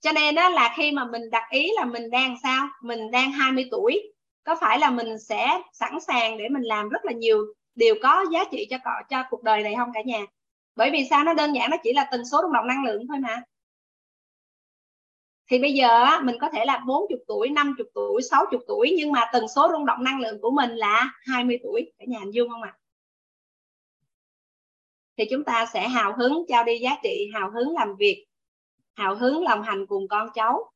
Cho 0.00 0.12
nên 0.12 0.34
đó 0.34 0.48
là 0.48 0.74
khi 0.76 0.92
mà 0.92 1.04
mình 1.04 1.30
đặt 1.30 1.42
ý 1.50 1.70
là 1.76 1.84
mình 1.84 2.10
đang 2.10 2.36
sao? 2.42 2.68
Mình 2.82 3.10
đang 3.10 3.32
20 3.32 3.68
tuổi, 3.70 4.12
có 4.44 4.56
phải 4.60 4.78
là 4.78 4.90
mình 4.90 5.18
sẽ 5.18 5.60
sẵn 5.72 6.00
sàng 6.00 6.38
để 6.38 6.48
mình 6.48 6.62
làm 6.62 6.88
rất 6.88 7.04
là 7.04 7.12
nhiều 7.12 7.38
điều 7.74 7.94
có 8.02 8.24
giá 8.32 8.44
trị 8.50 8.66
cho 8.70 8.76
cho 9.10 9.24
cuộc 9.30 9.42
đời 9.42 9.62
này 9.62 9.74
không 9.76 9.90
cả 9.94 10.02
nhà? 10.02 10.26
Bởi 10.76 10.90
vì 10.90 11.06
sao? 11.10 11.24
Nó 11.24 11.34
đơn 11.34 11.52
giản, 11.52 11.70
nó 11.70 11.76
chỉ 11.82 11.92
là 11.92 12.08
tần 12.10 12.24
số 12.24 12.42
rung 12.42 12.52
động 12.52 12.66
năng 12.66 12.84
lượng 12.84 13.02
thôi 13.08 13.18
mà 13.20 13.42
thì 15.50 15.58
bây 15.58 15.72
giờ 15.72 16.20
mình 16.22 16.36
có 16.40 16.48
thể 16.50 16.64
là 16.64 16.82
40 16.86 17.18
tuổi 17.28 17.48
50 17.48 17.86
tuổi 17.94 18.22
60 18.22 18.60
tuổi, 18.68 18.94
nhưng 18.98 19.12
mà 19.12 19.20
tần 19.32 19.48
số 19.48 19.68
rung 19.72 19.86
động 19.86 20.04
năng 20.04 20.20
lượng 20.20 20.40
của 20.40 20.50
mình 20.50 20.70
là 20.70 21.10
20 21.20 21.58
tuổi. 21.62 21.92
Cả 21.98 22.04
nhà 22.08 22.18
hình 22.18 22.34
dung 22.34 22.48
không 22.50 22.62
ạ? 22.62 22.76
À? 22.76 22.80
thì 25.16 25.24
chúng 25.30 25.44
ta 25.44 25.66
sẽ 25.72 25.88
hào 25.88 26.16
hứng 26.16 26.44
trao 26.48 26.64
đi 26.64 26.78
giá 26.78 26.90
trị, 27.02 27.30
hào 27.34 27.50
hứng 27.50 27.74
làm 27.74 27.96
việc, 27.96 28.26
hào 28.94 29.14
hứng 29.14 29.44
đồng 29.44 29.62
hành 29.62 29.86
cùng 29.86 30.08
con 30.08 30.28
cháu. 30.34 30.72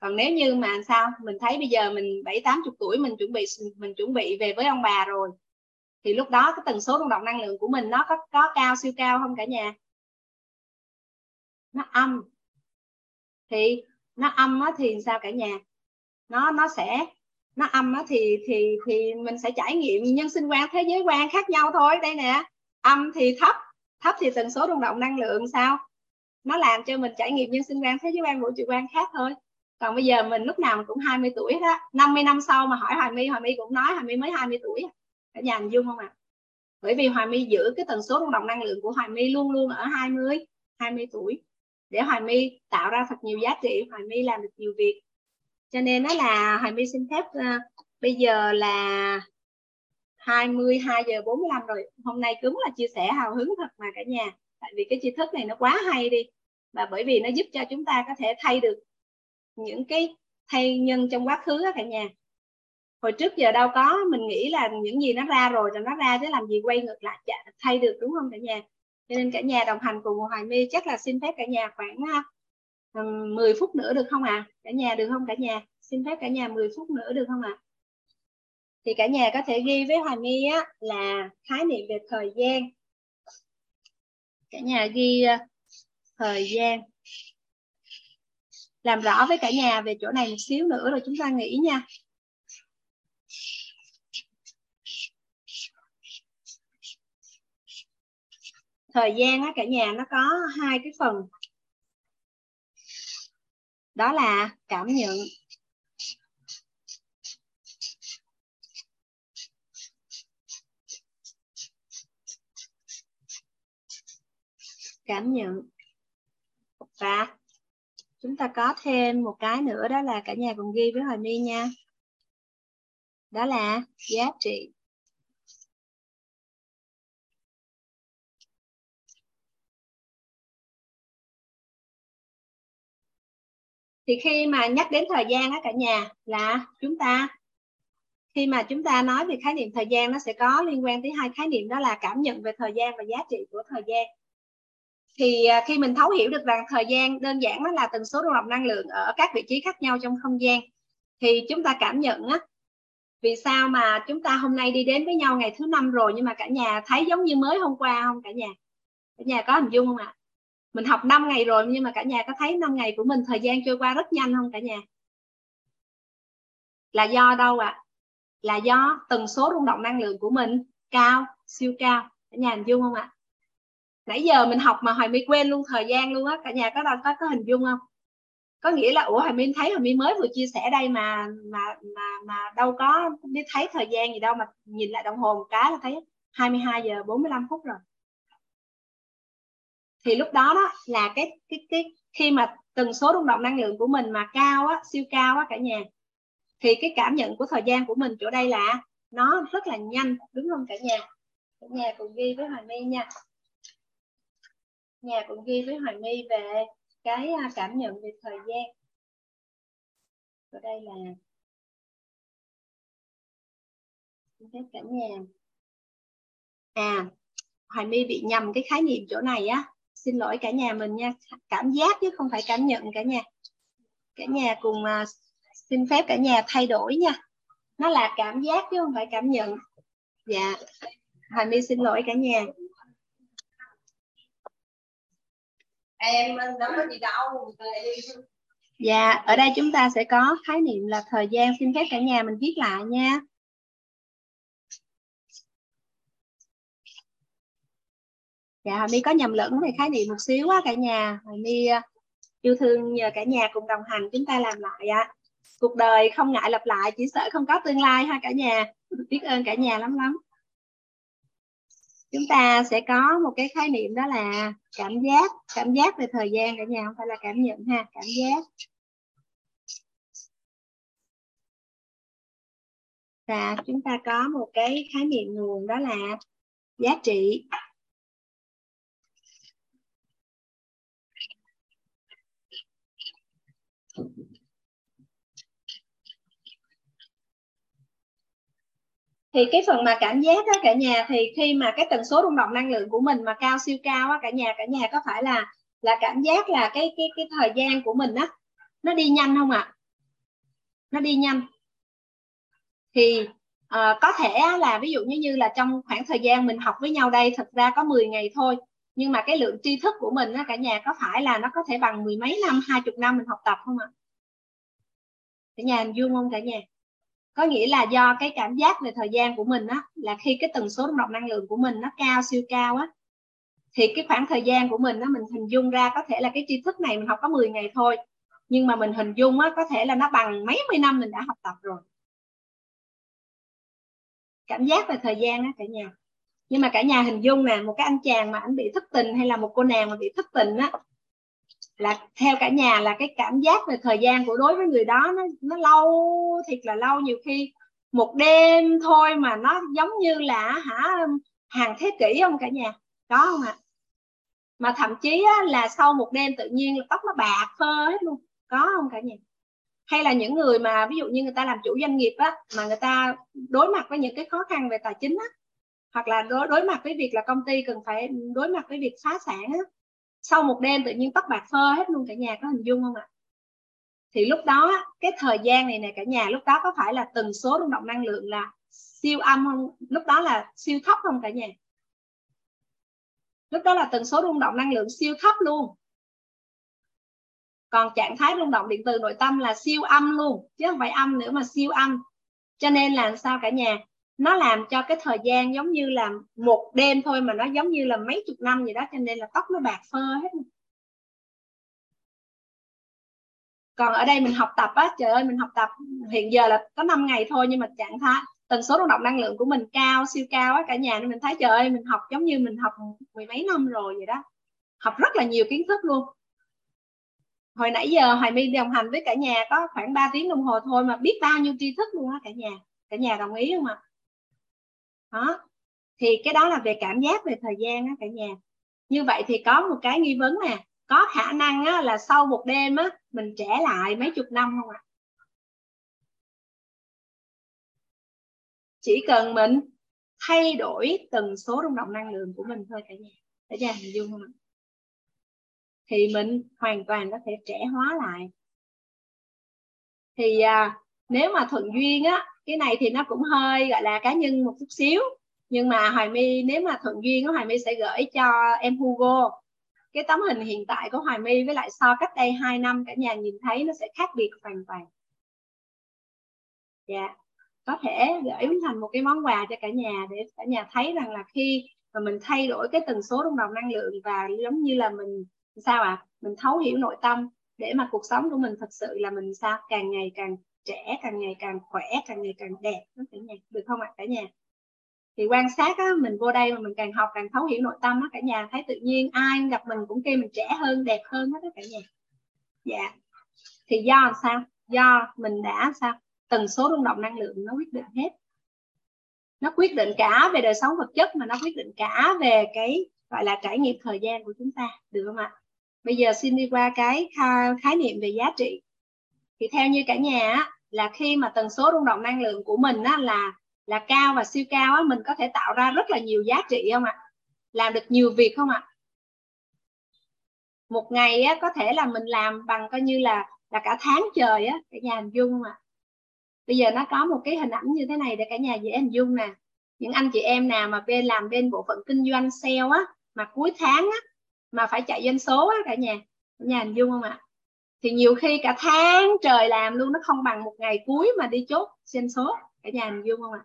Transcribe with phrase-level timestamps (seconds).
[0.00, 1.10] Còn nếu như mà sao?
[1.22, 3.44] Mình thấy bây giờ mình bảy, tám chục tuổi, mình chuẩn bị,
[3.76, 5.30] mình chuẩn bị về với ông bà rồi.
[6.04, 8.52] Thì lúc đó cái tần số rung động năng lượng của mình nó có có
[8.54, 9.74] cao, siêu cao không cả nhà?
[11.72, 12.22] Nó âm
[13.50, 13.82] thì
[14.16, 15.58] nó âm á, thì sao cả nhà?
[16.28, 17.06] Nó nó sẽ
[17.56, 21.00] nó âm á, thì thì thì mình sẽ trải nghiệm nhân sinh quan thế giới
[21.00, 21.96] quan khác nhau thôi.
[22.02, 22.42] Đây nè
[22.82, 23.56] âm thì thấp
[24.00, 25.78] thấp thì tần số rung động năng lượng sao?
[26.44, 28.86] Nó làm cho mình trải nghiệm nhân sinh quan thế giới quan vũ trụ quan
[28.92, 29.34] khác thôi.
[29.78, 32.76] Còn bây giờ mình lúc nào mình cũng 20 tuổi đó 50 năm sau mà
[32.76, 34.90] hỏi Hoài My Hoài My cũng nói Hoài My mới 20 tuổi à.
[35.34, 36.06] cả nhà hình dung không ạ?
[36.10, 36.14] À?
[36.84, 39.28] bởi vì Hoài My giữ cái tần số rung động năng lượng của Hoài My
[39.28, 40.46] luôn luôn ở 20
[40.78, 41.42] 20 tuổi
[41.94, 45.00] để Hoài My tạo ra thật nhiều giá trị Hoài My làm được nhiều việc.
[45.70, 47.62] Cho nên nó là Hoài My xin phép uh,
[48.00, 49.20] bây giờ là
[50.16, 51.90] 22 giờ 45 rồi.
[52.04, 54.24] Hôm nay cứng là chia sẻ hào hứng thật mà cả nhà.
[54.60, 56.22] Tại vì cái tri thức này nó quá hay đi.
[56.72, 58.78] Và bởi vì nó giúp cho chúng ta có thể thay được
[59.56, 60.16] những cái
[60.48, 62.08] thay nhân trong quá khứ đó cả nhà.
[63.02, 65.94] Hồi trước giờ đâu có mình nghĩ là những gì nó ra rồi cho nó
[65.94, 67.18] ra chứ làm gì quay ngược lại
[67.58, 68.62] thay được đúng không cả nhà?
[69.08, 71.70] Cho nên cả nhà đồng hành cùng Hoài My chắc là xin phép cả nhà
[71.76, 72.22] khoảng à,
[72.92, 74.44] um, 10 phút nữa được không ạ à?
[74.64, 77.42] cả nhà được không cả nhà xin phép cả nhà 10 phút nữa được không
[77.42, 77.60] ạ à?
[78.86, 82.32] thì cả nhà có thể ghi với Hoài My á là khái niệm về thời
[82.36, 82.62] gian
[84.50, 85.40] cả nhà ghi uh,
[86.18, 86.80] thời gian
[88.82, 91.58] làm rõ với cả nhà về chỗ này một xíu nữa rồi chúng ta nghỉ
[91.64, 91.82] nha
[98.94, 101.28] thời gian á, cả nhà nó có hai cái phần.
[103.94, 105.16] Đó là cảm nhận.
[115.06, 115.68] Cảm nhận.
[117.00, 117.36] Và
[118.20, 121.18] chúng ta có thêm một cái nữa, đó là cả nhà cùng ghi với Hoài
[121.18, 121.68] My nha.
[123.30, 124.72] Đó là giá trị.
[134.06, 137.28] Thì khi mà nhắc đến thời gian á cả nhà là chúng ta,
[138.34, 141.02] khi mà chúng ta nói về khái niệm thời gian nó sẽ có liên quan
[141.02, 143.62] tới hai khái niệm đó là cảm nhận về thời gian và giá trị của
[143.68, 144.06] thời gian.
[145.18, 148.04] Thì à, khi mình thấu hiểu được rằng thời gian đơn giản nó là tần
[148.04, 150.60] số rung động năng lượng ở các vị trí khác nhau trong không gian,
[151.20, 152.38] thì chúng ta cảm nhận á,
[153.22, 156.12] vì sao mà chúng ta hôm nay đi đến với nhau ngày thứ năm rồi
[156.16, 158.48] nhưng mà cả nhà thấy giống như mới hôm qua không cả nhà?
[159.18, 160.14] Cả nhà có hình dung không ạ?
[160.74, 163.20] Mình học 5 ngày rồi, nhưng mà cả nhà có thấy 5 ngày của mình
[163.26, 164.76] thời gian trôi qua rất nhanh không cả nhà?
[166.92, 167.68] Là do đâu ạ?
[167.68, 167.84] À?
[168.44, 172.08] là do tần số rung động năng lượng của mình cao, siêu cao.
[172.30, 173.10] Cả nhà hình dung không ạ?
[174.06, 176.38] Nãy giờ mình học mà hoài my quên luôn thời gian luôn á.
[176.44, 177.78] Cả nhà có đâu có có hình dung không?
[178.60, 181.28] Có nghĩa là, ủa, hoài my thấy hoài my mới vừa chia sẻ đây mà
[181.52, 181.58] mà
[181.96, 185.34] mà mà đâu có biết thấy thời gian gì đâu mà nhìn lại đồng hồ
[185.34, 186.00] một cái là thấy
[186.32, 187.76] 22 giờ 45 phút rồi
[190.04, 193.60] thì lúc đó đó là cái cái cái khi mà tần số rung động năng
[193.60, 195.80] lượng của mình mà cao á, siêu cao á cả nhà,
[196.60, 199.76] thì cái cảm nhận của thời gian của mình chỗ đây là nó rất là
[199.76, 200.98] nhanh, đúng không cả nhà?
[201.60, 203.08] Cả nhà cùng ghi với hoài my nha.
[205.02, 206.64] Nhà cũng ghi với hoài my về
[207.04, 208.64] cái à, cảm nhận về thời gian.
[210.50, 210.92] Ở đây là
[214.52, 215.16] phép cả nhà.
[216.72, 217.06] À
[217.68, 219.73] hoài my bị nhầm cái khái niệm chỗ này á
[220.04, 221.12] xin lỗi cả nhà mình nha.
[221.48, 223.20] Cảm giác chứ không phải cảm nhận cả nhà.
[224.16, 225.08] Cả nhà cùng uh,
[225.70, 227.12] xin phép cả nhà thay đổi nha.
[227.78, 229.56] Nó là cảm giác chứ không phải cảm nhận.
[230.26, 230.54] Dạ.
[231.30, 232.44] Hoài my xin lỗi cả nhà.
[235.96, 237.54] Em đâu có gì đâu
[238.78, 242.00] dạ ở đây chúng ta sẽ có khái niệm là thời gian xin phép cả
[242.00, 243.20] nhà mình viết lại nha
[248.64, 251.20] dạ Hoài có nhầm lẫn về khái niệm một xíu á cả nhà.
[251.24, 251.82] Hoài à,
[252.40, 255.14] yêu thương nhờ cả nhà cùng đồng hành chúng ta làm lại ạ
[255.60, 258.72] cuộc đời không ngại lặp lại, chỉ sợ không có tương lai ha cả nhà.
[259.10, 260.16] Biết ơn cả nhà lắm lắm.
[262.12, 266.06] Chúng ta sẽ có một cái khái niệm đó là cảm giác cảm giác về
[266.12, 268.44] thời gian cả nhà, không phải là cảm nhận ha, cảm giác.
[273.26, 275.96] Và chúng ta có một cái khái niệm nguồn đó là
[276.78, 277.44] giá trị.
[289.34, 292.22] Thì cái phần mà cảm giác đó cả nhà thì khi mà cái tần số
[292.22, 294.88] rung động năng lượng của mình mà cao siêu cao á cả nhà cả nhà
[294.92, 298.28] có phải là là cảm giác là cái cái cái thời gian của mình á
[298.82, 299.58] nó đi nhanh không ạ?
[299.58, 299.74] À?
[300.94, 301.40] nó đi nhanh.
[302.94, 303.20] Thì
[303.74, 306.74] uh, có thể là ví dụ như như là trong khoảng thời gian mình học
[306.80, 308.56] với nhau đây thật ra có 10 ngày thôi
[308.96, 311.50] nhưng mà cái lượng tri thức của mình á cả nhà có phải là nó
[311.54, 313.88] có thể bằng mười mấy năm hai chục năm mình học tập không ạ?
[315.56, 316.58] Cả nhà hình dung không cả nhà?
[317.34, 320.36] Có nghĩa là do cái cảm giác về thời gian của mình á, là khi
[320.40, 322.88] cái tần số rung động năng lượng của mình nó cao, siêu cao á,
[323.74, 326.30] thì cái khoảng thời gian của mình á, mình hình dung ra có thể là
[326.34, 327.96] cái tri thức này mình học có 10 ngày thôi,
[328.48, 331.10] nhưng mà mình hình dung á, có thể là nó bằng mấy mươi năm mình
[331.10, 331.80] đã học tập rồi.
[334.46, 335.92] Cảm giác về thời gian á, cả nhà.
[336.48, 338.84] Nhưng mà cả nhà hình dung nè, một cái anh chàng mà anh bị thất
[338.92, 340.70] tình hay là một cô nàng mà bị thất tình á
[341.78, 344.84] là theo cả nhà là cái cảm giác về thời gian của đối với người
[344.84, 347.00] đó nó nó lâu thiệt là lâu.
[347.00, 347.52] Nhiều khi
[347.92, 351.06] một đêm thôi mà nó giống như là hả
[351.48, 352.72] hàng thế kỷ không cả nhà?
[353.08, 353.56] Có không ạ?
[354.58, 357.86] Mà thậm chí á, là sau một đêm tự nhiên là tóc nó bạc phơ
[357.90, 358.20] hết luôn.
[358.48, 359.14] Có không cả nhà?
[359.86, 362.36] Hay là những người mà ví dụ như người ta làm chủ doanh nghiệp á
[362.56, 365.26] mà người ta đối mặt với những cái khó khăn về tài chính á
[365.94, 368.78] hoặc là đối đối mặt với việc là công ty cần phải đối mặt với
[368.80, 369.58] việc phá sản á
[370.26, 372.82] sau một đêm tự nhiên tóc bạc phơ hết luôn cả nhà, có hình dung
[372.82, 373.08] không ạ?
[374.14, 377.06] Thì lúc đó, cái thời gian này nè cả nhà, lúc đó có phải là
[377.14, 379.76] tần số rung động năng lượng là siêu âm không?
[379.88, 381.46] Lúc đó là siêu thấp không cả nhà?
[383.50, 385.74] Lúc đó là tần số rung động năng lượng siêu thấp luôn.
[387.70, 390.78] Còn trạng thái rung động điện từ nội tâm là siêu âm luôn, chứ không
[390.78, 392.02] phải âm nữa mà siêu âm.
[392.58, 393.78] Cho nên là sao cả nhà?
[394.18, 397.70] Nó làm cho cái thời gian giống như là một đêm thôi mà nó giống
[397.70, 400.28] như là mấy chục năm gì đó, cho nên là tóc nó bạc phơ hết.
[403.76, 405.68] Còn ở đây mình học tập á, trời ơi, mình học tập,
[406.12, 409.02] hiện giờ là có 5 ngày thôi nhưng mà trạng thái, tần số rung động
[409.02, 411.70] năng lượng của mình cao, siêu cao á, cả nhà nên mình thấy, trời ơi,
[411.70, 412.72] mình học giống như mình học
[413.14, 414.22] mười mấy năm rồi vậy đó.
[414.78, 416.04] Học rất là nhiều kiến thức luôn.
[417.54, 420.42] Hồi nãy giờ hoài my đồng hành với cả nhà có khoảng 3 tiếng đồng
[420.42, 422.50] hồ thôi mà biết bao nhiêu tri thức luôn á cả nhà.
[422.90, 423.82] Cả nhà đồng ý không ạ?
[425.14, 425.40] Đó.
[426.00, 428.28] Thì cái đó là về cảm giác về thời gian á cả nhà.
[428.88, 432.26] Như vậy thì có một cái nghi vấn nè có khả năng á, là sau
[432.26, 434.80] một đêm á mình trẻ lại mấy chục năm không ạ?
[438.80, 439.60] Chỉ cần mình
[440.28, 443.10] thay đổi tần số rung động năng lượng của mình thôi cả nhà.
[443.48, 444.32] Cả nhà hình dung không ạ?
[445.86, 448.28] Thì mình hoàn toàn có thể trẻ hóa lại.
[450.16, 450.78] Thì à,
[451.08, 454.44] nếu mà thuận duyên á cái này thì nó cũng hơi, gọi là, cá nhân
[454.44, 455.00] một chút xíu
[455.50, 459.30] nhưng mà hoài my, nếu mà thuận duyên hoài my sẽ gửi cho em hugo
[459.92, 462.84] cái tấm hình hiện tại của hoài my với lại so cách đây 2 năm,
[462.86, 464.86] cả nhà nhìn thấy nó sẽ khác biệt hoàn toàn
[466.88, 467.16] dạ yeah.
[467.66, 470.92] có thể gửi thành một cái món quà cho cả nhà để cả nhà thấy
[470.92, 471.64] rằng là khi
[471.94, 474.90] mà mình thay đổi cái tần số rung động năng lượng và giống như là
[474.90, 475.24] mình,
[475.56, 476.06] sao ạ à?
[476.20, 479.34] mình thấu hiểu nội tâm để mà cuộc sống của mình thật sự là mình
[479.34, 483.18] sao càng ngày càng trẻ càng ngày càng khỏe càng ngày càng đẹp đó cả
[483.18, 484.22] nhà được không ạ cả nhà?
[485.16, 487.74] Thì quan sát á, mình vô đây mà mình càng học càng thấu hiểu nội
[487.82, 490.84] tâm á cả nhà thấy tự nhiên ai gặp mình cũng kêu mình trẻ hơn
[490.84, 491.80] đẹp hơn hết đó cả nhà.
[492.64, 492.94] Dạ.
[493.66, 494.42] Thì do sao?
[494.68, 495.92] Do mình đã sao?
[496.28, 498.08] Tần số rung động năng lượng nó quyết định hết.
[499.40, 502.44] Nó quyết định cả về đời sống vật chất mà nó quyết định cả về
[502.54, 505.32] cái gọi là trải nghiệm thời gian của chúng ta được không ạ?
[505.84, 507.10] Bây giờ xin đi qua cái
[507.62, 508.60] khái niệm về giá trị
[509.40, 512.56] thì theo như cả nhà là khi mà tần số rung động năng lượng của
[512.56, 513.32] mình á, là
[513.66, 516.36] là cao và siêu cao á, mình có thể tạo ra rất là nhiều giá
[516.50, 516.98] trị không ạ?
[517.52, 518.62] Làm được nhiều việc không ạ?
[520.68, 524.04] Một ngày á, có thể là mình làm bằng coi như là là cả tháng
[524.14, 525.58] trời á cả nhà hình dung ạ.
[526.46, 528.78] Bây giờ nó có một cái hình ảnh như thế này để cả nhà dễ
[528.78, 529.28] hình dung nè.
[529.78, 532.80] Những anh chị em nào mà bên làm bên bộ phận kinh doanh sale á
[533.14, 533.98] mà cuối tháng á
[534.52, 535.94] mà phải chạy doanh số á cả nhà
[536.38, 537.23] cả nhà hình dung không ạ?
[537.84, 541.26] Thì nhiều khi cả tháng trời làm luôn, nó không bằng một ngày cuối mà
[541.26, 542.36] đi chốt doanh số.
[542.62, 543.44] Cả nhà hình dung không ạ?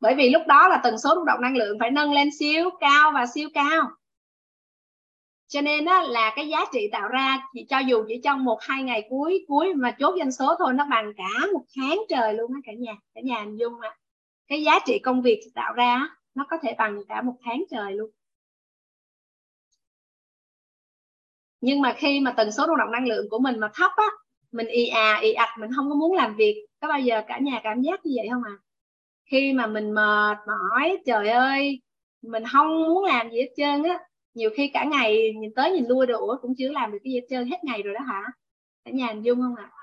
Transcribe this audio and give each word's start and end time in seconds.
Bởi 0.00 0.14
vì 0.14 0.30
lúc 0.30 0.42
đó 0.46 0.68
là 0.68 0.80
tần 0.84 0.98
số 0.98 1.14
rung 1.14 1.24
động 1.24 1.40
năng 1.40 1.56
lượng 1.56 1.78
phải 1.80 1.90
nâng 1.90 2.12
lên 2.12 2.28
siêu 2.38 2.70
cao 2.80 3.12
và 3.14 3.26
siêu 3.34 3.48
cao. 3.54 3.90
Cho 5.48 5.60
nên 5.60 5.84
đó 5.84 6.02
là 6.02 6.32
cái 6.36 6.48
giá 6.48 6.64
trị 6.72 6.88
tạo 6.92 7.08
ra 7.08 7.48
chỉ 7.52 7.66
cho 7.68 7.78
dù 7.78 8.04
chỉ 8.08 8.20
trong 8.24 8.44
một, 8.44 8.58
hai 8.62 8.82
ngày 8.82 9.06
cuối 9.10 9.44
cuối 9.48 9.74
mà 9.74 9.90
chốt 9.98 10.14
doanh 10.18 10.32
số 10.32 10.54
thôi, 10.58 10.72
nó 10.74 10.86
bằng 10.90 11.12
cả 11.16 11.46
một 11.52 11.64
tháng 11.76 11.98
trời 12.08 12.34
luôn 12.34 12.52
á 12.54 12.60
cả 12.64 12.72
nhà. 12.72 12.92
Cả 13.14 13.20
nhà 13.24 13.40
hình 13.40 13.56
dung 13.56 13.80
ạ? 13.80 13.96
Cái 14.48 14.62
giá 14.62 14.78
trị 14.86 14.98
công 14.98 15.22
việc 15.22 15.40
tạo 15.54 15.72
ra 15.72 16.08
nó 16.34 16.46
có 16.50 16.56
thể 16.62 16.74
bằng 16.78 16.98
cả 17.08 17.22
một 17.22 17.34
tháng 17.44 17.64
trời 17.70 17.92
luôn. 17.92 18.10
Nhưng 21.62 21.80
mà 21.82 21.94
khi 21.98 22.20
mà 22.20 22.32
tần 22.36 22.52
số 22.52 22.66
rung 22.66 22.78
động 22.78 22.92
năng 22.92 23.06
lượng 23.06 23.28
của 23.30 23.38
mình 23.38 23.58
mà 23.60 23.68
thấp 23.74 23.92
á, 23.96 24.08
mình 24.52 24.66
ì 24.66 24.86
à 24.88 25.18
ì 25.22 25.32
ạch, 25.32 25.58
mình 25.60 25.70
không 25.76 25.88
có 25.90 25.94
muốn 25.94 26.12
làm 26.14 26.36
việc, 26.36 26.66
có 26.80 26.88
bao 26.88 27.00
giờ 27.00 27.22
cả 27.28 27.38
nhà 27.38 27.60
cảm 27.64 27.82
giác 27.82 28.06
như 28.06 28.12
vậy 28.16 28.28
không 28.30 28.42
à 28.44 28.56
khi 29.32 29.52
mà 29.52 29.66
mình 29.66 29.92
mệt 29.94 30.38
mỏi, 30.46 30.98
trời 31.06 31.28
ơi, 31.28 31.80
mình 32.22 32.44
không 32.52 32.82
muốn 32.82 33.04
làm 33.04 33.30
gì 33.30 33.40
hết 33.40 33.48
trơn 33.56 33.82
á, 33.82 33.98
nhiều 34.34 34.50
khi 34.56 34.70
cả 34.74 34.84
ngày 34.84 35.32
nhìn 35.40 35.54
tới 35.56 35.72
nhìn 35.72 35.84
lui 35.88 36.06
đồ 36.06 36.36
cũng 36.42 36.54
chưa 36.58 36.68
làm 36.68 36.92
được 36.92 36.98
cái 37.04 37.12
gì 37.12 37.20
hết 37.20 37.26
trơn, 37.30 37.46
hết 37.46 37.64
ngày 37.64 37.82
rồi 37.82 37.94
đó 37.94 38.00
hả 38.00 38.22
cả 38.84 38.90
nhà 38.90 39.06
hình 39.06 39.22
dung 39.22 39.40
không 39.42 39.56
ạ 39.56 39.70
à? 39.72 39.82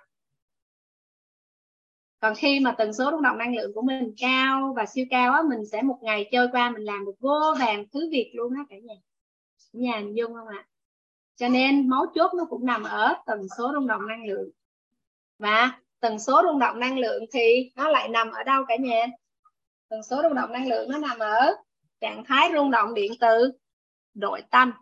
còn 2.20 2.34
khi 2.38 2.60
mà 2.60 2.76
tần 2.78 2.94
số 2.94 3.12
rung 3.12 3.22
động 3.22 3.38
năng 3.38 3.56
lượng 3.56 3.72
của 3.74 3.82
mình 3.82 4.14
cao 4.22 4.74
và 4.78 4.86
siêu 4.86 5.06
cao 5.10 5.34
á, 5.34 5.42
mình 5.50 5.66
sẽ 5.72 5.82
một 5.82 5.98
ngày 6.02 6.30
trôi 6.32 6.48
qua 6.52 6.70
mình 6.72 6.84
làm 6.84 7.06
được 7.06 7.16
vô 7.20 7.56
vàng 7.60 7.86
thứ 7.94 8.10
việc 8.12 8.32
luôn 8.36 8.54
á 8.56 8.64
cả 8.70 8.76
nhà 8.84 8.96
cả 9.74 9.80
nhà 9.80 10.00
hình 10.00 10.18
dung 10.18 10.34
không 10.34 10.48
ạ 10.48 10.58
à? 10.58 10.68
Cho 11.40 11.48
nên 11.48 11.90
máu 11.90 12.06
chốt 12.16 12.34
nó 12.34 12.46
cũng 12.46 12.66
nằm 12.66 12.84
ở 12.84 13.14
tần 13.26 13.48
số 13.58 13.72
rung 13.74 13.88
động 13.88 14.08
năng 14.08 14.26
lượng. 14.26 14.50
Và 15.38 15.80
tần 16.00 16.20
số 16.20 16.42
rung 16.46 16.60
động 16.60 16.80
năng 16.80 17.00
lượng 17.00 17.24
thì 17.34 17.72
nó 17.76 17.90
lại 17.90 18.10
nằm 18.10 18.32
ở 18.32 18.44
đâu 18.44 18.64
cả 18.68 18.76
nhà? 18.76 19.08
Tần 19.90 20.04
số 20.04 20.22
rung 20.24 20.36
động 20.36 20.52
năng 20.52 20.68
lượng 20.68 20.92
nó 20.92 20.98
nằm 20.98 21.20
ở 21.20 21.56
trạng 22.02 22.24
thái 22.26 22.50
rung 22.54 22.72
động 22.72 22.94
điện 22.94 23.12
từ 23.20 23.52
nội 24.14 24.42
tâm. 24.52 24.74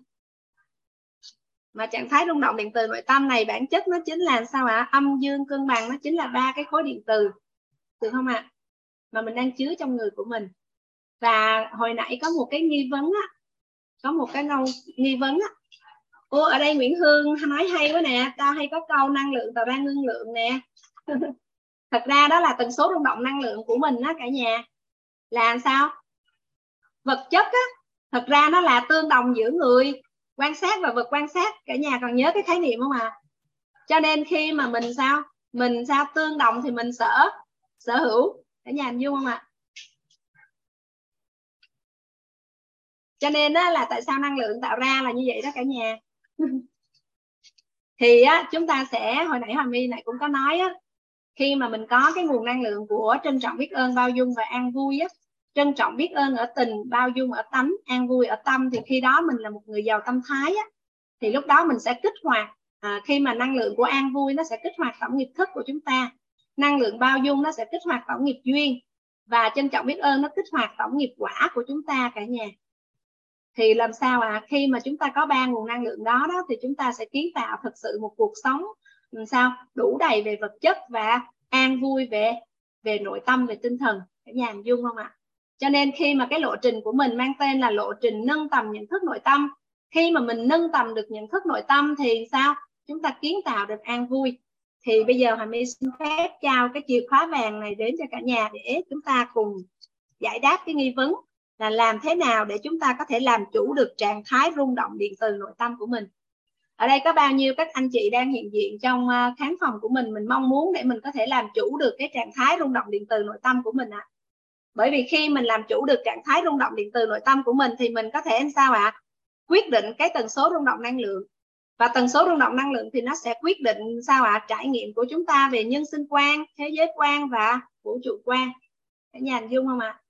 Mà 1.73 1.85
trạng 1.85 2.09
thái 2.09 2.25
rung 2.27 2.41
động 2.41 2.57
điện 2.57 2.71
từ 2.73 2.87
nội 2.87 3.01
tâm 3.01 3.27
này 3.27 3.45
bản 3.45 3.67
chất 3.67 3.87
nó 3.87 3.97
chính 4.05 4.19
là 4.19 4.45
sao 4.45 4.67
ạ? 4.67 4.89
Âm 4.91 5.19
dương 5.19 5.47
cân 5.47 5.67
bằng 5.67 5.89
nó 5.89 5.95
chính 6.03 6.15
là 6.15 6.27
ba 6.27 6.53
cái 6.55 6.65
khối 6.65 6.83
điện 6.83 7.01
từ. 7.05 7.31
Được 8.01 8.09
không 8.11 8.27
ạ? 8.27 8.51
Mà 9.11 9.21
mình 9.21 9.35
đang 9.35 9.51
chứa 9.51 9.73
trong 9.79 9.95
người 9.95 10.09
của 10.15 10.25
mình. 10.25 10.49
Và 11.19 11.69
hồi 11.73 11.93
nãy 11.93 12.19
có 12.21 12.29
một 12.29 12.47
cái 12.51 12.61
nghi 12.61 12.89
vấn 12.91 13.03
á, 13.03 13.27
có 14.03 14.11
một 14.11 14.29
cái 14.33 14.45
câu 14.49 14.65
nghi 14.97 15.17
vấn 15.17 15.39
á 15.39 15.47
ô 16.29 16.41
ở 16.41 16.59
đây 16.59 16.75
Nguyễn 16.75 16.95
Hương 16.95 17.25
nói 17.47 17.67
hay 17.67 17.91
quá 17.93 18.01
nè, 18.01 18.31
tao 18.37 18.51
hay 18.51 18.67
có 18.71 18.85
câu 18.87 19.09
năng 19.09 19.33
lượng 19.33 19.53
tạo 19.53 19.65
ra 19.65 19.77
năng 19.77 20.05
lượng 20.07 20.33
nè. 20.33 20.59
Thật 21.91 22.03
ra 22.07 22.27
đó 22.27 22.39
là 22.39 22.55
tần 22.59 22.71
số 22.71 22.91
rung 22.93 23.03
động 23.03 23.23
năng 23.23 23.39
lượng 23.39 23.63
của 23.65 23.77
mình 23.77 24.01
đó 24.01 24.13
cả 24.19 24.27
nhà. 24.27 24.63
Là 25.29 25.57
sao? 25.63 25.89
Vật 27.03 27.27
chất 27.31 27.45
á, 27.45 27.65
thật 28.11 28.25
ra 28.27 28.49
nó 28.51 28.61
là 28.61 28.85
tương 28.89 29.09
đồng 29.09 29.37
giữa 29.37 29.49
người, 29.51 30.01
quan 30.35 30.55
sát 30.55 30.79
và 30.81 30.91
vật 30.93 31.07
quan 31.11 31.27
sát. 31.27 31.55
Cả 31.65 31.75
nhà 31.75 31.97
còn 32.01 32.15
nhớ 32.15 32.31
cái 32.33 32.43
khái 32.43 32.59
niệm 32.59 32.79
không 32.79 32.91
à 32.91 33.11
cho 33.87 33.99
nên 33.99 34.25
khi 34.25 34.51
mà 34.51 34.67
mình 34.67 34.93
sao? 34.93 35.23
Mình 35.53 35.85
sao 35.85 36.05
tương 36.15 36.37
đồng 36.37 36.61
thì 36.63 36.71
mình 36.71 36.93
sở 36.93 37.29
sở 37.79 37.97
hữu. 37.97 38.43
Cả 38.65 38.71
nhà 38.71 38.83
hình 38.85 38.97
dung 38.97 39.15
không 39.15 39.25
ạ? 39.25 39.47
Cho 43.17 43.29
nên 43.29 43.53
đó 43.53 43.69
là 43.69 43.87
tại 43.89 44.01
sao 44.01 44.19
năng 44.19 44.37
lượng 44.37 44.61
tạo 44.61 44.77
ra 44.77 45.01
là 45.03 45.11
như 45.11 45.23
vậy 45.27 45.41
đó 45.41 45.49
cả 45.55 45.61
nhà 45.63 45.97
thì 47.99 48.21
á 48.21 48.49
chúng 48.51 48.67
ta 48.67 48.85
sẽ 48.91 49.23
hồi 49.23 49.39
nãy 49.39 49.53
Hòa 49.53 49.65
My 49.65 49.87
này 49.87 50.01
cũng 50.05 50.15
có 50.19 50.27
nói 50.27 50.59
á 50.59 50.73
khi 51.35 51.55
mà 51.55 51.69
mình 51.69 51.85
có 51.89 52.11
cái 52.15 52.23
nguồn 52.23 52.45
năng 52.45 52.61
lượng 52.61 52.87
của 52.87 53.15
trân 53.23 53.39
trọng 53.39 53.57
biết 53.57 53.71
ơn 53.71 53.95
bao 53.95 54.09
dung 54.09 54.33
và 54.37 54.43
an 54.43 54.71
vui 54.71 54.99
á 54.99 55.07
trân 55.53 55.73
trọng 55.73 55.97
biết 55.97 56.11
ơn 56.15 56.35
ở 56.35 56.45
tình 56.55 56.89
bao 56.89 57.09
dung 57.09 57.31
ở 57.31 57.43
tánh 57.51 57.75
an 57.85 58.07
vui 58.07 58.25
ở 58.25 58.35
tâm 58.45 58.69
thì 58.71 58.79
khi 58.85 59.01
đó 59.01 59.21
mình 59.21 59.37
là 59.37 59.49
một 59.49 59.61
người 59.65 59.83
giàu 59.83 60.01
tâm 60.05 60.21
thái 60.27 60.55
á 60.55 60.63
thì 61.21 61.31
lúc 61.31 61.45
đó 61.45 61.65
mình 61.65 61.79
sẽ 61.79 61.93
kích 62.03 62.13
hoạt 62.23 62.49
à, 62.79 63.01
khi 63.05 63.19
mà 63.19 63.33
năng 63.33 63.55
lượng 63.55 63.75
của 63.75 63.83
an 63.83 64.13
vui 64.13 64.33
nó 64.33 64.43
sẽ 64.43 64.57
kích 64.63 64.73
hoạt 64.77 64.95
tổng 64.99 65.17
nghiệp 65.17 65.31
thức 65.35 65.49
của 65.53 65.63
chúng 65.67 65.81
ta. 65.81 66.11
Năng 66.57 66.79
lượng 66.79 66.99
bao 66.99 67.17
dung 67.17 67.41
nó 67.41 67.51
sẽ 67.51 67.65
kích 67.71 67.81
hoạt 67.85 68.03
tổng 68.07 68.25
nghiệp 68.25 68.41
duyên 68.43 68.79
và 69.25 69.49
trân 69.55 69.69
trọng 69.69 69.85
biết 69.85 69.97
ơn 69.97 70.21
nó 70.21 70.29
kích 70.35 70.45
hoạt 70.51 70.71
tổng 70.77 70.97
nghiệp 70.97 71.13
quả 71.17 71.49
của 71.53 71.63
chúng 71.67 71.83
ta 71.87 72.11
cả 72.15 72.25
nhà 72.25 72.45
thì 73.57 73.73
làm 73.73 73.93
sao 73.93 74.21
à 74.21 74.41
khi 74.47 74.67
mà 74.67 74.79
chúng 74.79 74.97
ta 74.97 75.11
có 75.15 75.25
ba 75.25 75.45
nguồn 75.45 75.67
năng 75.67 75.83
lượng 75.83 76.03
đó 76.03 76.25
đó, 76.29 76.43
thì 76.49 76.55
chúng 76.61 76.75
ta 76.75 76.91
sẽ 76.91 77.05
kiến 77.05 77.25
tạo 77.35 77.57
thực 77.63 77.77
sự 77.77 77.99
một 78.01 78.13
cuộc 78.17 78.33
sống, 78.43 78.63
làm 79.11 79.25
sao? 79.25 79.51
Đủ 79.75 79.97
đầy 79.97 80.21
về 80.21 80.37
vật 80.41 80.51
chất 80.61 80.77
và 80.89 81.21
an 81.49 81.81
vui 81.81 82.07
về 82.11 82.33
về 82.83 82.99
nội 82.99 83.21
tâm, 83.25 83.45
về 83.45 83.55
tinh 83.55 83.77
thần. 83.77 83.99
Cả 84.25 84.31
nhà 84.35 84.51
hình 84.51 84.65
dung 84.65 84.83
không 84.83 84.97
ạ? 84.97 85.15
Cho 85.57 85.69
nên 85.69 85.91
khi 85.97 86.15
mà 86.15 86.27
cái 86.29 86.39
lộ 86.39 86.55
trình 86.55 86.81
của 86.83 86.91
mình 86.91 87.17
mang 87.17 87.33
tên 87.39 87.59
là 87.59 87.71
lộ 87.71 87.93
trình 88.01 88.25
nâng 88.25 88.49
tầm 88.49 88.71
nhận 88.71 88.87
thức 88.87 89.03
nội 89.03 89.19
tâm, 89.23 89.49
khi 89.95 90.11
mà 90.11 90.21
mình 90.21 90.47
nâng 90.47 90.71
tầm 90.73 90.95
được 90.95 91.05
nhận 91.09 91.27
thức 91.27 91.45
nội 91.45 91.61
tâm 91.67 91.95
thì 91.97 92.27
sao? 92.31 92.55
Chúng 92.87 93.01
ta 93.01 93.15
kiến 93.21 93.37
tạo 93.45 93.65
được 93.65 93.81
an 93.83 94.07
vui. 94.07 94.37
Thì 94.85 95.03
bây 95.03 95.15
giờ 95.15 95.35
Hà 95.35 95.45
My 95.45 95.65
xin 95.65 95.89
phép 95.99 96.29
trao 96.41 96.69
cái 96.73 96.83
chìa 96.87 97.01
khóa 97.09 97.27
vàng 97.31 97.59
này 97.59 97.75
đến 97.75 97.95
cho 97.99 98.05
cả 98.11 98.19
nhà 98.19 98.49
để 98.53 98.81
chúng 98.89 99.01
ta 99.01 99.29
cùng 99.33 99.53
giải 100.19 100.39
đáp 100.39 100.59
cái 100.65 100.75
nghi 100.75 100.93
vấn 100.95 101.13
là 101.57 101.69
làm 101.69 101.99
thế 102.03 102.15
nào 102.15 102.45
để 102.45 102.57
chúng 102.63 102.79
ta 102.79 102.95
có 102.99 103.05
thể 103.09 103.19
làm 103.19 103.43
chủ 103.53 103.73
được 103.73 103.93
trạng 103.97 104.21
thái 104.25 104.51
rung 104.55 104.75
động 104.75 104.97
điện 104.97 105.13
từ 105.19 105.31
nội 105.31 105.51
tâm 105.57 105.75
của 105.79 105.85
mình 105.85 106.07
ở 106.75 106.87
đây 106.87 106.99
có 107.03 107.13
bao 107.13 107.31
nhiêu 107.31 107.53
các 107.57 107.67
anh 107.73 107.89
chị 107.91 108.09
đang 108.09 108.31
hiện 108.31 108.53
diện 108.53 108.79
trong 108.81 109.09
à, 109.09 109.35
khán 109.39 109.55
phòng 109.61 109.73
của 109.81 109.89
mình 109.89 110.13
mình 110.13 110.27
mong 110.27 110.49
muốn 110.49 110.73
để 110.73 110.83
mình 110.83 110.99
có 111.03 111.11
thể 111.11 111.25
làm 111.27 111.47
chủ 111.55 111.77
được 111.77 111.95
cái 111.97 112.09
trạng 112.13 112.31
thái 112.35 112.57
rung 112.59 112.73
động 112.73 112.85
điện 112.89 113.05
từ 113.09 113.23
nội 113.23 113.37
tâm 113.43 113.63
của 113.63 113.71
mình 113.71 113.89
ạ 113.89 114.07
à. 114.07 114.09
bởi 114.75 114.91
vì 114.91 115.07
khi 115.11 115.29
mình 115.29 115.45
làm 115.45 115.63
chủ 115.69 115.85
được 115.85 116.01
trạng 116.05 116.21
thái 116.25 116.41
rung 116.45 116.57
động 116.57 116.75
điện 116.75 116.89
từ 116.93 117.05
nội 117.05 117.19
tâm 117.25 117.43
của 117.45 117.53
mình 117.53 117.71
thì 117.79 117.89
mình 117.89 118.09
có 118.13 118.21
thể 118.21 118.39
làm 118.39 118.51
sao 118.55 118.73
ạ 118.73 118.83
à? 118.83 119.01
quyết 119.47 119.69
định 119.69 119.85
cái 119.97 120.11
tần 120.13 120.29
số 120.29 120.49
rung 120.53 120.65
động 120.65 120.81
năng 120.81 120.99
lượng 120.99 121.23
và 121.77 121.87
tần 121.87 122.09
số 122.09 122.25
rung 122.25 122.39
động 122.39 122.55
năng 122.55 122.71
lượng 122.71 122.89
thì 122.93 123.01
nó 123.01 123.15
sẽ 123.15 123.33
quyết 123.41 123.61
định 123.61 123.77
sao 124.07 124.23
ạ 124.23 124.31
à? 124.31 124.45
trải 124.47 124.67
nghiệm 124.67 124.93
của 124.93 125.05
chúng 125.09 125.25
ta 125.25 125.49
về 125.51 125.63
nhân 125.63 125.85
sinh 125.91 126.05
quan, 126.09 126.43
thế 126.57 126.69
giới 126.69 126.87
quan 126.95 127.29
và 127.29 127.61
vũ 127.83 127.99
trụ 128.03 128.21
quan 128.25 128.49
cả 129.13 129.19
nhà 129.19 129.39
hình 129.39 129.49
dung 129.49 129.67
không 129.67 129.79
ạ 129.79 129.87
à? 129.87 130.01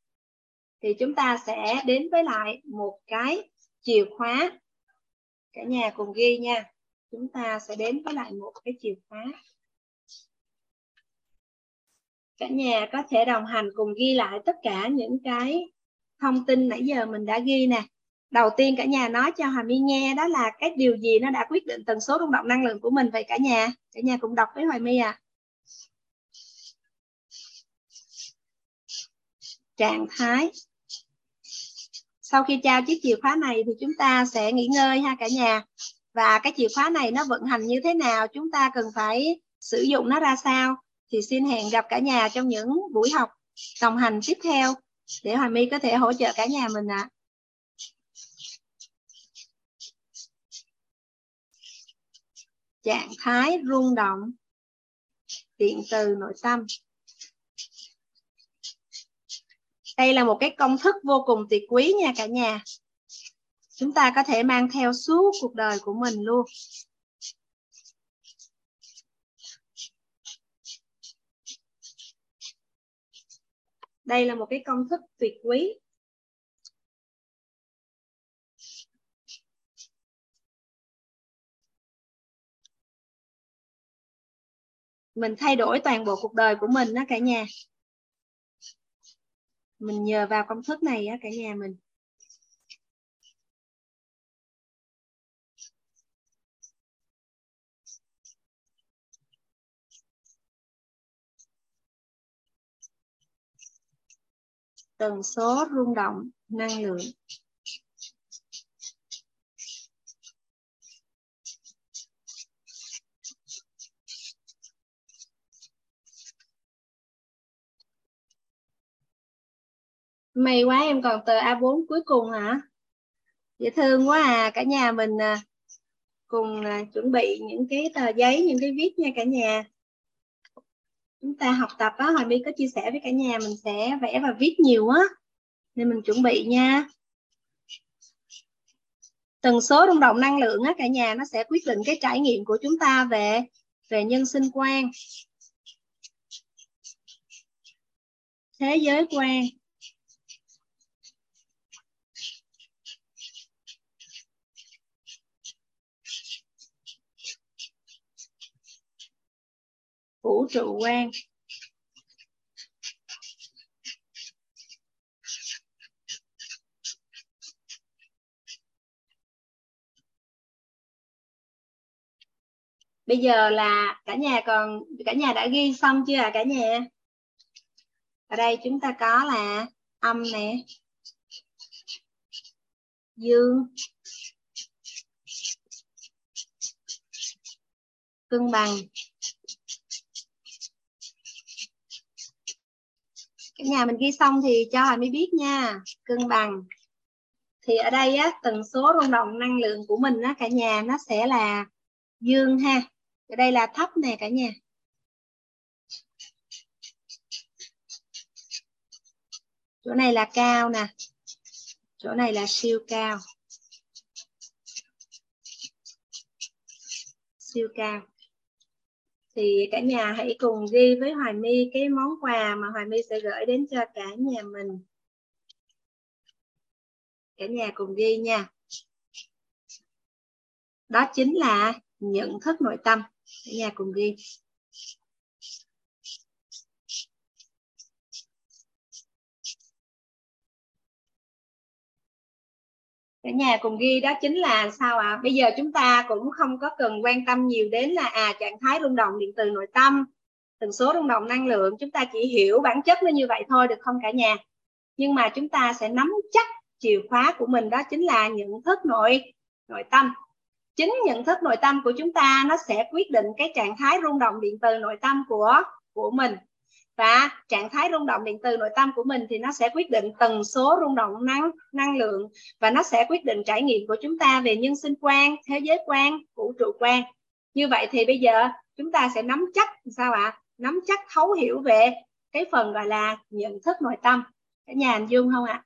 Thì 0.81 0.93
chúng 0.99 1.15
ta 1.15 1.37
sẽ 1.45 1.81
đến 1.85 2.07
với 2.11 2.23
lại 2.23 2.61
một 2.65 2.99
cái 3.07 3.49
chìa 3.81 4.05
khóa. 4.17 4.51
Cả 5.53 5.63
nhà 5.63 5.89
cùng 5.95 6.13
ghi 6.13 6.37
nha. 6.37 6.63
Chúng 7.11 7.27
ta 7.27 7.59
sẽ 7.59 7.75
đến 7.75 8.03
với 8.03 8.13
lại 8.13 8.31
một 8.33 8.53
cái 8.65 8.73
chìa 8.81 8.93
khóa. 9.09 9.25
Cả 12.37 12.47
nhà 12.47 12.87
có 12.91 13.03
thể 13.09 13.25
đồng 13.25 13.45
hành 13.45 13.69
cùng 13.75 13.93
ghi 13.93 14.13
lại 14.13 14.39
tất 14.45 14.55
cả 14.63 14.87
những 14.87 15.17
cái 15.23 15.61
thông 16.21 16.45
tin 16.45 16.67
nãy 16.67 16.81
giờ 16.83 17.05
mình 17.05 17.25
đã 17.25 17.39
ghi 17.39 17.67
nè. 17.67 17.83
Đầu 18.31 18.49
tiên 18.57 18.75
cả 18.77 18.85
nhà 18.85 19.09
nói 19.09 19.31
cho 19.37 19.45
Hòa 19.47 19.63
My 19.63 19.77
nghe, 19.77 20.13
đó 20.17 20.27
là 20.27 20.51
cái 20.59 20.73
điều 20.77 20.97
gì 20.97 21.19
nó 21.19 21.29
đã 21.29 21.45
quyết 21.49 21.65
định 21.65 21.81
tần 21.85 22.01
số 22.01 22.17
rung 22.19 22.31
động 22.31 22.47
năng 22.47 22.65
lượng 22.65 22.79
của 22.81 22.89
mình 22.89 23.09
vậy 23.13 23.23
cả 23.27 23.37
nhà? 23.37 23.67
Cả 23.91 24.01
nhà 24.03 24.17
cùng 24.21 24.35
đọc 24.35 24.49
với 24.55 24.65
Hòa 24.65 24.77
My 24.77 24.97
à 24.97 25.19
trạng 29.77 30.05
thái 30.09 30.51
sau 32.31 32.43
khi 32.43 32.59
trao 32.63 32.81
chiếc 32.87 32.99
chìa 33.03 33.15
khóa 33.21 33.35
này 33.35 33.63
thì 33.65 33.71
chúng 33.79 33.91
ta 33.97 34.25
sẽ 34.25 34.51
nghỉ 34.51 34.67
ngơi 34.67 34.99
ha 34.99 35.15
cả 35.19 35.27
nhà 35.35 35.63
và 36.13 36.39
cái 36.39 36.53
chìa 36.57 36.67
khóa 36.75 36.89
này 36.89 37.11
nó 37.11 37.25
vận 37.29 37.43
hành 37.43 37.67
như 37.67 37.79
thế 37.83 37.93
nào, 37.93 38.27
chúng 38.27 38.51
ta 38.51 38.71
cần 38.73 38.85
phải 38.95 39.39
sử 39.59 39.81
dụng 39.81 40.09
nó 40.09 40.19
ra 40.19 40.35
sao 40.43 40.75
thì 41.11 41.21
xin 41.21 41.45
hẹn 41.45 41.69
gặp 41.69 41.85
cả 41.89 41.99
nhà 41.99 42.29
trong 42.29 42.47
những 42.47 42.69
buổi 42.93 43.09
học 43.09 43.29
đồng 43.81 43.97
hành 43.97 44.19
tiếp 44.27 44.37
theo 44.43 44.73
để 45.23 45.35
Hòa 45.35 45.49
My 45.49 45.65
có 45.71 45.79
thể 45.79 45.95
hỗ 45.95 46.13
trợ 46.13 46.33
cả 46.35 46.45
nhà 46.45 46.67
mình 46.73 46.87
ạ. 46.87 46.97
À. 46.97 47.09
Trạng 52.83 53.09
thái 53.19 53.59
rung 53.69 53.95
động, 53.95 54.19
điện 55.57 55.81
từ 55.91 56.15
nội 56.19 56.33
tâm 56.41 56.65
đây 59.97 60.13
là 60.13 60.23
một 60.23 60.37
cái 60.39 60.55
công 60.57 60.77
thức 60.77 60.95
vô 61.03 61.23
cùng 61.25 61.45
tuyệt 61.49 61.63
quý 61.69 61.93
nha 62.01 62.13
cả 62.17 62.25
nhà. 62.25 62.63
Chúng 63.75 63.93
ta 63.93 64.11
có 64.15 64.23
thể 64.23 64.43
mang 64.43 64.69
theo 64.73 64.93
suốt 64.93 65.31
cuộc 65.41 65.55
đời 65.55 65.77
của 65.81 65.93
mình 65.93 66.13
luôn. 66.21 66.45
Đây 74.05 74.25
là 74.25 74.35
một 74.35 74.45
cái 74.49 74.63
công 74.65 74.89
thức 74.89 75.01
tuyệt 75.17 75.33
quý. 75.43 75.73
Mình 85.15 85.35
thay 85.37 85.55
đổi 85.55 85.79
toàn 85.83 86.05
bộ 86.05 86.15
cuộc 86.21 86.33
đời 86.33 86.55
của 86.55 86.67
mình 86.67 86.93
đó 86.93 87.01
cả 87.07 87.17
nhà 87.17 87.45
mình 89.79 90.03
nhờ 90.03 90.27
vào 90.29 90.45
công 90.47 90.63
thức 90.63 90.83
này 90.83 91.07
á, 91.07 91.17
cả 91.21 91.29
nhà 91.39 91.55
mình. 91.55 91.75
Tần 104.97 105.23
số 105.23 105.65
rung 105.75 105.95
động, 105.95 106.29
năng 106.49 106.81
lượng. 106.83 106.97
May 120.37 120.63
quá 120.63 120.81
em 120.81 121.01
còn 121.01 121.21
tờ 121.25 121.39
A4 121.39 121.85
cuối 121.87 122.01
cùng 122.05 122.31
hả? 122.31 122.61
Dễ 123.59 123.69
thương 123.69 124.09
quá 124.09 124.23
à 124.23 124.51
cả 124.53 124.63
nhà 124.63 124.91
mình 124.91 125.21
à, 125.21 125.37
cùng 126.27 126.65
à, 126.65 126.83
chuẩn 126.93 127.11
bị 127.11 127.39
những 127.39 127.67
cái 127.69 127.91
tờ 127.93 128.09
giấy, 128.15 128.41
những 128.41 128.57
cái 128.61 128.71
viết 128.77 128.99
nha 128.99 129.09
cả 129.15 129.23
nhà. 129.23 129.63
Chúng 131.21 131.37
ta 131.37 131.51
học 131.51 131.69
tập 131.77 131.93
á 131.97 132.11
hồi 132.11 132.25
my 132.25 132.41
có 132.45 132.51
chia 132.57 132.67
sẻ 132.75 132.91
với 132.91 133.01
cả 133.03 133.09
nhà 133.11 133.37
mình 133.41 133.57
sẽ 133.63 133.97
vẽ 134.01 134.19
và 134.23 134.35
viết 134.39 134.55
nhiều 134.59 134.89
á, 134.89 135.01
nên 135.75 135.89
mình 135.89 136.01
chuẩn 136.01 136.23
bị 136.23 136.45
nha. 136.45 136.87
Tần 139.41 139.61
số 139.61 139.85
rung 139.87 139.99
động 139.99 140.19
năng 140.19 140.39
lượng 140.39 140.63
á, 140.63 140.73
cả 140.77 140.87
nhà, 140.87 141.15
nó 141.15 141.25
sẽ 141.31 141.43
quyết 141.43 141.59
định 141.65 141.79
cái 141.85 141.97
trải 142.01 142.19
nghiệm 142.19 142.45
của 142.45 142.57
chúng 142.61 142.79
ta 142.79 143.07
về 143.11 143.43
về 143.89 144.03
nhân 144.03 144.25
sinh 144.25 144.43
quan. 144.53 144.91
Thế 148.59 148.75
giới 148.75 149.05
quan. 149.09 149.43
Vũ 160.27 160.47
trụ 160.49 160.79
quan. 160.81 161.11
Bây 173.05 173.17
giờ 173.17 173.49
là 173.49 174.01
cả 174.05 174.15
nhà 174.15 174.41
còn, 174.45 174.83
cả 175.05 175.13
nhà 175.13 175.33
đã 175.33 175.47
ghi 175.47 175.73
xong 175.73 176.03
chưa 176.07 176.17
à 176.17 176.31
cả 176.33 176.43
nhà? 176.43 176.79
Ở 178.27 178.35
đây 178.37 178.57
chúng 178.63 178.79
ta 178.79 178.95
có 178.99 179.23
là 179.23 179.67
âm 179.99 180.23
nè, 180.33 180.55
dương, 183.15 183.75
cân 188.29 188.51
bằng. 188.51 188.77
Cái 193.57 193.67
nhà 193.67 193.85
mình 193.85 193.97
ghi 193.99 194.11
xong 194.19 194.41
thì 194.43 194.69
cho 194.71 194.83
Hà 194.83 194.97
mới 194.97 195.09
biết 195.09 195.29
nha. 195.33 195.81
Cân 196.03 196.27
bằng. 196.27 196.63
Thì 197.61 197.75
ở 197.75 197.89
đây 197.89 198.15
á, 198.15 198.31
tần 198.43 198.61
số 198.73 198.93
rung 199.01 199.11
động 199.11 199.39
năng 199.39 199.57
lượng 199.59 199.87
của 199.87 199.97
mình 199.97 200.21
á, 200.21 200.35
cả 200.39 200.47
nhà 200.47 200.81
nó 200.81 200.97
sẽ 201.07 201.27
là 201.27 201.65
dương 202.19 202.59
ha. 202.59 202.81
Ở 203.27 203.35
đây 203.35 203.51
là 203.51 203.67
thấp 203.73 203.97
nè 203.97 204.17
cả 204.19 204.27
nhà. 204.27 204.49
Chỗ 209.81 209.93
này 209.93 210.13
là 210.13 210.29
cao 210.33 210.69
nè. 210.69 210.87
Chỗ 211.97 212.13
này 212.13 212.33
là 212.33 212.45
siêu 212.47 212.79
cao. 212.87 213.19
Siêu 217.37 217.67
cao 217.75 218.01
thì 219.37 219.69
cả 219.71 219.79
nhà 219.79 220.11
hãy 220.11 220.35
cùng 220.39 220.65
ghi 220.73 220.95
với 220.99 221.11
Hoài 221.11 221.33
My 221.33 221.69
cái 221.73 221.89
món 221.89 222.09
quà 222.21 222.55
mà 222.55 222.69
Hoài 222.69 222.85
My 222.85 222.97
sẽ 223.09 223.19
gửi 223.19 223.45
đến 223.45 223.67
cho 223.71 223.79
cả 223.93 224.05
nhà 224.17 224.41
mình. 224.41 224.79
Cả 227.37 227.45
nhà 227.47 227.71
cùng 227.75 227.95
ghi 227.95 228.17
nha. 228.17 228.49
Đó 230.89 231.05
chính 231.13 231.37
là 231.37 231.73
nhận 231.99 232.39
thức 232.41 232.61
nội 232.61 232.77
tâm. 232.83 233.01
Cả 233.45 233.51
nhà 233.57 233.69
cùng 233.75 233.91
ghi. 233.91 234.15
Cả 243.27 243.33
nhà 243.33 243.57
cùng 243.61 243.77
ghi 243.77 243.99
đó 243.99 244.13
chính 244.21 244.35
là 244.35 244.69
sao 244.79 244.97
ạ? 244.97 245.07
À? 245.07 245.19
bây 245.23 245.33
giờ 245.33 245.49
chúng 245.57 245.71
ta 245.71 246.05
cũng 246.07 246.31
không 246.31 246.59
có 246.59 246.69
cần 246.77 247.03
quan 247.03 247.25
tâm 247.25 247.47
nhiều 247.47 247.69
đến 247.71 247.89
là 247.89 248.05
à 248.05 248.33
trạng 248.39 248.59
thái 248.61 248.79
rung 248.81 248.95
động 248.95 249.19
điện 249.19 249.31
từ 249.35 249.49
nội 249.49 249.67
tâm, 249.73 250.05
tần 250.59 250.71
số 250.71 250.91
rung 250.93 251.07
động 251.07 251.27
năng 251.27 251.47
lượng. 251.47 251.77
Chúng 251.79 251.91
ta 251.91 252.05
chỉ 252.13 252.27
hiểu 252.27 252.59
bản 252.59 252.81
chất 252.81 253.03
nó 253.03 253.09
như 253.09 253.27
vậy 253.29 253.43
thôi, 253.49 253.67
được 253.67 253.75
không 253.79 253.95
cả 254.03 254.11
nhà? 254.11 254.35
Nhưng 254.97 255.15
mà 255.15 255.29
chúng 255.29 255.49
ta 255.49 255.73
sẽ 255.73 255.89
nắm 255.89 256.13
chắc 256.31 256.47
chìa 256.79 256.99
khóa 257.09 257.35
của 257.37 257.45
mình 257.45 257.69
đó 257.69 257.83
chính 257.89 258.01
là 258.01 258.27
nhận 258.27 258.49
thức 258.65 258.79
nội 258.85 259.23
nội 259.67 259.83
tâm. 259.91 260.13
Chính 260.75 260.93
nhận 261.05 261.23
thức 261.23 261.37
nội 261.43 261.55
tâm 261.61 261.81
của 261.83 261.91
chúng 261.97 262.13
ta 262.13 262.43
nó 262.47 262.55
sẽ 262.67 262.89
quyết 262.91 263.11
định 263.11 263.25
cái 263.37 263.51
trạng 263.55 263.75
thái 263.79 263.97
rung 264.03 264.19
động 264.19 264.41
điện 264.41 264.57
từ 264.61 264.77
nội 264.77 264.97
tâm 265.01 265.23
của 265.29 265.63
của 265.93 266.11
mình 266.11 266.35
và 266.97 267.29
trạng 267.47 267.69
thái 267.69 267.89
rung 267.91 268.05
động 268.05 268.23
điện 268.23 268.37
từ 268.43 268.57
nội 268.57 268.69
tâm 268.75 268.91
của 268.95 269.03
mình 269.03 269.25
thì 269.29 269.37
nó 269.37 269.51
sẽ 269.51 269.69
quyết 269.73 269.89
định 269.89 270.11
tần 270.19 270.43
số 270.43 270.77
rung 270.81 270.95
động 270.95 271.25
năng 271.25 271.51
năng 271.71 271.97
lượng 271.97 272.29
và 272.59 272.71
nó 272.71 272.83
sẽ 272.83 273.05
quyết 273.09 273.25
định 273.25 273.43
trải 273.45 273.61
nghiệm 273.61 273.87
của 273.87 273.95
chúng 274.01 274.17
ta 274.17 274.41
về 274.41 274.55
nhân 274.55 274.75
sinh 274.75 274.93
quan, 275.01 275.35
thế 275.47 275.59
giới 275.59 275.79
quan, 275.85 276.19
vũ 276.35 276.53
trụ 276.59 276.71
quan 276.79 277.03
như 277.53 277.67
vậy 277.67 277.87
thì 277.91 278.05
bây 278.05 278.19
giờ 278.19 278.49
chúng 278.75 278.91
ta 278.91 279.09
sẽ 279.15 279.21
nắm 279.21 279.45
chắc, 279.53 279.69
sao 279.97 280.13
ạ 280.13 280.23
à? 280.23 280.37
nắm 280.57 280.79
chắc, 280.87 280.99
thấu 281.13 281.33
hiểu 281.33 281.59
về 281.59 281.93
cái 282.31 282.45
phần 282.51 282.73
gọi 282.73 282.87
là 282.87 283.17
nhận 283.29 283.59
thức 283.65 283.75
nội 283.81 283.95
tâm 284.01 284.23
cả 284.67 284.73
nhà 284.73 284.93
hình 284.93 285.05
dung 285.05 285.31
không 285.33 285.45
ạ 285.45 285.53
à? 285.53 285.65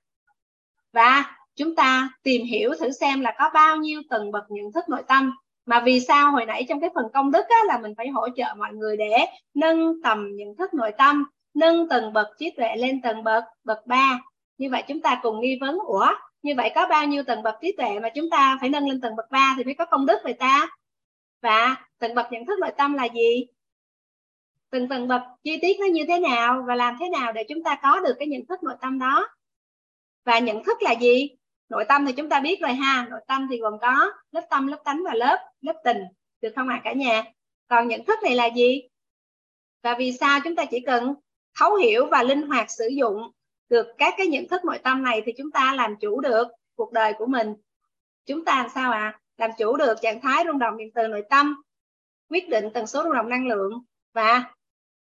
và 0.94 1.36
chúng 1.56 1.76
ta 1.76 2.10
tìm 2.24 2.46
hiểu 2.46 2.74
thử 2.80 2.92
xem 2.92 3.22
là 3.22 3.36
có 3.40 3.50
bao 3.54 3.78
nhiêu 3.78 4.02
tầng 4.10 4.32
bậc 4.32 4.44
nhận 4.50 4.72
thức 4.72 4.84
nội 4.90 5.04
tâm 5.08 5.36
mà 5.72 5.82
vì 5.86 6.00
sao 6.00 6.32
hồi 6.32 6.46
nãy 6.46 6.66
trong 6.70 6.82
cái 6.82 6.90
phần 6.96 7.06
công 7.14 7.32
đức 7.32 7.46
á, 7.50 7.58
là 7.68 7.78
mình 7.78 7.94
phải 7.98 8.08
hỗ 8.08 8.28
trợ 8.36 8.46
mọi 8.58 8.74
người 8.74 8.98
để 8.98 9.26
nâng 9.54 10.02
tầm 10.04 10.36
nhận 10.36 10.56
thức 10.56 10.74
nội 10.74 10.92
tâm 10.98 11.26
nâng 11.54 11.90
tầng 11.90 12.14
bậc 12.14 12.28
trí 12.40 12.52
tuệ 12.58 12.76
lên 12.76 13.02
tầng 13.02 13.24
bậc 13.24 13.44
bậc 13.64 13.88
3 13.88 14.20
như 14.58 14.70
vậy 14.70 14.84
chúng 14.88 15.02
ta 15.02 15.20
cùng 15.24 15.42
nghi 15.42 15.58
vấn 15.62 15.80
ủa 15.80 16.08
như 16.42 16.54
vậy 16.58 16.72
có 16.76 16.88
bao 16.88 17.06
nhiêu 17.06 17.24
tầng 17.24 17.44
bậc 17.44 17.56
trí 17.62 17.72
tuệ 17.78 18.00
mà 18.00 18.10
chúng 18.16 18.30
ta 18.30 18.58
phải 18.62 18.70
nâng 18.70 18.90
lên 18.90 19.02
tầng 19.02 19.16
bậc 19.16 19.32
3 19.32 19.54
thì 19.58 19.64
mới 19.64 19.74
có 19.74 19.86
công 19.86 20.06
đức 20.06 20.18
vậy 20.24 20.34
ta? 20.34 20.70
Và 21.42 21.76
tầng 22.00 22.16
bậc 22.16 22.32
nhận 22.32 22.46
thức 22.46 22.60
nội 22.60 22.72
tâm 22.78 22.94
là 22.94 23.08
gì? 23.16 23.46
Từng 24.70 24.90
tầng 24.90 25.08
bậc 25.08 25.22
chi 25.44 25.60
tiết 25.62 25.80
nó 25.80 25.86
như 25.86 26.04
thế 26.08 26.20
nào 26.20 26.64
và 26.68 26.76
làm 26.76 26.98
thế 27.00 27.10
nào 27.10 27.32
để 27.32 27.44
chúng 27.50 27.64
ta 27.64 27.80
có 27.84 28.00
được 28.00 28.14
cái 28.20 28.28
nhận 28.28 28.46
thức 28.46 28.64
nội 28.64 28.76
tâm 28.82 29.00
đó? 29.00 29.28
Và 30.26 30.40
nhận 30.40 30.64
thức 30.64 30.82
là 30.82 30.92
gì? 30.92 31.30
Nội 31.72 31.86
tâm 31.90 32.06
thì 32.06 32.14
chúng 32.14 32.30
ta 32.30 32.40
biết 32.40 32.62
rồi 32.62 32.74
ha. 32.74 33.08
Nội 33.10 33.20
tâm 33.28 33.48
thì 33.52 33.58
gồm 33.58 33.74
có 33.82 34.12
lớp 34.32 34.42
tâm 34.50 34.68
lớp 34.68 34.78
tánh 34.86 35.04
và 35.06 35.14
lớp 35.14 35.38
lớp 35.62 35.76
tình. 35.84 35.98
Được 36.42 36.50
không 36.56 36.70
ạ 36.70 36.76
à, 36.76 36.82
cả 36.84 36.94
nhà? 36.94 37.24
Còn 37.68 37.88
nhận 37.88 38.06
thức 38.06 38.20
này 38.24 38.36
là 38.36 38.46
gì? 38.46 38.82
Và 39.84 39.96
vì 40.00 40.12
sao 40.12 40.40
chúng 40.44 40.56
ta 40.56 40.66
chỉ 40.66 40.80
cần 40.80 41.14
thấu 41.60 41.76
hiểu 41.76 42.06
và 42.06 42.24
linh 42.24 42.42
hoạt 42.42 42.72
sử 42.72 42.88
dụng 42.88 43.32
được 43.70 43.88
các 43.98 44.14
cái 44.18 44.28
nhận 44.28 44.48
thức 44.48 44.66
nội 44.66 44.80
tâm 44.84 45.04
này 45.04 45.22
thì 45.26 45.32
chúng 45.38 45.52
ta 45.52 45.74
làm 45.76 45.96
chủ 46.02 46.22
được 46.22 46.48
cuộc 46.76 46.92
đời 46.92 47.14
của 47.18 47.26
mình? 47.26 47.54
Chúng 48.26 48.46
ta 48.46 48.58
làm 48.58 48.70
sao 48.76 48.92
ạ? 48.92 49.00
À? 49.00 49.18
làm 49.38 49.52
chủ 49.58 49.78
được 49.78 50.02
trạng 50.02 50.22
thái 50.22 50.44
rung 50.48 50.60
động 50.60 50.78
điện 50.78 50.92
từ 50.96 51.08
nội 51.08 51.24
tâm 51.30 51.62
quyết 52.30 52.50
định 52.50 52.66
tần 52.74 52.88
số 52.88 53.04
rung 53.04 53.14
động 53.14 53.30
năng 53.30 53.48
lượng 53.48 53.84
và 54.14 54.54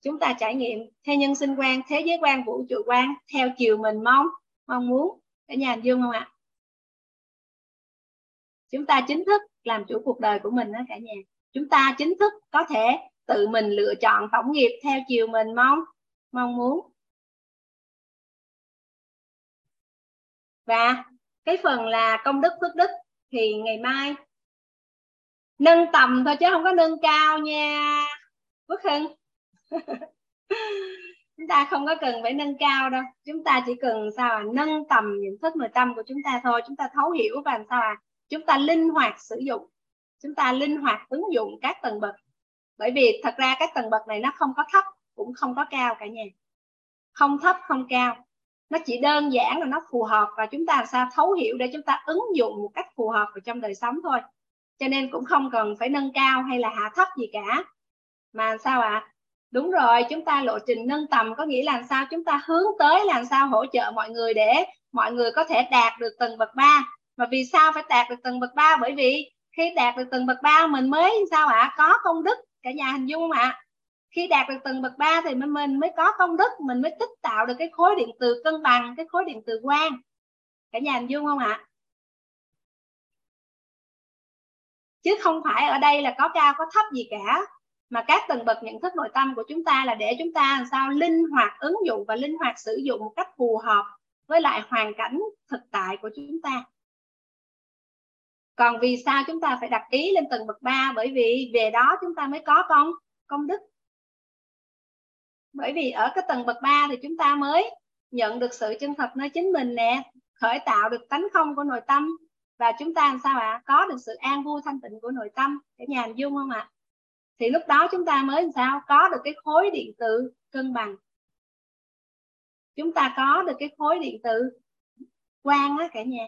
chúng 0.01 0.19
ta 0.19 0.35
trải 0.40 0.56
nghiệm 0.56 0.80
theo 1.08 1.16
nhân 1.16 1.35
sinh 1.35 1.56
quan 1.56 1.82
thế 1.88 2.00
giới 2.06 2.17
quan 2.22 2.43
vũ 2.43 2.66
trụ 2.69 2.75
quan 2.85 3.14
theo 3.34 3.50
chiều 3.58 3.77
mình 3.77 4.03
mong 4.03 4.27
mong 4.67 4.88
muốn. 4.88 5.19
Cả 5.48 5.56
nhà 5.56 5.72
hình 5.72 5.85
dung 5.85 6.01
không 6.01 6.11
ạ? 6.11 6.19
à? 6.19 6.35
Chúng 8.76 8.86
ta 8.86 9.02
chính 9.08 9.26
thức 9.26 9.42
làm 9.64 9.86
chủ 9.88 10.02
cuộc 10.06 10.20
đời 10.20 10.40
của 10.44 10.50
mình 10.52 10.72
đó 10.72 10.80
cả 10.88 10.98
nhà. 10.98 11.14
Chúng 11.54 11.70
ta 11.70 11.95
chính 11.98 12.14
thức 12.20 12.34
có 12.52 12.66
thể 12.70 13.00
tự 13.26 13.48
mình 13.48 13.70
lựa 13.70 13.94
chọn 14.02 14.30
tổng 14.32 14.52
nghiệp 14.52 14.80
theo 14.84 15.00
chiều 15.08 15.28
mình 15.28 15.56
mong 15.56 15.80
mong 16.32 16.56
muốn. 16.58 16.92
Và 20.66 21.04
cái 21.45 21.58
phần 21.64 21.86
là 21.86 22.22
công 22.26 22.42
đức 22.42 22.54
phước 22.62 22.76
đức 22.76 22.90
thì 23.32 23.54
ngày 23.54 23.78
mai 23.78 24.16
nâng 25.60 25.86
tầm 25.94 26.24
thôi 26.26 26.36
chứ 26.40 26.45
không 26.52 26.64
có 26.64 26.72
nâng 26.72 27.02
cao 27.02 27.40
nha. 27.40 28.06
Quốc 28.68 28.80
Hưng. 28.84 29.16
Chúng 31.38 31.48
ta 31.48 31.68
không 31.72 31.86
có 31.86 31.95
cần 32.02 32.24
phải 32.24 32.34
nâng 32.34 32.58
cao 32.60 32.90
đâu. 32.90 33.04
Chúng 33.26 33.44
ta 33.44 33.64
chỉ 33.66 33.74
cần 33.82 34.10
sao 34.18 34.38
à, 34.38 34.44
nâng 34.54 34.88
tầm 34.90 35.04
nhận 35.20 35.38
thức 35.42 35.56
nội 35.56 35.70
tâm 35.74 35.95
của 35.95 36.04
chúng 36.08 36.18
ta 36.24 36.42
thôi. 36.44 36.62
Chúng 36.68 36.76
ta 36.76 36.90
thấu 36.94 37.12
hiểu 37.12 37.42
và 37.45 37.60
sao 37.70 37.82
à 37.82 37.95
chúng 38.30 38.45
ta 38.45 38.58
linh 38.58 38.90
hoạt 38.90 39.22
sử 39.22 39.36
dụng. 39.40 39.68
Chúng 40.24 40.36
ta 40.36 40.52
linh 40.52 40.82
hoạt 40.82 41.10
ứng 41.10 41.34
dụng 41.34 41.60
các 41.62 41.78
tầng 41.82 42.00
bậc. 42.00 42.16
Bởi 42.78 42.92
vì 42.92 43.22
thật 43.24 43.34
ra 43.38 43.56
các 43.60 43.70
tầng 43.76 43.90
bậc 43.90 44.08
này 44.08 44.20
nó 44.20 44.32
không 44.36 44.54
có 44.58 44.64
thấp, 44.72 44.84
cũng 45.16 45.34
không 45.34 45.56
có 45.56 45.66
cao 45.70 45.95
cả 46.00 46.06
nhà. 46.06 46.24
Không 47.12 47.38
thấp, 47.40 47.58
không 47.68 47.86
cao. 47.90 48.26
Nó 48.70 48.80
chỉ 48.86 48.98
đơn 49.02 49.34
giản 49.34 49.60
là 49.60 49.66
nó 49.66 49.82
phù 49.92 50.04
hợp 50.04 50.30
và 50.38 50.45
chúng 50.45 50.66
ta 50.66 50.76
làm 50.76 50.86
sao 50.86 51.10
thấu 51.14 51.34
hiểu 51.34 51.58
để 51.58 51.70
chúng 51.74 51.84
ta 51.84 52.04
ứng 52.06 52.24
dụng 52.36 52.62
một 52.62 52.72
cách 52.74 52.88
phù 52.95 53.10
hợp 53.10 53.26
vào 53.36 53.42
trong 53.45 53.62
đời 53.62 53.76
sống 53.76 54.00
thôi. 54.04 54.20
Cho 54.80 54.88
nên 54.88 55.12
cũng 55.12 55.26
không 55.26 55.50
cần 55.52 55.76
phải 55.80 55.90
nâng 55.90 56.12
cao 56.14 56.42
hay 56.42 56.60
là 56.60 56.70
hạ 56.70 56.92
thấp 56.95 57.08
gì 57.18 57.26
cả. 57.34 57.64
Mà 58.34 58.58
sao 58.64 58.82
ạ? 58.82 58.90
À? 58.90 59.12
đúng 59.52 59.72
rồi, 59.72 60.04
chúng 60.10 60.26
ta 60.26 60.44
lộ 60.44 60.60
trình 60.68 60.88
nâng 60.88 61.08
tầm 61.08 61.36
có 61.36 61.45
nghĩa 61.45 61.64
là 61.64 61.84
sao? 61.90 62.06
Chúng 62.12 62.24
ta 62.24 62.42
hướng 62.45 62.64
tới 62.80 63.06
làm 63.06 63.26
sao 63.26 63.48
hỗ 63.48 63.66
trợ 63.66 63.92
mọi 63.95 64.10
người 64.10 64.34
để 64.34 64.66
mọi 64.92 65.12
người 65.12 65.32
có 65.32 65.44
thể 65.44 65.68
đạt 65.72 65.94
được 66.00 66.16
tầng 66.20 66.38
bậc 66.38 66.50
3 66.56 66.95
mà 67.18 67.26
vì 67.32 67.45
sao 67.45 67.72
phải 67.74 67.84
đạt 67.90 68.10
được 68.10 68.24
tầng 68.24 68.40
bậc 68.40 68.56
ba 68.56 68.77
bởi 68.82 68.95
vì 68.95 69.32
khi 69.58 69.74
đạt 69.76 69.98
được 69.98 70.06
tầng 70.11 70.26
bậc 70.26 70.38
ba 70.44 70.68
mình 70.68 70.90
mới 70.90 71.26
sao 71.32 71.48
ạ 71.48 71.60
à? 71.60 71.74
có 71.77 71.94
công 72.03 72.24
đức, 72.24 72.38
cả 72.61 72.72
nhà 72.72 72.92
hình 72.92 73.06
dung 73.06 73.22
không 73.22 73.32
ạ 73.32 73.44
à? 73.44 73.66
khi 74.16 74.27
đạt 74.27 74.50
được 74.50 74.58
tầng 74.64 74.82
bậc 74.82 74.98
3 74.98 75.22
thì 75.26 75.35
mình 75.35 75.53
mình 75.53 75.80
mới 75.80 75.92
có 75.98 76.11
công 76.18 76.38
đức, 76.38 76.52
mình 76.60 76.82
mới 76.82 76.95
tích 77.00 77.10
tạo 77.22 77.45
được 77.45 77.53
cái 77.60 77.69
khối 77.72 77.95
điện 77.95 78.10
từ 78.19 78.42
cân 78.44 78.64
bằng, 78.64 78.94
cái 78.98 79.06
khối 79.10 79.26
điện 79.26 79.42
từ 79.45 79.60
quang 79.64 79.92
cả 80.72 80.80
nhà 80.80 80.94
hình 80.94 81.10
dung 81.10 81.26
không 81.26 81.40
ạ 81.40 81.48
à? 81.48 81.66
chứ 85.03 85.16
không 85.22 85.42
phải 85.44 85.68
ở 85.68 85.77
đây 85.77 86.02
là 86.02 86.16
có 86.18 86.30
cao 86.34 86.53
có 86.58 86.66
thấp 86.74 86.85
gì 86.94 87.08
cả 87.10 87.42
mà 87.90 88.03
các 88.08 88.24
tầng 88.27 88.45
bậc 88.45 88.64
nhận 88.64 88.82
thức 88.82 88.95
nội 88.95 89.10
tâm 89.14 89.34
của 89.35 89.44
chúng 89.50 89.64
ta 89.64 89.85
là 89.85 89.95
để 89.95 90.16
chúng 90.19 90.34
ta 90.34 90.58
làm 90.58 90.68
sao 90.72 90.90
linh 90.90 91.24
hoạt 91.32 91.60
ứng 91.60 91.76
dụng 91.85 92.06
và 92.08 92.16
linh 92.16 92.38
hoạt 92.38 92.60
sử 92.60 92.82
dụng 92.84 93.00
một 93.00 93.14
cách 93.16 93.30
phù 93.38 93.61
hợp 93.64 93.85
với 94.27 94.42
lại 94.42 94.61
hoàn 94.69 94.94
cảnh 94.98 95.19
thực 95.52 95.60
tại 95.72 95.98
của 96.02 96.10
chúng 96.16 96.42
ta 96.44 96.64
còn 98.56 98.80
vì 98.82 99.03
sao 99.06 99.24
chúng 99.27 99.42
ta 99.42 99.58
phải 99.59 99.69
đặt 99.69 99.88
ý 99.90 100.11
lên 100.11 100.30
tầng 100.30 100.48
bậc 100.48 100.61
3 100.61 100.93
bởi 100.95 101.11
vì 101.11 101.51
về 101.53 101.72
đó 101.72 101.98
chúng 102.01 102.16
ta 102.16 102.27
mới 102.27 102.40
có 102.40 102.64
công 102.69 102.92
công 103.27 103.48
đức. 103.48 103.61
Bởi 105.53 105.74
vì 105.74 105.92
ở 105.92 106.11
cái 106.16 106.24
tầng 106.27 106.45
bậc 106.45 106.58
3 106.61 106.88
thì 106.90 106.98
chúng 107.03 107.17
ta 107.17 107.35
mới 107.35 107.69
nhận 108.11 108.40
được 108.40 108.53
sự 108.53 108.74
chân 108.80 108.95
thật 108.95 109.09
nơi 109.16 109.30
chính 109.30 109.51
mình 109.51 109.75
nè, 109.75 110.11
khởi 110.34 110.59
tạo 110.66 110.90
được 110.90 111.09
tánh 111.09 111.27
không 111.34 111.56
của 111.56 111.64
nội 111.64 111.82
tâm. 111.88 112.17
Và 112.58 112.72
chúng 112.80 112.93
ta 112.93 113.08
làm 113.08 113.19
sao 113.24 113.40
ạ? 113.40 113.51
À? 113.51 113.61
có 113.66 113.85
được 113.85 113.98
sự 114.06 114.16
an 114.16 114.43
vui 114.43 114.61
thanh 114.66 114.82
tịnh 114.82 115.00
của 115.01 115.11
nội 115.11 115.30
tâm. 115.35 115.59
Cả 115.77 115.85
nhà 115.88 116.01
hình 116.01 116.17
dung 116.17 116.35
không 116.35 116.50
ạ? 116.50 116.59
À? 116.59 116.72
thì 117.40 117.50
lúc 117.50 117.61
đó 117.67 117.88
chúng 117.92 118.06
ta 118.06 118.24
mới 118.24 118.42
làm 118.42 118.51
sao? 118.56 118.82
Có 118.88 119.09
được 119.09 119.22
cái 119.24 119.34
khối 119.43 119.69
điện 119.74 119.92
tử 119.98 120.34
cân 120.51 120.74
bằng. 120.74 120.95
Chúng 122.75 122.93
ta 122.93 123.14
có 123.17 123.43
được 123.48 123.56
cái 123.59 123.69
khối 123.77 124.00
điện 124.00 124.22
tử 124.24 124.59
quang 125.42 125.77
á 125.77 125.88
cả 125.93 126.03
nhà. 126.03 126.27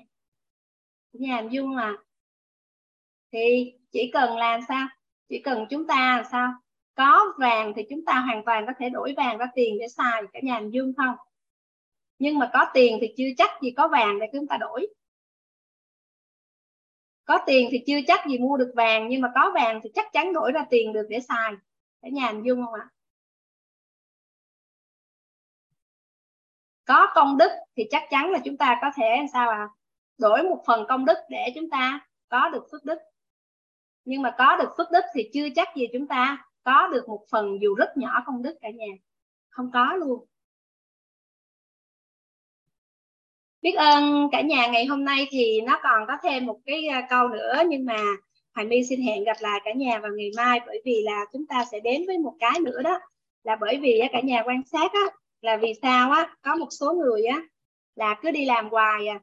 Cả 1.14 1.18
nhà 1.20 1.36
hình 1.36 1.50
dung 1.50 1.76
là 1.76 1.94
thì 3.32 3.74
chỉ 3.92 4.12
cần 4.14 4.38
làm 4.38 4.62
sao? 4.68 4.88
Chỉ 5.30 5.42
cần 5.42 5.66
chúng 5.70 5.88
ta 5.88 6.18
làm 6.18 6.26
sao? 6.32 6.54
Có 6.96 7.26
vàng 7.38 7.74
thì 7.76 7.84
chúng 7.90 8.06
ta 8.06 8.20
hoàn 8.20 8.46
toàn 8.46 8.66
có 8.68 8.74
thể 8.80 8.90
đổi 8.90 9.14
vàng 9.18 9.38
ra 9.38 9.46
tiền 9.56 9.78
để 9.80 9.88
xài 9.88 10.24
cả 10.34 10.40
nhà 10.44 10.60
hình 10.60 10.70
dương 10.70 10.94
không? 10.98 11.16
Nhưng 12.20 12.40
mà 12.40 12.50
có 12.54 12.66
tiền 12.74 12.98
thì 13.02 13.14
chưa 13.18 13.30
chắc 13.38 13.50
gì 13.62 13.72
có 13.72 13.88
vàng 13.88 14.20
để 14.20 14.28
chúng 14.34 14.48
ta 14.48 14.58
đổi. 14.58 14.88
Có 17.26 17.40
tiền 17.46 17.70
thì 17.72 17.84
chưa 17.88 18.00
chắc 18.08 18.26
gì 18.28 18.38
mua 18.40 18.58
được 18.58 18.72
vàng, 18.76 19.08
nhưng 19.08 19.22
mà 19.22 19.32
có 19.36 19.52
vàng 19.56 19.80
thì 19.84 19.90
chắc 19.96 20.14
chắn 20.14 20.34
đổi 20.34 20.52
ra 20.52 20.66
tiền 20.70 20.94
được 20.94 21.08
để 21.10 21.20
xài. 21.20 21.54
Cả 22.02 22.10
nhà 22.10 22.28
hình 22.28 22.44
dung 22.46 22.66
không 22.66 22.74
ạ? 22.74 22.90
Có 26.86 27.08
công 27.16 27.38
đức 27.38 27.50
thì 27.76 27.84
chắc 27.90 28.04
chắn 28.10 28.32
là 28.32 28.40
chúng 28.46 28.58
ta 28.58 28.80
có 28.82 28.92
thể 28.96 29.26
sao 29.34 29.50
à 29.50 29.68
đổi 30.18 30.44
một 30.44 30.64
phần 30.68 30.86
công 30.90 31.06
đức 31.06 31.18
để 31.30 31.52
chúng 31.56 31.70
ta 31.70 32.00
có 32.30 32.50
được 32.50 32.68
phước 32.72 32.84
đức 32.86 32.98
nhưng 34.08 34.22
mà 34.22 34.36
có 34.38 34.58
được 34.58 34.70
phước 34.78 34.88
đức 34.92 35.06
thì 35.14 35.30
chưa 35.34 35.48
chắc 35.56 35.76
gì 35.76 35.88
chúng 35.94 36.08
ta 36.08 36.46
có 36.64 36.88
được 36.88 37.10
một 37.10 37.26
phần 37.32 37.62
dù 37.62 37.76
rất 37.76 37.98
nhỏ 37.98 38.24
công 38.26 38.44
đức 38.44 38.56
cả 38.62 38.70
nhà. 38.70 38.94
Không 39.50 39.72
có 39.74 39.96
luôn. 39.96 40.26
Biết 43.62 43.72
ơn 43.72 44.30
cả 44.32 44.42
nhà, 44.42 44.68
ngày 44.68 44.86
hôm 44.86 45.06
nay 45.06 45.28
thì 45.32 45.62
nó 45.62 45.80
còn 45.84 46.08
có 46.08 46.18
thêm 46.24 46.46
một 46.46 46.60
cái 46.66 46.88
à, 46.88 47.08
câu 47.10 47.28
nữa. 47.28 47.62
Nhưng 47.70 47.86
mà 47.86 47.98
Hoài 48.56 48.68
My 48.68 48.84
xin 48.84 49.02
hẹn 49.02 49.24
gặp 49.24 49.38
lại 49.40 49.60
cả 49.66 49.72
nhà 49.74 50.00
vào 50.00 50.12
ngày 50.18 50.32
mai, 50.38 50.60
bởi 50.68 50.82
vì 50.86 51.02
là 51.04 51.26
chúng 51.34 51.48
ta 51.48 51.66
sẽ 51.72 51.80
đến 51.80 52.04
với 52.08 52.18
một 52.18 52.34
cái 52.40 52.60
nữa 52.60 52.82
đó. 52.84 53.00
Là 53.44 53.56
bởi 53.56 53.78
vì 53.82 54.02
cả 54.12 54.22
nhà 54.22 54.44
quan 54.46 54.62
sát 54.66 54.92
á, 54.94 55.06
là 55.42 55.58
vì 55.58 55.74
sao 55.82 56.12
á, 56.12 56.36
có 56.42 56.56
một 56.56 56.68
số 56.80 56.94
người 56.94 57.26
á, 57.26 57.42
là 57.96 58.16
cứ 58.22 58.32
đi 58.32 58.46
làm 58.46 58.70
hoài 58.70 59.08
à. 59.08 59.20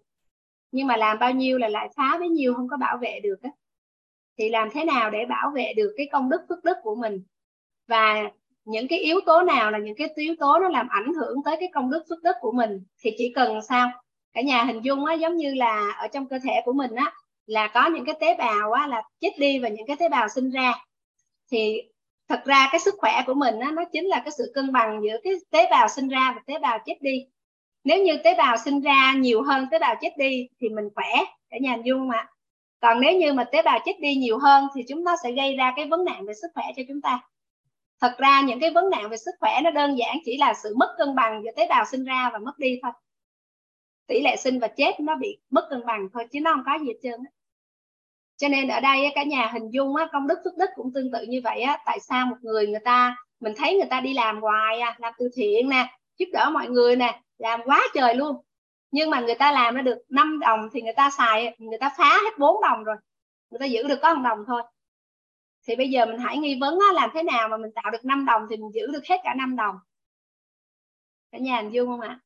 Nhưng 0.72 0.86
mà 0.86 0.96
làm 0.96 1.18
bao 1.18 1.30
nhiêu 1.30 1.58
là 1.58 1.68
lại 1.68 1.88
phá 1.96 2.16
bấy 2.18 2.28
nhiêu 2.28 2.54
không 2.54 2.68
có 2.68 2.76
bảo 2.76 2.98
vệ 2.98 3.20
được 3.22 3.36
á 3.42 3.50
thì 4.38 4.48
làm 4.48 4.70
thế 4.70 4.84
nào 4.84 5.10
để 5.10 5.24
bảo 5.26 5.50
vệ 5.54 5.72
được 5.76 5.94
cái 5.96 6.08
công 6.12 6.30
đức 6.30 6.40
phước 6.48 6.64
đức 6.64 6.76
của 6.82 6.94
mình? 6.94 7.22
Và 7.88 8.30
những 8.64 8.88
cái 8.88 8.98
yếu 8.98 9.20
tố 9.26 9.42
nào 9.42 9.70
là 9.70 9.78
những 9.78 9.96
cái 9.96 10.08
yếu 10.16 10.34
tố 10.38 10.58
nó 10.58 10.68
làm 10.68 10.88
ảnh 10.88 11.14
hưởng 11.14 11.42
tới 11.44 11.56
cái 11.60 11.68
công 11.74 11.90
đức 11.90 12.04
phước 12.08 12.22
đức 12.22 12.36
của 12.40 12.52
mình 12.52 12.84
thì 13.02 13.10
chỉ 13.18 13.32
cần 13.34 13.62
sao? 13.62 13.90
Cả 14.32 14.40
nhà 14.40 14.64
hình 14.64 14.80
dung 14.84 15.04
á 15.04 15.14
giống 15.14 15.36
như 15.36 15.54
là 15.54 15.90
ở 15.98 16.08
trong 16.08 16.28
cơ 16.28 16.38
thể 16.44 16.62
của 16.64 16.72
mình 16.72 16.94
á 16.94 17.12
là 17.46 17.68
có 17.68 17.86
những 17.86 18.04
cái 18.04 18.14
tế 18.20 18.36
bào 18.36 18.72
á 18.72 18.86
là 18.86 19.02
chết 19.20 19.30
đi 19.38 19.58
và 19.58 19.68
những 19.68 19.86
cái 19.86 19.96
tế 19.96 20.08
bào 20.08 20.28
sinh 20.28 20.50
ra. 20.50 20.74
Thì 21.50 21.82
thật 22.28 22.42
ra 22.44 22.68
cái 22.72 22.80
sức 22.80 22.94
khỏe 22.98 23.22
của 23.26 23.34
mình 23.34 23.60
á, 23.60 23.70
nó 23.70 23.84
chính 23.92 24.04
là 24.04 24.18
cái 24.24 24.30
sự 24.38 24.52
cân 24.54 24.72
bằng 24.72 25.00
giữa 25.04 25.16
cái 25.24 25.32
tế 25.50 25.68
bào 25.70 25.88
sinh 25.88 26.08
ra 26.08 26.32
và 26.36 26.42
tế 26.46 26.58
bào 26.58 26.78
chết 26.86 26.94
đi. 27.00 27.26
Nếu 27.84 28.02
như 28.02 28.16
tế 28.24 28.34
bào 28.38 28.56
sinh 28.56 28.80
ra 28.80 29.14
nhiều 29.16 29.42
hơn 29.42 29.66
tế 29.70 29.78
bào 29.78 29.94
chết 30.00 30.10
đi 30.18 30.48
thì 30.60 30.68
mình 30.68 30.88
khỏe. 30.94 31.24
Cả 31.50 31.56
nhà 31.60 31.70
hình 31.70 31.86
dung 31.86 32.08
mà 32.08 32.26
còn 32.84 33.00
nếu 33.00 33.18
như 33.18 33.32
mà 33.32 33.44
tế 33.44 33.62
bào 33.62 33.78
chết 33.84 33.92
đi 34.00 34.14
nhiều 34.14 34.38
hơn 34.38 34.64
thì 34.74 34.82
chúng 34.88 35.04
nó 35.04 35.16
sẽ 35.22 35.32
gây 35.32 35.56
ra 35.56 35.72
cái 35.76 35.86
vấn 35.86 36.04
nạn 36.04 36.26
về 36.26 36.34
sức 36.34 36.48
khỏe 36.54 36.64
cho 36.76 36.82
chúng 36.88 37.00
ta. 37.00 37.20
Thật 38.00 38.14
ra 38.18 38.40
những 38.40 38.60
cái 38.60 38.70
vấn 38.70 38.90
nạn 38.90 39.10
về 39.10 39.16
sức 39.16 39.34
khỏe 39.40 39.60
nó 39.64 39.70
đơn 39.70 39.98
giản 39.98 40.16
chỉ 40.24 40.36
là 40.36 40.54
sự 40.62 40.74
mất 40.76 40.94
cân 40.98 41.14
bằng 41.14 41.42
giữa 41.44 41.50
tế 41.56 41.66
bào 41.68 41.84
sinh 41.84 42.04
ra 42.04 42.30
và 42.32 42.38
mất 42.38 42.58
đi 42.58 42.78
thôi. 42.82 42.92
Tỷ 44.06 44.20
lệ 44.22 44.36
sinh 44.36 44.58
và 44.58 44.68
chết 44.68 45.00
nó 45.00 45.16
bị 45.16 45.38
mất 45.50 45.66
cân 45.70 45.86
bằng 45.86 46.08
thôi 46.12 46.26
chứ 46.32 46.40
nó 46.40 46.52
không 46.54 46.62
có 46.66 46.78
gì 46.78 46.86
hết 46.88 46.98
trơn 47.02 47.20
cho 48.36 48.48
nên 48.48 48.68
ở 48.68 48.80
đây 48.80 49.12
cả 49.14 49.22
nhà 49.22 49.50
hình 49.52 49.70
dung 49.70 49.94
công 50.12 50.26
đức 50.26 50.38
phước 50.44 50.56
đức 50.56 50.70
cũng 50.74 50.92
tương 50.94 51.10
tự 51.12 51.18
như 51.28 51.40
vậy 51.44 51.64
tại 51.84 52.00
sao 52.00 52.26
một 52.26 52.36
người 52.42 52.66
người 52.66 52.80
ta, 52.84 53.16
mình 53.40 53.52
thấy 53.56 53.74
người 53.74 53.88
ta 53.90 54.00
đi 54.00 54.14
làm 54.14 54.40
hoài 54.40 54.80
à, 54.80 54.96
làm 54.98 55.12
từ 55.18 55.28
thiện 55.36 55.68
nè, 55.68 55.86
giúp 56.18 56.26
đỡ 56.32 56.50
mọi 56.54 56.68
người 56.68 56.96
nè, 56.96 57.20
làm 57.38 57.60
quá 57.64 57.82
trời 57.94 58.14
luôn 58.14 58.36
nhưng 58.94 59.10
mà 59.10 59.20
người 59.20 59.34
ta 59.34 59.52
làm 59.52 59.74
nó 59.74 59.82
được 59.82 59.98
5 60.08 60.38
đồng 60.40 60.68
thì 60.72 60.82
người 60.82 60.92
ta 60.96 61.10
xài 61.18 61.56
người 61.58 61.78
ta 61.78 61.94
phá 61.98 62.08
hết 62.24 62.38
4 62.38 62.62
đồng 62.62 62.84
rồi. 62.84 62.96
Người 63.50 63.58
ta 63.58 63.66
giữ 63.66 63.82
được 63.88 63.98
có 64.02 64.14
1 64.14 64.22
đồng 64.24 64.38
thôi. 64.46 64.62
Thì 65.66 65.76
bây 65.76 65.90
giờ 65.90 66.06
mình 66.06 66.18
hãy 66.18 66.38
nghi 66.38 66.58
vấn 66.60 66.78
á, 66.88 66.92
làm 66.92 67.10
thế 67.14 67.22
nào 67.22 67.48
mà 67.48 67.56
mình 67.56 67.70
tạo 67.74 67.90
được 67.90 68.04
5 68.04 68.24
đồng 68.24 68.46
thì 68.50 68.56
mình 68.56 68.70
giữ 68.74 68.86
được 68.92 69.04
hết 69.08 69.16
cả 69.24 69.34
5 69.34 69.56
đồng. 69.56 69.74
Cả 71.32 71.38
nhà 71.38 71.60
hình 71.60 71.70
dung 71.70 71.88
không 71.88 72.00
ạ? 72.00 72.20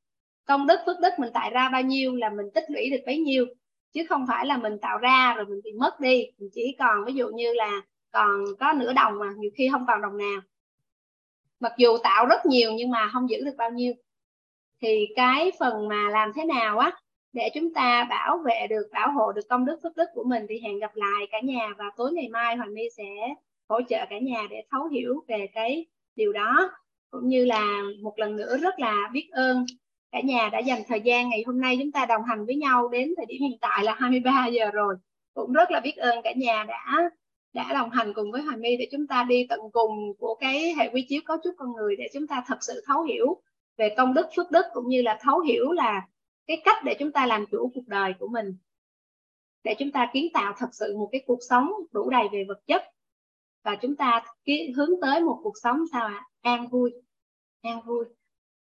Công 0.44 0.66
đức 0.66 0.80
phước 0.86 0.96
đức 1.02 1.10
mình 1.18 1.32
tạo 1.34 1.50
ra 1.50 1.68
bao 1.68 1.82
nhiêu 1.82 2.16
là 2.16 2.30
mình 2.30 2.46
tích 2.54 2.64
lũy 2.68 2.90
được 2.90 3.02
bấy 3.06 3.18
nhiêu. 3.18 3.46
Chứ 3.92 4.02
không 4.08 4.26
phải 4.28 4.46
là 4.46 4.56
mình 4.56 4.78
tạo 4.82 4.98
ra 4.98 5.34
rồi 5.36 5.46
mình 5.46 5.60
bị 5.64 5.72
mất 5.72 6.00
đi. 6.00 6.24
Mình 6.38 6.50
chỉ 6.52 6.76
còn 6.78 7.04
ví 7.06 7.12
dụ 7.14 7.28
như 7.28 7.52
là 7.52 7.80
còn 8.10 8.44
có 8.60 8.72
nửa 8.72 8.92
đồng 8.92 9.18
mà 9.18 9.26
nhiều 9.38 9.50
khi 9.56 9.68
không 9.72 9.84
còn 9.86 10.02
đồng 10.02 10.18
nào. 10.18 10.40
Mặc 11.60 11.72
dù 11.78 11.98
tạo 12.02 12.26
rất 12.26 12.46
nhiều 12.46 12.72
nhưng 12.72 12.90
mà 12.90 13.10
không 13.12 13.30
giữ 13.30 13.44
được 13.44 13.54
bao 13.58 13.70
nhiêu 13.70 13.94
thì 14.82 15.06
cái 15.16 15.52
phần 15.60 15.88
mà 15.88 16.08
làm 16.10 16.32
thế 16.36 16.44
nào 16.44 16.78
á, 16.78 16.92
để 17.32 17.50
chúng 17.54 17.74
ta 17.74 18.04
bảo 18.10 18.38
vệ 18.38 18.66
được, 18.70 18.88
bảo 18.92 19.12
hộ 19.12 19.32
được 19.32 19.48
công 19.48 19.64
đức 19.64 19.78
phước 19.82 19.96
đức 19.96 20.08
của 20.14 20.24
mình 20.24 20.46
thì 20.48 20.60
hẹn 20.60 20.78
gặp 20.78 20.96
lại 20.96 21.26
cả 21.30 21.40
nhà 21.40 21.68
và 21.78 21.84
tối 21.96 22.12
ngày 22.12 22.28
mai 22.28 22.56
hoàng 22.56 22.74
my 22.74 22.82
sẽ 22.96 23.04
hỗ 23.68 23.82
trợ 23.82 23.98
cả 24.10 24.18
nhà 24.18 24.46
để 24.50 24.64
thấu 24.70 24.84
hiểu 24.86 25.24
về 25.28 25.46
cái 25.54 25.86
điều 26.16 26.32
đó. 26.32 26.70
Cũng 27.10 27.28
như 27.28 27.44
là 27.44 27.82
một 28.02 28.18
lần 28.18 28.36
nữa 28.36 28.58
rất 28.58 28.78
là 28.78 29.10
biết 29.12 29.28
ơn 29.32 29.66
cả 30.12 30.20
nhà 30.20 30.48
đã 30.52 30.58
dành 30.58 30.82
thời 30.88 31.00
gian 31.00 31.28
ngày 31.28 31.42
hôm 31.46 31.60
nay 31.60 31.76
chúng 31.80 31.92
ta 31.92 32.06
đồng 32.06 32.22
hành 32.24 32.46
với 32.46 32.56
nhau 32.56 32.88
đến 32.88 33.14
thời 33.16 33.26
điểm 33.26 33.42
hiện 33.42 33.58
tại 33.60 33.84
là 33.84 33.94
23 33.98 34.46
giờ 34.46 34.70
rồi. 34.70 34.94
Cũng 35.34 35.52
rất 35.52 35.70
là 35.70 35.80
biết 35.80 35.96
ơn 35.96 36.22
cả 36.22 36.32
nhà 36.36 36.64
đã 36.68 37.10
đã 37.52 37.72
đồng 37.72 37.90
hành 37.90 38.12
cùng 38.14 38.32
với 38.32 38.42
Hoàng 38.42 38.60
My 38.60 38.76
để 38.76 38.88
chúng 38.92 39.06
ta 39.06 39.24
đi 39.28 39.46
tận 39.48 39.60
cùng 39.72 40.12
của 40.18 40.34
cái 40.34 40.74
hệ 40.78 40.88
quy 40.92 41.02
chiếu 41.08 41.20
cấu 41.26 41.36
trúc 41.44 41.54
con 41.58 41.72
người 41.72 41.96
để 41.96 42.08
chúng 42.14 42.26
ta 42.26 42.44
thật 42.46 42.58
sự 42.60 42.82
thấu 42.86 43.02
hiểu 43.02 43.42
về 43.78 43.94
công 43.96 44.14
đức 44.14 44.26
phước 44.36 44.50
đức 44.50 44.66
cũng 44.72 44.88
như 44.88 45.02
là 45.02 45.18
thấu 45.20 45.40
hiểu 45.40 45.72
là 45.72 46.06
cái 46.46 46.62
cách 46.64 46.76
để 46.84 46.96
chúng 46.98 47.12
ta 47.12 47.26
làm 47.26 47.46
chủ 47.50 47.70
cuộc 47.74 47.86
đời 47.86 48.14
của 48.18 48.28
mình 48.28 48.56
để 49.64 49.74
chúng 49.78 49.92
ta 49.92 50.10
kiến 50.12 50.32
tạo 50.34 50.54
thật 50.58 50.68
sự 50.72 50.96
một 50.96 51.08
cái 51.12 51.24
cuộc 51.26 51.38
sống 51.48 51.72
đủ 51.92 52.10
đầy 52.10 52.28
về 52.32 52.44
vật 52.48 52.60
chất 52.66 52.82
và 53.64 53.76
chúng 53.76 53.96
ta 53.96 54.22
hướng 54.76 54.90
tới 55.00 55.20
một 55.20 55.40
cuộc 55.42 55.54
sống 55.62 55.84
sao 55.92 56.06
ạ 56.06 56.26
à? 56.40 56.50
an 56.52 56.68
vui 56.68 56.92
an 57.62 57.80
vui 57.86 58.04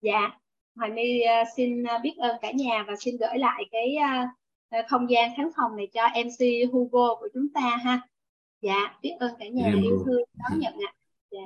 dạ 0.01 0.39
Hoài 0.75 0.91
My 0.91 1.21
uh, 1.41 1.47
xin 1.55 1.83
à, 1.83 1.99
biết 2.03 2.13
ơn 2.17 2.37
cả 2.41 2.51
nhà 2.51 2.85
và 2.87 2.95
xin 2.99 3.17
gửi 3.17 3.37
lại 3.37 3.63
cái 3.71 3.95
uh, 3.97 4.85
không 4.89 5.09
gian 5.09 5.31
khán 5.37 5.49
phòng 5.57 5.75
này 5.75 5.87
cho 5.93 6.07
MC 6.07 6.71
Hugo 6.71 7.15
của 7.15 7.29
chúng 7.33 7.47
ta 7.53 7.77
ha. 7.83 8.01
Dạ, 8.61 8.97
biết 9.01 9.15
ơn 9.19 9.31
cả 9.39 9.47
nhà 9.47 9.71
yêu 9.83 10.03
thương 10.05 10.21
đón 10.33 10.59
nhận 10.59 10.73
ạ. 10.73 10.93
Dạ. 11.31 11.39